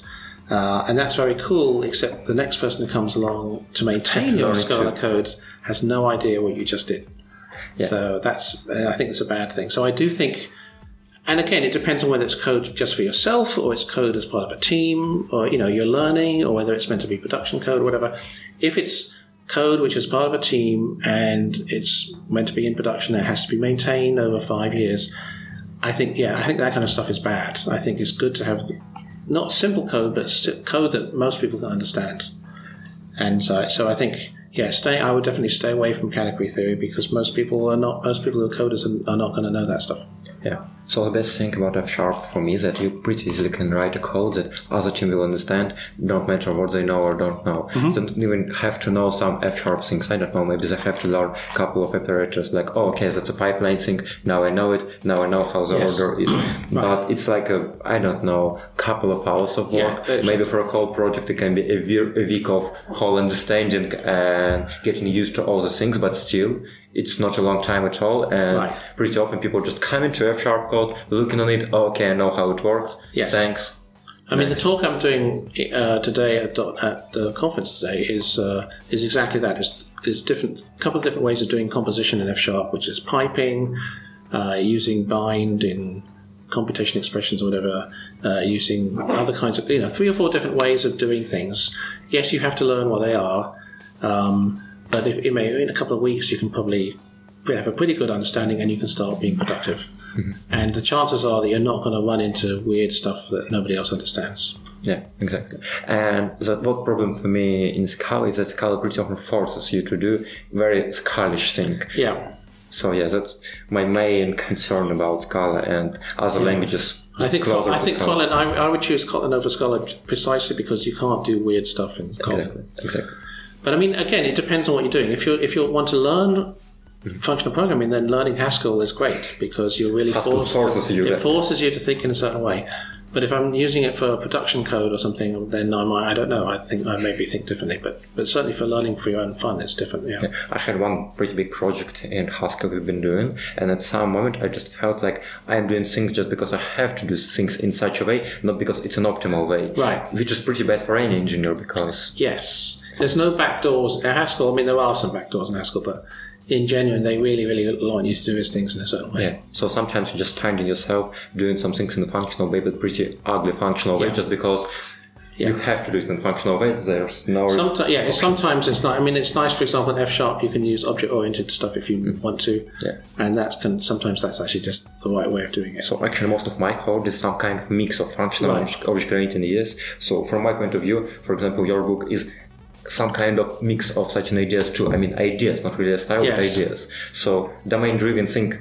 Uh, 0.50 0.84
and 0.88 0.98
that's 0.98 1.16
very 1.16 1.36
cool, 1.36 1.84
except 1.84 2.26
the 2.26 2.34
next 2.34 2.58
person 2.58 2.86
who 2.86 2.92
comes 2.92 3.16
along 3.16 3.68
to 3.76 3.86
maintain 3.86 4.36
your 4.36 4.56
Scala 4.56 4.92
too. 4.92 5.02
code 5.02 5.36
has 5.64 5.84
no 5.84 6.08
idea 6.08 6.42
what 6.42 6.56
you 6.56 6.66
just 6.66 6.88
did. 6.88 7.08
Yeah. 7.76 7.86
So 7.86 8.20
that's, 8.20 8.68
uh, 8.68 8.90
I 8.92 8.98
think 8.98 9.12
it's 9.12 9.22
a 9.22 9.26
bad 9.26 9.52
thing. 9.52 9.70
So 9.70 9.86
I 9.86 9.92
do 9.92 10.10
think, 10.10 10.50
and 11.28 11.40
again, 11.40 11.64
it 11.64 11.72
depends 11.72 12.04
on 12.04 12.10
whether 12.10 12.26
it's 12.26 12.34
code 12.34 12.76
just 12.76 12.96
for 12.96 13.04
yourself 13.04 13.60
or 13.60 13.74
it's 13.74 13.84
code 13.84 14.16
as 14.16 14.26
part 14.26 14.52
of 14.52 14.58
a 14.58 14.60
team 14.60 15.30
or, 15.32 15.48
you 15.48 15.60
know, 15.60 15.68
you're 15.68 15.86
learning 15.86 16.44
or 16.44 16.56
whether 16.56 16.74
it's 16.74 16.90
meant 16.90 17.02
to 17.02 17.08
be 17.08 17.18
production 17.18 17.60
code 17.60 17.82
or 17.82 17.84
whatever. 17.84 18.18
If 18.60 18.76
it's 18.76 19.14
code 19.50 19.82
which 19.82 19.98
is 19.98 20.06
part 20.06 20.28
of 20.28 20.34
a 20.34 20.38
team 20.40 21.02
and 21.04 21.64
it's 21.68 22.14
meant 22.30 22.48
to 22.48 22.54
be 22.54 22.66
in 22.66 22.76
production, 22.76 23.16
it 23.16 23.26
has 23.26 23.46
to 23.46 23.50
be 23.50 23.60
maintained 23.60 24.20
over 24.20 24.40
five 24.40 24.74
years. 24.74 25.14
I 25.82 25.92
think, 25.92 26.18
yeah, 26.18 26.38
I 26.38 26.44
think 26.44 26.60
that 26.60 26.72
kind 26.72 26.84
of 26.84 26.90
stuff 26.90 27.10
is 27.10 27.20
bad. 27.20 27.60
I 27.68 27.78
think 27.78 28.00
it's 28.00 28.12
good 28.12 28.36
to 28.36 28.46
have 28.46 28.62
not 29.28 29.52
simple 29.52 29.88
code, 29.88 30.14
but 30.14 30.48
code 30.66 30.92
that 30.92 31.16
most 31.16 31.42
people 31.42 31.60
can 31.60 31.70
understand. 31.70 32.24
And 33.18 33.44
so, 33.44 33.68
so 33.68 33.90
I 33.90 33.96
think, 33.96 34.32
yeah, 34.52 34.72
stay. 34.72 35.00
I 35.00 35.12
would 35.12 35.24
definitely 35.24 35.50
stay 35.50 35.72
away 35.72 35.94
from 35.94 36.12
category 36.12 36.50
theory 36.50 36.76
because 36.76 37.12
most 37.12 37.36
people 37.36 37.70
are 37.70 37.78
not. 37.78 38.04
Most 38.04 38.24
people 38.24 38.40
who 38.40 38.52
are 38.52 38.56
coders 38.56 38.86
are, 38.86 39.10
are 39.10 39.18
not 39.18 39.32
going 39.32 39.44
to 39.44 39.52
know 39.52 39.66
that 39.66 39.82
stuff. 39.82 40.06
Yeah. 40.44 40.66
So 40.88 41.06
the 41.06 41.12
best 41.12 41.38
thing 41.38 41.56
about 41.56 41.78
F 41.78 41.88
Sharp 41.88 42.26
for 42.26 42.42
me 42.42 42.56
is 42.56 42.64
that 42.64 42.80
you 42.82 42.90
pretty 42.90 43.30
easily 43.30 43.50
can 43.50 43.72
write 43.72 43.96
a 43.96 44.00
code 44.00 44.34
that 44.34 44.52
other 44.72 44.90
team 44.90 45.10
will 45.10 45.22
understand, 45.22 45.76
don't 46.04 46.28
matter 46.28 46.52
what 46.52 46.72
they 46.72 46.84
know 46.84 47.02
or 47.04 47.14
don't 47.14 47.46
know. 47.46 47.70
Mm-hmm. 47.74 47.90
They 47.90 47.96
don't 47.96 48.18
even 48.24 48.52
have 48.56 48.80
to 48.80 48.90
know 48.90 49.12
some 49.12 49.38
F 49.44 49.62
Sharp 49.62 49.84
things. 49.84 50.10
I 50.10 50.18
don't 50.18 50.34
know. 50.34 50.44
Maybe 50.44 50.66
they 50.66 50.76
have 50.78 50.98
to 51.00 51.08
learn 51.08 51.30
a 51.32 51.54
couple 51.56 51.84
of 51.84 51.94
operators 51.94 52.54
like, 52.54 52.76
oh, 52.76 52.88
okay, 52.90 53.10
that's 53.10 53.30
a 53.30 53.34
pipeline 53.34 53.78
thing. 53.78 54.02
Now 54.24 54.44
I 54.44 54.50
know 54.50 54.72
it. 54.72 55.06
Now 55.06 55.22
I 55.22 55.28
know 55.28 55.44
how 55.44 55.66
the 55.68 55.78
Yes. 55.78 56.00
order 56.00 56.20
is. 56.22 56.32
But 56.72 57.12
it's 57.12 57.28
like 57.28 57.50
a, 57.52 57.72
I 57.86 58.00
don't 58.00 58.24
know, 58.24 58.60
couple 58.78 59.12
of 59.12 59.28
hours 59.28 59.58
of 59.60 59.72
work. 59.72 60.10
it's- 60.10 60.26
Maybe 60.26 60.44
for 60.44 60.60
a 60.60 60.68
whole 60.68 60.88
project, 60.88 61.30
it 61.30 61.36
can 61.36 61.54
be 61.54 61.64
a 61.72 61.80
week 62.34 62.50
of 62.50 62.64
whole 63.00 63.18
understanding 63.18 63.94
and 63.94 64.68
getting 64.84 65.06
used 65.06 65.36
to 65.36 65.44
all 65.46 65.62
the 65.62 65.70
things, 65.70 65.98
but 66.00 66.16
still, 66.16 66.62
it's 66.94 67.20
not 67.20 67.38
a 67.38 67.42
long 67.42 67.62
time 67.62 67.86
at 67.86 68.02
all. 68.02 68.24
And 68.24 68.58
Right. 68.58 68.76
pretty 68.96 69.18
often 69.20 69.40
people 69.40 69.62
just 69.62 69.82
come 69.82 70.04
into 70.04 70.28
F 70.30 70.42
sharp 70.42 70.70
code, 70.70 70.96
looking 71.10 71.40
on 71.40 71.50
it, 71.50 71.70
oh, 71.72 71.86
okay, 71.90 72.10
I 72.12 72.14
know 72.14 72.32
how 72.32 72.50
it 72.52 72.64
works. 72.64 72.98
Yes. 73.14 73.32
Thanks. 73.32 73.76
I 74.32 74.36
mean, 74.36 74.50
the 74.50 74.56
talk 74.56 74.84
I'm 74.84 75.00
doing 75.00 75.52
uh, 75.74 76.00
today 76.00 76.38
at, 76.38 76.58
at 76.60 77.12
the 77.14 77.34
conference 77.34 77.80
today 77.80 78.04
is 78.04 78.38
uh, 78.38 78.70
is 78.92 79.04
exactly 79.04 79.40
that. 79.40 79.58
Is 79.60 79.86
there's 80.04 80.22
different 80.22 80.62
couple 80.80 81.00
of 81.00 81.04
different 81.04 81.24
ways 81.24 81.42
of 81.42 81.50
doing 81.50 81.68
composition 81.68 82.22
in 82.22 82.30
F 82.30 82.38
sharp, 82.38 82.72
which 82.72 82.88
is 82.88 83.00
piping, 83.00 83.76
uh, 84.32 84.56
using 84.60 85.06
bind 85.06 85.64
in 85.64 86.04
computation 86.52 87.00
expressions 87.00 87.42
or 87.42 87.46
whatever, 87.46 87.92
uh, 88.24 88.40
using 88.42 89.02
other 89.02 89.34
kinds 89.34 89.58
of 89.58 89.68
you 89.68 89.80
know 89.80 89.90
three 89.90 90.08
or 90.08 90.14
four 90.14 90.30
different 90.30 90.58
ways 90.58 90.86
of 90.86 91.00
doing 91.00 91.24
things. 91.24 91.76
Yes, 92.12 92.32
you 92.32 92.40
have 92.40 92.56
to 92.58 92.66
learn 92.66 92.90
what 92.92 93.00
they 93.02 93.16
are, 93.16 93.56
um, 94.04 94.62
but 94.90 95.08
if 95.08 95.24
you 95.24 95.34
may, 95.34 95.62
in 95.62 95.70
a 95.70 95.74
couple 95.74 95.96
of 95.96 96.02
weeks, 96.02 96.32
you 96.32 96.38
can 96.38 96.50
probably 96.50 96.96
have 97.48 97.68
a 97.68 97.72
pretty 97.72 97.94
good 97.94 98.10
understanding 98.10 98.62
and 98.62 98.70
you 98.70 98.78
can 98.78 98.88
start 98.88 99.20
being 99.20 99.38
productive. 99.38 99.90
Mm-hmm. 100.16 100.32
And 100.50 100.74
the 100.74 100.82
chances 100.82 101.24
are 101.26 101.42
that 101.42 101.50
you're 101.50 101.60
not 101.60 101.84
going 101.84 102.00
to 102.00 102.06
run 102.06 102.22
into 102.22 102.62
weird 102.62 102.92
stuff 102.92 103.30
that 103.30 103.52
nobody 103.52 103.76
else 103.76 103.92
understands. 103.92 104.58
Yeah, 104.82 105.04
exactly. 105.20 105.60
And 105.86 106.32
that 106.40 106.62
what 106.64 106.86
problem 106.86 107.16
for 107.16 107.28
me 107.28 107.70
in 107.70 107.86
Scala 107.88 108.28
is 108.28 108.38
that 108.38 108.48
Scala 108.48 108.80
pretty 108.80 109.00
often 109.00 109.16
forces 109.16 109.74
you 109.74 109.82
to 109.84 109.98
do 109.98 110.26
very 110.54 110.84
Scalish 110.84 111.54
thing. 111.54 111.82
Yeah. 111.96 112.36
So 112.70 112.92
yeah, 112.92 113.08
that's 113.08 113.40
my 113.70 113.84
main 113.84 114.36
concern 114.48 114.92
about 114.92 115.24
Scala 115.24 115.62
and 115.62 116.00
other 116.18 116.40
languages. 116.40 117.02
I 117.18 117.28
think 117.28 117.46
I 117.48 117.80
think. 117.80 117.98
Kotlin. 117.98 118.32
I, 118.32 118.54
I 118.54 118.70
would 118.70 118.82
choose 118.82 119.06
Kotlin 119.06 119.34
over 119.34 119.50
Scala 119.50 119.86
precisely 120.08 120.56
because 120.56 120.86
you 120.86 120.96
can't 120.96 121.26
do 121.26 121.44
weird 121.44 121.68
stuff 121.68 122.00
in 122.00 122.14
Kotlin. 122.14 122.66
Exactly. 122.78 122.86
Exactly. 122.86 123.18
But 123.70 123.76
I 123.76 123.78
mean, 123.78 123.94
again, 123.94 124.26
it 124.26 124.34
depends 124.34 124.68
on 124.68 124.74
what 124.74 124.84
you're 124.84 124.92
doing. 124.92 125.12
If 125.12 125.28
you 125.28 125.36
if 125.36 125.54
you 125.54 125.64
want 125.64 125.90
to 125.90 125.96
learn 125.96 126.56
functional 127.22 127.54
programming, 127.54 127.92
then 127.92 128.08
learning 128.08 128.38
Haskell 128.38 128.82
is 128.82 128.92
great 128.92 129.36
because 129.40 129.80
you're 129.80 129.94
really 129.94 130.12
Haskell 130.12 130.38
forced. 130.38 130.54
forces 130.56 130.92
you, 130.92 131.06
it 131.06 131.12
yeah. 131.12 131.18
forces 131.18 131.62
you 131.62 131.70
to 131.70 131.80
think 131.80 132.04
in 132.04 132.10
a 132.10 132.16
certain 132.16 132.42
way. 132.42 132.68
But 133.14 133.24
if 133.24 133.32
I'm 133.32 133.54
using 133.54 133.84
it 133.84 133.96
for 133.96 134.18
production 134.18 134.64
code 134.64 134.92
or 134.92 134.98
something, 134.98 135.52
then 135.52 135.72
I 135.72 135.84
might 135.84 136.10
I 136.10 136.16
don't 136.16 136.30
know. 136.30 136.48
I 136.48 136.58
think 136.58 136.88
I 136.88 136.98
maybe 136.98 137.26
think 137.26 137.46
differently. 137.46 137.78
But 137.78 138.02
but 138.16 138.28
certainly 138.28 138.54
for 138.54 138.66
learning 138.66 138.96
for 138.96 139.12
your 139.12 139.22
own 139.22 139.36
fun, 139.36 139.62
it's 139.62 139.76
different. 139.76 140.08
Yeah. 140.08 140.32
I 140.50 140.58
had 140.58 140.80
one 140.80 141.12
pretty 141.12 141.36
big 141.36 141.52
project 141.52 142.04
in 142.06 142.28
Haskell 142.28 142.72
we've 142.72 142.88
been 142.88 143.02
doing, 143.02 143.38
and 143.56 143.70
at 143.70 143.84
some 143.84 144.12
moment 144.12 144.42
I 144.42 144.48
just 144.48 144.76
felt 144.76 145.04
like 145.04 145.22
I'm 145.48 145.68
doing 145.68 145.86
things 145.86 146.14
just 146.14 146.30
because 146.32 146.54
I 146.54 146.58
have 146.58 146.96
to 146.96 147.06
do 147.06 147.16
things 147.16 147.56
in 147.56 147.72
such 147.72 148.02
a 148.02 148.06
way, 148.06 148.28
not 148.42 148.58
because 148.58 148.80
it's 148.84 148.98
an 148.98 149.04
optimal 149.04 149.48
way. 149.48 149.72
Right. 149.74 150.12
Which 150.12 150.32
is 150.32 150.40
pretty 150.40 150.64
bad 150.64 150.82
for 150.82 150.98
any 150.98 151.16
engineer 151.16 151.54
because 151.54 152.16
Yes. 152.18 152.82
There's 153.00 153.16
no 153.16 153.32
backdoors 153.34 153.98
in 154.00 154.02
Haskell. 154.06 154.52
I 154.52 154.56
mean, 154.56 154.66
there 154.66 154.78
are 154.78 154.96
some 154.96 155.12
backdoors 155.12 155.50
in 155.50 155.56
Haskell, 155.56 155.82
but 155.82 156.06
in 156.48 156.68
genuine, 156.68 157.04
they 157.04 157.18
really, 157.18 157.46
really 157.46 157.66
want 157.82 158.06
you 158.08 158.16
to 158.16 158.24
do 158.24 158.44
things 158.44 158.76
in 158.76 158.82
a 158.82 158.88
certain 158.88 159.12
way. 159.14 159.22
yeah. 159.24 159.38
So 159.52 159.68
sometimes 159.68 160.10
you're 160.12 160.18
just 160.18 160.40
finding 160.40 160.68
yourself 160.68 161.16
doing 161.36 161.58
some 161.58 161.74
things 161.74 161.96
in 161.98 162.04
a 162.04 162.08
functional 162.08 162.50
way, 162.50 162.60
but 162.60 162.80
pretty 162.80 163.20
ugly 163.26 163.52
functional 163.52 164.00
way, 164.00 164.08
Yeah. 164.08 164.14
just 164.14 164.30
because 164.30 164.66
you 165.38 165.54
have 165.54 165.86
to 165.86 165.92
do 165.92 166.00
it 166.00 166.04
in 166.04 166.18
a 166.18 166.22
functional 166.22 166.58
way. 166.60 166.74
There's 166.74 167.26
no 167.28 167.48
Sometimes, 167.48 167.90
yeah. 167.90 168.12
Sometimes 168.12 168.68
it's 168.68 168.84
not. 168.84 169.00
I 169.00 169.02
mean, 169.02 169.16
it's 169.16 169.36
nice. 169.36 169.54
For 169.58 169.64
example, 169.64 169.96
in 169.96 170.02
F 170.02 170.10
sharp, 170.10 170.44
you 170.44 170.50
can 170.50 170.66
use 170.66 170.84
object-oriented 170.84 171.50
stuff 171.50 171.78
if 171.78 171.90
you 171.90 172.20
want 172.22 172.42
to. 172.42 172.60
Mm. 172.60 172.70
Yeah. 172.84 172.92
And 173.26 173.38
that 173.38 173.62
can 173.62 173.80
sometimes 173.80 174.22
that's 174.22 174.42
actually 174.42 174.60
just 174.62 175.02
the 175.02 175.10
right 175.10 175.32
way 175.32 175.44
of 175.46 175.54
doing 175.54 175.76
it. 175.78 175.86
So 175.86 176.04
actually, 176.04 176.30
most 176.32 176.46
of 176.48 176.60
my 176.60 176.74
code 176.74 177.08
is 177.08 177.18
some 177.18 177.36
kind 177.38 177.58
of 177.58 177.70
mix 177.70 178.02
of 178.02 178.14
functional 178.14 178.52
Right. 178.52 178.62
and 178.76 178.90
object-oriented 178.90 179.38
ideas. 179.38 179.76
So 180.00 180.26
from 180.26 180.44
my 180.44 180.52
point 180.54 180.76
of 180.76 180.82
view, 180.82 181.08
for 181.22 181.34
example, 181.36 181.66
your 181.66 181.84
book 181.84 182.12
is 182.12 182.30
some 182.90 183.12
kind 183.12 183.40
of 183.40 183.62
mix 183.62 183.96
of 183.96 184.12
such 184.12 184.32
an 184.32 184.38
ideas 184.38 184.70
too. 184.72 184.92
I 184.94 184.98
mean, 184.98 185.14
ideas, 185.18 185.64
not 185.64 185.78
really 185.78 185.94
a 185.94 185.98
style, 185.98 186.20
but 186.26 186.26
Yes. 186.44 186.58
ideas. 186.58 186.88
So 187.14 187.52
domain-driven 187.68 188.28
thing 188.28 188.58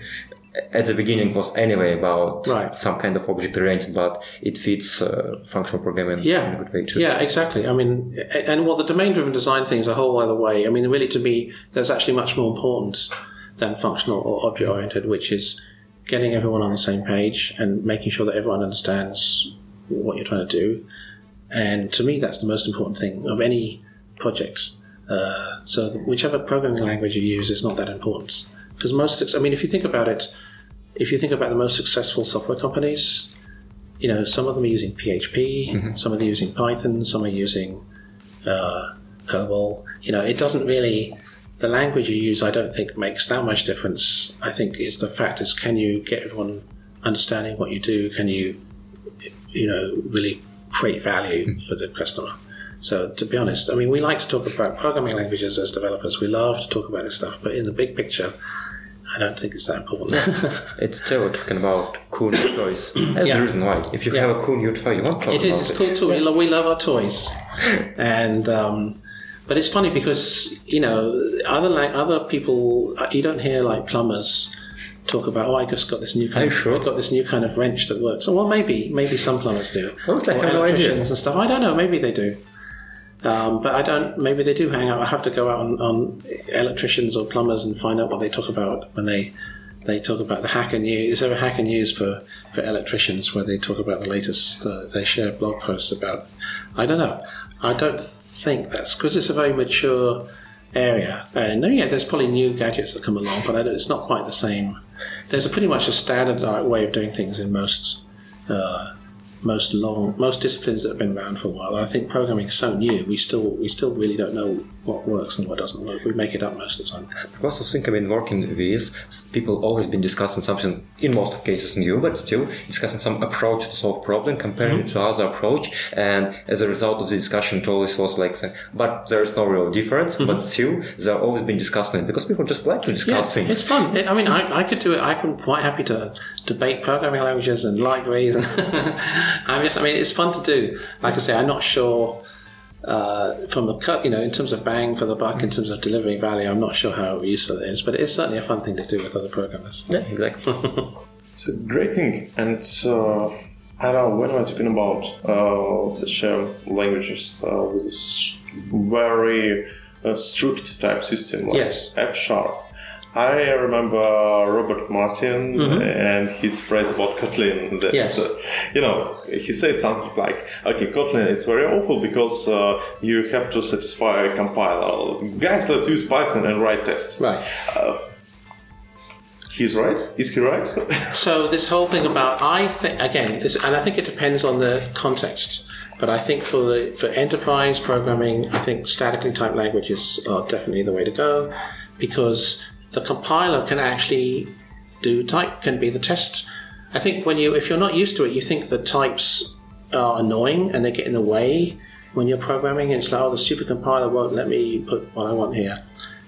at 0.73 0.87
the 0.87 0.95
beginning 0.95 1.35
was 1.35 1.57
anyway 1.57 1.97
about 1.99 2.47
Right. 2.47 2.77
some 2.77 2.99
kind 2.99 3.17
of 3.17 3.29
object 3.29 3.57
oriented, 3.57 3.95
but 3.95 4.23
it 4.43 4.59
fits 4.59 5.01
uh, 5.01 5.37
functional 5.47 5.81
programming 5.83 6.19
in 6.19 6.25
Yeah, 6.25 6.55
a 6.55 6.59
good 6.65 6.73
way 6.75 6.85
too. 6.85 7.01
yeah, 7.01 7.19
exactly. 7.21 7.67
I 7.67 7.73
mean, 7.73 8.19
and 8.51 8.67
well, 8.67 8.77
the 8.77 8.85
domain-driven 8.85 9.33
design 9.33 9.65
thing 9.67 9.81
is 9.81 9.87
a 9.87 9.95
whole 9.95 10.19
other 10.19 10.35
way. 10.35 10.67
I 10.67 10.71
mean, 10.71 10.87
really, 10.89 11.09
to 11.09 11.19
me, 11.19 11.53
there's 11.75 11.91
actually 11.91 12.15
much 12.15 12.37
more 12.37 12.51
importance 12.55 13.09
than 13.59 13.77
functional 13.77 14.21
or 14.21 14.45
object-oriented, 14.47 15.07
which 15.07 15.31
is 15.33 15.61
getting 16.07 16.35
everyone 16.35 16.63
on 16.63 16.71
the 16.73 16.79
same 16.79 17.03
page 17.03 17.55
and 17.59 17.85
making 17.85 18.11
sure 18.11 18.27
that 18.27 18.35
everyone 18.35 18.63
understands 18.63 19.53
what 19.89 20.17
you're 20.17 20.25
trying 20.25 20.47
to 20.47 20.57
do. 20.61 20.85
And 21.51 21.93
to 21.93 22.03
me, 22.03 22.19
that's 22.19 22.39
the 22.39 22.47
most 22.47 22.67
important 22.67 22.99
thing 22.99 23.27
of 23.29 23.41
any 23.41 23.83
project. 24.19 24.73
Uh, 25.09 25.65
so, 25.65 25.91
whichever 26.07 26.39
programming 26.39 26.85
language 26.85 27.17
you 27.17 27.23
use 27.23 27.51
is 27.51 27.65
not 27.65 27.77
that 27.77 27.89
important 27.89 28.47
because 28.75 28.93
most. 28.93 29.35
I 29.35 29.39
mean, 29.39 29.53
if 29.53 29.63
you 29.63 29.69
think 29.69 29.85
about 29.85 30.09
it, 30.09 30.33
if 30.95 31.11
you 31.11 31.19
think 31.19 31.33
about 31.33 31.51
the 31.51 31.57
most 31.57 31.77
successful 31.77 32.25
software 32.25 32.59
companies, 32.59 33.35
you 33.99 34.09
know, 34.09 34.25
some 34.25 34.47
of 34.47 34.55
them 34.55 34.65
are 34.65 34.69
using 34.69 34.93
PHP, 34.95 35.99
some 35.99 36.13
of 36.13 36.19
them 36.19 36.27
are 36.27 36.29
using 36.29 36.53
Python, 36.55 37.05
some 37.05 37.25
are 37.25 37.29
using 37.29 37.85
uh, 38.47 38.95
COBOL. 39.27 39.85
You 40.03 40.13
know, 40.13 40.23
it 40.23 40.39
doesn't 40.39 40.67
really. 40.67 41.15
The 41.59 41.69
language 41.69 42.09
you 42.09 42.15
use, 42.15 42.41
I 42.41 42.53
don't 42.53 42.73
think 42.73 42.97
makes 42.97 43.27
that 43.27 43.45
much 43.45 43.65
difference. 43.65 44.37
I 44.41 44.53
think 44.53 44.77
it's 44.79 44.99
the 44.99 45.09
fact 45.09 45.41
is, 45.41 45.53
can 45.53 45.77
you 45.77 46.05
get 46.05 46.23
everyone 46.23 46.63
understanding 47.03 47.57
what 47.59 47.73
you 47.73 47.81
do? 47.81 48.11
Can 48.11 48.29
you, 48.29 48.61
you 49.49 49.67
know, 49.67 50.01
really 50.09 50.41
create 50.71 51.03
value 51.03 51.59
for 51.59 51.75
the 51.75 51.89
customer? 51.89 52.35
So, 52.81 53.11
to 53.13 53.25
be 53.27 53.37
honest, 53.37 53.71
I 53.71 53.75
mean, 53.75 53.91
we 53.91 54.01
like 54.01 54.19
to 54.21 54.29
talk 54.29 54.47
about 54.53 54.77
programming 54.79 55.17
languages 55.17 55.59
as 55.59 55.73
developers. 55.73 56.21
We 56.21 56.29
love 56.29 56.61
to 56.61 56.69
talk 56.69 56.89
about 56.89 57.03
this 57.03 57.17
stuff, 57.17 57.39
but 57.43 57.55
in 57.57 57.65
the 57.65 57.73
big 57.73 57.97
picture, 57.97 58.35
I 59.17 59.19
don't 59.19 59.39
think 59.39 59.55
it's 59.55 59.67
that 59.67 59.77
important. 59.79 60.13
It's 60.79 61.03
still 61.05 61.29
talking 61.33 61.57
about 61.57 61.97
cool 62.13 62.31
new 62.31 62.57
toys. 62.61 62.93
That's 62.95 63.27
Yeah. 63.27 63.37
the 63.39 63.43
reason 63.43 63.65
why. 63.65 63.83
If 63.93 64.07
you 64.07 64.15
Yeah. 64.15 64.27
have 64.29 64.37
a 64.37 64.41
cool 64.45 64.57
new 64.57 64.73
toy, 64.73 64.93
you 64.97 65.03
want 65.03 65.21
to 65.21 65.25
talk 65.27 65.35
It 65.35 65.43
is. 65.43 65.51
about 65.51 65.61
It's 65.63 65.71
it. 65.71 65.77
cool 65.79 65.95
too. 65.97 66.09
We, 66.09 66.21
love, 66.21 66.37
we 66.37 66.49
love 66.49 66.67
our 66.67 66.79
toys, 66.79 67.29
and 67.97 68.49
um, 68.49 69.03
but 69.49 69.57
it's 69.59 69.69
funny 69.69 69.91
because 69.91 70.59
you 70.67 70.79
know 70.81 70.99
other 71.47 71.69
like 71.69 71.91
other 71.95 72.21
people 72.21 72.95
uh, 72.99 73.09
you 73.11 73.23
don't 73.23 73.41
hear 73.41 73.63
like 73.63 73.87
plumbers 73.89 74.55
talk 75.07 75.27
about 75.27 75.49
oh 75.49 75.57
I 75.57 75.65
just 75.65 75.91
got 75.91 76.01
this 76.01 76.15
new 76.15 76.29
kind 76.31 76.45
of 76.47 76.53
you 76.53 76.59
sure? 76.59 76.81
I 76.81 76.85
got 76.85 76.97
this 76.97 77.11
new 77.11 77.25
kind 77.25 77.45
of 77.45 77.57
wrench 77.57 77.89
that 77.89 78.01
works. 78.01 78.29
Oh, 78.29 78.35
well, 78.35 78.47
maybe 78.47 78.91
maybe 79.01 79.17
some 79.17 79.39
plumbers 79.39 79.71
do, 79.73 79.93
Honestly, 80.07 80.35
I 80.35 80.39
or 80.39 80.43
have 80.45 80.53
no 80.53 80.63
idea. 80.65 80.95
and 80.95 81.07
stuff. 81.19 81.35
I 81.35 81.47
don't 81.47 81.61
know. 81.63 81.75
Maybe 81.75 81.99
they 81.99 82.13
do. 82.13 82.37
Um, 83.25 83.63
but 83.63 83.75
I 83.75 83.83
don't. 83.83 84.19
Maybe 84.19 84.43
they 84.43 84.55
do 84.55 84.69
hang 84.71 84.89
out. 84.89 85.01
I 85.01 85.07
have 85.07 85.23
to 85.23 85.31
go 85.31 85.51
out 85.51 85.61
on, 85.61 85.81
on 85.81 86.23
electricians 86.49 87.17
or 87.17 87.27
plumbers 87.27 87.65
and 87.65 87.77
find 87.77 88.01
out 88.01 88.11
what 88.11 88.21
they 88.21 88.29
talk 88.29 88.49
about 88.49 88.95
when 88.95 89.07
they 89.07 89.35
they 89.87 89.99
talk 89.99 90.21
about 90.21 90.43
the 90.43 90.49
hacker 90.49 90.79
news. 90.79 91.15
Is 91.15 91.21
there 91.21 91.33
a 91.33 91.37
hacker 91.37 91.63
news 91.63 91.97
for, 91.97 92.23
for 92.55 92.63
electricians 92.63 93.35
where 93.35 93.45
they 93.45 93.59
talk 93.59 93.79
about 93.79 94.01
the 94.01 94.09
latest? 94.09 94.65
Uh, 94.65 94.87
they 94.93 95.05
share 95.05 95.33
blog 95.33 95.61
posts 95.61 95.91
about. 95.91 96.27
I 96.77 96.87
don't 96.87 96.99
know. 96.99 97.25
I 97.63 97.73
don't 97.73 98.01
think 98.01 98.71
that's 98.71 98.95
because 98.95 99.17
it's 99.17 99.31
a 99.31 99.35
very 99.35 99.53
mature 99.53 100.29
area. 100.75 101.27
And 101.35 101.65
yeah, 101.75 101.87
there's 101.87 102.05
probably 102.05 102.29
new 102.29 102.53
gadgets 102.53 102.95
that 102.95 103.03
come 103.03 103.17
along, 103.17 103.43
but 103.47 103.67
it's 103.67 103.89
not 103.89 104.03
quite 104.03 104.27
the 104.27 104.33
same. 104.33 104.79
There's 105.29 105.47
a 105.47 105.51
pretty 105.51 105.67
much 105.67 105.89
a 105.89 105.93
standard 105.93 106.45
uh, 106.45 106.63
way 106.65 106.85
of 106.85 106.93
doing 106.93 107.11
things 107.11 107.39
in 107.39 107.51
most. 107.51 108.03
Uh, 108.49 108.95
most 109.43 109.75
long, 109.75 110.15
most 110.19 110.41
disciplines 110.41 110.83
that 110.83 110.91
have 110.91 110.99
been 110.99 111.17
around 111.17 111.39
for 111.39 111.49
a 111.49 111.51
while. 111.51 111.77
And 111.77 111.85
I 111.85 111.89
think 111.89 112.09
programming 112.09 112.47
is 112.47 112.55
so 112.55 112.75
new. 112.75 113.05
We 113.05 113.17
still, 113.17 113.57
we 113.57 113.69
still 113.69 113.91
really 113.91 114.17
don't 114.17 114.35
know 114.35 114.65
what 114.89 115.07
works 115.07 115.39
and 115.39 115.47
what 115.47 115.59
doesn't 115.59 115.85
work. 115.85 116.03
We 116.05 116.13
make 116.13 116.35
it 116.35 116.43
up 116.43 116.57
most 116.57 116.81
of 116.81 116.87
the 116.87 116.93
time. 116.93 117.09
Because 117.33 117.61
I 117.61 117.65
think 117.71 117.87
I've 117.87 117.95
been 117.95 118.09
working 118.09 118.41
with 118.41 119.33
people 119.33 119.65
always 119.65 119.87
been 119.87 120.01
discussing 120.01 120.43
something 120.43 120.85
in 120.99 121.15
most 121.15 121.35
of 121.35 121.45
cases 121.45 121.77
new, 121.77 122.01
but 122.01 122.17
still 122.17 122.49
discussing 122.67 122.99
some 122.99 123.23
approach 123.23 123.69
to 123.69 123.77
solve 123.77 124.05
problem, 124.05 124.37
comparing 124.37 124.79
mm-hmm. 124.79 124.87
it 124.87 124.93
to 124.93 125.01
other 125.01 125.27
approach, 125.27 125.71
and 125.93 126.37
as 126.49 126.61
a 126.63 126.69
result 126.69 127.03
of 127.03 127.09
the 127.11 127.17
discussion, 127.17 127.59
it 127.59 127.69
always 127.69 127.99
was 127.99 128.19
like, 128.19 128.35
but 128.73 129.09
there 129.09 129.23
is 129.23 129.37
no 129.37 129.45
real 129.45 129.71
difference. 129.71 130.17
But 130.17 130.39
mm-hmm. 130.39 130.39
still, 130.39 130.83
there 130.99 131.15
have 131.15 131.23
always 131.23 131.43
been 131.43 131.59
discussing 131.59 132.01
it 132.01 132.07
because 132.07 132.25
people 132.25 132.45
just 132.45 132.67
like 132.67 132.83
to 132.83 132.93
discuss 132.93 133.27
Yeah, 133.27 133.33
things. 133.35 133.51
it's 133.51 133.63
fun. 133.63 133.97
I 134.09 134.15
mean, 134.15 134.27
I, 134.27 134.61
I 134.61 134.65
could 134.65 134.79
do 134.79 134.93
it. 134.95 135.01
I'm 135.01 135.37
quite 135.37 135.63
happy 135.63 135.85
to 135.85 136.15
debate 136.47 136.83
programming 136.83 137.23
languages 137.23 137.65
and 137.65 137.79
libraries. 137.79 138.35
And 138.35 138.47
I'm 139.47 139.63
just, 139.65 139.77
I 139.77 139.83
mean, 139.83 139.97
it's 139.97 140.13
fun 140.13 140.33
to 140.33 140.43
do. 140.43 140.81
Like 141.03 141.15
I 141.15 141.19
say, 141.19 141.35
I'm 141.35 141.47
not 141.47 141.63
sure 141.63 142.25
uh, 142.89 143.47
from 143.49 143.67
the 143.67 143.77
cut, 143.77 144.05
you 144.05 144.11
know, 144.11 144.21
in 144.21 144.31
terms 144.31 144.53
of 144.53 144.65
bang 144.65 144.97
for 144.97 145.07
the 145.07 145.15
buck, 145.15 145.43
in 145.43 145.51
terms 145.51 145.71
of 145.71 145.81
delivering 145.81 146.21
value, 146.21 146.49
I'm 146.51 146.61
not 146.61 146.75
sure 146.75 146.93
how 146.97 147.23
useful 147.23 147.59
it 147.63 147.69
is, 147.69 147.83
but 147.83 147.95
it's 147.95 148.15
certainly 148.15 148.39
a 148.39 148.43
fun 148.43 148.63
thing 148.63 148.77
to 148.77 148.87
do 148.87 149.03
with 149.03 149.15
other 149.15 149.29
programmers. 149.29 149.85
Yeah, 149.89 149.99
exactly. 150.01 150.55
It's 151.33 151.49
a 151.49 151.57
great 151.57 151.95
thing, 151.95 152.33
and 152.37 152.59
uh, 152.85 153.29
I 153.79 153.93
don't 153.93 153.95
know 153.95 154.17
when 154.17 154.33
we're 154.33 154.45
talking 154.45 154.67
about 154.67 155.05
uh, 155.25 155.89
such 155.89 156.25
uh, 156.25 156.47
languages 156.67 157.45
uh, 157.47 157.63
with 157.63 157.85
a 157.85 157.87
s- 157.87 158.37
very 158.73 159.71
uh, 160.05 160.17
strict 160.17 160.81
type 160.81 161.05
system 161.05 161.47
like 161.47 161.59
Yes. 161.59 161.93
F 161.97 162.17
sharp. 162.17 162.51
I 163.19 163.51
remember 163.67 163.99
Robert 164.59 164.89
Martin 164.91 165.61
and 165.83 166.31
his 166.31 166.61
phrase 166.61 166.91
about 166.97 167.19
Kotlin. 167.19 167.81
That 167.81 167.93
Yes. 167.93 168.19
uh, 168.19 168.29
you 168.75 168.81
know, 168.81 168.97
he 169.47 169.53
said 169.53 169.75
something 169.81 170.13
like, 170.25 170.39
"Okay, 170.71 170.87
Kotlin, 170.97 171.27
it's 171.35 171.45
very 171.53 171.67
awful 171.77 171.97
because 172.09 172.37
uh, 172.49 172.81
you 173.01 173.17
have 173.35 173.47
to 173.55 173.61
satisfy 173.73 174.17
a 174.31 174.37
compiler. 174.37 175.01
Guys, 175.47 175.69
let's 175.69 175.89
use 175.89 176.03
Python 176.07 176.45
and 176.51 176.57
write 176.63 176.85
tests." 176.85 177.21
Right. 177.21 177.43
He's 179.59 179.75
right. 179.75 179.99
Is 180.17 180.31
he 180.35 180.41
right? 180.41 180.67
So 181.13 181.49
this 181.49 181.69
whole 181.69 181.89
thing 181.95 182.07
about 182.07 182.41
I 182.41 182.69
think 182.69 183.01
again, 183.01 183.41
this, 183.41 183.57
and 183.57 183.75
I 183.75 183.81
think 183.85 183.99
it 183.99 184.05
depends 184.05 184.45
on 184.45 184.59
the 184.61 184.75
context. 184.95 185.65
But 186.01 186.09
I 186.09 186.21
think 186.21 186.45
for 186.45 186.61
the 186.71 186.81
for 187.01 187.09
enterprise 187.25 187.81
programming, 187.81 188.37
I 188.57 188.59
think 188.67 188.87
statically 188.87 189.33
typed 189.33 189.57
languages 189.57 190.25
are 190.31 190.43
definitely 190.55 190.85
the 190.85 190.93
way 190.93 191.03
to 191.03 191.11
go, 191.11 191.53
because 191.99 192.63
the 192.93 193.01
compiler 193.01 193.67
can 193.67 193.79
actually 193.79 194.49
do 195.03 195.23
type 195.23 195.63
can 195.63 195.79
be 195.79 195.91
the 195.91 195.99
test. 195.99 196.47
I 196.95 196.99
think 196.99 197.27
when 197.27 197.37
you 197.37 197.55
if 197.55 197.69
you're 197.69 197.79
not 197.79 197.95
used 197.95 198.17
to 198.17 198.25
it, 198.25 198.33
you 198.33 198.41
think 198.41 198.69
the 198.69 198.79
types 198.79 199.55
are 199.93 200.21
annoying 200.21 200.71
and 200.73 200.85
they 200.85 200.91
get 200.91 201.07
in 201.07 201.13
the 201.13 201.21
way 201.21 201.79
when 202.15 202.29
you're 202.29 202.39
programming. 202.39 202.91
It's 202.91 203.13
like 203.13 203.21
oh, 203.21 203.31
the 203.31 203.39
super 203.39 203.65
compiler 203.65 204.09
won't 204.09 204.33
let 204.33 204.49
me 204.49 204.81
put 204.81 205.15
what 205.15 205.27
I 205.27 205.33
want 205.33 205.55
here. 205.55 205.83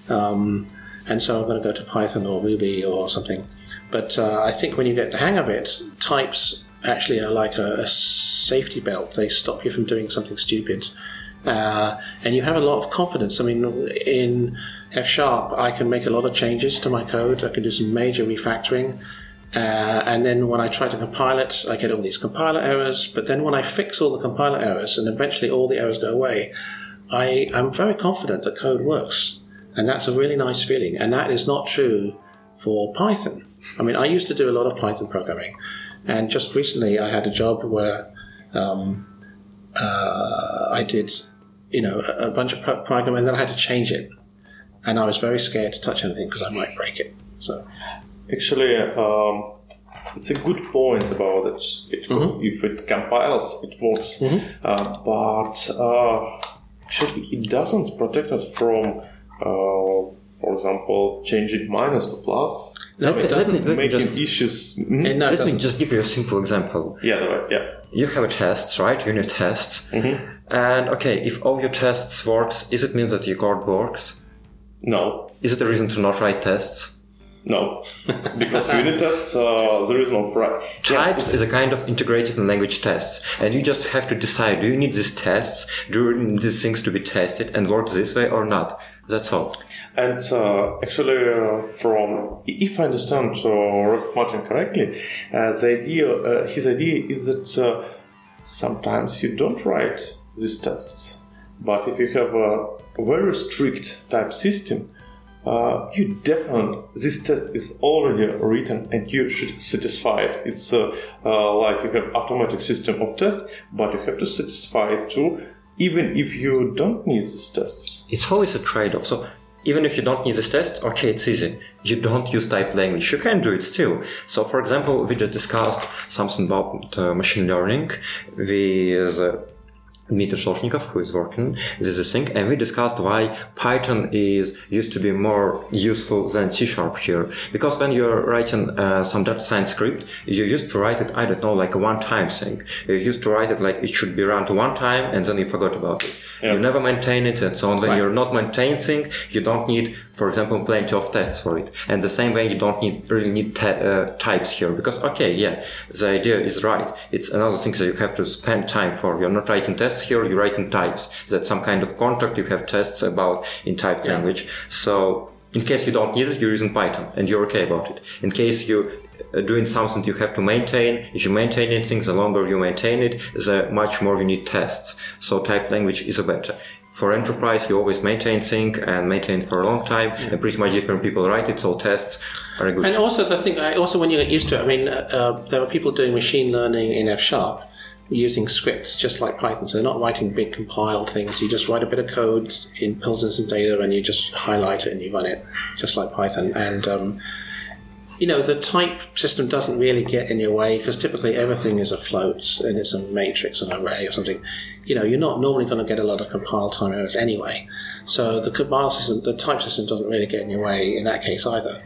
Um, 0.09 0.67
and 1.07 1.21
so 1.21 1.39
I'm 1.39 1.47
going 1.47 1.61
to 1.61 1.67
go 1.67 1.73
to 1.73 1.83
Python 1.83 2.25
or 2.25 2.41
Ruby 2.41 2.83
or 2.83 3.09
something. 3.09 3.47
But 3.89 4.17
uh, 4.17 4.41
I 4.43 4.51
think 4.51 4.77
when 4.77 4.85
you 4.85 4.93
get 4.93 5.11
the 5.11 5.17
hang 5.17 5.37
of 5.37 5.49
it, 5.49 5.81
types 5.99 6.63
actually 6.83 7.19
are 7.19 7.31
like 7.31 7.57
a, 7.57 7.73
a 7.73 7.87
safety 7.87 8.79
belt. 8.79 9.13
They 9.13 9.27
stop 9.29 9.65
you 9.65 9.71
from 9.71 9.85
doing 9.85 10.09
something 10.09 10.37
stupid. 10.37 10.89
Uh, 11.45 11.99
and 12.23 12.35
you 12.35 12.43
have 12.43 12.55
a 12.55 12.59
lot 12.59 12.77
of 12.77 12.91
confidence. 12.91 13.39
I 13.41 13.43
mean, 13.43 13.89
in 14.05 14.57
F 14.93 15.07
Sharp, 15.07 15.57
I 15.57 15.71
can 15.71 15.89
make 15.89 16.05
a 16.05 16.09
lot 16.09 16.25
of 16.25 16.33
changes 16.33 16.79
to 16.79 16.89
my 16.89 17.03
code. 17.03 17.43
I 17.43 17.49
can 17.49 17.63
do 17.63 17.71
some 17.71 17.93
major 17.93 18.25
refactoring. 18.25 18.99
Uh, 19.53 20.03
and 20.05 20.25
then 20.25 20.47
when 20.47 20.61
I 20.61 20.67
try 20.67 20.87
to 20.87 20.97
compile 20.97 21.39
it, 21.39 21.65
I 21.69 21.75
get 21.75 21.91
all 21.91 22.01
these 22.01 22.17
compiler 22.17 22.61
errors. 22.61 23.07
But 23.07 23.27
then 23.27 23.43
when 23.43 23.53
I 23.53 23.61
fix 23.61 24.01
all 24.01 24.15
the 24.15 24.21
compiler 24.21 24.59
errors 24.59 24.97
and 24.97 25.07
eventually 25.07 25.49
all 25.49 25.67
the 25.67 25.77
errors 25.77 25.97
go 25.97 26.11
away, 26.11 26.53
I 27.09 27.49
am 27.53 27.71
very 27.73 27.93
confident 27.93 28.43
that 28.43 28.57
code 28.57 28.81
works. 28.81 29.39
And 29.75 29.87
that's 29.87 30.07
a 30.07 30.13
really 30.13 30.35
nice 30.35 30.63
feeling. 30.63 30.97
And 30.97 31.11
that 31.13 31.31
is 31.31 31.47
not 31.47 31.67
true 31.67 32.19
for 32.57 32.93
Python. 32.93 33.47
I 33.79 33.83
mean, 33.83 33.95
I 33.95 34.05
used 34.05 34.27
to 34.27 34.33
do 34.33 34.49
a 34.49 34.51
lot 34.51 34.65
of 34.65 34.77
Python 34.77 35.07
programming. 35.07 35.55
And 36.05 36.29
just 36.29 36.55
recently 36.55 36.99
I 36.99 37.09
had 37.09 37.27
a 37.27 37.31
job 37.31 37.63
where 37.63 38.11
um, 38.53 39.07
uh, 39.75 40.67
I 40.71 40.83
did, 40.83 41.11
you 41.69 41.81
know, 41.81 42.01
a, 42.01 42.27
a 42.27 42.31
bunch 42.31 42.53
of 42.53 42.61
pro- 42.61 42.81
programming 42.81 43.19
and 43.19 43.27
then 43.27 43.35
I 43.35 43.39
had 43.39 43.49
to 43.49 43.55
change 43.55 43.91
it. 43.91 44.09
And 44.85 44.99
I 44.99 45.05
was 45.05 45.17
very 45.17 45.39
scared 45.39 45.73
to 45.73 45.81
touch 45.81 46.03
anything 46.03 46.27
because 46.27 46.45
I 46.45 46.49
might 46.51 46.75
break 46.75 46.99
it. 46.99 47.13
So, 47.39 47.65
Actually, 48.31 48.75
um, 48.77 49.53
it's 50.15 50.29
a 50.29 50.33
good 50.35 50.61
point 50.71 51.09
about 51.11 51.47
it. 51.47 51.61
it 51.91 52.07
Mm-hmm. 52.09 52.43
If 52.43 52.63
it 52.63 52.87
compiles, 52.87 53.59
it 53.63 53.75
works. 53.81 54.21
Uh, 54.21 54.97
but 55.03 55.69
uh, 55.77 56.39
actually, 56.85 57.25
it 57.27 57.49
doesn't 57.49 57.97
protect 57.97 58.31
us 58.31 58.49
from, 58.53 59.01
uh, 59.41 59.43
for 60.39 60.53
example, 60.53 61.21
changing 61.25 61.69
minus 61.69 62.05
to 62.07 62.15
plus, 62.15 62.73
no, 62.99 63.09
it 63.09 63.15
let 63.15 63.15
me- 63.23 63.27
doesn't. 63.29 63.53
let 63.53 63.65
me 63.67 63.75
making 63.75 63.99
just- 63.99 64.17
issues. 64.17 64.77
Mhm. 64.79 65.15
No, 65.17 65.29
Let 65.31 65.45
me 65.45 65.57
just 65.57 65.77
give 65.77 65.91
you 65.91 65.99
a 65.99 66.05
simple 66.05 66.39
example. 66.39 66.97
Yeah, 67.03 67.15
right, 67.15 67.51
yeah. 67.51 67.65
You 67.91 68.07
have 68.07 68.23
a 68.23 68.27
test, 68.29 68.79
right? 68.79 69.05
Unit 69.05 69.29
tests. 69.29 69.87
Mm-hmm. 69.91 70.55
And 70.55 70.89
okay, 70.89 71.21
if 71.21 71.43
all 71.45 71.59
your 71.59 71.69
tests 71.71 72.25
works, 72.25 72.71
is 72.71 72.83
it 72.83 72.95
mean 72.95 73.09
that 73.09 73.27
your 73.27 73.35
code 73.35 73.67
works? 73.67 74.20
No, 74.83 75.29
Is 75.41 75.53
it 75.53 75.61
a 75.61 75.65
reason 75.65 75.87
to 75.89 75.99
not 75.99 76.19
write 76.19 76.41
tests? 76.41 76.95
no, 77.43 77.83
because 78.37 78.71
unit 78.71 78.99
tests, 78.99 79.35
uh, 79.35 79.83
there 79.87 79.99
is 79.99 80.11
no 80.11 80.29
fry. 80.31 80.63
Types 80.83 81.33
is 81.33 81.41
a 81.41 81.47
kind 81.47 81.73
of 81.73 81.87
integrated 81.87 82.37
language 82.37 82.81
tests, 82.81 83.19
and 83.39 83.53
you 83.53 83.63
just 83.63 83.87
have 83.87 84.07
to 84.07 84.15
decide: 84.15 84.59
do 84.59 84.67
you 84.67 84.77
need 84.77 84.93
these 84.93 85.13
tests? 85.15 85.65
Do 85.89 86.09
you 86.11 86.17
need 86.17 86.41
these 86.41 86.61
things 86.61 86.83
to 86.83 86.91
be 86.91 86.99
tested 86.99 87.55
and 87.55 87.67
work 87.67 87.89
this 87.89 88.13
way 88.13 88.29
or 88.29 88.45
not? 88.45 88.79
That's 89.07 89.33
all. 89.33 89.55
And 89.97 90.19
uh, 90.31 90.77
actually, 90.83 91.17
uh, 91.17 91.63
from 91.81 92.43
if 92.45 92.79
I 92.79 92.83
understand 92.85 93.35
uh, 93.43 94.13
Martin 94.15 94.41
correctly, 94.43 95.01
uh, 95.33 95.51
the 95.51 95.79
idea, 95.79 96.13
uh, 96.13 96.47
his 96.47 96.67
idea 96.67 97.05
is 97.09 97.25
that 97.25 97.57
uh, 97.57 97.83
sometimes 98.43 99.23
you 99.23 99.35
don't 99.35 99.63
write 99.65 100.15
these 100.37 100.59
tests, 100.59 101.19
but 101.59 101.87
if 101.87 101.97
you 101.97 102.07
have 102.09 102.35
a 102.35 102.67
very 102.97 103.33
strict 103.33 104.09
type 104.09 104.33
system, 104.33 104.89
uh, 105.45 105.89
you 105.93 106.13
definitely 106.23 106.79
this 106.93 107.23
test 107.23 107.55
is 107.55 107.77
already 107.81 108.25
written 108.25 108.87
and 108.91 109.11
you 109.11 109.27
should 109.27 109.59
satisfy 109.61 110.21
it. 110.21 110.41
It's 110.45 110.71
uh, 110.71 110.95
uh, 111.25 111.55
like 111.55 111.83
you 111.83 111.89
have 111.91 112.13
automatic 112.13 112.61
system 112.61 113.01
of 113.01 113.15
test, 113.15 113.45
but 113.73 113.93
you 113.93 113.99
have 114.01 114.17
to 114.19 114.25
satisfy 114.25 114.89
it 114.89 115.09
too, 115.09 115.41
even 115.77 116.15
if 116.15 116.35
you 116.35 116.73
don't 116.75 117.07
need 117.07 117.23
these 117.23 117.49
tests. 117.49 118.05
It's 118.09 118.31
always 118.31 118.53
a 118.53 118.59
trade-off. 118.59 119.05
So 119.05 119.27
even 119.63 119.85
if 119.85 119.95
you 119.97 120.03
don't 120.03 120.25
need 120.25 120.35
this 120.35 120.49
test, 120.49 120.83
okay, 120.83 121.09
it's 121.11 121.27
easy. 121.27 121.59
You 121.83 121.99
don't 122.01 122.31
use 122.31 122.47
type 122.47 122.73
language. 122.73 123.11
You 123.11 123.17
can 123.17 123.41
do 123.41 123.51
it 123.51 123.63
still. 123.63 124.03
So, 124.27 124.43
for 124.43 124.59
example, 124.59 125.03
we 125.05 125.15
just 125.15 125.31
discussed 125.31 125.87
something 126.09 126.45
about 126.47 126.97
uh, 126.97 127.13
machine 127.13 127.47
learning 127.47 127.91
with 128.35 129.19
Dmitry 130.11 130.37
Soshnikov, 130.37 130.83
who 130.91 130.99
is 130.99 131.13
working 131.13 131.51
with 131.79 131.95
this 131.95 132.11
thing, 132.11 132.29
and 132.35 132.49
we 132.49 132.55
discussed 132.55 132.99
why 132.99 133.21
Python 133.55 134.09
is 134.11 134.57
used 134.69 134.91
to 134.93 134.99
be 134.99 135.11
more 135.11 135.65
useful 135.71 136.29
than 136.29 136.51
C 136.51 136.65
Sharp 136.65 136.97
here. 136.97 137.31
Because 137.53 137.79
when 137.79 137.91
you're 137.93 138.21
writing 138.31 138.63
uh, 138.77 139.03
some 139.05 139.23
data 139.23 139.39
science 139.39 139.71
script, 139.71 140.05
you 140.25 140.43
used 140.43 140.69
to 140.71 140.77
write 140.79 140.99
it, 141.01 141.11
I 141.15 141.25
don't 141.25 141.41
know, 141.41 141.53
like 141.53 141.75
a 141.75 141.77
one-time 141.77 142.29
thing. 142.29 142.61
You 142.87 142.95
used 142.95 143.21
to 143.23 143.29
write 143.29 143.51
it 143.51 143.61
like 143.61 143.77
it 143.85 143.89
should 143.97 144.15
be 144.15 144.23
run 144.23 144.45
to 144.47 144.53
one 144.53 144.75
time, 144.75 145.05
and 145.15 145.25
then 145.25 145.37
you 145.37 145.45
forgot 145.45 145.75
about 145.75 146.03
it. 146.03 146.13
You 146.43 146.59
never 146.59 146.79
maintain 146.79 147.25
it, 147.25 147.41
and 147.41 147.55
so 147.57 147.71
on. 147.71 147.79
When 147.81 147.89
Right. 147.91 147.97
you're 147.97 148.17
not 148.21 148.33
maintaining 148.33 148.71
you 149.29 149.41
don't 149.41 149.67
need, 149.67 149.95
for 150.21 150.29
example, 150.29 150.63
plenty 150.63 150.93
of 150.93 151.11
tests 151.11 151.41
for 151.41 151.57
it. 151.57 151.71
And 151.87 152.03
the 152.03 152.07
same 152.07 152.33
way, 152.33 152.47
you 152.47 152.55
don't 152.55 152.79
need 152.79 153.09
really 153.09 153.31
need 153.31 153.59
uh, 153.59 154.11
types 154.19 154.51
here 154.51 154.71
because 154.71 154.99
okay, 154.99 155.33
yeah, 155.33 155.65
the 155.89 156.09
idea 156.09 156.39
is 156.39 156.63
right. 156.63 156.87
It's 157.11 157.29
another 157.31 157.57
thing 157.57 157.71
that 157.71 157.87
you 157.87 157.93
have 157.93 158.13
to 158.19 158.27
spend 158.27 158.69
time 158.69 158.95
for. 158.95 159.19
You're 159.19 159.31
not 159.31 159.49
writing 159.49 159.75
tests 159.75 160.03
here; 160.03 160.23
you're 160.23 160.37
writing 160.37 160.69
types. 160.69 161.09
That's 161.27 161.47
some 161.47 161.63
kind 161.63 161.81
of 161.81 161.97
contract 161.97 162.37
you 162.37 162.43
have 162.53 162.67
tests 162.67 163.01
about 163.01 163.45
in 163.65 163.75
type 163.75 164.05
language. 164.05 164.47
So 164.69 165.31
in 165.53 165.65
case 165.65 165.87
you 165.87 165.91
don't 165.91 166.13
need 166.15 166.27
it, 166.27 166.39
you're 166.39 166.51
using 166.51 166.71
Python 166.71 167.07
and 167.15 167.27
you're 167.27 167.43
okay 167.47 167.65
about 167.65 167.89
it. 167.89 167.99
In 168.21 168.29
case 168.29 168.69
you 168.69 168.77
uh, 169.33 169.41
doing 169.41 169.65
something 169.65 170.03
you 170.03 170.13
have 170.13 170.33
to 170.33 170.41
maintain. 170.41 170.93
If 171.15 171.25
you 171.25 171.31
maintain 171.31 171.71
anything, 171.71 172.01
the 172.01 172.13
longer 172.13 172.47
you 172.47 172.57
maintain 172.59 173.01
it, 173.07 173.21
the 173.33 173.69
much 173.71 174.01
more 174.01 174.17
you 174.19 174.25
need 174.25 174.45
tests. 174.45 174.95
So 175.19 175.39
type 175.39 175.71
language 175.71 176.01
is 176.01 176.19
a 176.19 176.23
better. 176.23 176.55
For 176.91 177.13
enterprise, 177.13 177.69
you 177.69 177.77
always 177.77 178.03
maintain 178.03 178.43
sync 178.43 178.77
and 178.85 179.07
maintain 179.07 179.41
for 179.41 179.61
a 179.61 179.65
long 179.65 179.85
time, 179.85 180.11
and 180.11 180.39
pretty 180.41 180.57
much 180.57 180.71
different 180.73 181.01
people 181.01 181.27
write 181.27 181.47
it, 181.49 181.59
so 181.59 181.75
tests 181.77 182.19
are 182.59 182.69
good. 182.71 182.85
And 182.85 182.95
also 182.97 183.27
the 183.27 183.41
thing, 183.41 183.57
I- 183.59 183.75
also 183.75 183.97
when 183.97 184.09
you 184.11 184.17
get 184.17 184.27
used 184.27 184.49
to 184.49 184.55
it, 184.59 184.61
I 184.63 184.65
mean, 184.65 184.87
uh, 184.89 185.07
uh, 185.11 185.31
there 185.47 185.61
are 185.61 185.65
people 185.65 185.91
doing 185.91 186.13
machine 186.13 186.51
learning 186.51 186.91
in 186.93 187.07
F 187.07 187.19
sharp 187.19 187.61
using 188.09 188.45
scripts 188.49 188.97
just 188.97 189.21
like 189.21 189.39
Python. 189.39 189.67
So 189.69 189.77
they're 189.77 189.83
not 189.91 190.01
writing 190.01 190.31
big 190.31 190.51
compiled 190.51 191.09
things. 191.09 191.41
You 191.41 191.47
just 191.47 191.69
write 191.69 191.81
a 191.81 191.85
bit 191.85 191.97
of 191.97 192.07
code, 192.07 192.53
in 192.81 192.99
pulls 192.99 193.23
in 193.23 193.31
some 193.31 193.47
data, 193.47 193.79
and 193.79 193.93
you 193.93 194.01
just 194.01 194.33
highlight 194.33 194.85
it 194.85 194.91
and 194.91 195.01
you 195.01 195.13
run 195.13 195.25
it 195.25 195.45
just 195.77 195.95
like 195.95 196.11
Python. 196.11 196.51
And 196.53 196.85
um, 196.89 197.19
you 198.21 198.27
know, 198.27 198.39
the 198.39 198.59
type 198.59 199.01
system 199.17 199.47
doesn't 199.47 199.79
really 199.79 200.03
get 200.03 200.29
in 200.29 200.39
your 200.39 200.51
way 200.51 200.77
because 200.77 200.95
typically 200.95 201.35
everything 201.35 201.79
is 201.79 201.91
a 201.91 201.97
float 201.97 202.59
and 202.59 202.77
it's 202.77 202.93
a 202.93 202.99
matrix, 202.99 203.63
or 203.63 203.65
an 203.65 203.81
array 203.81 204.05
or 204.05 204.11
something. 204.11 204.39
You 204.85 204.93
know, 204.93 205.01
you're 205.01 205.17
not 205.17 205.41
normally 205.41 205.65
going 205.65 205.79
to 205.79 205.83
get 205.83 205.97
a 205.97 206.03
lot 206.03 206.21
of 206.21 206.29
compile 206.29 206.69
time 206.69 206.93
errors 206.93 207.15
anyway. 207.15 207.67
So 208.05 208.39
the 208.39 208.51
compile 208.51 208.91
system, 208.91 209.23
the 209.23 209.35
type 209.35 209.59
system 209.59 209.87
doesn't 209.87 210.07
really 210.07 210.27
get 210.27 210.41
in 210.41 210.51
your 210.51 210.61
way 210.63 210.95
in 210.95 211.03
that 211.05 211.23
case 211.23 211.47
either. 211.47 211.81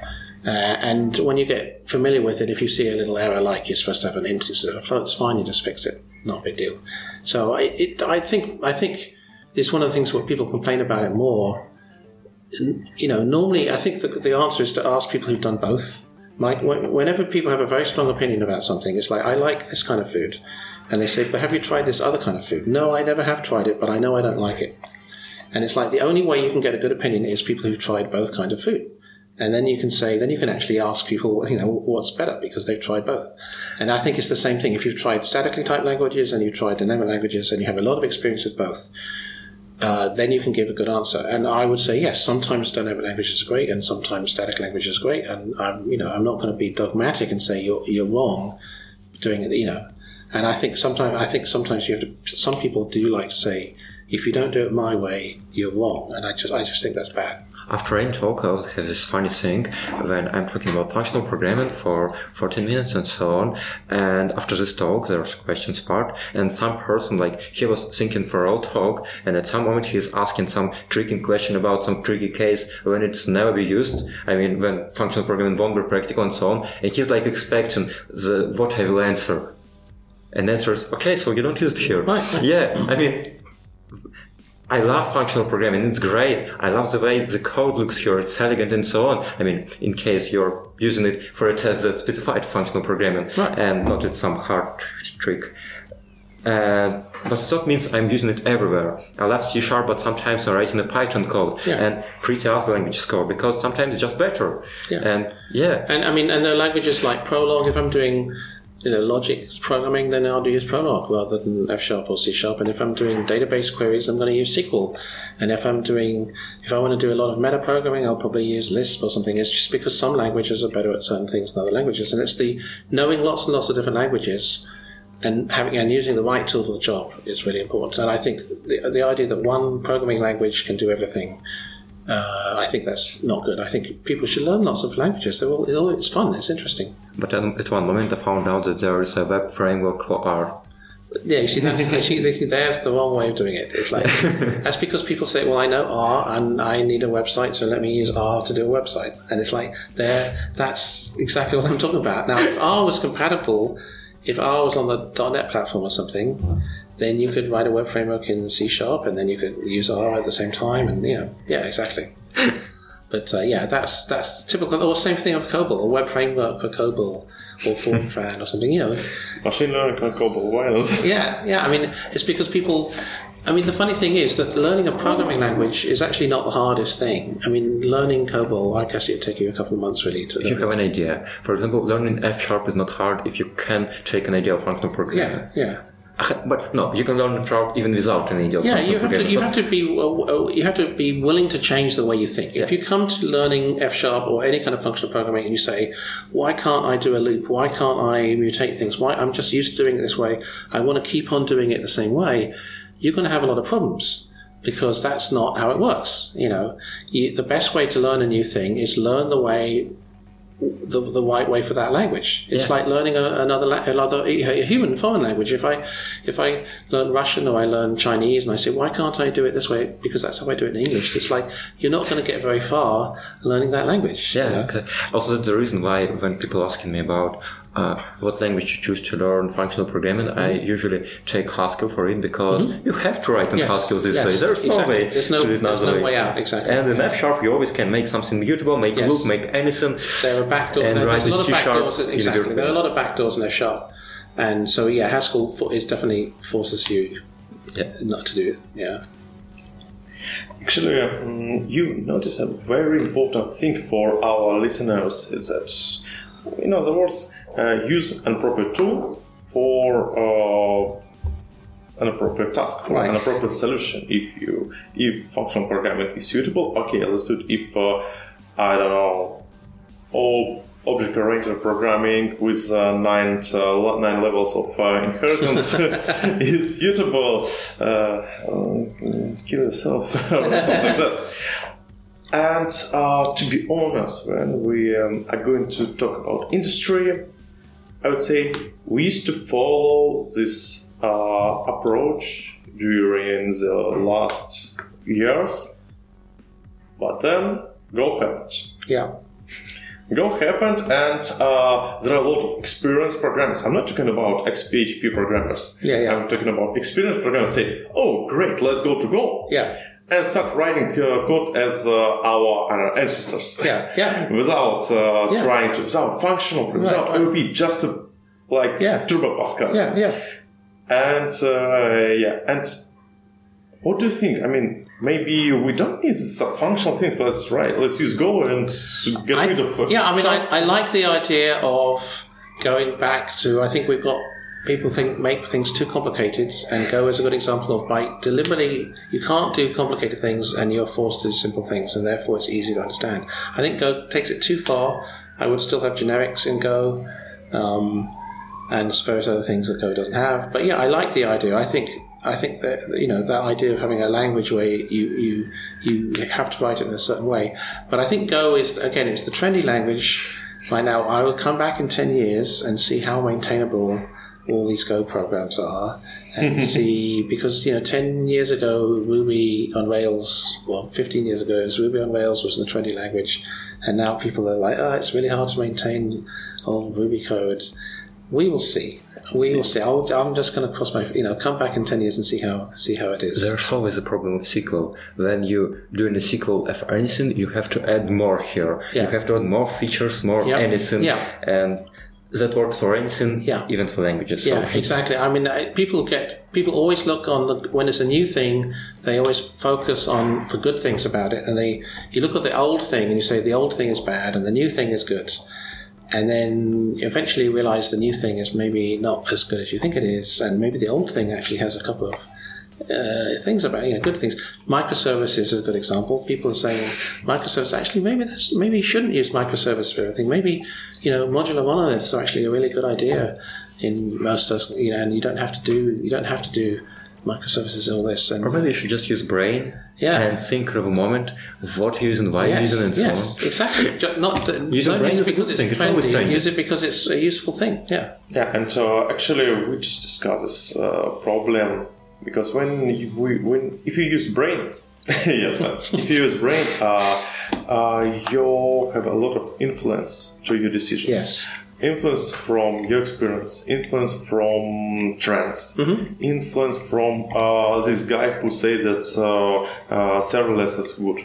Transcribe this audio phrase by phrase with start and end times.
[0.46, 3.70] Uh, and when you get familiar with it, if you see a little error like
[3.70, 5.38] you're supposed to have an int instead of a float, it's fine.
[5.38, 6.04] You just fix it.
[6.26, 6.78] Not a big deal.
[7.24, 9.14] So I, it, I think I think
[9.54, 11.72] it's one of the things where people complain about it more.
[12.98, 16.05] You know, normally I think the, the answer is to ask people who've done both.
[16.38, 19.84] Like whenever people have a very strong opinion about something, it's like I like this
[19.84, 20.42] kind of food,
[20.90, 23.24] and they say, "But have you tried this other kind of food?" No, I never
[23.24, 24.78] have tried it, but I know I don't like it.
[25.54, 27.80] And it's like the only way you can get a good opinion is people who've
[27.80, 28.92] tried both kind of food.
[29.38, 32.38] And then you can say, then you can actually ask people, you know, what's better
[32.42, 33.32] because they've tried both.
[33.80, 34.74] And I think it's the same thing.
[34.74, 37.82] If you've tried statically typed languages and you've tried dynamic languages and you have a
[37.82, 38.90] lot of experience with both,
[39.82, 41.20] uh, then you can give a good answer.
[41.28, 42.24] And I would say yes.
[42.24, 45.26] Sometimes dynamic languages is great, and sometimes static language is great.
[45.26, 48.58] And I'm, you know, I'm not going to be dogmatic and say you're you're wrong
[49.20, 49.52] doing it.
[49.52, 49.90] You know,
[50.34, 52.38] and I think sometimes I think sometimes you have to.
[52.38, 53.76] Some people do like to say,
[54.10, 56.12] if you don't do it my way, you're wrong.
[56.16, 57.46] And I just I just think that's bad.
[57.68, 59.66] After any talk, I always have this funny thing
[60.04, 63.60] when I'm talking about functional programming for 14 minutes and so on.
[63.90, 68.46] And after this talk, there's questions part, and some person like he was thinking for
[68.46, 72.70] all talk, and at some moment he's asking some tricky question about some tricky case
[72.84, 74.08] when it's never be used.
[74.28, 77.90] I mean, when functional programming won't be practical and so on, and he's like expecting
[78.10, 79.56] the what I will answer.
[80.34, 82.04] And answer is okay, so you don't use it here.
[82.04, 82.44] Right.
[82.44, 83.35] Yeah, I mean,
[84.70, 85.86] I love functional programming.
[85.86, 86.50] It's great.
[86.60, 88.20] I love the way the code looks here.
[88.20, 89.26] It's elegant and so on.
[89.40, 93.58] I mean, in case you're using it for a test that specified functional programming Right.
[93.60, 94.80] and not with some hard
[95.20, 95.54] trick.
[96.46, 99.00] Uh, but that means I'm using it everywhere.
[99.18, 101.76] I love C sharp, but sometimes I'm writing a Python code Yeah.
[101.76, 104.62] and pretty other languages code because sometimes it's just better.
[104.90, 105.00] Yeah.
[105.00, 107.68] And yeah, And I mean, and there are languages like Prolog.
[107.68, 108.32] If I'm doing
[108.86, 112.32] you know logic programming, then I'll do use Prolog rather than F sharp or C
[112.32, 112.60] sharp.
[112.60, 114.96] And if I'm doing database queries, I'm going to use SQL.
[115.40, 116.32] And if I'm doing
[116.64, 119.10] if I want to do a lot of meta programming, I'll probably use Lisp or
[119.10, 119.38] something.
[119.38, 122.36] It's just because some languages are better at certain things than other languages, and it's
[122.36, 124.68] the knowing lots and lots of different languages.
[125.24, 127.98] And having and using the right tool for the job is really important.
[127.98, 131.42] And I think the, the idea that one programming language can do everything
[132.08, 133.60] uh, I think that's not good.
[133.60, 135.40] I think people should learn lots of languages.
[135.40, 136.36] They're all, it's fun.
[136.36, 136.96] It's interesting.
[137.18, 140.62] but at one moment I found out that there is a web framework for R.
[141.24, 143.72] Yeah, you see, that's actually there's the wrong way of doing it.
[143.74, 144.04] It's like
[144.64, 147.82] that's because people say, "Well, I know R and I need a website, so let
[147.82, 151.78] me use R to do a website." And it's like there, that's exactly what I'm
[151.78, 152.28] talking about.
[152.28, 153.80] Now, if R was compatible,
[154.26, 156.62] if R was on the .NET platform or something,
[156.98, 159.90] then you could write a web framework in C sharp, and then you could use
[159.90, 162.10] R at the same time, and you know, yeah, exactly.
[163.12, 164.82] But uh, yeah, that's that's typical.
[164.82, 167.28] Or same thing of COBOL, a web framework for COBOL
[167.66, 168.72] or Fortran or something.
[168.72, 169.04] You know,
[169.44, 171.06] Machine learning on COBOL, why not?
[171.06, 171.66] yeah, yeah.
[171.66, 172.94] I mean, it's because people
[173.48, 176.52] I mean, the funny thing is that learning a programming language is actually not the
[176.52, 177.40] hardest thing.
[177.46, 180.40] I mean, learning COBOL, I guess it'd take you a couple of months really to
[180.40, 180.62] If you learn.
[180.62, 184.28] have an idea, for example, learning F sharp is not hard if you can take
[184.28, 185.20] an idea of functional programming.
[185.20, 185.82] Yeah, yeah.
[186.46, 189.24] But no, you can learn F sharp even without an idea Yeah, you have to
[189.24, 192.06] you But- have to be uh, uh, you have to be willing to change the
[192.06, 192.56] way you think.
[192.56, 195.58] If you come to learning F sharp or any kind of functional programming and you
[195.58, 195.94] say,
[196.32, 197.50] "Why can't I do a loop?
[197.50, 198.98] Why can't I mutate things?
[198.98, 200.42] Why I'm just used to doing it this way.
[200.72, 202.54] I want to keep on doing it the same way."
[202.98, 204.28] You're going to have a lot of problems
[204.62, 206.32] because that's not how it works.
[206.34, 206.78] You know,
[207.10, 209.90] you, the best way to learn a new thing is learn the way
[210.62, 212.48] the, the right way for that language.
[212.50, 212.76] It's Yeah.
[212.76, 215.52] like learning a, another la- another a human foreign language.
[215.52, 215.84] If I
[216.26, 219.44] if I learn Russian or I learn Chinese and I say why can't I do
[219.46, 221.16] it this way because that's how I do it in English.
[221.16, 224.34] It's like you're not going to get very far learning that language.
[224.36, 224.62] you know?
[224.62, 224.84] exactly.
[225.14, 227.42] Also, that's the reason why when people asking me about
[227.76, 232.22] uh, what language you choose to learn functional programming, I usually take Haskell for it
[232.22, 234.38] because you have to write in Yes, Haskell this yes, way.
[234.38, 236.70] There's no way There's no- to do it there's another no way out, exactly.
[236.74, 239.10] And in F sharp, you always can make something mutable, make Yes.
[239.10, 239.98] a loop, make anything.
[240.22, 240.86] There are backdoors.
[240.86, 242.00] And There, write there's a lot of C-sharp backdoors.
[242.00, 243.92] in a Exactly, there are a lot of backdoors in F sharp,
[244.38, 247.22] and so yeah, Haskell for, is definitely forces you
[247.76, 247.88] Yeah.
[248.02, 248.60] not to do it.
[248.74, 249.04] Yeah.
[250.62, 255.70] Actually, um, you notice a very important thing for our listeners is that,
[256.64, 257.32] in other words,
[257.88, 261.02] use an appropriate tool for uh,
[262.02, 263.10] an appropriate task, for Right.
[263.10, 264.06] an appropriate solution.
[264.10, 267.46] If you if functional programming is suitable, okay, let's do it.
[267.50, 268.04] If uh,
[268.58, 269.44] I don't know,
[270.12, 275.74] all object-oriented programming with uh, nine uh, nine levels of uh, inheritance
[276.42, 277.48] is suitable.
[277.80, 281.34] Uh, um, kill yourself or something like that.
[282.34, 287.26] And uh, to be honest, when we um, are going to talk about industry,
[288.06, 288.54] I would say
[288.86, 291.08] we used to follow this uh,
[291.74, 294.76] approach during the last
[295.08, 295.70] years,
[297.00, 297.64] but then
[297.96, 298.52] Go happened.
[298.88, 299.14] Yeah.
[300.14, 303.64] Go happened, and uh, there are a lot of experienced programmers.
[303.64, 305.76] I'm not talking about ex-PHP programmers.
[305.82, 306.16] Yeah, yeah.
[306.16, 307.56] I'm talking about experienced programmers.
[307.56, 309.76] Say, "Oh, great, let's go to Go." Yeah.
[310.10, 313.60] And start writing uh, code as uh, our, our ancestors.
[313.64, 314.32] Yeah, yeah.
[314.32, 315.44] without uh, Yeah.
[315.44, 317.22] trying to, without functional, without right.
[317.22, 317.84] OP, just
[318.50, 319.06] like Yeah.
[319.08, 319.76] Turbo Pascal.
[319.76, 320.12] Yeah, yeah.
[320.90, 322.64] And uh, yeah, and
[323.82, 324.44] what do you think?
[324.44, 327.20] I mean, maybe we don't need some functional things.
[327.20, 327.72] Let's try.
[327.72, 328.68] Let's use Go and
[329.26, 329.80] get I- rid of.
[329.80, 332.26] Uh, yeah, I mean, I, I like the idea of
[332.62, 333.62] going back to.
[333.64, 334.22] I think we've got
[334.66, 338.94] people think make things too complicated, and Go is a good example of by deliberately
[339.12, 342.50] you can't do complicated things, and you're forced to do simple things, and therefore it's
[342.50, 343.26] easy to understand.
[343.54, 345.06] I think Go takes it too far.
[345.38, 347.08] I would still have generics in Go,
[347.52, 348.16] um,
[348.72, 350.52] and various other things that Go doesn't have.
[350.52, 351.56] But yeah, I like the idea.
[351.58, 351.90] I think.
[352.24, 355.52] I think that you know that idea of having a language where you you
[355.84, 357.56] you have to write it in a certain way.
[357.92, 360.36] But I think Go is again it's the trendy language
[360.72, 361.04] right now.
[361.04, 364.04] I will come back in ten years and see how maintainable
[364.50, 366.00] all these Go programs are,
[366.38, 371.64] and see because you know ten years ago Ruby on Rails, well fifteen years ago
[371.64, 373.44] was Ruby on Rails was the trendy language,
[373.84, 376.28] and now people are like, oh, it's really hard to maintain
[376.66, 377.64] old Ruby code.
[378.32, 379.02] We will see.
[379.36, 379.80] We will see.
[379.82, 382.26] I'll, I'm just going to cross my, you know, come back in ten years and
[382.26, 383.42] see how see how it is.
[383.44, 384.98] There's always a problem with sequel.
[385.16, 388.84] When you doing a sequel of anything, you have to add more here.
[388.94, 389.04] Yeah.
[389.04, 390.58] You have to add more features, more Yeah.
[390.58, 391.04] anything.
[391.04, 391.24] Yeah.
[391.44, 391.86] And
[392.32, 393.66] that works for anything, Yeah.
[393.70, 394.44] even for languages.
[394.44, 395.16] So Yeah, exactly.
[395.16, 398.74] I mean, people get people always look on the when it's a new thing.
[399.04, 402.56] They always focus on the good things about it, and they you look at the
[402.58, 405.04] old thing and you say the old thing is bad and the new thing is
[405.04, 405.32] good,
[406.12, 409.96] and then eventually realize the new thing is maybe not as good as you think
[409.96, 412.28] it is, and maybe the old thing actually has a couple of
[412.82, 414.36] uh, things about you know good things.
[414.68, 416.24] Microservices is a good example.
[416.26, 416.84] People are saying
[417.24, 420.28] microservices actually maybe this maybe you shouldn't use microservices for everything.
[420.30, 420.64] Maybe
[421.02, 423.40] you know modular monoliths are actually a really good idea
[423.80, 426.52] in most of you know, and you don't have to do you don't have to
[426.52, 426.68] do
[427.26, 430.22] microservices and all this and Or maybe you should just use brain Yeah.
[430.22, 431.32] and think of a moment
[431.64, 433.48] of what you're using, why you're Yes, using, and so yes, on.
[433.48, 434.20] exactly.
[434.28, 435.70] Not that- Use don't use it because good thing.
[435.70, 436.12] it's It's trendy.
[436.14, 436.32] trendy.
[436.40, 437.74] Use it because it's a useful thing.
[437.90, 438.16] Yeah.
[438.30, 441.88] Yeah, and uh, actually, we just discussed this uh, problem
[442.24, 444.72] because when you, we, when if you use brain,
[445.08, 447.24] yes, man, if you use brain, uh,
[447.68, 451.10] uh, you have a lot of influence to your decisions.
[451.10, 451.46] Yes.
[451.82, 455.78] Influence from your experience, influence from trends,
[456.22, 459.62] influence from uh, this guy who say that uh,
[459.94, 461.20] uh, serverless is good.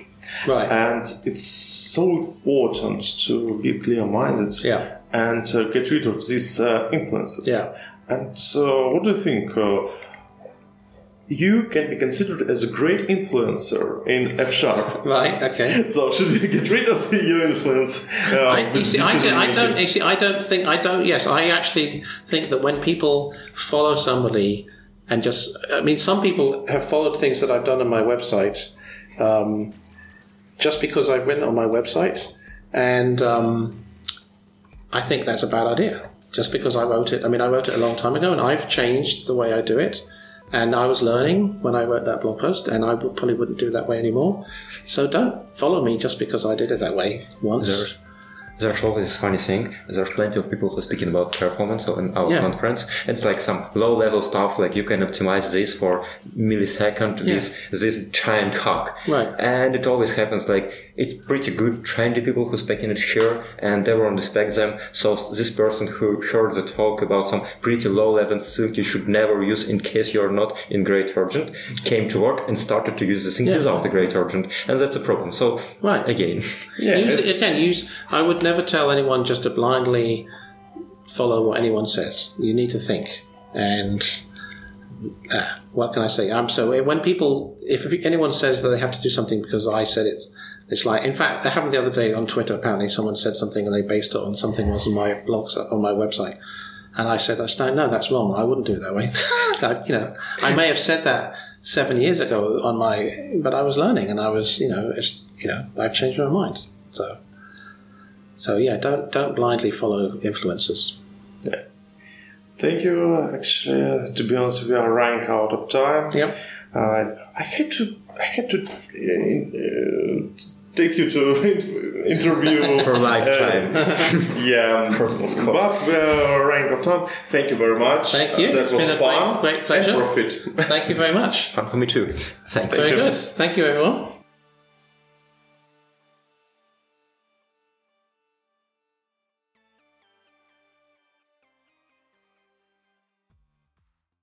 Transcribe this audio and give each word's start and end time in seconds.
Right. 0.48 0.70
And 0.70 1.06
it's 1.24 1.42
so 1.42 2.18
important 2.18 3.02
to 3.26 3.60
be 3.62 3.78
clear-minded 3.78 4.62
Yeah. 4.64 4.96
and 5.12 5.46
uh, 5.54 5.64
get 5.70 5.88
rid 5.90 6.06
of 6.06 6.26
these 6.26 6.60
uh, 6.60 6.88
influences. 6.92 7.46
Yeah. 7.46 7.72
And 8.08 8.36
uh, 8.56 8.88
what 8.92 9.04
do 9.04 9.10
you 9.10 9.16
think? 9.16 9.56
You 11.32 11.62
can 11.70 11.88
be 11.90 11.96
considered 11.96 12.50
as 12.50 12.64
a 12.64 12.66
great 12.66 13.06
influencer 13.06 14.04
in 14.04 14.40
F 14.40 14.52
sharp. 14.52 15.04
Right. 15.04 15.40
Okay. 15.40 15.88
So 15.94 16.10
should 16.10 16.32
we 16.32 16.40
get 16.48 16.68
rid 16.68 16.88
of 16.88 17.08
the 17.08 17.22
your 17.22 17.42
influence? 17.46 18.04
Uh, 18.32 18.48
I, 18.48 18.82
see, 18.82 18.98
I, 18.98 19.12
don't- 19.22 19.34
I 19.34 19.52
don't. 19.52 19.88
see, 19.88 20.00
I 20.00 20.16
don't 20.16 20.42
think. 20.42 20.66
I 20.66 20.76
don't. 20.82 21.06
Yes, 21.06 21.28
I 21.28 21.44
actually 21.58 22.02
think 22.26 22.48
that 22.48 22.62
when 22.62 22.80
people 22.82 23.32
follow 23.54 23.94
somebody 23.94 24.66
and 25.08 25.22
just, 25.22 25.56
I 25.72 25.80
mean, 25.82 25.98
some 25.98 26.20
people 26.20 26.66
have 26.66 26.84
followed 26.84 27.16
things 27.16 27.40
that 27.40 27.50
I've 27.50 27.64
done 27.64 27.80
on 27.80 27.88
my 27.88 28.02
website, 28.02 28.58
um, 29.20 29.72
just 30.58 30.80
because 30.80 31.08
I've 31.08 31.26
written 31.28 31.44
on 31.44 31.54
my 31.54 31.66
website, 31.66 32.32
and 32.72 33.22
um, 33.22 33.84
I 34.92 35.00
think 35.00 35.24
that's 35.26 35.44
a 35.44 35.48
bad 35.48 35.66
idea. 35.68 36.10
Just 36.32 36.50
because 36.52 36.74
I 36.76 36.82
wrote 36.84 37.12
it, 37.12 37.24
I 37.24 37.28
mean, 37.28 37.40
I 37.40 37.46
wrote 37.48 37.68
it 37.68 37.74
a 37.74 37.78
long 37.78 37.94
time 37.96 38.14
ago, 38.16 38.32
and 38.32 38.40
I've 38.40 38.68
changed 38.68 39.26
the 39.28 39.34
way 39.34 39.52
I 39.52 39.60
do 39.62 39.78
it. 39.78 40.02
And 40.52 40.74
I 40.74 40.86
was 40.86 41.00
learning 41.02 41.60
when 41.62 41.74
I 41.76 41.84
wrote 41.84 42.04
that 42.06 42.22
blog 42.22 42.40
post, 42.40 42.66
and 42.68 42.84
I 42.84 42.96
probably 42.96 43.34
wouldn't 43.34 43.58
do 43.58 43.68
it 43.68 43.72
that 43.72 43.88
way 43.88 43.98
anymore. 43.98 44.44
So 44.84 45.06
don't 45.06 45.56
follow 45.56 45.84
me 45.84 45.96
just 45.96 46.18
because 46.18 46.44
I 46.44 46.54
did 46.56 46.70
it 46.72 46.80
that 46.80 46.96
way 46.96 47.26
once. 47.40 47.68
There's, 47.68 47.98
there's 48.58 48.82
always 48.84 49.06
this 49.06 49.16
funny 49.16 49.38
thing. 49.38 49.74
There's 49.88 50.10
plenty 50.10 50.38
of 50.38 50.50
people 50.50 50.68
who 50.68 50.78
are 50.78 50.82
speaking 50.82 51.08
about 51.08 51.32
performance 51.32 51.86
in 51.86 52.16
our 52.16 52.30
Yeah. 52.30 52.40
conference. 52.40 52.84
It's 53.06 53.24
like 53.24 53.38
some 53.40 53.64
low 53.74 53.96
level 53.96 54.22
stuff, 54.22 54.58
like 54.58 54.74
you 54.74 54.82
can 54.84 55.00
optimize 55.00 55.52
this 55.52 55.78
for 55.78 56.04
millisecond, 56.36 57.20
this 57.20 57.54
this 57.70 57.96
giant 58.10 58.54
hack. 58.54 58.96
Right. 59.08 59.28
And 59.38 59.74
it 59.74 59.86
always 59.86 60.12
happens 60.12 60.48
like 60.48 60.66
it's 61.02 61.14
pretty 61.26 61.50
good 61.62 61.74
trendy 61.90 62.22
people 62.22 62.44
who 62.48 62.56
speaking 62.58 62.90
it 62.90 62.98
here 63.12 63.42
and 63.58 63.88
everyone 63.88 64.16
respects 64.16 64.56
them. 64.56 64.78
So 64.92 65.08
this 65.38 65.50
person 65.50 65.86
who 65.86 66.20
heard 66.30 66.54
the 66.54 66.62
talk 66.78 67.00
about 67.00 67.30
some 67.30 67.42
pretty 67.62 67.88
low 67.88 68.10
level 68.20 68.38
thing 68.38 68.74
you 68.74 68.84
should 68.90 69.06
never 69.08 69.36
use 69.42 69.62
in 69.72 69.80
case 69.80 70.12
you're 70.14 70.30
not 70.42 70.50
in 70.68 70.84
great 70.84 71.16
urgent 71.16 71.48
came 71.90 72.06
to 72.10 72.20
work 72.20 72.46
and 72.48 72.58
started 72.58 72.98
to 72.98 73.04
use 73.06 73.24
the 73.24 73.30
thing 73.30 73.46
Yeah. 73.46 73.56
without 73.58 73.86
a 73.86 73.88
great 73.88 74.14
urgent. 74.14 74.44
And 74.68 74.78
that's 74.78 74.96
a 74.96 75.00
problem. 75.00 75.32
So 75.32 75.46
Right. 75.80 76.06
again. 76.14 76.42
use 76.78 77.16
it, 77.22 77.36
again, 77.36 77.56
use. 77.56 77.88
I 78.10 78.20
would 78.20 78.42
never 78.42 78.62
tell 78.62 78.90
anyone 78.90 79.24
just 79.24 79.42
to 79.44 79.50
blindly 79.50 80.28
follow 81.08 81.38
what 81.46 81.56
anyone 81.58 81.86
says. 81.86 82.34
You 82.38 82.52
need 82.60 82.70
to 82.76 82.78
think. 82.78 83.06
And 83.54 84.02
uh, 85.32 85.48
what 85.72 85.92
can 85.94 86.02
I 86.02 86.08
say? 86.08 86.30
Um, 86.30 86.48
so 86.48 86.82
when 86.82 87.00
people, 87.00 87.56
if 87.62 87.86
anyone 88.04 88.32
says 88.32 88.60
that 88.62 88.68
they 88.68 88.78
have 88.78 88.92
to 88.92 89.00
do 89.00 89.08
something 89.08 89.40
because 89.42 89.66
I 89.66 89.84
said 89.84 90.06
it, 90.06 90.18
it's 90.70 90.86
like. 90.86 91.04
In 91.04 91.14
fact, 91.14 91.44
that 91.44 91.52
happened 91.52 91.74
the 91.74 91.80
other 91.80 91.90
day 91.90 92.12
on 92.12 92.26
Twitter. 92.26 92.54
Apparently, 92.54 92.88
someone 92.88 93.16
said 93.16 93.36
something 93.36 93.66
and 93.66 93.74
they 93.74 93.82
based 93.82 94.14
it 94.14 94.20
on 94.20 94.34
something 94.34 94.66
that 94.66 94.72
was 94.72 94.86
on 94.86 94.94
my 94.94 95.14
blogs 95.14 95.56
on 95.56 95.80
my 95.80 95.92
website. 95.92 96.38
And 96.96 97.08
I 97.08 97.16
said, 97.18 97.38
"That's 97.38 97.58
no, 97.58 97.72
no, 97.72 97.88
that's 97.88 98.10
wrong. 98.10 98.36
I 98.36 98.44
wouldn't 98.44 98.66
do 98.66 98.74
it 98.74 98.80
that 98.80 98.94
way." 98.94 99.12
That, 99.60 99.86
you 99.86 99.94
know, 99.94 100.14
I 100.40 100.54
may 100.54 100.68
have 100.68 100.78
said 100.78 101.04
that 101.04 101.34
seven 101.60 102.00
years 102.00 102.18
ago 102.18 102.62
on 102.62 102.78
my, 102.78 103.30
but 103.42 103.52
I 103.52 103.62
was 103.62 103.76
learning 103.76 104.08
and 104.08 104.18
I 104.18 104.30
was, 104.30 104.58
you 104.58 104.70
know, 104.70 104.90
it's, 104.96 105.28
you 105.36 105.48
know, 105.48 105.66
I've 105.78 105.92
changed 105.92 106.18
my 106.18 106.28
mind. 106.28 106.66
So, 106.92 107.18
so 108.36 108.56
yeah, 108.56 108.78
don't 108.78 109.12
don't 109.12 109.36
blindly 109.36 109.70
follow 109.70 110.12
influencers. 110.20 110.96
Thank 112.60 112.84
you. 112.84 113.34
Actually, 113.34 113.82
uh, 113.82 114.12
to 114.12 114.22
be 114.22 114.36
honest, 114.36 114.64
we 114.64 114.74
are 114.74 114.92
running 114.92 115.26
out 115.26 115.50
of 115.50 115.70
time. 115.70 116.12
Yep. 116.12 116.36
Uh, 116.74 117.04
I 117.34 117.42
had 117.42 117.72
to. 117.72 117.96
I 118.20 118.24
had 118.24 118.50
to 118.50 118.66
uh, 118.66 120.28
take 120.74 120.96
you 120.96 121.10
to 121.10 121.42
interview 122.06 122.82
For 122.84 122.96
lifetime. 122.98 123.76
Uh, 123.76 124.40
yeah, 124.40 124.94
Personal 124.96 125.28
scope. 125.28 125.52
but 125.54 125.86
we 125.86 125.94
are 125.94 126.46
running 126.46 126.72
of 126.72 126.82
time. 126.82 127.08
Thank 127.28 127.50
you 127.50 127.56
very 127.56 127.78
much. 127.78 128.12
Thank 128.12 128.38
you. 128.38 128.48
Uh, 128.48 128.52
that 128.52 128.62
It's 128.64 128.72
was 128.72 128.86
been 128.86 128.96
a 128.96 128.98
fun. 128.98 129.40
great- 129.40 129.54
great 129.54 129.64
pleasure. 129.66 129.90
And 129.92 129.98
profit. 130.04 130.32
Thank 130.68 130.88
you 130.88 130.94
very 130.94 131.12
much. 131.14 131.52
Fun 131.52 131.68
for 131.68 131.76
me 131.76 131.86
too. 131.86 132.08
Thanks. 132.48 132.76
Very 132.78 132.90
you. 132.90 132.96
good. 132.96 133.16
Thank 133.16 133.56
you, 133.56 133.66
everyone. 133.66 134.19